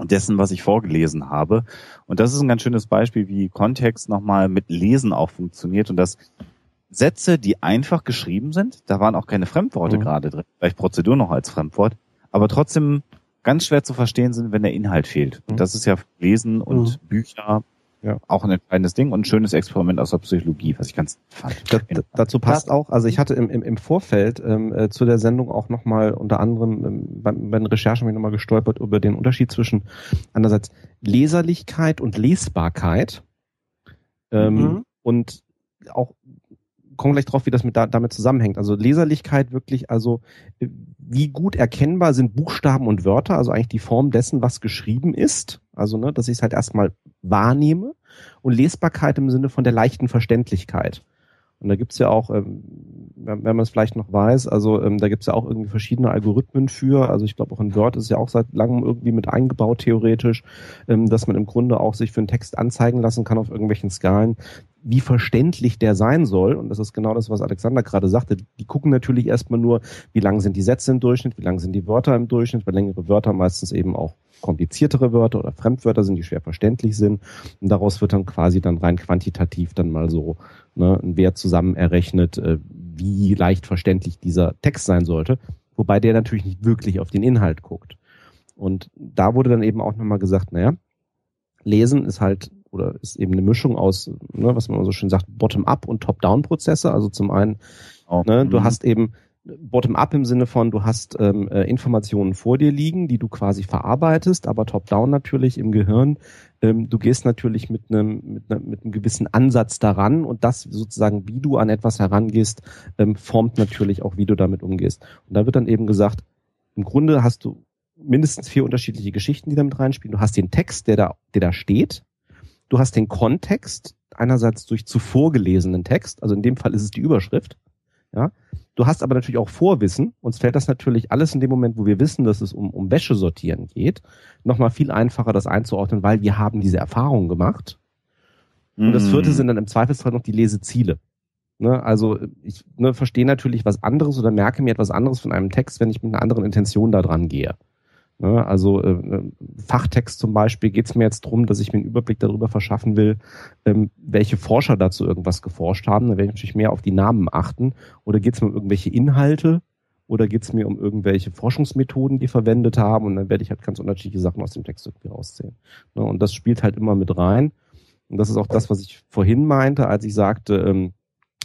dessen, 0.00 0.38
was 0.38 0.52
ich 0.52 0.62
vorgelesen 0.62 1.28
habe. 1.28 1.64
Und 2.06 2.20
das 2.20 2.32
ist 2.32 2.40
ein 2.40 2.48
ganz 2.48 2.62
schönes 2.62 2.86
Beispiel, 2.86 3.28
wie 3.28 3.48
Kontext 3.48 4.08
nochmal 4.08 4.48
mit 4.48 4.70
Lesen 4.70 5.12
auch 5.12 5.30
funktioniert 5.30 5.90
und 5.90 5.96
dass 5.96 6.16
Sätze, 6.90 7.38
die 7.38 7.62
einfach 7.62 8.04
geschrieben 8.04 8.52
sind, 8.52 8.90
da 8.90 9.00
waren 9.00 9.14
auch 9.14 9.26
keine 9.26 9.46
Fremdworte 9.46 9.96
mhm. 9.96 10.00
gerade 10.00 10.30
drin, 10.30 10.44
vielleicht 10.58 10.76
Prozedur 10.76 11.16
noch 11.16 11.30
als 11.30 11.50
Fremdwort, 11.50 11.96
aber 12.30 12.48
trotzdem 12.48 13.02
ganz 13.42 13.66
schwer 13.66 13.82
zu 13.82 13.94
verstehen 13.94 14.32
sind, 14.32 14.52
wenn 14.52 14.62
der 14.62 14.72
Inhalt 14.72 15.06
fehlt. 15.06 15.42
Und 15.46 15.54
mhm. 15.54 15.58
das 15.58 15.74
ist 15.74 15.86
ja 15.86 15.96
Lesen 16.18 16.60
und 16.60 17.00
mhm. 17.02 17.08
Bücher 17.08 17.64
ja. 18.02 18.18
Auch 18.28 18.44
ein 18.44 18.50
entscheidendes 18.50 18.94
Ding 18.94 19.12
und 19.12 19.20
ein 19.20 19.24
schönes 19.24 19.52
Experiment 19.52 20.00
aus 20.00 20.10
der 20.10 20.18
Psychologie, 20.18 20.74
was 20.78 20.86
ich 20.86 20.94
ganz 20.94 21.18
fand. 21.28 21.62
Da, 21.70 21.80
dazu 22.14 22.38
passt 22.38 22.70
auch, 22.70 22.88
also 22.88 23.08
ich 23.08 23.18
hatte 23.18 23.34
im, 23.34 23.50
im, 23.50 23.62
im 23.62 23.76
Vorfeld 23.76 24.40
ähm, 24.40 24.72
äh, 24.72 24.88
zu 24.88 25.04
der 25.04 25.18
Sendung 25.18 25.50
auch 25.50 25.68
nochmal 25.68 26.12
unter 26.12 26.40
anderem 26.40 26.84
ähm, 26.84 27.22
bei, 27.22 27.32
bei 27.32 27.58
den 27.58 27.66
Recherchen 27.66 28.06
mich 28.06 28.14
nochmal 28.14 28.30
gestolpert 28.30 28.78
über 28.78 29.00
den 29.00 29.14
Unterschied 29.14 29.52
zwischen 29.52 29.82
einerseits 30.32 30.70
Leserlichkeit 31.02 32.00
und 32.00 32.16
Lesbarkeit 32.16 33.22
ähm, 34.30 34.54
mhm. 34.54 34.84
und 35.02 35.40
auch 35.90 36.14
kommen 37.00 37.14
gleich 37.14 37.24
drauf, 37.24 37.46
wie 37.46 37.50
das 37.50 37.64
mit 37.64 37.78
da, 37.78 37.86
damit 37.86 38.12
zusammenhängt. 38.12 38.58
Also 38.58 38.74
Leserlichkeit 38.74 39.52
wirklich, 39.52 39.88
also 39.88 40.20
äh, 40.58 40.68
wie 40.98 41.28
gut 41.28 41.56
erkennbar 41.56 42.12
sind 42.12 42.36
Buchstaben 42.36 42.86
und 42.86 43.06
Wörter, 43.06 43.38
also 43.38 43.52
eigentlich 43.52 43.68
die 43.68 43.78
Form 43.78 44.10
dessen, 44.10 44.42
was 44.42 44.60
geschrieben 44.60 45.14
ist. 45.14 45.62
Also, 45.74 45.96
ne, 45.96 46.12
dass 46.12 46.28
ich 46.28 46.36
es 46.36 46.42
halt 46.42 46.52
erstmal 46.52 46.92
wahrnehme. 47.22 47.94
Und 48.42 48.52
Lesbarkeit 48.52 49.16
im 49.16 49.30
Sinne 49.30 49.48
von 49.48 49.64
der 49.64 49.72
leichten 49.72 50.08
Verständlichkeit. 50.08 51.02
Und 51.60 51.68
da 51.68 51.76
gibt's 51.76 51.98
ja 51.98 52.08
auch, 52.08 52.30
ähm, 52.30 52.62
wenn, 53.16 53.44
wenn 53.44 53.56
man 53.56 53.62
es 53.62 53.70
vielleicht 53.70 53.94
noch 53.94 54.10
weiß, 54.10 54.48
also 54.48 54.82
ähm, 54.82 54.98
da 54.98 55.08
gibt's 55.08 55.26
ja 55.26 55.34
auch 55.34 55.44
irgendwie 55.46 55.68
verschiedene 55.68 56.10
Algorithmen 56.10 56.68
für. 56.68 57.10
Also 57.10 57.26
ich 57.26 57.36
glaube 57.36 57.54
auch 57.54 57.60
in 57.60 57.74
Word 57.74 57.96
ist 57.96 58.08
ja 58.08 58.16
auch 58.16 58.30
seit 58.30 58.46
langem 58.52 58.82
irgendwie 58.82 59.12
mit 59.12 59.28
eingebaut, 59.28 59.80
theoretisch, 59.80 60.42
ähm, 60.88 61.06
dass 61.06 61.26
man 61.26 61.36
im 61.36 61.44
Grunde 61.44 61.78
auch 61.78 61.94
sich 61.94 62.12
für 62.12 62.20
einen 62.20 62.28
Text 62.28 62.56
anzeigen 62.58 63.02
lassen 63.02 63.24
kann 63.24 63.36
auf 63.36 63.50
irgendwelchen 63.50 63.90
Skalen, 63.90 64.36
wie 64.82 65.00
verständlich 65.00 65.78
der 65.78 65.94
sein 65.94 66.24
soll. 66.24 66.54
Und 66.54 66.70
das 66.70 66.78
ist 66.78 66.94
genau 66.94 67.12
das, 67.12 67.28
was 67.28 67.42
Alexander 67.42 67.82
gerade 67.82 68.08
sagte. 68.08 68.36
Die 68.58 68.64
gucken 68.64 68.90
natürlich 68.90 69.26
erstmal 69.26 69.60
nur, 69.60 69.80
wie 70.14 70.20
lang 70.20 70.40
sind 70.40 70.56
die 70.56 70.62
Sätze 70.62 70.92
im 70.92 71.00
Durchschnitt, 71.00 71.36
wie 71.36 71.42
lang 71.42 71.58
sind 71.58 71.72
die 71.72 71.86
Wörter 71.86 72.16
im 72.16 72.28
Durchschnitt, 72.28 72.66
weil 72.66 72.74
längere 72.74 73.06
Wörter 73.06 73.34
meistens 73.34 73.72
eben 73.72 73.94
auch 73.94 74.14
kompliziertere 74.40 75.12
Wörter 75.12 75.40
oder 75.40 75.52
Fremdwörter 75.52 76.02
sind, 76.02 76.16
die 76.16 76.22
schwer 76.22 76.40
verständlich 76.40 76.96
sind. 76.96 77.20
Und 77.60 77.70
daraus 77.70 78.00
wird 78.00 78.12
dann 78.12 78.24
quasi 78.24 78.60
dann 78.60 78.78
rein 78.78 78.96
quantitativ 78.96 79.74
dann 79.74 79.90
mal 79.90 80.08
so 80.10 80.36
ne, 80.74 80.98
ein 81.02 81.16
Wert 81.16 81.38
zusammen 81.38 81.76
errechnet, 81.76 82.38
äh, 82.38 82.58
wie 82.64 83.34
leicht 83.34 83.66
verständlich 83.66 84.18
dieser 84.18 84.54
Text 84.62 84.86
sein 84.86 85.04
sollte. 85.04 85.38
Wobei 85.76 86.00
der 86.00 86.12
natürlich 86.12 86.44
nicht 86.44 86.64
wirklich 86.64 87.00
auf 87.00 87.10
den 87.10 87.22
Inhalt 87.22 87.62
guckt. 87.62 87.96
Und 88.54 88.90
da 88.94 89.34
wurde 89.34 89.50
dann 89.50 89.62
eben 89.62 89.80
auch 89.80 89.96
nochmal 89.96 90.18
gesagt, 90.18 90.52
naja, 90.52 90.74
Lesen 91.64 92.04
ist 92.04 92.20
halt 92.20 92.50
oder 92.70 92.94
ist 93.02 93.16
eben 93.16 93.32
eine 93.32 93.42
Mischung 93.42 93.76
aus, 93.76 94.10
ne, 94.32 94.54
was 94.54 94.68
man 94.68 94.84
so 94.84 94.92
schön 94.92 95.08
sagt, 95.08 95.26
Bottom-up 95.28 95.88
und 95.88 96.02
Top-down-Prozesse. 96.02 96.92
Also 96.92 97.08
zum 97.08 97.30
einen, 97.30 97.56
oh. 98.06 98.22
ne, 98.26 98.46
du 98.46 98.60
mhm. 98.60 98.64
hast 98.64 98.84
eben 98.84 99.12
Bottom-up 99.44 100.12
im 100.12 100.24
Sinne 100.26 100.46
von, 100.46 100.70
du 100.70 100.82
hast 100.84 101.16
ähm, 101.18 101.48
äh, 101.48 101.62
Informationen 101.62 102.34
vor 102.34 102.58
dir 102.58 102.70
liegen, 102.70 103.08
die 103.08 103.18
du 103.18 103.28
quasi 103.28 103.62
verarbeitest, 103.62 104.46
aber 104.46 104.66
top-down 104.66 105.08
natürlich 105.08 105.56
im 105.56 105.72
Gehirn. 105.72 106.18
Ähm, 106.60 106.90
du 106.90 106.98
gehst 106.98 107.24
natürlich 107.24 107.70
mit 107.70 107.84
einem 107.90 108.20
mit, 108.24 108.50
einem 108.50 108.68
mit 108.68 108.82
einem 108.82 108.92
gewissen 108.92 109.26
Ansatz 109.32 109.78
daran 109.78 110.24
und 110.24 110.44
das 110.44 110.62
sozusagen, 110.62 111.26
wie 111.26 111.40
du 111.40 111.56
an 111.56 111.70
etwas 111.70 111.98
herangehst, 111.98 112.62
ähm, 112.98 113.16
formt 113.16 113.56
natürlich 113.56 114.02
auch, 114.02 114.18
wie 114.18 114.26
du 114.26 114.34
damit 114.34 114.62
umgehst. 114.62 115.02
Und 115.26 115.34
da 115.34 115.46
wird 115.46 115.56
dann 115.56 115.68
eben 115.68 115.86
gesagt, 115.86 116.20
im 116.74 116.84
Grunde 116.84 117.22
hast 117.22 117.44
du 117.44 117.64
mindestens 117.96 118.48
vier 118.48 118.64
unterschiedliche 118.64 119.10
Geschichten, 119.10 119.48
die 119.50 119.56
damit 119.56 119.78
reinspielen. 119.78 120.12
Du 120.12 120.20
hast 120.20 120.36
den 120.36 120.50
Text, 120.50 120.86
der 120.86 120.96
da, 120.96 121.14
der 121.34 121.40
da 121.40 121.52
steht. 121.52 122.02
Du 122.68 122.78
hast 122.78 122.94
den 122.94 123.08
Kontext, 123.08 123.96
einerseits 124.14 124.66
durch 124.66 124.86
zuvor 124.86 125.32
gelesenen 125.32 125.82
Text, 125.84 126.22
also 126.22 126.34
in 126.34 126.42
dem 126.42 126.56
Fall 126.56 126.74
ist 126.74 126.82
es 126.82 126.90
die 126.90 127.00
Überschrift. 127.00 127.56
Ja, 128.12 128.32
du 128.80 128.86
hast 128.86 129.02
aber 129.02 129.14
natürlich 129.14 129.36
auch 129.36 129.50
Vorwissen. 129.50 130.14
Uns 130.22 130.38
fällt 130.38 130.56
das 130.56 130.66
natürlich 130.66 131.12
alles 131.12 131.34
in 131.34 131.40
dem 131.40 131.50
Moment, 131.50 131.76
wo 131.76 131.84
wir 131.84 132.00
wissen, 132.00 132.24
dass 132.24 132.40
es 132.40 132.54
um, 132.54 132.70
um 132.70 132.90
Wäsche 132.90 133.14
sortieren 133.14 133.66
geht, 133.66 134.00
nochmal 134.42 134.70
viel 134.70 134.90
einfacher, 134.90 135.34
das 135.34 135.46
einzuordnen, 135.46 136.02
weil 136.02 136.22
wir 136.22 136.38
haben 136.38 136.62
diese 136.62 136.78
Erfahrung 136.78 137.28
gemacht. 137.28 137.78
Und 138.78 138.92
das 138.92 139.08
vierte 139.08 139.28
mhm. 139.28 139.34
sind 139.34 139.46
dann 139.48 139.58
im 139.58 139.66
Zweifelsfall 139.66 140.12
noch 140.12 140.22
die 140.22 140.32
Leseziele. 140.32 140.98
Ne, 141.58 141.82
also 141.82 142.18
ich 142.42 142.64
ne, 142.78 142.94
verstehe 142.94 143.26
natürlich 143.26 143.66
was 143.66 143.82
anderes 143.82 144.18
oder 144.18 144.30
merke 144.30 144.62
mir 144.62 144.70
etwas 144.70 144.90
anderes 144.90 145.20
von 145.20 145.30
einem 145.30 145.50
Text, 145.50 145.78
wenn 145.78 145.90
ich 145.90 146.02
mit 146.02 146.14
einer 146.14 146.22
anderen 146.22 146.46
Intention 146.46 146.90
da 146.90 147.02
dran 147.02 147.28
gehe. 147.28 147.54
Ne, 148.22 148.46
also 148.46 148.82
äh, 148.82 148.90
äh, 148.90 149.22
Fachtext 149.66 150.18
zum 150.18 150.34
Beispiel 150.34 150.68
geht 150.68 150.84
es 150.84 150.94
mir 150.94 151.04
jetzt 151.04 151.22
drum, 151.22 151.46
dass 151.46 151.58
ich 151.58 151.72
mir 151.72 151.78
einen 151.78 151.86
Überblick 151.86 152.18
darüber 152.18 152.48
verschaffen 152.48 152.94
will, 152.94 153.16
ähm, 153.64 153.90
welche 153.96 154.36
Forscher 154.36 154.76
dazu 154.76 155.06
irgendwas 155.06 155.40
geforscht 155.40 155.86
haben. 155.86 156.08
Da 156.08 156.18
werde 156.18 156.24
ich 156.24 156.34
natürlich 156.34 156.54
mehr 156.54 156.70
auf 156.70 156.82
die 156.82 156.90
Namen 156.90 157.28
achten. 157.32 157.72
Oder 158.04 158.20
geht 158.20 158.34
es 158.34 158.42
mir 158.42 158.48
um 158.48 158.54
irgendwelche 158.54 158.90
Inhalte? 158.90 159.62
Oder 160.06 160.28
geht 160.28 160.42
es 160.42 160.52
mir 160.52 160.66
um 160.66 160.78
irgendwelche 160.78 161.30
Forschungsmethoden, 161.30 162.18
die 162.18 162.28
verwendet 162.28 162.76
haben? 162.76 163.06
Und 163.06 163.16
dann 163.16 163.30
werde 163.30 163.42
ich 163.42 163.48
halt 163.48 163.62
ganz 163.62 163.78
unterschiedliche 163.78 164.20
Sachen 164.20 164.42
aus 164.42 164.50
dem 164.50 164.64
Text 164.64 164.86
irgendwie 164.86 165.08
rauszählen. 165.08 165.56
Ne, 165.94 166.02
und 166.02 166.20
das 166.20 166.34
spielt 166.34 166.62
halt 166.62 166.76
immer 166.76 166.94
mit 166.94 167.16
rein. 167.16 167.52
Und 168.10 168.18
das 168.18 168.28
ist 168.28 168.36
auch 168.36 168.48
das, 168.48 168.68
was 168.68 168.82
ich 168.82 169.00
vorhin 169.08 169.46
meinte, 169.46 169.86
als 169.88 170.04
ich 170.04 170.12
sagte, 170.12 170.56
ähm, 170.56 170.92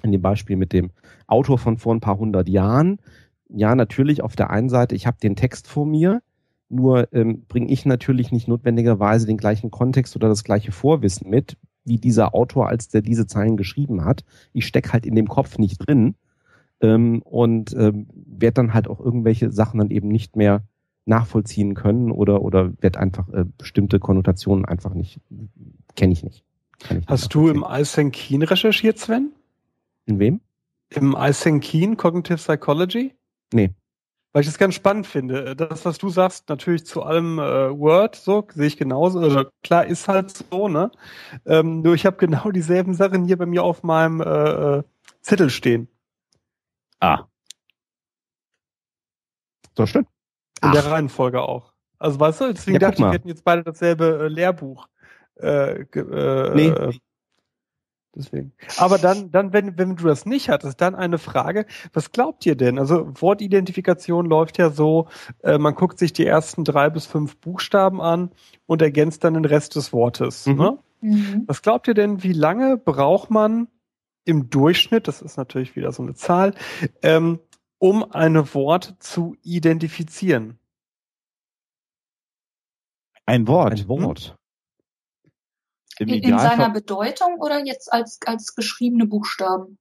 in 0.03 0.11
dem 0.11 0.21
Beispiel 0.21 0.57
mit 0.57 0.73
dem 0.73 0.91
Autor 1.25 1.57
von 1.57 1.77
vor 1.77 1.95
ein 1.95 2.01
paar 2.01 2.17
hundert 2.17 2.49
Jahren. 2.49 2.99
Ja, 3.47 3.75
natürlich 3.75 4.21
auf 4.21 4.35
der 4.35 4.49
einen 4.49 4.67
Seite, 4.67 4.93
ich 4.93 5.07
habe 5.07 5.17
den 5.23 5.37
Text 5.37 5.67
vor 5.69 5.85
mir, 5.85 6.21
nur 6.69 7.11
ähm, 7.13 7.45
bringe 7.47 7.71
ich 7.71 7.85
natürlich 7.85 8.31
nicht 8.31 8.47
notwendigerweise 8.47 9.27
den 9.27 9.37
gleichen 9.37 9.71
Kontext 9.71 10.15
oder 10.15 10.27
das 10.27 10.43
gleiche 10.43 10.71
Vorwissen 10.71 11.29
mit, 11.29 11.57
wie 11.83 11.97
dieser 11.97 12.33
Autor, 12.33 12.67
als 12.67 12.87
der 12.89 13.01
diese 13.01 13.27
Zeilen 13.27 13.57
geschrieben 13.57 14.03
hat. 14.03 14.23
Ich 14.53 14.65
stecke 14.65 14.93
halt 14.93 15.05
in 15.05 15.15
dem 15.15 15.27
Kopf 15.27 15.57
nicht 15.57 15.77
drin 15.77 16.15
ähm, 16.81 17.21
und 17.21 17.73
ähm, 17.77 18.07
werde 18.13 18.53
dann 18.53 18.73
halt 18.73 18.87
auch 18.87 18.99
irgendwelche 18.99 19.51
Sachen 19.51 19.77
dann 19.77 19.91
eben 19.91 20.07
nicht 20.07 20.35
mehr 20.35 20.63
nachvollziehen 21.05 21.75
können 21.75 22.11
oder 22.11 22.41
oder 22.41 22.73
werde 22.81 22.99
einfach 22.99 23.29
äh, 23.29 23.45
bestimmte 23.57 23.99
Konnotationen 23.99 24.65
einfach 24.65 24.95
nicht 24.95 25.21
kenne 25.95 26.13
ich 26.13 26.23
nicht. 26.23 26.43
Ich 26.89 27.07
Hast 27.07 27.33
du 27.33 27.47
im 27.47 27.63
Alsenkin 27.63 28.43
recherchiert, 28.43 28.99
Sven? 28.99 29.31
In 30.05 30.19
wem? 30.19 30.41
Im 30.89 31.15
Alsenkin 31.15 31.97
Cognitive 31.97 32.37
Psychology? 32.37 33.13
Nee. 33.53 33.71
Weil 34.35 34.41
ich 34.41 34.47
das 34.47 34.57
ganz 34.57 34.75
spannend 34.75 35.07
finde. 35.07 35.55
Das, 35.55 35.85
was 35.85 35.97
du 35.97 36.09
sagst, 36.09 36.49
natürlich 36.49 36.85
zu 36.85 37.03
allem 37.03 37.39
äh, 37.39 37.71
Word, 37.79 38.17
so 38.17 38.45
sehe 38.53 38.67
ich 38.67 38.75
genauso. 38.75 39.21
Also 39.21 39.45
klar 39.63 39.85
ist 39.85 40.09
halt 40.09 40.29
so, 40.29 40.67
ne? 40.67 40.91
Ähm, 41.45 41.81
nur 41.81 41.93
ich 41.93 42.05
habe 42.05 42.17
genau 42.27 42.51
dieselben 42.51 42.93
Sachen 42.95 43.23
hier 43.23 43.37
bei 43.37 43.45
mir 43.45 43.63
auf 43.63 43.83
meinem 43.83 44.19
äh, 44.19 44.25
äh 44.25 44.83
Zettel 45.21 45.49
stehen. 45.49 45.87
Ah. 46.99 47.27
So 49.77 49.85
schön. 49.85 50.05
In 50.61 50.67
Ach. 50.67 50.73
der 50.73 50.85
Reihenfolge 50.87 51.41
auch. 51.41 51.71
Also 51.97 52.19
weißt 52.19 52.41
du, 52.41 52.51
deswegen 52.51 52.73
ja, 52.73 52.79
dachte 52.79 52.95
ich, 52.95 53.05
wir 53.05 53.13
hätten 53.13 53.29
jetzt 53.29 53.45
beide 53.45 53.63
dasselbe 53.63 54.25
äh, 54.25 54.27
Lehrbuch. 54.27 54.89
Äh, 55.39 55.83
äh, 55.83 56.55
nee. 56.55 56.99
Deswegen. 58.15 58.53
Aber 58.77 58.97
dann, 58.97 59.29
dann, 59.31 59.51
wenn, 59.51 59.77
wenn 59.77 59.97
du 59.97 60.07
das 60.07 60.25
nicht 60.25 60.49
hattest, 60.49 60.79
dann 60.79 60.95
eine 60.95 61.17
Frage, 61.17 61.65
was 61.91 62.11
glaubt 62.13 62.45
ihr 62.45 62.55
denn? 62.55 62.79
Also 62.79 63.09
Wortidentifikation 63.21 64.25
läuft 64.25 64.57
ja 64.57 64.69
so, 64.69 65.07
äh, 65.43 65.57
man 65.57 65.75
guckt 65.75 65.99
sich 65.99 66.13
die 66.13 66.25
ersten 66.25 66.63
drei 66.63 66.89
bis 66.89 67.05
fünf 67.05 67.37
Buchstaben 67.37 68.01
an 68.01 68.31
und 68.65 68.81
ergänzt 68.81 69.23
dann 69.23 69.33
den 69.33 69.45
Rest 69.45 69.75
des 69.75 69.91
Wortes. 69.91 70.45
Mhm. 70.45 70.55
Ne? 70.55 70.79
Mhm. 71.01 71.43
Was 71.47 71.61
glaubt 71.61 71.87
ihr 71.87 71.93
denn, 71.93 72.23
wie 72.23 72.33
lange 72.33 72.77
braucht 72.77 73.29
man 73.29 73.67
im 74.23 74.49
Durchschnitt, 74.49 75.07
das 75.07 75.21
ist 75.21 75.37
natürlich 75.37 75.75
wieder 75.75 75.91
so 75.91 76.01
eine 76.01 76.15
Zahl, 76.15 76.55
ähm, 77.01 77.39
um 77.77 78.11
eine 78.11 78.53
Wort 78.53 78.95
zu 78.99 79.35
identifizieren? 79.43 80.57
Ein 83.25 83.47
Wort. 83.47 83.81
Ein 83.81 83.87
Wort. 83.87 84.37
Im 85.99 86.09
in, 86.09 86.23
in 86.23 86.39
seiner 86.39 86.69
Bedeutung 86.69 87.39
oder 87.39 87.65
jetzt 87.65 87.91
als, 87.91 88.19
als 88.25 88.55
geschriebene 88.55 89.05
Buchstaben? 89.05 89.77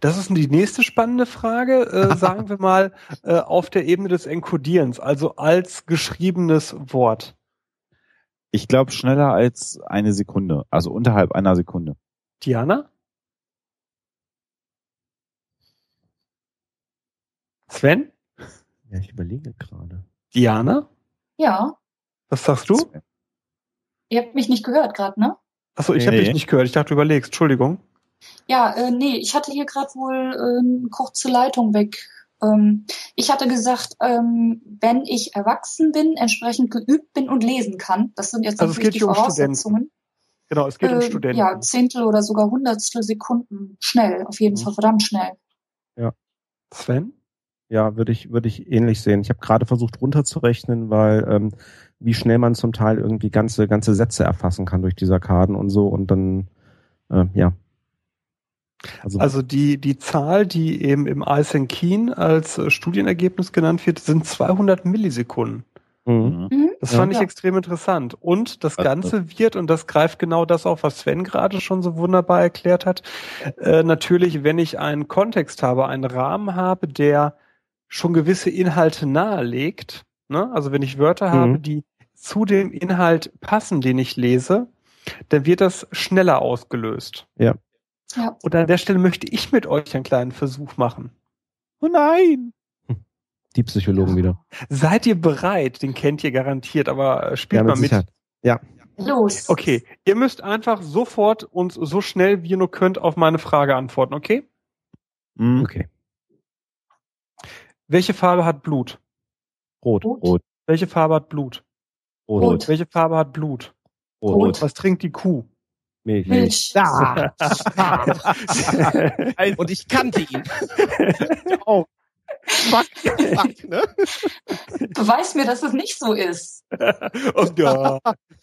Das 0.00 0.16
ist 0.16 0.30
die 0.30 0.48
nächste 0.48 0.82
spannende 0.82 1.26
Frage, 1.26 1.82
äh, 1.86 2.16
sagen 2.16 2.48
wir 2.48 2.58
mal, 2.58 2.92
äh, 3.22 3.38
auf 3.38 3.70
der 3.70 3.86
Ebene 3.86 4.08
des 4.08 4.26
Enkodierens, 4.26 5.00
also 5.00 5.36
als 5.36 5.86
geschriebenes 5.86 6.74
Wort. 6.78 7.36
Ich 8.50 8.66
glaube 8.68 8.92
schneller 8.92 9.32
als 9.32 9.78
eine 9.86 10.12
Sekunde, 10.12 10.64
also 10.70 10.90
unterhalb 10.90 11.32
einer 11.32 11.54
Sekunde. 11.54 11.96
Diana? 12.42 12.90
Sven? 17.68 18.10
Ja, 18.90 18.98
ich 18.98 19.10
überlege 19.10 19.52
gerade. 19.58 20.02
Diana? 20.34 20.88
Ja. 21.36 21.78
Was 22.30 22.44
sagst 22.44 22.70
du? 22.70 22.90
Ihr 24.08 24.22
habt 24.22 24.34
mich 24.34 24.48
nicht 24.48 24.64
gehört 24.64 24.94
gerade, 24.94 25.20
ne? 25.20 25.36
Achso, 25.78 25.94
ich 25.94 26.02
nee. 26.04 26.06
habe 26.08 26.18
dich 26.18 26.32
nicht 26.32 26.48
gehört. 26.48 26.66
Ich 26.66 26.72
dachte, 26.72 26.88
du 26.88 26.94
überlegst. 26.94 27.28
Entschuldigung. 27.28 27.78
Ja, 28.48 28.72
äh, 28.72 28.90
nee, 28.90 29.16
ich 29.16 29.36
hatte 29.36 29.52
hier 29.52 29.64
gerade 29.64 29.94
wohl 29.94 30.34
äh, 30.34 30.58
eine 30.58 30.88
kurze 30.90 31.28
Leitung 31.30 31.72
weg. 31.72 31.98
Ähm, 32.42 32.86
ich 33.14 33.30
hatte 33.30 33.46
gesagt, 33.46 33.94
ähm, 34.00 34.60
wenn 34.80 35.04
ich 35.04 35.36
erwachsen 35.36 35.92
bin, 35.92 36.16
entsprechend 36.16 36.72
geübt 36.72 37.12
bin 37.12 37.28
und 37.28 37.44
lesen 37.44 37.78
kann, 37.78 38.12
das 38.16 38.32
sind 38.32 38.42
jetzt 38.42 38.60
also 38.60 38.72
natürlich 38.72 38.96
die 38.96 39.04
um 39.04 39.14
Voraussetzungen. 39.14 39.56
Studenten. 39.56 39.92
Genau, 40.48 40.66
es 40.66 40.78
geht 40.78 40.90
äh, 40.90 40.94
um 40.94 41.02
Studenten. 41.02 41.38
Ja, 41.38 41.60
Zehntel 41.60 42.02
oder 42.04 42.22
sogar 42.22 42.50
Hundertstel 42.50 43.04
Sekunden 43.04 43.76
schnell, 43.78 44.24
auf 44.26 44.40
jeden 44.40 44.58
mhm. 44.58 44.64
Fall 44.64 44.72
verdammt 44.72 45.04
schnell. 45.04 45.30
Ja. 45.96 46.12
Sven? 46.74 47.12
Ja, 47.68 47.96
würde 47.96 48.10
ich, 48.10 48.32
würde 48.32 48.48
ich 48.48 48.66
ähnlich 48.72 49.00
sehen. 49.00 49.20
Ich 49.20 49.28
habe 49.28 49.40
gerade 49.40 49.66
versucht 49.66 50.00
runterzurechnen, 50.00 50.90
weil 50.90 51.24
ähm, 51.30 51.52
wie 52.00 52.14
schnell 52.14 52.38
man 52.38 52.54
zum 52.54 52.72
Teil 52.72 52.98
irgendwie 52.98 53.30
ganze, 53.30 53.68
ganze 53.68 53.94
Sätze 53.94 54.24
erfassen 54.24 54.66
kann 54.66 54.82
durch 54.82 54.94
diese 54.94 55.18
Karten 55.20 55.54
und 55.54 55.70
so 55.70 55.88
und 55.88 56.10
dann, 56.10 56.48
äh, 57.10 57.24
ja. 57.34 57.52
Also, 59.02 59.18
also 59.18 59.42
die, 59.42 59.80
die 59.80 59.98
Zahl, 59.98 60.46
die 60.46 60.84
eben 60.84 61.08
im 61.08 61.24
Keen 61.66 62.12
als 62.12 62.58
äh, 62.58 62.70
Studienergebnis 62.70 63.52
genannt 63.52 63.84
wird, 63.86 63.98
sind 63.98 64.24
200 64.24 64.84
Millisekunden. 64.84 65.64
Mhm. 66.08 66.48
mhm. 66.50 66.70
Das 66.80 66.94
fand 66.94 67.12
ja. 67.12 67.18
ich 67.18 67.24
extrem 67.24 67.56
interessant. 67.56 68.14
Und 68.20 68.62
das 68.62 68.76
Ganze 68.76 69.36
wird, 69.36 69.56
und 69.56 69.68
das 69.68 69.88
greift 69.88 70.20
genau 70.20 70.44
das 70.44 70.64
auf, 70.64 70.84
was 70.84 71.00
Sven 71.00 71.24
gerade 71.24 71.60
schon 71.60 71.82
so 71.82 71.96
wunderbar 71.96 72.40
erklärt 72.40 72.86
hat, 72.86 73.02
äh, 73.58 73.82
natürlich, 73.82 74.44
wenn 74.44 74.58
ich 74.58 74.78
einen 74.78 75.08
Kontext 75.08 75.64
habe, 75.64 75.88
einen 75.88 76.04
Rahmen 76.04 76.54
habe, 76.54 76.86
der 76.86 77.36
schon 77.88 78.12
gewisse 78.12 78.48
Inhalte 78.48 79.06
nahelegt, 79.06 80.04
ne? 80.28 80.50
also 80.52 80.72
wenn 80.72 80.82
ich 80.82 80.98
Wörter 80.98 81.28
mhm. 81.28 81.38
habe, 81.38 81.58
die 81.58 81.84
zu 82.14 82.44
dem 82.44 82.72
Inhalt 82.72 83.32
passen, 83.40 83.80
den 83.80 83.98
ich 83.98 84.16
lese, 84.16 84.68
dann 85.28 85.46
wird 85.46 85.60
das 85.60 85.86
schneller 85.92 86.42
ausgelöst. 86.42 87.26
Ja. 87.36 87.54
ja. 88.16 88.36
Und 88.42 88.54
an 88.54 88.66
der 88.66 88.78
Stelle 88.78 88.98
möchte 88.98 89.26
ich 89.28 89.52
mit 89.52 89.66
euch 89.66 89.94
einen 89.94 90.04
kleinen 90.04 90.32
Versuch 90.32 90.76
machen. 90.76 91.10
Oh 91.80 91.88
nein! 91.88 92.52
Die 93.56 93.62
Psychologen 93.62 94.16
wieder. 94.16 94.44
Seid 94.68 95.06
ihr 95.06 95.20
bereit? 95.20 95.82
Den 95.82 95.94
kennt 95.94 96.22
ihr 96.22 96.32
garantiert, 96.32 96.88
aber 96.88 97.32
äh, 97.32 97.36
spielt 97.36 97.60
ja, 97.60 97.64
mal 97.64 97.72
mit. 97.72 97.90
Sicherheit. 97.90 98.08
Ja. 98.42 98.60
Los. 98.98 99.48
Okay, 99.48 99.84
ihr 100.04 100.16
müsst 100.16 100.42
einfach 100.42 100.82
sofort 100.82 101.44
und 101.44 101.72
so 101.72 102.00
schnell 102.00 102.42
wie 102.42 102.50
ihr 102.50 102.56
nur 102.56 102.70
könnt 102.70 102.98
auf 102.98 103.16
meine 103.16 103.38
Frage 103.38 103.76
antworten, 103.76 104.12
okay? 104.12 104.48
Mhm. 105.36 105.62
Okay. 105.62 105.88
Welche 107.86 108.12
Farbe 108.12 108.44
hat 108.44 108.62
Blut? 108.62 109.00
Rot. 109.84 110.04
Rot. 110.04 110.42
Welche 110.66 110.86
Farbe 110.86 111.14
hat 111.14 111.28
Blut? 111.28 111.64
Rot. 112.28 112.42
Rot. 112.42 112.68
Welche 112.68 112.86
Farbe 112.86 113.16
hat 113.16 113.32
Blut? 113.32 113.74
Rot. 114.22 114.34
Rot. 114.34 114.62
Was 114.62 114.74
trinkt 114.74 115.02
die 115.02 115.10
Kuh? 115.10 115.44
Milch. 116.04 116.26
Milch. 116.26 116.72
Ah. 116.74 117.32
Und 119.56 119.70
ich 119.70 119.88
kannte 119.88 120.20
ihn. 120.20 120.42
oh. 121.66 121.84
Fuck, 122.42 122.86
fuck, 123.04 123.68
ne? 123.68 123.82
Beweis 124.94 125.34
mir, 125.34 125.44
dass 125.44 125.62
es 125.62 125.72
nicht 125.72 125.98
so 125.98 126.12
ist. 126.12 126.64
Oh 127.34 127.46
ja. 127.56 127.98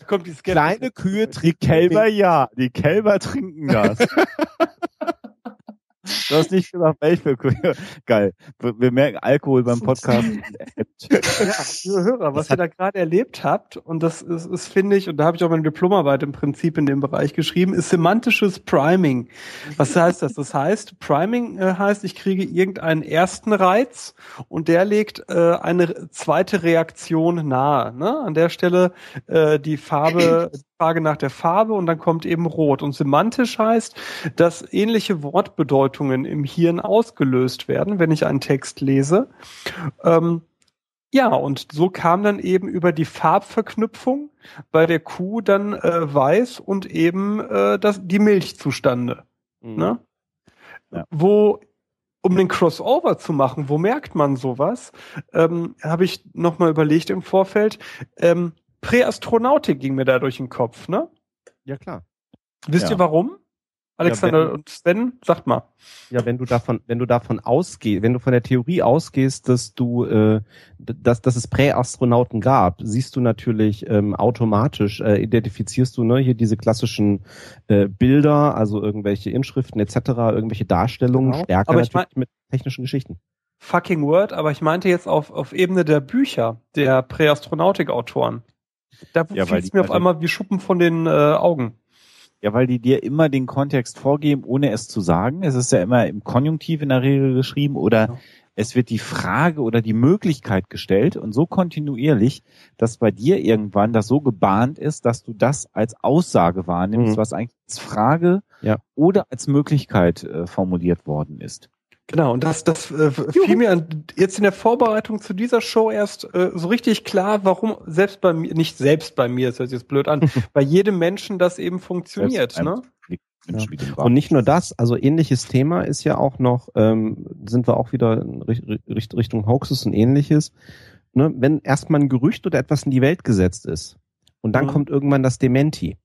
Kommt 0.07 0.27
die 0.27 0.33
Kleine 0.33 0.91
Kühe 0.91 1.29
trinken. 1.29 1.59
Kälber 1.59 2.07
ja. 2.07 2.49
Die 2.57 2.69
Kälber 2.69 3.19
trinken 3.19 3.67
das. 3.67 3.97
Du 6.29 6.35
hast 6.35 6.51
nicht 6.51 6.71
gesagt, 6.71 6.97
welche. 7.01 7.35
Geil. 8.05 8.33
Wir 8.59 8.91
merken 8.91 9.17
Alkohol 9.17 9.63
beim 9.63 9.79
Podcast. 9.81 10.27
ja, 11.09 11.19
liebe 11.83 12.03
Hörer, 12.03 12.35
was 12.35 12.49
ihr 12.49 12.57
da 12.57 12.67
gerade 12.67 12.99
erlebt 12.99 13.43
habt, 13.43 13.77
und 13.77 14.03
das 14.03 14.21
ist, 14.21 14.45
ist 14.45 14.67
finde 14.67 14.95
ich, 14.95 15.09
und 15.09 15.17
da 15.17 15.25
habe 15.25 15.37
ich 15.37 15.43
auch 15.43 15.49
meine 15.49 15.63
Diplomarbeit 15.63 16.23
im 16.23 16.31
Prinzip 16.31 16.77
in 16.77 16.85
dem 16.85 16.99
Bereich 16.99 17.33
geschrieben, 17.33 17.73
ist 17.73 17.89
semantisches 17.89 18.59
Priming. 18.59 19.29
Was 19.77 19.95
heißt 19.95 20.21
das? 20.21 20.33
Das 20.33 20.53
heißt, 20.53 20.99
Priming 20.99 21.57
äh, 21.57 21.75
heißt, 21.77 22.03
ich 22.03 22.15
kriege 22.15 22.43
irgendeinen 22.43 23.03
ersten 23.03 23.53
Reiz 23.53 24.13
und 24.47 24.67
der 24.67 24.85
legt 24.85 25.23
äh, 25.29 25.55
eine 25.55 26.09
zweite 26.09 26.63
Reaktion 26.63 27.47
nahe. 27.47 27.93
Ne? 27.93 28.19
An 28.19 28.33
der 28.33 28.49
Stelle 28.49 28.93
äh, 29.27 29.59
die 29.59 29.77
Farbe, 29.77 30.51
Frage 30.77 30.99
nach 30.99 31.15
der 31.15 31.29
Farbe 31.29 31.73
und 31.73 31.85
dann 31.85 31.97
kommt 31.97 32.25
eben 32.25 32.45
Rot. 32.45 32.83
Und 32.83 32.93
semantisch 32.93 33.57
heißt, 33.57 33.95
dass 34.35 34.65
ähnliche 34.73 35.23
Wortbedeutungen 35.23 35.94
im 35.99 36.43
Hirn 36.43 36.79
ausgelöst 36.79 37.67
werden, 37.67 37.99
wenn 37.99 38.11
ich 38.11 38.25
einen 38.25 38.41
Text 38.41 38.81
lese. 38.81 39.29
Ähm, 40.03 40.41
ja, 41.13 41.29
und 41.29 41.67
so 41.71 41.89
kam 41.89 42.23
dann 42.23 42.39
eben 42.39 42.67
über 42.67 42.91
die 42.91 43.05
Farbverknüpfung 43.05 44.31
bei 44.71 44.85
der 44.85 44.99
Kuh 44.99 45.39
dann 45.39 45.73
äh, 45.73 46.13
weiß 46.13 46.59
und 46.59 46.85
eben 46.85 47.39
äh, 47.39 47.79
das, 47.79 48.01
die 48.03 48.19
Milch 48.19 48.57
zustande. 48.59 49.23
Mhm. 49.61 49.75
Ne? 49.75 49.99
Ja. 50.91 51.05
Wo, 51.11 51.61
um 52.21 52.35
den 52.35 52.49
Crossover 52.49 53.17
zu 53.17 53.31
machen, 53.31 53.69
wo 53.69 53.77
merkt 53.77 54.13
man 54.15 54.35
sowas, 54.35 54.91
ähm, 55.31 55.75
habe 55.81 56.03
ich 56.03 56.23
nochmal 56.33 56.69
überlegt 56.69 57.09
im 57.09 57.21
Vorfeld, 57.21 57.79
ähm, 58.17 58.53
Präastronautik 58.81 59.79
ging 59.79 59.95
mir 59.95 60.05
da 60.05 60.19
durch 60.19 60.37
den 60.37 60.49
Kopf, 60.49 60.87
ne? 60.87 61.09
Ja, 61.63 61.77
klar. 61.77 62.05
Wisst 62.67 62.85
ja. 62.85 62.91
ihr 62.91 62.99
warum? 62.99 63.37
Alexander 63.97 64.39
ja, 64.39 64.45
wenn, 64.47 64.53
und 64.53 64.69
Sven, 64.69 65.13
sagt 65.23 65.47
mal. 65.47 65.63
Ja, 66.09 66.25
wenn 66.25 66.37
du 66.37 66.43
davon, 66.43 66.81
wenn 66.85 66.99
du 66.99 67.05
davon 67.05 67.39
ausgehst, 67.39 68.03
wenn 68.03 68.11
du 68.11 68.19
von 68.19 68.33
der 68.33 68.43
Theorie 68.43 68.81
ausgehst, 68.81 69.47
dass 69.47 69.73
du, 69.73 70.03
äh, 70.05 70.41
dass, 70.77 71.21
dass 71.21 71.37
es 71.37 71.47
Präastronauten 71.47 72.41
gab, 72.41 72.81
siehst 72.83 73.15
du 73.15 73.21
natürlich 73.21 73.89
ähm, 73.89 74.13
automatisch, 74.13 74.99
äh, 74.99 75.21
identifizierst 75.21 75.95
du 75.97 76.03
ne, 76.03 76.17
hier 76.17 76.33
diese 76.33 76.57
klassischen 76.57 77.23
äh, 77.67 77.87
Bilder, 77.87 78.55
also 78.55 78.83
irgendwelche 78.83 79.29
Inschriften 79.29 79.79
etc., 79.79 79.95
irgendwelche 80.07 80.65
Darstellungen, 80.65 81.31
genau. 81.31 81.43
stärker 81.43 81.69
Aber 81.71 81.81
ich 81.81 81.93
mein, 81.93 82.05
mit 82.15 82.29
technischen 82.51 82.81
Geschichten. 82.81 83.17
Fucking 83.59 84.03
Word, 84.03 84.33
aber 84.33 84.51
ich 84.51 84.61
meinte 84.61 84.89
jetzt 84.89 85.07
auf, 85.07 85.31
auf 85.31 85.53
Ebene 85.53 85.85
der 85.85 86.01
Bücher 86.01 86.59
der 86.75 87.01
Präastronautik-Autoren. 87.01 88.43
Da 89.13 89.25
ja, 89.33 89.45
fiel 89.45 89.57
es 89.57 89.73
mir 89.73 89.81
auf 89.81 89.91
einmal 89.91 90.21
wie 90.21 90.27
Schuppen 90.27 90.59
von 90.59 90.79
den 90.79 91.07
äh, 91.07 91.09
Augen. 91.09 91.75
Ja, 92.41 92.53
weil 92.53 92.67
die 92.67 92.79
dir 92.79 93.01
immer 93.03 93.29
den 93.29 93.45
Kontext 93.45 93.97
vorgeben, 93.97 94.43
ohne 94.43 94.71
es 94.71 94.87
zu 94.87 95.01
sagen. 95.01 95.43
Es 95.43 95.55
ist 95.55 95.71
ja 95.71 95.81
immer 95.81 96.05
im 96.05 96.23
Konjunktiv 96.23 96.81
in 96.81 96.89
der 96.89 97.01
Regel 97.01 97.33
geschrieben 97.33 97.75
oder 97.75 98.07
ja. 98.07 98.17
es 98.55 98.75
wird 98.75 98.89
die 98.89 98.99
Frage 98.99 99.61
oder 99.61 99.81
die 99.81 99.93
Möglichkeit 99.93 100.69
gestellt 100.69 101.17
und 101.17 101.33
so 101.33 101.47
kontinuierlich, 101.47 102.43
dass 102.77 102.97
bei 102.97 103.11
dir 103.11 103.39
irgendwann 103.39 103.93
das 103.93 104.07
so 104.07 104.21
gebahnt 104.21 104.77
ist, 104.77 105.05
dass 105.05 105.23
du 105.23 105.33
das 105.33 105.73
als 105.73 105.95
Aussage 106.03 106.67
wahrnimmst, 106.67 107.13
mhm. 107.13 107.17
was 107.17 107.33
eigentlich 107.33 107.57
als 107.67 107.79
Frage 107.79 108.43
ja. 108.61 108.77
oder 108.93 109.25
als 109.31 109.47
Möglichkeit 109.47 110.23
äh, 110.23 110.45
formuliert 110.45 111.07
worden 111.07 111.41
ist. 111.41 111.69
Genau, 112.07 112.33
und 112.33 112.43
das, 112.43 112.63
das 112.63 112.91
äh, 112.91 113.09
fiel 113.09 113.55
mir 113.55 113.71
an, 113.71 114.05
jetzt 114.15 114.37
in 114.37 114.43
der 114.43 114.51
Vorbereitung 114.51 115.21
zu 115.21 115.33
dieser 115.33 115.59
Show 115.59 115.89
erst 115.89 116.31
äh, 116.35 116.51
so 116.53 116.67
richtig 116.67 117.03
klar, 117.03 117.43
warum 117.43 117.77
selbst 117.87 118.21
bei 118.21 118.31
mir, 118.31 118.53
nicht 118.53 118.77
selbst 118.77 119.15
bei 119.15 119.27
mir, 119.27 119.49
das 119.49 119.59
hört 119.59 119.69
sich 119.69 119.79
jetzt 119.79 119.87
blöd 119.87 120.07
an, 120.07 120.21
bei 120.53 120.61
jedem 120.61 120.99
Menschen 120.99 121.39
das 121.39 121.57
eben 121.57 121.79
funktioniert. 121.79 122.61
Ne? 122.61 122.81
Ja. 123.47 123.95
Und 123.95 124.13
nicht 124.13 124.31
nur 124.31 124.43
das, 124.43 124.77
also 124.77 124.95
ähnliches 124.97 125.47
Thema 125.47 125.81
ist 125.81 126.03
ja 126.03 126.17
auch 126.17 126.39
noch, 126.39 126.69
ähm, 126.75 127.25
sind 127.45 127.67
wir 127.67 127.77
auch 127.77 127.91
wieder 127.91 128.21
in 128.21 128.41
Richtung 128.43 129.47
Hoaxes 129.47 129.85
und 129.85 129.93
ähnliches. 129.93 130.51
Ne? 131.13 131.33
Wenn 131.35 131.59
erstmal 131.61 132.01
ein 132.01 132.09
Gerücht 132.09 132.45
oder 132.45 132.59
etwas 132.59 132.83
in 132.83 132.91
die 132.91 133.01
Welt 133.01 133.23
gesetzt 133.23 133.65
ist 133.65 133.97
und 134.41 134.53
dann 134.53 134.65
mhm. 134.65 134.69
kommt 134.69 134.89
irgendwann 134.89 135.23
das 135.23 135.39
Dementi, 135.39 135.97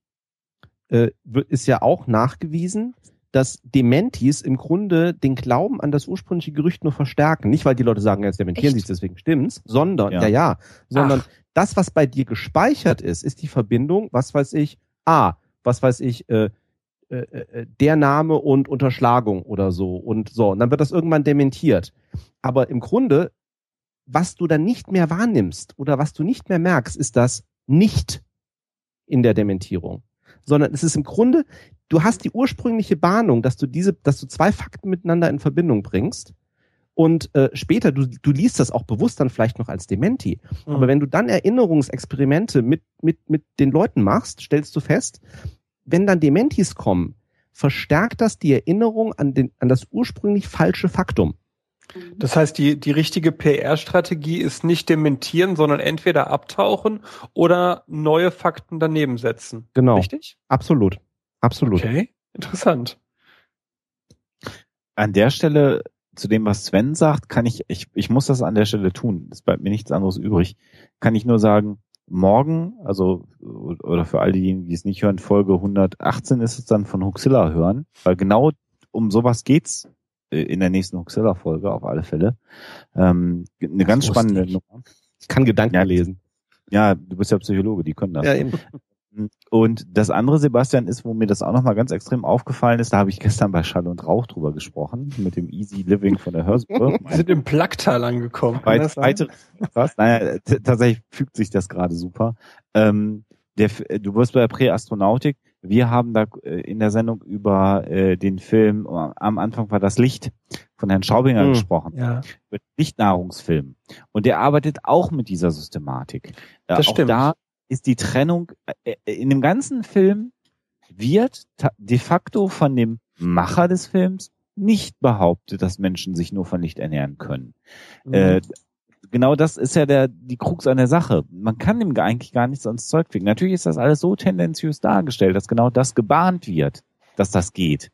äh, 0.89 1.11
ist 1.47 1.67
ja 1.67 1.81
auch 1.81 2.07
nachgewiesen, 2.07 2.95
dass 3.31 3.59
Dementis 3.63 4.41
im 4.41 4.57
Grunde 4.57 5.13
den 5.13 5.35
Glauben 5.35 5.79
an 5.79 5.91
das 5.91 6.07
ursprüngliche 6.07 6.51
Gerücht 6.51 6.83
nur 6.83 6.91
verstärken. 6.91 7.49
Nicht, 7.49 7.63
weil 7.65 7.75
die 7.75 7.83
Leute 7.83 8.01
sagen, 8.01 8.23
jetzt 8.23 8.39
dementieren 8.39 8.73
sie 8.73 8.79
es, 8.79 8.85
deswegen 8.85 9.17
stimmt's, 9.17 9.61
sondern, 9.65 10.11
ja, 10.11 10.21
ja, 10.23 10.27
ja 10.27 10.57
sondern 10.89 11.21
Ach. 11.21 11.29
das, 11.53 11.77
was 11.77 11.91
bei 11.91 12.05
dir 12.05 12.25
gespeichert 12.25 13.01
ist, 13.01 13.23
ist 13.23 13.41
die 13.41 13.47
Verbindung, 13.47 14.09
was 14.11 14.33
weiß 14.33 14.53
ich, 14.53 14.77
A, 15.05 15.33
was 15.63 15.81
weiß 15.81 16.01
ich, 16.01 16.29
äh, 16.29 16.49
äh, 17.09 17.15
äh, 17.15 17.65
der 17.79 17.95
Name 17.95 18.35
und 18.35 18.67
Unterschlagung 18.67 19.43
oder 19.43 19.71
so 19.71 19.95
und 19.95 20.29
so. 20.29 20.49
Und 20.51 20.59
dann 20.59 20.71
wird 20.71 20.81
das 20.81 20.91
irgendwann 20.91 21.23
dementiert. 21.23 21.93
Aber 22.41 22.69
im 22.69 22.79
Grunde, 22.79 23.31
was 24.05 24.35
du 24.35 24.47
dann 24.47 24.63
nicht 24.63 24.91
mehr 24.91 25.09
wahrnimmst 25.09 25.73
oder 25.77 25.97
was 25.97 26.13
du 26.13 26.23
nicht 26.23 26.49
mehr 26.49 26.59
merkst, 26.59 26.97
ist 26.97 27.15
das 27.15 27.43
nicht 27.67 28.23
in 29.05 29.23
der 29.23 29.33
Dementierung 29.33 30.03
sondern 30.45 30.73
es 30.73 30.83
ist 30.83 30.95
im 30.95 31.03
Grunde 31.03 31.45
du 31.91 32.03
hast 32.03 32.23
die 32.23 32.31
ursprüngliche 32.31 32.95
Bahnung, 32.95 33.41
dass 33.41 33.57
du 33.57 33.67
diese, 33.67 33.93
dass 33.93 34.19
du 34.19 34.27
zwei 34.27 34.51
Fakten 34.51 34.89
miteinander 34.89 35.29
in 35.29 35.39
Verbindung 35.39 35.83
bringst. 35.83 36.33
Und 36.93 37.33
äh, 37.35 37.49
später, 37.53 37.91
du, 37.91 38.05
du 38.05 38.31
liest 38.31 38.59
das 38.59 38.71
auch 38.71 38.83
bewusst 38.83 39.19
dann 39.19 39.29
vielleicht 39.29 39.59
noch 39.59 39.69
als 39.69 39.87
Dementi. 39.87 40.39
Mhm. 40.65 40.73
Aber 40.73 40.87
wenn 40.87 40.99
du 40.99 41.05
dann 41.05 41.29
Erinnerungsexperimente 41.29 42.61
mit, 42.61 42.81
mit, 43.01 43.17
mit 43.29 43.43
den 43.59 43.71
Leuten 43.71 44.01
machst, 44.03 44.41
stellst 44.41 44.75
du 44.75 44.79
fest, 44.79 45.21
wenn 45.85 46.07
dann 46.07 46.19
Dementis 46.19 46.75
kommen, 46.75 47.15
verstärkt 47.51 48.21
das 48.21 48.39
die 48.39 48.53
Erinnerung 48.53 49.13
an, 49.13 49.33
den, 49.33 49.51
an 49.59 49.67
das 49.67 49.85
ursprünglich 49.91 50.47
falsche 50.47 50.89
Faktum. 50.89 51.35
Das 52.15 52.35
heißt, 52.35 52.57
die, 52.57 52.79
die 52.79 52.91
richtige 52.91 53.31
PR-Strategie 53.31 54.37
ist 54.37 54.63
nicht 54.63 54.89
dementieren, 54.89 55.55
sondern 55.55 55.79
entweder 55.79 56.29
abtauchen 56.29 57.01
oder 57.33 57.83
neue 57.87 58.31
Fakten 58.31 58.79
daneben 58.79 59.17
setzen. 59.17 59.67
Genau. 59.73 59.95
Richtig? 59.95 60.37
Absolut. 60.47 60.97
Absolut. 61.41 61.83
Okay, 61.83 62.09
interessant. 62.33 62.99
An 64.95 65.13
der 65.13 65.31
Stelle, 65.31 65.83
zu 66.15 66.27
dem, 66.27 66.45
was 66.45 66.65
Sven 66.65 66.93
sagt, 66.93 67.29
kann 67.29 67.45
ich, 67.45 67.63
ich, 67.67 67.87
ich 67.93 68.09
muss 68.09 68.27
das 68.27 68.41
an 68.41 68.55
der 68.55 68.65
Stelle 68.65 68.93
tun. 68.93 69.29
Es 69.31 69.41
bleibt 69.41 69.63
mir 69.63 69.69
nichts 69.69 69.91
anderes 69.91 70.17
übrig. 70.17 70.55
Kann 70.99 71.15
ich 71.15 71.25
nur 71.25 71.39
sagen, 71.39 71.79
morgen, 72.07 72.73
also, 72.83 73.27
oder 73.39 74.05
für 74.05 74.19
all 74.19 74.31
diejenigen, 74.31 74.67
die 74.67 74.73
es 74.73 74.85
nicht 74.85 75.01
hören, 75.01 75.19
Folge 75.19 75.53
118 75.53 76.41
ist 76.41 76.59
es 76.59 76.65
dann 76.65 76.85
von 76.85 77.03
Huxilla 77.03 77.51
hören, 77.51 77.85
weil 78.03 78.15
genau 78.15 78.51
um 78.91 79.09
sowas 79.09 79.43
geht's 79.43 79.89
in 80.31 80.59
der 80.59 80.69
nächsten 80.69 80.97
Huxilla-Folge 80.97 81.71
auf 81.71 81.83
alle 81.83 82.03
Fälle. 82.03 82.37
Ähm, 82.95 83.45
eine 83.61 83.85
ganz 83.85 84.05
spannende 84.05 84.45
Nummer. 84.45 84.83
Ich 85.19 85.27
kann 85.27 85.45
Gedanken 85.45 85.75
ja, 85.75 85.83
lesen. 85.83 86.19
Ja, 86.69 86.95
du 86.95 87.17
bist 87.17 87.31
ja 87.31 87.37
Psychologe, 87.37 87.83
die 87.83 87.93
können 87.93 88.13
das. 88.13 88.25
Ja, 88.25 88.35
eben. 88.35 88.53
Und 89.49 89.85
das 89.91 90.09
andere, 90.09 90.39
Sebastian, 90.39 90.87
ist, 90.87 91.03
wo 91.03 91.13
mir 91.13 91.27
das 91.27 91.41
auch 91.41 91.51
nochmal 91.51 91.75
ganz 91.75 91.91
extrem 91.91 92.23
aufgefallen 92.23 92.79
ist, 92.79 92.93
da 92.93 92.99
habe 92.99 93.09
ich 93.09 93.19
gestern 93.19 93.51
bei 93.51 93.61
Schall 93.61 93.87
und 93.87 94.07
Rauch 94.07 94.25
drüber 94.25 94.53
gesprochen, 94.53 95.13
mit 95.17 95.35
dem 95.35 95.49
Easy 95.49 95.81
Living 95.81 96.17
von 96.17 96.31
der 96.31 96.45
Hörsuppe. 96.45 96.97
Wir 97.05 97.17
sind 97.17 97.29
im 97.29 97.43
Placktal 97.43 98.05
angekommen. 98.05 98.61
Weit, 98.63 98.95
weite, 98.95 99.27
was? 99.73 99.97
Naja, 99.97 100.37
tatsächlich 100.63 101.03
fügt 101.09 101.35
sich 101.35 101.49
das 101.49 101.67
gerade 101.67 101.93
super. 101.93 102.35
Ähm, 102.73 103.25
der, 103.57 103.69
du 103.99 104.15
wirst 104.15 104.31
bei 104.31 104.39
der 104.39 104.47
Präastronautik, 104.47 105.35
wir 105.61 105.89
haben 105.89 106.13
da 106.13 106.25
äh, 106.43 106.61
in 106.61 106.79
der 106.79 106.91
Sendung 106.91 107.21
über 107.23 107.87
äh, 107.87 108.17
den 108.17 108.39
Film, 108.39 108.87
am 108.87 109.37
Anfang 109.37 109.69
war 109.71 109.79
das 109.79 109.97
Licht 109.97 110.31
von 110.75 110.89
Herrn 110.89 111.03
Schaubinger 111.03 111.45
mhm, 111.45 111.49
gesprochen, 111.53 111.93
ja. 111.95 112.21
Lichtnahrungsfilm. 112.77 113.75
Und 114.11 114.25
der 114.25 114.39
arbeitet 114.39 114.79
auch 114.83 115.11
mit 115.11 115.29
dieser 115.29 115.51
Systematik. 115.51 116.29
Äh, 116.29 116.33
das 116.75 116.87
auch 116.87 116.93
stimmt. 116.93 117.09
da 117.09 117.33
ist 117.69 117.85
die 117.85 117.95
Trennung 117.95 118.51
äh, 118.65 118.95
äh, 119.05 119.13
in 119.13 119.29
dem 119.29 119.41
ganzen 119.41 119.83
Film 119.83 120.33
wird 120.89 121.43
de 121.77 121.97
facto 121.99 122.49
von 122.49 122.75
dem 122.75 122.99
Macher 123.17 123.67
des 123.67 123.87
Films 123.87 124.31
nicht 124.55 124.99
behauptet, 124.99 125.61
dass 125.61 125.79
Menschen 125.79 126.15
sich 126.15 126.33
nur 126.33 126.45
von 126.45 126.61
Licht 126.61 126.79
ernähren 126.79 127.17
können. 127.17 127.53
Mhm. 128.03 128.13
Äh, 128.13 128.41
genau 129.11 129.35
das 129.35 129.57
ist 129.57 129.75
ja 129.75 129.85
der, 129.85 130.07
die 130.07 130.37
Krux 130.37 130.67
an 130.67 130.77
der 130.77 130.87
Sache. 130.87 131.23
Man 131.29 131.57
kann 131.57 131.79
ihm 131.81 131.95
eigentlich 131.97 132.31
gar 132.31 132.47
nichts 132.47 132.65
ans 132.65 132.87
Zeug 132.87 133.07
ficken. 133.09 133.25
Natürlich 133.25 133.53
ist 133.53 133.65
das 133.65 133.77
alles 133.77 133.99
so 133.99 134.15
tendenziös 134.15 134.79
dargestellt, 134.79 135.35
dass 135.35 135.47
genau 135.47 135.69
das 135.69 135.93
gebahnt 135.95 136.47
wird, 136.47 136.83
dass 137.17 137.31
das 137.31 137.53
geht. 137.53 137.91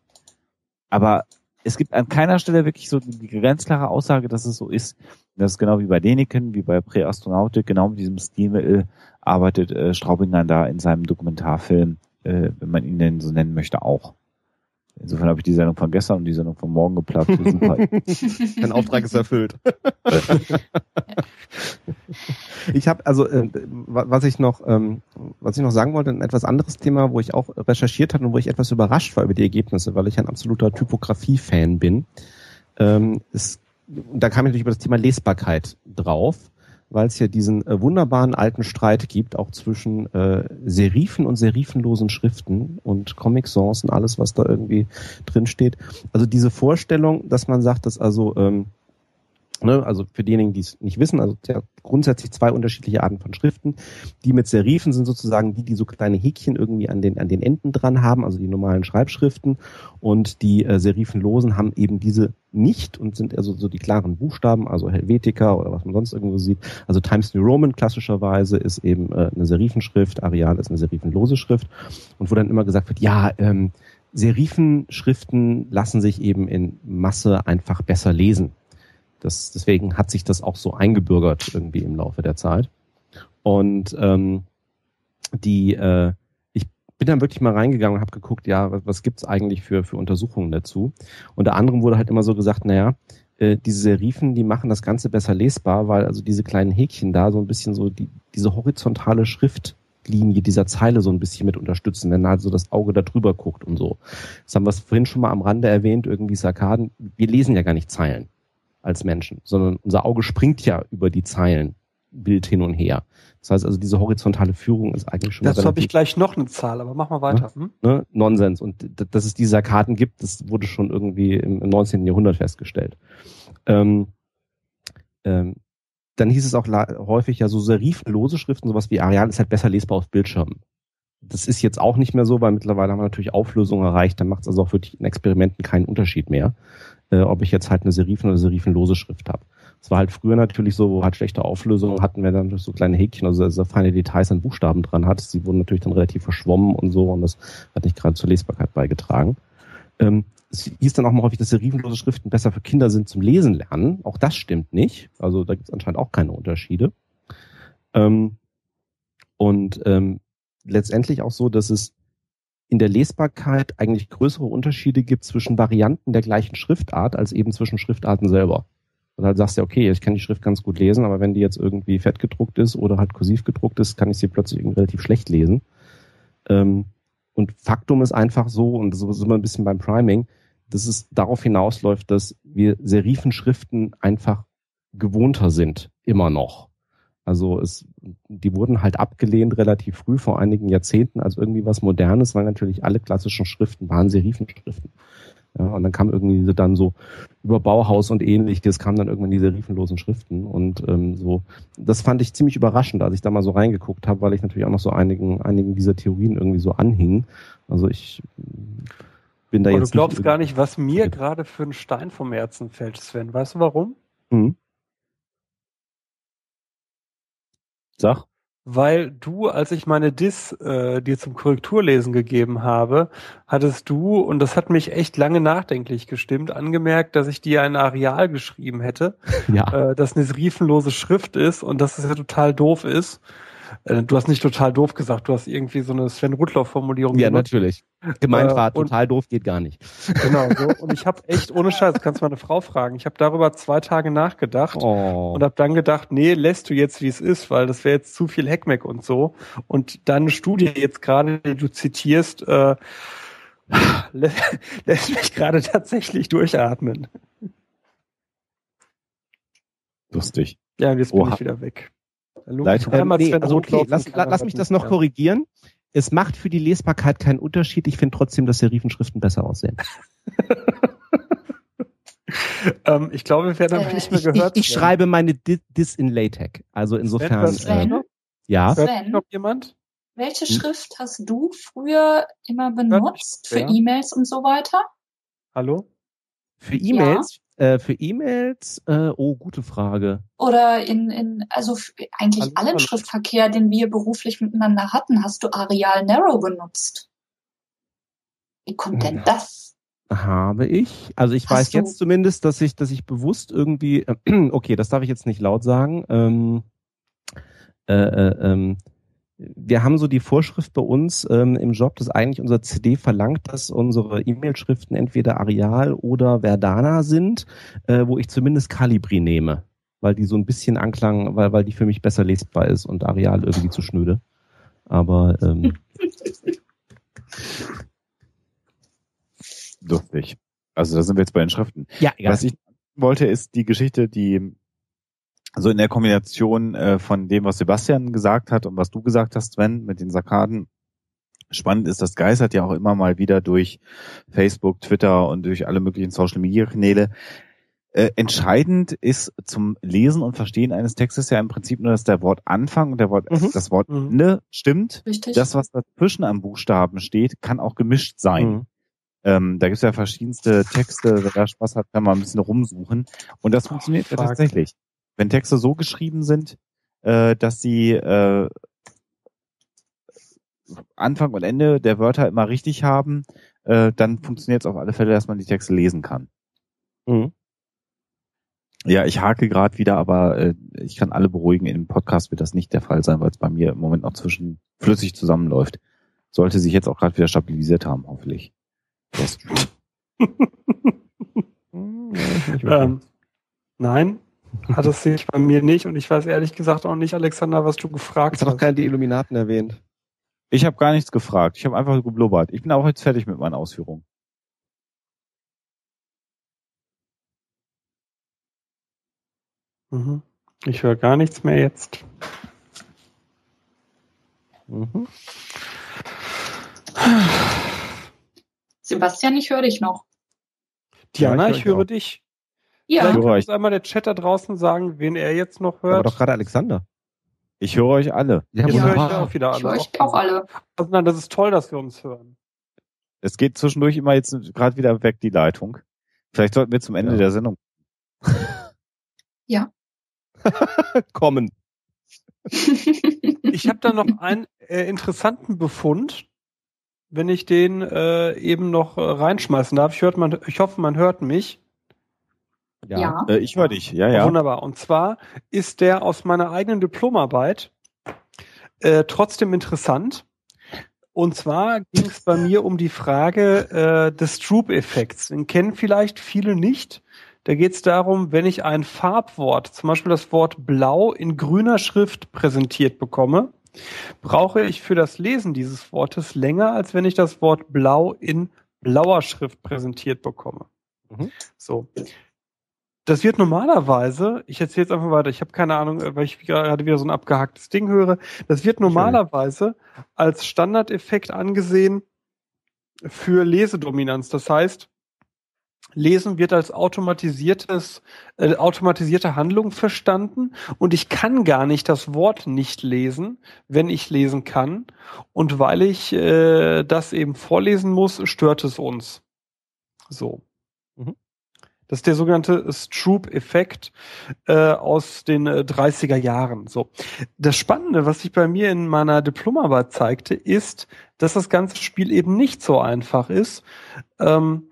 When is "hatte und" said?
28.14-28.34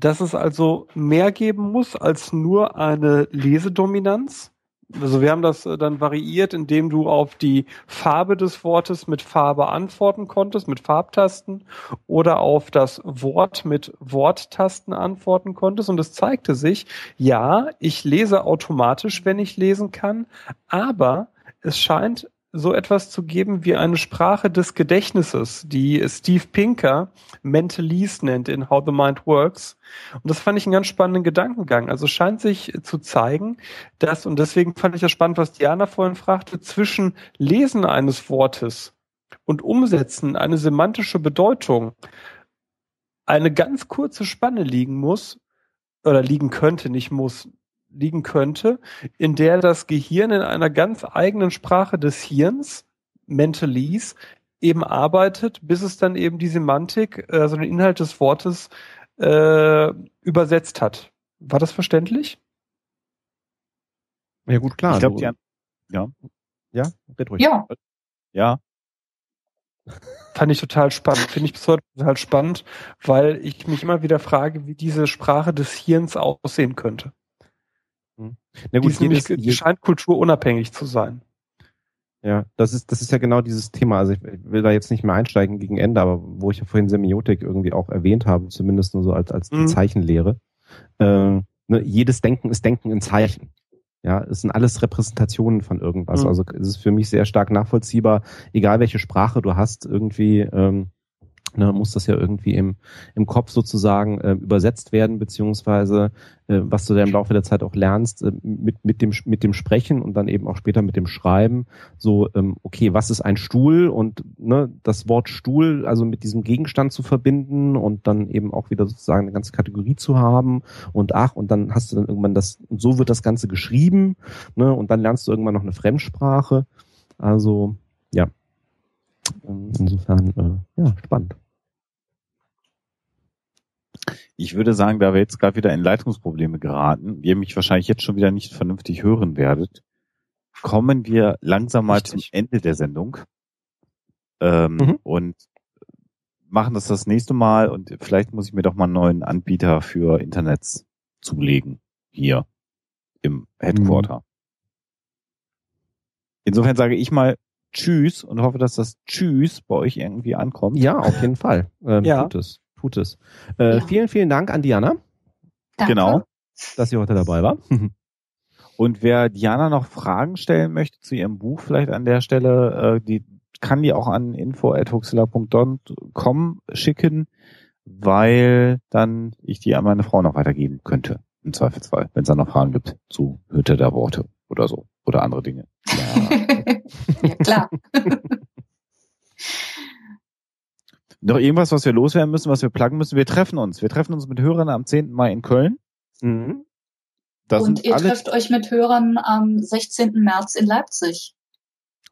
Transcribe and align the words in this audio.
dass 0.00 0.20
es 0.20 0.34
also 0.34 0.86
mehr 0.94 1.32
geben 1.32 1.72
muss 1.72 1.96
als 1.96 2.32
nur 2.32 2.76
eine 2.76 3.28
Lesedominanz. 3.32 4.52
Also 4.94 5.20
wir 5.20 5.30
haben 5.30 5.42
das 5.42 5.66
äh, 5.66 5.76
dann 5.76 6.00
variiert, 6.00 6.54
indem 6.54 6.88
du 6.88 7.08
auf 7.08 7.34
die 7.34 7.66
Farbe 7.86 8.36
des 8.36 8.64
Wortes 8.64 9.06
mit 9.06 9.20
Farbe 9.20 9.68
antworten 9.68 10.28
konntest, 10.28 10.66
mit 10.66 10.80
Farbtasten, 10.80 11.64
oder 12.06 12.40
auf 12.40 12.70
das 12.70 13.00
Wort 13.04 13.64
mit 13.64 13.92
Worttasten 14.00 14.94
antworten 14.94 15.54
konntest. 15.54 15.90
Und 15.90 16.00
es 16.00 16.12
zeigte 16.12 16.54
sich, 16.54 16.86
ja, 17.16 17.68
ich 17.78 18.04
lese 18.04 18.44
automatisch, 18.44 19.24
wenn 19.24 19.38
ich 19.38 19.56
lesen 19.56 19.90
kann, 19.90 20.26
aber 20.68 21.28
es 21.60 21.78
scheint 21.78 22.28
so 22.52 22.72
etwas 22.72 23.10
zu 23.10 23.24
geben 23.24 23.64
wie 23.64 23.76
eine 23.76 23.96
Sprache 23.96 24.50
des 24.50 24.74
Gedächtnisses, 24.74 25.64
die 25.66 26.02
Steve 26.08 26.44
Pinker 26.50 27.12
Mentalese 27.42 28.24
nennt 28.24 28.48
in 28.48 28.70
How 28.70 28.82
the 28.84 28.92
Mind 28.92 29.26
Works. 29.26 29.76
Und 30.14 30.30
das 30.30 30.40
fand 30.40 30.56
ich 30.56 30.66
einen 30.66 30.72
ganz 30.72 30.86
spannenden 30.86 31.24
Gedankengang. 31.24 31.90
Also 31.90 32.06
scheint 32.06 32.40
sich 32.40 32.72
zu 32.82 32.98
zeigen, 32.98 33.58
dass, 33.98 34.24
und 34.24 34.38
deswegen 34.38 34.74
fand 34.74 34.94
ich 34.94 35.02
das 35.02 35.12
spannend, 35.12 35.36
was 35.36 35.52
Diana 35.52 35.86
vorhin 35.86 36.16
fragte, 36.16 36.58
zwischen 36.60 37.14
Lesen 37.36 37.84
eines 37.84 38.30
Wortes 38.30 38.94
und 39.44 39.62
Umsetzen 39.62 40.36
eine 40.36 40.56
semantische 40.56 41.18
Bedeutung 41.18 41.92
eine 43.26 43.52
ganz 43.52 43.88
kurze 43.88 44.24
Spanne 44.24 44.62
liegen 44.62 44.96
muss, 44.96 45.38
oder 46.04 46.22
liegen 46.22 46.50
könnte, 46.50 46.90
nicht 46.90 47.10
muss, 47.10 47.48
liegen 47.90 48.22
könnte, 48.22 48.80
in 49.16 49.34
der 49.34 49.58
das 49.58 49.86
Gehirn 49.86 50.30
in 50.30 50.42
einer 50.42 50.70
ganz 50.70 51.04
eigenen 51.04 51.50
Sprache 51.50 51.98
des 51.98 52.22
Hirns, 52.22 52.86
Mentalese, 53.26 54.14
eben 54.60 54.82
arbeitet, 54.84 55.60
bis 55.62 55.82
es 55.82 55.96
dann 55.96 56.16
eben 56.16 56.38
die 56.38 56.48
Semantik, 56.48 57.32
also 57.32 57.56
den 57.56 57.70
Inhalt 57.70 58.00
des 58.00 58.20
Wortes 58.20 58.70
äh, 59.18 59.92
übersetzt 60.20 60.80
hat. 60.80 61.12
War 61.38 61.58
das 61.58 61.72
verständlich? 61.72 62.40
Ja 64.46 64.58
gut, 64.58 64.78
klar. 64.78 64.94
ich 64.94 65.00
glaube, 65.00 65.26
an 65.26 65.36
ja, 65.90 66.06
ja, 66.72 66.90
red 67.18 67.30
ruhig. 67.30 67.42
Ja, 67.42 67.66
ja, 68.32 68.58
Fand 70.34 70.52
ich 70.52 70.60
total 70.60 70.90
spannend. 70.90 71.30
Finde 71.30 71.46
ich 71.46 71.52
bis 71.52 71.66
heute 71.66 71.82
total 71.96 72.16
spannend, 72.16 72.64
weil 73.02 73.44
ich 73.44 73.66
mich 73.66 73.82
immer 73.82 74.02
wieder 74.02 74.18
frage, 74.18 74.66
wie 74.66 74.74
diese 74.74 75.06
Sprache 75.06 75.52
des 75.52 75.72
Hirns 75.72 76.16
aussehen 76.16 76.76
könnte. 76.76 77.12
Na 78.18 78.32
Die 78.74 78.80
gut, 78.80 78.90
ist 78.90 79.00
nämlich, 79.00 79.28
jedes, 79.28 79.44
die 79.44 79.52
scheint 79.52 79.80
kulturunabhängig 79.80 80.72
zu 80.72 80.84
sein. 80.86 81.22
Ja, 82.22 82.46
das 82.56 82.74
ist, 82.74 82.90
das 82.90 83.00
ist 83.00 83.12
ja 83.12 83.18
genau 83.18 83.40
dieses 83.40 83.70
Thema. 83.70 83.98
Also 83.98 84.12
ich 84.12 84.20
will 84.22 84.62
da 84.62 84.72
jetzt 84.72 84.90
nicht 84.90 85.04
mehr 85.04 85.14
einsteigen 85.14 85.60
gegen 85.60 85.78
Ende, 85.78 86.00
aber 86.00 86.20
wo 86.20 86.50
ich 86.50 86.58
ja 86.58 86.64
vorhin 86.64 86.88
Semiotik 86.88 87.42
irgendwie 87.42 87.72
auch 87.72 87.88
erwähnt 87.90 88.26
habe, 88.26 88.48
zumindest 88.48 88.94
nur 88.94 89.04
so 89.04 89.12
als, 89.12 89.30
als 89.30 89.52
mhm. 89.52 89.68
Zeichenlehre. 89.68 90.40
Äh, 90.98 91.04
ne, 91.04 91.82
jedes 91.82 92.20
Denken 92.20 92.50
ist 92.50 92.64
Denken 92.64 92.90
in 92.90 93.00
Zeichen. 93.00 93.50
Ja, 94.02 94.22
es 94.24 94.40
sind 94.40 94.50
alles 94.50 94.82
Repräsentationen 94.82 95.62
von 95.62 95.80
irgendwas. 95.80 96.22
Mhm. 96.22 96.28
Also 96.28 96.44
es 96.54 96.68
ist 96.68 96.76
für 96.78 96.90
mich 96.90 97.08
sehr 97.08 97.24
stark 97.24 97.50
nachvollziehbar, 97.50 98.22
egal 98.52 98.80
welche 98.80 98.98
Sprache 98.98 99.40
du 99.40 99.54
hast, 99.54 99.86
irgendwie 99.86 100.40
ähm, 100.40 100.90
ne, 101.56 101.72
muss 101.72 101.92
das 101.92 102.06
ja 102.06 102.14
irgendwie 102.14 102.54
im, 102.54 102.76
im 103.14 103.26
Kopf 103.26 103.50
sozusagen 103.50 104.20
äh, 104.20 104.32
übersetzt 104.32 104.92
werden, 104.92 105.18
beziehungsweise 105.18 106.10
äh, 106.48 106.60
was 106.62 106.86
du 106.86 106.94
da 106.94 107.02
im 107.02 107.12
Laufe 107.12 107.32
der 107.32 107.42
Zeit 107.42 107.62
auch 107.62 107.74
lernst, 107.74 108.22
äh, 108.22 108.32
mit, 108.42 108.84
mit, 108.84 109.02
dem, 109.02 109.12
mit 109.24 109.42
dem 109.42 109.52
Sprechen 109.52 110.02
und 110.02 110.14
dann 110.14 110.28
eben 110.28 110.48
auch 110.48 110.56
später 110.56 110.82
mit 110.82 110.96
dem 110.96 111.06
Schreiben, 111.06 111.66
so, 111.96 112.28
ähm, 112.34 112.56
okay, 112.62 112.92
was 112.94 113.10
ist 113.10 113.20
ein 113.20 113.36
Stuhl? 113.36 113.88
Und 113.88 114.24
ne, 114.38 114.72
das 114.82 115.08
Wort 115.08 115.28
Stuhl, 115.28 115.86
also 115.86 116.04
mit 116.04 116.22
diesem 116.22 116.42
Gegenstand 116.42 116.92
zu 116.92 117.02
verbinden 117.02 117.76
und 117.76 118.06
dann 118.06 118.28
eben 118.28 118.52
auch 118.52 118.70
wieder 118.70 118.86
sozusagen 118.86 119.22
eine 119.22 119.32
ganze 119.32 119.52
Kategorie 119.52 119.96
zu 119.96 120.18
haben 120.18 120.62
und 120.92 121.14
ach, 121.14 121.36
und 121.36 121.50
dann 121.50 121.74
hast 121.74 121.92
du 121.92 121.96
dann 121.96 122.06
irgendwann 122.06 122.34
das, 122.34 122.58
und 122.68 122.80
so 122.80 122.98
wird 122.98 123.10
das 123.10 123.22
Ganze 123.22 123.48
geschrieben, 123.48 124.16
ne, 124.56 124.72
und 124.72 124.90
dann 124.90 125.00
lernst 125.00 125.28
du 125.28 125.32
irgendwann 125.32 125.54
noch 125.54 125.62
eine 125.62 125.72
Fremdsprache. 125.72 126.66
Also, 127.18 127.76
ja, 128.12 128.28
insofern, 129.42 130.64
äh, 130.76 130.82
ja, 130.82 130.94
spannend. 131.04 131.36
Ich 134.36 134.54
würde 134.54 134.72
sagen, 134.72 135.00
da 135.00 135.12
wir 135.12 135.20
jetzt 135.20 135.38
gerade 135.38 135.56
wieder 135.56 135.72
in 135.72 135.82
Leitungsprobleme 135.82 136.58
geraten, 136.58 137.22
ihr 137.22 137.36
mich 137.36 137.56
wahrscheinlich 137.56 137.88
jetzt 137.88 138.02
schon 138.02 138.16
wieder 138.16 138.30
nicht 138.30 138.54
vernünftig 138.54 139.02
hören 139.02 139.36
werdet, 139.36 139.82
kommen 140.62 141.06
wir 141.06 141.38
langsam 141.40 141.86
mal 141.86 141.94
Richtig. 141.94 142.30
zum 142.30 142.38
Ende 142.38 142.60
der 142.60 142.74
Sendung 142.74 143.18
ähm, 144.40 144.76
mhm. 144.76 144.98
und 145.02 145.36
machen 146.48 146.74
das 146.74 146.86
das 146.86 147.06
nächste 147.06 147.34
Mal 147.34 147.68
und 147.68 147.96
vielleicht 148.00 148.32
muss 148.32 148.48
ich 148.48 148.54
mir 148.54 148.62
doch 148.62 148.74
mal 148.74 148.84
einen 148.84 148.92
neuen 148.92 149.22
Anbieter 149.22 149.82
für 149.82 150.20
Internets 150.20 150.86
zulegen 151.20 151.80
hier 152.10 152.46
im 153.22 153.46
Headquarter. 153.58 154.18
Mhm. 154.18 154.24
Insofern 156.44 156.76
sage 156.76 156.94
ich 156.94 157.10
mal 157.10 157.36
Tschüss 157.72 158.24
und 158.24 158.42
hoffe, 158.42 158.58
dass 158.58 158.74
das 158.74 158.96
Tschüss 159.06 159.60
bei 159.60 159.76
euch 159.76 159.96
irgendwie 159.96 160.34
ankommt. 160.34 160.78
Ja, 160.78 160.98
auf 160.98 161.20
jeden 161.20 161.36
Fall. 161.36 161.70
Ähm, 161.84 162.04
ja. 162.04 162.24
Tut 162.24 162.34
es. 162.36 162.60
Tut 162.80 162.96
es. 162.96 163.18
Äh, 163.58 163.76
ja. 163.76 163.86
Vielen, 163.86 164.08
vielen 164.08 164.28
Dank 164.28 164.50
an 164.50 164.62
Diana. 164.62 164.96
Danke. 165.76 165.94
Genau. 165.94 166.22
Dass 166.76 166.90
sie 166.90 166.96
heute 166.96 167.14
dabei 167.14 167.42
war. 167.42 167.58
und 168.76 169.02
wer 169.02 169.28
Diana 169.28 169.68
noch 169.68 169.86
Fragen 169.86 170.36
stellen 170.36 170.72
möchte 170.72 170.98
zu 171.00 171.14
ihrem 171.14 171.38
Buch, 171.38 171.60
vielleicht 171.60 171.90
an 171.90 172.04
der 172.04 172.20
Stelle, 172.20 172.96
äh, 172.96 173.00
die 173.00 173.24
kann 173.60 173.82
die 173.82 173.92
auch 173.92 174.06
an 174.06 174.34
info.huxilla.com 174.34 176.60
schicken, 176.72 177.26
weil 177.84 178.78
dann 178.90 179.32
ich 179.42 179.58
die 179.60 179.74
an 179.74 179.84
meine 179.84 180.04
Frau 180.04 180.22
noch 180.22 180.34
weitergeben 180.34 180.80
könnte. 180.84 181.20
Im 181.42 181.52
Zweifelsfall, 181.52 182.08
wenn 182.14 182.22
es 182.22 182.28
da 182.28 182.34
noch 182.34 182.48
Fragen 182.48 182.72
gibt 182.72 182.96
zu 183.08 183.40
Hütte 183.48 183.76
der 183.76 183.92
Worte 183.92 184.28
oder 184.48 184.68
so. 184.68 184.86
Oder 185.04 185.22
andere 185.22 185.42
Dinge. 185.42 185.66
Ja. 185.86 185.96
ja, 187.22 187.34
klar. 187.36 187.70
Noch 191.20 191.38
irgendwas, 191.38 191.72
was 191.72 191.84
wir 191.84 191.92
loswerden 191.92 192.30
müssen, 192.30 192.48
was 192.50 192.62
wir 192.62 192.70
pluggen 192.70 192.96
müssen? 192.96 193.16
Wir 193.16 193.26
treffen 193.26 193.58
uns. 193.58 193.82
Wir 193.82 193.88
treffen 193.88 194.14
uns 194.14 194.28
mit 194.28 194.40
Hörern 194.40 194.68
am 194.68 194.86
10. 194.86 195.10
Mai 195.10 195.32
in 195.32 195.42
Köln. 195.42 195.78
Mhm. 196.20 196.64
Und 197.50 197.84
ihr 197.84 197.96
trefft 197.96 198.28
euch 198.28 198.50
mit 198.50 198.70
Hörern 198.70 199.18
am 199.18 199.58
16. 199.58 200.12
März 200.12 200.54
in 200.54 200.66
Leipzig. 200.66 201.34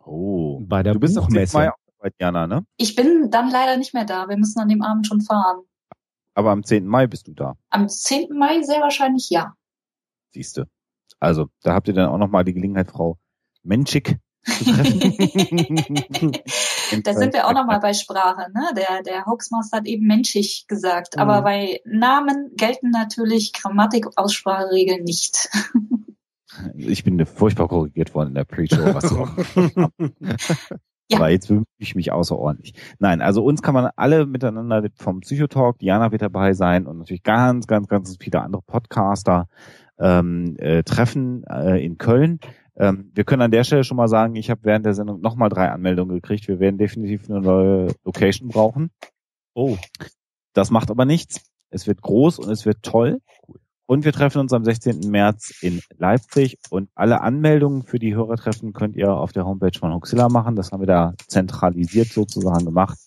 Oh, 0.05 0.61
bei 0.61 0.83
der 0.83 0.95
du 0.95 1.01
bist 1.01 1.15
Buchmesse. 1.15 1.53
10. 1.53 1.61
Mai 1.61 1.73
bei 1.99 2.11
Jana, 2.19 2.47
ne? 2.47 2.65
Ich 2.77 2.97
bin 2.97 3.31
dann 3.31 3.51
leider 3.51 3.77
nicht 3.77 3.95
mehr 3.95 4.05
da. 4.05 4.29
Wir 4.29 4.37
müssen 4.37 4.59
an 4.61 4.69
dem 4.69 4.83
Abend 4.83 5.07
schon 5.07 5.21
fahren. 5.21 5.63
Aber 6.35 6.51
am 6.51 6.65
10. 6.65 6.87
Mai 6.87 7.07
bist 7.07 7.29
du 7.29 7.33
da? 7.33 7.57
Am 7.71 7.89
10. 7.89 8.37
Mai 8.37 8.63
sehr 8.63 8.81
wahrscheinlich 8.81 9.31
ja. 9.31 9.55
Siehste. 10.33 10.69
Also, 11.21 11.49
da 11.63 11.75
habt 11.75 11.89
ihr 11.89 11.95
dann 11.95 12.09
auch 12.09 12.19
nochmal 12.19 12.45
die 12.45 12.55
Gelegenheit, 12.55 12.91
Frau 12.91 13.19
Menschik 13.63 14.19
zu 14.47 14.65
treffen. 14.65 16.33
da 17.05 17.15
sind 17.15 17.35
wir 17.35 17.47
auch 17.47 17.53
nochmal 17.53 17.81
bei 17.81 17.93
Sprache. 17.95 18.51
Ne? 18.53 18.71
Der, 18.77 19.03
der 19.03 19.27
Hoaxmaster 19.27 19.79
hat 19.79 19.87
eben 19.87 20.07
menschig 20.07 20.67
gesagt, 20.69 21.17
mhm. 21.17 21.23
aber 21.23 21.43
bei 21.43 21.81
Namen 21.85 22.53
gelten 22.57 22.91
natürlich 22.91 23.53
Grammatik-Ausspracheregeln 23.53 25.05
nicht. 25.05 25.49
ich 26.77 27.05
bin 27.05 27.25
furchtbar 27.27 27.69
korrigiert 27.69 28.15
worden 28.15 28.29
in 28.29 28.35
der 28.35 28.45
Pre-Show. 28.45 28.95
Was. 28.95 29.15
Ja. 31.09 31.19
Aber 31.19 31.29
jetzt 31.29 31.47
bemühe 31.47 31.65
ich 31.79 31.95
mich 31.95 32.11
außerordentlich. 32.11 32.75
Nein, 32.99 33.23
also 33.23 33.45
uns 33.45 33.63
kann 33.63 33.75
man 33.75 33.91
alle 33.95 34.27
miteinander 34.27 34.89
vom 34.97 35.21
Psychotalk, 35.21 35.79
Diana 35.79 36.11
wird 36.11 36.23
dabei 36.23 36.53
sein 36.53 36.85
und 36.85 36.99
natürlich 36.99 37.23
ganz, 37.23 37.69
ganz, 37.69 37.87
ganz 37.87 38.17
viele 38.19 38.43
andere 38.43 38.63
Podcaster 38.63 39.47
ähm, 39.99 40.57
äh, 40.59 40.83
treffen 40.83 41.45
äh, 41.45 41.85
in 41.85 41.99
Köln. 41.99 42.41
Ähm, 42.77 43.11
wir 43.15 43.25
können 43.25 43.43
an 43.43 43.51
der 43.51 43.65
Stelle 43.65 43.85
schon 43.85 43.97
mal 43.97 44.09
sagen, 44.09 44.37
ich 44.37 44.51
habe 44.51 44.61
während 44.65 44.85
der 44.85 44.95
Sendung 44.95 45.21
nochmal 45.21 45.49
drei 45.49 45.71
Anmeldungen 45.71 46.15
gekriegt. 46.15 46.49
Wir 46.49 46.61
werden 46.61 46.79
definitiv 46.79 47.29
eine 47.31 47.41
neue 47.41 47.95
Location 48.05 48.49
brauchen. 48.49 48.91
Oh. 49.55 49.77
Das 50.53 50.71
macht 50.71 50.91
aber 50.91 51.05
nichts. 51.05 51.43
Es 51.71 51.87
wird 51.87 52.03
groß 52.03 52.39
und 52.39 52.51
es 52.51 52.65
wird 52.65 52.83
toll. 52.83 53.21
Und 53.87 54.05
wir 54.05 54.13
treffen 54.13 54.39
uns 54.39 54.53
am 54.53 54.65
16. 54.65 55.11
März 55.11 55.55
in 55.61 55.81
Leipzig 55.97 56.59
und 56.71 56.91
alle 56.95 57.21
Anmeldungen 57.21 57.85
für 57.85 58.01
die 58.01 58.17
Hörertreffen 58.17 58.73
könnt 58.73 58.97
ihr 58.97 59.13
auf 59.13 59.33
der 59.33 59.47
Homepage 59.47 59.79
von 59.79 59.95
Huxilla 59.95 60.29
machen. 60.29 60.57
Das 60.57 60.73
haben 60.73 60.81
wir 60.81 60.87
da 60.87 61.15
zentralisiert 61.29 62.09
sozusagen 62.09 62.65
gemacht. 62.65 62.99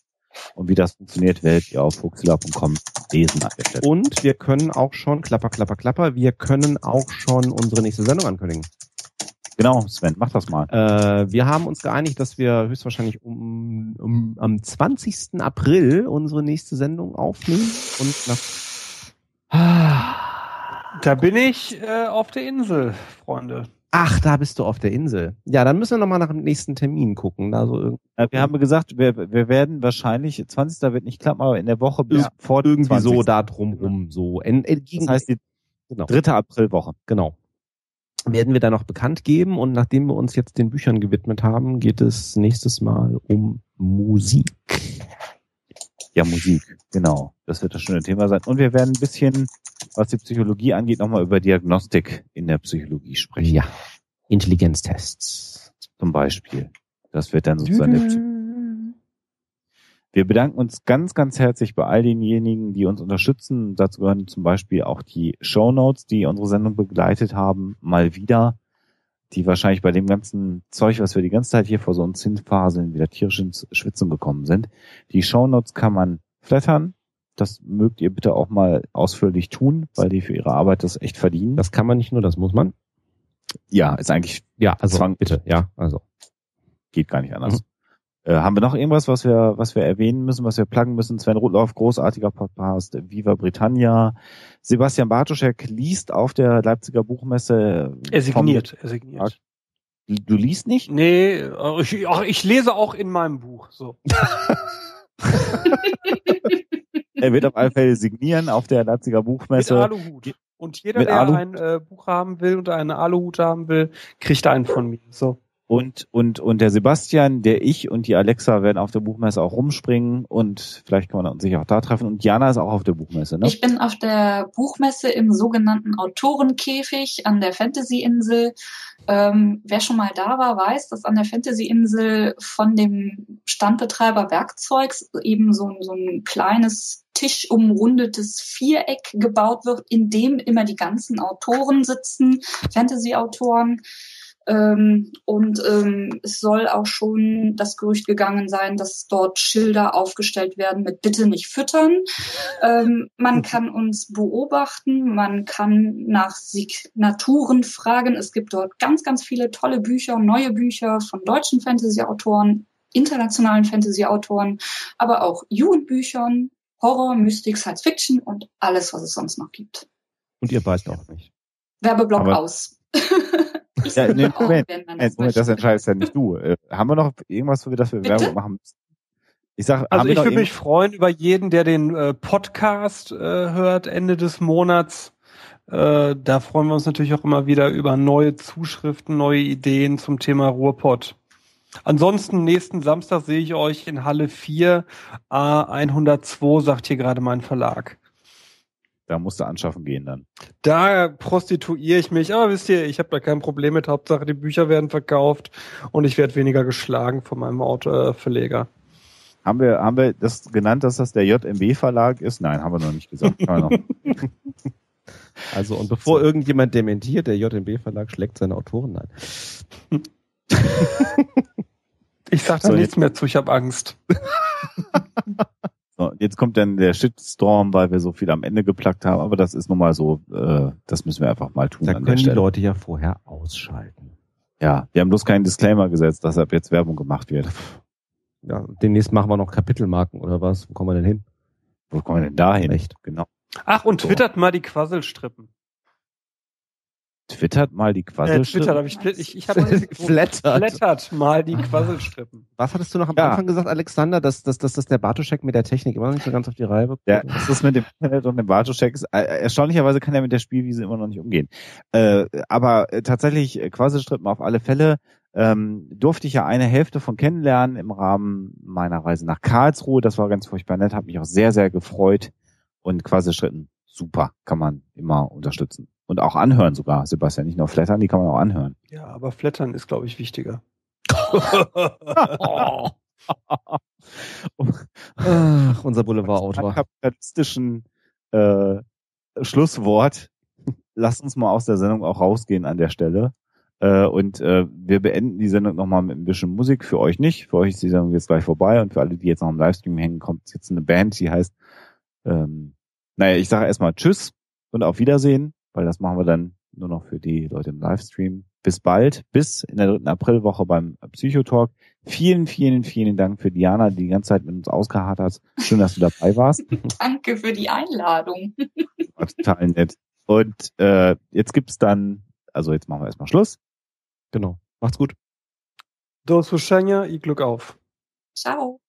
Und 0.55 0.69
wie 0.69 0.75
das 0.75 0.93
funktioniert, 0.93 1.43
werdet 1.43 1.71
ihr 1.71 1.83
auf 1.83 2.01
huxilla.com 2.01 2.75
lesen 3.11 3.43
an 3.43 3.49
der 3.57 3.69
Stelle. 3.69 3.87
Und 3.87 4.23
wir 4.23 4.33
können 4.33 4.71
auch 4.71 4.93
schon, 4.93 5.21
klapper, 5.21 5.49
klapper, 5.49 5.75
klapper, 5.75 6.15
wir 6.15 6.31
können 6.31 6.81
auch 6.81 7.09
schon 7.09 7.51
unsere 7.51 7.81
nächste 7.81 8.03
Sendung 8.03 8.27
ankündigen. 8.27 8.65
Genau, 9.57 9.85
Sven, 9.87 10.15
mach 10.17 10.29
das 10.29 10.49
mal. 10.49 10.67
Äh, 10.69 11.31
wir 11.31 11.45
haben 11.45 11.67
uns 11.67 11.81
geeinigt, 11.81 12.19
dass 12.19 12.37
wir 12.37 12.69
höchstwahrscheinlich 12.69 13.21
um, 13.21 13.93
um, 13.99 14.35
am 14.39 14.63
20. 14.63 15.41
April 15.41 16.07
unsere 16.07 16.41
nächste 16.41 16.77
Sendung 16.77 17.15
aufnehmen 17.15 17.69
und 17.99 18.27
nach 18.27 18.37
Da 21.01 21.15
bin 21.15 21.35
ich 21.35 21.81
äh, 21.81 22.07
auf 22.07 22.31
der 22.31 22.47
Insel, 22.47 22.93
Freunde. 23.25 23.63
Ach, 23.91 24.19
da 24.19 24.37
bist 24.37 24.59
du 24.59 24.65
auf 24.65 24.77
der 24.77 24.91
Insel. 24.91 25.35
Ja, 25.45 25.63
dann 25.63 25.79
müssen 25.79 25.95
wir 25.95 25.97
nochmal 25.97 26.19
nach 26.19 26.27
dem 26.27 26.43
nächsten 26.43 26.75
Termin 26.75 27.15
gucken. 27.15 27.51
Da 27.51 27.65
so 27.65 27.99
äh, 28.17 28.27
wir 28.29 28.41
haben 28.41 28.59
gesagt, 28.59 28.97
wir, 28.97 29.31
wir 29.31 29.47
werden 29.47 29.81
wahrscheinlich, 29.81 30.43
20. 30.47 30.93
wird 30.93 31.05
nicht 31.05 31.19
klappen, 31.19 31.41
aber 31.41 31.57
in 31.57 31.65
der 31.65 31.79
Woche 31.79 32.03
bis 32.03 32.23
ja, 32.23 32.29
vor 32.37 32.63
irgendwie 32.63 32.87
20. 32.87 33.11
so 33.11 33.23
da 33.23 33.41
drumrum 33.41 34.11
so. 34.11 34.41
En, 34.41 34.63
en, 34.63 34.85
das 34.85 35.07
heißt 35.07 35.29
die 35.29 35.37
genau. 35.89 36.05
dritte 36.05 36.35
Aprilwoche. 36.35 36.91
Genau 37.07 37.35
werden 38.25 38.53
wir 38.53 38.59
da 38.59 38.69
noch 38.69 38.83
bekannt 38.83 39.23
geben. 39.23 39.57
Und 39.57 39.71
nachdem 39.71 40.07
wir 40.07 40.15
uns 40.15 40.35
jetzt 40.35 40.57
den 40.57 40.69
Büchern 40.69 40.99
gewidmet 40.99 41.43
haben, 41.43 41.79
geht 41.79 42.01
es 42.01 42.35
nächstes 42.35 42.81
Mal 42.81 43.17
um 43.27 43.61
Musik. 43.77 44.53
Ja, 46.15 46.25
Musik, 46.25 46.77
genau. 46.91 47.33
Das 47.45 47.61
wird 47.61 47.75
das 47.75 47.81
schöne 47.81 48.01
Thema 48.01 48.27
sein. 48.27 48.41
Und 48.45 48.57
wir 48.57 48.73
werden 48.73 48.93
ein 48.95 48.99
bisschen, 48.99 49.47
was 49.95 50.09
die 50.09 50.17
Psychologie 50.17 50.73
angeht, 50.73 50.99
nochmal 50.99 51.23
über 51.23 51.39
Diagnostik 51.39 52.25
in 52.33 52.47
der 52.47 52.57
Psychologie 52.59 53.15
sprechen. 53.15 53.53
Ja. 53.53 53.63
Intelligenztests. 54.27 55.73
Zum 55.97 56.11
Beispiel. 56.11 56.69
Das 57.11 57.33
wird 57.33 57.47
dann 57.47 57.59
sozusagen 57.59 57.93
der 57.93 58.29
wir 60.11 60.25
bedanken 60.25 60.57
uns 60.57 60.85
ganz, 60.85 61.13
ganz 61.13 61.37
herzlich 61.37 61.75
bei 61.75 61.85
all 61.85 62.01
denjenigen, 62.01 62.73
die 62.73 62.85
uns 62.85 62.99
unterstützen. 62.99 63.75
Dazu 63.75 64.01
gehören 64.01 64.27
zum 64.27 64.41
Beispiel 64.41 64.81
auch 64.81 65.03
die 65.03 65.37
Show 65.39 65.71
Notes, 65.71 66.07
die 66.07 66.25
unsere 66.25 66.47
Sendung 66.47 66.75
begleitet 66.75 67.35
haben, 67.35 67.77
mal 67.79 68.15
wieder, 68.15 68.57
die 69.33 69.45
wahrscheinlich 69.45 69.83
bei 69.83 69.91
dem 69.91 70.07
ganzen 70.07 70.63
Zeug, 70.71 70.99
was 70.99 71.13
wir 71.13 71.21
die 71.21 71.29
ganze 71.29 71.51
Zeit 71.51 71.67
hier 71.67 71.79
vor 71.79 71.93
so 71.93 72.01
uns 72.01 72.23
hinfaseln, 72.23 72.95
wieder 72.95 73.07
tierisch 73.07 73.39
ins 73.39 73.67
Schwitzen 73.71 74.09
gekommen 74.09 74.45
sind. 74.45 74.67
Die 75.11 75.21
Show 75.21 75.45
Notes 75.45 75.75
kann 75.75 75.93
man 75.93 76.19
flattern. 76.41 76.95
Das 77.39 77.61
mögt 77.63 78.01
ihr 78.01 78.09
bitte 78.09 78.33
auch 78.33 78.49
mal 78.49 78.83
ausführlich 78.93 79.49
tun, 79.49 79.87
weil 79.95 80.09
die 80.09 80.21
für 80.21 80.35
ihre 80.35 80.51
Arbeit 80.51 80.83
das 80.83 81.01
echt 81.01 81.17
verdienen. 81.17 81.55
Das 81.55 81.71
kann 81.71 81.85
man 81.85 81.97
nicht 81.97 82.11
nur, 82.11 82.21
das 82.21 82.37
muss 82.37 82.53
man. 82.53 82.73
Ja, 83.69 83.95
ist 83.95 84.11
eigentlich 84.11 84.43
ja, 84.57 84.75
also 84.79 84.97
Zwang. 84.97 85.17
bitte, 85.17 85.41
ja, 85.45 85.69
also 85.75 86.01
geht 86.91 87.07
gar 87.07 87.21
nicht 87.21 87.35
anders. 87.35 87.61
Mhm. 87.61 87.65
Äh, 88.23 88.35
haben 88.35 88.55
wir 88.55 88.61
noch 88.61 88.75
irgendwas, 88.75 89.07
was 89.07 89.23
wir, 89.23 89.53
was 89.57 89.75
wir 89.75 89.83
erwähnen 89.83 90.25
müssen, 90.25 90.43
was 90.43 90.57
wir 90.57 90.65
pluggen 90.65 90.95
müssen? 90.95 91.19
Sven 91.19 91.37
Rudloff, 91.37 91.73
großartiger 91.73 92.31
Podcast, 92.31 92.97
Viva 93.01 93.35
Britannia. 93.35 94.13
Sebastian 94.61 95.09
Bartoschek 95.09 95.69
liest 95.69 96.11
auf 96.13 96.33
der 96.33 96.61
Leipziger 96.61 97.03
Buchmesse. 97.03 97.97
Er 98.11 98.21
signiert, 98.21 98.77
er 98.81 98.89
signiert. 98.89 99.39
Du 100.07 100.35
liest 100.35 100.67
nicht? 100.67 100.91
Nee, 100.91 101.43
ich, 101.79 102.05
ich 102.25 102.43
lese 102.43 102.73
auch 102.73 102.93
in 102.95 103.09
meinem 103.09 103.39
Buch, 103.39 103.71
so. 103.71 103.97
er 107.21 107.33
wird 107.33 107.45
auf 107.45 107.55
alle 107.55 107.71
Fälle 107.71 107.95
signieren 107.95 108.49
auf 108.49 108.67
der 108.67 108.83
Leipziger 108.83 109.23
Buchmesse. 109.23 109.73
Mit 109.73 109.83
Aluhut. 109.83 110.33
Und 110.57 110.83
jeder, 110.83 111.05
der 111.05 111.19
Alu 111.19 111.33
ein 111.33 111.53
äh, 111.55 111.79
Buch 111.79 112.07
haben 112.07 112.41
will 112.41 112.57
und 112.57 112.67
eine 112.67 112.97
Aluhut 112.97 113.39
haben 113.39 113.69
will, 113.69 113.91
kriegt 114.19 114.45
einen 114.45 114.65
von 114.65 114.89
mir. 114.89 114.99
So. 115.09 115.39
Und, 115.71 116.07
und, 116.09 116.39
und 116.39 116.61
der 116.61 116.71
Sebastian, 116.71 117.43
der 117.43 117.61
ich 117.61 117.91
und 117.91 118.07
die 118.07 118.15
Alexa 118.15 118.63
werden 118.63 118.79
auf 118.79 118.89
der 118.89 119.01
Buchmesse 119.01 119.39
auch 119.39 119.51
rumspringen 119.51 120.25
und 120.25 120.81
vielleicht 120.87 121.11
kann 121.11 121.21
man 121.21 121.39
sich 121.39 121.55
auch 121.57 121.65
da 121.65 121.79
treffen. 121.79 122.07
Und 122.07 122.23
Jana 122.23 122.49
ist 122.49 122.57
auch 122.57 122.71
auf 122.71 122.83
der 122.83 122.93
Buchmesse, 122.93 123.37
ne? 123.37 123.45
Ich 123.45 123.61
bin 123.61 123.77
auf 123.77 123.95
der 123.95 124.49
Buchmesse 124.55 125.09
im 125.09 125.31
sogenannten 125.31 125.93
Autorenkäfig 125.99 127.27
an 127.27 127.39
der 127.39 127.53
Fantasy-Insel. 127.53 128.55
Ähm, 129.07 129.61
wer 129.63 129.79
schon 129.79 129.95
mal 129.95 130.09
da 130.15 130.39
war, 130.39 130.57
weiß, 130.57 130.89
dass 130.89 131.05
an 131.05 131.13
der 131.13 131.25
Fantasy-Insel 131.25 132.33
von 132.39 132.75
dem 132.75 133.39
Standbetreiber 133.45 134.31
Werkzeugs 134.31 135.11
eben 135.21 135.53
so, 135.53 135.69
so 135.81 135.93
ein 135.93 136.23
kleines 136.23 137.05
tischumrundetes 137.19 138.39
Viereck 138.41 139.11
gebaut 139.13 139.65
wird, 139.65 139.83
in 139.89 140.09
dem 140.09 140.39
immer 140.39 140.63
die 140.63 140.77
ganzen 140.77 141.19
Autoren 141.19 141.83
sitzen, 141.83 142.39
Fantasy-Autoren. 142.73 143.81
Ähm, 144.47 145.11
und 145.25 145.61
ähm, 145.69 146.21
es 146.23 146.39
soll 146.39 146.67
auch 146.67 146.85
schon 146.85 147.55
das 147.57 147.75
Gerücht 147.75 148.07
gegangen 148.07 148.47
sein, 148.47 148.77
dass 148.77 149.05
dort 149.07 149.37
Schilder 149.37 149.93
aufgestellt 149.93 150.57
werden 150.57 150.83
mit 150.83 151.01
Bitte 151.01 151.27
nicht 151.27 151.47
füttern. 151.47 152.03
Ähm, 152.61 153.09
man 153.17 153.37
mhm. 153.37 153.41
kann 153.41 153.69
uns 153.69 154.11
beobachten, 154.11 155.13
man 155.13 155.43
kann 155.43 156.05
nach 156.07 156.35
Signaturen 156.35 157.63
fragen. 157.63 158.15
Es 158.15 158.31
gibt 158.31 158.53
dort 158.53 158.79
ganz, 158.79 159.03
ganz 159.03 159.23
viele 159.23 159.51
tolle 159.51 159.81
Bücher, 159.81 160.17
neue 160.17 160.53
Bücher 160.53 160.99
von 161.01 161.21
deutschen 161.25 161.59
Fantasy-Autoren, 161.59 162.65
internationalen 162.93 163.65
Fantasy-Autoren, 163.65 164.57
aber 164.97 165.23
auch 165.23 165.43
Jugendbüchern, 165.49 166.49
Horror, 166.81 167.15
Mystik, 167.15 167.57
Science 167.57 167.81
Fiction 167.81 168.19
und 168.19 168.49
alles, 168.59 168.93
was 168.93 169.01
es 169.01 169.13
sonst 169.13 169.37
noch 169.37 169.51
gibt. 169.51 169.87
Und 170.39 170.51
ihr 170.51 170.61
beißt 170.61 170.89
auch 170.89 171.07
nicht. 171.09 171.33
Werbeblock 171.81 172.21
aber 172.21 172.39
aus. 172.39 172.79
Ich 173.85 173.95
ja, 173.95 174.13
nee, 174.13 174.27
Moment, 174.27 174.67
Moment, 174.67 175.17
Moment 175.17 175.37
das 175.37 175.47
entscheidest 175.47 175.87
ja 175.87 175.93
nicht 175.93 176.13
du. 176.13 176.35
Äh, 176.39 176.57
haben 176.69 176.89
wir 176.89 176.95
noch 176.95 177.13
irgendwas, 177.29 177.63
für 177.63 177.75
das 177.77 177.93
wir 177.93 178.01
Bitte? 178.01 178.19
Werbung 178.19 178.33
machen 178.33 178.51
müssen? 178.61 178.75
Ich 179.55 179.65
sag, 179.65 179.87
also 179.89 180.07
ich 180.07 180.17
würde 180.17 180.31
mich 180.31 180.53
freuen 180.53 180.93
über 180.93 181.09
jeden, 181.09 181.49
der 181.49 181.63
den 181.63 181.95
äh, 181.95 182.13
Podcast 182.13 183.11
äh, 183.11 183.17
hört 183.17 183.87
Ende 183.87 184.15
des 184.15 184.39
Monats. 184.39 185.13
Äh, 185.67 186.15
da 186.15 186.39
freuen 186.39 186.67
wir 186.67 186.75
uns 186.75 186.85
natürlich 186.85 187.13
auch 187.13 187.23
immer 187.23 187.45
wieder 187.45 187.69
über 187.69 187.97
neue 187.97 188.35
Zuschriften, 188.35 189.17
neue 189.17 189.39
Ideen 189.39 189.97
zum 189.97 190.19
Thema 190.19 190.47
Ruhrpott. 190.47 191.18
Ansonsten 191.83 192.43
nächsten 192.43 192.81
Samstag 192.81 193.21
sehe 193.21 193.39
ich 193.39 193.53
euch 193.53 193.87
in 193.87 194.03
Halle 194.03 194.27
4 194.27 194.85
A102, 195.29 196.61
sagt 196.61 196.87
hier 196.87 196.97
gerade 196.97 197.21
mein 197.21 197.41
Verlag. 197.41 197.97
Da 199.05 199.17
musst 199.17 199.39
du 199.39 199.43
anschaffen 199.43 199.85
gehen 199.85 200.05
dann. 200.05 200.27
Da 200.61 201.07
prostituiere 201.07 201.99
ich 201.99 202.11
mich, 202.11 202.33
aber 202.33 202.49
wisst 202.51 202.69
ihr, 202.69 202.85
ich 202.85 202.99
habe 202.99 203.09
da 203.09 203.19
kein 203.19 203.39
Problem 203.39 203.73
mit. 203.73 203.87
Hauptsache 203.87 204.25
die 204.25 204.35
Bücher 204.35 204.69
werden 204.69 204.91
verkauft 204.91 205.49
und 205.91 206.05
ich 206.05 206.19
werde 206.19 206.35
weniger 206.35 206.63
geschlagen 206.63 207.23
von 207.23 207.39
meinem 207.39 207.61
Autoverleger. 207.61 208.67
Haben 209.43 209.61
wir, 209.61 209.79
haben 209.79 209.97
wir 209.97 210.13
das 210.13 210.51
genannt, 210.51 210.83
dass 210.83 210.97
das 210.97 211.11
der 211.11 211.25
JMB 211.25 211.75
Verlag 211.75 212.21
ist? 212.21 212.39
Nein, 212.39 212.61
haben 212.61 212.73
wir 212.73 212.85
noch 212.85 212.91
nicht 212.91 213.09
gesagt. 213.09 213.35
also 215.55 215.75
und 215.75 215.89
bevor 215.89 216.21
irgendjemand 216.21 216.75
dementiert, 216.75 217.25
der 217.25 217.37
JMB 217.37 217.81
Verlag 217.81 218.11
schlägt 218.11 218.37
seine 218.37 218.55
Autoren 218.55 218.97
ein. 218.97 219.07
ich 222.29 222.43
sag 222.43 222.61
da 222.61 222.69
so, 222.69 222.73
nichts 222.73 222.97
mehr 222.97 223.13
zu, 223.13 223.25
ich 223.25 223.35
habe 223.35 223.51
Angst. 223.51 223.97
So, 225.99 226.13
jetzt 226.17 226.37
kommt 226.37 226.55
dann 226.55 226.77
der 226.77 226.93
Shitstorm, 226.93 227.73
weil 227.73 227.91
wir 227.91 227.99
so 227.99 228.13
viel 228.13 228.29
am 228.29 228.43
Ende 228.43 228.63
geplackt 228.63 229.03
haben, 229.03 229.19
aber 229.19 229.35
das 229.35 229.53
ist 229.53 229.67
nun 229.67 229.79
mal 229.79 229.93
so, 229.93 230.21
äh, 230.33 230.71
das 230.87 231.03
müssen 231.03 231.19
wir 231.19 231.29
einfach 231.29 231.53
mal 231.53 231.67
tun. 231.67 231.87
Da 231.87 231.93
können 231.95 232.15
die 232.15 232.29
Leute 232.29 232.61
ja 232.61 232.73
vorher 232.73 233.19
ausschalten. 233.25 234.11
Ja, 234.61 234.87
wir 234.93 235.01
haben 235.01 235.09
bloß 235.09 235.25
keinen 235.25 235.43
Disclaimer 235.43 235.89
gesetzt, 235.89 236.23
dass 236.23 236.37
ab 236.37 236.53
jetzt 236.53 236.71
Werbung 236.71 236.95
gemacht 236.95 237.31
wird. 237.31 237.49
Ja, 238.43 238.65
demnächst 238.81 239.11
machen 239.11 239.29
wir 239.29 239.35
noch 239.35 239.51
Kapitelmarken 239.51 240.21
oder 240.21 240.39
was? 240.39 240.69
Wo 240.69 240.73
kommen 240.73 240.91
wir 240.91 240.93
denn 240.93 241.03
hin? 241.03 241.23
Wo 241.89 242.01
kommen 242.01 242.21
wir 242.21 242.29
denn 242.29 242.37
da 242.37 242.55
hin? 242.55 242.71
Echt? 242.71 242.93
Genau. 243.03 243.25
Ach, 243.65 243.83
und 243.83 243.99
twittert 243.99 244.37
mal 244.37 244.51
die 244.51 244.61
Quasselstrippen 244.61 245.49
twittert 247.29 247.71
mal 247.71 247.93
die 247.93 248.03
Quasselstrippen. 248.03 248.67
Äh, 248.67 248.85
twittert, 248.89 249.17
ich, 249.17 249.19
ich, 249.19 249.37
ich 249.37 249.49
habe 249.49 249.61
flattert. 249.91 250.41
flattert 250.41 251.11
mal 251.11 251.43
die 251.43 251.55
Quasselstrippen. 251.69 252.47
Was 252.57 252.73
hattest 252.73 252.93
du 252.93 252.99
noch 252.99 253.09
am 253.09 253.15
ja. 253.17 253.29
Anfang 253.29 253.47
gesagt, 253.47 253.67
Alexander, 253.67 254.19
dass, 254.19 254.43
dass, 254.43 254.57
dass, 254.57 254.73
dass 254.73 254.85
der 254.85 254.97
Bartoschek 254.97 255.43
mit 255.43 255.55
der 255.55 255.63
Technik 255.63 255.95
immer 255.95 256.07
noch 256.07 256.15
nicht 256.15 256.25
so 256.25 256.31
ganz 256.31 256.47
auf 256.47 256.55
die 256.55 256.63
Reihe 256.63 256.87
bekommt? 256.87 257.01
Ja, 257.07 257.21
das 257.23 257.47
ist 257.47 257.63
mit 257.63 257.75
dem 257.75 257.85
Internet 257.99 258.25
und 258.25 258.37
dem 258.37 258.47
Bartoschek. 258.47 258.97
Äh, 259.11 259.21
erstaunlicherweise 259.41 259.99
kann 259.99 260.13
er 260.13 260.21
mit 260.21 260.31
der 260.31 260.39
Spielwiese 260.39 260.83
immer 260.83 260.97
noch 260.97 261.07
nicht 261.07 261.19
umgehen. 261.19 261.47
Äh, 261.91 262.25
aber 262.49 262.91
äh, 262.91 263.01
tatsächlich 263.01 263.61
äh, 263.61 263.69
Quasselstrippen 263.69 264.27
auf 264.27 264.41
alle 264.41 264.59
Fälle. 264.59 264.97
Ähm, 265.35 265.87
durfte 265.91 266.25
ich 266.25 266.33
ja 266.33 266.47
eine 266.47 266.65
Hälfte 266.65 266.99
von 266.99 267.15
kennenlernen 267.15 267.77
im 267.77 267.91
Rahmen 267.91 268.55
meiner 268.63 268.97
Reise 268.97 269.27
nach 269.27 269.41
Karlsruhe. 269.41 270.01
Das 270.01 270.17
war 270.17 270.27
ganz 270.27 270.47
furchtbar 270.47 270.77
nett, 270.77 270.91
hat 270.95 271.05
mich 271.05 271.19
auch 271.19 271.25
sehr, 271.25 271.51
sehr 271.51 271.69
gefreut. 271.69 272.31
Und 272.81 273.03
Quasselstrippen, 273.03 273.69
super, 273.85 274.31
kann 274.43 274.57
man 274.57 274.81
immer 274.95 275.31
unterstützen. 275.31 275.87
Und 276.09 276.19
auch 276.19 276.35
anhören 276.35 276.73
sogar, 276.73 277.05
Sebastian. 277.05 277.45
Nicht 277.45 277.59
nur 277.59 277.67
flattern, 277.67 277.99
die 277.99 278.07
kann 278.07 278.19
man 278.19 278.29
auch 278.29 278.39
anhören. 278.39 278.75
Ja, 278.89 279.05
aber 279.05 279.31
flattern 279.31 279.75
ist, 279.75 279.87
glaube 279.87 280.07
ich, 280.07 280.17
wichtiger. 280.17 280.63
Ach, 285.15 285.83
unser 285.83 286.03
Boulevardautor. 286.03 286.73
kapitalistischen 286.73 287.83
äh, 288.31 288.77
Schlusswort. 289.39 290.31
Lass 290.95 291.21
uns 291.21 291.35
mal 291.35 291.51
aus 291.51 291.65
der 291.65 291.77
Sendung 291.77 292.03
auch 292.03 292.19
rausgehen 292.19 292.65
an 292.65 292.77
der 292.77 292.89
Stelle. 292.89 293.33
Äh, 293.79 294.07
und 294.07 294.41
äh, 294.41 294.65
wir 294.67 295.01
beenden 295.03 295.37
die 295.37 295.47
Sendung 295.47 295.75
nochmal 295.75 296.01
mit 296.01 296.17
ein 296.17 296.25
bisschen 296.25 296.55
Musik. 296.55 296.85
Für 296.85 296.97
euch 296.97 297.19
nicht. 297.19 297.49
Für 297.49 297.57
euch 297.57 297.75
ist 297.75 297.83
die 297.83 297.89
Sendung 297.89 298.13
jetzt 298.13 298.25
gleich 298.25 298.45
vorbei. 298.45 298.81
Und 298.81 298.95
für 298.95 299.01
alle, 299.01 299.15
die 299.15 299.27
jetzt 299.27 299.41
noch 299.43 299.49
im 299.49 299.59
Livestream 299.59 299.99
hängen, 299.99 300.17
kommt 300.17 300.51
jetzt 300.55 300.71
eine 300.71 300.81
Band, 300.81 301.19
die 301.19 301.29
heißt, 301.29 301.53
ähm, 302.25 302.73
naja, 303.15 303.37
ich 303.37 303.47
sage 303.47 303.67
erstmal 303.67 303.93
Tschüss 303.93 304.33
und 304.71 304.81
auf 304.81 304.97
Wiedersehen 304.97 305.53
weil 305.73 305.85
das 305.85 305.99
machen 305.99 306.17
wir 306.17 306.25
dann 306.25 306.53
nur 306.71 306.89
noch 306.89 307.05
für 307.05 307.19
die 307.19 307.47
Leute 307.47 307.71
im 307.71 307.79
Livestream. 307.79 308.45
Bis 308.61 308.79
bald, 308.79 309.23
bis 309.31 309.63
in 309.63 309.77
der 309.77 309.87
dritten 309.87 310.07
Aprilwoche 310.07 310.65
beim 310.65 310.97
Psychotalk. 311.11 311.71
Vielen, 312.03 312.45
vielen, 312.45 312.83
vielen 312.83 313.15
Dank 313.15 313.41
für 313.41 313.51
Diana, 313.51 313.89
die 313.89 313.95
die 313.95 314.07
ganze 314.07 314.29
Zeit 314.29 314.43
mit 314.43 314.55
uns 314.55 314.67
ausgeharrt 314.67 315.19
hat. 315.19 315.39
Schön, 315.59 315.79
dass 315.79 315.95
du 315.95 316.01
dabei 316.01 316.35
warst. 316.35 316.63
Danke 316.99 317.37
für 317.37 317.53
die 317.53 317.69
Einladung. 317.69 318.53
War 319.15 319.27
total 319.27 319.67
nett. 319.67 319.95
Und 320.25 320.73
äh, 320.77 321.15
jetzt 321.31 321.53
gibt's 321.53 321.77
dann, 321.77 322.23
also 322.53 322.73
jetzt 322.73 322.89
machen 322.89 323.01
wir 323.01 323.07
erstmal 323.07 323.27
Schluss. 323.27 323.59
Genau. 324.31 324.59
Macht's 324.81 324.97
gut. 324.97 325.13
Do 326.25 326.39
usłyszenia 326.39 327.05
i 327.05 327.19
Glück 327.19 327.41
auf. 327.41 327.79
Ciao. 328.35 328.79